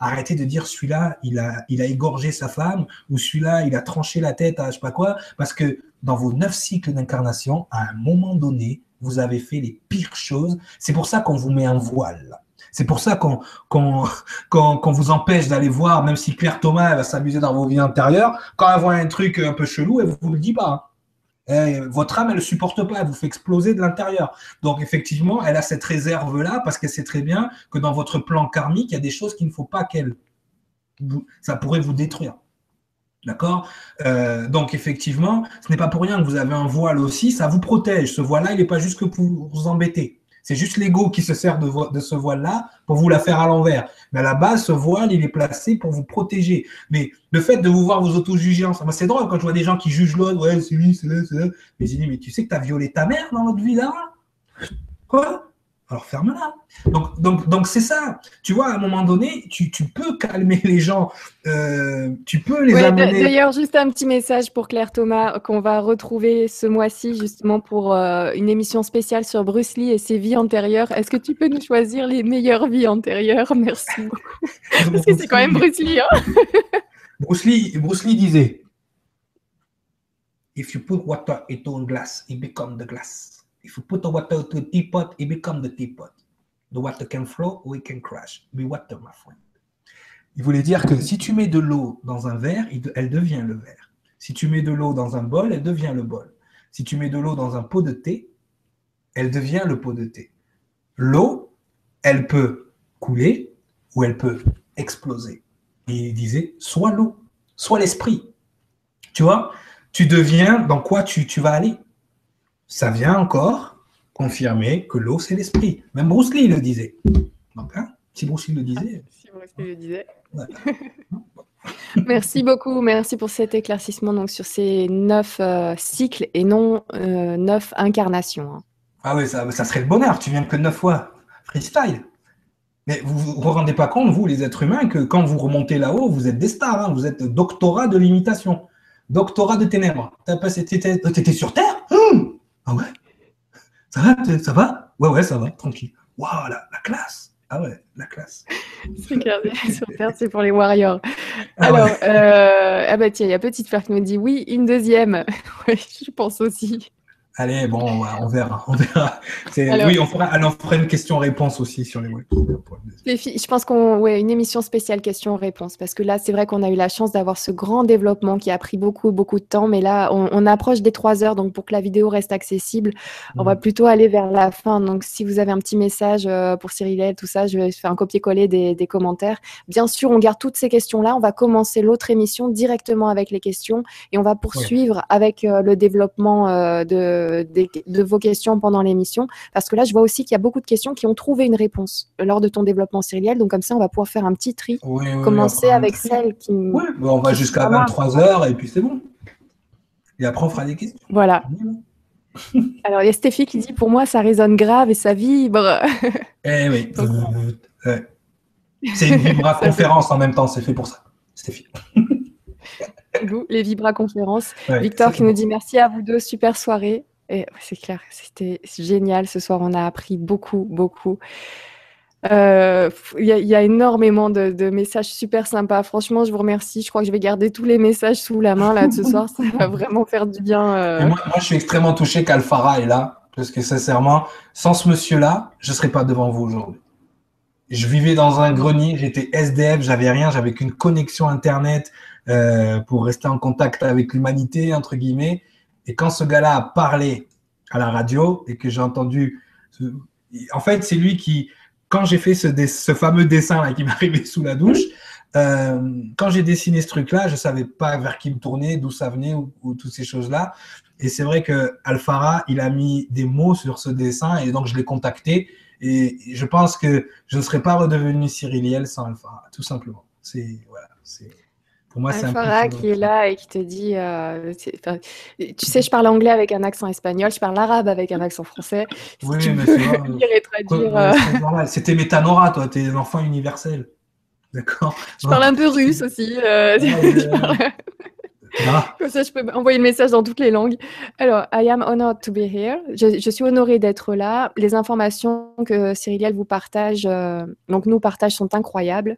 Arrêtez 0.00 0.34
de 0.34 0.46
dire 0.46 0.66
celui-là, 0.66 1.18
il 1.22 1.38
a, 1.38 1.66
il 1.68 1.82
a 1.82 1.84
égorgé 1.84 2.32
sa 2.32 2.48
femme 2.48 2.86
ou 3.10 3.18
celui-là, 3.18 3.66
il 3.66 3.76
a 3.76 3.82
tranché 3.82 4.20
la 4.20 4.32
tête 4.32 4.58
à 4.58 4.68
je 4.68 4.76
sais 4.76 4.80
pas 4.80 4.92
quoi. 4.92 5.16
Parce 5.36 5.52
que 5.52 5.80
dans 6.02 6.16
vos 6.16 6.32
neuf 6.32 6.54
cycles 6.54 6.94
d'incarnation, 6.94 7.66
à 7.70 7.90
un 7.90 7.92
moment 7.92 8.34
donné, 8.34 8.80
vous 9.02 9.18
avez 9.18 9.40
fait 9.40 9.60
les 9.60 9.78
pires 9.90 10.16
choses. 10.16 10.56
C'est 10.78 10.94
pour 10.94 11.06
ça 11.06 11.20
qu'on 11.20 11.36
vous 11.36 11.50
met 11.50 11.66
un 11.66 11.76
voile. 11.76 12.40
C'est 12.76 12.84
pour 12.84 13.00
ça 13.00 13.16
qu'on 13.70 14.92
vous 14.92 15.10
empêche 15.10 15.48
d'aller 15.48 15.70
voir, 15.70 16.04
même 16.04 16.16
si 16.16 16.36
Claire 16.36 16.60
Thomas 16.60 16.94
va 16.94 17.04
s'amuser 17.04 17.40
dans 17.40 17.54
vos 17.54 17.66
vies 17.66 17.78
intérieures, 17.78 18.38
quand 18.56 18.70
elle 18.70 18.80
voit 18.82 18.92
un 18.92 19.06
truc 19.06 19.38
un 19.38 19.54
peu 19.54 19.64
chelou, 19.64 20.02
elle 20.02 20.08
ne 20.08 20.14
vous 20.20 20.30
le 20.30 20.38
dit 20.38 20.52
pas. 20.52 20.92
Eh, 21.48 21.80
votre 21.80 22.18
âme, 22.18 22.28
elle 22.28 22.36
ne 22.36 22.40
supporte 22.40 22.86
pas, 22.86 23.00
elle 23.00 23.06
vous 23.06 23.14
fait 23.14 23.28
exploser 23.28 23.72
de 23.72 23.80
l'intérieur. 23.80 24.36
Donc, 24.60 24.82
effectivement, 24.82 25.42
elle 25.42 25.56
a 25.56 25.62
cette 25.62 25.82
réserve-là 25.84 26.60
parce 26.64 26.76
qu'elle 26.76 26.90
sait 26.90 27.04
très 27.04 27.22
bien 27.22 27.48
que 27.70 27.78
dans 27.78 27.92
votre 27.92 28.18
plan 28.18 28.46
karmique, 28.46 28.90
il 28.90 28.94
y 28.94 28.98
a 28.98 29.00
des 29.00 29.10
choses 29.10 29.34
qu'il 29.36 29.46
ne 29.46 29.52
faut 29.52 29.64
pas 29.64 29.84
qu'elle. 29.84 30.14
Ça 31.40 31.56
pourrait 31.56 31.80
vous 31.80 31.94
détruire. 31.94 32.34
D'accord? 33.24 33.70
Euh, 34.04 34.48
Donc, 34.48 34.74
effectivement, 34.74 35.46
ce 35.64 35.72
n'est 35.72 35.78
pas 35.78 35.88
pour 35.88 36.02
rien 36.02 36.18
que 36.18 36.24
vous 36.24 36.36
avez 36.36 36.54
un 36.54 36.66
voile 36.66 36.98
aussi, 36.98 37.32
ça 37.32 37.48
vous 37.48 37.60
protège. 37.60 38.12
Ce 38.12 38.20
voile-là, 38.20 38.52
il 38.52 38.58
n'est 38.58 38.66
pas 38.66 38.78
juste 38.78 38.98
que 38.98 39.06
pour 39.06 39.48
vous 39.48 39.66
embêter. 39.66 40.20
C'est 40.46 40.54
juste 40.54 40.76
l'ego 40.76 41.10
qui 41.10 41.22
se 41.22 41.34
sert 41.34 41.58
de, 41.58 41.98
ce 41.98 42.14
voile-là 42.14 42.70
pour 42.86 42.94
vous 42.94 43.08
la 43.08 43.18
faire 43.18 43.40
à 43.40 43.48
l'envers. 43.48 43.88
Mais 44.12 44.20
à 44.20 44.22
la 44.22 44.34
base, 44.34 44.66
ce 44.66 44.70
voile, 44.70 45.10
il 45.10 45.24
est 45.24 45.28
placé 45.28 45.76
pour 45.76 45.90
vous 45.90 46.04
protéger. 46.04 46.64
Mais 46.88 47.10
le 47.32 47.40
fait 47.40 47.56
de 47.56 47.68
vous 47.68 47.84
voir 47.84 48.00
vous 48.00 48.14
auto-juger 48.14 48.64
ensemble, 48.64 48.92
c'est 48.92 49.08
drôle 49.08 49.26
quand 49.26 49.38
je 49.38 49.42
vois 49.42 49.52
des 49.52 49.64
gens 49.64 49.76
qui 49.76 49.90
jugent 49.90 50.16
l'autre, 50.16 50.40
ouais, 50.40 50.60
c'est 50.60 50.76
lui, 50.76 50.94
c'est 50.94 51.08
là, 51.08 51.24
c'est 51.28 51.34
là. 51.34 51.46
Mais 51.80 51.86
je 51.86 51.96
dis, 51.96 52.06
mais 52.06 52.18
tu 52.18 52.30
sais 52.30 52.44
que 52.44 52.50
tu 52.50 52.54
as 52.54 52.60
violé 52.60 52.92
ta 52.92 53.06
mère 53.06 53.26
dans 53.32 53.42
l'autre 53.42 53.60
vie 53.60 53.74
là? 53.74 53.92
Quoi? 55.08 55.45
Alors 55.88 56.04
ferme-la. 56.04 56.54
Donc, 56.90 57.20
donc, 57.20 57.48
donc 57.48 57.68
c'est 57.68 57.80
ça. 57.80 58.20
Tu 58.42 58.52
vois, 58.52 58.72
à 58.72 58.74
un 58.74 58.78
moment 58.78 59.04
donné, 59.04 59.46
tu, 59.50 59.70
peux 59.84 60.16
calmer 60.18 60.60
les 60.64 60.80
gens. 60.80 61.12
Euh, 61.46 62.10
tu 62.24 62.40
peux 62.40 62.64
les 62.64 62.74
amener. 62.74 63.22
D'ailleurs, 63.22 63.52
juste 63.52 63.76
un 63.76 63.88
petit 63.90 64.04
message 64.04 64.52
pour 64.52 64.66
Claire 64.66 64.90
Thomas 64.90 65.38
qu'on 65.38 65.60
va 65.60 65.80
retrouver 65.80 66.48
ce 66.48 66.66
mois-ci 66.66 67.16
justement 67.16 67.60
pour 67.60 67.94
euh, 67.94 68.32
une 68.34 68.48
émission 68.48 68.82
spéciale 68.82 69.24
sur 69.24 69.44
Bruce 69.44 69.76
Lee 69.76 69.92
et 69.92 69.98
ses 69.98 70.18
vies 70.18 70.36
antérieures. 70.36 70.90
Est-ce 70.90 71.10
que 71.10 71.16
tu 71.16 71.36
peux 71.36 71.46
nous 71.46 71.60
choisir 71.60 72.08
les 72.08 72.24
meilleures 72.24 72.68
vies 72.68 72.88
antérieures? 72.88 73.54
Merci 73.54 74.02
beaucoup. 74.02 74.20
Parce 74.92 75.04
que 75.04 75.16
c'est 75.16 75.28
quand 75.28 75.36
même 75.36 75.52
Bruce 75.52 75.78
Lee. 75.78 76.00
Hein 76.00 76.20
Bruce 77.20 77.44
Lee. 77.44 77.78
Bruce 77.78 78.04
Lee 78.04 78.16
disait 78.16 78.62
If 80.56 80.74
you 80.74 80.80
put 80.80 81.04
water 81.06 81.44
into 81.48 81.76
a 81.76 81.84
glass, 81.84 82.24
it 82.28 82.40
becomes 82.40 82.78
the 82.78 82.88
glass. 82.88 83.35
If 83.66 83.76
you 83.76 83.82
put 83.82 84.02
the 84.02 84.08
water 84.08 84.36
a 84.36 84.60
teapot, 84.60 85.16
it 85.18 85.28
becomes 85.28 85.60
the 85.62 85.74
teapot. 85.74 86.12
The 86.70 86.78
water 86.78 87.04
can 87.04 87.26
flow 87.26 87.62
or 87.64 87.74
it 87.76 87.84
can 87.84 88.00
crash. 88.00 88.46
Be 88.54 88.62
water, 88.62 88.96
my 89.00 89.10
friend. 89.12 89.38
Il 90.36 90.44
voulait 90.44 90.62
dire 90.62 90.86
que 90.86 91.00
si 91.00 91.18
tu 91.18 91.32
mets 91.32 91.48
de 91.48 91.58
l'eau 91.58 92.00
dans 92.04 92.28
un 92.28 92.36
verre, 92.36 92.64
elle 92.94 93.10
devient 93.10 93.42
le 93.44 93.54
verre. 93.54 93.90
Si 94.20 94.34
tu 94.34 94.46
mets 94.46 94.62
de 94.62 94.70
l'eau 94.70 94.94
dans 94.94 95.16
un 95.16 95.24
bol, 95.24 95.52
elle 95.52 95.64
devient 95.64 95.92
le 95.92 96.04
bol. 96.04 96.32
Si 96.70 96.84
tu 96.84 96.96
mets 96.96 97.10
de 97.10 97.18
l'eau 97.18 97.34
dans 97.34 97.56
un 97.56 97.64
pot 97.64 97.82
de 97.82 97.90
thé, 97.90 98.30
elle 99.14 99.32
devient 99.32 99.62
le 99.66 99.80
pot 99.80 99.94
de 99.94 100.04
thé. 100.04 100.30
L'eau, 100.96 101.56
elle 102.02 102.28
peut 102.28 102.72
couler 103.00 103.52
ou 103.96 104.04
elle 104.04 104.16
peut 104.16 104.44
exploser. 104.76 105.42
Et 105.88 106.08
il 106.08 106.14
disait, 106.14 106.54
soit 106.60 106.92
l'eau, 106.92 107.16
soit 107.56 107.80
l'esprit. 107.80 108.32
Tu 109.12 109.24
vois, 109.24 109.52
tu 109.90 110.06
deviens 110.06 110.60
dans 110.60 110.82
quoi 110.82 111.02
tu 111.02 111.40
vas 111.40 111.52
aller 111.52 111.76
ça 112.66 112.90
vient 112.90 113.14
encore 113.14 113.76
confirmer 114.12 114.86
que 114.86 114.98
l'eau, 114.98 115.18
c'est 115.18 115.34
l'esprit. 115.34 115.84
Même 115.94 116.08
Bruce 116.08 116.32
Lee 116.32 116.48
le 116.48 116.60
disait. 116.60 116.96
Donc, 117.54 117.76
hein, 117.76 117.88
si 118.14 118.24
Bruce 118.24 118.48
Lee 118.48 118.54
le 118.54 118.62
disait. 118.62 119.02
Ah, 119.04 119.10
si 119.10 119.28
Bruce 119.30 119.50
Lee 119.58 119.68
le 119.68 119.76
disait. 119.76 120.06
merci 122.06 122.42
beaucoup, 122.42 122.80
merci 122.80 123.16
pour 123.16 123.28
cet 123.28 123.54
éclaircissement 123.54 124.14
donc, 124.14 124.30
sur 124.30 124.46
ces 124.46 124.88
neuf 124.88 125.38
euh, 125.40 125.74
cycles 125.76 126.28
et 126.32 126.44
non 126.44 126.82
euh, 126.94 127.36
neuf 127.36 127.74
incarnations. 127.76 128.54
Hein. 128.54 128.62
Ah 129.02 129.14
oui, 129.14 129.28
ça, 129.28 129.50
ça, 129.50 129.64
serait 129.64 129.80
le 129.80 129.86
bonheur, 129.86 130.18
tu 130.18 130.30
viens 130.30 130.42
que 130.44 130.56
neuf 130.56 130.76
fois. 130.76 131.12
Freestyle. 131.44 132.02
Mais 132.86 133.02
vous 133.04 133.32
ne 133.32 133.42
vous 133.42 133.50
rendez 133.52 133.74
pas 133.74 133.86
compte, 133.86 134.10
vous, 134.10 134.26
les 134.26 134.42
êtres 134.42 134.62
humains, 134.62 134.88
que 134.88 135.00
quand 135.00 135.24
vous 135.24 135.38
remontez 135.38 135.78
là-haut, 135.78 136.08
vous 136.08 136.26
êtes 136.26 136.38
des 136.38 136.48
stars, 136.48 136.86
hein. 136.86 136.92
vous 136.94 137.04
êtes 137.04 137.22
doctorat 137.22 137.86
de 137.86 137.98
l'imitation, 137.98 138.66
doctorat 139.10 139.56
de 139.56 139.64
ténèbres. 139.66 140.12
Tu 140.26 140.74
étais 140.74 141.32
sur 141.32 141.52
Terre 141.52 141.86
ah 142.66 142.74
ouais? 142.74 142.84
Ça 143.90 144.00
va 144.00 144.38
Ça 144.38 144.52
va? 144.52 144.94
Ouais, 144.98 145.08
ouais, 145.08 145.22
ça 145.22 145.38
va, 145.38 145.50
tranquille. 145.50 145.92
Waouh, 146.18 146.48
la, 146.48 146.78
classe 146.82 147.32
ah 147.48 147.62
ouais, 147.62 147.80
la 147.96 148.06
classe. 148.06 148.44
Sur 149.06 149.86
Terre, 149.96 150.10
c'est 150.16 150.28
pour 150.28 150.42
les 150.42 150.50
warriors. 150.50 151.00
Ah 151.56 151.66
Alors, 151.66 151.88
euh, 152.02 152.86
ah 152.88 152.96
bah 152.96 153.08
tiens, 153.10 153.26
il 153.26 153.30
y 153.30 153.34
a 153.34 153.38
Petite 153.38 153.68
Fleur 153.68 153.84
qui 153.84 153.92
nous 153.92 154.00
dit 154.00 154.18
oui, 154.18 154.44
une 154.48 154.66
deuxième. 154.66 155.24
oui, 155.68 155.76
je 156.04 156.10
pense 156.10 156.40
aussi. 156.40 156.90
Allez, 157.38 157.66
bon, 157.68 157.80
on 157.82 158.26
verra. 158.28 158.64
On 158.66 158.76
verra. 158.76 159.20
oui, 159.58 159.98
on 159.98 160.06
fera, 160.06 160.30
on 160.42 160.50
fera 160.50 160.76
une 160.76 160.86
question-réponse 160.86 161.60
aussi 161.60 161.84
sur 161.84 162.00
les 162.00 162.08
web. 162.08 162.24
Je 163.04 163.46
pense 163.46 163.66
qu'on, 163.66 163.98
ouais, 163.98 164.18
une 164.18 164.30
émission 164.30 164.62
spéciale 164.62 165.02
question-réponse, 165.02 165.76
parce 165.76 165.92
que 165.92 166.02
là, 166.02 166.18
c'est 166.18 166.32
vrai 166.32 166.46
qu'on 166.46 166.62
a 166.62 166.70
eu 166.70 166.74
la 166.74 166.88
chance 166.88 167.12
d'avoir 167.12 167.36
ce 167.36 167.50
grand 167.50 167.84
développement 167.84 168.38
qui 168.38 168.50
a 168.50 168.56
pris 168.56 168.78
beaucoup, 168.78 169.12
beaucoup 169.12 169.38
de 169.38 169.44
temps, 169.44 169.68
mais 169.68 169.82
là, 169.82 170.10
on, 170.12 170.46
approche 170.46 170.80
des 170.80 170.92
trois 170.92 171.24
heures, 171.24 171.34
donc 171.34 171.52
pour 171.52 171.64
que 171.66 171.72
la 171.72 171.80
vidéo 171.80 172.08
reste 172.08 172.32
accessible, 172.32 172.92
on 173.36 173.42
va 173.42 173.54
mm. 173.54 173.60
plutôt 173.60 173.86
aller 173.86 174.08
vers 174.08 174.30
la 174.30 174.50
fin. 174.50 174.80
Donc, 174.80 175.04
si 175.04 175.24
vous 175.24 175.38
avez 175.38 175.52
un 175.52 175.58
petit 175.58 175.76
message 175.76 176.26
euh, 176.26 176.56
pour 176.56 176.70
Cyril, 176.70 177.14
tout 177.16 177.26
ça, 177.26 177.46
je 177.46 177.58
vais 177.58 177.70
faire 177.70 177.90
un 177.90 177.96
copier-coller 177.96 178.48
des, 178.48 178.86
commentaires. 178.86 179.38
Bien 179.68 179.88
sûr, 179.88 180.10
on 180.10 180.18
garde 180.18 180.38
toutes 180.38 180.56
ces 180.56 180.68
questions-là. 180.68 181.16
On 181.16 181.20
va 181.20 181.32
commencer 181.32 181.82
l'autre 181.82 182.10
émission 182.10 182.48
directement 182.48 183.08
avec 183.08 183.30
les 183.30 183.40
questions 183.40 183.82
et 184.12 184.18
on 184.18 184.22
va 184.22 184.36
poursuivre 184.36 185.02
avec 185.08 185.44
euh, 185.44 185.60
le 185.60 185.74
développement 185.74 186.48
euh, 186.48 186.84
de 186.84 187.25
de, 187.44 188.02
vos 188.02 188.18
questions 188.18 188.58
pendant 188.60 188.82
l'émission. 188.82 189.26
Parce 189.52 189.68
que 189.68 189.76
là, 189.76 189.84
je 189.84 189.92
vois 189.92 190.02
aussi 190.02 190.24
qu'il 190.24 190.32
y 190.32 190.36
a 190.36 190.38
beaucoup 190.38 190.60
de 190.60 190.66
questions 190.66 190.94
qui 190.94 191.06
ont 191.06 191.14
trouvé 191.14 191.46
une 191.46 191.54
réponse 191.54 192.12
lors 192.18 192.40
de 192.40 192.48
ton 192.48 192.62
développement 192.62 193.02
sériel. 193.02 193.38
Donc, 193.38 193.50
comme 193.50 193.62
ça, 193.62 193.74
on 193.74 193.78
va 193.78 193.88
pouvoir 193.88 194.08
faire 194.08 194.24
un 194.24 194.34
petit 194.34 194.54
tri. 194.54 194.78
commencer 195.24 195.70
avec 195.70 195.96
celles 195.96 196.36
qui. 196.36 196.52
Oui, 196.52 196.84
on 197.02 197.18
va 197.18 197.34
jusqu'à 197.34 197.68
23 197.68 198.18
heures 198.18 198.46
et 198.46 198.54
puis 198.54 198.68
c'est 198.68 198.80
bon. 198.80 199.00
Et 200.18 200.24
après, 200.24 200.46
on 200.46 200.48
fera 200.48 200.64
des 200.64 200.76
questions. 200.76 200.98
Voilà. 201.10 201.44
Alors, 202.84 203.02
il 203.02 203.06
y 203.06 203.08
a 203.08 203.12
Stéphie 203.12 203.46
qui 203.46 203.58
dit 203.58 203.72
Pour 203.72 203.90
moi, 203.90 204.06
ça 204.06 204.20
résonne 204.20 204.56
grave 204.56 204.90
et 204.90 204.94
ça 204.94 205.14
vibre. 205.14 205.80
Eh 206.44 206.68
oui. 206.68 206.92
C'est 208.94 209.08
une 209.08 209.16
vibra-conférence 209.16 210.10
en 210.10 210.18
même 210.18 210.34
temps, 210.34 210.46
c'est 210.46 210.60
fait 210.60 210.74
pour 210.74 210.86
ça, 210.86 211.02
Stéphie 211.34 211.66
les 213.48 213.62
Vibra 213.62 213.92
conférences. 213.92 214.54
Victor 214.68 215.12
qui 215.12 215.22
nous 215.22 215.32
dit 215.32 215.46
merci 215.46 215.78
à 215.78 215.88
vous 215.88 216.02
deux, 216.02 216.18
super 216.18 216.56
soirée. 216.56 217.04
Et 217.28 217.46
c'est 217.60 217.76
clair, 217.76 218.00
c'était 218.10 218.60
génial 218.78 219.26
ce 219.26 219.40
soir. 219.40 219.60
On 219.62 219.74
a 219.74 219.84
appris 219.84 220.16
beaucoup, 220.16 220.66
beaucoup. 220.70 221.18
Euh, 222.30 222.90
il 223.18 223.26
y, 223.26 223.54
a 223.54 223.62
énormément 223.62 224.30
de, 224.30 224.70
messages 224.70 225.12
super 225.12 225.46
sympas. 225.46 225.82
Franchement, 225.82 226.24
je 226.24 226.32
vous 226.32 226.38
remercie. 226.38 226.82
Je 226.82 226.88
crois 226.88 227.02
que 227.02 227.06
je 227.06 227.12
vais 227.12 227.20
garder 227.20 227.50
tous 227.50 227.64
les 227.64 227.78
messages 227.78 228.16
sous 228.16 228.40
la 228.40 228.54
main 228.54 228.72
là 228.72 228.90
ce 228.90 229.02
soir. 229.10 229.28
Ça 229.28 229.42
va 229.58 229.66
vraiment 229.68 230.04
faire 230.04 230.26
du 230.26 230.40
bien. 230.40 230.74
Euh. 230.76 231.06
Moi, 231.06 231.18
je 231.38 231.44
suis 231.44 231.56
extrêmement 231.56 231.92
touché 231.92 232.24
qu'Alfara 232.24 232.80
est 232.80 232.86
là. 232.86 233.22
Parce 233.36 233.50
que 233.50 233.60
sincèrement, 233.60 234.24
sans 234.54 234.72
ce 234.72 234.88
monsieur-là, 234.88 235.52
je 235.58 235.70
ne 235.70 235.76
serais 235.76 235.90
pas 235.90 236.04
devant 236.04 236.30
vous 236.30 236.44
aujourd'hui. 236.44 236.80
Je 237.68 237.86
vivais 237.86 238.14
dans 238.14 238.40
un 238.40 238.52
grenier, 238.52 238.96
j'étais 238.96 239.28
SDF, 239.32 239.82
j'avais 239.82 240.10
rien, 240.10 240.30
j'avais 240.30 240.54
qu'une 240.54 240.72
connexion 240.72 241.28
Internet 241.28 241.92
euh, 242.28 242.80
pour 242.80 243.04
rester 243.04 243.28
en 243.28 243.38
contact 243.38 243.82
avec 243.82 244.14
l'humanité, 244.14 244.72
entre 244.72 244.96
guillemets. 244.96 245.42
Et 245.86 245.94
quand 245.94 246.10
ce 246.10 246.24
gars-là 246.24 246.56
a 246.56 246.62
parlé 246.62 247.28
à 247.70 247.78
la 247.78 247.90
radio 247.90 248.44
et 248.48 248.56
que 248.56 248.68
j'ai 248.68 248.80
entendu, 248.80 249.42
en 250.52 250.60
fait, 250.60 250.84
c'est 250.84 250.96
lui 250.96 251.16
qui, 251.16 251.50
quand 251.88 252.04
j'ai 252.04 252.18
fait 252.18 252.34
ce, 252.34 252.94
fameux 252.94 253.24
dessin 253.24 253.62
là 253.62 253.72
qui 253.72 253.84
arrivé 253.86 254.24
sous 254.24 254.42
la 254.42 254.54
douche, 254.54 254.80
euh, 255.36 256.02
quand 256.16 256.30
j'ai 256.30 256.42
dessiné 256.42 256.80
ce 256.80 256.88
truc-là, 256.88 257.28
je 257.28 257.32
ne 257.32 257.38
savais 257.38 257.64
pas 257.64 257.96
vers 257.98 258.18
qui 258.18 258.30
me 258.30 258.38
tourner, 258.38 258.78
d'où 258.78 258.90
ça 258.90 259.10
venait 259.10 259.34
ou, 259.34 259.52
toutes 259.74 259.92
ces 259.92 260.04
choses-là. 260.04 260.54
Et 260.98 261.08
c'est 261.08 261.24
vrai 261.24 261.42
que 261.42 261.78
Alfara, 261.84 262.44
il 262.48 262.58
a 262.60 262.70
mis 262.70 263.06
des 263.10 263.24
mots 263.26 263.54
sur 263.54 263.78
ce 263.78 263.90
dessin 263.90 264.38
et 264.38 264.50
donc 264.50 264.66
je 264.66 264.74
l'ai 264.74 264.84
contacté. 264.84 265.48
Et 265.82 266.16
je 266.32 266.46
pense 266.46 266.78
que 266.78 267.10
je 267.26 267.36
ne 267.36 267.42
serais 267.42 267.60
pas 267.60 267.74
redevenu 267.74 268.28
Cyriliel 268.28 268.86
sans 268.86 269.04
Alfara, 269.04 269.44
tout 269.52 269.62
simplement. 269.62 270.04
C'est 270.22 270.58
voilà, 270.68 270.88
c'est 271.02 271.30
pour 271.96 272.02
moi, 272.02 272.12
c'est 272.12 272.26
Alfara 272.26 272.68
qui 272.68 272.90
est 272.90 272.94
là 272.94 273.26
et 273.26 273.36
qui 273.36 273.46
te 273.46 273.56
dit, 273.56 273.92
euh, 273.94 274.52
tu 274.52 275.64
sais, 275.64 275.80
je 275.80 275.88
parle 275.88 276.06
anglais 276.08 276.28
avec 276.28 276.52
un 276.52 276.62
accent 276.62 276.88
espagnol, 276.88 277.32
je 277.32 277.40
parle 277.40 277.58
arabe 277.58 277.88
avec 277.88 278.12
un 278.12 278.20
accent 278.20 278.44
français. 278.44 278.84
oui, 279.22 279.38
mais 279.48 279.64
c'est 279.64 280.40
traduire. 280.68 280.94
Euh. 280.94 281.14
C'était 281.64 281.94
Métanora, 281.94 282.50
toi, 282.50 282.68
t'es 282.68 282.82
l'enfant 282.82 283.20
universel. 283.20 283.88
D'accord. 284.52 284.94
Je 285.22 285.26
parle 285.26 285.44
un 285.44 285.54
peu 285.54 285.68
russe 285.68 286.02
aussi. 286.02 286.36
Euh, 286.44 286.76
ah. 288.68 288.94
Comme 288.98 289.08
ça, 289.08 289.22
je 289.22 289.32
peux 289.32 289.50
envoyer 289.54 289.78
le 289.78 289.82
message 289.82 290.10
dans 290.10 290.22
toutes 290.22 290.40
les 290.40 290.50
langues. 290.50 290.76
Alors, 291.16 291.46
I 291.50 291.66
am 291.70 291.80
honored 291.80 292.20
to 292.20 292.30
be 292.30 292.40
here. 292.40 292.76
Je, 292.92 293.30
suis 293.30 293.42
honorée 293.42 293.78
d'être 293.78 294.14
là. 294.14 294.52
Les 294.58 294.74
informations 294.74 295.54
que 295.64 295.94
Cyriliel 295.94 296.34
vous 296.34 296.44
partage, 296.44 297.06
euh, 297.06 297.46
donc 297.70 297.86
nous 297.86 298.00
partage, 298.00 298.32
sont 298.32 298.54
incroyables. 298.54 299.16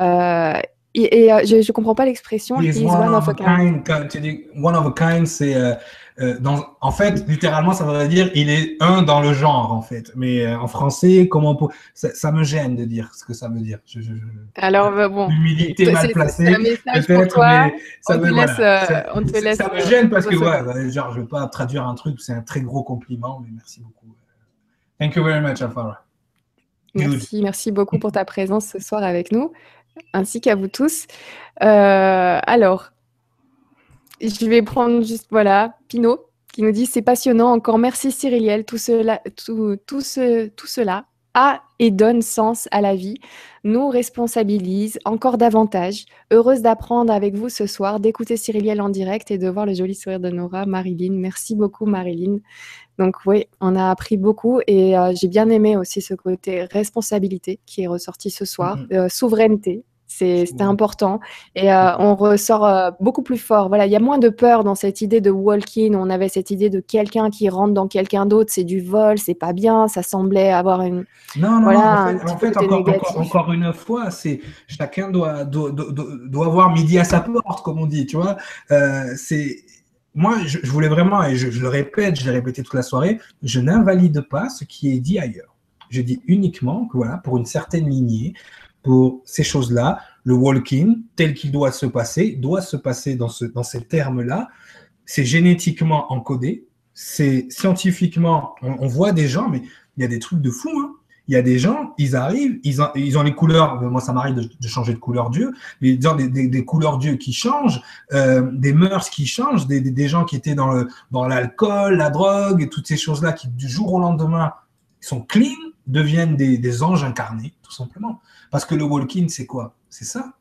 Euh, 0.00 0.54
et, 0.94 1.28
je 1.46 1.56
ne 1.56 1.72
comprends 1.72 1.94
pas 1.94 2.04
l'expression. 2.04 2.56
One, 2.56 3.14
of 3.14 3.28
a 3.28 3.34
kind. 3.34 3.82
One 4.62 4.76
of 4.76 4.86
a 4.86 4.92
kind, 4.92 5.26
c'est 5.26 5.54
euh, 6.20 6.38
en 6.80 6.92
fait, 6.92 7.26
littéralement, 7.26 7.72
ça 7.72 7.84
veut 7.84 8.06
dire 8.06 8.30
il 8.36 8.48
est 8.48 8.76
un 8.80 9.02
dans 9.02 9.20
le 9.20 9.32
genre, 9.32 9.72
en 9.72 9.82
fait. 9.82 10.12
Mais 10.14 10.46
euh, 10.46 10.56
en 10.56 10.68
français, 10.68 11.26
comment 11.28 11.58
ça, 11.94 12.30
me 12.30 12.44
gêne 12.44 12.76
de 12.76 12.84
dire 12.84 13.12
ce 13.14 13.24
que 13.24 13.32
ça 13.32 13.48
veut 13.48 13.60
dire. 13.60 13.78
Alors, 14.54 14.92
bah, 14.92 15.08
bon. 15.08 15.28
Humilité 15.28 15.90
mal 15.90 16.08
placée. 16.12 16.54
Peut-être, 16.54 17.38
mais 17.40 17.74
ça, 18.00 18.16
me, 18.16 18.30
laisse, 18.30 18.50
euh, 18.60 19.54
ça 19.54 19.70
me 19.74 19.80
gêne 19.80 20.08
parce 20.08 20.26
que, 20.26 20.36
ouais, 20.36 20.90
genre, 20.90 21.10
je 21.12 21.16
ne 21.16 21.22
veux 21.22 21.28
pas 21.28 21.46
traduire 21.48 21.86
un 21.86 21.94
truc, 21.94 22.20
c'est 22.20 22.32
un 22.32 22.42
très 22.42 22.60
gros 22.60 22.84
compliment, 22.84 23.40
mais 23.42 23.48
merci 23.52 23.80
beaucoup. 23.80 24.14
Thank 25.00 25.16
you 25.16 25.24
very 25.24 25.40
much, 25.40 25.60
Alfara. 25.62 26.04
Merci, 26.94 27.42
merci 27.42 27.72
beaucoup 27.72 27.98
pour 27.98 28.12
ta 28.12 28.24
présence 28.24 28.66
ce 28.66 28.78
soir 28.78 29.02
avec 29.02 29.32
nous, 29.32 29.52
ainsi 30.12 30.40
qu'à 30.40 30.54
vous 30.54 30.68
tous. 30.68 31.06
alors, 31.60 32.90
je 34.20 34.46
vais 34.46 34.62
prendre 34.62 35.02
juste, 35.02 35.26
voilà, 35.30 35.76
Pinot, 35.88 36.26
qui 36.52 36.62
nous 36.62 36.72
dit 36.72 36.86
c'est 36.86 37.02
passionnant. 37.02 37.52
Encore 37.52 37.78
merci 37.78 38.12
Cyriliel. 38.12 38.64
Tout 38.64 38.78
cela, 38.78 39.20
tout, 39.44 39.76
tout, 39.86 40.02
tout 40.56 40.66
cela 40.66 41.04
a 41.34 41.62
et 41.80 41.90
donne 41.90 42.22
sens 42.22 42.68
à 42.70 42.80
la 42.80 42.94
vie, 42.94 43.16
nous 43.64 43.88
responsabilise 43.88 45.00
encore 45.04 45.36
davantage. 45.36 46.06
Heureuse 46.30 46.62
d'apprendre 46.62 47.12
avec 47.12 47.34
vous 47.34 47.48
ce 47.48 47.66
soir, 47.66 47.98
d'écouter 47.98 48.36
Cyriliel 48.36 48.80
en 48.80 48.88
direct 48.88 49.32
et 49.32 49.38
de 49.38 49.48
voir 49.48 49.66
le 49.66 49.74
joli 49.74 49.96
sourire 49.96 50.20
de 50.20 50.30
Nora, 50.30 50.64
Marilyn. 50.64 51.14
Merci 51.14 51.56
beaucoup, 51.56 51.86
Marilyn. 51.86 52.38
Donc 52.98 53.16
oui, 53.26 53.46
on 53.60 53.74
a 53.74 53.90
appris 53.90 54.16
beaucoup 54.16 54.60
et 54.66 54.96
euh, 54.96 55.12
j'ai 55.14 55.28
bien 55.28 55.48
aimé 55.48 55.76
aussi 55.76 56.00
ce 56.00 56.14
côté 56.14 56.64
responsabilité 56.64 57.58
qui 57.66 57.82
est 57.82 57.86
ressorti 57.86 58.30
ce 58.30 58.44
soir, 58.44 58.78
mm-hmm. 58.78 58.96
euh, 58.96 59.08
souveraineté 59.08 59.84
c'était 60.06 60.62
important. 60.62 61.18
Et 61.56 61.72
euh, 61.72 61.98
on 61.98 62.14
ressort 62.14 62.92
beaucoup 63.00 63.22
plus 63.22 63.38
fort. 63.38 63.66
Voilà, 63.66 63.86
il 63.86 63.90
y 63.90 63.96
a 63.96 64.00
moins 64.00 64.18
de 64.18 64.28
peur 64.28 64.62
dans 64.62 64.76
cette 64.76 65.00
idée 65.00 65.20
de 65.20 65.30
walk-in. 65.30 65.94
On 65.94 66.08
avait 66.08 66.28
cette 66.28 66.52
idée 66.52 66.70
de 66.70 66.78
quelqu'un 66.78 67.30
qui 67.30 67.48
rentre 67.48 67.74
dans 67.74 67.88
quelqu'un 67.88 68.24
d'autre, 68.24 68.52
c'est 68.52 68.62
du 68.62 68.80
vol, 68.80 69.18
c'est 69.18 69.34
pas 69.34 69.52
bien. 69.52 69.88
Ça 69.88 70.04
semblait 70.04 70.52
avoir 70.52 70.82
une. 70.82 71.04
Non, 71.34 71.58
non, 71.58 71.62
voilà, 71.62 72.14
en 72.28 72.36
fait, 72.36 72.56
encore, 72.56 73.52
une 73.52 73.72
fois, 73.72 74.12
c'est 74.12 74.40
chacun 74.68 75.10
doit, 75.10 75.44
doit, 75.44 75.72
doit, 75.72 76.46
avoir 76.46 76.72
midi 76.72 76.96
à 76.96 77.04
sa 77.04 77.18
porte, 77.18 77.64
comme 77.64 77.80
on 77.80 77.86
dit, 77.86 78.06
tu 78.06 78.16
vois. 78.16 78.36
C'est. 79.16 79.64
Moi, 80.14 80.38
je, 80.46 80.58
voulais 80.66 80.88
vraiment, 80.88 81.24
et 81.24 81.36
je, 81.36 81.48
le 81.60 81.68
répète, 81.68 82.18
je 82.20 82.24
l'ai 82.24 82.30
répété 82.30 82.62
toute 82.62 82.74
la 82.74 82.82
soirée, 82.82 83.20
je 83.42 83.60
n'invalide 83.60 84.20
pas 84.22 84.48
ce 84.48 84.64
qui 84.64 84.92
est 84.92 85.00
dit 85.00 85.18
ailleurs. 85.18 85.56
Je 85.90 86.02
dis 86.02 86.20
uniquement 86.26 86.86
que 86.86 86.96
voilà, 86.96 87.18
pour 87.18 87.36
une 87.36 87.44
certaine 87.44 87.88
lignée, 87.88 88.34
pour 88.82 89.22
ces 89.24 89.42
choses-là. 89.42 90.00
Le 90.24 90.34
walking, 90.34 91.02
tel 91.16 91.34
qu'il 91.34 91.52
doit 91.52 91.72
se 91.72 91.86
passer, 91.86 92.36
doit 92.36 92.62
se 92.62 92.76
passer 92.76 93.16
dans 93.16 93.28
ces 93.28 93.84
termes-là. 93.84 94.48
C'est 95.04 95.24
génétiquement 95.24 96.12
encodé, 96.12 96.66
c'est 96.94 97.46
scientifiquement, 97.50 98.54
on, 98.62 98.86
voit 98.86 99.12
des 99.12 99.26
gens, 99.26 99.48
mais 99.48 99.62
il 99.96 100.02
y 100.02 100.04
a 100.04 100.08
des 100.08 100.20
trucs 100.20 100.40
de 100.40 100.50
fou. 100.50 100.70
Hein. 100.80 100.94
Il 101.26 101.34
y 101.34 101.36
a 101.36 101.42
des 101.42 101.58
gens, 101.58 101.94
ils 101.96 102.16
arrivent, 102.16 102.60
ils 102.64 102.82
ont, 102.82 102.88
ils 102.94 103.16
ont 103.16 103.22
les 103.22 103.34
couleurs, 103.34 103.80
moi 103.80 104.02
ça 104.02 104.12
m'arrive 104.12 104.34
de, 104.34 104.68
changer 104.68 104.92
de 104.92 104.98
couleur 104.98 105.30
Dieu, 105.30 105.54
mais 105.80 105.96
des, 105.96 106.28
des, 106.28 106.48
des 106.48 106.64
couleurs 106.66 106.98
Dieu 106.98 107.14
qui 107.14 107.32
changent, 107.32 107.80
euh, 108.12 108.42
des 108.52 108.74
mœurs 108.74 109.08
qui 109.08 109.26
changent, 109.26 109.66
des, 109.66 109.80
des, 109.80 110.08
gens 110.08 110.24
qui 110.24 110.36
étaient 110.36 110.54
dans 110.54 110.74
l'alcool, 111.12 111.96
dans 111.96 112.04
la 112.04 112.10
drogue 112.10 112.62
et 112.62 112.68
toutes 112.68 112.86
ces 112.86 112.98
choses-là 112.98 113.32
qui 113.32 113.48
du 113.48 113.68
jour 113.68 113.94
au 113.94 114.00
lendemain 114.00 114.52
sont 115.00 115.20
clean, 115.20 115.54
deviennent 115.86 116.36
des, 116.36 116.82
anges 116.82 117.04
incarnés, 117.04 117.54
tout 117.62 117.72
simplement. 117.72 118.20
Parce 118.50 118.64
que 118.64 118.74
le 118.74 118.84
walking, 118.84 119.28
c'est 119.28 119.46
quoi? 119.46 119.74
C'est 119.90 120.04
ça. 120.04 120.34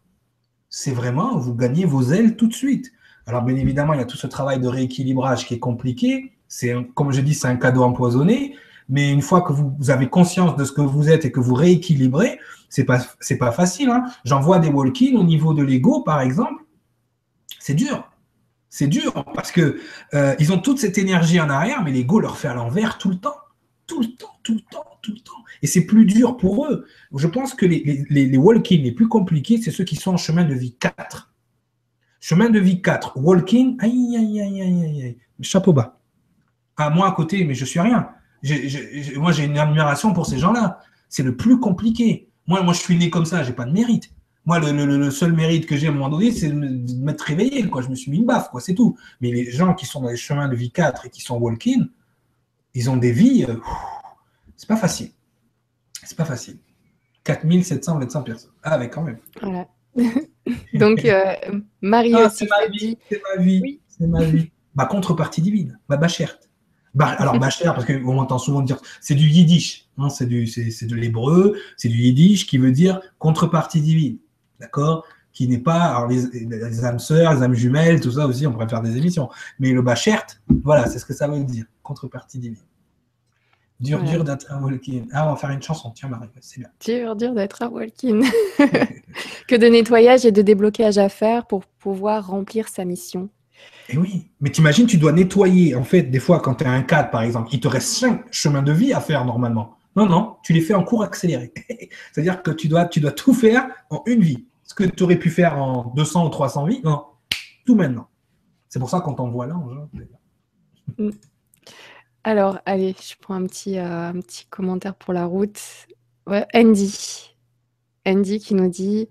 C'est 0.70 0.92
vraiment, 0.92 1.38
vous 1.38 1.54
gagnez 1.54 1.86
vos 1.86 2.12
ailes 2.12 2.36
tout 2.36 2.48
de 2.48 2.54
suite. 2.54 2.92
Alors, 3.26 3.44
bien 3.44 3.56
évidemment, 3.56 3.94
il 3.94 4.00
y 4.00 4.04
a 4.04 4.06
tout 4.06 4.18
ce 4.18 4.28
travail 4.28 4.60
de 4.60 4.68
rééquilibrage 4.68 5.46
qui 5.46 5.54
est 5.54 5.60
compliqué. 5.60 6.34
C'est, 6.48 6.76
comme 6.96 7.12
je 7.12 7.22
dis, 7.22 7.34
c'est 7.34 7.48
un 7.48 7.56
cadeau 7.56 7.84
empoisonné. 7.84 8.56
Mais 8.90 9.12
une 9.12 9.22
fois 9.22 9.42
que 9.42 9.54
vous, 9.54 9.90
avez 9.90 10.10
conscience 10.10 10.56
de 10.56 10.64
ce 10.64 10.72
que 10.72 10.82
vous 10.82 11.10
êtes 11.10 11.26
et 11.26 11.32
que 11.32 11.40
vous 11.40 11.54
rééquilibrez, 11.54 12.40
c'est 12.70 12.84
pas, 12.84 13.00
c'est 13.20 13.38
pas 13.38 13.52
facile. 13.52 13.90
Hein. 13.90 14.04
J'en 14.26 14.40
vois 14.40 14.60
des 14.60 14.70
walking 14.70 15.16
au 15.16 15.24
niveau 15.24 15.54
de 15.54 15.64
l'ego, 15.64 16.02
par 16.02 16.22
exemple. 16.22 16.64
C'est 17.60 17.76
dur. 17.76 18.10
C'est 18.70 18.88
dur 18.88 19.26
parce 19.36 19.52
que 19.52 19.80
euh, 20.14 20.36
ils 20.40 20.52
ont 20.52 20.58
toute 20.58 20.80
cette 20.80 20.98
énergie 20.98 21.40
en 21.40 21.50
arrière, 21.50 21.84
mais 21.84 21.92
l'ego 21.92 22.20
leur 22.20 22.38
fait 22.38 22.48
à 22.48 22.56
l'envers 22.56 22.98
tout 22.98 23.10
le 23.10 23.18
temps. 23.18 23.36
Tout 23.86 24.02
le 24.02 24.08
temps, 24.08 24.34
tout 24.44 24.54
le 24.54 24.62
temps, 24.62 24.86
tout 25.02 25.12
le 25.12 25.20
temps. 25.20 25.44
Et 25.62 25.68
c'est 25.68 25.86
plus 25.86 26.06
dur 26.06 26.38
pour 26.38 26.66
eux. 26.66 26.86
Je 27.16 27.28
pense 27.28 27.54
que 27.54 27.66
les, 27.66 28.06
les, 28.10 28.26
les 28.26 28.38
walk-in 28.38 28.78
les 28.78 28.92
plus 28.92 29.08
compliqués, 29.08 29.62
c'est 29.62 29.72
ceux 29.72 29.84
qui 29.84 29.96
sont 29.96 30.14
en 30.14 30.18
chemin 30.18 30.44
de 30.44 30.54
vie 30.54 30.76
4. 30.76 31.34
Chemin 32.26 32.50
de 32.50 32.58
vie 32.58 32.82
4, 32.82 33.18
walk-in, 33.18 33.76
aïe, 33.80 34.16
aïe, 34.18 34.40
aïe, 34.40 34.62
aïe, 34.62 35.04
aïe, 35.04 35.18
chapeau 35.42 35.74
bas. 35.74 36.00
À 36.78 36.90
moi 36.90 37.10
à 37.10 37.12
côté, 37.12 37.44
mais 37.44 37.54
je 37.54 37.66
suis 37.66 37.82
rien. 37.82 38.10
Moi, 39.16 39.32
j'ai 39.32 39.46
une 39.46 39.58
admiration 39.58 40.14
pour 40.14 40.26
ces 40.26 40.38
gens-là. 40.38 40.80
C'est 41.10 41.24
le 41.24 41.36
plus 41.36 41.60
compliqué. 41.60 42.30
Moi, 42.48 42.62
moi, 42.62 42.74
je 42.74 42.80
suis 42.80 42.98
né 42.98 43.10
comme 43.10 43.26
ça, 43.26 43.44
j'ai 43.44 43.54
pas 43.54 43.66
de 43.66 43.72
mérite. 43.72 44.12
Moi, 44.46 44.60
le, 44.60 45.12
seul 45.12 45.32
mérite 45.32 45.66
que 45.66 45.78
j'ai 45.78 45.88
à 45.88 45.92
un 45.92 45.94
moment 45.94 46.10
donné, 46.10 46.32
c'est 46.32 46.50
de 46.50 47.04
m'être 47.04 47.22
réveillé. 47.22 47.70
Quoi. 47.70 47.82
Je 47.82 47.88
me 47.88 47.96
suis 47.96 48.12
mis 48.12 48.18
une 48.18 48.26
baffe, 48.26 48.50
quoi, 48.50 48.60
c'est 48.60 48.74
tout. 48.74 48.98
Mais 49.22 49.32
les 49.32 49.50
gens 49.50 49.74
qui 49.74 49.86
sont 49.86 50.02
dans 50.02 50.10
les 50.10 50.18
chemins 50.18 50.50
de 50.50 50.56
vie 50.56 50.72
4 50.72 51.06
et 51.06 51.10
qui 51.10 51.22
sont 51.22 51.38
walk-in, 51.38 51.88
ils 52.74 52.90
ont 52.90 52.98
des 52.98 53.12
vies, 53.12 53.46
euh, 53.48 53.56
c'est 54.58 54.68
pas 54.68 54.76
facile. 54.76 55.12
C'est 56.04 56.18
pas 56.18 56.26
facile. 56.26 56.58
4725 57.24 58.24
personnes. 58.24 58.52
Ah, 58.64 58.78
mais 58.78 58.90
quand 58.90 59.04
même. 59.04 59.20
Voilà. 59.42 59.68
Donc, 60.74 61.06
euh, 61.06 61.36
Marie 61.82 62.14
ah, 62.16 62.30
C'est 62.30 62.50
ma 62.50 62.68
vie, 62.68 62.98
c'est 63.10 63.22
ma 63.22 63.42
vie, 63.42 63.80
c'est 63.88 64.08
ma 64.08 64.24
vie. 64.24 64.52
Ma 64.76 64.86
contrepartie 64.88 65.42
divine, 65.42 65.80
ma 65.88 65.96
bachert. 65.96 66.38
Bah, 66.94 67.08
alors, 67.08 67.40
bachert, 67.40 67.74
parce 67.74 67.86
qu'on 67.86 68.18
entend 68.20 68.38
souvent 68.38 68.62
dire, 68.62 68.80
c'est 69.02 69.16
du 69.16 69.28
yiddish, 69.28 69.88
hein, 69.98 70.10
c'est, 70.10 70.28
du, 70.28 70.46
c'est, 70.46 70.86
de 70.86 70.96
l'hébreu, 70.96 71.58
c'est 71.76 71.90
du 71.90 71.98
yiddish 71.98 72.46
qui 72.46 72.58
veut 72.58 72.72
dire 72.72 73.02
contrepartie 73.18 73.82
divine. 73.82 74.18
D'accord 74.60 75.04
Qui 75.32 75.48
n'est 75.48 75.58
pas, 75.58 75.82
alors 75.82 76.08
les, 76.08 76.86
âmes 76.86 77.00
sœurs, 77.00 77.34
les 77.34 77.42
âmes 77.42 77.56
jumelles, 77.56 78.00
tout 78.00 78.12
ça 78.12 78.28
aussi, 78.28 78.46
on 78.46 78.52
pourrait 78.52 78.70
faire 78.70 78.82
des 78.82 78.96
émissions. 78.96 79.30
Mais 79.60 79.72
le 79.72 79.82
bachert, 79.82 80.26
voilà, 80.64 80.86
c'est 80.86 81.00
ce 81.00 81.06
que 81.06 81.14
ça 81.14 81.28
veut 81.28 81.44
dire, 81.44 81.66
contrepartie 81.82 82.38
divine. 82.38 82.58
Dur, 83.80 84.02
dur 84.04 84.24
d'être 84.24 84.50
un 84.52 84.62
walk-in. 84.62 85.06
Ah, 85.12 85.28
on 85.28 85.32
va 85.32 85.36
faire 85.36 85.50
une 85.50 85.62
chanson, 85.62 85.92
tiens, 85.92 86.08
Marie, 86.08 86.30
c'est 86.40 86.60
bien. 86.60 86.70
Dur, 86.86 87.16
dur 87.16 87.34
d'être 87.34 87.64
un 87.64 87.70
walk-in. 87.70 88.22
que 89.48 89.56
de 89.56 89.66
nettoyage 89.66 90.26
et 90.26 90.32
de 90.32 90.42
déblocage 90.42 91.00
à 91.00 91.10
faire 91.10 91.48
pour 91.48 91.66
pouvoir 91.66 92.28
remplir 92.28 92.70
sa 92.70 92.86
mission. 92.86 93.30
Et 93.90 93.94
eh 93.94 93.98
oui, 93.98 94.30
mais 94.40 94.50
t'imagines, 94.50 94.88
tu 94.88 94.98
dois 94.98 95.12
nettoyer. 95.12 95.76
En 95.76 95.84
fait, 95.84 96.04
des 96.04 96.20
fois, 96.20 96.40
quand 96.40 96.56
tu 96.56 96.64
as 96.64 96.72
un 96.72 96.84
cadre, 96.84 97.10
par 97.10 97.22
exemple, 97.22 97.50
il 97.52 97.60
te 97.60 97.68
reste 97.68 97.90
cinq 97.90 98.24
chemins 98.32 98.64
de 98.64 98.72
vie 98.72 98.94
à 98.94 99.02
faire 99.02 99.26
normalement. 99.26 99.78
Non, 99.96 100.06
non, 100.06 100.38
tu 100.44 100.54
les 100.54 100.62
fais 100.62 100.74
en 100.74 100.84
cours 100.84 101.04
accéléré. 101.04 101.54
C'est-à-dire 102.12 102.42
que 102.42 102.52
tu 102.52 102.68
dois, 102.68 102.86
tu 102.86 103.02
dois 103.02 103.12
tout 103.12 103.34
faire 103.34 103.68
en 103.90 104.02
une 104.06 104.22
vie. 104.22 104.46
Ce 104.64 104.74
que 104.74 104.86
tu 104.86 105.04
aurais 105.04 105.18
pu 105.18 105.30
faire 105.30 105.58
en 105.58 105.92
200 105.96 106.26
ou 106.26 106.30
300 106.30 106.66
vies, 106.66 106.82
non, 106.84 107.04
tout 107.66 107.76
maintenant. 107.76 108.08
C'est 108.70 108.80
pour 108.80 108.90
ça 108.90 109.02
qu'on 109.02 109.14
t'envoie 109.14 109.48
là. 109.48 109.56
En 109.56 111.10
alors, 112.26 112.60
allez, 112.66 112.96
je 113.00 113.16
prends 113.20 113.36
un 113.36 113.46
petit, 113.46 113.78
euh, 113.78 114.10
un 114.10 114.22
petit 114.22 114.46
commentaire 114.46 114.96
pour 114.96 115.14
la 115.14 115.26
route. 115.26 115.60
Andy. 116.54 117.36
Andy 118.06 118.40
qui 118.40 118.56
nous 118.56 118.70
dit 118.70 119.10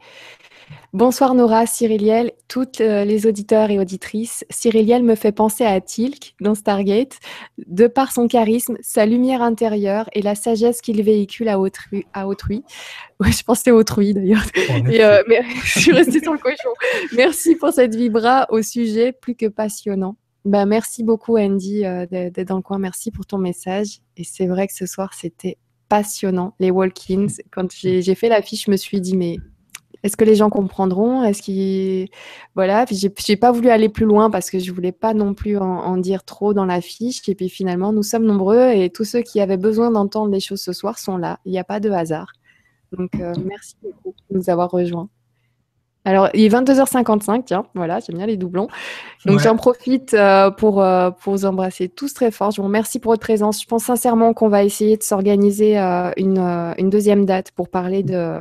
Bonsoir 0.92 1.34
Nora, 1.34 1.66
Cyriliel, 1.66 2.32
toutes 2.48 2.82
euh, 2.82 3.04
les 3.04 3.26
auditeurs 3.26 3.70
et 3.70 3.78
auditrices. 3.78 4.44
Cyriliel 4.50 5.02
me 5.02 5.14
fait 5.14 5.32
penser 5.32 5.64
à 5.64 5.80
Tilk 5.80 6.34
dans 6.40 6.54
Stargate, 6.54 7.18
de 7.66 7.86
par 7.86 8.12
son 8.12 8.28
charisme, 8.28 8.76
sa 8.82 9.06
lumière 9.06 9.40
intérieure 9.40 10.10
et 10.12 10.20
la 10.20 10.34
sagesse 10.34 10.82
qu'il 10.82 11.02
véhicule 11.02 11.48
à 11.48 11.58
autrui. 11.58 12.04
À 12.12 12.28
autrui. 12.28 12.62
Ouais, 13.20 13.32
je 13.32 13.42
pensais 13.42 13.70
autrui 13.70 14.12
d'ailleurs. 14.12 14.44
Euh, 14.68 15.22
je 15.64 15.80
suis 15.80 15.92
restée 15.92 16.20
sur 16.20 16.32
le 16.32 16.38
cochon. 16.38 16.70
Merci 17.16 17.56
pour 17.56 17.72
cette 17.72 17.94
vibra 17.94 18.46
au 18.50 18.60
sujet 18.60 19.12
plus 19.12 19.34
que 19.34 19.46
passionnant. 19.46 20.16
Bah, 20.44 20.66
merci 20.66 21.04
beaucoup 21.04 21.38
Andy 21.38 21.86
euh, 21.86 22.04
d'être 22.06 22.48
dans 22.48 22.56
le 22.56 22.62
coin. 22.62 22.78
Merci 22.78 23.10
pour 23.10 23.24
ton 23.24 23.38
message. 23.38 24.00
Et 24.16 24.24
c'est 24.24 24.46
vrai 24.46 24.66
que 24.66 24.74
ce 24.74 24.86
soir, 24.86 25.14
c'était 25.14 25.56
passionnant. 25.88 26.54
Les 26.58 26.70
walk-ins, 26.70 27.26
quand 27.50 27.70
j'ai 27.72 28.14
fait 28.14 28.28
l'affiche, 28.28 28.64
je 28.66 28.70
me 28.70 28.76
suis 28.76 29.00
dit, 29.00 29.16
mais 29.16 29.36
est-ce 30.02 30.16
que 30.16 30.24
les 30.24 30.34
gens 30.34 30.50
comprendront? 30.50 31.22
Est-ce 31.22 31.42
qu'ils 31.42 32.08
voilà 32.54 32.84
Puis 32.86 32.96
j'ai 32.96 33.36
pas 33.36 33.52
voulu 33.52 33.68
aller 33.68 33.88
plus 33.88 34.04
loin 34.04 34.30
parce 34.30 34.50
que 34.50 34.58
je 34.58 34.72
voulais 34.72 34.92
pas 34.92 35.14
non 35.14 35.32
plus 35.34 35.56
en, 35.56 35.96
dire 35.96 36.24
trop 36.24 36.54
dans 36.54 36.64
l'affiche. 36.64 37.28
Et 37.28 37.34
puis 37.34 37.48
finalement, 37.48 37.92
nous 37.92 38.02
sommes 38.02 38.24
nombreux 38.24 38.70
et 38.72 38.90
tous 38.90 39.04
ceux 39.04 39.22
qui 39.22 39.40
avaient 39.40 39.56
besoin 39.56 39.90
d'entendre 39.90 40.32
les 40.32 40.40
choses 40.40 40.60
ce 40.60 40.72
soir 40.72 40.98
sont 40.98 41.16
là. 41.16 41.38
Il 41.44 41.52
n'y 41.52 41.58
a 41.58 41.64
pas 41.64 41.78
de 41.78 41.90
hasard. 41.90 42.32
Donc 42.90 43.10
euh, 43.20 43.32
merci 43.44 43.76
beaucoup 43.82 44.14
de 44.30 44.36
nous 44.36 44.50
avoir 44.50 44.70
rejoints. 44.70 45.08
Alors, 46.04 46.30
il 46.34 46.42
est 46.42 46.48
22h55, 46.48 47.44
tiens, 47.44 47.64
voilà, 47.76 48.00
j'aime 48.00 48.16
bien 48.16 48.26
les 48.26 48.36
doublons. 48.36 48.66
Donc, 49.24 49.38
j'en 49.38 49.54
profite 49.54 50.14
euh, 50.14 50.50
pour, 50.50 50.82
euh, 50.82 51.12
pour 51.12 51.34
vous 51.34 51.44
embrasser 51.44 51.88
tous 51.88 52.12
très 52.12 52.32
fort. 52.32 52.50
Je 52.50 52.56
vous 52.56 52.66
remercie 52.66 52.98
pour 52.98 53.12
votre 53.12 53.20
présence. 53.22 53.62
Je 53.62 53.68
pense 53.68 53.84
sincèrement 53.84 54.34
qu'on 54.34 54.48
va 54.48 54.64
essayer 54.64 54.96
de 54.96 55.04
s'organiser 55.04 55.76
une, 55.76 56.40
une, 56.76 56.90
deuxième 56.90 57.24
date 57.24 57.52
pour 57.52 57.68
parler 57.68 58.02
de, 58.02 58.40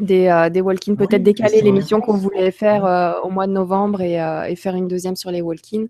des, 0.00 0.26
euh, 0.26 0.50
des 0.50 0.60
walk-ins, 0.60 0.94
peut-être 0.94 1.22
décaler 1.22 1.62
l'émission 1.62 2.00
qu'on 2.00 2.14
voulait 2.14 2.50
faire 2.50 2.84
euh, 2.84 3.20
au 3.22 3.30
mois 3.30 3.46
de 3.46 3.52
novembre 3.52 4.00
et, 4.00 4.20
euh, 4.20 4.44
et, 4.44 4.56
faire 4.56 4.74
une 4.74 4.88
deuxième 4.88 5.16
sur 5.16 5.30
les 5.30 5.40
walk-ins. 5.40 5.86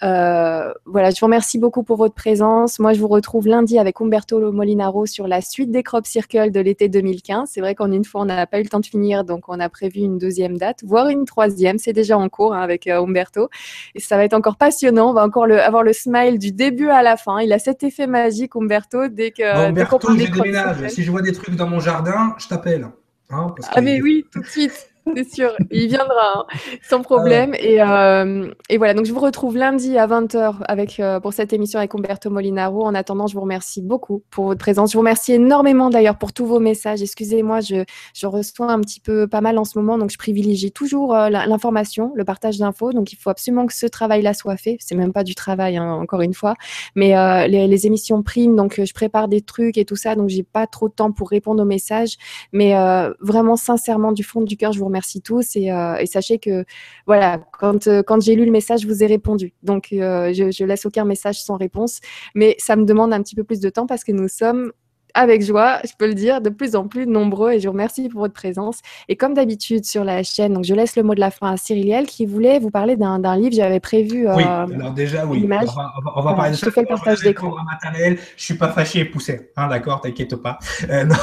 voilà, 0.00 1.10
je 1.10 1.20
vous 1.20 1.26
remercie 1.26 1.58
beaucoup 1.58 1.82
pour 1.82 1.96
votre 1.96 2.14
présence. 2.14 2.78
Moi, 2.78 2.92
je 2.92 3.00
vous 3.00 3.08
retrouve 3.08 3.46
lundi 3.46 3.78
avec 3.78 4.00
Umberto 4.00 4.52
Molinaro 4.52 5.06
sur 5.06 5.28
la 5.28 5.40
suite 5.40 5.70
des 5.70 5.82
Crop 5.82 6.04
Circle 6.06 6.50
de 6.50 6.60
l'été 6.60 6.88
2015. 6.88 7.48
C'est 7.52 7.60
vrai 7.60 7.74
qu'en 7.74 7.90
une 7.90 8.04
fois, 8.04 8.22
on 8.22 8.24
n'a 8.26 8.46
pas 8.46 8.58
eu 8.58 8.64
le 8.64 8.68
temps 8.68 8.80
de 8.80 8.86
finir, 8.86 9.24
donc 9.24 9.44
on 9.48 9.60
a 9.60 9.68
prévu 9.68 10.00
une 10.00 10.18
deuxième 10.18 10.58
date, 10.58 10.80
voire 10.84 11.08
une 11.08 11.24
troisième. 11.24 11.78
C'est 11.78 11.92
déjà 11.92 12.18
en 12.18 12.28
cours 12.28 12.52
hein, 12.52 12.60
avec 12.60 12.86
Umberto. 12.88 13.48
Et 13.94 14.00
ça 14.00 14.16
va 14.16 14.24
être 14.24 14.34
encore 14.34 14.56
passionnant. 14.56 15.10
On 15.10 15.14
va 15.14 15.24
encore 15.24 15.46
le, 15.46 15.60
avoir 15.60 15.84
le 15.84 15.92
smile 15.92 16.38
du 16.38 16.52
début 16.52 16.88
à 16.88 17.02
la 17.02 17.16
fin. 17.16 17.38
Il 17.38 17.52
a 17.52 17.58
cet 17.58 17.82
effet 17.82 18.06
magique, 18.06 18.56
Umberto, 18.56 19.08
dès 19.08 19.30
que. 19.30 19.54
Bon, 19.54 19.68
Umberto, 19.68 20.10
je 20.10 20.30
déménage. 20.30 20.88
Si 20.88 21.02
je 21.02 21.10
vois 21.10 21.22
des 21.22 21.32
trucs 21.32 21.54
dans 21.54 21.68
mon 21.68 21.80
jardin, 21.80 22.34
je 22.38 22.48
t'appelle. 22.48 22.88
Hein, 23.32 23.54
ah 23.72 23.80
mais 23.80 24.00
oui, 24.02 24.26
tout 24.30 24.40
de 24.40 24.46
suite. 24.46 24.91
C'est 25.16 25.34
sûr, 25.34 25.52
il 25.70 25.88
viendra 25.88 26.36
hein, 26.36 26.46
sans 26.88 27.02
problème. 27.02 27.54
Et, 27.54 27.82
euh, 27.82 28.50
et, 28.68 28.78
voilà, 28.78 28.94
donc 28.94 29.04
je 29.04 29.12
vous 29.12 29.20
retrouve 29.20 29.56
lundi 29.56 29.98
à 29.98 30.06
20h 30.06 30.56
avec, 30.64 31.00
euh, 31.00 31.18
pour 31.18 31.32
cette 31.32 31.52
émission 31.52 31.78
avec 31.78 31.94
Umberto 31.94 32.30
Molinaro. 32.30 32.84
En 32.84 32.94
attendant, 32.94 33.26
je 33.26 33.34
vous 33.34 33.40
remercie 33.40 33.82
beaucoup 33.82 34.22
pour 34.30 34.46
votre 34.46 34.60
présence. 34.60 34.92
Je 34.92 34.96
vous 34.96 35.00
remercie 35.00 35.32
énormément 35.32 35.90
d'ailleurs 35.90 36.18
pour 36.18 36.32
tous 36.32 36.46
vos 36.46 36.60
messages. 36.60 37.02
Excusez-moi, 37.02 37.60
je, 37.60 37.84
je, 38.14 38.26
reçois 38.26 38.70
un 38.70 38.80
petit 38.80 39.00
peu 39.00 39.26
pas 39.26 39.40
mal 39.40 39.58
en 39.58 39.64
ce 39.64 39.78
moment, 39.78 39.98
donc 39.98 40.10
je 40.10 40.18
privilégie 40.18 40.70
toujours 40.70 41.14
euh, 41.14 41.28
l'information, 41.28 42.12
le 42.14 42.24
partage 42.24 42.58
d'infos. 42.58 42.92
Donc 42.92 43.12
il 43.12 43.16
faut 43.16 43.30
absolument 43.30 43.66
que 43.66 43.74
ce 43.74 43.86
travail-là 43.86 44.34
soit 44.34 44.56
fait. 44.56 44.76
C'est 44.80 44.94
même 44.94 45.12
pas 45.12 45.24
du 45.24 45.34
travail, 45.34 45.76
hein, 45.76 45.92
encore 45.94 46.20
une 46.20 46.34
fois. 46.34 46.54
Mais 46.94 47.14
les, 47.48 47.66
les, 47.66 47.86
émissions 47.86 48.22
priment, 48.22 48.54
donc 48.54 48.80
je 48.82 48.92
prépare 48.92 49.26
des 49.26 49.40
trucs 49.40 49.76
et 49.76 49.84
tout 49.84 49.96
ça, 49.96 50.14
donc 50.14 50.28
j'ai 50.28 50.44
pas 50.44 50.68
trop 50.68 50.88
de 50.88 50.94
temps 50.94 51.10
pour 51.10 51.28
répondre 51.30 51.62
aux 51.62 51.66
messages. 51.66 52.16
Mais 52.52 52.74
vraiment, 53.20 53.56
sincèrement, 53.56 54.12
du 54.12 54.22
fond 54.22 54.42
du 54.42 54.56
cœur, 54.56 54.72
je 54.72 54.78
vous 54.78 54.84
remercie 54.84 54.91
tous 55.24 55.56
euh, 55.56 55.96
et, 55.96 56.06
sachez 56.06 56.38
que 56.38 56.64
voilà, 57.06 57.40
quand, 57.58 57.86
euh, 57.86 58.02
j'ai 58.20 58.34
lu 58.34 58.44
le 58.44 58.50
message, 58.50 58.82
je 58.82 58.86
vous 58.86 59.02
ai 59.02 59.06
répondu. 59.06 59.52
Donc 59.62 59.88
euh, 59.92 60.32
je, 60.32 60.50
je 60.50 60.64
laisse 60.64 60.86
aucun 60.86 61.04
message 61.04 61.42
sans 61.42 61.56
réponse, 61.56 62.00
mais 62.34 62.56
ça 62.58 62.76
me 62.76 62.84
demande 62.84 63.12
un 63.12 63.22
petit 63.22 63.34
peu 63.34 63.44
plus 63.44 63.60
de 63.60 63.70
temps 63.70 63.86
parce 63.86 64.04
que 64.04 64.12
nous 64.12 64.28
sommes 64.28 64.72
avec 65.14 65.44
joie, 65.44 65.80
je 65.84 65.92
peux 65.96 66.06
le 66.06 66.14
dire, 66.14 66.40
de 66.40 66.50
plus 66.50 66.76
en 66.76 66.86
plus 66.88 67.06
nombreux 67.06 67.52
et 67.52 67.60
je 67.60 67.66
vous 67.66 67.72
remercie 67.72 68.08
pour 68.08 68.20
votre 68.20 68.34
présence. 68.34 68.80
Et 69.08 69.16
comme 69.16 69.34
d'habitude 69.34 69.84
sur 69.84 70.04
la 70.04 70.22
chaîne, 70.22 70.54
donc 70.54 70.64
je 70.64 70.74
laisse 70.74 70.96
le 70.96 71.02
mot 71.02 71.14
de 71.14 71.20
la 71.20 71.30
fin 71.30 71.52
à 71.52 71.56
Cyriliel 71.56 72.06
qui 72.06 72.26
voulait 72.26 72.58
vous 72.58 72.70
parler 72.70 72.96
d'un 72.96 73.36
livre, 73.36 73.54
j'avais 73.54 73.80
prévu. 73.80 74.28
oui, 74.28 74.42
alors 74.42 74.92
déjà, 74.92 75.26
oui, 75.26 75.44
on 75.44 76.22
va, 76.22 76.34
parler 76.34 76.52
de 76.52 76.56
ça. 76.56 76.66
Je 76.66 76.70
fais 76.70 76.82
le 76.82 76.86
partage 76.86 77.20
d'écran. 77.20 77.54
Je 77.94 78.16
suis 78.36 78.54
pas 78.54 78.68
fâché 78.68 79.00
et 79.00 79.04
poussé, 79.04 79.50
hein, 79.56 79.68
d'accord, 79.68 80.00
t'inquiète 80.00 80.36
pas. 80.36 80.58
Euh, 80.88 81.04
non, 81.04 81.16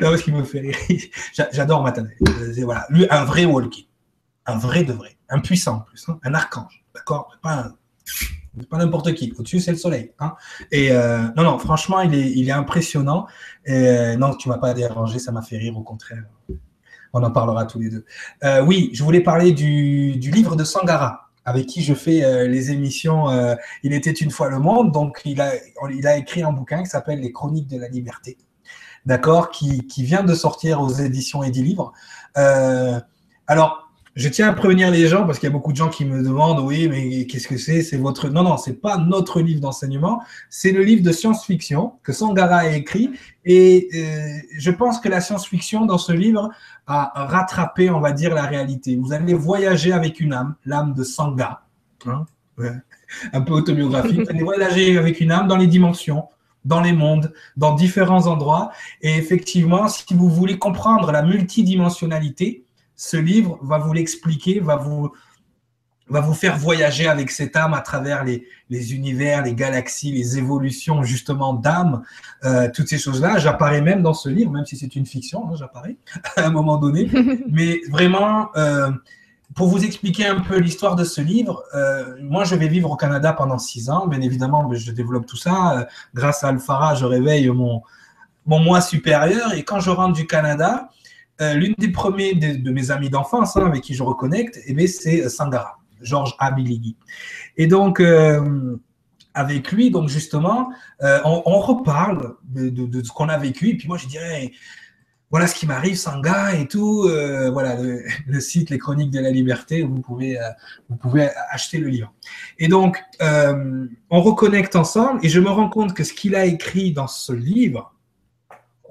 non, 0.00 0.16
ce 0.16 0.22
qui 0.22 0.32
me 0.32 0.42
fait 0.42 0.60
rire, 0.60 0.76
j'adore 1.52 1.82
Matanel. 1.82 2.16
Voilà, 2.62 2.86
lui, 2.90 3.06
un 3.10 3.24
vrai 3.24 3.44
walkie, 3.44 3.88
un 4.46 4.56
vrai 4.56 4.84
de 4.84 4.92
vrai, 4.92 5.16
un 5.28 5.40
puissant 5.40 5.76
en 5.76 5.80
plus, 5.80 6.08
hein, 6.08 6.18
un 6.22 6.34
archange, 6.34 6.84
d'accord, 6.94 7.28
pas 7.42 7.52
un 7.52 7.72
pas 8.64 8.78
n'importe 8.78 9.12
qui. 9.14 9.32
Au-dessus, 9.38 9.60
c'est 9.60 9.70
le 9.70 9.76
soleil. 9.76 10.12
Hein. 10.18 10.34
Et 10.72 10.90
euh, 10.90 11.22
non, 11.36 11.42
non, 11.42 11.58
franchement, 11.58 12.00
il 12.00 12.14
est, 12.14 12.30
il 12.32 12.48
est 12.48 12.52
impressionnant. 12.52 13.26
Et 13.64 13.72
euh, 13.72 14.16
non, 14.16 14.34
tu 14.34 14.48
m'as 14.48 14.58
pas 14.58 14.74
dérangé, 14.74 15.18
ça 15.18 15.32
m'a 15.32 15.42
fait 15.42 15.58
rire, 15.58 15.76
au 15.76 15.82
contraire. 15.82 16.24
On 17.12 17.22
en 17.22 17.30
parlera 17.30 17.66
tous 17.66 17.78
les 17.78 17.90
deux. 17.90 18.04
Euh, 18.44 18.64
oui, 18.64 18.90
je 18.92 19.02
voulais 19.02 19.20
parler 19.20 19.52
du, 19.52 20.16
du, 20.16 20.30
livre 20.30 20.56
de 20.56 20.64
Sangara, 20.64 21.30
avec 21.44 21.66
qui 21.66 21.82
je 21.82 21.94
fais 21.94 22.48
les 22.48 22.70
émissions 22.70 23.26
Il 23.82 23.92
était 23.92 24.10
une 24.10 24.30
fois 24.30 24.48
le 24.48 24.58
monde. 24.58 24.92
Donc, 24.92 25.20
il 25.24 25.40
a, 25.40 25.52
il 25.90 26.06
a 26.06 26.16
écrit 26.16 26.42
un 26.42 26.52
bouquin 26.52 26.82
qui 26.82 26.90
s'appelle 26.90 27.20
Les 27.20 27.32
Chroniques 27.32 27.68
de 27.68 27.78
la 27.78 27.88
Liberté, 27.88 28.36
d'accord, 29.06 29.50
qui, 29.50 29.86
qui, 29.86 30.02
vient 30.02 30.24
de 30.24 30.34
sortir 30.34 30.80
aux 30.80 30.90
éditions 30.90 31.42
Eddy 31.42 31.62
Livre. 31.62 31.92
alors, 33.46 33.85
je 34.16 34.30
tiens 34.30 34.48
à 34.48 34.52
prévenir 34.54 34.90
les 34.90 35.06
gens 35.08 35.26
parce 35.26 35.38
qu'il 35.38 35.46
y 35.46 35.50
a 35.50 35.52
beaucoup 35.52 35.72
de 35.72 35.76
gens 35.76 35.90
qui 35.90 36.06
me 36.06 36.22
demandent 36.22 36.60
oui, 36.60 36.88
mais 36.88 37.26
qu'est-ce 37.26 37.46
que 37.46 37.58
c'est? 37.58 37.82
C'est 37.82 37.98
votre 37.98 38.30
non 38.30 38.42
non, 38.42 38.56
c'est 38.56 38.80
pas 38.80 38.96
notre 38.96 39.42
livre 39.42 39.60
d'enseignement, 39.60 40.22
c'est 40.48 40.72
le 40.72 40.82
livre 40.82 41.02
de 41.02 41.12
science-fiction 41.12 41.92
que 42.02 42.14
Sangara 42.14 42.56
a 42.56 42.68
écrit 42.70 43.10
et 43.44 43.88
euh, 43.94 44.38
je 44.56 44.70
pense 44.70 45.00
que 45.00 45.10
la 45.10 45.20
science-fiction 45.20 45.84
dans 45.84 45.98
ce 45.98 46.12
livre 46.12 46.50
a 46.86 47.26
rattrapé, 47.26 47.90
on 47.90 48.00
va 48.00 48.12
dire, 48.12 48.34
la 48.34 48.46
réalité. 48.46 48.96
Vous 48.96 49.12
allez 49.12 49.34
voyager 49.34 49.92
avec 49.92 50.18
une 50.18 50.32
âme, 50.32 50.54
l'âme 50.64 50.94
de 50.94 51.04
Sangha, 51.04 51.62
hein, 52.06 52.24
un 53.32 53.40
peu 53.42 53.52
autobiographique. 53.52 54.20
Vous 54.20 54.30
allez 54.30 54.42
voyager 54.42 54.96
avec 54.96 55.20
une 55.20 55.30
âme 55.30 55.46
dans 55.46 55.56
les 55.56 55.66
dimensions, 55.66 56.24
dans 56.64 56.80
les 56.80 56.92
mondes, 56.92 57.32
dans 57.56 57.74
différents 57.74 58.26
endroits. 58.26 58.70
Et 59.02 59.14
effectivement, 59.16 59.88
si 59.88 60.14
vous 60.14 60.30
voulez 60.30 60.58
comprendre 60.58 61.12
la 61.12 61.22
multidimensionnalité, 61.22 62.65
ce 62.96 63.16
livre 63.16 63.58
va 63.62 63.78
vous 63.78 63.92
l'expliquer, 63.92 64.60
va 64.60 64.76
vous, 64.76 65.12
va 66.08 66.20
vous 66.20 66.34
faire 66.34 66.56
voyager 66.56 67.08
avec 67.08 67.30
cette 67.30 67.56
âme 67.56 67.74
à 67.74 67.80
travers 67.80 68.24
les, 68.24 68.46
les 68.70 68.94
univers, 68.94 69.42
les 69.42 69.54
galaxies, 69.54 70.12
les 70.12 70.38
évolutions 70.38 71.02
justement 71.02 71.52
d'âme, 71.52 72.02
euh, 72.44 72.68
toutes 72.74 72.88
ces 72.88 72.98
choses-là. 72.98 73.38
J'apparais 73.38 73.82
même 73.82 74.02
dans 74.02 74.14
ce 74.14 74.28
livre, 74.28 74.50
même 74.50 74.64
si 74.64 74.76
c'est 74.76 74.96
une 74.96 75.06
fiction, 75.06 75.48
hein, 75.48 75.54
j'apparais 75.56 75.96
à 76.36 76.46
un 76.46 76.50
moment 76.50 76.76
donné. 76.76 77.10
Mais 77.50 77.80
vraiment, 77.90 78.50
euh, 78.56 78.90
pour 79.54 79.68
vous 79.68 79.84
expliquer 79.84 80.26
un 80.26 80.40
peu 80.40 80.58
l'histoire 80.58 80.96
de 80.96 81.04
ce 81.04 81.20
livre, 81.20 81.62
euh, 81.74 82.16
moi 82.22 82.44
je 82.44 82.54
vais 82.54 82.68
vivre 82.68 82.90
au 82.90 82.96
Canada 82.96 83.32
pendant 83.32 83.58
six 83.58 83.90
ans. 83.90 84.06
Bien 84.06 84.20
évidemment, 84.20 84.72
je 84.72 84.92
développe 84.92 85.26
tout 85.26 85.36
ça. 85.36 85.86
grâce 86.14 86.44
à 86.44 86.48
Alphara, 86.48 86.94
je 86.94 87.04
réveille 87.04 87.48
mon, 87.48 87.82
mon 88.46 88.60
moi 88.60 88.80
supérieur. 88.80 89.52
Et 89.54 89.64
quand 89.64 89.80
je 89.80 89.90
rentre 89.90 90.14
du 90.14 90.26
Canada, 90.26 90.88
euh, 91.40 91.54
l'une 91.54 91.74
des 91.76 91.88
premiers 91.88 92.34
de, 92.34 92.70
mes 92.70 92.90
amis 92.90 93.10
d'enfance 93.10 93.56
hein, 93.56 93.66
avec 93.66 93.82
qui 93.82 93.94
je 93.94 94.02
reconnecte, 94.02 94.58
eh 94.66 94.86
c'est 94.86 95.22
euh, 95.22 95.28
Sangara, 95.28 95.78
Georges 96.00 96.34
Abiligui. 96.38 96.96
Et 97.58 97.66
donc, 97.66 98.00
euh, 98.00 98.76
avec 99.34 99.70
lui, 99.70 99.90
donc 99.90 100.08
justement, 100.08 100.70
on, 101.02 101.60
reparle 101.60 102.36
de, 102.54 103.02
ce 103.02 103.12
qu'on 103.12 103.28
a 103.28 103.36
vécu. 103.36 103.68
Et 103.68 103.76
puis 103.76 103.86
moi, 103.86 103.98
je 103.98 104.06
dirais, 104.06 104.50
voilà 105.30 105.46
ce 105.46 105.54
qui 105.54 105.66
m'arrive, 105.66 105.96
Sangha 105.96 106.54
et 106.54 106.66
tout. 106.66 107.02
voilà, 107.52 107.76
le, 108.26 108.40
site 108.40 108.70
Les 108.70 108.78
Chroniques 108.78 109.10
de 109.10 109.20
la 109.20 109.30
Liberté, 109.30 109.82
vous 109.82 110.00
pouvez, 110.00 110.38
vous 110.88 110.96
pouvez 110.96 111.28
acheter 111.50 111.76
le 111.76 111.88
livre. 111.88 112.14
Et 112.58 112.68
donc, 112.68 113.04
on 113.20 114.22
reconnecte 114.22 114.74
ensemble 114.74 115.20
et 115.22 115.28
je 115.28 115.38
me 115.38 115.50
rends 115.50 115.68
compte 115.68 115.92
que 115.92 116.02
ce 116.02 116.14
qu'il 116.14 116.34
a 116.34 116.46
écrit 116.46 116.92
dans 116.92 117.08
ce 117.08 117.34
livre, 117.34 117.94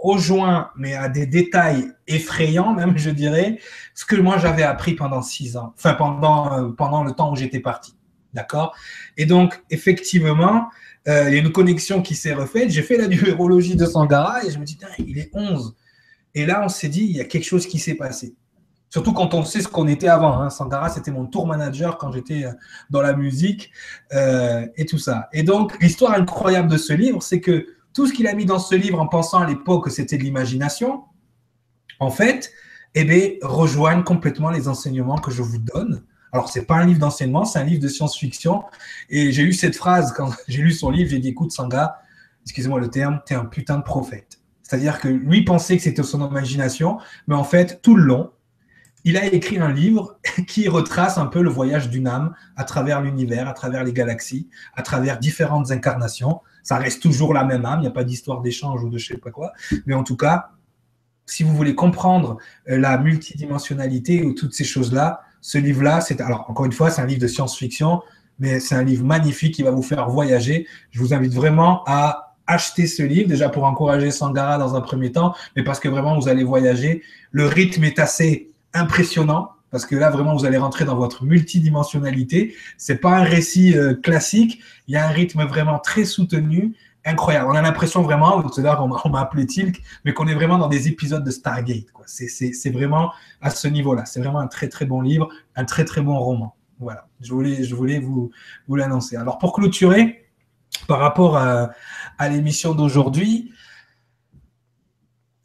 rejoint, 0.05 0.69
mais 0.77 0.93
à 0.93 1.09
des 1.09 1.25
détails 1.25 1.91
effrayants 2.07 2.73
même, 2.73 2.97
je 2.97 3.09
dirais, 3.09 3.59
ce 3.95 4.05
que 4.05 4.15
moi 4.15 4.37
j'avais 4.37 4.63
appris 4.63 4.93
pendant 4.93 5.21
six 5.21 5.57
ans, 5.57 5.73
enfin 5.77 5.95
pendant, 5.95 6.53
euh, 6.53 6.69
pendant 6.69 7.03
le 7.03 7.11
temps 7.11 7.31
où 7.31 7.35
j'étais 7.35 7.59
parti. 7.59 7.95
D'accord? 8.33 8.75
Et 9.17 9.25
donc, 9.25 9.63
effectivement, 9.69 10.69
euh, 11.07 11.29
il 11.29 11.35
y 11.35 11.37
a 11.37 11.41
une 11.41 11.51
connexion 11.51 12.01
qui 12.01 12.15
s'est 12.15 12.33
refaite. 12.33 12.69
J'ai 12.69 12.81
fait 12.81 12.97
la 12.97 13.07
numérologie 13.07 13.75
de 13.75 13.85
Sangara 13.85 14.43
et 14.43 14.51
je 14.51 14.59
me 14.59 14.65
dis, 14.65 14.77
il 14.99 15.17
est 15.17 15.29
11. 15.33 15.75
Et 16.33 16.45
là, 16.45 16.61
on 16.63 16.69
s'est 16.69 16.89
dit, 16.89 17.05
il 17.05 17.15
y 17.15 17.21
a 17.21 17.25
quelque 17.25 17.45
chose 17.45 17.65
qui 17.65 17.79
s'est 17.79 17.95
passé. 17.95 18.35
Surtout 18.89 19.13
quand 19.13 19.33
on 19.33 19.43
sait 19.43 19.61
ce 19.61 19.69
qu'on 19.69 19.87
était 19.87 20.09
avant. 20.09 20.39
Hein. 20.39 20.49
Sangara, 20.49 20.89
c'était 20.89 21.11
mon 21.11 21.25
tour 21.25 21.47
manager 21.47 21.97
quand 21.97 22.11
j'étais 22.11 22.43
euh, 22.43 22.51
dans 22.89 23.01
la 23.01 23.15
musique 23.15 23.71
et 24.11 24.85
tout 24.85 24.97
ça. 24.97 25.29
Et 25.31 25.43
donc, 25.43 25.81
l'histoire 25.81 26.13
incroyable 26.13 26.69
de 26.69 26.77
ce 26.77 26.91
livre, 26.91 27.23
c'est 27.23 27.39
que 27.39 27.74
tout 27.95 28.05
ce 28.05 28.13
qu'il 28.13 28.27
a 28.27 28.33
mis 28.33 28.45
dans 28.45 28.59
ce 28.59 28.75
livre 28.75 28.99
en 28.99 29.07
pensant 29.07 29.39
à 29.39 29.47
l'époque 29.47 29.85
que 29.85 29.89
c'était 29.89 30.17
de 30.17 30.23
l'imagination, 30.23 31.05
en 31.99 32.11
fait, 32.11 32.51
eh 32.93 33.05
bien, 33.05 33.29
rejoignent 33.41 34.03
complètement 34.03 34.51
les 34.51 34.67
enseignements 34.67 35.17
que 35.17 35.31
je 35.31 35.41
vous 35.41 35.57
donne. 35.57 36.03
Alors, 36.33 36.49
ce 36.49 36.59
n'est 36.59 36.65
pas 36.65 36.75
un 36.75 36.85
livre 36.85 36.99
d'enseignement, 36.99 37.45
c'est 37.45 37.57
un 37.57 37.63
livre 37.63 37.81
de 37.81 37.87
science-fiction. 37.87 38.63
Et 39.09 39.31
j'ai 39.31 39.43
eu 39.43 39.53
cette 39.53 39.77
phrase 39.77 40.11
quand 40.11 40.29
j'ai 40.49 40.61
lu 40.61 40.71
son 40.71 40.91
livre, 40.91 41.09
j'ai 41.09 41.19
dit, 41.19 41.29
écoute, 41.29 41.53
Sanga, 41.53 42.01
excusez-moi 42.43 42.81
le 42.81 42.89
terme, 42.89 43.21
tu 43.25 43.33
un 43.33 43.45
putain 43.45 43.77
de 43.77 43.83
prophète. 43.83 44.39
C'est-à-dire 44.61 44.99
que 44.99 45.07
lui 45.07 45.45
pensait 45.45 45.77
que 45.77 45.83
c'était 45.83 46.03
son 46.03 46.27
imagination, 46.27 46.97
mais 47.27 47.35
en 47.35 47.45
fait, 47.45 47.81
tout 47.81 47.95
le 47.95 48.03
long, 48.03 48.31
il 49.05 49.17
a 49.17 49.25
écrit 49.25 49.59
un 49.59 49.71
livre 49.71 50.19
qui 50.47 50.67
retrace 50.67 51.17
un 51.17 51.27
peu 51.27 51.41
le 51.41 51.49
voyage 51.49 51.89
d'une 51.89 52.07
âme 52.07 52.33
à 52.57 52.65
travers 52.65 53.01
l'univers, 53.01 53.47
à 53.47 53.53
travers 53.53 53.83
les 53.83 53.93
galaxies, 53.93 54.49
à 54.75 54.81
travers 54.81 55.19
différentes 55.19 55.71
incarnations. 55.71 56.41
Ça 56.63 56.77
reste 56.77 57.01
toujours 57.01 57.33
la 57.33 57.45
même 57.45 57.65
âme, 57.65 57.79
il 57.79 57.83
n'y 57.83 57.87
a 57.87 57.91
pas 57.91 58.03
d'histoire 58.03 58.41
d'échange 58.41 58.83
ou 58.83 58.89
de 58.89 58.97
je 58.97 59.13
sais 59.13 59.17
pas 59.17 59.29
quoi. 59.29 59.53
Mais 59.85 59.93
en 59.93 60.03
tout 60.03 60.17
cas, 60.17 60.49
si 61.27 61.43
vous 61.43 61.55
voulez 61.55 61.75
comprendre 61.75 62.37
euh, 62.69 62.77
la 62.77 62.97
multidimensionnalité 62.97 64.23
ou 64.23 64.33
toutes 64.33 64.53
ces 64.53 64.63
choses-là, 64.63 65.21
ce 65.41 65.59
livre-là, 65.59 66.01
c'est 66.01 66.19
alors 66.21 66.45
encore 66.49 66.65
une 66.65 66.71
fois, 66.71 66.89
c'est 66.89 67.01
un 67.01 67.05
livre 67.05 67.21
de 67.21 67.27
science-fiction, 67.27 68.01
mais 68.39 68.59
c'est 68.59 68.75
un 68.75 68.83
livre 68.83 69.05
magnifique 69.05 69.53
qui 69.53 69.61
va 69.61 69.71
vous 69.71 69.83
faire 69.83 70.09
voyager. 70.09 70.67
Je 70.89 70.99
vous 70.99 71.13
invite 71.13 71.33
vraiment 71.33 71.83
à 71.85 72.35
acheter 72.47 72.87
ce 72.87 73.03
livre, 73.03 73.27
déjà 73.27 73.49
pour 73.49 73.63
encourager 73.63 74.11
Sangara 74.11 74.57
dans 74.57 74.75
un 74.75 74.81
premier 74.81 75.11
temps, 75.11 75.35
mais 75.55 75.63
parce 75.63 75.79
que 75.79 75.87
vraiment 75.87 76.19
vous 76.19 76.27
allez 76.27 76.43
voyager. 76.43 77.03
Le 77.31 77.45
rythme 77.45 77.83
est 77.83 77.99
assez 77.99 78.54
impressionnant 78.75 79.51
parce 79.71 79.85
que 79.85 79.95
là 79.97 80.09
vraiment 80.09 80.33
vous 80.35 80.45
allez 80.45 80.57
rentrer 80.57 80.85
dans 80.85 80.95
votre 80.95 81.25
multidimensionnalité. 81.25 82.55
C'est 82.77 82.95
pas 82.95 83.17
un 83.17 83.23
récit 83.23 83.77
euh, 83.77 83.93
classique, 83.93 84.61
il 84.87 84.93
y 84.93 84.97
a 84.97 85.05
un 85.05 85.09
rythme 85.09 85.43
vraiment 85.43 85.79
très 85.79 86.05
soutenu, 86.05 86.75
incroyable. 87.03 87.49
On 87.51 87.55
a 87.55 87.61
l'impression 87.61 88.01
vraiment, 88.01 88.41
tout 88.41 88.59
à 88.59 88.63
l'heure 88.63 88.81
on 89.05 89.09
m'a 89.09 89.19
appelé 89.19 89.45
Tilk, 89.45 89.81
mais 90.05 90.13
qu'on 90.13 90.27
est 90.27 90.33
vraiment 90.33 90.57
dans 90.57 90.69
des 90.69 90.87
épisodes 90.87 91.25
de 91.25 91.31
Stargate. 91.31 91.87
C'est 92.05 92.69
vraiment 92.69 93.11
à 93.41 93.49
ce 93.49 93.67
niveau-là. 93.67 94.05
C'est 94.05 94.21
vraiment 94.21 94.39
un 94.39 94.47
très 94.47 94.69
très 94.69 94.85
bon 94.85 95.01
livre, 95.01 95.27
un 95.57 95.65
très 95.65 95.83
très 95.83 96.01
bon 96.01 96.17
roman. 96.17 96.55
Voilà, 96.79 97.07
je 97.21 97.33
voulais, 97.33 97.63
je 97.65 97.75
voulais 97.75 97.99
vous, 97.99 98.31
vous 98.67 98.75
l'annoncer. 98.75 99.17
Alors 99.17 99.39
pour 99.39 99.51
clôturer, 99.51 100.25
par 100.87 100.99
rapport 100.99 101.35
à, 101.37 101.71
à 102.17 102.29
l'émission 102.29 102.75
d'aujourd'hui, 102.75 103.51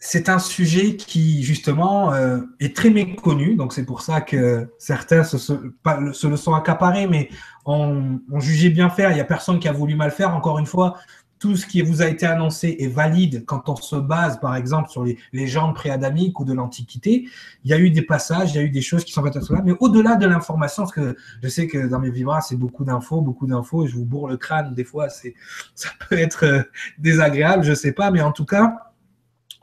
c'est 0.02 0.30
un 0.30 0.38
sujet 0.38 0.96
qui, 0.96 1.42
justement, 1.42 2.14
euh, 2.14 2.40
est 2.58 2.74
très 2.74 2.88
méconnu. 2.88 3.54
Donc, 3.54 3.74
c'est 3.74 3.84
pour 3.84 4.00
ça 4.00 4.22
que 4.22 4.66
certains 4.78 5.24
se, 5.24 5.36
se, 5.36 5.52
se, 6.12 6.26
le 6.26 6.36
sont 6.36 6.54
accaparés, 6.54 7.06
mais 7.06 7.28
on, 7.66 8.18
on 8.32 8.40
jugeait 8.40 8.70
bien 8.70 8.88
faire. 8.88 9.10
Il 9.10 9.16
n'y 9.16 9.20
a 9.20 9.24
personne 9.24 9.60
qui 9.60 9.68
a 9.68 9.72
voulu 9.72 9.94
mal 9.96 10.10
faire. 10.10 10.34
Encore 10.34 10.58
une 10.58 10.64
fois, 10.64 10.96
tout 11.38 11.54
ce 11.54 11.66
qui 11.66 11.82
vous 11.82 12.00
a 12.00 12.06
été 12.06 12.24
annoncé 12.24 12.76
est 12.80 12.88
valide 12.88 13.44
quand 13.44 13.68
on 13.68 13.76
se 13.76 13.96
base, 13.96 14.40
par 14.40 14.56
exemple, 14.56 14.88
sur 14.88 15.04
les 15.04 15.18
légendes 15.34 15.74
préadamiques 15.74 16.40
ou 16.40 16.46
de 16.46 16.54
l'Antiquité. 16.54 17.26
Il 17.64 17.70
y 17.70 17.74
a 17.74 17.78
eu 17.78 17.90
des 17.90 18.02
passages, 18.02 18.52
il 18.52 18.56
y 18.56 18.58
a 18.58 18.62
eu 18.62 18.70
des 18.70 18.82
choses 18.82 19.04
qui 19.04 19.12
sont 19.12 19.22
faites 19.22 19.36
à 19.36 19.42
cela. 19.42 19.60
Mais 19.62 19.72
au-delà 19.80 20.16
de 20.16 20.26
l'information, 20.26 20.84
parce 20.84 20.92
que 20.92 21.14
je 21.42 21.48
sais 21.48 21.66
que 21.66 21.88
dans 21.88 21.98
mes 21.98 22.10
vivras, 22.10 22.40
c'est 22.40 22.56
beaucoup 22.56 22.84
d'infos, 22.84 23.20
beaucoup 23.20 23.46
d'infos, 23.46 23.86
je 23.86 23.96
vous 23.96 24.04
bourre 24.06 24.28
le 24.28 24.38
crâne 24.38 24.74
des 24.74 24.84
fois, 24.84 25.10
c'est, 25.10 25.34
ça 25.74 25.90
peut 26.08 26.18
être 26.18 26.44
euh, 26.44 26.62
désagréable, 26.98 27.64
je 27.64 27.74
sais 27.74 27.92
pas. 27.92 28.10
Mais 28.10 28.20
en 28.20 28.32
tout 28.32 28.46
cas, 28.46 28.89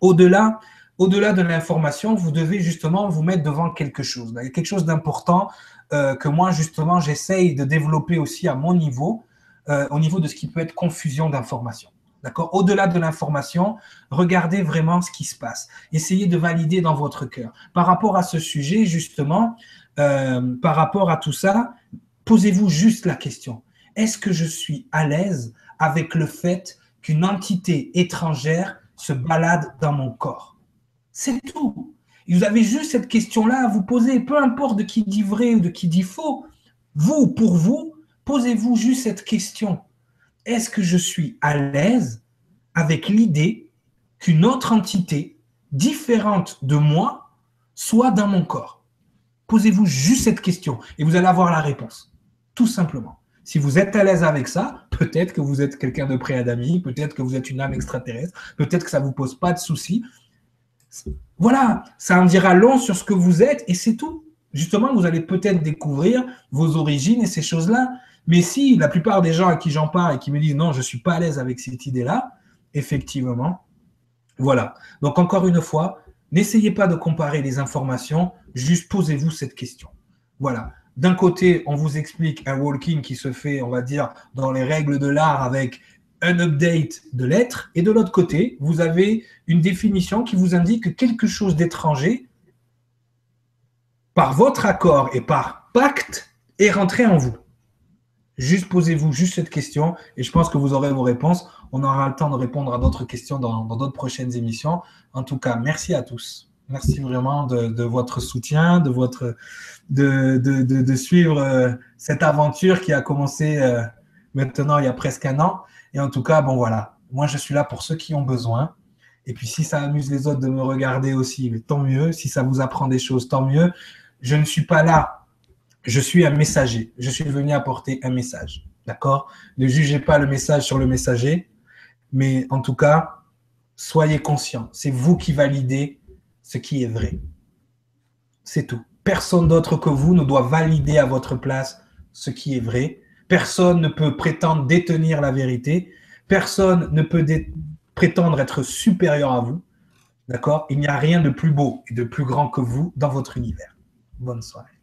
au-delà, 0.02 0.60
au-delà 0.98 1.34
de 1.34 1.42
l'information, 1.42 2.16
vous 2.16 2.32
devez 2.32 2.60
justement 2.60 3.08
vous 3.08 3.24
mettre 3.24 3.44
devant 3.44 3.70
quelque 3.70 4.04
chose. 4.04 4.34
Il 4.38 4.44
y 4.44 4.48
a 4.48 4.50
quelque 4.50 4.66
chose 4.66 4.86
d'important 4.86 5.50
euh, 5.94 6.16
que 6.16 6.28
moi, 6.28 6.52
justement, 6.52 7.00
j'essaye 7.00 7.56
de 7.56 7.64
développer 7.64 8.18
aussi 8.18 8.48
à 8.48 8.56
mon 8.56 8.74
niveau, 8.74 9.24
euh, 9.70 9.88
au 9.92 10.00
niveau 10.00 10.20
de 10.20 10.28
ce 10.28 10.36
qui 10.36 10.48
peut 10.48 10.60
être 10.60 10.74
confusion 10.74 11.30
d'information. 11.30 11.90
D'accord? 12.24 12.54
Au-delà 12.54 12.88
de 12.88 13.00
l'information, 13.00 13.78
regardez 14.10 14.64
vraiment 14.64 15.02
ce 15.02 15.12
qui 15.12 15.24
se 15.24 15.38
passe. 15.38 15.68
Essayez 15.94 16.26
de 16.26 16.38
valider 16.38 16.82
dans 16.82 16.96
votre 16.96 17.26
cœur. 17.26 17.54
Par 17.74 17.86
rapport 17.86 18.18
à 18.18 18.24
ce 18.24 18.40
sujet, 18.40 18.86
justement, 18.86 19.56
euh, 20.00 20.56
par 20.62 20.76
rapport 20.76 21.10
à 21.12 21.18
tout 21.18 21.32
ça, 21.32 21.74
posez-vous 22.26 22.70
juste 22.70 23.06
la 23.06 23.16
question. 23.16 23.62
Est-ce 23.96 24.18
que 24.18 24.34
je 24.34 24.46
suis 24.46 24.88
à 24.92 25.08
l'aise 25.08 25.54
avec 25.80 26.16
le 26.16 26.26
fait 26.26 26.80
qu'une 27.02 27.24
entité 27.24 27.92
étrangère 28.00 28.78
se 28.98 29.14
balade 29.14 29.76
dans 29.80 29.94
mon 29.94 30.12
corps. 30.12 30.58
C'est 31.12 31.40
tout. 31.42 31.96
vous 32.28 32.44
avez 32.44 32.64
juste 32.64 32.92
cette 32.92 33.08
question-là 33.08 33.66
à 33.66 33.68
vous 33.70 33.84
poser, 33.84 34.20
peu 34.20 34.38
importe 34.38 34.78
de 34.78 34.84
qui 34.84 35.04
dit 35.04 35.24
vrai 35.24 35.56
ou 35.56 35.60
de 35.60 35.70
qui 35.70 35.88
dit 35.88 36.04
faux. 36.04 36.46
Vous, 36.96 37.28
pour 37.28 37.56
vous, 37.56 37.94
posez-vous 38.26 38.76
juste 38.76 39.04
cette 39.04 39.24
question. 39.24 39.80
Est-ce 40.46 40.70
que 40.70 40.82
je 40.82 40.98
suis 40.98 41.38
à 41.42 41.58
l'aise 41.58 42.24
avec 42.74 43.08
l'idée 43.08 43.72
qu'une 44.20 44.46
autre 44.46 44.74
entité 44.74 45.40
différente 45.72 46.64
de 46.64 46.76
moi 46.76 47.30
soit 47.76 48.12
dans 48.12 48.28
mon 48.28 48.44
corps? 48.44 48.84
Posez-vous 49.48 49.86
juste 49.86 50.24
cette 50.24 50.42
question 50.42 50.80
et 50.98 51.04
vous 51.04 51.16
allez 51.16 51.28
avoir 51.28 51.52
la 51.52 51.62
réponse. 51.62 52.14
Tout 52.56 52.68
simplement. 52.68 53.17
Si 53.48 53.60
vous 53.60 53.80
êtes 53.80 53.96
à 53.96 54.04
l'aise 54.04 54.26
avec 54.26 54.50
ça, 54.50 54.88
peut-être 54.90 55.32
que 55.32 55.40
vous 55.40 55.62
êtes 55.62 55.78
quelqu'un 55.78 56.06
de 56.06 56.18
préadamique, 56.18 56.84
peut-être 56.84 57.16
que 57.16 57.22
vous 57.22 57.34
êtes 57.34 57.50
une 57.50 57.62
âme 57.62 57.74
extraterrestre, 57.74 58.38
peut-être 58.58 58.84
que 58.84 58.90
ça 58.90 59.00
ne 59.00 59.06
vous 59.06 59.14
pose 59.14 59.40
pas 59.40 59.54
de 59.54 59.58
soucis. 59.58 60.04
Voilà, 61.38 61.86
ça 61.98 62.20
en 62.20 62.26
dira 62.26 62.56
long 62.56 62.78
sur 62.78 62.98
ce 62.98 63.06
que 63.06 63.14
vous 63.14 63.42
êtes 63.42 63.64
et 63.70 63.74
c'est 63.74 63.96
tout. 63.96 64.26
Justement, 64.52 64.94
vous 64.94 65.06
allez 65.06 65.22
peut-être 65.22 65.64
découvrir 65.64 66.26
vos 66.52 66.76
origines 66.76 67.22
et 67.22 67.26
ces 67.26 67.42
choses-là. 67.42 67.88
Mais 68.28 68.42
si 68.42 68.76
la 68.76 68.90
plupart 68.90 69.22
des 69.22 69.32
gens 69.32 69.48
à 69.48 69.56
qui 69.56 69.72
j'en 69.72 69.88
parle 69.88 70.16
et 70.16 70.20
qui 70.20 70.30
me 70.30 70.42
disent 70.42 70.56
non, 70.56 70.74
je 70.74 70.80
ne 70.80 70.84
suis 70.84 71.00
pas 71.00 71.14
à 71.14 71.20
l'aise 71.22 71.40
avec 71.40 71.62
cette 71.62 71.86
idée-là, 71.86 72.34
effectivement, 72.74 73.66
voilà. 74.38 74.74
Donc 75.02 75.20
encore 75.20 75.48
une 75.48 75.62
fois, 75.62 76.02
n'essayez 76.34 76.72
pas 76.72 76.88
de 76.88 76.96
comparer 76.96 77.42
les 77.42 77.60
informations, 77.60 78.34
juste 78.56 78.92
posez-vous 78.92 79.32
cette 79.32 79.56
question. 79.56 79.88
Voilà 80.38 80.74
d'un 80.98 81.14
côté, 81.14 81.64
on 81.68 81.76
vous 81.76 81.98
explique 81.98 82.48
un 82.48 82.60
walking 82.60 83.02
qui 83.02 83.16
se 83.16 83.32
fait, 83.32 83.62
on 83.62 83.70
va 83.70 83.84
dire, 83.84 84.10
dans 84.34 84.52
les 84.52 84.64
règles 84.64 84.98
de 84.98 85.08
l'art 85.08 85.44
avec 85.44 85.80
un 86.22 86.40
update 86.40 87.04
de 87.14 87.26
lettres, 87.26 87.70
et 87.76 87.84
de 87.84 87.92
l'autre 87.92 88.12
côté, 88.12 88.58
vous 88.60 88.82
avez 88.82 89.24
une 89.46 89.62
définition 89.62 90.24
qui 90.24 90.36
vous 90.36 90.56
indique 90.56 90.86
que 90.86 90.90
quelque 90.90 91.28
chose 91.28 91.56
d'étranger, 91.56 92.28
par 94.16 94.34
votre 94.34 94.66
accord 94.66 95.12
et 95.14 95.22
par 95.22 95.70
pacte, 95.74 96.32
est 96.58 96.72
rentré 96.72 97.06
en 97.06 97.18
vous. 97.18 97.38
Juste 98.38 98.68
posez-vous 98.68 99.12
juste 99.12 99.36
cette 99.36 99.52
question 99.52 99.96
et 100.16 100.24
je 100.24 100.32
pense 100.32 100.50
que 100.50 100.58
vous 100.58 100.74
aurez 100.74 100.92
vos 100.92 101.04
réponses. 101.04 101.48
On 101.72 101.84
aura 101.84 102.08
le 102.10 102.16
temps 102.16 102.30
de 102.30 102.36
répondre 102.36 102.74
à 102.74 102.80
d'autres 102.80 103.04
questions 103.04 103.38
dans 103.38 103.66
d'autres 103.66 103.94
prochaines 103.94 104.36
émissions. 104.36 104.82
En 105.14 105.24
tout 105.24 105.38
cas, 105.38 105.58
merci 105.58 105.94
à 105.94 106.02
tous. 106.02 106.52
Merci 106.70 107.00
vraiment 107.00 107.46
de, 107.46 107.84
votre 107.84 108.20
soutien, 108.20 108.80
de, 108.80 108.90
votre, 108.90 109.36
de, 109.90 110.38
de 110.38 110.96
suivre 110.96 111.40
euh, 111.40 111.74
cette 111.98 112.24
aventure 112.24 112.82
qui 112.82 112.92
a 112.92 113.02
commencé 113.02 113.58
euh, 113.58 113.84
maintenant 114.34 114.78
il 114.78 114.84
y 114.84 114.88
a 114.88 114.94
presque 114.94 115.26
un 115.26 115.40
an. 115.40 115.64
Et 115.94 116.00
en 116.02 116.10
tout 116.10 116.24
cas, 116.24 116.42
bon 116.42 116.58
voilà, 116.58 116.98
moi 117.12 117.26
je 117.26 117.38
suis 117.38 117.54
là 117.54 117.64
pour 117.64 117.84
ceux 117.84 117.96
qui 117.96 118.14
ont 118.14 118.22
besoin. 118.22 118.76
Et 119.26 119.34
puis 119.34 119.48
si 119.48 119.64
ça 119.64 119.82
amuse 119.82 120.12
les 120.12 120.28
autres 120.28 120.42
de 120.42 120.48
me 120.48 120.62
regarder 120.62 121.14
aussi, 121.14 121.64
tant 121.68 121.80
mieux. 121.80 122.12
Si 122.12 122.28
ça 122.28 122.44
vous 122.44 122.60
apprend 122.60 122.88
des 122.88 123.00
choses, 123.00 123.30
tant 123.30 123.46
mieux. 123.46 123.72
Je 124.22 124.36
ne 124.36 124.44
suis 124.44 124.66
pas 124.66 124.84
là. 124.84 125.26
Je 125.84 126.00
suis 126.02 126.26
un 126.26 126.32
messager. 126.32 126.94
Je 126.98 127.10
suis 127.10 127.26
venu 127.26 127.54
apporter 127.54 128.00
un 128.04 128.10
message. 128.10 128.66
D'accord? 128.86 129.30
Ne 129.58 129.68
jugez 129.68 130.00
pas 130.00 130.18
le 130.18 130.28
message 130.28 130.64
sur 130.64 130.78
le 130.78 130.88
messager. 130.88 131.50
Mais 132.12 132.46
en 132.50 132.62
tout 132.62 132.76
cas, 132.76 133.20
soyez 133.76 134.20
conscients. 134.20 134.70
C'est 134.72 134.92
vous 134.92 135.18
qui 135.18 135.34
validez 135.34 136.00
ce 136.48 136.58
qui 136.58 136.82
est 136.82 136.88
vrai. 136.88 137.20
C'est 138.46 138.68
tout. 138.68 138.82
Personne 139.04 139.50
d'autre 139.50 139.76
que 139.76 139.90
vous 139.90 140.16
ne 140.16 140.24
doit 140.24 140.44
valider 140.44 140.98
à 140.98 141.06
votre 141.06 141.36
place 141.36 141.82
ce 142.14 142.30
qui 142.30 142.56
est 142.56 142.62
vrai. 142.62 143.02
Personne 143.28 143.82
ne 143.82 143.90
peut 143.90 144.16
prétendre 144.16 144.66
détenir 144.66 145.20
la 145.20 145.34
vérité. 145.34 145.92
Personne 146.30 146.88
ne 146.94 147.02
peut 147.02 147.26
prétendre 147.96 148.40
être 148.40 148.64
supérieur 148.64 149.34
à 149.34 149.42
vous. 149.42 149.62
D'accord? 150.30 150.68
Il 150.70 150.80
n'y 150.80 150.88
a 150.88 150.98
rien 150.98 151.20
de 151.20 151.30
plus 151.30 151.52
beau 151.52 151.84
et 151.90 151.94
de 151.94 152.06
plus 152.06 152.24
grand 152.24 152.48
que 152.48 152.62
vous 152.62 152.94
dans 152.96 153.10
votre 153.10 153.36
univers. 153.36 153.76
Bonne 154.18 154.42
soirée. 154.42 154.77